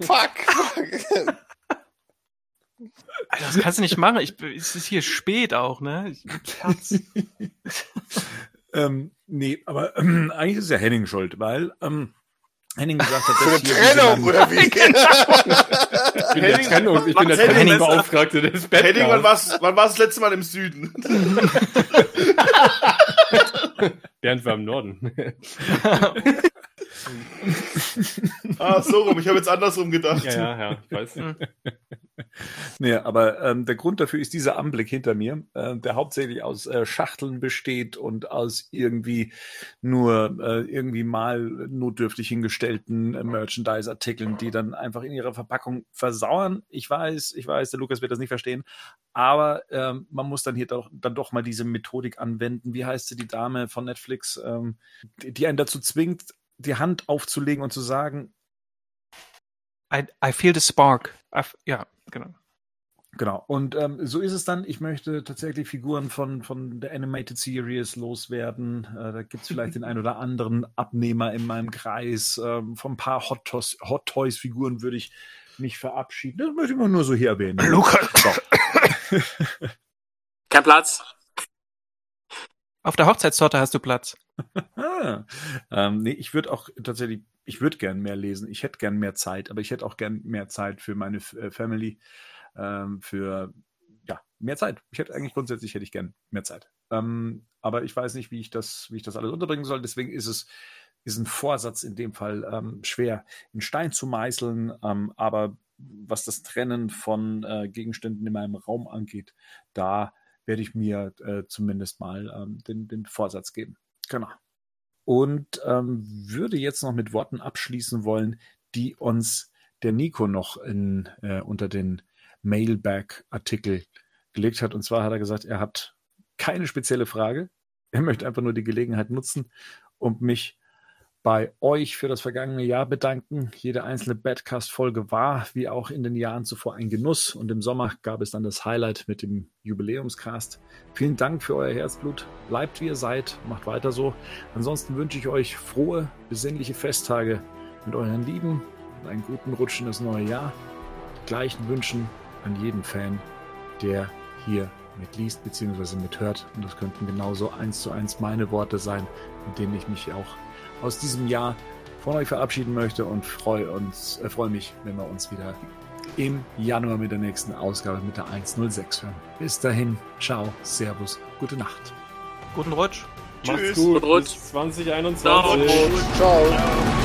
fuck, 0.02 0.32
fuck. 0.48 1.36
Alter, 3.30 3.46
das 3.46 3.60
kannst 3.60 3.78
du 3.80 3.82
nicht 3.82 3.98
machen. 3.98 4.20
Ich, 4.20 4.40
es 4.42 4.76
ist 4.76 4.86
hier 4.86 5.02
spät 5.02 5.54
auch, 5.54 5.82
ne? 5.82 6.12
Ich, 6.12 6.26
Herz. 6.60 6.96
ähm, 8.74 9.12
nee, 9.28 9.62
aber 9.66 9.98
ähm, 9.98 10.32
eigentlich 10.32 10.58
ist 10.58 10.70
ja 10.70 10.78
Henning 10.78 11.06
schuld, 11.06 11.40
weil 11.40 11.74
ähm, 11.82 12.14
Henning 12.78 12.98
gesagt 12.98 13.28
hat, 13.28 13.36
Für 13.38 13.52
dass 13.52 13.64
eine 13.64 13.74
hier 13.74 13.76
Trennung, 13.94 14.24
oder 14.26 14.52
wie? 14.52 14.58
Ich 16.28 16.34
bin 16.34 16.44
der 16.44 16.62
Trennung, 16.64 17.08
ich 17.08 17.16
bin 17.16 17.28
der 17.30 17.38
Henning, 17.38 17.56
Trennungsbeauftragte 17.56 18.42
des 18.42 18.68
Henning, 18.70 19.08
wann 19.08 19.22
Badcasts. 19.22 19.52
war's, 19.52 19.62
wann 19.62 19.76
war's 19.78 19.92
das 19.92 20.00
letzte 20.00 20.20
Mal 20.22 20.34
im 20.34 20.44
Süden? 20.44 20.94
Während 24.22 24.44
wir 24.46 24.54
im 24.54 24.66
Norden. 24.66 25.14
ah, 28.60 28.82
so 28.82 29.04
rum. 29.04 29.20
Ich 29.20 29.28
habe 29.28 29.38
jetzt 29.38 29.50
andersrum 29.50 29.92
gedacht. 29.92 30.24
Ja, 30.26 30.32
ja, 30.32 30.60
ja, 30.60 30.78
ich 30.84 30.92
weiß. 30.92 31.20
Nee, 32.80 32.94
aber 32.94 33.42
ähm, 33.42 33.66
der 33.66 33.76
Grund 33.76 34.00
dafür 34.00 34.20
ist 34.20 34.34
dieser 34.34 34.58
Anblick 34.58 34.90
hinter 34.90 35.16
mir, 35.16 35.44
äh, 35.54 35.76
der 35.78 35.96
hauptsächlich 35.96 36.44
aus 36.44 36.66
äh, 36.66 36.86
Schachteln 36.86 37.40
besteht 37.40 37.98
und 37.98 38.32
aus 38.32 38.68
irgendwie 38.72 39.34
nur 39.82 40.38
äh, 40.42 40.62
irgendwie 40.62 41.04
mal 41.04 41.40
notdürftig 41.40 42.28
hingestellten 42.28 43.16
äh, 43.16 43.24
Merchandise-Artikeln, 43.24 44.38
die 44.38 44.52
dann 44.52 44.74
einfach 44.74 45.04
in 45.04 45.12
ihrer 45.12 45.34
Verpackung 45.34 45.86
versauern. 45.92 46.64
Ich 46.70 46.90
weiß, 46.90 47.34
ich 47.34 47.48
weiß, 47.48 47.72
der 47.72 47.80
Lukas 47.80 48.02
wird 48.02 48.12
das 48.12 48.20
nicht 48.20 48.30
verstehen, 48.30 48.64
aber 49.14 49.64
ähm, 49.70 50.08
man 50.10 50.28
muss 50.28 50.44
dann 50.44 50.56
hier 50.56 50.68
doch, 50.68 50.90
dann 50.94 51.16
doch 51.16 51.32
mal 51.32 51.44
diese 51.44 51.64
Methodik 51.64 52.20
anwenden. 52.20 52.74
Wie 52.74 52.86
heißt 52.86 53.08
sie, 53.08 53.16
die 53.16 53.28
Dame 53.28 53.68
von 53.68 53.86
Netflix, 53.86 54.40
ähm, 54.44 54.78
die, 55.22 55.34
die 55.34 55.48
einen 55.48 55.58
dazu 55.58 55.80
zwingt, 55.80 56.34
die 56.58 56.76
Hand 56.76 57.08
aufzulegen 57.10 57.64
und 57.64 57.74
zu 57.74 57.82
sagen, 57.82 58.34
I, 59.94 60.06
I 60.24 60.32
feel 60.32 60.54
the 60.54 60.62
spark. 60.62 61.14
I, 61.36 61.42
ja, 61.66 61.86
genau. 62.12 62.34
Genau. 63.18 63.44
Und 63.48 63.76
ähm, 63.76 64.06
so 64.06 64.20
ist 64.20 64.34
es 64.34 64.44
dann. 64.44 64.66
Ich 64.66 64.82
möchte 64.82 65.24
tatsächlich 65.24 65.70
Figuren 65.70 66.10
von, 66.10 66.44
von 66.44 66.82
der 66.82 66.92
Animated 66.92 67.38
Series 67.38 67.96
loswerden. 67.96 68.86
Äh, 68.92 69.14
da 69.14 69.22
gibt 69.24 69.44
es 69.44 69.48
vielleicht 69.48 69.76
den 69.76 69.86
ein 69.86 69.98
oder 69.98 70.18
anderen 70.18 70.66
Abnehmer 70.76 71.34
in 71.34 71.46
meinem 71.46 71.72
Kreis. 71.72 72.42
Ähm, 72.44 72.76
von 72.76 72.94
ein 72.94 72.98
paar 72.98 73.30
Hot 73.30 73.46
Toys, 73.46 73.78
Hot 73.82 74.06
Toys 74.06 74.38
Figuren 74.38 74.82
würde 74.82 74.98
ich 74.98 75.14
mich 75.58 75.78
verabschieden. 75.78 76.40
Das 76.40 76.54
möchte 76.54 76.74
ich 76.74 76.80
mal 76.80 76.90
nur 76.90 77.06
so 77.06 77.14
hier 77.14 77.30
erwähnen. 77.30 77.58
Lukas. 77.70 78.10
So. 78.22 79.22
Kein 80.50 80.64
Platz. 80.64 81.02
Auf 82.86 82.96
der 82.96 83.08
Hochzeitstorte 83.08 83.60
hast 83.60 83.74
du 83.74 83.80
Platz. 83.80 84.16
Ah, 84.78 85.24
ähm, 85.72 86.04
nee, 86.04 86.12
ich 86.12 86.34
würde 86.34 86.52
auch 86.52 86.70
tatsächlich, 86.84 87.22
ich 87.46 87.62
würde 87.62 87.78
gern 87.78 88.02
mehr 88.02 88.16
lesen. 88.16 88.50
Ich 88.50 88.64
hätte 88.64 88.78
gern 88.80 88.98
mehr 88.98 89.16
Zeit, 89.16 89.50
aber 89.50 89.62
ich 89.62 89.72
hätte 89.72 89.86
auch 89.86 89.98
gern 89.98 90.22
mehr 90.24 90.50
Zeit 90.50 90.82
für 90.82 90.96
meine 90.96 91.18
F- 91.18 91.34
äh, 91.34 91.52
Family, 91.52 92.00
ähm, 92.56 93.02
für 93.02 93.54
ja 94.08 94.22
mehr 94.40 94.58
Zeit. 94.58 94.84
Ich 94.92 95.00
hätte 95.00 95.14
eigentlich 95.16 95.34
grundsätzlich 95.34 95.74
hätte 95.74 95.84
ich 95.84 95.92
gern 95.92 96.14
mehr 96.32 96.44
Zeit. 96.44 96.70
Ähm, 96.92 97.46
aber 97.62 97.84
ich 97.84 97.96
weiß 97.96 98.16
nicht, 98.16 98.32
wie 98.32 98.42
ich 98.42 98.50
das, 98.52 98.88
wie 98.92 98.98
ich 98.98 99.04
das 99.04 99.18
alles 99.18 99.32
unterbringen 99.32 99.66
soll. 99.66 99.82
Deswegen 99.82 100.12
ist 100.12 100.28
es 100.28 100.48
ist 101.06 101.18
ein 101.18 101.26
Vorsatz 101.28 101.84
in 101.84 101.96
dem 101.96 102.14
Fall 102.14 102.48
ähm, 102.52 102.82
schwer 102.84 103.26
in 103.54 103.62
Stein 103.62 103.92
zu 103.92 104.08
meißeln. 104.08 104.74
Ähm, 104.84 105.14
aber 105.18 105.58
was 105.78 106.26
das 106.26 106.44
Trennen 106.44 106.90
von 106.90 107.44
äh, 107.44 107.70
Gegenständen 107.70 108.26
in 108.28 108.34
meinem 108.34 108.56
Raum 108.56 108.88
angeht, 108.88 109.34
da 109.74 110.14
werde 110.46 110.62
ich 110.62 110.76
mir 110.76 111.14
äh, 111.26 111.44
zumindest 111.48 112.00
mal 112.00 112.32
ähm, 112.36 112.60
den, 112.68 112.88
den 112.88 113.06
Vorsatz 113.06 113.54
geben. 113.54 113.78
Genau. 114.10 114.30
Und 115.04 115.62
ähm, 115.66 116.04
würde 116.06 116.58
jetzt 116.58 116.82
noch 116.82 116.94
mit 116.94 117.14
Worten 117.14 117.42
abschließen 117.42 118.04
wollen, 118.04 118.40
die 118.74 118.96
uns 118.96 119.52
der 119.84 119.92
Nico 119.92 120.28
noch 120.28 120.58
in, 120.58 121.10
äh, 121.22 121.42
unter 121.42 121.68
den 121.70 122.02
Mailbag-Artikel 122.42 123.84
gelegt 124.34 124.62
hat. 124.62 124.74
Und 124.74 124.84
zwar 124.84 125.04
hat 125.04 125.12
er 125.12 125.20
gesagt, 125.20 125.46
er 125.46 125.60
hat 125.60 125.96
keine 126.38 126.68
spezielle 126.68 127.06
Frage. 127.06 127.50
Er 127.92 128.02
möchte 128.02 128.28
einfach 128.28 128.42
nur 128.42 128.54
die 128.54 128.64
Gelegenheit 128.64 129.10
nutzen, 129.10 129.52
um 129.98 130.18
mich 130.20 130.58
bei 131.26 131.54
euch 131.60 131.98
für 131.98 132.08
das 132.08 132.22
vergangene 132.22 132.62
Jahr 132.62 132.86
bedanken. 132.86 133.50
Jede 133.58 133.84
einzelne 133.84 134.14
Badcast-Folge 134.14 135.10
war, 135.10 135.48
wie 135.54 135.68
auch 135.68 135.90
in 135.90 136.04
den 136.04 136.16
Jahren 136.16 136.46
zuvor, 136.46 136.76
ein 136.76 136.88
Genuss. 136.88 137.34
Und 137.34 137.50
im 137.50 137.64
Sommer 137.64 137.94
gab 138.04 138.22
es 138.22 138.30
dann 138.30 138.44
das 138.44 138.64
Highlight 138.64 139.06
mit 139.08 139.24
dem 139.24 139.50
Jubiläumscast. 139.64 140.62
Vielen 140.94 141.16
Dank 141.16 141.42
für 141.42 141.56
euer 141.56 141.74
Herzblut. 141.74 142.28
Bleibt 142.48 142.80
wie 142.80 142.86
ihr 142.86 142.96
seid. 142.96 143.40
Macht 143.50 143.66
weiter 143.66 143.92
so. 143.92 144.14
Ansonsten 144.54 144.98
wünsche 144.98 145.18
ich 145.18 145.28
euch 145.28 145.58
frohe, 145.58 146.08
besinnliche 146.30 146.76
Festtage 146.76 147.42
mit 147.88 147.96
euren 147.96 148.24
Lieben 148.28 148.62
und 149.02 149.10
einen 149.10 149.24
guten 149.24 149.54
Rutsch 149.54 149.80
in 149.80 149.88
das 149.88 150.02
neue 150.02 150.26
Jahr. 150.26 150.54
Die 151.24 151.26
gleichen 151.26 151.68
Wünschen 151.68 152.08
an 152.44 152.56
jeden 152.64 152.84
Fan, 152.84 153.20
der 153.82 154.12
hier 154.46 154.70
mitliest 155.00 155.44
bzw. 155.44 155.96
mithört. 155.96 156.46
Und 156.56 156.64
das 156.64 156.78
könnten 156.78 157.08
genauso 157.08 157.50
eins 157.50 157.82
zu 157.82 157.90
eins 157.90 158.20
meine 158.20 158.52
Worte 158.52 158.78
sein, 158.78 159.08
mit 159.48 159.58
denen 159.58 159.76
ich 159.76 159.88
mich 159.88 160.14
auch 160.14 160.45
aus 160.82 161.00
diesem 161.00 161.28
Jahr 161.28 161.56
von 162.04 162.16
euch 162.16 162.28
verabschieden 162.28 162.74
möchte 162.74 163.06
und 163.06 163.26
freue 163.26 163.70
uns, 163.72 164.20
äh, 164.24 164.30
freue 164.30 164.50
mich, 164.50 164.74
wenn 164.84 164.98
wir 164.98 165.10
uns 165.10 165.32
wieder 165.32 165.56
im 166.18 166.46
Januar 166.58 166.98
mit 166.98 167.12
der 167.12 167.18
nächsten 167.18 167.54
Ausgabe 167.54 168.00
mit 168.06 168.16
der 168.16 168.30
106 168.30 169.04
hören. 169.04 169.16
Bis 169.40 169.60
dahin, 169.60 169.98
ciao, 170.20 170.54
servus, 170.62 171.20
gute 171.40 171.58
Nacht. 171.58 171.94
Guten 172.56 172.74
Rutsch. 172.74 173.04
Macht's 173.46 173.62
Tschüss. 173.62 173.76
gut. 173.76 174.04
Rutsch. 174.04 174.34
Bis 174.34 174.52
2021. 174.52 175.22
Ciao. 175.22 175.58
Ciao. 176.16 177.05